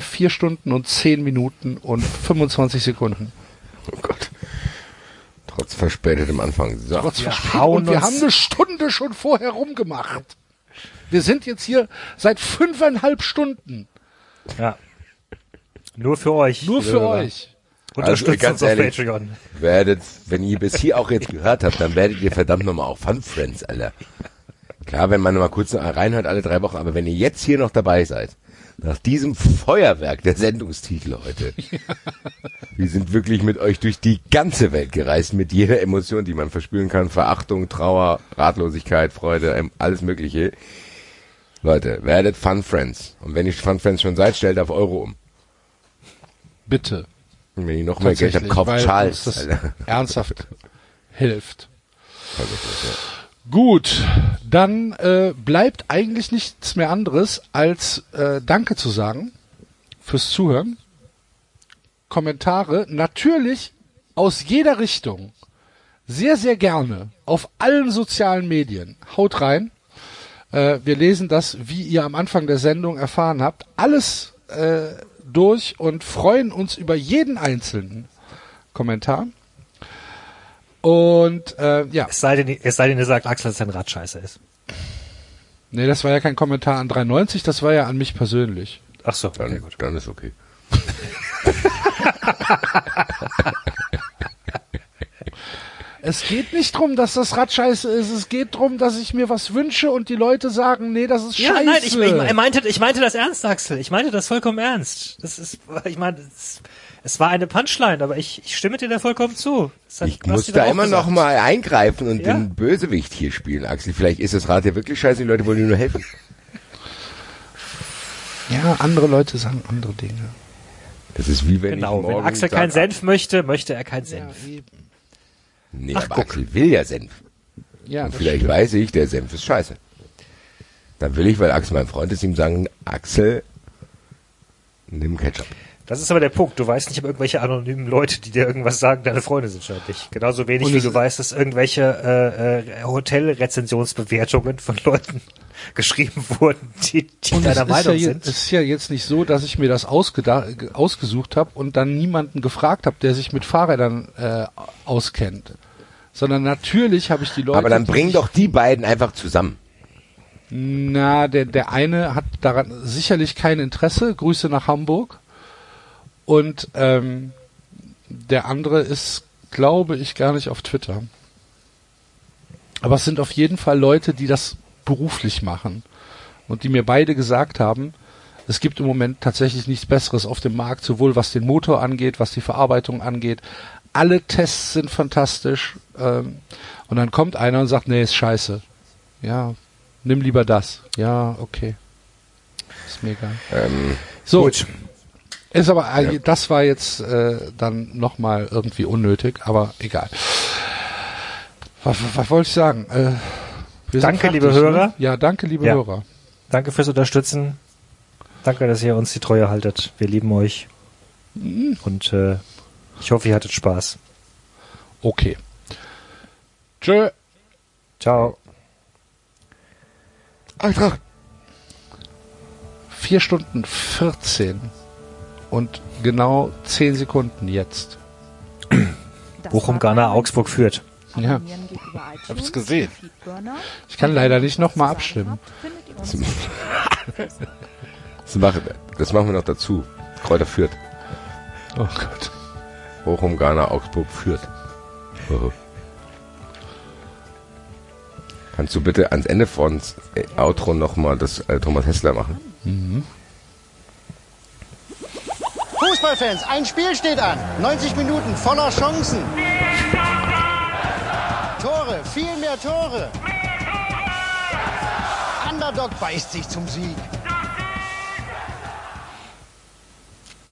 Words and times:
vier 0.00 0.30
Stunden 0.30 0.72
und 0.72 0.88
zehn 0.88 1.22
Minuten 1.22 1.76
und 1.76 2.02
25 2.02 2.82
Sekunden. 2.82 3.32
oh 3.92 3.98
Gott. 4.00 4.30
Trotz 5.46 5.74
verspätetem 5.74 6.40
Anfang. 6.40 6.78
So. 6.78 6.98
Trotz 6.98 7.22
hauen 7.52 7.82
Und 7.82 7.90
wir 7.90 8.00
haben 8.00 8.16
eine 8.16 8.30
Stunde 8.30 8.90
schon 8.90 9.12
vorher 9.12 9.50
rumgemacht. 9.50 10.36
Wir 11.10 11.20
sind 11.20 11.44
jetzt 11.44 11.64
hier 11.64 11.88
seit 12.16 12.40
fünfeinhalb 12.40 13.22
Stunden. 13.22 13.86
Ja. 14.58 14.78
Nur 15.96 16.16
für 16.16 16.32
euch. 16.32 16.64
Nur 16.66 16.82
für 16.82 17.00
Hörer. 17.00 17.10
euch. 17.10 17.54
Unterstützt 17.94 18.30
Also, 18.30 18.40
ganz 18.40 18.52
uns 18.54 18.62
auf 18.62 18.68
ehrlich. 18.70 18.96
Patreon. 18.96 19.30
werdet, 19.60 20.00
wenn 20.26 20.42
ihr 20.42 20.58
bis 20.58 20.76
hier 20.76 20.96
auch 20.96 21.10
jetzt 21.10 21.28
gehört 21.28 21.62
habt, 21.62 21.78
dann 21.78 21.94
werdet 21.94 22.22
ihr 22.22 22.32
verdammt 22.32 22.64
nochmal 22.64 22.86
auch 22.86 22.96
Fun 22.96 23.20
Friends, 23.20 23.62
Alter. 23.64 23.92
Klar, 24.86 25.10
wenn 25.10 25.20
man 25.20 25.34
mal 25.34 25.50
kurz 25.50 25.74
reinhört 25.74 26.26
alle 26.26 26.40
drei 26.40 26.62
Wochen, 26.62 26.78
aber 26.78 26.94
wenn 26.94 27.06
ihr 27.06 27.12
jetzt 27.12 27.44
hier 27.44 27.58
noch 27.58 27.70
dabei 27.70 28.04
seid, 28.06 28.30
nach 28.82 28.98
diesem 28.98 29.34
Feuerwerk 29.34 30.22
der 30.22 30.36
Sendungstitel 30.36 31.16
heute, 31.24 31.54
wir 32.76 32.88
sind 32.88 33.12
wirklich 33.12 33.42
mit 33.42 33.58
euch 33.58 33.78
durch 33.80 34.00
die 34.00 34.20
ganze 34.30 34.72
Welt 34.72 34.92
gereist, 34.92 35.34
mit 35.34 35.52
jeder 35.52 35.80
Emotion, 35.80 36.24
die 36.24 36.34
man 36.34 36.50
verspüren 36.50 36.88
kann, 36.88 37.08
Verachtung, 37.08 37.68
Trauer, 37.68 38.20
Ratlosigkeit, 38.36 39.12
Freude, 39.12 39.54
ähm, 39.54 39.70
alles 39.78 40.02
mögliche. 40.02 40.52
Leute, 41.62 42.00
werdet 42.02 42.36
Fun 42.36 42.62
Friends. 42.62 43.16
Und 43.20 43.34
wenn 43.34 43.46
ihr 43.46 43.52
Fun 43.52 43.78
Friends 43.78 44.02
schon 44.02 44.16
seid, 44.16 44.36
stellt 44.36 44.58
auf 44.58 44.70
Euro 44.70 45.04
um. 45.04 45.14
Bitte. 46.66 47.06
Und 47.54 47.68
wenn 47.68 47.78
ihr 47.78 47.84
noch 47.84 48.00
mehr 48.00 48.14
Geld 48.14 48.34
habt, 48.34 48.48
kauft 48.48 48.84
Charles. 48.84 49.48
ernsthaft 49.86 50.48
hilft. 51.12 51.68
Tatsächlich, 52.36 52.84
ja. 52.84 53.21
Gut, 53.50 54.04
dann 54.48 54.92
äh, 54.92 55.34
bleibt 55.36 55.86
eigentlich 55.88 56.30
nichts 56.30 56.76
mehr 56.76 56.90
anderes, 56.90 57.42
als 57.52 58.04
äh, 58.12 58.40
Danke 58.40 58.76
zu 58.76 58.88
sagen 58.88 59.32
fürs 60.00 60.30
Zuhören. 60.30 60.78
Kommentare 62.08 62.86
natürlich 62.88 63.72
aus 64.14 64.44
jeder 64.46 64.78
Richtung. 64.78 65.32
Sehr, 66.06 66.36
sehr 66.36 66.56
gerne. 66.56 67.08
Auf 67.26 67.48
allen 67.58 67.90
sozialen 67.90 68.46
Medien. 68.46 68.96
Haut 69.16 69.40
rein. 69.40 69.70
Äh, 70.52 70.78
wir 70.84 70.96
lesen 70.96 71.28
das, 71.28 71.56
wie 71.60 71.82
ihr 71.82 72.04
am 72.04 72.14
Anfang 72.14 72.46
der 72.46 72.58
Sendung 72.58 72.98
erfahren 72.98 73.42
habt, 73.42 73.66
alles 73.76 74.34
äh, 74.48 74.88
durch 75.24 75.80
und 75.80 76.04
freuen 76.04 76.52
uns 76.52 76.76
über 76.76 76.94
jeden 76.94 77.38
einzelnen 77.38 78.08
Kommentar. 78.72 79.26
Und 80.82 81.58
äh, 81.58 81.86
ja, 81.86 82.06
Es 82.10 82.20
sei 82.20 82.36
denn, 82.36 82.58
es 82.62 82.76
sei 82.76 82.88
denn, 82.88 82.98
ihr 82.98 83.06
sagt, 83.06 83.26
Axel, 83.26 83.50
dass 83.50 83.58
sein 83.58 83.70
Rad 83.70 83.88
scheiße 83.90 84.18
ist. 84.18 84.38
nee, 85.70 85.86
das 85.86 86.04
war 86.04 86.10
ja 86.10 86.20
kein 86.20 86.36
Kommentar 86.36 86.78
an 86.78 86.88
93, 86.88 87.42
das 87.42 87.62
war 87.62 87.72
ja 87.72 87.86
an 87.86 87.96
mich 87.96 88.14
persönlich. 88.14 88.80
Ach 89.04 89.14
so, 89.14 89.28
Dann, 89.28 89.46
okay, 89.52 89.58
gut. 89.60 89.74
dann 89.78 89.96
ist 89.96 90.08
okay. 90.08 90.32
Es 96.04 96.24
geht 96.24 96.52
nicht 96.52 96.76
drum, 96.76 96.96
dass 96.96 97.14
das 97.14 97.36
Rad 97.36 97.52
scheiße 97.52 97.88
ist. 97.88 98.10
Es 98.10 98.28
geht 98.28 98.56
drum, 98.56 98.76
dass 98.76 98.98
ich 98.98 99.14
mir 99.14 99.28
was 99.28 99.54
wünsche 99.54 99.92
und 99.92 100.08
die 100.08 100.16
Leute 100.16 100.50
sagen, 100.50 100.92
nee, 100.92 101.06
das 101.06 101.22
ist 101.22 101.38
Ja, 101.38 101.50
scheiße. 101.54 101.64
nein, 101.64 101.78
ich, 101.84 101.96
ich, 101.96 102.34
meinte, 102.34 102.66
ich 102.66 102.80
meinte 102.80 103.00
das 103.00 103.14
ernst, 103.14 103.44
Axel. 103.44 103.78
Ich 103.78 103.92
meinte 103.92 104.10
das 104.10 104.26
vollkommen 104.26 104.58
ernst. 104.58 105.22
Das 105.22 105.38
ist, 105.38 105.58
ich 105.84 105.96
meine, 105.98 106.18
es, 106.18 106.60
es 107.04 107.18
war 107.20 107.28
eine 107.30 107.46
Punchline, 107.46 108.02
aber 108.02 108.16
ich, 108.16 108.42
ich 108.44 108.56
stimme 108.56 108.76
dir 108.76 108.88
da 108.88 108.98
vollkommen 108.98 109.34
zu. 109.36 109.72
Ich 110.04 110.24
muss 110.26 110.46
da 110.46 110.66
immer 110.66 110.84
gesagt. 110.84 111.06
noch 111.06 111.10
mal 111.12 111.36
eingreifen 111.36 112.08
und 112.08 112.24
Ja. 112.24 112.34
den 112.34 112.54
Bösewicht 112.54 113.12
hier 113.12 113.32
spielen, 113.32 113.64
Axel. 113.66 113.92
Vielleicht 113.92 114.20
ist 114.20 114.34
das 114.34 114.48
Rad 114.48 114.64
ja 114.64 114.74
wirklich 114.74 115.00
scheiße, 115.00 115.22
die 115.22 115.28
Leute 115.28 115.44
wollen 115.46 115.58
dir 115.58 115.66
nur 115.66 115.76
helfen. 115.76 116.04
ja, 118.48 118.76
andere 118.78 119.06
Leute 119.06 119.38
sagen 119.38 119.62
andere 119.68 119.92
Dinge. 119.94 120.28
Das 121.14 121.28
ist 121.28 121.46
wie 121.46 121.60
wenn 121.62 121.72
Genau, 121.76 122.00
ich 122.00 122.06
wenn 122.06 122.12
morgen 122.12 122.26
Axel 122.26 122.48
sag, 122.48 122.52
keinen 122.58 122.70
Senf 122.70 123.02
möchte, 123.02 123.42
möchte 123.42 123.74
er 123.74 123.84
keinen 123.84 124.04
Senf. 124.06 124.34
Nee, 125.72 125.94
Ach, 125.96 126.04
aber 126.04 126.14
guck. 126.16 126.24
Axel 126.28 126.54
will 126.54 126.66
ja 126.66 126.84
Senf. 126.84 127.12
Ja, 127.86 128.06
und 128.06 128.14
vielleicht 128.14 128.36
stimmt. 128.36 128.50
weiß 128.52 128.74
ich, 128.74 128.92
der 128.92 129.06
Senf 129.08 129.32
ist 129.32 129.44
scheiße. 129.44 129.74
Dann 130.98 131.16
will 131.16 131.26
ich, 131.26 131.38
weil 131.38 131.50
Axel 131.50 131.74
mein 131.74 131.86
Freund 131.86 132.12
ist, 132.12 132.22
ihm 132.22 132.36
sagen, 132.36 132.68
Axel, 132.84 133.42
nimm 134.86 135.16
Ketchup. 135.16 135.46
Das 135.92 136.00
ist 136.00 136.10
aber 136.10 136.20
der 136.20 136.30
Punkt. 136.30 136.58
Du 136.58 136.66
weißt 136.66 136.88
nicht, 136.88 137.00
ob 137.00 137.04
irgendwelche 137.04 137.42
anonymen 137.42 137.86
Leute, 137.86 138.18
die 138.18 138.30
dir 138.30 138.46
irgendwas 138.46 138.80
sagen, 138.80 139.02
deine 139.02 139.20
Freunde 139.20 139.50
sind 139.50 139.62
dich. 139.86 140.08
Genauso 140.10 140.48
wenig 140.48 140.66
Und 140.66 140.72
wie 140.72 140.80
du 140.80 140.94
weißt, 140.94 141.18
dass 141.18 141.32
irgendwelche 141.32 141.82
äh, 141.82 142.80
äh, 142.80 142.84
Hotelrezensionsbewertungen 142.84 144.58
von 144.58 144.76
Leuten 144.84 145.20
geschrieben 145.74 146.24
wurden, 146.40 146.72
die, 146.82 147.08
die 147.22 147.34
Und 147.34 147.44
es 147.44 147.54
deiner 147.54 147.64
ist, 147.64 147.68
ja 147.68 147.74
Meinung 147.74 147.96
je, 147.96 148.04
sind. 148.06 148.22
es 148.22 148.44
ist 148.44 148.50
ja 148.50 148.62
jetzt 148.62 148.90
nicht 148.90 149.04
so, 149.04 149.24
dass 149.24 149.44
ich 149.44 149.58
mir 149.58 149.68
das 149.68 149.84
ausgesucht 149.84 151.36
habe 151.36 151.50
und 151.52 151.76
dann 151.76 151.98
niemanden 151.98 152.40
gefragt 152.40 152.86
habe, 152.86 152.96
der 153.02 153.12
sich 153.12 153.34
mit 153.34 153.44
Fahrrädern 153.44 154.08
äh, 154.16 154.46
auskennt. 154.86 155.52
sondern 156.14 156.42
natürlich 156.42 157.10
habe 157.10 157.24
ich 157.24 157.32
die 157.32 157.42
Leute. 157.42 157.58
Aber 157.58 157.68
dann 157.68 157.84
bring 157.84 158.12
doch 158.12 158.28
die 158.28 158.48
beiden 158.48 158.86
einfach 158.86 159.12
zusammen. 159.12 159.58
Na, 160.48 161.28
der, 161.28 161.44
der 161.44 161.70
eine 161.70 162.14
hat 162.14 162.24
daran 162.40 162.72
sicherlich 162.82 163.34
kein 163.34 163.58
Interesse. 163.58 164.14
Grüße 164.14 164.48
nach 164.48 164.66
Hamburg. 164.66 165.20
Und 166.24 166.68
ähm, 166.74 167.32
der 168.08 168.46
andere 168.46 168.80
ist, 168.80 169.24
glaube 169.50 169.96
ich, 169.96 170.14
gar 170.14 170.32
nicht 170.32 170.48
auf 170.48 170.62
Twitter. 170.62 171.02
Aber 172.80 172.96
es 172.96 173.04
sind 173.04 173.20
auf 173.20 173.30
jeden 173.32 173.56
Fall 173.56 173.78
Leute, 173.78 174.14
die 174.14 174.26
das 174.26 174.56
beruflich 174.84 175.42
machen. 175.42 175.82
Und 176.48 176.64
die 176.64 176.68
mir 176.68 176.84
beide 176.84 177.14
gesagt 177.14 177.60
haben, 177.60 177.94
es 178.48 178.60
gibt 178.60 178.80
im 178.80 178.86
Moment 178.86 179.20
tatsächlich 179.20 179.68
nichts 179.68 179.86
Besseres 179.86 180.26
auf 180.26 180.40
dem 180.40 180.56
Markt, 180.56 180.84
sowohl 180.84 181.14
was 181.16 181.32
den 181.32 181.46
Motor 181.46 181.80
angeht, 181.80 182.18
was 182.18 182.32
die 182.32 182.40
Verarbeitung 182.40 183.00
angeht. 183.00 183.40
Alle 183.92 184.20
Tests 184.20 184.72
sind 184.72 184.90
fantastisch. 184.90 185.76
Ähm, 185.98 186.38
und 186.88 186.96
dann 186.96 187.10
kommt 187.10 187.36
einer 187.36 187.60
und 187.60 187.68
sagt, 187.68 187.88
nee, 187.88 188.02
ist 188.02 188.14
scheiße. 188.14 188.62
Ja, 189.22 189.54
nimm 190.02 190.20
lieber 190.20 190.44
das. 190.44 190.80
Ja, 190.96 191.36
okay. 191.38 191.76
Ist 192.88 193.02
mir 193.02 193.10
egal. 193.12 193.32
Ähm, 193.52 193.96
So, 194.24 194.42
Gut. 194.42 194.66
Ist 195.52 195.68
aber, 195.68 195.92
äh, 195.94 196.20
das 196.20 196.50
war 196.50 196.62
jetzt 196.62 197.00
äh, 197.00 197.36
dann 197.56 197.90
nochmal 197.96 198.48
irgendwie 198.50 198.84
unnötig, 198.84 199.40
aber 199.44 199.74
egal. 199.78 200.08
Was, 201.84 201.96
was, 202.14 202.30
wollte 202.30 202.48
ich 202.48 202.54
sagen? 202.54 202.86
Äh, 202.90 203.98
Danke, 203.98 204.28
liebe 204.28 204.46
ne? 204.46 204.54
Hörer. 204.54 204.94
Ja, 204.98 205.16
danke, 205.16 205.46
liebe 205.46 205.66
Ja. 205.66 205.74
Hörer. 205.74 206.02
Danke 206.48 206.72
fürs 206.72 206.88
Unterstützen. 206.88 207.58
Danke, 208.44 208.66
dass 208.66 208.82
ihr 208.82 208.96
uns 208.96 209.12
die 209.12 209.20
Treue 209.20 209.48
haltet. 209.48 209.92
Wir 209.98 210.08
lieben 210.08 210.32
euch. 210.32 210.68
Und 211.34 212.12
äh, 212.12 212.36
ich 213.00 213.10
hoffe, 213.10 213.28
ihr 213.28 213.34
hattet 213.34 213.52
Spaß. 213.52 213.98
Okay. 215.02 215.36
Tschö. 216.80 217.10
Ciao. 218.00 218.38
Eintracht. 220.58 221.00
Vier 222.90 223.20
Stunden 223.20 223.64
14 223.64 224.60
und 225.52 225.82
genau 226.02 226.50
10 226.64 226.94
Sekunden 226.94 227.46
jetzt. 227.46 227.98
Bochum, 229.50 229.78
Ghana, 229.78 230.10
Augsburg 230.10 230.48
führt. 230.48 230.82
Ja. 231.14 231.42
ITunes, 232.24 232.44
es 232.44 232.52
gesehen. 232.52 232.90
Ich 233.86 233.98
kann 233.98 234.14
leider 234.14 234.40
nicht 234.40 234.58
nochmal 234.58 234.90
abstimmen. 234.90 235.38
Das 238.24 238.36
machen, 238.36 238.62
das 238.96 239.12
machen 239.12 239.26
wir 239.26 239.32
noch 239.34 239.44
dazu. 239.44 239.84
Kräuter 240.22 240.46
führt. 240.46 240.70
Oh 241.76 241.80
Gott. 241.84 242.30
Bochum, 243.04 243.36
Ghana, 243.36 243.70
Augsburg 243.70 244.06
führt. 244.08 244.40
Oh. 245.28 245.50
Kannst 248.56 248.74
du 248.74 248.80
bitte 248.80 249.12
ans 249.12 249.26
Ende 249.26 249.46
von 249.46 249.82
äh, 250.14 250.24
Outro 250.36 250.72
nochmal 250.72 251.18
das 251.18 251.40
äh, 251.40 251.60
Thomas 251.60 251.84
Hessler 251.84 252.14
machen? 252.14 252.38
Fußballfans, 256.02 256.42
ein 256.48 256.66
Spiel 256.66 256.96
steht 256.96 257.20
an. 257.20 257.38
90 257.60 257.94
Minuten 257.94 258.36
voller 258.36 258.70
Chancen. 258.70 259.22
Tore, 261.62 262.00
viel 262.12 262.36
mehr 262.38 262.60
Tore. 262.60 263.08
Underdog 265.48 265.90
beißt 266.00 266.32
sich 266.32 266.48
zum 266.48 266.66
Sieg. 266.66 266.96